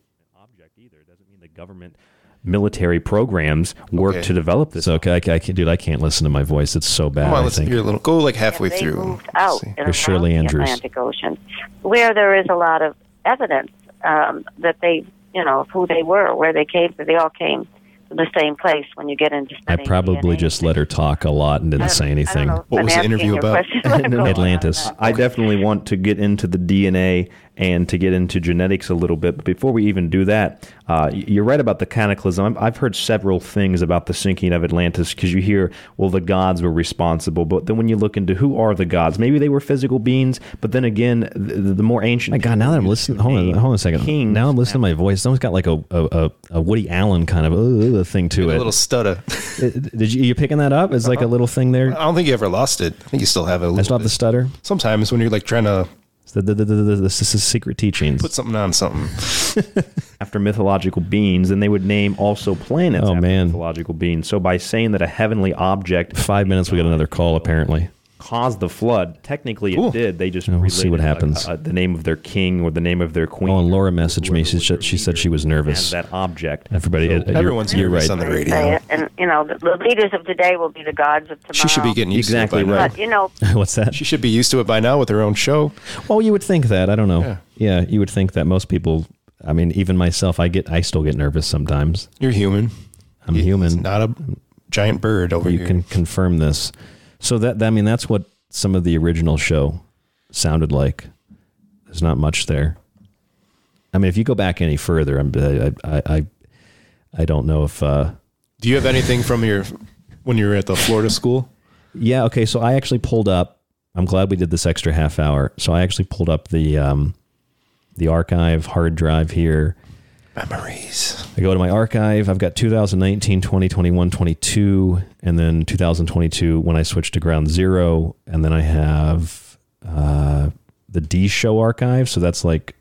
Object 0.41 0.71
either 0.77 0.97
doesn't 1.07 1.30
mean 1.30 1.39
the 1.41 1.47
government 1.49 1.95
military 2.43 2.99
programs 2.99 3.75
work 3.91 4.15
Okay. 4.15 4.23
to 4.27 4.33
develop 4.33 4.71
this. 4.71 4.88
Okay, 4.88 5.11
I, 5.11 5.15
I 5.15 5.19
can't, 5.39 5.53
dude, 5.55 5.67
I 5.67 5.75
can't 5.75 6.01
listen 6.01 6.23
to 6.23 6.30
my 6.30 6.43
voice. 6.43 6.75
It's 6.75 6.88
so 6.88 7.09
bad. 7.09 7.25
come 7.25 7.33
on, 7.33 7.39
I 7.41 7.43
let's 7.43 7.57
think. 7.57 7.69
hear 7.69 7.80
a 7.80 7.83
little. 7.83 7.99
Go 7.99 8.17
like 8.19 8.35
halfway 8.35 8.69
they 8.69 8.80
through. 8.80 8.95
moved 9.03 9.27
out 9.35 9.61
and 9.63 9.75
There's 9.77 9.95
Shirley 9.95 10.33
around 10.35 10.47
the 10.47 10.55
Andrews. 10.55 10.69
Atlantic 10.69 10.97
Ocean, 10.97 11.38
where 11.81 12.13
there 12.13 12.35
is 12.39 12.45
a 12.49 12.55
lot 12.55 12.81
of 12.81 12.95
evidence 13.25 13.71
um, 14.03 14.45
that 14.59 14.77
they, 14.81 15.05
you 15.35 15.43
know, 15.43 15.59
of 15.61 15.69
who 15.69 15.85
they 15.88 16.03
were, 16.03 16.33
where 16.35 16.53
they 16.53 16.65
came 16.65 16.93
from. 16.93 17.05
They 17.05 17.15
all 17.15 17.30
came 17.30 17.65
from 17.65 17.80
the 18.15 18.27
same 18.38 18.56
place. 18.56 18.85
When 18.95 19.09
you 19.09 19.15
get 19.15 19.31
into 19.31 19.56
I 19.56 19.73
studying 19.73 19.88
probably 19.88 20.38
just 20.38 20.61
let 20.61 20.75
her 20.75 20.85
talk 20.85 21.23
a 21.25 21.30
lot 21.30 21.61
and 21.61 21.72
didn't 21.72 21.90
say 21.90 22.09
anything. 22.09 22.49
What 22.49 22.85
if 22.85 22.98
I'm 22.98 23.14
asking 23.14 23.27
your 23.27 23.40
question. 23.40 23.81
Atlantis. 23.85 24.90
I 24.99 25.11
definitely 25.11 25.64
want 25.64 25.85
to 25.88 25.95
get 25.95 26.19
into 26.19 26.48
the 26.48 26.57
DNA 26.57 27.30
and 27.57 27.88
to 27.89 27.97
get 27.97 28.13
into 28.13 28.39
genetics 28.39 28.89
a 28.89 28.95
little 28.95 29.17
bit. 29.17 29.35
But 29.35 29.45
before 29.45 29.71
we 29.71 29.85
even 29.85 30.09
do 30.09 30.25
that, 30.25 30.67
uh, 30.88 31.11
you're 31.13 31.43
right 31.43 31.59
about 31.59 31.80
the 31.80 31.85
cataclysm. 31.85 32.43
I'm- 32.45 32.57
I've 32.59 32.77
heard 32.77 32.95
several 32.95 33.39
things 33.39 33.81
about 33.81 34.05
the 34.07 34.13
sinking 34.13 34.51
of 34.53 34.63
Atlantis 34.63 35.13
because 35.13 35.33
you 35.33 35.41
hear, 35.41 35.71
well, 35.97 36.09
the 36.09 36.21
gods 36.21 36.61
were 36.61 36.71
responsible. 36.71 37.45
But 37.45 37.65
then 37.65 37.77
when 37.77 37.88
you 37.88 37.97
look 37.97 38.17
into 38.17 38.33
who 38.35 38.57
are 38.57 38.73
the 38.73 38.85
gods, 38.85 39.19
maybe 39.19 39.38
they 39.38 39.49
were 39.49 39.59
physical 39.59 39.99
beings. 39.99 40.39
But 40.61 40.71
then 40.71 40.83
again, 40.85 41.30
the, 41.35 41.73
the 41.73 41.83
more 41.83 42.03
ancient. 42.03 42.31
My 42.33 42.38
God, 42.39 42.57
now 42.57 42.71
that 42.71 42.77
I'm 42.77 42.85
listening, 42.85 43.19
hold 43.19 43.38
on, 43.38 43.53
hold 43.53 43.65
on 43.69 43.73
a 43.75 43.77
second. 43.77 44.33
now 44.33 44.49
I'm 44.49 44.55
listening 44.55 44.73
to 44.73 44.80
my 44.80 44.93
voice. 44.93 45.21
Someone's 45.21 45.39
got 45.39 45.53
like 45.53 45.67
a 45.67 45.83
a, 45.91 46.05
a, 46.11 46.31
a 46.51 46.61
Woody 46.61 46.89
Allen 46.89 47.25
kind 47.25 47.45
of 47.45 47.53
uh, 47.53 48.03
thing 48.03 48.30
to 48.30 48.49
A 48.49 48.53
it. 48.55 48.57
little 48.57 48.71
stutter. 48.71 49.21
Did 49.59 50.13
you 50.13 50.23
you 50.23 50.35
picking 50.35 50.57
that 50.59 50.73
up? 50.73 50.93
It's 50.93 51.07
like 51.07 51.21
a 51.21 51.27
little 51.27 51.47
thing 51.47 51.71
there. 51.73 51.91
I 51.97 52.03
don't 52.03 52.15
think 52.15 52.27
you 52.27 52.33
ever 52.33 52.47
lost 52.49 52.81
it. 52.81 52.93
I 53.05 53.09
think 53.09 53.21
you 53.21 53.27
still 53.27 53.45
have 53.45 53.61
it. 53.63 53.67
I 53.77 53.81
still 53.81 53.95
have 53.97 54.03
the 54.03 54.09
stutter. 54.09 54.47
Sometimes 54.61 55.11
when 55.11 55.21
you're 55.21 55.30
like 55.30 55.43
trying 55.43 55.65
to 55.65 55.88
The, 56.31 56.41
the, 56.41 56.53
the, 56.55 56.65
the, 56.65 56.75
the, 56.75 56.95
this 56.97 57.33
is 57.35 57.43
secret 57.43 57.77
teachings. 57.77 58.21
put 58.21 58.31
something 58.31 58.55
on 58.55 58.73
something. 58.73 59.07
after 60.21 60.39
mythological 60.39 61.01
beings, 61.01 61.49
then 61.49 61.59
they 61.59 61.69
would 61.69 61.85
name 61.85 62.15
also 62.17 62.55
planets 62.55 63.05
Oh, 63.07 63.11
after 63.15 63.21
man. 63.21 63.47
mythological 63.47 63.93
beings. 63.93 64.27
So 64.27 64.39
by 64.39 64.57
saying 64.57 64.91
that 64.91 65.01
a 65.01 65.07
heavenly 65.07 65.53
object 65.53 66.17
Five 66.17 66.47
minutes, 66.47 66.71
we 66.71 66.77
got 66.77 66.85
another 66.85 67.07
call. 67.07 67.35
Apparently, 67.35 67.89
caused 68.22 68.59
the 68.59 68.69
flood, 68.69 69.22
technically 69.24 69.74
it 69.75 69.91
did. 69.91 70.17
They 70.19 70.30
just 70.30 70.48
we'll 70.48 70.69
see 70.69 70.90
what 70.90 71.00
happens. 71.00 71.48
uh, 71.48 71.53
uh, 71.53 71.56
the 71.58 71.74
name 71.74 71.95
of 71.95 72.03
their 72.03 72.16
king 72.16 72.61
or 72.61 72.69
the 72.72 72.80
name 72.80 73.01
of 73.01 73.14
their 73.14 73.25
queen. 73.27 73.50
Oh, 73.50 73.59
and 73.59 73.69
Laura 73.72 73.91
messaged 73.91 74.30
me. 74.30 74.43
She 74.43 74.59
said 74.59 74.83
she 74.83 74.98
said 74.98 75.17
she 75.17 75.27
was 75.27 75.41
as 75.41 75.45
nervous. 75.48 75.90
that 75.91 76.08
object. 76.14 76.69
Everybody, 76.72 77.09
uh, 77.09 77.19
you're- 77.25 77.35
Everyone's 77.35 77.74
you're 77.74 77.90
nervous 77.90 78.08
right. 78.09 78.14
on 78.14 78.19
the 78.19 78.27
radio. 78.27 78.75
it. 78.75 78.83
And 78.90 79.09
you 79.17 79.25
know, 79.25 79.43
the, 79.43 79.56
the 79.56 79.83
leaders 79.83 80.11
of 80.14 80.24
today 80.25 80.56
will 80.56 80.69
be 80.69 80.83
the 80.83 80.93
gods 80.93 81.32
of 81.32 81.40
tomorrow. 81.41 81.53
She 81.53 81.67
should 81.67 81.83
be 81.83 81.93
getting 81.93 82.11
used 82.11 82.30
Exactly 82.30 82.64
to 82.64 82.69
it 82.69 82.72
by 82.72 82.77
now. 82.77 82.88
But 82.88 82.98
you 83.00 83.08
know, 83.08 83.32
What's 83.53 83.75
that? 83.75 83.95
She 83.95 84.06
should 84.06 84.22
be 84.22 84.30
used 84.30 84.51
to 84.51 84.59
it 84.59 84.67
by 84.67 84.80
now 84.80 85.00
with 85.00 85.09
her 85.09 85.22
own 85.22 85.33
show. 85.33 85.72
Well, 86.08 86.22
you 86.22 86.32
would 86.32 86.43
think 86.43 86.67
that. 86.67 86.90
I 86.90 86.95
don't 86.95 87.08
know. 87.08 87.22
Yeah. 87.22 87.38
Yeah. 87.56 87.82
you 87.90 88.00
would 88.00 88.09
think 88.09 88.33
that 88.33 88.45
most 88.45 88.69
people. 88.69 89.08
I 89.43 89.53
mean, 89.53 89.72
even 89.72 89.98
myself, 89.98 90.40
I 90.40 90.48
get, 90.48 90.69
I 90.72 90.82
still 90.82 91.01
get 91.01 91.16
nervous 91.16 91.48
sometimes. 91.48 92.08
You're 92.19 92.32
human. 92.32 92.69
I'm 93.27 93.33
human. 93.33 93.82
Not 93.82 94.01
a 94.03 94.16
giant 94.69 95.01
bird 95.01 95.33
over 95.33 95.50
you 95.50 95.58
here. 95.59 95.67
can 95.67 95.83
confirm 95.83 96.38
this. 96.38 96.72
So 97.22 97.38
that, 97.38 97.61
I 97.64 97.69
mean, 97.69 97.85
that's 97.85 98.09
what 98.09 98.25
some 98.50 98.75
of 98.75 98.83
the 98.83 98.98
original 98.98 99.38
show 99.38 99.80
sounded 100.32 100.72
like. 100.72 101.06
There's 101.85 102.01
not 102.01 102.17
much 102.17 102.48
there. 102.48 102.77
I 103.93 103.98
mean, 103.98 104.09
if 104.09 104.17
you 104.17 104.24
go 104.24 104.35
back 104.35 104.61
any 104.61 104.77
further, 104.77 105.17
I'm, 105.17 105.32
I, 105.35 105.74
I, 105.83 106.01
I, 106.06 106.25
I 107.19 107.25
don't 107.25 107.45
know 107.45 107.64
if. 107.64 107.82
Uh, 107.83 108.11
Do 108.59 108.69
you 108.69 108.75
have 108.75 108.85
anything 108.85 109.22
from 109.24 109.43
your 109.43 109.66
when 110.24 110.38
you 110.38 110.48
were 110.48 110.56
at 110.56 110.66
the 110.66 110.75
Florida 110.75 111.09
school? 111.09 111.50
Yeah. 111.93 112.24
Okay. 112.25 112.45
So 112.45 112.59
I 112.61 112.74
actually 112.74 113.00
pulled 113.00 113.27
up. 113.27 113.59
I'm 113.95 114.06
glad 114.06 114.32
we 114.32 114.38
did 114.38 114.50
this 114.50 114.66
extra 114.66 114.93
half 114.93 115.19
hour. 115.19 115.51
So 115.58 115.74
I 115.74 115.82
actually 115.82 116.06
pulled 116.06 116.30
up 116.30 116.48
the 116.48 116.77
um, 116.77 117.14
the 117.95 118.08
archive 118.08 118.66
hard 118.66 118.95
drive 118.95 119.32
here. 119.32 119.75
Memories. 120.35 121.27
I 121.37 121.41
go 121.41 121.53
to 121.53 121.59
my 121.59 121.69
archive. 121.69 122.29
I've 122.29 122.37
got 122.37 122.55
2019, 122.55 123.41
2021, 123.41 124.11
22, 124.11 125.01
and 125.21 125.37
then 125.37 125.65
2022 125.65 126.59
when 126.61 126.77
I 126.77 126.83
switched 126.83 127.13
to 127.15 127.19
Ground 127.19 127.49
Zero, 127.49 128.15
and 128.25 128.43
then 128.45 128.53
I 128.53 128.61
have 128.61 129.57
uh, 129.85 130.51
the 130.87 131.01
D 131.01 131.27
Show 131.27 131.59
archive. 131.59 132.09
So 132.09 132.19
that's 132.21 132.45
like 132.45 132.75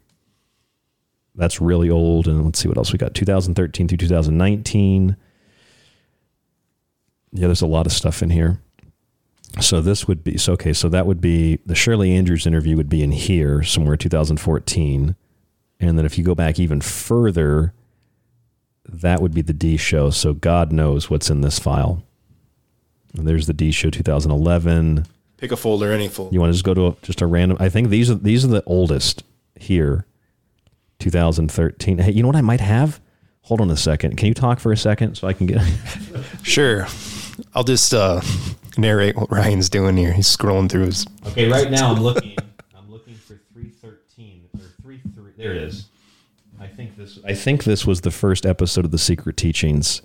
that's 1.35 1.61
really 1.61 1.91
old. 1.91 2.29
And 2.29 2.45
let's 2.45 2.61
see 2.61 2.69
what 2.69 2.77
else 2.77 2.93
we 2.93 2.99
got. 2.99 3.15
2013 3.15 3.89
through 3.89 3.99
2019. 3.99 5.17
Yeah, 7.33 7.47
there's 7.47 7.63
a 7.63 7.67
lot 7.67 7.87
of 7.87 7.93
stuff 7.93 8.23
in 8.23 8.31
here. 8.31 8.61
So 9.61 9.81
this 9.81 10.07
would 10.07 10.23
be 10.23 10.39
so 10.39 10.53
okay. 10.53 10.73
So 10.73 10.89
that 10.89 11.07
would 11.07 11.21
be 11.21 11.59
the 11.67 11.75
Shirley 11.75 12.13
Andrews 12.15 12.47
interview 12.47 12.77
would 12.77 12.89
be 12.89 13.03
in 13.03 13.13
here 13.13 13.63
somewhere 13.63 13.97
2014, 13.97 15.17
and 15.81 15.99
then 15.99 16.05
if 16.05 16.19
you 16.19 16.25
go 16.25 16.35
back 16.35 16.59
even 16.59 16.81
further, 16.81 17.73
that 18.89 19.21
would 19.21 19.35
be 19.35 19.43
the 19.43 19.53
D 19.53 19.77
show. 19.77 20.11
So 20.11 20.35
God 20.35 20.73
knows 20.73 21.09
what's 21.11 21.31
in 21.31 21.41
this 21.41 21.59
file. 21.59 22.03
And 23.17 23.27
there's 23.27 23.47
the 23.47 23.53
D 23.53 23.73
show 23.73 23.91
2011. 23.91 25.07
Pick 25.37 25.53
a 25.53 25.57
folder, 25.57 25.91
any 25.93 26.09
folder. 26.09 26.33
You 26.35 26.41
want 26.41 26.51
to 26.51 26.55
just 26.55 26.65
go 26.65 26.75
to 26.75 26.87
a, 26.89 26.97
just 27.03 27.23
a 27.23 27.27
random? 27.27 27.57
I 27.61 27.69
think 27.69 27.89
these 27.89 28.11
are 28.11 28.15
these 28.15 28.45
are 28.45 28.49
the 28.49 28.63
oldest 28.67 29.25
here. 29.57 30.07
2013. 30.99 31.99
Hey, 31.99 32.13
you 32.13 32.23
know 32.23 32.29
what 32.29 32.37
I 32.37 32.43
might 32.43 32.61
have? 32.61 33.01
Hold 33.43 33.63
on 33.63 33.71
a 33.71 33.77
second. 33.77 34.17
Can 34.19 34.29
you 34.29 34.35
talk 34.35 34.61
for 34.61 34.71
a 34.71 34.77
second 34.77 35.15
so 35.17 35.27
I 35.27 35.33
can 35.33 35.47
get? 35.47 35.63
Sure. 36.43 36.87
I'll 37.55 37.65
just 37.65 37.95
uh, 37.95 38.21
narrate 38.77 39.17
what 39.17 39.31
Ryan's 39.31 39.71
doing 39.71 39.97
here. 39.97 40.13
He's 40.13 40.29
scrolling 40.35 40.71
through 40.71 40.87
his. 40.87 41.07
Okay, 41.29 41.49
right 41.51 41.71
now 41.71 41.93
I'm 41.93 42.03
looking. 42.03 42.37
I'm 42.77 42.91
looking 42.91 43.15
for 43.15 43.41
313 43.55 44.49
or 44.55 44.61
33. 44.83 45.30
There 45.41 45.53
it 45.53 45.63
is. 45.63 45.87
I 46.61 46.67
think 46.67 46.97
this. 46.99 47.19
I 47.25 47.33
think 47.33 47.65
this 47.65 47.87
was 47.87 48.03
the 48.03 48.11
first 48.11 48.45
episode 48.45 48.85
of 48.85 48.91
the 48.91 48.99
Secret 48.99 49.39
Teachings 49.39 50.03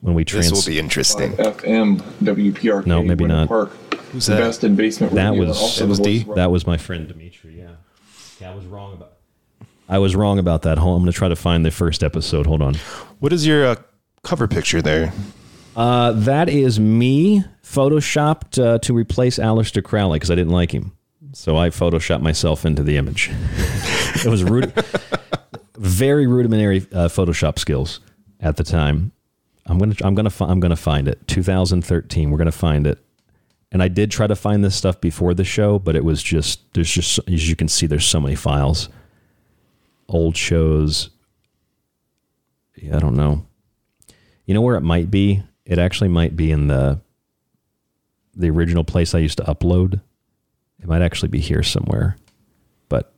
when 0.00 0.14
we 0.14 0.26
trans. 0.26 0.50
This 0.50 0.66
will 0.66 0.70
be 0.72 0.78
interesting. 0.78 1.32
FM 1.32 2.02
WPRK. 2.22 2.84
No, 2.84 3.02
maybe 3.02 3.22
Winter 3.24 3.36
not. 3.36 3.48
Park. 3.48 3.70
Who's 4.12 4.26
the 4.26 4.34
that? 4.34 4.40
best 4.40 4.64
in 4.64 4.76
basement 4.76 5.14
That 5.14 5.30
radio. 5.30 5.46
was 5.46 5.78
that 5.78 5.86
was 5.88 5.98
D. 6.00 6.24
That 6.36 6.50
was 6.50 6.66
my 6.66 6.76
friend 6.76 7.08
Dimitri. 7.08 7.58
Yeah. 7.58 7.76
Okay, 8.36 8.44
I 8.44 8.54
was 8.54 8.66
wrong 8.66 8.92
about. 8.92 9.12
I 9.88 9.98
was 9.98 10.14
wrong 10.14 10.38
about 10.38 10.62
that. 10.62 10.76
Hold, 10.76 10.98
I'm 10.98 11.02
going 11.02 11.12
to 11.12 11.16
try 11.16 11.28
to 11.28 11.36
find 11.36 11.64
the 11.64 11.70
first 11.70 12.02
episode. 12.02 12.46
Hold 12.46 12.60
on. 12.60 12.74
What 13.20 13.32
is 13.32 13.46
your 13.46 13.66
uh, 13.66 13.76
cover 14.22 14.46
picture 14.46 14.82
there? 14.82 15.14
Uh, 15.74 16.12
that 16.12 16.50
is 16.50 16.78
me 16.78 17.42
photoshopped 17.64 18.62
uh, 18.62 18.78
to 18.80 18.92
replace 18.92 19.38
Aleister 19.38 19.82
Crowley 19.82 20.16
because 20.18 20.30
I 20.30 20.34
didn't 20.34 20.52
like 20.52 20.72
him. 20.72 20.92
So 21.32 21.56
I 21.56 21.70
photoshopped 21.70 22.20
myself 22.20 22.64
into 22.64 22.82
the 22.82 22.96
image. 22.96 23.30
it 24.24 24.26
was 24.26 24.42
very 25.76 26.26
rudimentary 26.26 26.78
uh, 26.92 27.08
Photoshop 27.08 27.58
skills 27.58 28.00
at 28.40 28.56
the 28.56 28.64
time. 28.64 29.12
I'm 29.66 29.78
gonna 29.78 29.94
I'm 30.02 30.14
gonna 30.14 30.30
fi- 30.30 30.48
I'm 30.48 30.60
gonna 30.60 30.76
find 30.76 31.08
it. 31.08 31.26
2013. 31.28 32.30
We're 32.30 32.38
gonna 32.38 32.52
find 32.52 32.86
it. 32.86 32.98
And 33.70 33.82
I 33.82 33.88
did 33.88 34.10
try 34.10 34.26
to 34.26 34.36
find 34.36 34.62
this 34.62 34.76
stuff 34.76 35.00
before 35.00 35.32
the 35.32 35.44
show, 35.44 35.78
but 35.78 35.96
it 35.96 36.04
was 36.04 36.22
just 36.22 36.60
there's 36.74 36.90
just 36.90 37.18
as 37.28 37.48
you 37.48 37.56
can 37.56 37.68
see 37.68 37.86
there's 37.86 38.06
so 38.06 38.20
many 38.20 38.34
files. 38.34 38.88
Old 40.08 40.36
shows. 40.36 41.10
Yeah, 42.76 42.96
I 42.96 42.98
don't 42.98 43.16
know. 43.16 43.46
You 44.44 44.54
know 44.54 44.60
where 44.60 44.76
it 44.76 44.82
might 44.82 45.10
be? 45.10 45.42
It 45.64 45.78
actually 45.78 46.08
might 46.08 46.36
be 46.36 46.50
in 46.50 46.66
the 46.66 47.00
the 48.34 48.50
original 48.50 48.84
place 48.84 49.14
I 49.14 49.18
used 49.18 49.38
to 49.38 49.44
upload. 49.44 50.00
It 50.82 50.88
might 50.88 51.02
actually 51.02 51.28
be 51.28 51.40
here 51.40 51.62
somewhere. 51.62 52.16
But 52.88 53.12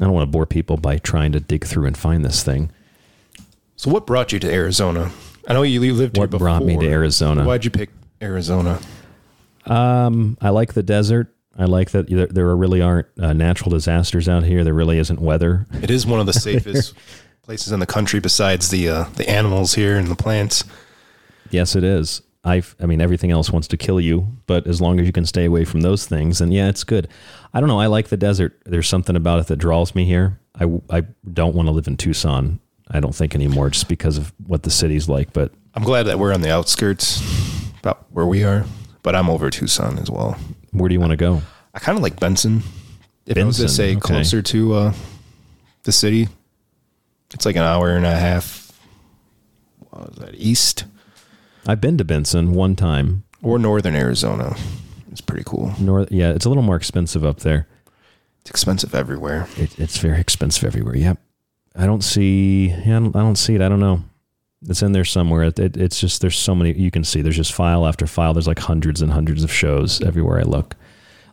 I 0.00 0.04
don't 0.04 0.12
want 0.12 0.26
to 0.28 0.30
bore 0.30 0.46
people 0.46 0.76
by 0.76 0.98
trying 0.98 1.32
to 1.32 1.40
dig 1.40 1.64
through 1.64 1.86
and 1.86 1.96
find 1.96 2.24
this 2.24 2.42
thing. 2.42 2.70
So, 3.76 3.90
what 3.90 4.06
brought 4.06 4.32
you 4.32 4.38
to 4.40 4.52
Arizona? 4.52 5.10
I 5.46 5.52
know 5.52 5.62
you 5.62 5.80
lived 5.80 6.16
here 6.16 6.22
What 6.22 6.30
before. 6.30 6.46
brought 6.46 6.64
me 6.64 6.76
to 6.78 6.86
Arizona? 6.88 7.44
Why'd 7.44 7.64
you 7.64 7.70
pick 7.70 7.90
Arizona? 8.22 8.80
Um, 9.66 10.38
I 10.40 10.50
like 10.50 10.74
the 10.74 10.82
desert. 10.82 11.34
I 11.56 11.66
like 11.66 11.90
that 11.92 12.08
there, 12.08 12.26
there 12.26 12.56
really 12.56 12.80
aren't 12.80 13.06
uh, 13.20 13.32
natural 13.32 13.70
disasters 13.70 14.28
out 14.28 14.42
here. 14.42 14.64
There 14.64 14.74
really 14.74 14.98
isn't 14.98 15.20
weather. 15.20 15.66
It 15.82 15.90
is 15.90 16.06
one 16.06 16.18
of 16.20 16.26
the 16.26 16.32
safest 16.48 16.94
places 17.42 17.72
in 17.72 17.78
the 17.80 17.86
country 17.86 18.20
besides 18.20 18.70
the 18.70 18.88
uh, 18.88 19.04
the 19.16 19.28
animals 19.28 19.74
here 19.74 19.96
and 19.96 20.08
the 20.08 20.16
plants. 20.16 20.64
Yes, 21.50 21.76
it 21.76 21.84
is. 21.84 22.22
I, 22.44 22.62
I 22.78 22.86
mean, 22.86 23.00
everything 23.00 23.30
else 23.30 23.50
wants 23.50 23.68
to 23.68 23.76
kill 23.76 24.00
you, 24.00 24.28
but 24.46 24.66
as 24.66 24.80
long 24.80 25.00
as 25.00 25.06
you 25.06 25.12
can 25.12 25.24
stay 25.24 25.46
away 25.46 25.64
from 25.64 25.80
those 25.80 26.06
things, 26.06 26.40
then 26.40 26.52
yeah, 26.52 26.68
it's 26.68 26.84
good. 26.84 27.08
I 27.54 27.60
don't 27.60 27.68
know. 27.68 27.80
I 27.80 27.86
like 27.86 28.08
the 28.08 28.16
desert. 28.18 28.60
There's 28.66 28.88
something 28.88 29.16
about 29.16 29.40
it 29.40 29.46
that 29.46 29.56
draws 29.56 29.94
me 29.94 30.04
here. 30.04 30.38
I, 30.60 30.68
I 30.90 31.04
don't 31.32 31.54
want 31.54 31.68
to 31.68 31.72
live 31.72 31.86
in 31.86 31.96
Tucson. 31.96 32.60
I 32.90 33.00
don't 33.00 33.14
think 33.14 33.34
anymore 33.34 33.70
just 33.70 33.88
because 33.88 34.18
of 34.18 34.32
what 34.46 34.62
the 34.62 34.70
city's 34.70 35.08
like. 35.08 35.32
But 35.32 35.52
I'm 35.74 35.84
glad 35.84 36.04
that 36.04 36.18
we're 36.18 36.34
on 36.34 36.42
the 36.42 36.50
outskirts, 36.50 37.22
about 37.78 38.04
where 38.10 38.26
we 38.26 38.44
are. 38.44 38.64
But 39.02 39.14
I'm 39.14 39.30
over 39.30 39.48
Tucson 39.50 39.98
as 39.98 40.10
well. 40.10 40.36
where 40.70 40.88
do 40.88 40.94
you 40.94 41.00
want 41.00 41.10
to 41.12 41.16
go? 41.16 41.40
I 41.72 41.78
kind 41.78 41.96
of 41.96 42.02
like 42.02 42.20
Benson. 42.20 42.62
If 43.26 43.38
I 43.38 43.44
was 43.44 43.56
to 43.56 43.68
say 43.70 43.92
okay. 43.92 44.00
closer 44.00 44.42
to 44.42 44.74
uh, 44.74 44.92
the 45.84 45.92
city, 45.92 46.28
it's 47.32 47.46
like 47.46 47.56
an 47.56 47.62
hour 47.62 47.90
and 47.96 48.04
a 48.04 48.14
half. 48.14 48.70
What 49.90 50.10
was 50.10 50.18
that 50.18 50.34
east? 50.34 50.84
I've 51.66 51.80
been 51.80 51.98
to 51.98 52.04
Benson 52.04 52.52
one 52.52 52.76
time. 52.76 53.24
Or 53.42 53.58
northern 53.58 53.94
Arizona. 53.94 54.56
It's 55.10 55.20
pretty 55.20 55.44
cool. 55.46 55.74
North, 55.78 56.10
yeah, 56.10 56.30
it's 56.30 56.44
a 56.44 56.48
little 56.48 56.62
more 56.62 56.76
expensive 56.76 57.24
up 57.24 57.40
there. 57.40 57.66
It's 58.40 58.50
expensive 58.50 58.94
everywhere. 58.94 59.48
It, 59.56 59.78
it's 59.78 59.98
very 59.98 60.20
expensive 60.20 60.64
everywhere. 60.64 60.96
Yep. 60.96 61.18
I 61.76 61.86
don't 61.86 62.02
see. 62.02 62.68
Yeah, 62.68 62.96
I 62.96 63.00
don't, 63.00 63.16
I 63.16 63.20
don't 63.20 63.36
see 63.36 63.54
it. 63.54 63.62
I 63.62 63.68
don't 63.68 63.80
know. 63.80 64.04
It's 64.68 64.82
in 64.82 64.92
there 64.92 65.04
somewhere. 65.04 65.44
It, 65.44 65.58
it, 65.58 65.76
it's 65.76 66.00
just 66.00 66.20
there's 66.20 66.36
so 66.38 66.54
many 66.54 66.72
you 66.72 66.90
can 66.90 67.04
see. 67.04 67.22
There's 67.22 67.36
just 67.36 67.52
file 67.52 67.86
after 67.86 68.06
file. 68.06 68.34
There's 68.34 68.46
like 68.46 68.58
hundreds 68.58 69.02
and 69.02 69.12
hundreds 69.12 69.44
of 69.44 69.52
shows 69.52 70.00
everywhere 70.02 70.40
I 70.40 70.42
look. 70.42 70.74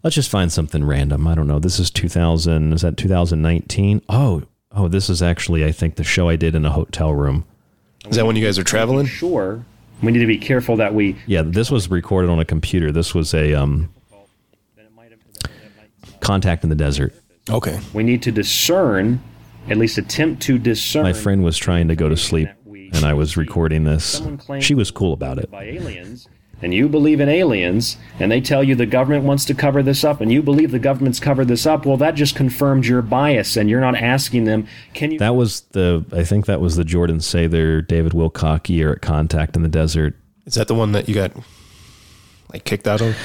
Let's 0.04 0.16
just 0.16 0.30
find 0.30 0.52
something 0.52 0.84
random. 0.84 1.28
I 1.28 1.36
don't 1.36 1.48
know. 1.48 1.60
This 1.60 1.80
is 1.80 1.92
2000. 1.92 2.74
Is 2.74 2.82
that 2.82 2.98
2019? 2.98 4.02
Oh, 4.10 4.44
oh, 4.72 4.88
this 4.88 5.10
is 5.10 5.22
actually 5.22 5.64
I 5.64 5.72
think 5.72 5.96
the 5.96 6.04
show 6.04 6.28
I 6.28 6.36
did 6.36 6.56
in 6.56 6.66
a 6.66 6.72
hotel 6.72 7.14
room. 7.14 7.46
Is 8.10 8.16
that 8.16 8.26
when 8.26 8.36
you 8.36 8.44
guys 8.44 8.58
are 8.58 8.64
traveling? 8.64 9.06
Sure. 9.06 9.64
We 10.02 10.12
need 10.12 10.20
to 10.20 10.26
be 10.26 10.38
careful 10.38 10.78
that 10.78 10.94
we. 10.94 11.16
Yeah, 11.28 11.44
this 11.44 11.70
was 11.70 11.90
recorded 11.90 12.30
on 12.30 12.40
a 12.40 12.46
computer. 12.46 12.92
This 12.92 13.14
was 13.14 13.34
a 13.34 13.54
um, 13.54 13.94
contact 16.20 16.64
in 16.64 16.70
the 16.70 16.76
desert. 16.76 17.14
Okay. 17.50 17.80
We 17.94 18.04
need 18.04 18.22
to 18.24 18.32
discern, 18.32 19.22
at 19.70 19.78
least 19.78 19.98
attempt 19.98 20.42
to 20.44 20.58
discern. 20.58 21.04
My 21.04 21.14
friend 21.14 21.44
was 21.44 21.58
trying 21.58 21.88
to 21.90 21.96
go 21.96 22.10
to 22.10 22.18
sleep, 22.18 22.50
and 22.66 23.04
I 23.06 23.14
was 23.14 23.38
recording 23.38 23.84
this. 23.84 24.22
She 24.60 24.76
was 24.76 24.92
cool 24.92 25.14
about 25.14 25.38
it. 25.38 25.50
By 26.62 26.68
aliens 26.68 26.72
and 26.72 26.74
you 26.74 26.90
believe 26.90 27.20
in 27.20 27.30
aliens 27.30 27.98
and 28.20 28.32
they 28.32 28.42
tell 28.42 28.64
you 28.64 28.76
the 28.76 28.86
government 28.86 29.24
wants 29.24 29.46
to 29.46 29.54
cover 29.54 29.84
this 29.84 30.04
up 30.04 30.22
and 30.22 30.32
you 30.32 30.42
believe 30.42 30.72
the 30.72 30.80
government's 30.80 31.20
covered 31.20 31.48
this 31.48 31.66
up 31.66 31.86
well 31.86 31.98
that 31.98 32.16
just 32.16 32.36
confirms 32.36 32.88
your 32.88 33.02
bias 33.02 33.58
and 33.58 33.70
you're 33.70 33.82
not 33.82 33.96
asking 33.96 34.46
them 34.46 34.68
can 34.94 35.12
you 35.12 35.20
That 35.20 35.36
was 35.36 35.62
the. 35.72 36.06
I 36.12 36.24
think 36.24 36.46
that 36.46 36.62
was 36.62 36.76
the 36.76 36.84
Jordan 36.84 37.18
Sather, 37.18 37.86
David 37.86 38.14
Wilcock 38.14 38.70
year 38.70 38.92
at 38.94 39.02
Contact 39.02 39.56
in 39.56 39.64
the 39.64 39.70
Desert. 39.70 40.16
Is 40.46 40.56
that 40.56 40.68
the 40.68 40.76
one 40.76 40.92
that 40.94 41.08
you 41.08 41.16
got 41.16 41.32
like 42.52 42.64
kicked 42.64 42.88
out 42.88 43.02
of? 43.02 43.16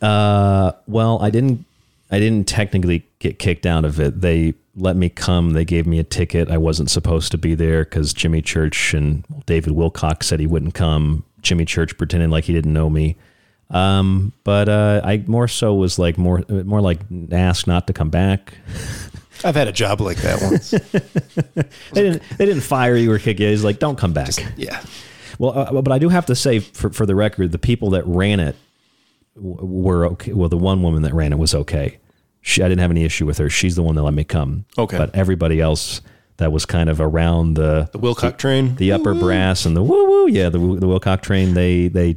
Uh, 0.00 0.72
well, 0.86 1.20
I 1.20 1.30
didn't. 1.30 1.64
I 2.10 2.18
didn't 2.18 2.46
technically 2.46 3.06
get 3.20 3.38
kicked 3.38 3.64
out 3.64 3.84
of 3.84 3.98
it. 3.98 4.20
They 4.20 4.54
let 4.76 4.96
me 4.96 5.08
come. 5.08 5.52
They 5.52 5.64
gave 5.64 5.86
me 5.86 5.98
a 5.98 6.04
ticket. 6.04 6.50
I 6.50 6.58
wasn't 6.58 6.90
supposed 6.90 7.30
to 7.32 7.38
be 7.38 7.54
there 7.54 7.84
because 7.84 8.12
Jimmy 8.12 8.42
Church 8.42 8.94
and 8.94 9.24
David 9.46 9.72
Wilcock 9.74 10.22
said 10.22 10.40
he 10.40 10.46
wouldn't 10.46 10.74
come. 10.74 11.24
Jimmy 11.42 11.64
Church 11.64 11.96
pretending 11.98 12.30
like 12.30 12.44
he 12.44 12.52
didn't 12.52 12.72
know 12.72 12.88
me. 12.88 13.16
Um, 13.70 14.32
but 14.44 14.68
uh, 14.68 15.00
I 15.02 15.24
more 15.26 15.48
so 15.48 15.74
was 15.74 15.98
like 15.98 16.18
more 16.18 16.42
more 16.48 16.80
like 16.80 17.00
asked 17.30 17.66
not 17.66 17.86
to 17.86 17.92
come 17.92 18.10
back. 18.10 18.54
I've 19.44 19.56
had 19.56 19.66
a 19.66 19.72
job 19.72 20.00
like 20.00 20.18
that 20.18 20.42
once. 20.42 20.70
they 21.92 22.02
didn't 22.02 22.22
they 22.36 22.46
didn't 22.46 22.62
fire 22.62 22.96
you 22.96 23.10
or 23.10 23.18
kick 23.18 23.40
you. 23.40 23.48
It's 23.48 23.64
like 23.64 23.78
don't 23.78 23.96
come 23.96 24.12
back. 24.12 24.30
yeah. 24.56 24.82
Well, 25.38 25.58
uh, 25.58 25.82
but 25.82 25.90
I 25.92 25.98
do 25.98 26.08
have 26.10 26.26
to 26.26 26.34
say 26.34 26.58
for 26.60 26.90
for 26.90 27.06
the 27.06 27.14
record, 27.14 27.50
the 27.50 27.58
people 27.58 27.90
that 27.90 28.06
ran 28.06 28.40
it 28.40 28.56
were 29.34 30.06
okay. 30.06 30.32
Well, 30.32 30.50
the 30.50 30.58
one 30.58 30.82
woman 30.82 31.02
that 31.02 31.14
ran 31.14 31.32
it 31.32 31.38
was 31.38 31.54
okay. 31.54 31.98
She, 32.42 32.62
I 32.62 32.68
didn't 32.68 32.80
have 32.80 32.90
any 32.90 33.04
issue 33.04 33.24
with 33.24 33.38
her. 33.38 33.48
She's 33.48 33.76
the 33.76 33.82
one 33.82 33.94
that 33.94 34.02
let 34.02 34.14
me 34.14 34.24
come. 34.24 34.64
Okay. 34.76 34.98
But 34.98 35.14
everybody 35.14 35.60
else 35.60 36.00
that 36.42 36.52
was 36.52 36.66
kind 36.66 36.90
of 36.90 37.00
around 37.00 37.54
the 37.54 37.88
The 37.92 37.98
Wilcock 37.98 38.36
train. 38.36 38.76
the 38.76 38.92
upper 38.92 39.14
brass 39.14 39.64
and 39.64 39.74
the 39.76 39.82
woo 39.82 40.04
woo, 40.10 40.26
yeah, 40.28 40.48
the 40.50 40.58
the 40.58 40.86
Wilcock 40.86 41.22
train. 41.22 41.54
They 41.54 41.88
they 41.88 42.16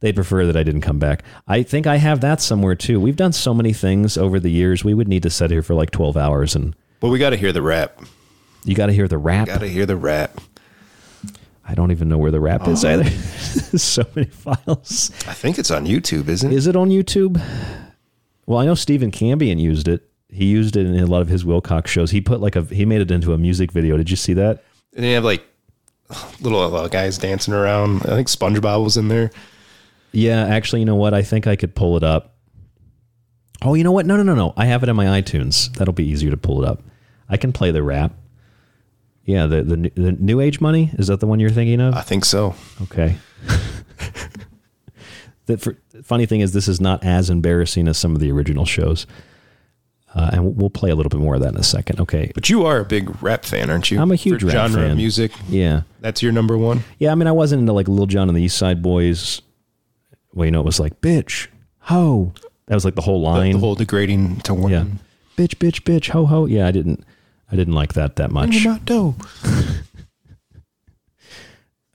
they 0.00 0.12
prefer 0.12 0.44
that 0.46 0.56
I 0.56 0.62
didn't 0.62 0.82
come 0.82 0.98
back. 0.98 1.22
I 1.48 1.62
think 1.62 1.86
I 1.86 1.96
have 1.96 2.20
that 2.20 2.42
somewhere 2.42 2.74
too. 2.74 3.00
We've 3.00 3.16
done 3.16 3.32
so 3.32 3.54
many 3.54 3.72
things 3.72 4.18
over 4.18 4.38
the 4.38 4.50
years. 4.50 4.84
We 4.84 4.92
would 4.92 5.08
need 5.08 5.22
to 5.22 5.30
sit 5.30 5.50
here 5.50 5.62
for 5.62 5.74
like 5.74 5.90
twelve 5.90 6.16
hours, 6.16 6.54
and 6.54 6.76
But 7.00 7.08
we 7.08 7.18
got 7.18 7.30
to 7.30 7.36
hear 7.36 7.52
the 7.52 7.62
rap. 7.62 8.00
you 8.64 8.74
got 8.74 8.86
to 8.86 8.92
hear 8.92 9.08
the 9.08 9.18
rap. 9.18 9.46
Got 9.46 9.60
to 9.60 9.68
hear 9.68 9.86
the 9.86 9.96
rap. 9.96 10.40
I 11.66 11.74
don't 11.74 11.90
even 11.92 12.10
know 12.10 12.18
where 12.18 12.30
the 12.30 12.40
rap 12.40 12.68
is 12.68 12.84
Oh. 12.84 12.88
either. 12.90 13.08
so 13.78 14.04
many 14.14 14.28
files. 14.28 15.10
I 15.26 15.32
think 15.32 15.58
it's 15.58 15.70
on 15.70 15.86
YouTube, 15.86 16.28
isn't 16.28 16.52
it? 16.52 16.54
Is 16.54 16.66
it 16.66 16.76
on 16.76 16.90
YouTube? 16.90 17.40
Well, 18.46 18.58
I 18.58 18.66
know 18.66 18.74
Stephen 18.74 19.10
Cambion 19.10 19.58
used 19.58 19.88
it. 19.88 20.02
He 20.34 20.46
used 20.46 20.76
it 20.76 20.84
in 20.84 20.98
a 20.98 21.06
lot 21.06 21.22
of 21.22 21.28
his 21.28 21.44
Wilcox 21.44 21.90
shows. 21.90 22.10
He 22.10 22.20
put 22.20 22.40
like 22.40 22.56
a 22.56 22.62
he 22.62 22.84
made 22.84 23.00
it 23.00 23.10
into 23.10 23.32
a 23.32 23.38
music 23.38 23.70
video. 23.70 23.96
Did 23.96 24.10
you 24.10 24.16
see 24.16 24.34
that? 24.34 24.64
And 24.94 25.04
they 25.04 25.12
have 25.12 25.24
like 25.24 25.44
little 26.40 26.60
uh, 26.60 26.88
guys 26.88 27.18
dancing 27.18 27.54
around. 27.54 28.02
I 28.02 28.16
think 28.16 28.28
SpongeBob 28.28 28.82
was 28.82 28.96
in 28.96 29.08
there. 29.08 29.30
Yeah, 30.12 30.44
actually, 30.44 30.80
you 30.80 30.86
know 30.86 30.96
what? 30.96 31.14
I 31.14 31.22
think 31.22 31.46
I 31.46 31.56
could 31.56 31.74
pull 31.74 31.96
it 31.96 32.02
up. 32.02 32.34
Oh, 33.62 33.74
you 33.74 33.84
know 33.84 33.92
what? 33.92 34.06
No, 34.06 34.16
no, 34.16 34.22
no, 34.22 34.34
no. 34.34 34.52
I 34.56 34.66
have 34.66 34.82
it 34.82 34.88
in 34.88 34.96
my 34.96 35.20
iTunes. 35.20 35.72
That'll 35.76 35.94
be 35.94 36.06
easier 36.06 36.30
to 36.30 36.36
pull 36.36 36.62
it 36.62 36.68
up. 36.68 36.82
I 37.28 37.36
can 37.36 37.52
play 37.52 37.70
the 37.70 37.82
rap. 37.82 38.12
Yeah, 39.24 39.46
the 39.46 39.62
the, 39.62 39.92
the 39.94 40.12
New 40.12 40.40
Age 40.40 40.60
Money 40.60 40.90
is 40.94 41.06
that 41.06 41.20
the 41.20 41.26
one 41.26 41.40
you're 41.40 41.50
thinking 41.50 41.80
of? 41.80 41.94
I 41.94 42.02
think 42.02 42.24
so. 42.24 42.54
Okay. 42.82 43.16
the 45.46 45.58
for, 45.58 45.78
funny 46.02 46.26
thing 46.26 46.40
is, 46.40 46.52
this 46.52 46.68
is 46.68 46.80
not 46.80 47.02
as 47.04 47.30
embarrassing 47.30 47.88
as 47.88 47.96
some 47.96 48.14
of 48.14 48.20
the 48.20 48.30
original 48.30 48.66
shows, 48.66 49.06
uh, 50.14 50.30
and 50.32 50.56
we'll 50.56 50.70
play 50.70 50.90
a 50.90 50.94
little 50.94 51.10
bit 51.10 51.20
more 51.20 51.34
of 51.34 51.40
that 51.42 51.54
in 51.54 51.56
a 51.56 51.62
second. 51.64 52.00
Okay. 52.00 52.30
But 52.34 52.48
you 52.48 52.64
are 52.66 52.78
a 52.78 52.84
big 52.84 53.22
rap 53.22 53.44
fan, 53.44 53.68
aren't 53.70 53.90
you? 53.90 54.00
I'm 54.00 54.10
a 54.12 54.16
huge 54.16 54.40
For 54.42 54.46
rap 54.46 54.54
genre 54.54 54.82
fan. 54.82 54.90
of 54.92 54.96
music. 54.96 55.32
Yeah. 55.48 55.82
That's 56.00 56.22
your 56.22 56.32
number 56.32 56.56
one. 56.56 56.84
Yeah, 56.98 57.12
I 57.12 57.14
mean, 57.14 57.26
I 57.26 57.32
wasn't 57.32 57.60
into 57.60 57.72
like 57.72 57.88
Lil 57.88 58.06
Jon 58.06 58.28
and 58.28 58.36
the 58.36 58.42
East 58.42 58.56
Side 58.56 58.82
Boys. 58.82 59.42
Well, 60.32 60.44
you 60.46 60.50
know, 60.52 60.60
it 60.60 60.66
was 60.66 60.80
like 60.80 61.00
bitch, 61.00 61.48
ho. 61.80 62.32
That 62.66 62.74
was 62.74 62.84
like 62.84 62.94
the 62.94 63.02
whole 63.02 63.20
line. 63.20 63.52
The 63.52 63.58
whole 63.58 63.74
degrading 63.74 64.40
to 64.40 64.54
women. 64.54 64.70
Yeah. 65.38 65.44
Bitch, 65.46 65.56
bitch, 65.56 65.82
bitch, 65.82 66.10
ho, 66.10 66.26
ho. 66.26 66.46
Yeah, 66.46 66.66
I 66.66 66.70
didn't, 66.70 67.04
I 67.52 67.56
didn't 67.56 67.74
like 67.74 67.92
that 67.94 68.16
that 68.16 68.30
much. 68.30 68.54
You're 68.54 68.72
not 68.72 68.84
dope. 68.84 69.22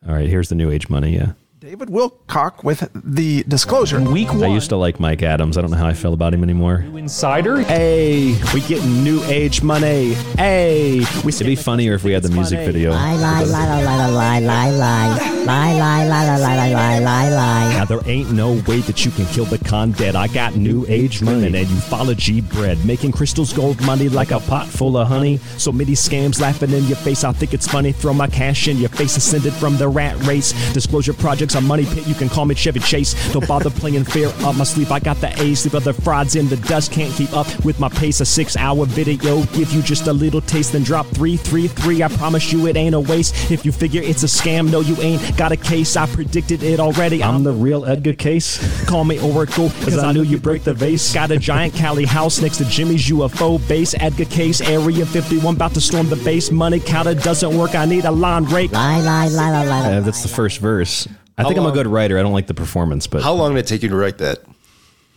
All 0.08 0.14
right, 0.14 0.28
here's 0.30 0.50
the 0.50 0.56
New 0.56 0.72
Age 0.72 0.90
Money. 0.90 1.14
Yeah. 1.16 1.34
David 1.70 1.90
Wilcock 1.90 2.64
with 2.64 2.90
the 2.96 3.44
disclosure. 3.44 4.02
Week 4.02 4.34
one. 4.34 4.44
I 4.44 4.48
used 4.48 4.70
to 4.70 4.76
like 4.76 5.00
Mike 5.00 5.22
Adams. 5.22 5.56
I 5.56 5.62
don't 5.62 5.70
know 5.70 5.78
how 5.78 5.86
I 5.86 5.94
feel 5.94 6.14
about 6.16 6.34
him 6.34 6.42
anymore. 6.42 6.80
New 6.80 6.98
Insider. 6.98 7.62
Hey, 7.62 8.36
we 8.56 8.62
getting 8.62 9.04
new 9.04 9.22
age 9.26 9.62
money. 9.62 10.14
Hey, 10.36 11.02
we 11.24 11.30
it'd 11.30 11.46
be 11.46 11.56
funnier 11.56 11.94
if 11.94 12.04
we 12.04 12.12
had 12.12 12.24
the 12.24 12.32
music 12.32 12.66
video. 12.66 12.90
Lie, 12.90 13.14
lie, 13.18 13.44
lie, 13.44 13.84
lie, 13.84 13.84
lie, 13.84 14.10
lie, 14.10 14.40
lie, 14.40 14.70
lie, 14.72 15.46
lie, 15.46 15.46
lie, 15.46 15.76
lie, 15.76 16.08
lie, 16.08 16.08
lie, 16.08 16.40
lie, 16.40 16.72
lie, 16.72 17.00
lie, 17.02 17.30
lie. 17.30 17.74
Now 17.74 17.86
there 17.86 18.02
ain't 18.06 18.32
no 18.32 18.54
way 18.68 18.80
that 18.80 19.06
you 19.06 19.12
can 19.12 19.28
kill 19.28 19.46
the 19.46 19.60
con 19.60 19.92
dead. 19.92 20.16
I 20.16 20.28
got 20.28 20.56
new 20.56 20.88
age 20.88 21.22
money 21.22 21.46
and 21.46 21.68
ufology 21.68 22.42
bread, 22.50 22.84
making 22.84 23.12
crystals 23.12 23.54
gold 23.54 23.80
money 23.86 24.10
like 24.10 24.32
a 24.32 24.40
pot 24.40 24.66
full 24.66 24.98
of 24.98 25.08
honey. 25.08 25.38
So 25.58 25.72
many 25.72 25.92
scams 25.92 26.42
laughing 26.42 26.72
in 26.72 26.86
your 26.86 26.98
face. 26.98 27.24
I 27.24 27.32
think 27.32 27.54
it's 27.54 27.68
funny. 27.68 27.92
Throw 27.92 28.16
my 28.16 28.26
cash 28.26 28.68
in 28.68 28.78
your 28.78 28.90
face, 28.90 29.18
ascended 29.18 29.54
from 29.54 29.78
the 29.78 29.88
rat 29.88 30.20
race. 30.24 30.52
Disclosure 30.74 31.14
projects, 31.14 31.59
a 31.60 31.62
money 31.62 31.86
pit. 31.86 32.08
You 32.08 32.16
can 32.16 32.30
call 32.30 32.46
me 32.46 32.56
Chevy 32.56 32.80
Chase. 32.80 33.14
Don't 33.34 33.48
bother 33.48 33.70
playing 33.70 34.06
fair 34.06 34.30
up 34.46 34.56
my 34.56 34.64
sleeve. 34.64 34.92
I 34.92 35.00
got 35.00 35.18
the 35.18 35.30
A's. 35.42 35.60
Sleep 35.60 35.76
other 35.76 35.94
frauds 35.94 36.36
in 36.36 36.48
the 36.48 36.58
dust. 36.58 36.92
Can't 36.92 37.14
keep 37.14 37.34
up 37.34 37.48
with 37.64 37.80
my 37.80 37.90
pace. 37.90 38.22
A 38.22 38.26
six-hour 38.26 38.86
video 38.86 39.44
give 39.48 39.72
you 39.72 39.82
just 39.82 40.08
a 40.08 40.14
little 40.14 40.42
taste, 40.42 40.72
then 40.72 40.84
drop 40.84 41.06
three, 41.08 41.38
three, 41.38 41.68
three. 41.68 42.02
I 42.02 42.08
promise 42.08 42.52
you 42.52 42.68
it 42.68 42.76
ain't 42.76 42.96
a 42.96 43.00
waste. 43.00 43.52
If 43.52 43.66
you 43.66 43.72
figure 43.72 44.02
it's 44.02 44.24
a 44.24 44.28
scam, 44.28 44.72
no, 44.72 44.80
you 44.80 44.96
ain't 45.02 45.38
got 45.38 45.52
a 45.52 45.58
case. 45.58 45.96
I 45.98 46.08
predicted 46.08 46.64
it 46.64 46.80
already. 46.80 47.24
I'm 47.24 47.44
the 47.44 47.52
real 47.52 47.86
Edgar 47.86 48.14
Case. 48.14 48.58
Call 48.86 49.04
me 49.04 49.20
Oracle, 49.20 49.70
cause 49.82 49.98
I 49.98 50.12
knew 50.12 50.24
you 50.24 50.38
break 50.38 50.64
the 50.64 50.74
vase. 50.74 51.14
Got 51.14 51.32
a 51.32 51.38
giant 51.38 51.74
Cali 51.74 52.06
house 52.06 52.42
next 52.42 52.58
to 52.58 52.66
Jimmy's 52.66 53.08
UFO 53.10 53.60
base. 53.68 53.94
Edgar 54.00 54.26
Case, 54.26 54.62
Area 54.62 55.06
51, 55.06 55.56
about 55.56 55.74
to 55.74 55.82
storm 55.82 56.10
the 56.10 56.16
base. 56.18 56.52
Money 56.52 56.80
counter 56.80 57.16
doesn't 57.16 57.58
work, 57.58 57.76
I 57.76 57.86
need 57.86 58.06
a 58.06 58.12
line 58.12 58.46
rake. 58.46 58.72
Lie, 58.72 59.02
lie, 59.02 59.28
lie, 59.28 59.52
lie, 59.52 59.66
lie. 59.66 59.94
Uh, 59.94 60.00
that's 60.02 60.22
the 60.22 60.30
first 60.30 60.60
verse. 60.60 61.08
I 61.40 61.44
think 61.44 61.58
I'm 61.58 61.64
long- 61.64 61.72
a 61.74 61.76
good 61.76 61.88
writer. 61.88 62.18
I 62.20 62.22
don't 62.22 62.34
like 62.34 62.48
the 62.48 62.54
performance, 62.54 63.08
but 63.08 63.24
How 63.24 63.34
long 63.34 63.54
did 63.56 63.62
it 63.66 63.68
take 63.68 63.84
you 63.84 63.90
to 63.90 63.96
write 63.96 64.18
that? 64.20 64.40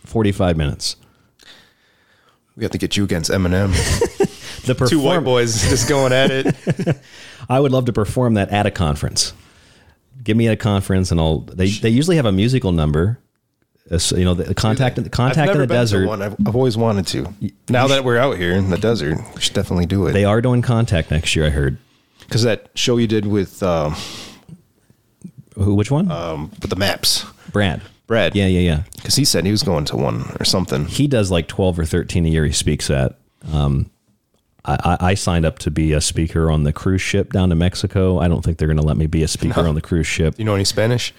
45 0.05 0.57
minutes. 0.57 0.95
We 2.55 2.63
have 2.63 2.71
to 2.71 2.77
get 2.77 2.95
you 2.97 3.03
against 3.03 3.31
Eminem. 3.31 3.71
The 4.65 4.73
Two 4.89 4.99
white 4.99 5.15
perform- 5.15 5.23
boys 5.23 5.61
just 5.69 5.89
going 5.89 6.13
at 6.13 6.29
it. 6.31 6.97
I 7.49 7.59
would 7.59 7.71
love 7.71 7.85
to 7.85 7.93
perform 7.93 8.35
that 8.35 8.49
at 8.49 8.65
a 8.65 8.71
conference. 8.71 9.33
Give 10.23 10.37
me 10.37 10.47
a 10.47 10.55
conference, 10.55 11.11
and 11.11 11.19
I'll. 11.19 11.39
They 11.39 11.67
they 11.69 11.89
usually 11.89 12.15
have 12.15 12.25
a 12.25 12.31
musical 12.31 12.71
number. 12.71 13.19
Uh, 13.91 13.97
so, 13.97 14.15
you 14.15 14.23
know, 14.23 14.33
the 14.33 14.55
contact 14.55 14.95
the 14.95 15.01
I've 15.03 15.11
contact 15.11 15.47
never 15.47 15.63
in 15.63 15.67
the 15.67 15.67
been 15.67 15.75
to 15.75 15.81
desert. 15.81 16.07
one. 16.07 16.21
I've, 16.21 16.35
I've 16.47 16.55
always 16.55 16.77
wanted 16.77 17.05
to. 17.07 17.33
Now 17.67 17.87
that 17.87 18.05
we're 18.05 18.17
out 18.17 18.37
here 18.37 18.53
in 18.53 18.69
the 18.69 18.77
desert, 18.77 19.17
we 19.35 19.41
should 19.41 19.53
definitely 19.53 19.85
do 19.87 20.07
it. 20.07 20.13
They 20.13 20.23
are 20.23 20.39
doing 20.41 20.61
contact 20.61 21.11
next 21.11 21.35
year. 21.35 21.47
I 21.47 21.49
heard. 21.49 21.77
Because 22.19 22.43
that 22.43 22.69
show 22.75 22.95
you 22.95 23.07
did 23.07 23.25
with 23.25 23.61
um, 23.61 23.95
Who? 25.55 25.75
Which 25.75 25.91
one? 25.91 26.11
um, 26.11 26.51
with 26.61 26.69
the 26.69 26.75
maps, 26.75 27.25
Brad. 27.51 27.81
Brad. 28.07 28.35
Yeah, 28.35 28.47
yeah, 28.47 28.59
yeah. 28.59 28.83
Because 28.95 29.15
he 29.15 29.25
said 29.25 29.45
he 29.45 29.51
was 29.51 29.63
going 29.63 29.85
to 29.85 29.95
one 29.95 30.35
or 30.39 30.45
something. 30.45 30.85
He 30.85 31.07
does 31.07 31.31
like 31.31 31.47
twelve 31.47 31.79
or 31.79 31.85
thirteen 31.85 32.25
a 32.25 32.29
year. 32.29 32.45
He 32.45 32.53
speaks 32.53 32.89
at. 32.89 33.17
Um, 33.51 33.89
I, 34.65 34.97
I 35.01 35.13
signed 35.15 35.45
up 35.45 35.59
to 35.59 35.71
be 35.71 35.91
a 35.91 35.99
speaker 35.99 36.49
on 36.49 36.63
the 36.63 36.71
cruise 36.71 37.01
ship 37.01 37.33
down 37.33 37.49
to 37.49 37.55
Mexico. 37.55 38.19
I 38.19 38.29
don't 38.29 38.43
think 38.45 38.57
they're 38.57 38.67
going 38.69 38.77
to 38.77 38.83
let 38.83 38.95
me 38.95 39.07
be 39.07 39.21
a 39.21 39.27
speaker 39.27 39.67
on 39.67 39.75
the 39.75 39.81
cruise 39.81 40.07
ship. 40.07 40.35
You 40.37 40.45
know 40.45 40.55
any 40.55 40.63
Spanish? 40.63 41.13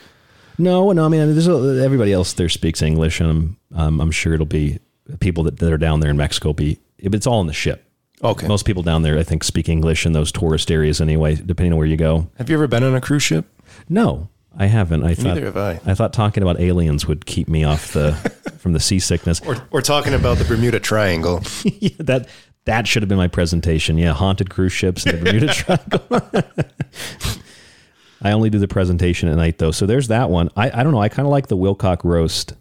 No, 0.56 0.92
no. 0.92 1.04
I 1.04 1.08
mean, 1.08 1.30
there's 1.32 1.46
a, 1.46 1.84
everybody 1.84 2.12
else 2.12 2.32
there 2.32 2.48
speaks 2.48 2.80
English, 2.80 3.20
and 3.20 3.28
I'm, 3.30 3.56
um, 3.78 4.00
I'm 4.00 4.10
sure 4.10 4.32
it'll 4.32 4.46
be 4.46 4.78
people 5.20 5.44
that, 5.44 5.58
that 5.58 5.70
are 5.70 5.76
down 5.76 6.00
there 6.00 6.08
in 6.10 6.16
Mexico. 6.16 6.54
Be 6.54 6.78
it's 6.96 7.26
all 7.26 7.40
on 7.40 7.46
the 7.46 7.52
ship. 7.52 7.84
Okay. 8.22 8.46
Most 8.48 8.64
people 8.64 8.82
down 8.82 9.02
there, 9.02 9.18
I 9.18 9.22
think, 9.22 9.44
speak 9.44 9.68
English 9.68 10.06
in 10.06 10.12
those 10.12 10.32
tourist 10.32 10.70
areas 10.70 11.02
anyway, 11.02 11.34
depending 11.34 11.72
on 11.72 11.78
where 11.78 11.86
you 11.86 11.98
go. 11.98 12.30
Have 12.38 12.48
you 12.48 12.56
ever 12.56 12.66
been 12.66 12.82
on 12.82 12.94
a 12.94 13.00
cruise 13.00 13.22
ship? 13.22 13.44
No, 13.88 14.28
I 14.56 14.66
haven't. 14.66 15.04
I 15.04 15.14
thought 15.14 15.24
Neither 15.24 15.44
have 15.46 15.56
I. 15.56 15.80
I 15.84 15.94
thought 15.94 16.12
talking 16.12 16.42
about 16.42 16.60
aliens 16.60 17.06
would 17.06 17.26
keep 17.26 17.48
me 17.48 17.64
off 17.64 17.92
the 17.92 18.12
from 18.58 18.72
the 18.72 18.80
seasickness. 18.80 19.40
Or, 19.40 19.56
or 19.70 19.82
talking 19.82 20.14
about 20.14 20.38
the 20.38 20.44
Bermuda 20.44 20.80
Triangle. 20.80 21.42
yeah, 21.64 21.90
that 21.98 22.28
that 22.64 22.86
should 22.88 23.02
have 23.02 23.08
been 23.08 23.18
my 23.18 23.28
presentation. 23.28 23.98
Yeah, 23.98 24.12
haunted 24.12 24.50
cruise 24.50 24.72
ships 24.72 25.04
and 25.04 25.18
the 25.18 25.24
Bermuda 25.24 25.48
Triangle. 25.52 26.22
I 28.22 28.32
only 28.32 28.48
do 28.48 28.58
the 28.58 28.68
presentation 28.68 29.28
at 29.28 29.36
night 29.36 29.58
though, 29.58 29.70
so 29.70 29.84
there's 29.86 30.08
that 30.08 30.30
one. 30.30 30.48
I, 30.56 30.80
I 30.80 30.82
don't 30.82 30.92
know. 30.92 31.00
I 31.00 31.08
kind 31.08 31.26
of 31.26 31.30
like 31.30 31.48
the 31.48 31.56
Wilcock 31.56 32.04
roast. 32.04 32.54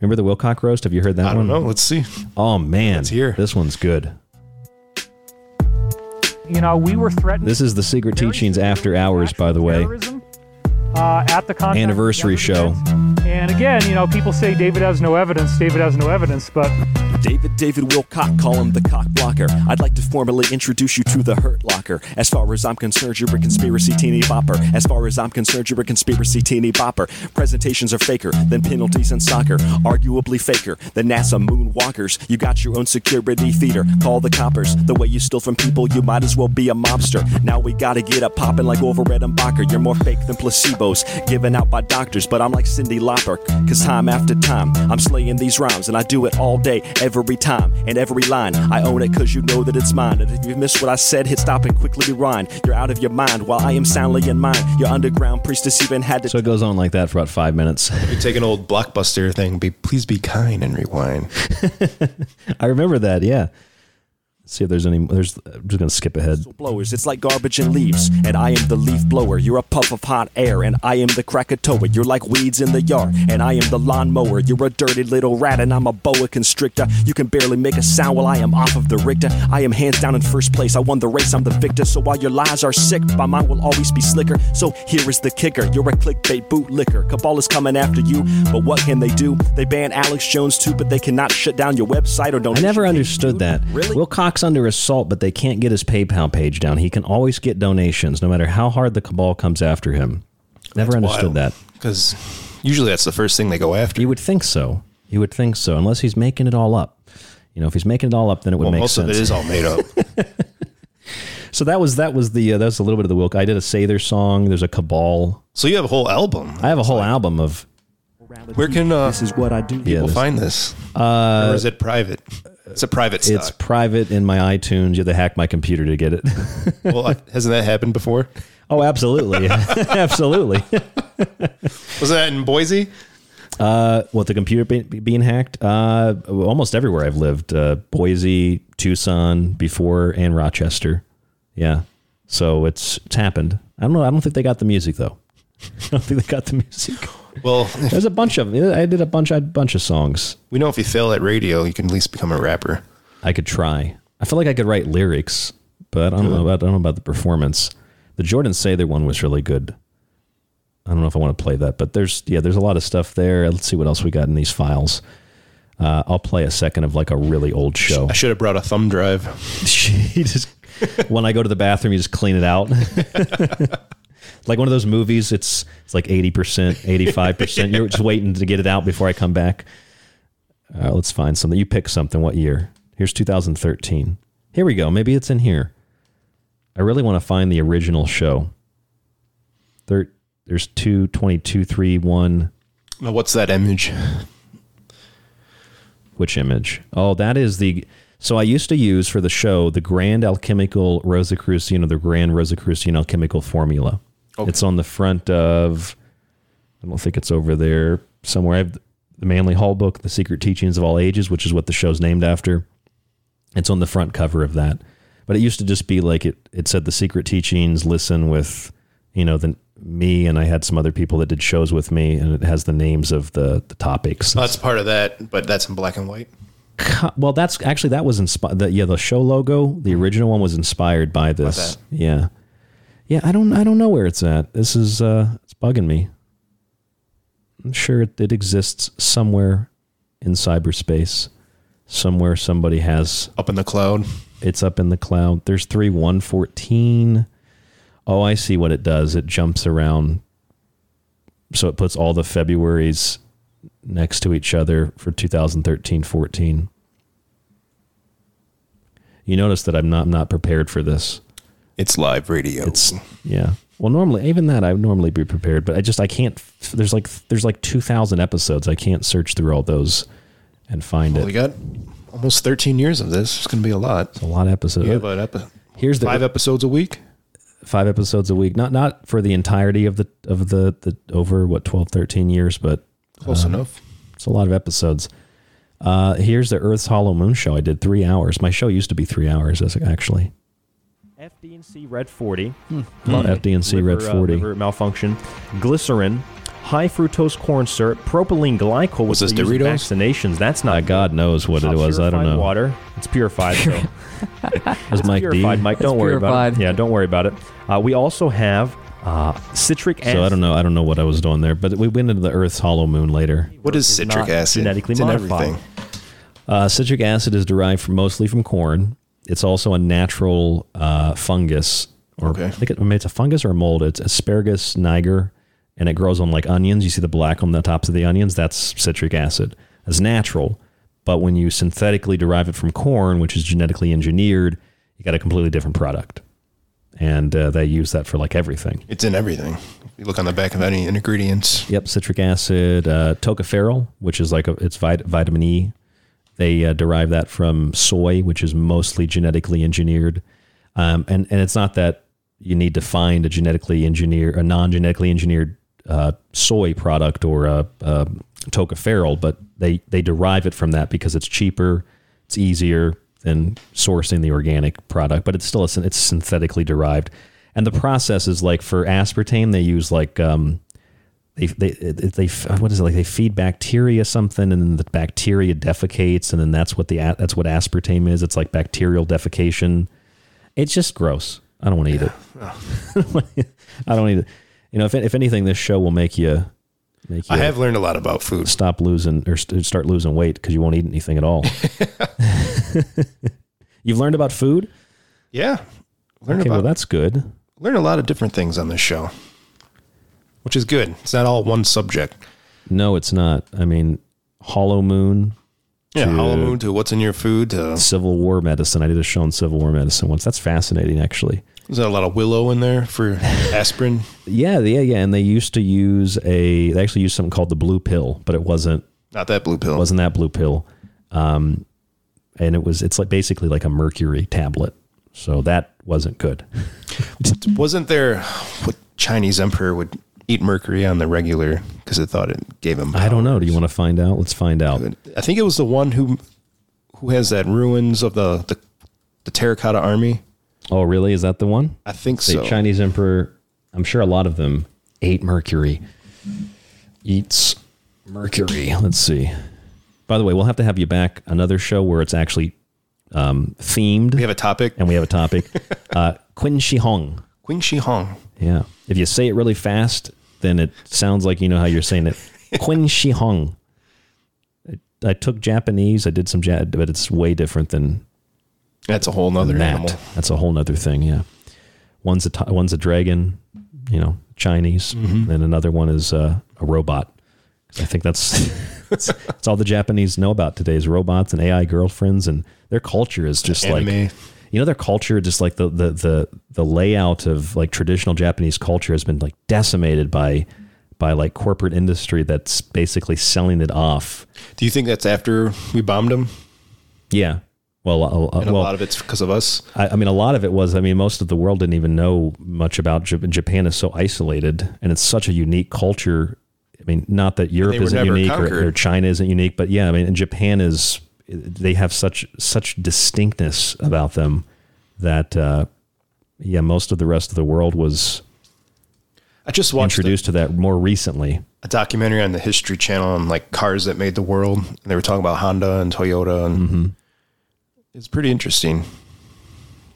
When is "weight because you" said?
390.14-390.60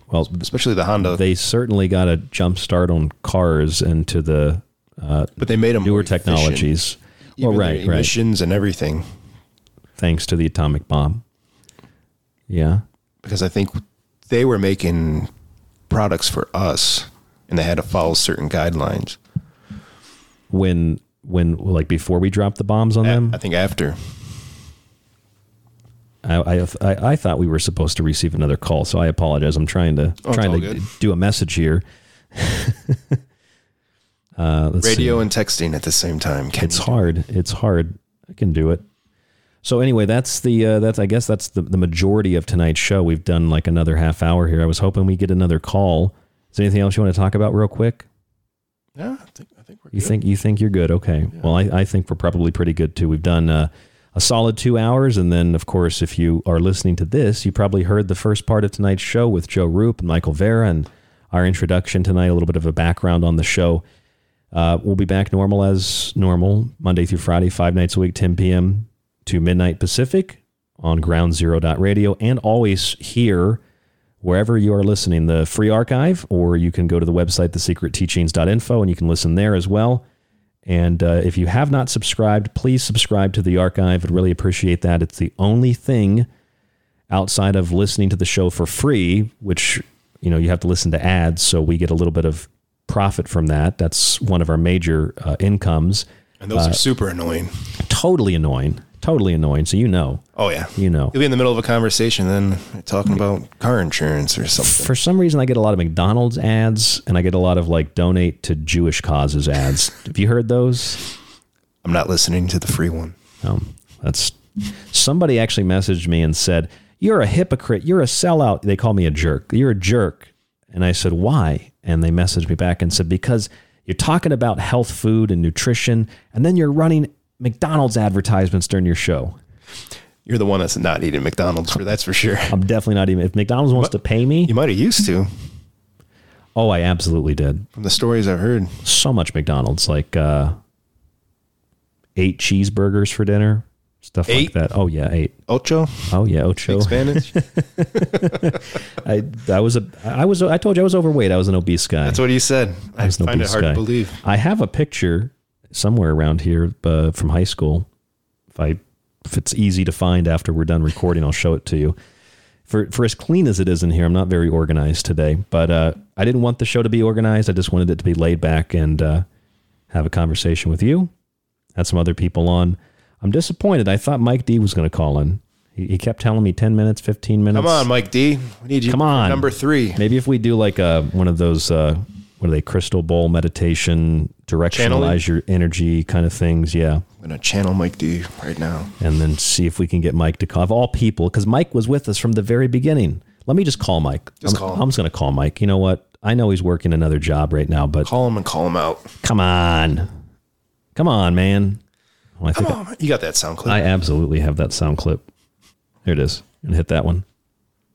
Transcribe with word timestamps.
Well, 0.08 0.28
especially 0.40 0.74
the 0.74 0.84
Honda. 0.84 1.16
They 1.16 1.34
certainly 1.34 1.88
got 1.88 2.06
a 2.08 2.16
jump 2.16 2.58
start 2.58 2.90
on 2.90 3.10
cars 3.22 3.82
and 3.82 4.06
to 4.08 4.22
the, 4.22 4.62
uh, 5.02 5.26
but 5.36 5.48
they 5.48 5.56
made 5.56 5.74
them 5.74 5.82
newer 5.84 6.05
technologies. 6.05 6.96
Well, 7.38 7.52
right, 7.52 7.78
right. 7.80 7.80
emissions 7.84 8.40
and 8.40 8.52
everything. 8.52 9.05
Thanks 9.97 10.26
to 10.26 10.36
the 10.36 10.47
atomic 10.47 10.86
bomb. 10.86 11.25
Yeah. 12.49 12.81
Because 13.23 13.42
I 13.42 13.49
think 13.49 13.70
they 14.28 14.44
were 14.44 14.58
making 14.58 15.28
products 15.89 16.28
for 16.28 16.49
us, 16.55 17.07
and 17.49 17.58
they 17.58 17.62
had 17.62 17.76
to 17.76 17.83
follow 17.83 18.15
certain 18.15 18.49
guidelines. 18.49 19.16
when 20.50 21.00
when 21.23 21.57
like 21.57 21.89
before 21.89 22.18
we 22.20 22.31
dropped 22.31 22.57
the 22.58 22.65
bombs 22.65 22.97
on 22.97 23.05
them 23.05 23.31
I 23.34 23.39
think 23.39 23.52
after. 23.55 23.97
I, 26.23 26.34
I 26.36 26.60
I 26.81 26.94
I 27.12 27.16
thought 27.16 27.39
we 27.39 27.47
were 27.49 27.58
supposed 27.58 27.97
to 27.97 28.02
receive 28.05 28.33
another 28.34 28.57
call 28.57 28.84
so 28.84 28.99
i 29.00 29.07
apologize 29.07 29.57
i'm 29.57 29.66
trying 29.66 29.97
to 29.97 30.15
Oh, 30.25 30.33
trying 30.34 30.52
to 30.52 30.60
good. 30.60 30.83
do 31.00 31.10
a 31.12 31.16
message 31.16 31.55
here 31.55 31.83
uh 34.39 34.70
let's 34.73 34.86
Radio 34.86 35.18
see. 35.18 35.23
and 35.23 35.31
texting 35.31 35.75
at 35.75 35.83
the 35.83 35.92
same 35.92 36.18
time. 36.18 36.50
Can 36.50 36.65
it's 36.65 36.78
hard 36.78 37.25
it's 37.28 37.50
hard 37.52 37.99
i 38.28 38.33
can 38.33 38.52
do 38.52 38.70
it 38.70 38.81
so 39.66 39.80
anyway 39.80 40.06
that's 40.06 40.40
the 40.40 40.64
uh 40.64 40.78
that's 40.78 40.98
i 40.98 41.06
guess 41.06 41.26
that's 41.26 41.48
the, 41.48 41.62
the 41.62 41.76
majority 41.78 42.34
of 42.36 42.46
tonight's 42.46 42.78
show 42.78 43.02
we've 43.02 43.24
done 43.24 43.50
like 43.50 43.66
another 43.66 43.96
half 43.96 44.22
hour 44.22 44.46
here 44.48 44.62
i 44.62 44.66
was 44.66 44.78
hoping 44.78 45.06
we 45.06 45.16
get 45.16 45.30
another 45.30 45.58
call 45.58 46.14
Is 46.50 46.56
there 46.56 46.64
anything 46.66 46.82
else 46.82 46.96
you 46.96 47.02
want 47.02 47.14
to 47.14 47.20
talk 47.20 47.34
about 47.34 47.52
real 47.54 47.68
quick? 47.68 48.06
Yeah, 48.96 49.16
I 49.20 49.26
think, 49.34 49.48
I 49.58 49.62
think 49.62 49.84
we're 49.84 49.90
You 49.92 50.00
good. 50.00 50.08
think 50.08 50.24
you 50.24 50.36
think 50.36 50.60
you're 50.60 50.70
good? 50.70 50.90
Okay. 50.90 51.26
Well, 51.42 51.54
I, 51.56 51.80
I 51.80 51.84
think 51.84 52.08
we're 52.08 52.16
probably 52.16 52.50
pretty 52.50 52.72
good 52.72 52.96
too. 52.96 53.08
We've 53.10 53.22
done 53.34 53.50
uh, 53.50 53.68
a 54.14 54.20
solid 54.20 54.56
two 54.56 54.78
hours, 54.78 55.18
and 55.18 55.30
then 55.30 55.54
of 55.54 55.66
course, 55.66 56.00
if 56.00 56.18
you 56.18 56.42
are 56.46 56.58
listening 56.60 56.96
to 56.96 57.04
this, 57.04 57.44
you 57.44 57.52
probably 57.52 57.82
heard 57.82 58.08
the 58.08 58.14
first 58.14 58.46
part 58.46 58.64
of 58.64 58.70
tonight's 58.70 59.02
show 59.02 59.28
with 59.28 59.48
Joe 59.48 59.66
Rupe 59.66 59.98
and 60.00 60.08
Michael 60.08 60.32
Vara, 60.32 60.70
and 60.70 60.88
our 61.30 61.44
introduction 61.44 62.02
tonight. 62.02 62.28
A 62.28 62.32
little 62.32 62.46
bit 62.46 62.56
of 62.56 62.64
a 62.64 62.72
background 62.72 63.22
on 63.22 63.36
the 63.36 63.44
show. 63.44 63.82
Uh, 64.50 64.78
we'll 64.82 64.96
be 64.96 65.04
back 65.04 65.30
normal 65.30 65.62
as 65.62 66.14
normal 66.16 66.70
Monday 66.80 67.04
through 67.04 67.18
Friday, 67.18 67.50
five 67.50 67.74
nights 67.74 67.96
a 67.96 68.00
week, 68.00 68.14
10 68.14 68.34
p.m. 68.36 68.88
to 69.26 69.40
midnight 69.40 69.78
Pacific 69.78 70.42
on 70.78 71.00
Ground 71.00 71.34
Zero 71.34 71.60
Radio, 71.78 72.16
and 72.20 72.38
always 72.40 72.96
here 73.00 73.60
wherever 74.20 74.58
you 74.58 74.72
are 74.74 74.82
listening, 74.82 75.26
the 75.26 75.46
free 75.46 75.68
archive, 75.70 76.26
or 76.28 76.56
you 76.56 76.72
can 76.72 76.86
go 76.86 76.98
to 76.98 77.06
the 77.06 77.12
website, 77.12 77.50
thesecretteachings.info, 77.50 78.80
and 78.82 78.90
you 78.90 78.96
can 78.96 79.08
listen 79.08 79.34
there 79.36 79.55
as 79.55 79.68
well. 79.68 80.05
And 80.64 81.02
uh, 81.02 81.20
if 81.24 81.38
you 81.38 81.46
have 81.46 81.70
not 81.70 81.88
subscribed, 81.88 82.52
please 82.55 82.82
subscribe 82.82 83.32
to 83.34 83.42
the 83.42 83.56
archive. 83.56 84.05
I'd 84.05 84.10
really 84.10 84.32
appreciate 84.32 84.82
that. 84.82 85.00
It's 85.02 85.18
the 85.18 85.32
only 85.38 85.72
thing 85.74 86.26
outside 87.08 87.55
of 87.55 87.70
listening 87.70 88.08
to 88.10 88.16
the 88.16 88.24
show 88.24 88.50
for 88.50 88.66
free, 88.66 89.30
which 89.40 89.80
you 90.20 90.28
know 90.30 90.38
you 90.38 90.48
have 90.48 90.60
to 90.60 90.66
listen 90.66 90.90
to 90.90 91.05
ads, 91.05 91.40
so 91.42 91.62
we 91.62 91.76
get 91.76 91.90
a 91.90 91.94
little 91.94 92.10
bit 92.10 92.24
of 92.24 92.48
profit 92.88 93.28
from 93.28 93.46
that. 93.46 93.78
That's 93.78 94.20
one 94.20 94.42
of 94.42 94.50
our 94.50 94.56
major 94.56 95.14
uh, 95.18 95.36
incomes. 95.38 96.05
And 96.40 96.50
those 96.50 96.66
Uh, 96.66 96.70
are 96.70 96.74
super 96.74 97.08
annoying. 97.08 97.48
totally 97.88 98.34
annoying, 98.34 98.80
totally 99.00 99.34
annoying. 99.34 99.66
So 99.66 99.76
you 99.76 99.89
know, 99.89 100.20
Oh 100.36 100.50
yeah, 100.50 100.66
you 100.76 100.91
know. 100.91 101.10
You'll 101.15 101.20
be 101.20 101.25
in 101.25 101.31
the 101.31 101.36
middle 101.36 101.52
of 101.52 101.58
a 101.58 101.62
conversation, 101.62 102.28
then 102.28 102.58
talking 102.84 103.12
about 103.12 103.58
car 103.58 103.81
insurance 103.81 104.36
or 104.36 104.47
something. 104.47 104.84
For 104.86 104.94
some 104.94 105.18
reason, 105.18 105.41
I 105.41 105.47
get 105.47 105.57
a 105.57 105.60
lot 105.60 105.73
of 105.73 105.78
McDonald's 105.78 106.36
ads, 106.36 107.00
and 107.07 107.16
I 107.16 107.23
get 107.23 107.34
a 107.34 107.39
lot 107.39 107.57
of 107.57 107.68
like 107.68 107.94
donate 107.94 108.42
to 108.44 108.55
Jewish 108.55 109.00
causes 109.00 109.49
ads. 109.49 109.89
Have 110.07 110.18
you 110.18 110.28
heard 110.28 110.49
those? 110.49 111.18
I'm 111.84 111.92
not 111.92 112.08
listening 112.08 112.49
to 112.49 112.58
the 112.58 112.66
free 112.66 112.91
one. 112.91 113.15
Um, 113.42 113.75
that's 114.02 114.33
somebody 114.92 115.39
actually 115.39 115.65
messaged 115.65 116.07
me 116.07 116.20
and 116.20 116.36
said, 116.36 116.68
"You're 116.99 117.20
a 117.20 117.26
hypocrite. 117.26 117.84
You're 117.84 118.02
a 118.02 118.07
sellout." 118.07 118.62
They 118.62 118.76
call 118.76 118.92
me 118.92 119.07
a 119.07 119.10
jerk. 119.10 119.52
You're 119.52 119.70
a 119.70 119.75
jerk, 119.75 120.34
and 120.70 120.84
I 120.84 120.92
said, 120.92 121.12
"Why?" 121.12 121.73
And 121.83 122.02
they 122.02 122.10
messaged 122.10 122.49
me 122.49 122.57
back 122.57 122.83
and 122.83 122.92
said, 122.92 123.08
"Because 123.08 123.49
you're 123.86 123.94
talking 123.94 124.33
about 124.33 124.58
health 124.58 124.91
food 124.91 125.31
and 125.31 125.41
nutrition, 125.41 126.08
and 126.34 126.44
then 126.44 126.57
you're 126.57 126.73
running 126.73 127.15
McDonald's 127.39 127.97
advertisements 127.97 128.66
during 128.68 128.86
your 128.86 128.94
show." 128.94 129.39
You're 130.24 130.39
the 130.39 130.47
one 130.47 130.58
that's 130.58 130.76
not 130.76 131.05
eating 131.05 131.23
McDonald's, 131.23 131.73
for 131.73 131.84
that's 131.84 132.02
for 132.02 132.12
sure. 132.12 132.36
I'm 132.36 132.60
definitely 132.62 132.97
not 132.97 133.08
even. 133.10 133.24
If 133.24 133.36
McDonald's 133.36 133.73
wants 133.73 133.90
to 133.90 134.00
pay 134.00 134.26
me, 134.26 134.44
you 134.44 134.56
might 134.56 134.68
have 134.68 134.78
used 134.78 135.06
to. 135.06 135.26
Oh, 136.56 136.68
I 136.70 136.81
absolutely 136.81 137.34
did. 137.34 137.66
From 137.70 137.84
the 137.84 137.90
stories 137.90 138.26
I've 138.26 138.40
heard, 138.40 138.68
so 138.82 139.12
much 139.12 139.34
McDonald's, 139.34 139.89
like 139.89 140.16
uh, 140.16 140.55
eight 142.16 142.39
cheeseburgers 142.39 143.12
for 143.12 143.24
dinner, 143.24 143.65
stuff 144.00 144.28
like 144.28 144.52
that. 144.55 144.74
Oh 144.74 144.89
yeah, 144.89 145.10
eight. 145.12 145.34
Ocho. 145.48 145.86
Oh 146.12 146.24
yeah, 146.24 146.42
ocho. 146.42 146.81
Spanish. 146.81 147.32
I 149.06 149.23
I 149.48 149.60
was 149.60 149.76
a 149.76 149.86
I 150.05 150.24
was 150.24 150.42
I 150.42 150.58
told 150.58 150.76
you 150.76 150.82
I 150.82 150.84
was 150.84 150.94
overweight. 150.97 151.31
I 151.31 151.36
was 151.36 151.47
an 151.47 151.55
obese 151.55 151.86
guy. 151.86 152.06
That's 152.06 152.18
what 152.18 152.31
he 152.31 152.40
said. 152.40 152.74
I 152.97 153.05
was 153.05 153.20
an 153.20 153.26
find 153.26 153.40
it 153.42 153.48
hard 153.48 153.62
guy. 153.62 153.68
to 153.68 153.74
believe. 153.74 154.10
I 154.24 154.36
have 154.36 154.60
a 154.60 154.66
picture 154.66 155.31
somewhere 155.70 156.12
around 156.12 156.42
here 156.42 156.74
uh, 156.84 157.10
from 157.10 157.30
high 157.30 157.44
school. 157.44 157.88
If 158.48 158.60
I 158.60 158.78
if 159.24 159.36
it's 159.36 159.54
easy 159.54 159.84
to 159.84 159.92
find 159.92 160.28
after 160.28 160.52
we're 160.52 160.64
done 160.64 160.82
recording, 160.82 161.24
I'll 161.24 161.32
show 161.32 161.54
it 161.54 161.66
to 161.66 161.76
you. 161.76 161.96
For 162.64 162.90
for 162.90 163.04
as 163.04 163.14
clean 163.14 163.46
as 163.46 163.60
it 163.60 163.68
is 163.68 163.82
in 163.82 163.90
here, 163.90 164.04
I'm 164.04 164.12
not 164.12 164.28
very 164.28 164.48
organized 164.48 165.06
today. 165.06 165.36
But 165.50 165.70
uh, 165.70 165.92
I 166.16 166.24
didn't 166.24 166.42
want 166.42 166.58
the 166.58 166.64
show 166.64 166.82
to 166.82 166.88
be 166.88 167.02
organized. 167.02 167.50
I 167.50 167.52
just 167.52 167.72
wanted 167.72 167.90
it 167.90 167.98
to 167.98 168.04
be 168.04 168.14
laid 168.14 168.40
back 168.40 168.74
and 168.74 169.00
uh, 169.02 169.22
have 169.88 170.06
a 170.06 170.10
conversation 170.10 170.70
with 170.70 170.82
you. 170.82 171.08
Had 171.74 171.86
some 171.86 171.98
other 171.98 172.14
people 172.14 172.48
on. 172.48 172.76
I'm 173.22 173.30
disappointed. 173.30 173.88
I 173.88 173.96
thought 173.96 174.20
Mike 174.20 174.46
D 174.46 174.58
was 174.58 174.74
going 174.74 174.88
to 174.88 174.94
call 174.96 175.18
in. 175.18 175.40
He, 175.72 175.86
he 175.88 175.98
kept 175.98 176.20
telling 176.20 176.42
me 176.42 176.52
10 176.52 176.74
minutes, 176.74 177.00
15 177.00 177.44
minutes. 177.44 177.64
Come 177.64 177.70
on, 177.70 177.86
Mike 177.88 178.10
D. 178.10 178.38
We 178.62 178.68
need 178.68 178.84
you. 178.84 178.90
Come 178.90 179.02
on. 179.02 179.28
number 179.28 179.50
three. 179.50 179.94
Maybe 179.98 180.16
if 180.16 180.26
we 180.26 180.38
do 180.38 180.56
like 180.56 180.78
a 180.78 181.02
one 181.12 181.28
of 181.28 181.38
those 181.38 181.70
uh 181.70 181.96
what 182.39 182.48
are 182.48 182.50
they 182.50 182.60
crystal 182.62 183.02
bowl 183.02 183.28
meditation 183.28 184.32
directionalize 184.47 184.73
Channeling? 184.73 185.20
your 185.26 185.42
energy 185.48 186.05
kind 186.05 186.26
of 186.26 186.32
things 186.32 186.74
yeah 186.74 186.97
I'm 186.97 187.02
gonna 187.23 187.39
channel 187.39 187.74
Mike 187.74 187.98
D 187.98 188.24
right 188.42 188.58
now. 188.58 188.86
and 189.00 189.20
then 189.20 189.39
see 189.39 189.66
if 189.66 189.78
we 189.78 189.86
can 189.86 190.00
get 190.00 190.15
mike 190.15 190.36
to 190.39 190.47
call 190.47 190.62
of 190.62 190.70
all 190.70 190.89
people 190.89 191.28
because 191.31 191.47
mike 191.47 191.74
was 191.74 191.89
with 191.89 192.08
us 192.08 192.18
from 192.18 192.32
the 192.32 192.42
very 192.42 192.68
beginning 192.68 193.23
let 193.47 193.56
me 193.56 193.65
just 193.65 193.78
call 193.78 194.00
mike 194.00 194.31
Just 194.40 194.55
I'm, 194.55 194.58
call 194.58 194.74
him. 194.74 194.82
I'm 194.82 194.89
just 194.89 194.97
gonna 194.97 195.10
call 195.10 195.32
mike 195.32 195.60
you 195.60 195.66
know 195.66 195.78
what 195.78 196.08
i 196.23 196.34
know 196.34 196.50
he's 196.50 196.62
working 196.62 196.92
another 196.92 197.18
job 197.18 197.52
right 197.52 197.68
now 197.68 197.86
but 197.86 198.06
Call 198.06 198.26
him 198.28 198.36
and 198.36 198.44
call 198.47 198.66
him 198.66 198.76
out. 198.76 199.00
come 199.23 199.40
on 199.40 200.08
come 200.94 201.08
on 201.08 201.34
man 201.34 201.81
Well, 202.39 202.50
I 202.50 202.52
Come 202.52 202.65
think 202.66 202.76
on, 202.76 202.84
man. 202.86 202.97
you 203.00 203.08
got 203.08 203.20
that 203.23 203.34
sound 203.36 203.56
clip. 203.58 203.73
I 203.73 203.81
absolutely 203.82 204.40
have 204.40 204.56
that 204.58 204.73
sound 204.73 204.98
clip 204.98 205.32
here 206.05 206.12
it 206.12 206.18
is 206.18 206.42
and 206.62 206.74
hit 206.74 206.89
that 206.89 207.05
one 207.05 207.24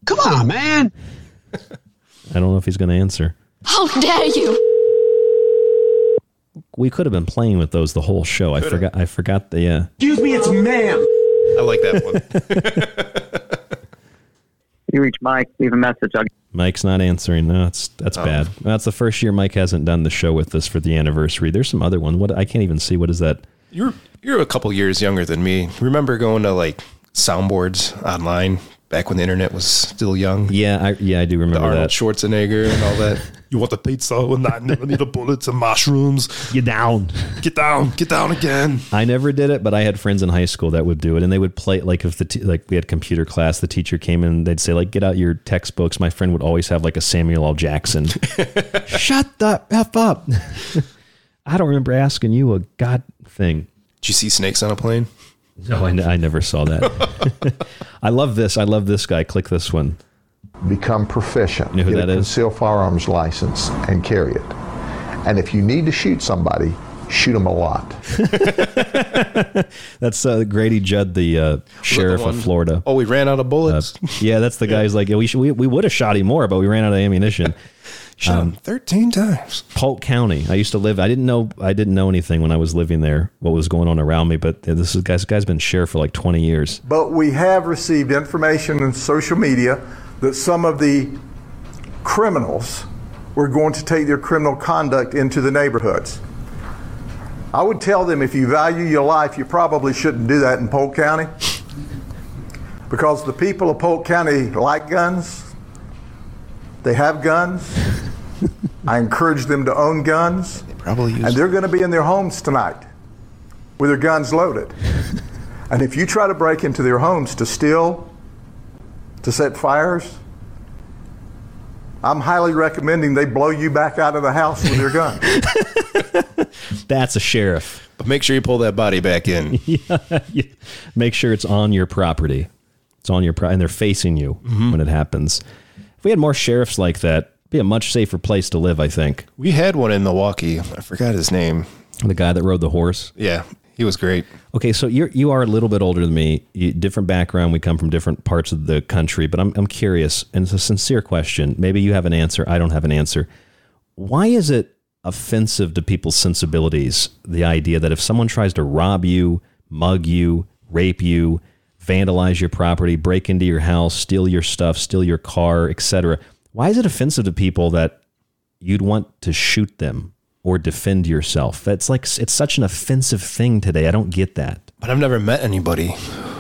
Come 0.06 0.20
on, 0.20 0.48
man. 0.48 0.92
i 1.54 2.34
don't 2.34 2.52
know 2.52 2.58
if 2.58 2.66
he's 2.66 2.78
gonna 2.78 2.94
answer 2.96 3.36
How 3.64 3.88
dare 4.00 4.26
you! 4.26 4.68
we 6.78 6.90
could 6.90 7.06
have 7.06 7.12
been 7.14 7.26
playing 7.26 7.58
with 7.58 7.72
those 7.72 7.94
the 7.94 8.02
whole 8.02 8.24
show 8.24 8.56
i 8.56 8.60
Coulda. 8.62 8.76
forgot 8.76 8.96
i 8.98 9.06
forgot 9.06 9.52
the 9.52 9.68
uh 9.70 9.84
Excuse 9.98 10.20
me, 10.22 10.34
it's 10.36 10.48
ma'am. 10.50 11.06
I 11.60 11.62
like 11.62 11.82
that 11.82 12.04
one. 12.04 13.58
You 14.94 15.02
reach 15.02 15.16
Mike, 15.22 15.48
leave 15.58 15.72
a 15.72 15.78
message. 15.78 16.12
I'll 16.16 16.24
Mike's 16.52 16.84
not 16.84 17.00
answering. 17.00 17.48
No, 17.48 17.64
that's 17.64 17.88
that's 17.90 18.18
Oh. 18.18 18.26
bad. 18.26 18.48
That's 18.60 18.84
the 18.84 18.92
first 18.92 19.22
year 19.24 19.32
Mike 19.32 19.54
hasn't 19.54 19.86
done 19.86 20.04
the 20.04 20.10
show 20.10 20.34
with 20.34 20.54
us 20.54 20.68
for 20.68 20.82
the 20.82 20.98
anniversary. 20.98 21.50
There's 21.50 21.70
some 21.70 21.82
other 21.82 21.98
one. 21.98 22.20
What 22.20 22.38
I 22.38 22.44
can't 22.44 22.62
even 22.62 22.78
see. 22.78 22.98
What 22.98 23.10
is 23.10 23.20
that? 23.20 23.40
You're 23.72 23.94
you're 24.22 24.42
a 24.42 24.46
couple 24.46 24.74
years 24.74 25.02
younger 25.02 25.24
than 25.24 25.46
me. 25.46 25.70
Remember 25.80 26.18
going 26.18 26.44
to 26.44 26.52
like 26.52 26.82
soundboards 27.14 28.04
online 28.04 28.60
back 28.92 29.10
when 29.10 29.18
the 29.18 29.24
internet 29.24 29.54
was 29.54 29.66
still 29.66 30.16
young? 30.16 30.50
Yeah, 30.52 30.78
I, 30.82 30.92
yeah, 31.00 31.22
I 31.22 31.26
do 31.26 31.40
remember 31.40 31.56
The 31.56 31.66
remember 31.66 31.78
Arnold 31.78 31.90
that. 31.90 31.90
Schwarzenegger 31.90 32.72
and 32.72 32.84
all 32.84 32.96
that. 32.98 33.32
you 33.50 33.58
want 33.58 33.72
the 33.72 33.78
pizza 33.78 34.26
with 34.26 34.40
need 34.40 34.62
millimeter 34.62 35.06
bullets 35.06 35.48
and 35.48 35.58
mushrooms? 35.58 36.28
Get 36.52 36.66
down. 36.66 37.10
Get 37.42 37.56
down. 37.56 37.92
Get 37.98 38.10
down 38.10 38.32
again. 38.32 38.80
I 38.92 39.06
never 39.06 39.32
did 39.32 39.50
it, 39.50 39.64
but 39.64 39.74
I 39.74 39.82
had 39.82 40.00
friends 40.00 40.22
in 40.22 40.30
high 40.30 40.46
school 40.46 40.72
that 40.72 40.86
would 40.86 41.00
do 41.00 41.18
it, 41.18 41.24
and 41.24 41.32
they 41.32 41.40
would 41.40 41.56
play 41.56 41.82
like 41.82 42.06
if 42.06 42.18
the 42.18 42.26
t- 42.26 42.42
like 42.42 42.66
we 42.70 42.76
had 42.76 42.88
computer 42.88 43.26
class, 43.26 43.60
the 43.60 43.68
teacher 43.68 43.98
came 43.98 44.24
in, 44.24 44.44
they'd 44.44 44.60
say 44.60 44.74
like, 44.74 44.92
"Get 44.92 45.04
out 45.04 45.18
your 45.18 45.34
textbooks." 45.34 46.00
My 46.00 46.10
friend 46.10 46.32
would 46.34 46.44
always 46.44 46.68
have 46.70 46.84
like 46.84 46.98
a 46.98 47.02
Samuel 47.02 47.46
L. 47.46 47.54
Jackson. 47.54 48.06
Shut 48.86 49.40
the 49.40 49.62
f 49.72 49.96
up. 49.96 50.28
I 51.46 51.58
don't 51.58 51.68
remember 51.68 51.92
asking 51.92 52.34
you 52.34 52.54
a 52.54 52.60
god 52.78 53.04
thing. 53.26 53.68
Did 54.02 54.10
you 54.10 54.14
see 54.14 54.30
snakes 54.30 54.62
on 54.64 54.72
a 54.72 54.76
plane? 54.76 55.08
No, 55.68 55.86
I, 55.86 55.90
n- 55.90 56.00
I 56.00 56.18
never 56.18 56.42
saw 56.42 56.66
that. 56.66 57.68
I 58.04 58.10
love 58.10 58.36
this. 58.36 58.58
I 58.58 58.64
love 58.64 58.88
this 58.88 59.06
guy. 59.06 59.24
Click 59.24 59.50
this 59.50 59.72
one. 59.72 59.98
become 60.68 61.06
proficient. 61.06 61.70
You 61.72 61.78
know 61.78 61.84
who 61.84 61.92
get 61.92 62.08
that 62.08 62.10
a 62.10 62.14
is? 62.14 62.28
concealed 62.28 62.56
firearms 62.56 63.08
license 63.08 63.70
and 63.90 64.04
carry 64.04 64.34
it. 64.34 64.42
And 65.28 65.38
if 65.38 65.54
you 65.54 65.62
need 65.62 65.86
to 65.86 65.92
shoot 65.92 66.22
somebody, 66.24 66.74
shoot 67.10 67.34
them 67.34 67.46
a 67.46 67.54
lot. 67.54 67.92
That's 70.00 70.26
uh, 70.26 70.44
Grady 70.46 70.80
Judd, 70.80 71.14
the 71.14 71.40
uh, 71.40 71.58
sheriff 71.84 72.22
one- 72.22 72.30
of 72.36 72.42
Florida. 72.44 72.82
Oh, 72.86 72.96
we 72.96 73.06
ran 73.06 73.28
out 73.30 73.40
of 73.40 73.50
bullets. 73.50 73.94
Yeah, 74.22 74.40
that's 74.40 74.58
the 74.58 74.68
guy 74.68 74.84
who's 74.84 74.96
like, 74.96 75.10
yeah, 75.10 75.16
we, 75.18 75.28
should, 75.28 75.40
we, 75.40 75.52
we 75.52 75.68
would 75.68 75.84
have 75.84 75.94
shot 75.94 76.16
him 76.18 76.26
more, 76.28 76.48
but 76.48 76.58
we 76.58 76.68
ran 76.68 76.84
out 76.84 76.94
of 76.94 77.00
ammunition. 77.00 77.54
Shot 78.22 78.38
um, 78.38 78.50
him 78.50 78.56
13 78.58 79.10
times. 79.10 79.64
Polk 79.74 80.00
County. 80.00 80.46
I 80.48 80.54
used 80.54 80.74
to 80.74 80.78
live. 80.78 81.00
I 81.00 81.08
didn't 81.08 81.26
know. 81.26 81.50
I 81.60 81.74
didn't 81.74 81.96
know 81.96 82.08
anything 82.08 82.44
when 82.44 82.52
I 82.52 82.56
was 82.56 82.76
living 82.76 83.02
there. 83.02 83.32
What 83.40 83.50
was 83.50 83.68
going 83.68 83.88
on 83.88 83.98
around 83.98 84.28
me? 84.28 84.38
But 84.38 84.62
this 84.62 84.94
is, 84.94 85.02
guy's 85.02 85.26
guy's 85.26 85.44
been 85.44 85.58
sheriff 85.58 85.90
for 85.90 85.98
like 85.98 86.14
twenty 86.14 86.46
years. 86.46 86.82
But 86.82 87.10
we 87.10 87.32
have 87.32 87.66
received 87.66 88.12
information 88.12 88.84
in 88.84 88.94
social 88.94 89.36
media 89.36 89.82
that 90.20 90.36
some 90.36 90.66
of 90.66 90.78
the 90.78 91.10
criminals 92.04 92.86
were 93.34 93.48
going 93.48 93.74
to 93.74 93.84
take 93.84 94.06
their 94.06 94.20
criminal 94.20 94.56
conduct 94.56 95.16
into 95.16 95.42
the 95.42 95.50
neighborhoods. 95.50 96.22
I 97.56 97.64
would 97.64 97.82
tell 97.82 98.06
them 98.06 98.22
if 98.22 98.36
you 98.36 98.46
value 98.46 98.86
your 98.86 99.04
life, 99.04 99.36
you 99.36 99.46
probably 99.46 99.94
shouldn't 99.96 100.28
do 100.28 100.40
that 100.42 100.60
in 100.60 100.68
Polk 100.68 100.96
County. 100.96 101.26
Because 102.88 103.26
the 103.26 103.34
people 103.34 103.72
of 103.72 103.80
Polk 103.80 104.06
County 104.06 104.52
like 104.52 104.92
guns, 104.92 105.56
they 106.84 106.94
have 106.94 107.24
guns. 107.24 107.91
I 108.88 108.98
encourage 109.00 109.46
them 109.46 109.66
to 109.66 109.76
own 109.76 110.04
guns. 110.04 110.64
Probably 110.78 111.14
use 111.14 111.24
And 111.26 111.36
they're 111.36 111.48
going 111.48 111.64
to 111.64 111.70
be 111.70 111.82
in 111.82 111.90
their 111.92 112.02
homes 112.04 112.42
tonight 112.42 112.78
with 113.80 113.90
their 113.90 113.98
guns 113.98 114.34
loaded. 114.34 114.74
and 115.72 115.82
if 115.82 115.96
you 115.96 116.06
try 116.06 116.28
to 116.28 116.34
break 116.34 116.64
into 116.64 116.82
their 116.84 117.00
homes 117.00 117.36
to 117.36 117.46
steal, 117.46 118.10
to 119.24 119.32
set 119.32 119.56
fires, 119.58 120.18
I'm 122.04 122.20
highly 122.20 122.54
recommending 122.54 123.14
they 123.14 123.26
blow 123.26 123.50
you 123.52 123.70
back 123.70 124.00
out 124.00 124.16
of 124.16 124.24
the 124.24 124.32
house 124.34 124.64
with 124.64 124.80
your 124.80 124.90
gun. 124.92 125.20
That's 126.88 127.16
a 127.16 127.20
sheriff. 127.20 127.88
But 127.98 128.08
make 128.08 128.24
sure 128.24 128.34
you 128.36 128.42
pull 128.42 128.58
that 128.60 128.76
body 128.76 129.00
back 129.02 129.28
in. 129.28 129.60
yeah, 129.66 129.98
yeah. 130.34 130.44
Make 130.96 131.14
sure 131.14 131.32
it's 131.32 131.46
on 131.46 131.72
your 131.74 131.86
property. 131.86 132.48
It's 133.00 133.12
on 133.12 133.24
your 133.24 133.34
pro- 133.34 133.50
and 133.50 133.62
they're 133.62 133.68
facing 133.68 134.18
you 134.18 134.36
Mm-hmm. 134.44 134.72
when 134.72 134.82
it 134.82 134.88
happens. 134.88 135.42
If 136.00 136.04
we 136.04 136.10
had 136.10 136.20
more 136.20 136.34
sheriffs 136.34 136.80
like 136.80 137.02
that, 137.02 137.31
Be 137.52 137.60
a 137.60 137.64
much 137.66 137.92
safer 137.92 138.18
place 138.18 138.50
to 138.52 138.58
live, 138.58 138.80
I 138.80 138.88
think. 138.88 139.26
We 139.38 139.52
had 139.52 139.76
one 139.76 139.92
in 139.92 140.04
Milwaukee. 140.04 140.60
I 140.60 140.64
forgot 140.64 141.14
his 141.14 141.32
name. 141.32 141.66
The 142.04 142.14
guy 142.14 142.32
that 142.32 142.42
rode 142.42 142.62
the 142.62 142.70
horse. 142.70 143.12
Yeah, 143.16 143.44
he 143.76 143.84
was 143.84 143.98
great. 143.98 144.26
Okay, 144.56 144.72
so 144.72 144.88
you're 144.88 145.10
you 145.10 145.32
are 145.32 145.44
a 145.44 145.46
little 145.46 145.68
bit 145.68 145.82
older 145.82 146.00
than 146.00 146.14
me. 146.14 146.48
You, 146.54 146.72
different 146.72 147.08
background. 147.08 147.52
We 147.52 147.60
come 147.60 147.78
from 147.78 147.90
different 147.90 148.24
parts 148.24 148.54
of 148.54 148.68
the 148.68 148.82
country. 148.82 149.28
But 149.28 149.42
I'm 149.42 149.52
I'm 149.58 149.68
curious, 149.68 150.24
and 150.34 150.44
it's 150.44 150.54
a 150.54 150.60
sincere 150.60 151.02
question. 151.02 151.54
Maybe 151.58 151.82
you 151.82 151.92
have 151.92 152.06
an 152.06 152.14
answer. 152.14 152.46
I 152.48 152.58
don't 152.58 152.72
have 152.72 152.86
an 152.86 152.92
answer. 152.94 153.28
Why 153.96 154.28
is 154.28 154.50
it 154.50 154.78
offensive 155.04 155.74
to 155.74 155.82
people's 155.82 156.16
sensibilities? 156.16 157.10
The 157.28 157.44
idea 157.44 157.82
that 157.82 157.92
if 157.92 158.00
someone 158.00 158.30
tries 158.30 158.54
to 158.54 158.64
rob 158.64 159.04
you, 159.04 159.42
mug 159.70 160.06
you, 160.06 160.48
rape 160.70 161.02
you, 161.02 161.42
vandalize 161.86 162.40
your 162.40 162.50
property, 162.50 162.96
break 162.96 163.30
into 163.30 163.44
your 163.44 163.60
house, 163.60 163.94
steal 163.94 164.26
your 164.26 164.42
stuff, 164.42 164.78
steal 164.78 165.04
your 165.04 165.18
car, 165.18 165.70
etc. 165.70 166.18
Why 166.54 166.70
is 166.70 166.78
it 166.78 166.86
offensive 166.86 167.26
to 167.26 167.32
people 167.32 167.70
that 167.72 168.02
you'd 168.60 168.82
want 168.82 169.22
to 169.22 169.32
shoot 169.34 169.78
them 169.78 170.14
or 170.44 170.58
defend 170.58 171.08
yourself? 171.08 171.64
That's 171.64 171.90
like 171.90 172.04
it's 172.04 172.34
such 172.34 172.58
an 172.58 172.64
offensive 172.64 173.22
thing 173.22 173.62
today. 173.62 173.88
I 173.88 173.92
don't 173.92 174.10
get 174.10 174.36
that. 174.36 174.72
But 174.80 174.90
I've 174.90 175.00
never 175.00 175.20
met 175.20 175.42
anybody 175.42 175.94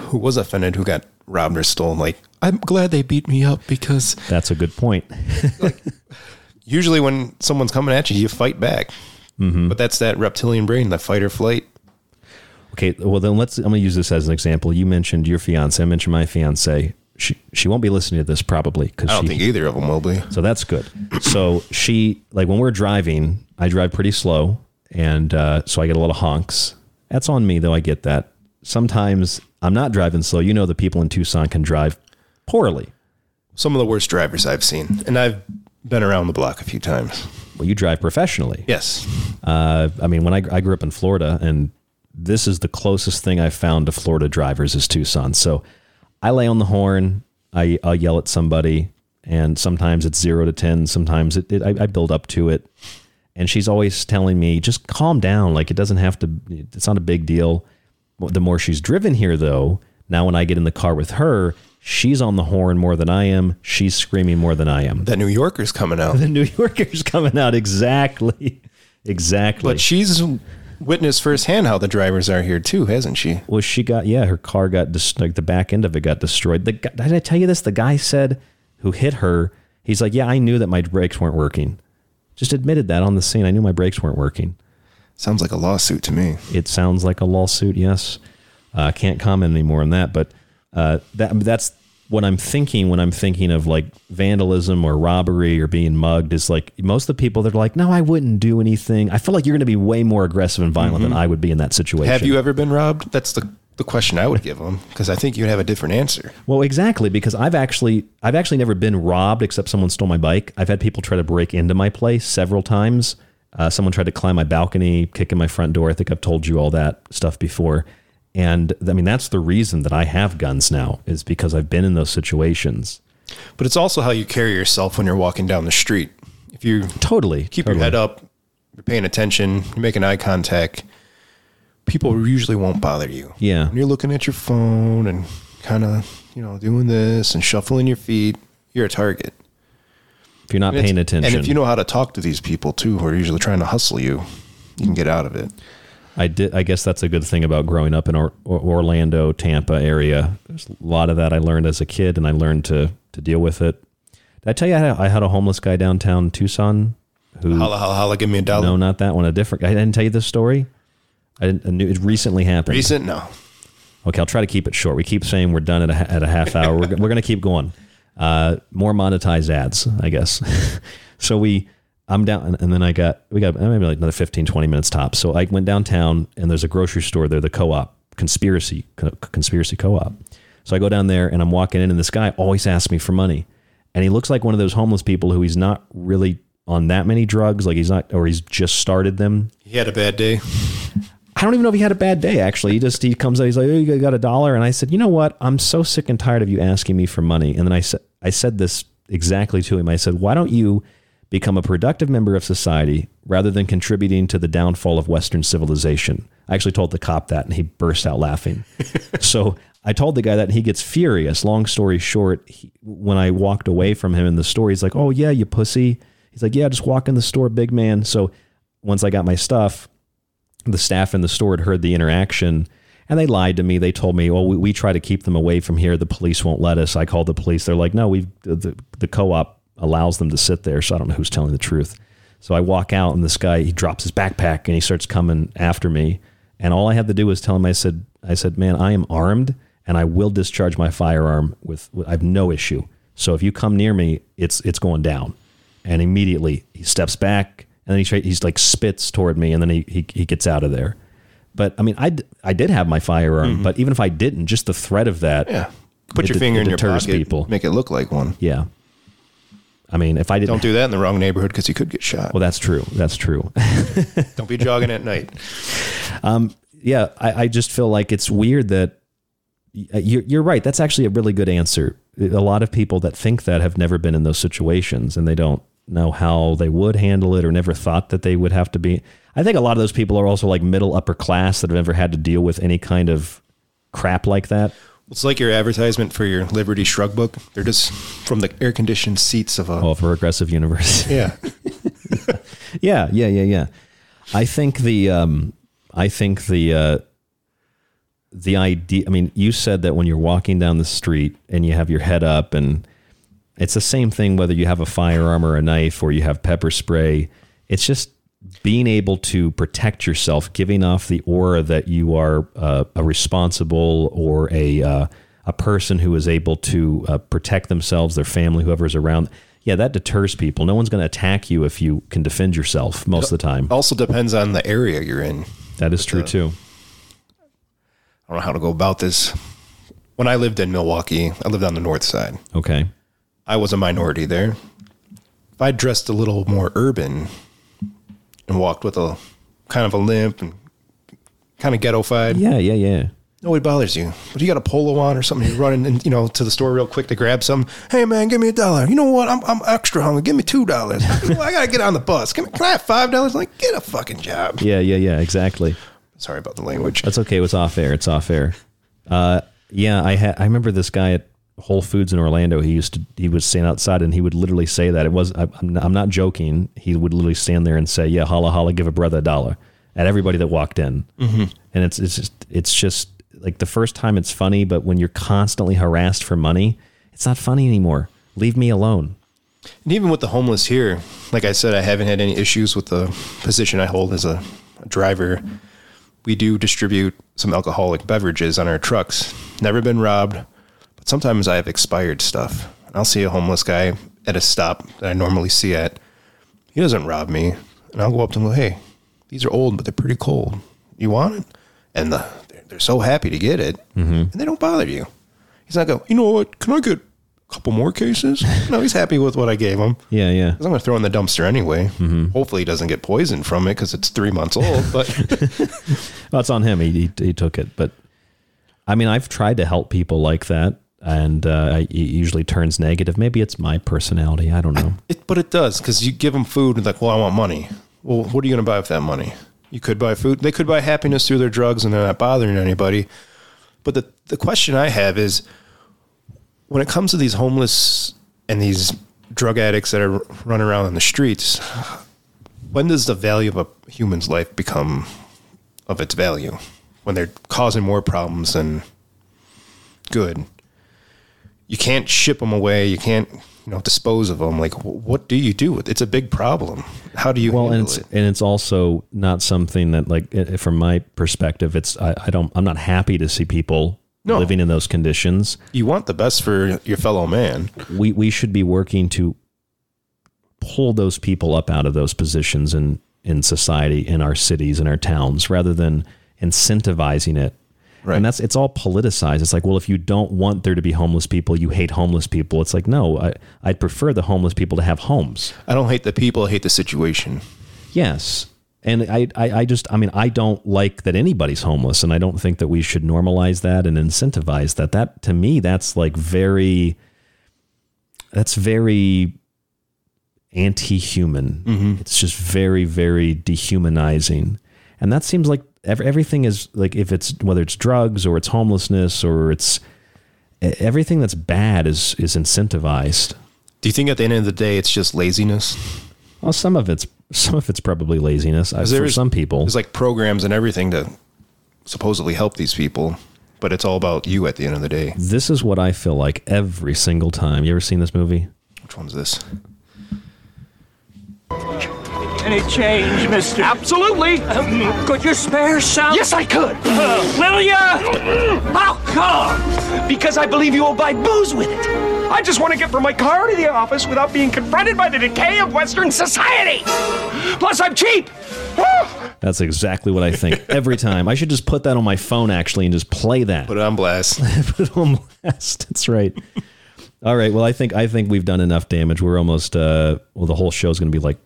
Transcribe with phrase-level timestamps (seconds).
[0.08, 1.98] who was offended who got robbed or stolen.
[1.98, 5.06] Like, I'm glad they beat me up because That's a good point.
[6.66, 8.90] usually when someone's coming at you, you fight back.
[9.40, 9.70] Mm-hmm.
[9.70, 11.66] But that's that reptilian brain, that fight or flight.
[12.74, 13.58] Okay, well then let's.
[13.58, 14.72] I'm gonna use this as an example.
[14.72, 15.82] You mentioned your fiance.
[15.82, 16.94] I mentioned my fiance.
[17.22, 19.75] She she won't be listening to this probably because I don't she, think either of
[19.75, 20.19] them will be.
[20.32, 20.90] So that's good.
[21.22, 24.59] So she like when we're driving, I drive pretty slow,
[24.90, 26.74] and uh, so I get a lot of honks.
[27.09, 27.75] That's on me though.
[27.75, 28.32] I get that.
[28.64, 30.40] Sometimes I'm not driving slow.
[30.40, 31.95] You know, the people in Tucson can drive
[32.48, 32.90] poorly.
[33.53, 35.43] Some of the worst drivers I've seen, and I've
[35.88, 37.27] been around the block a few times.
[37.56, 38.66] Well, you drive professionally.
[38.67, 39.06] Yes.
[39.43, 41.69] Uh, I mean, when I, I grew up in Florida, and
[42.16, 45.35] this is the closest thing I've found to Florida drivers is Tucson.
[45.35, 45.61] So
[46.22, 48.90] I lay on the horn, I, I'll yell at somebody,
[49.24, 50.88] and sometimes it's zero to 10.
[50.88, 52.66] Sometimes it, it, I, I build up to it.
[53.35, 55.53] And she's always telling me, just calm down.
[55.53, 57.66] Like it doesn't have to, it's not a big deal.
[58.19, 61.56] The more she's driven here, though, now when I get in the car with her,
[61.80, 63.56] she's on the horn more than I am.
[63.61, 65.06] She's screaming more than I am.
[65.06, 66.16] The New Yorker's coming out.
[66.19, 67.56] The New Yorker's coming out.
[67.56, 68.61] Exactly.
[69.06, 69.64] Exactly.
[69.74, 70.22] But she's
[70.82, 73.42] witnessed firsthand how the drivers are here too, hasn't she?
[73.48, 76.19] Well, she got yeah, her car got dis- like the back end of it got
[76.19, 76.66] destroyed.
[76.66, 77.61] The guy, did I tell you this?
[77.61, 78.42] The guy said
[78.77, 79.51] who hit her.
[79.84, 81.80] He's like, yeah, I knew that my brakes weren't working.
[82.35, 83.45] Just admitted that on the scene.
[83.45, 84.56] I knew my brakes weren't working.
[85.16, 86.38] Sounds like a lawsuit to me.
[86.53, 87.76] It sounds like a lawsuit.
[87.76, 88.19] Yes,
[88.74, 90.14] I uh, can't comment anymore on that.
[90.14, 90.32] But
[90.74, 91.74] uh, that that's
[92.12, 96.34] what I'm thinking when I'm thinking of like vandalism or robbery or being mugged.
[96.34, 99.10] Is like most of the people that are like, no, I wouldn't do anything.
[99.10, 101.42] I feel like you're going to be way more aggressive and violent than I would
[101.42, 102.06] be in that situation.
[102.06, 102.12] Mm-hmm.
[102.12, 103.12] Have you ever been robbed?
[103.12, 105.96] That's the the question I would give them because I think you'd have a different
[105.96, 106.34] answer.
[106.46, 110.54] Well, exactly because I've actually I've actually never been robbed except someone stole my bike.
[110.58, 113.16] I've had people try to break into my place several times.
[113.58, 115.90] Uh, someone tried to climb my balcony, kick in my front door.
[115.90, 117.86] I think I've told you all that stuff before.
[118.34, 121.85] And I mean that's the reason that I have guns now is because I've been
[121.85, 123.01] in those situations.
[123.58, 126.11] But it's also how you carry yourself when you're walking down the street.
[126.53, 127.77] If you totally keep totally.
[127.77, 128.22] your head up,
[128.76, 130.84] you're paying attention, you're making eye contact,
[131.85, 133.34] people usually won't bother you.
[133.40, 133.68] Yeah.
[133.68, 135.26] When you're looking at your phone and
[135.64, 138.38] kind of, you know, doing this and shuffling your feet,
[138.74, 139.34] you're a target.
[140.45, 141.34] If you're not And paying attention.
[141.34, 143.60] And if you know how to talk to these people too, who are usually trying
[143.60, 144.22] to hustle you,
[144.77, 145.51] you can get out of it.
[146.18, 146.54] I did.
[146.54, 150.38] I guess that's a good thing about growing up in or, or Orlando, Tampa area.
[150.48, 153.22] There's a lot of that I learned as a kid, and I learned to to
[153.22, 153.82] deal with it.
[154.44, 156.96] Did I tell you I had, I had a homeless guy downtown Tucson?
[157.42, 157.58] Who?
[157.58, 158.66] Holla, holla, holla, give me a dollar.
[158.66, 159.26] No, not that one.
[159.26, 159.64] A different.
[159.64, 160.66] I didn't tell you this story.
[161.40, 162.76] I, didn't, I knew it recently happened.
[162.76, 163.06] Recent?
[163.06, 163.24] No.
[164.06, 164.96] Okay, I'll try to keep it short.
[164.96, 166.74] We keep saying we're done at a, at a half hour.
[166.74, 167.72] we're, we're going to keep going.
[168.18, 170.44] Uh, more monetized ads, I guess.
[171.18, 171.70] so we,
[172.08, 175.20] I'm down, and then I got, we got maybe like another 15, 20 minutes tops.
[175.20, 178.86] So I went downtown, and there's a grocery store there, the co-op, conspiracy,
[179.32, 180.14] conspiracy co-op.
[180.64, 182.98] So I go down there, and I'm walking in, and this guy always asks me
[182.98, 183.46] for money,
[183.96, 187.06] and he looks like one of those homeless people who he's not really on that
[187.06, 189.52] many drugs, like he's not, or he's just started them.
[189.64, 190.40] He had a bad day.
[191.36, 192.40] I don't even know if he had a bad day.
[192.40, 193.46] Actually, he just he comes out.
[193.46, 195.38] He's like, "Oh, you got a dollar?" And I said, "You know what?
[195.42, 198.02] I'm so sick and tired of you asking me for money." And then I said,
[198.22, 199.90] I said this exactly to him.
[199.90, 200.84] I said, "Why don't you
[201.32, 206.27] become a productive member of society rather than contributing to the downfall of Western civilization?"
[206.48, 208.64] I actually told the cop that, and he burst out laughing.
[209.19, 211.43] so I told the guy that, and he gets furious.
[211.43, 214.95] Long story short, he, when I walked away from him in the store, he's like,
[214.95, 218.30] "Oh yeah, you pussy." He's like, "Yeah, just walk in the store, big man." So
[218.84, 219.88] once I got my stuff
[220.66, 222.68] the staff in the store had heard the interaction
[223.10, 223.77] and they lied to me.
[223.77, 225.98] They told me, well, we, we try to keep them away from here.
[225.98, 227.66] The police won't let us." I called the police.
[227.66, 231.08] They're like, "No, we the, the co-op allows them to sit there." So I don't
[231.08, 232.00] know who's telling the truth.
[232.40, 235.51] So I walk out and this guy he drops his backpack and he starts coming
[235.56, 236.19] after me.
[236.59, 238.91] And all I had to do was tell him I said I said, "Man, I
[238.93, 239.56] am armed
[239.88, 242.83] and I will discharge my firearm with, with I have no issue.
[243.16, 245.33] So if you come near me, it's it's going down."
[245.85, 249.61] And immediately he steps back and then he tra- he's like spits toward me and
[249.61, 250.95] then he, he he gets out of there.
[251.56, 253.64] But I mean, I, d- I did have my firearm, Mhm.
[253.64, 255.69] but even if I didn't, just the threat of that, Yeah.
[256.16, 257.08] Put your de- finger in your pocket.
[257.08, 257.45] people.
[257.50, 258.35] Make it look like one.
[258.40, 258.66] Yeah.
[259.92, 261.90] I mean, if I didn't Don't do that in the wrong neighborhood because you could
[261.90, 262.34] get shot.
[262.34, 262.86] Well, that's true.
[262.94, 263.52] That's true.
[264.36, 265.30] Don't be jogging at night.
[266.24, 269.00] Um, yeah, I, I just feel like it's weird that
[269.74, 270.64] you're, you're right.
[270.64, 271.98] That's actually a really good answer.
[272.20, 275.36] A lot of people that think that have never been in those situations and they
[275.36, 278.80] don't know how they would handle it or never thought that they would have to
[278.80, 279.02] be.
[279.36, 281.76] I think a lot of those people are also like middle upper class that have
[281.76, 283.42] never had to deal with any kind of
[283.92, 284.74] crap like that.
[285.12, 287.36] It's like your advertisement for your Liberty Shrug book.
[287.54, 289.74] They're just from the air conditioned seats of a.
[289.74, 291.06] Oh, for Regressive Universe.
[291.12, 291.36] Yeah.
[292.82, 293.66] yeah, yeah, yeah, yeah.
[294.34, 295.52] I think the um,
[295.94, 296.98] I think the uh,
[298.32, 299.04] the idea.
[299.06, 302.00] I mean, you said that when you're walking down the street and you have your
[302.00, 302.88] head up, and
[303.58, 306.42] it's the same thing whether you have a firearm or a knife or you have
[306.42, 307.30] pepper spray.
[307.68, 308.10] It's just
[308.64, 314.10] being able to protect yourself, giving off the aura that you are uh, a responsible
[314.14, 315.08] or a uh,
[315.45, 319.30] a person who is able to uh, protect themselves, their family, whoever's around.
[319.64, 320.66] Yeah, that deters people.
[320.66, 323.68] No one's going to attack you if you can defend yourself most of the time.
[323.70, 325.45] Also depends on the area you're in.
[325.78, 326.52] That is true too.
[328.28, 329.36] I don't know how to go about this.
[330.16, 332.38] When I lived in Milwaukee, I lived on the north side.
[332.56, 332.90] Okay.
[333.45, 334.56] I was a minority there.
[335.52, 337.28] If I dressed a little more urban
[338.48, 339.18] and walked with a
[339.70, 340.53] kind of a limp and
[341.60, 343.10] kind of ghettofied, Yeah, yeah, yeah.
[343.42, 344.11] nobody bothers you.
[344.34, 346.52] But you got a polo on or something, you're running and you know to the
[346.52, 347.68] store real quick to grab some.
[347.90, 348.86] Hey man, give me a dollar.
[348.88, 349.30] You know what?
[349.30, 350.22] I'm I'm extra hungry.
[350.24, 351.03] Give me two dollars.
[351.30, 352.34] well, I gotta get on the bus.
[352.34, 353.34] Can, can I have five dollars?
[353.36, 354.60] Like, get a fucking job.
[354.61, 355.76] Yeah, yeah, yeah, exactly.
[356.18, 357.02] Sorry about the language.
[357.02, 357.42] That's okay.
[357.42, 357.94] It's off air.
[357.94, 358.53] It's off air.
[359.08, 360.40] Uh, yeah, I had.
[360.40, 361.28] I remember this guy at
[361.60, 362.62] Whole Foods in Orlando.
[362.62, 363.02] He used to.
[363.18, 365.32] He would stand outside and he would literally say that it was.
[365.34, 366.70] I, I'm, not, I'm not joking.
[366.76, 369.58] He would literally stand there and say, "Yeah, holla holla, give a brother a dollar,"
[369.96, 371.06] at everybody that walked in.
[371.20, 371.54] Mhm.
[371.74, 375.10] And it's it's just it's just like the first time it's funny, but when you're
[375.10, 376.78] constantly harassed for money,
[377.14, 378.10] it's not funny anymore.
[378.36, 379.16] Leave me alone.
[379.84, 381.00] And even with the homeless here,
[381.32, 383.06] like I said, I haven't had any issues with the
[383.42, 384.42] position I hold as a,
[384.82, 385.44] a driver.
[386.26, 389.34] We do distribute some alcoholic beverages on our trucks.
[389.62, 390.44] Never been robbed,
[391.12, 392.74] sometimes I have expired stuff.
[392.96, 393.94] I'll see a homeless guy
[394.26, 396.00] at a stop that I normally see at.
[396.74, 397.54] He doesn't rob me,
[397.92, 398.78] and I'll go up to him and go, "Hey,
[399.30, 400.56] these are old, but they're pretty cold.
[400.98, 401.46] You want it?"
[401.94, 404.14] And the, they're, they're so happy to get it, Mm-hmm.
[404.32, 405.06] and they don't bother you.
[405.66, 406.04] He's not go.
[406.08, 406.60] You know what?
[406.60, 408.42] Can I get a couple more cases?
[408.70, 409.96] no, he's happy with what I gave him.
[410.10, 410.52] Yeah, yeah.
[410.56, 411.88] 'Cause I'm going to throw in the dumpster anyway.
[412.34, 414.84] Hopefully, he doesn't get poisoned from it because it's three months old.
[414.94, 415.08] But
[416.32, 416.80] Well, on him.
[416.80, 417.92] He, he he took it, but
[418.88, 423.18] I mean, I've tried to help people like that, and uh, it usually turns negative.
[423.18, 424.52] Maybe it's my personality.
[424.52, 424.94] I don't know.
[425.10, 427.70] it, but it does because you give them food and like, well, I want money.
[428.04, 429.34] Well, what are you going to buy with that money?
[429.72, 430.40] You could buy food.
[430.40, 433.08] They could buy happiness through their drugs and they're not bothering anybody.
[433.84, 435.42] But the the question I have is,
[436.68, 438.14] when it comes to these homeless
[438.48, 438.94] and these
[439.34, 441.60] drug addicts that are running around on the streets,
[442.72, 445.08] when does the value of a human's life become
[445.88, 446.58] of its value?
[447.04, 448.84] When they're causing more problems than
[450.12, 450.46] good.
[451.72, 452.88] You can't ship them away.
[452.88, 454.59] You can't, you know, dispose of them.
[454.59, 455.72] Like, what do you do?
[455.72, 456.83] with It's a big problem.
[457.16, 458.06] How do you well, and it's it?
[458.11, 460.25] and it's also not something that, like,
[460.59, 464.38] from my perspective, it's I, I don't I'm not happy to see people No.
[464.38, 465.58] living in those conditions.
[465.72, 467.69] You want the best for your fellow man.
[467.90, 469.35] We we should be working to
[470.59, 474.88] pull those people up out of those positions in in society, in our cities, in
[474.88, 476.03] our towns, rather than
[476.41, 477.53] incentivizing it.
[478.04, 478.16] Right.
[478.16, 479.42] And that's it's all politicized.
[479.42, 482.26] It's like, well, if you don't want there to be homeless people, you hate homeless
[482.26, 482.62] people.
[482.62, 485.54] It's like, no, I, I'd prefer the homeless people to have homes.
[485.68, 486.46] I don't hate the people.
[486.46, 487.42] I hate the situation.
[487.94, 488.48] Yes.
[488.84, 492.18] And I, I, I just, I mean, I don't like that anybody's homeless, and I
[492.18, 494.92] don't think that we should normalize that and incentivize that.
[494.94, 496.98] That to me, that's like very,
[498.32, 499.34] that's very
[500.54, 501.64] anti-human.
[501.66, 502.02] Mhm.
[502.02, 504.58] It's just very, very dehumanizing,
[505.00, 508.48] and that seems like ev- everything is like if it's whether it's drugs or it's
[508.50, 509.80] homelessness or it's
[510.61, 513.34] everything that's bad is is incentivized.
[513.82, 515.76] Do you think at the end of the day, it's just laziness?
[516.42, 519.60] Well, some of it's some of it's probably laziness 'Cause for some people.
[519.61, 521.10] There's like programs and everything to
[521.85, 523.16] supposedly help these people,
[523.60, 525.14] but it's all about you at the end of the day.
[525.18, 527.64] This is what I feel like every single time.
[527.64, 528.48] You ever seen this movie?
[528.84, 529.40] Which one's this?
[532.44, 533.61] Any change, mister?
[533.61, 534.40] Absolutely.
[535.06, 536.14] could you spare some?
[536.16, 536.76] Yes, I could.
[537.40, 537.98] will ya?
[538.74, 540.08] How come?
[540.08, 542.32] Because I believe you will buy booze with it.
[542.32, 545.10] I just want to get from my car to the office without being confronted by
[545.10, 546.82] the decay of Western society.
[547.60, 548.30] Plus, I'm cheap.
[549.42, 551.28] That's exactly what I think every time.
[551.28, 553.68] I should just put that on my phone actually and just play that.
[553.68, 554.40] Put it on blast.
[554.68, 555.90] put it on blast.
[555.90, 556.34] That's right.
[557.24, 557.52] All right.
[557.52, 559.22] Well, I think I think we've done enough damage.
[559.22, 560.45] We're almost uh, well.
[560.48, 561.38] The whole show's going to be like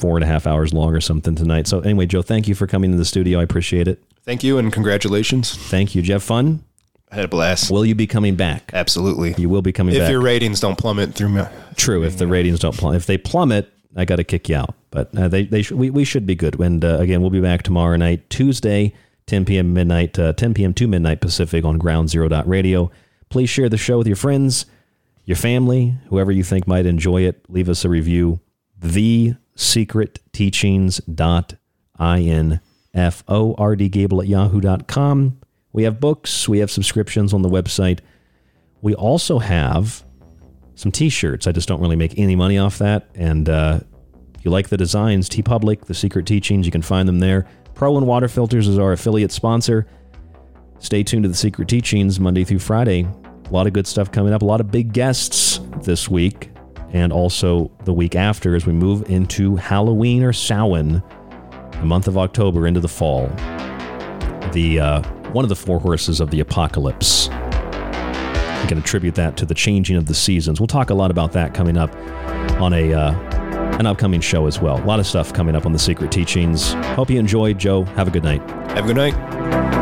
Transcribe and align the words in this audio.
four 0.00 0.16
and 0.16 0.24
a 0.24 0.26
half 0.26 0.46
hours 0.46 0.72
long 0.72 0.94
or 0.94 1.00
something 1.00 1.34
tonight. 1.34 1.66
So 1.66 1.80
anyway, 1.80 2.06
Joe, 2.06 2.22
thank 2.22 2.48
you 2.48 2.54
for 2.54 2.66
coming 2.66 2.90
to 2.90 2.96
the 2.96 3.04
studio. 3.04 3.38
I 3.38 3.42
appreciate 3.42 3.86
it. 3.86 4.02
Thank 4.24 4.42
you 4.42 4.58
and 4.58 4.72
congratulations. 4.72 5.54
Thank 5.54 5.94
you. 5.94 6.02
Did 6.02 6.08
you 6.08 6.14
have 6.14 6.22
fun? 6.22 6.64
I 7.10 7.16
had 7.16 7.24
a 7.24 7.28
blast. 7.28 7.70
Will 7.70 7.84
you 7.84 7.94
be 7.94 8.06
coming 8.06 8.36
back? 8.36 8.70
Absolutely. 8.72 9.34
You 9.36 9.48
will 9.48 9.62
be 9.62 9.72
coming 9.72 9.94
back. 9.94 10.02
if 10.02 10.04
back. 10.06 10.12
your 10.12 10.22
ratings 10.22 10.60
don't 10.60 10.78
plummet 10.78 11.14
through 11.14 11.30
me. 11.30 11.42
True. 11.76 12.04
If 12.04 12.18
the 12.18 12.26
ratings 12.26 12.60
don't 12.60 12.76
plummet, 12.76 12.98
if 12.98 13.06
they 13.06 13.18
plummet, 13.18 13.68
I 13.96 14.04
got 14.04 14.16
to 14.16 14.24
kick 14.24 14.48
you 14.48 14.56
out. 14.56 14.74
But 14.90 15.16
uh, 15.16 15.28
they 15.28 15.44
they 15.44 15.62
sh- 15.62 15.72
we 15.72 15.90
we 15.90 16.04
should 16.04 16.24
be 16.26 16.34
good. 16.34 16.58
And 16.60 16.84
uh, 16.84 16.98
again, 16.98 17.20
we'll 17.20 17.30
be 17.30 17.40
back 17.40 17.62
tomorrow 17.62 17.96
night, 17.96 18.30
Tuesday, 18.30 18.94
10 19.26 19.44
p.m. 19.44 19.72
midnight, 19.72 20.18
uh, 20.18 20.32
10 20.32 20.54
p.m. 20.54 20.74
to 20.74 20.86
midnight 20.86 21.20
Pacific 21.20 21.64
on 21.64 21.78
Ground 21.78 22.10
Zero 22.10 22.28
Radio. 22.46 22.90
Please 23.28 23.50
share 23.50 23.68
the 23.68 23.76
show 23.76 23.98
with 23.98 24.06
your 24.06 24.16
friends, 24.16 24.66
your 25.24 25.36
family, 25.36 25.94
whoever 26.08 26.32
you 26.32 26.42
think 26.44 26.66
might 26.66 26.86
enjoy 26.86 27.22
it. 27.22 27.42
Leave 27.48 27.68
us 27.68 27.84
a 27.84 27.88
review. 27.88 28.40
The 28.78 29.34
secret 29.60 30.20
teachings 30.32 30.98
dot 31.00 31.54
in 32.00 32.60
f 32.94 33.22
o 33.28 33.54
r 33.58 33.76
d 33.76 33.88
gable 33.88 34.20
at 34.22 34.26
yahoo.com. 34.26 35.38
We 35.72 35.84
have 35.84 36.00
books. 36.00 36.48
We 36.48 36.58
have 36.58 36.70
subscriptions 36.70 37.32
on 37.32 37.42
the 37.42 37.48
website. 37.48 38.00
We 38.80 38.94
also 38.94 39.38
have 39.38 40.02
some 40.74 40.90
t-shirts. 40.90 41.46
I 41.46 41.52
just 41.52 41.68
don't 41.68 41.80
really 41.80 41.96
make 41.96 42.18
any 42.18 42.34
money 42.34 42.58
off 42.58 42.78
that. 42.78 43.10
And 43.14 43.48
uh, 43.48 43.80
if 44.34 44.44
you 44.44 44.50
like 44.50 44.70
the 44.70 44.78
designs, 44.78 45.28
TeePublic, 45.28 45.84
The 45.84 45.94
Secret 45.94 46.26
Teachings, 46.26 46.64
you 46.64 46.72
can 46.72 46.80
find 46.80 47.06
them 47.06 47.18
there. 47.18 47.46
Pro 47.74 47.98
and 47.98 48.06
Water 48.06 48.26
Filters 48.26 48.66
is 48.66 48.78
our 48.78 48.92
affiliate 48.92 49.30
sponsor. 49.30 49.86
Stay 50.78 51.02
tuned 51.02 51.24
to 51.24 51.28
The 51.28 51.34
Secret 51.34 51.68
Teachings 51.68 52.18
Monday 52.18 52.44
through 52.44 52.60
Friday. 52.60 53.06
A 53.44 53.52
lot 53.52 53.66
of 53.66 53.74
good 53.74 53.86
stuff 53.86 54.10
coming 54.10 54.32
up. 54.32 54.40
A 54.40 54.46
lot 54.46 54.60
of 54.60 54.70
big 54.70 54.94
guests 54.94 55.60
this 55.82 56.08
week 56.08 56.50
and 56.92 57.12
also 57.12 57.70
the 57.84 57.92
week 57.92 58.16
after 58.16 58.54
as 58.54 58.66
we 58.66 58.72
move 58.72 59.08
into 59.10 59.56
Halloween 59.56 60.22
or 60.22 60.32
Samhain, 60.32 61.02
the 61.72 61.84
month 61.84 62.08
of 62.08 62.18
October 62.18 62.66
into 62.66 62.80
the 62.80 62.88
fall. 62.88 63.26
The 64.52 64.80
uh, 64.80 65.02
one 65.32 65.44
of 65.44 65.48
the 65.48 65.56
four 65.56 65.78
horses 65.78 66.20
of 66.20 66.30
the 66.30 66.40
apocalypse. 66.40 67.28
We 67.28 68.68
can 68.68 68.78
attribute 68.78 69.14
that 69.14 69.36
to 69.38 69.46
the 69.46 69.54
changing 69.54 69.96
of 69.96 70.06
the 70.06 70.14
seasons. 70.14 70.60
We'll 70.60 70.66
talk 70.66 70.90
a 70.90 70.94
lot 70.94 71.10
about 71.10 71.32
that 71.32 71.54
coming 71.54 71.76
up 71.76 71.94
on 72.60 72.74
a 72.74 72.92
uh, 72.92 73.12
an 73.78 73.86
upcoming 73.86 74.20
show 74.20 74.46
as 74.46 74.60
well. 74.60 74.82
A 74.82 74.84
lot 74.84 75.00
of 75.00 75.06
stuff 75.06 75.32
coming 75.32 75.56
up 75.56 75.64
on 75.64 75.72
the 75.72 75.78
Secret 75.78 76.12
Teachings. 76.12 76.74
Hope 76.94 77.08
you 77.08 77.18
enjoyed, 77.18 77.58
Joe. 77.58 77.84
Have 77.84 78.08
a 78.08 78.10
good 78.10 78.24
night. 78.24 78.42
Have 78.72 78.84
a 78.84 78.92
good 78.92 78.96
night. 78.96 79.79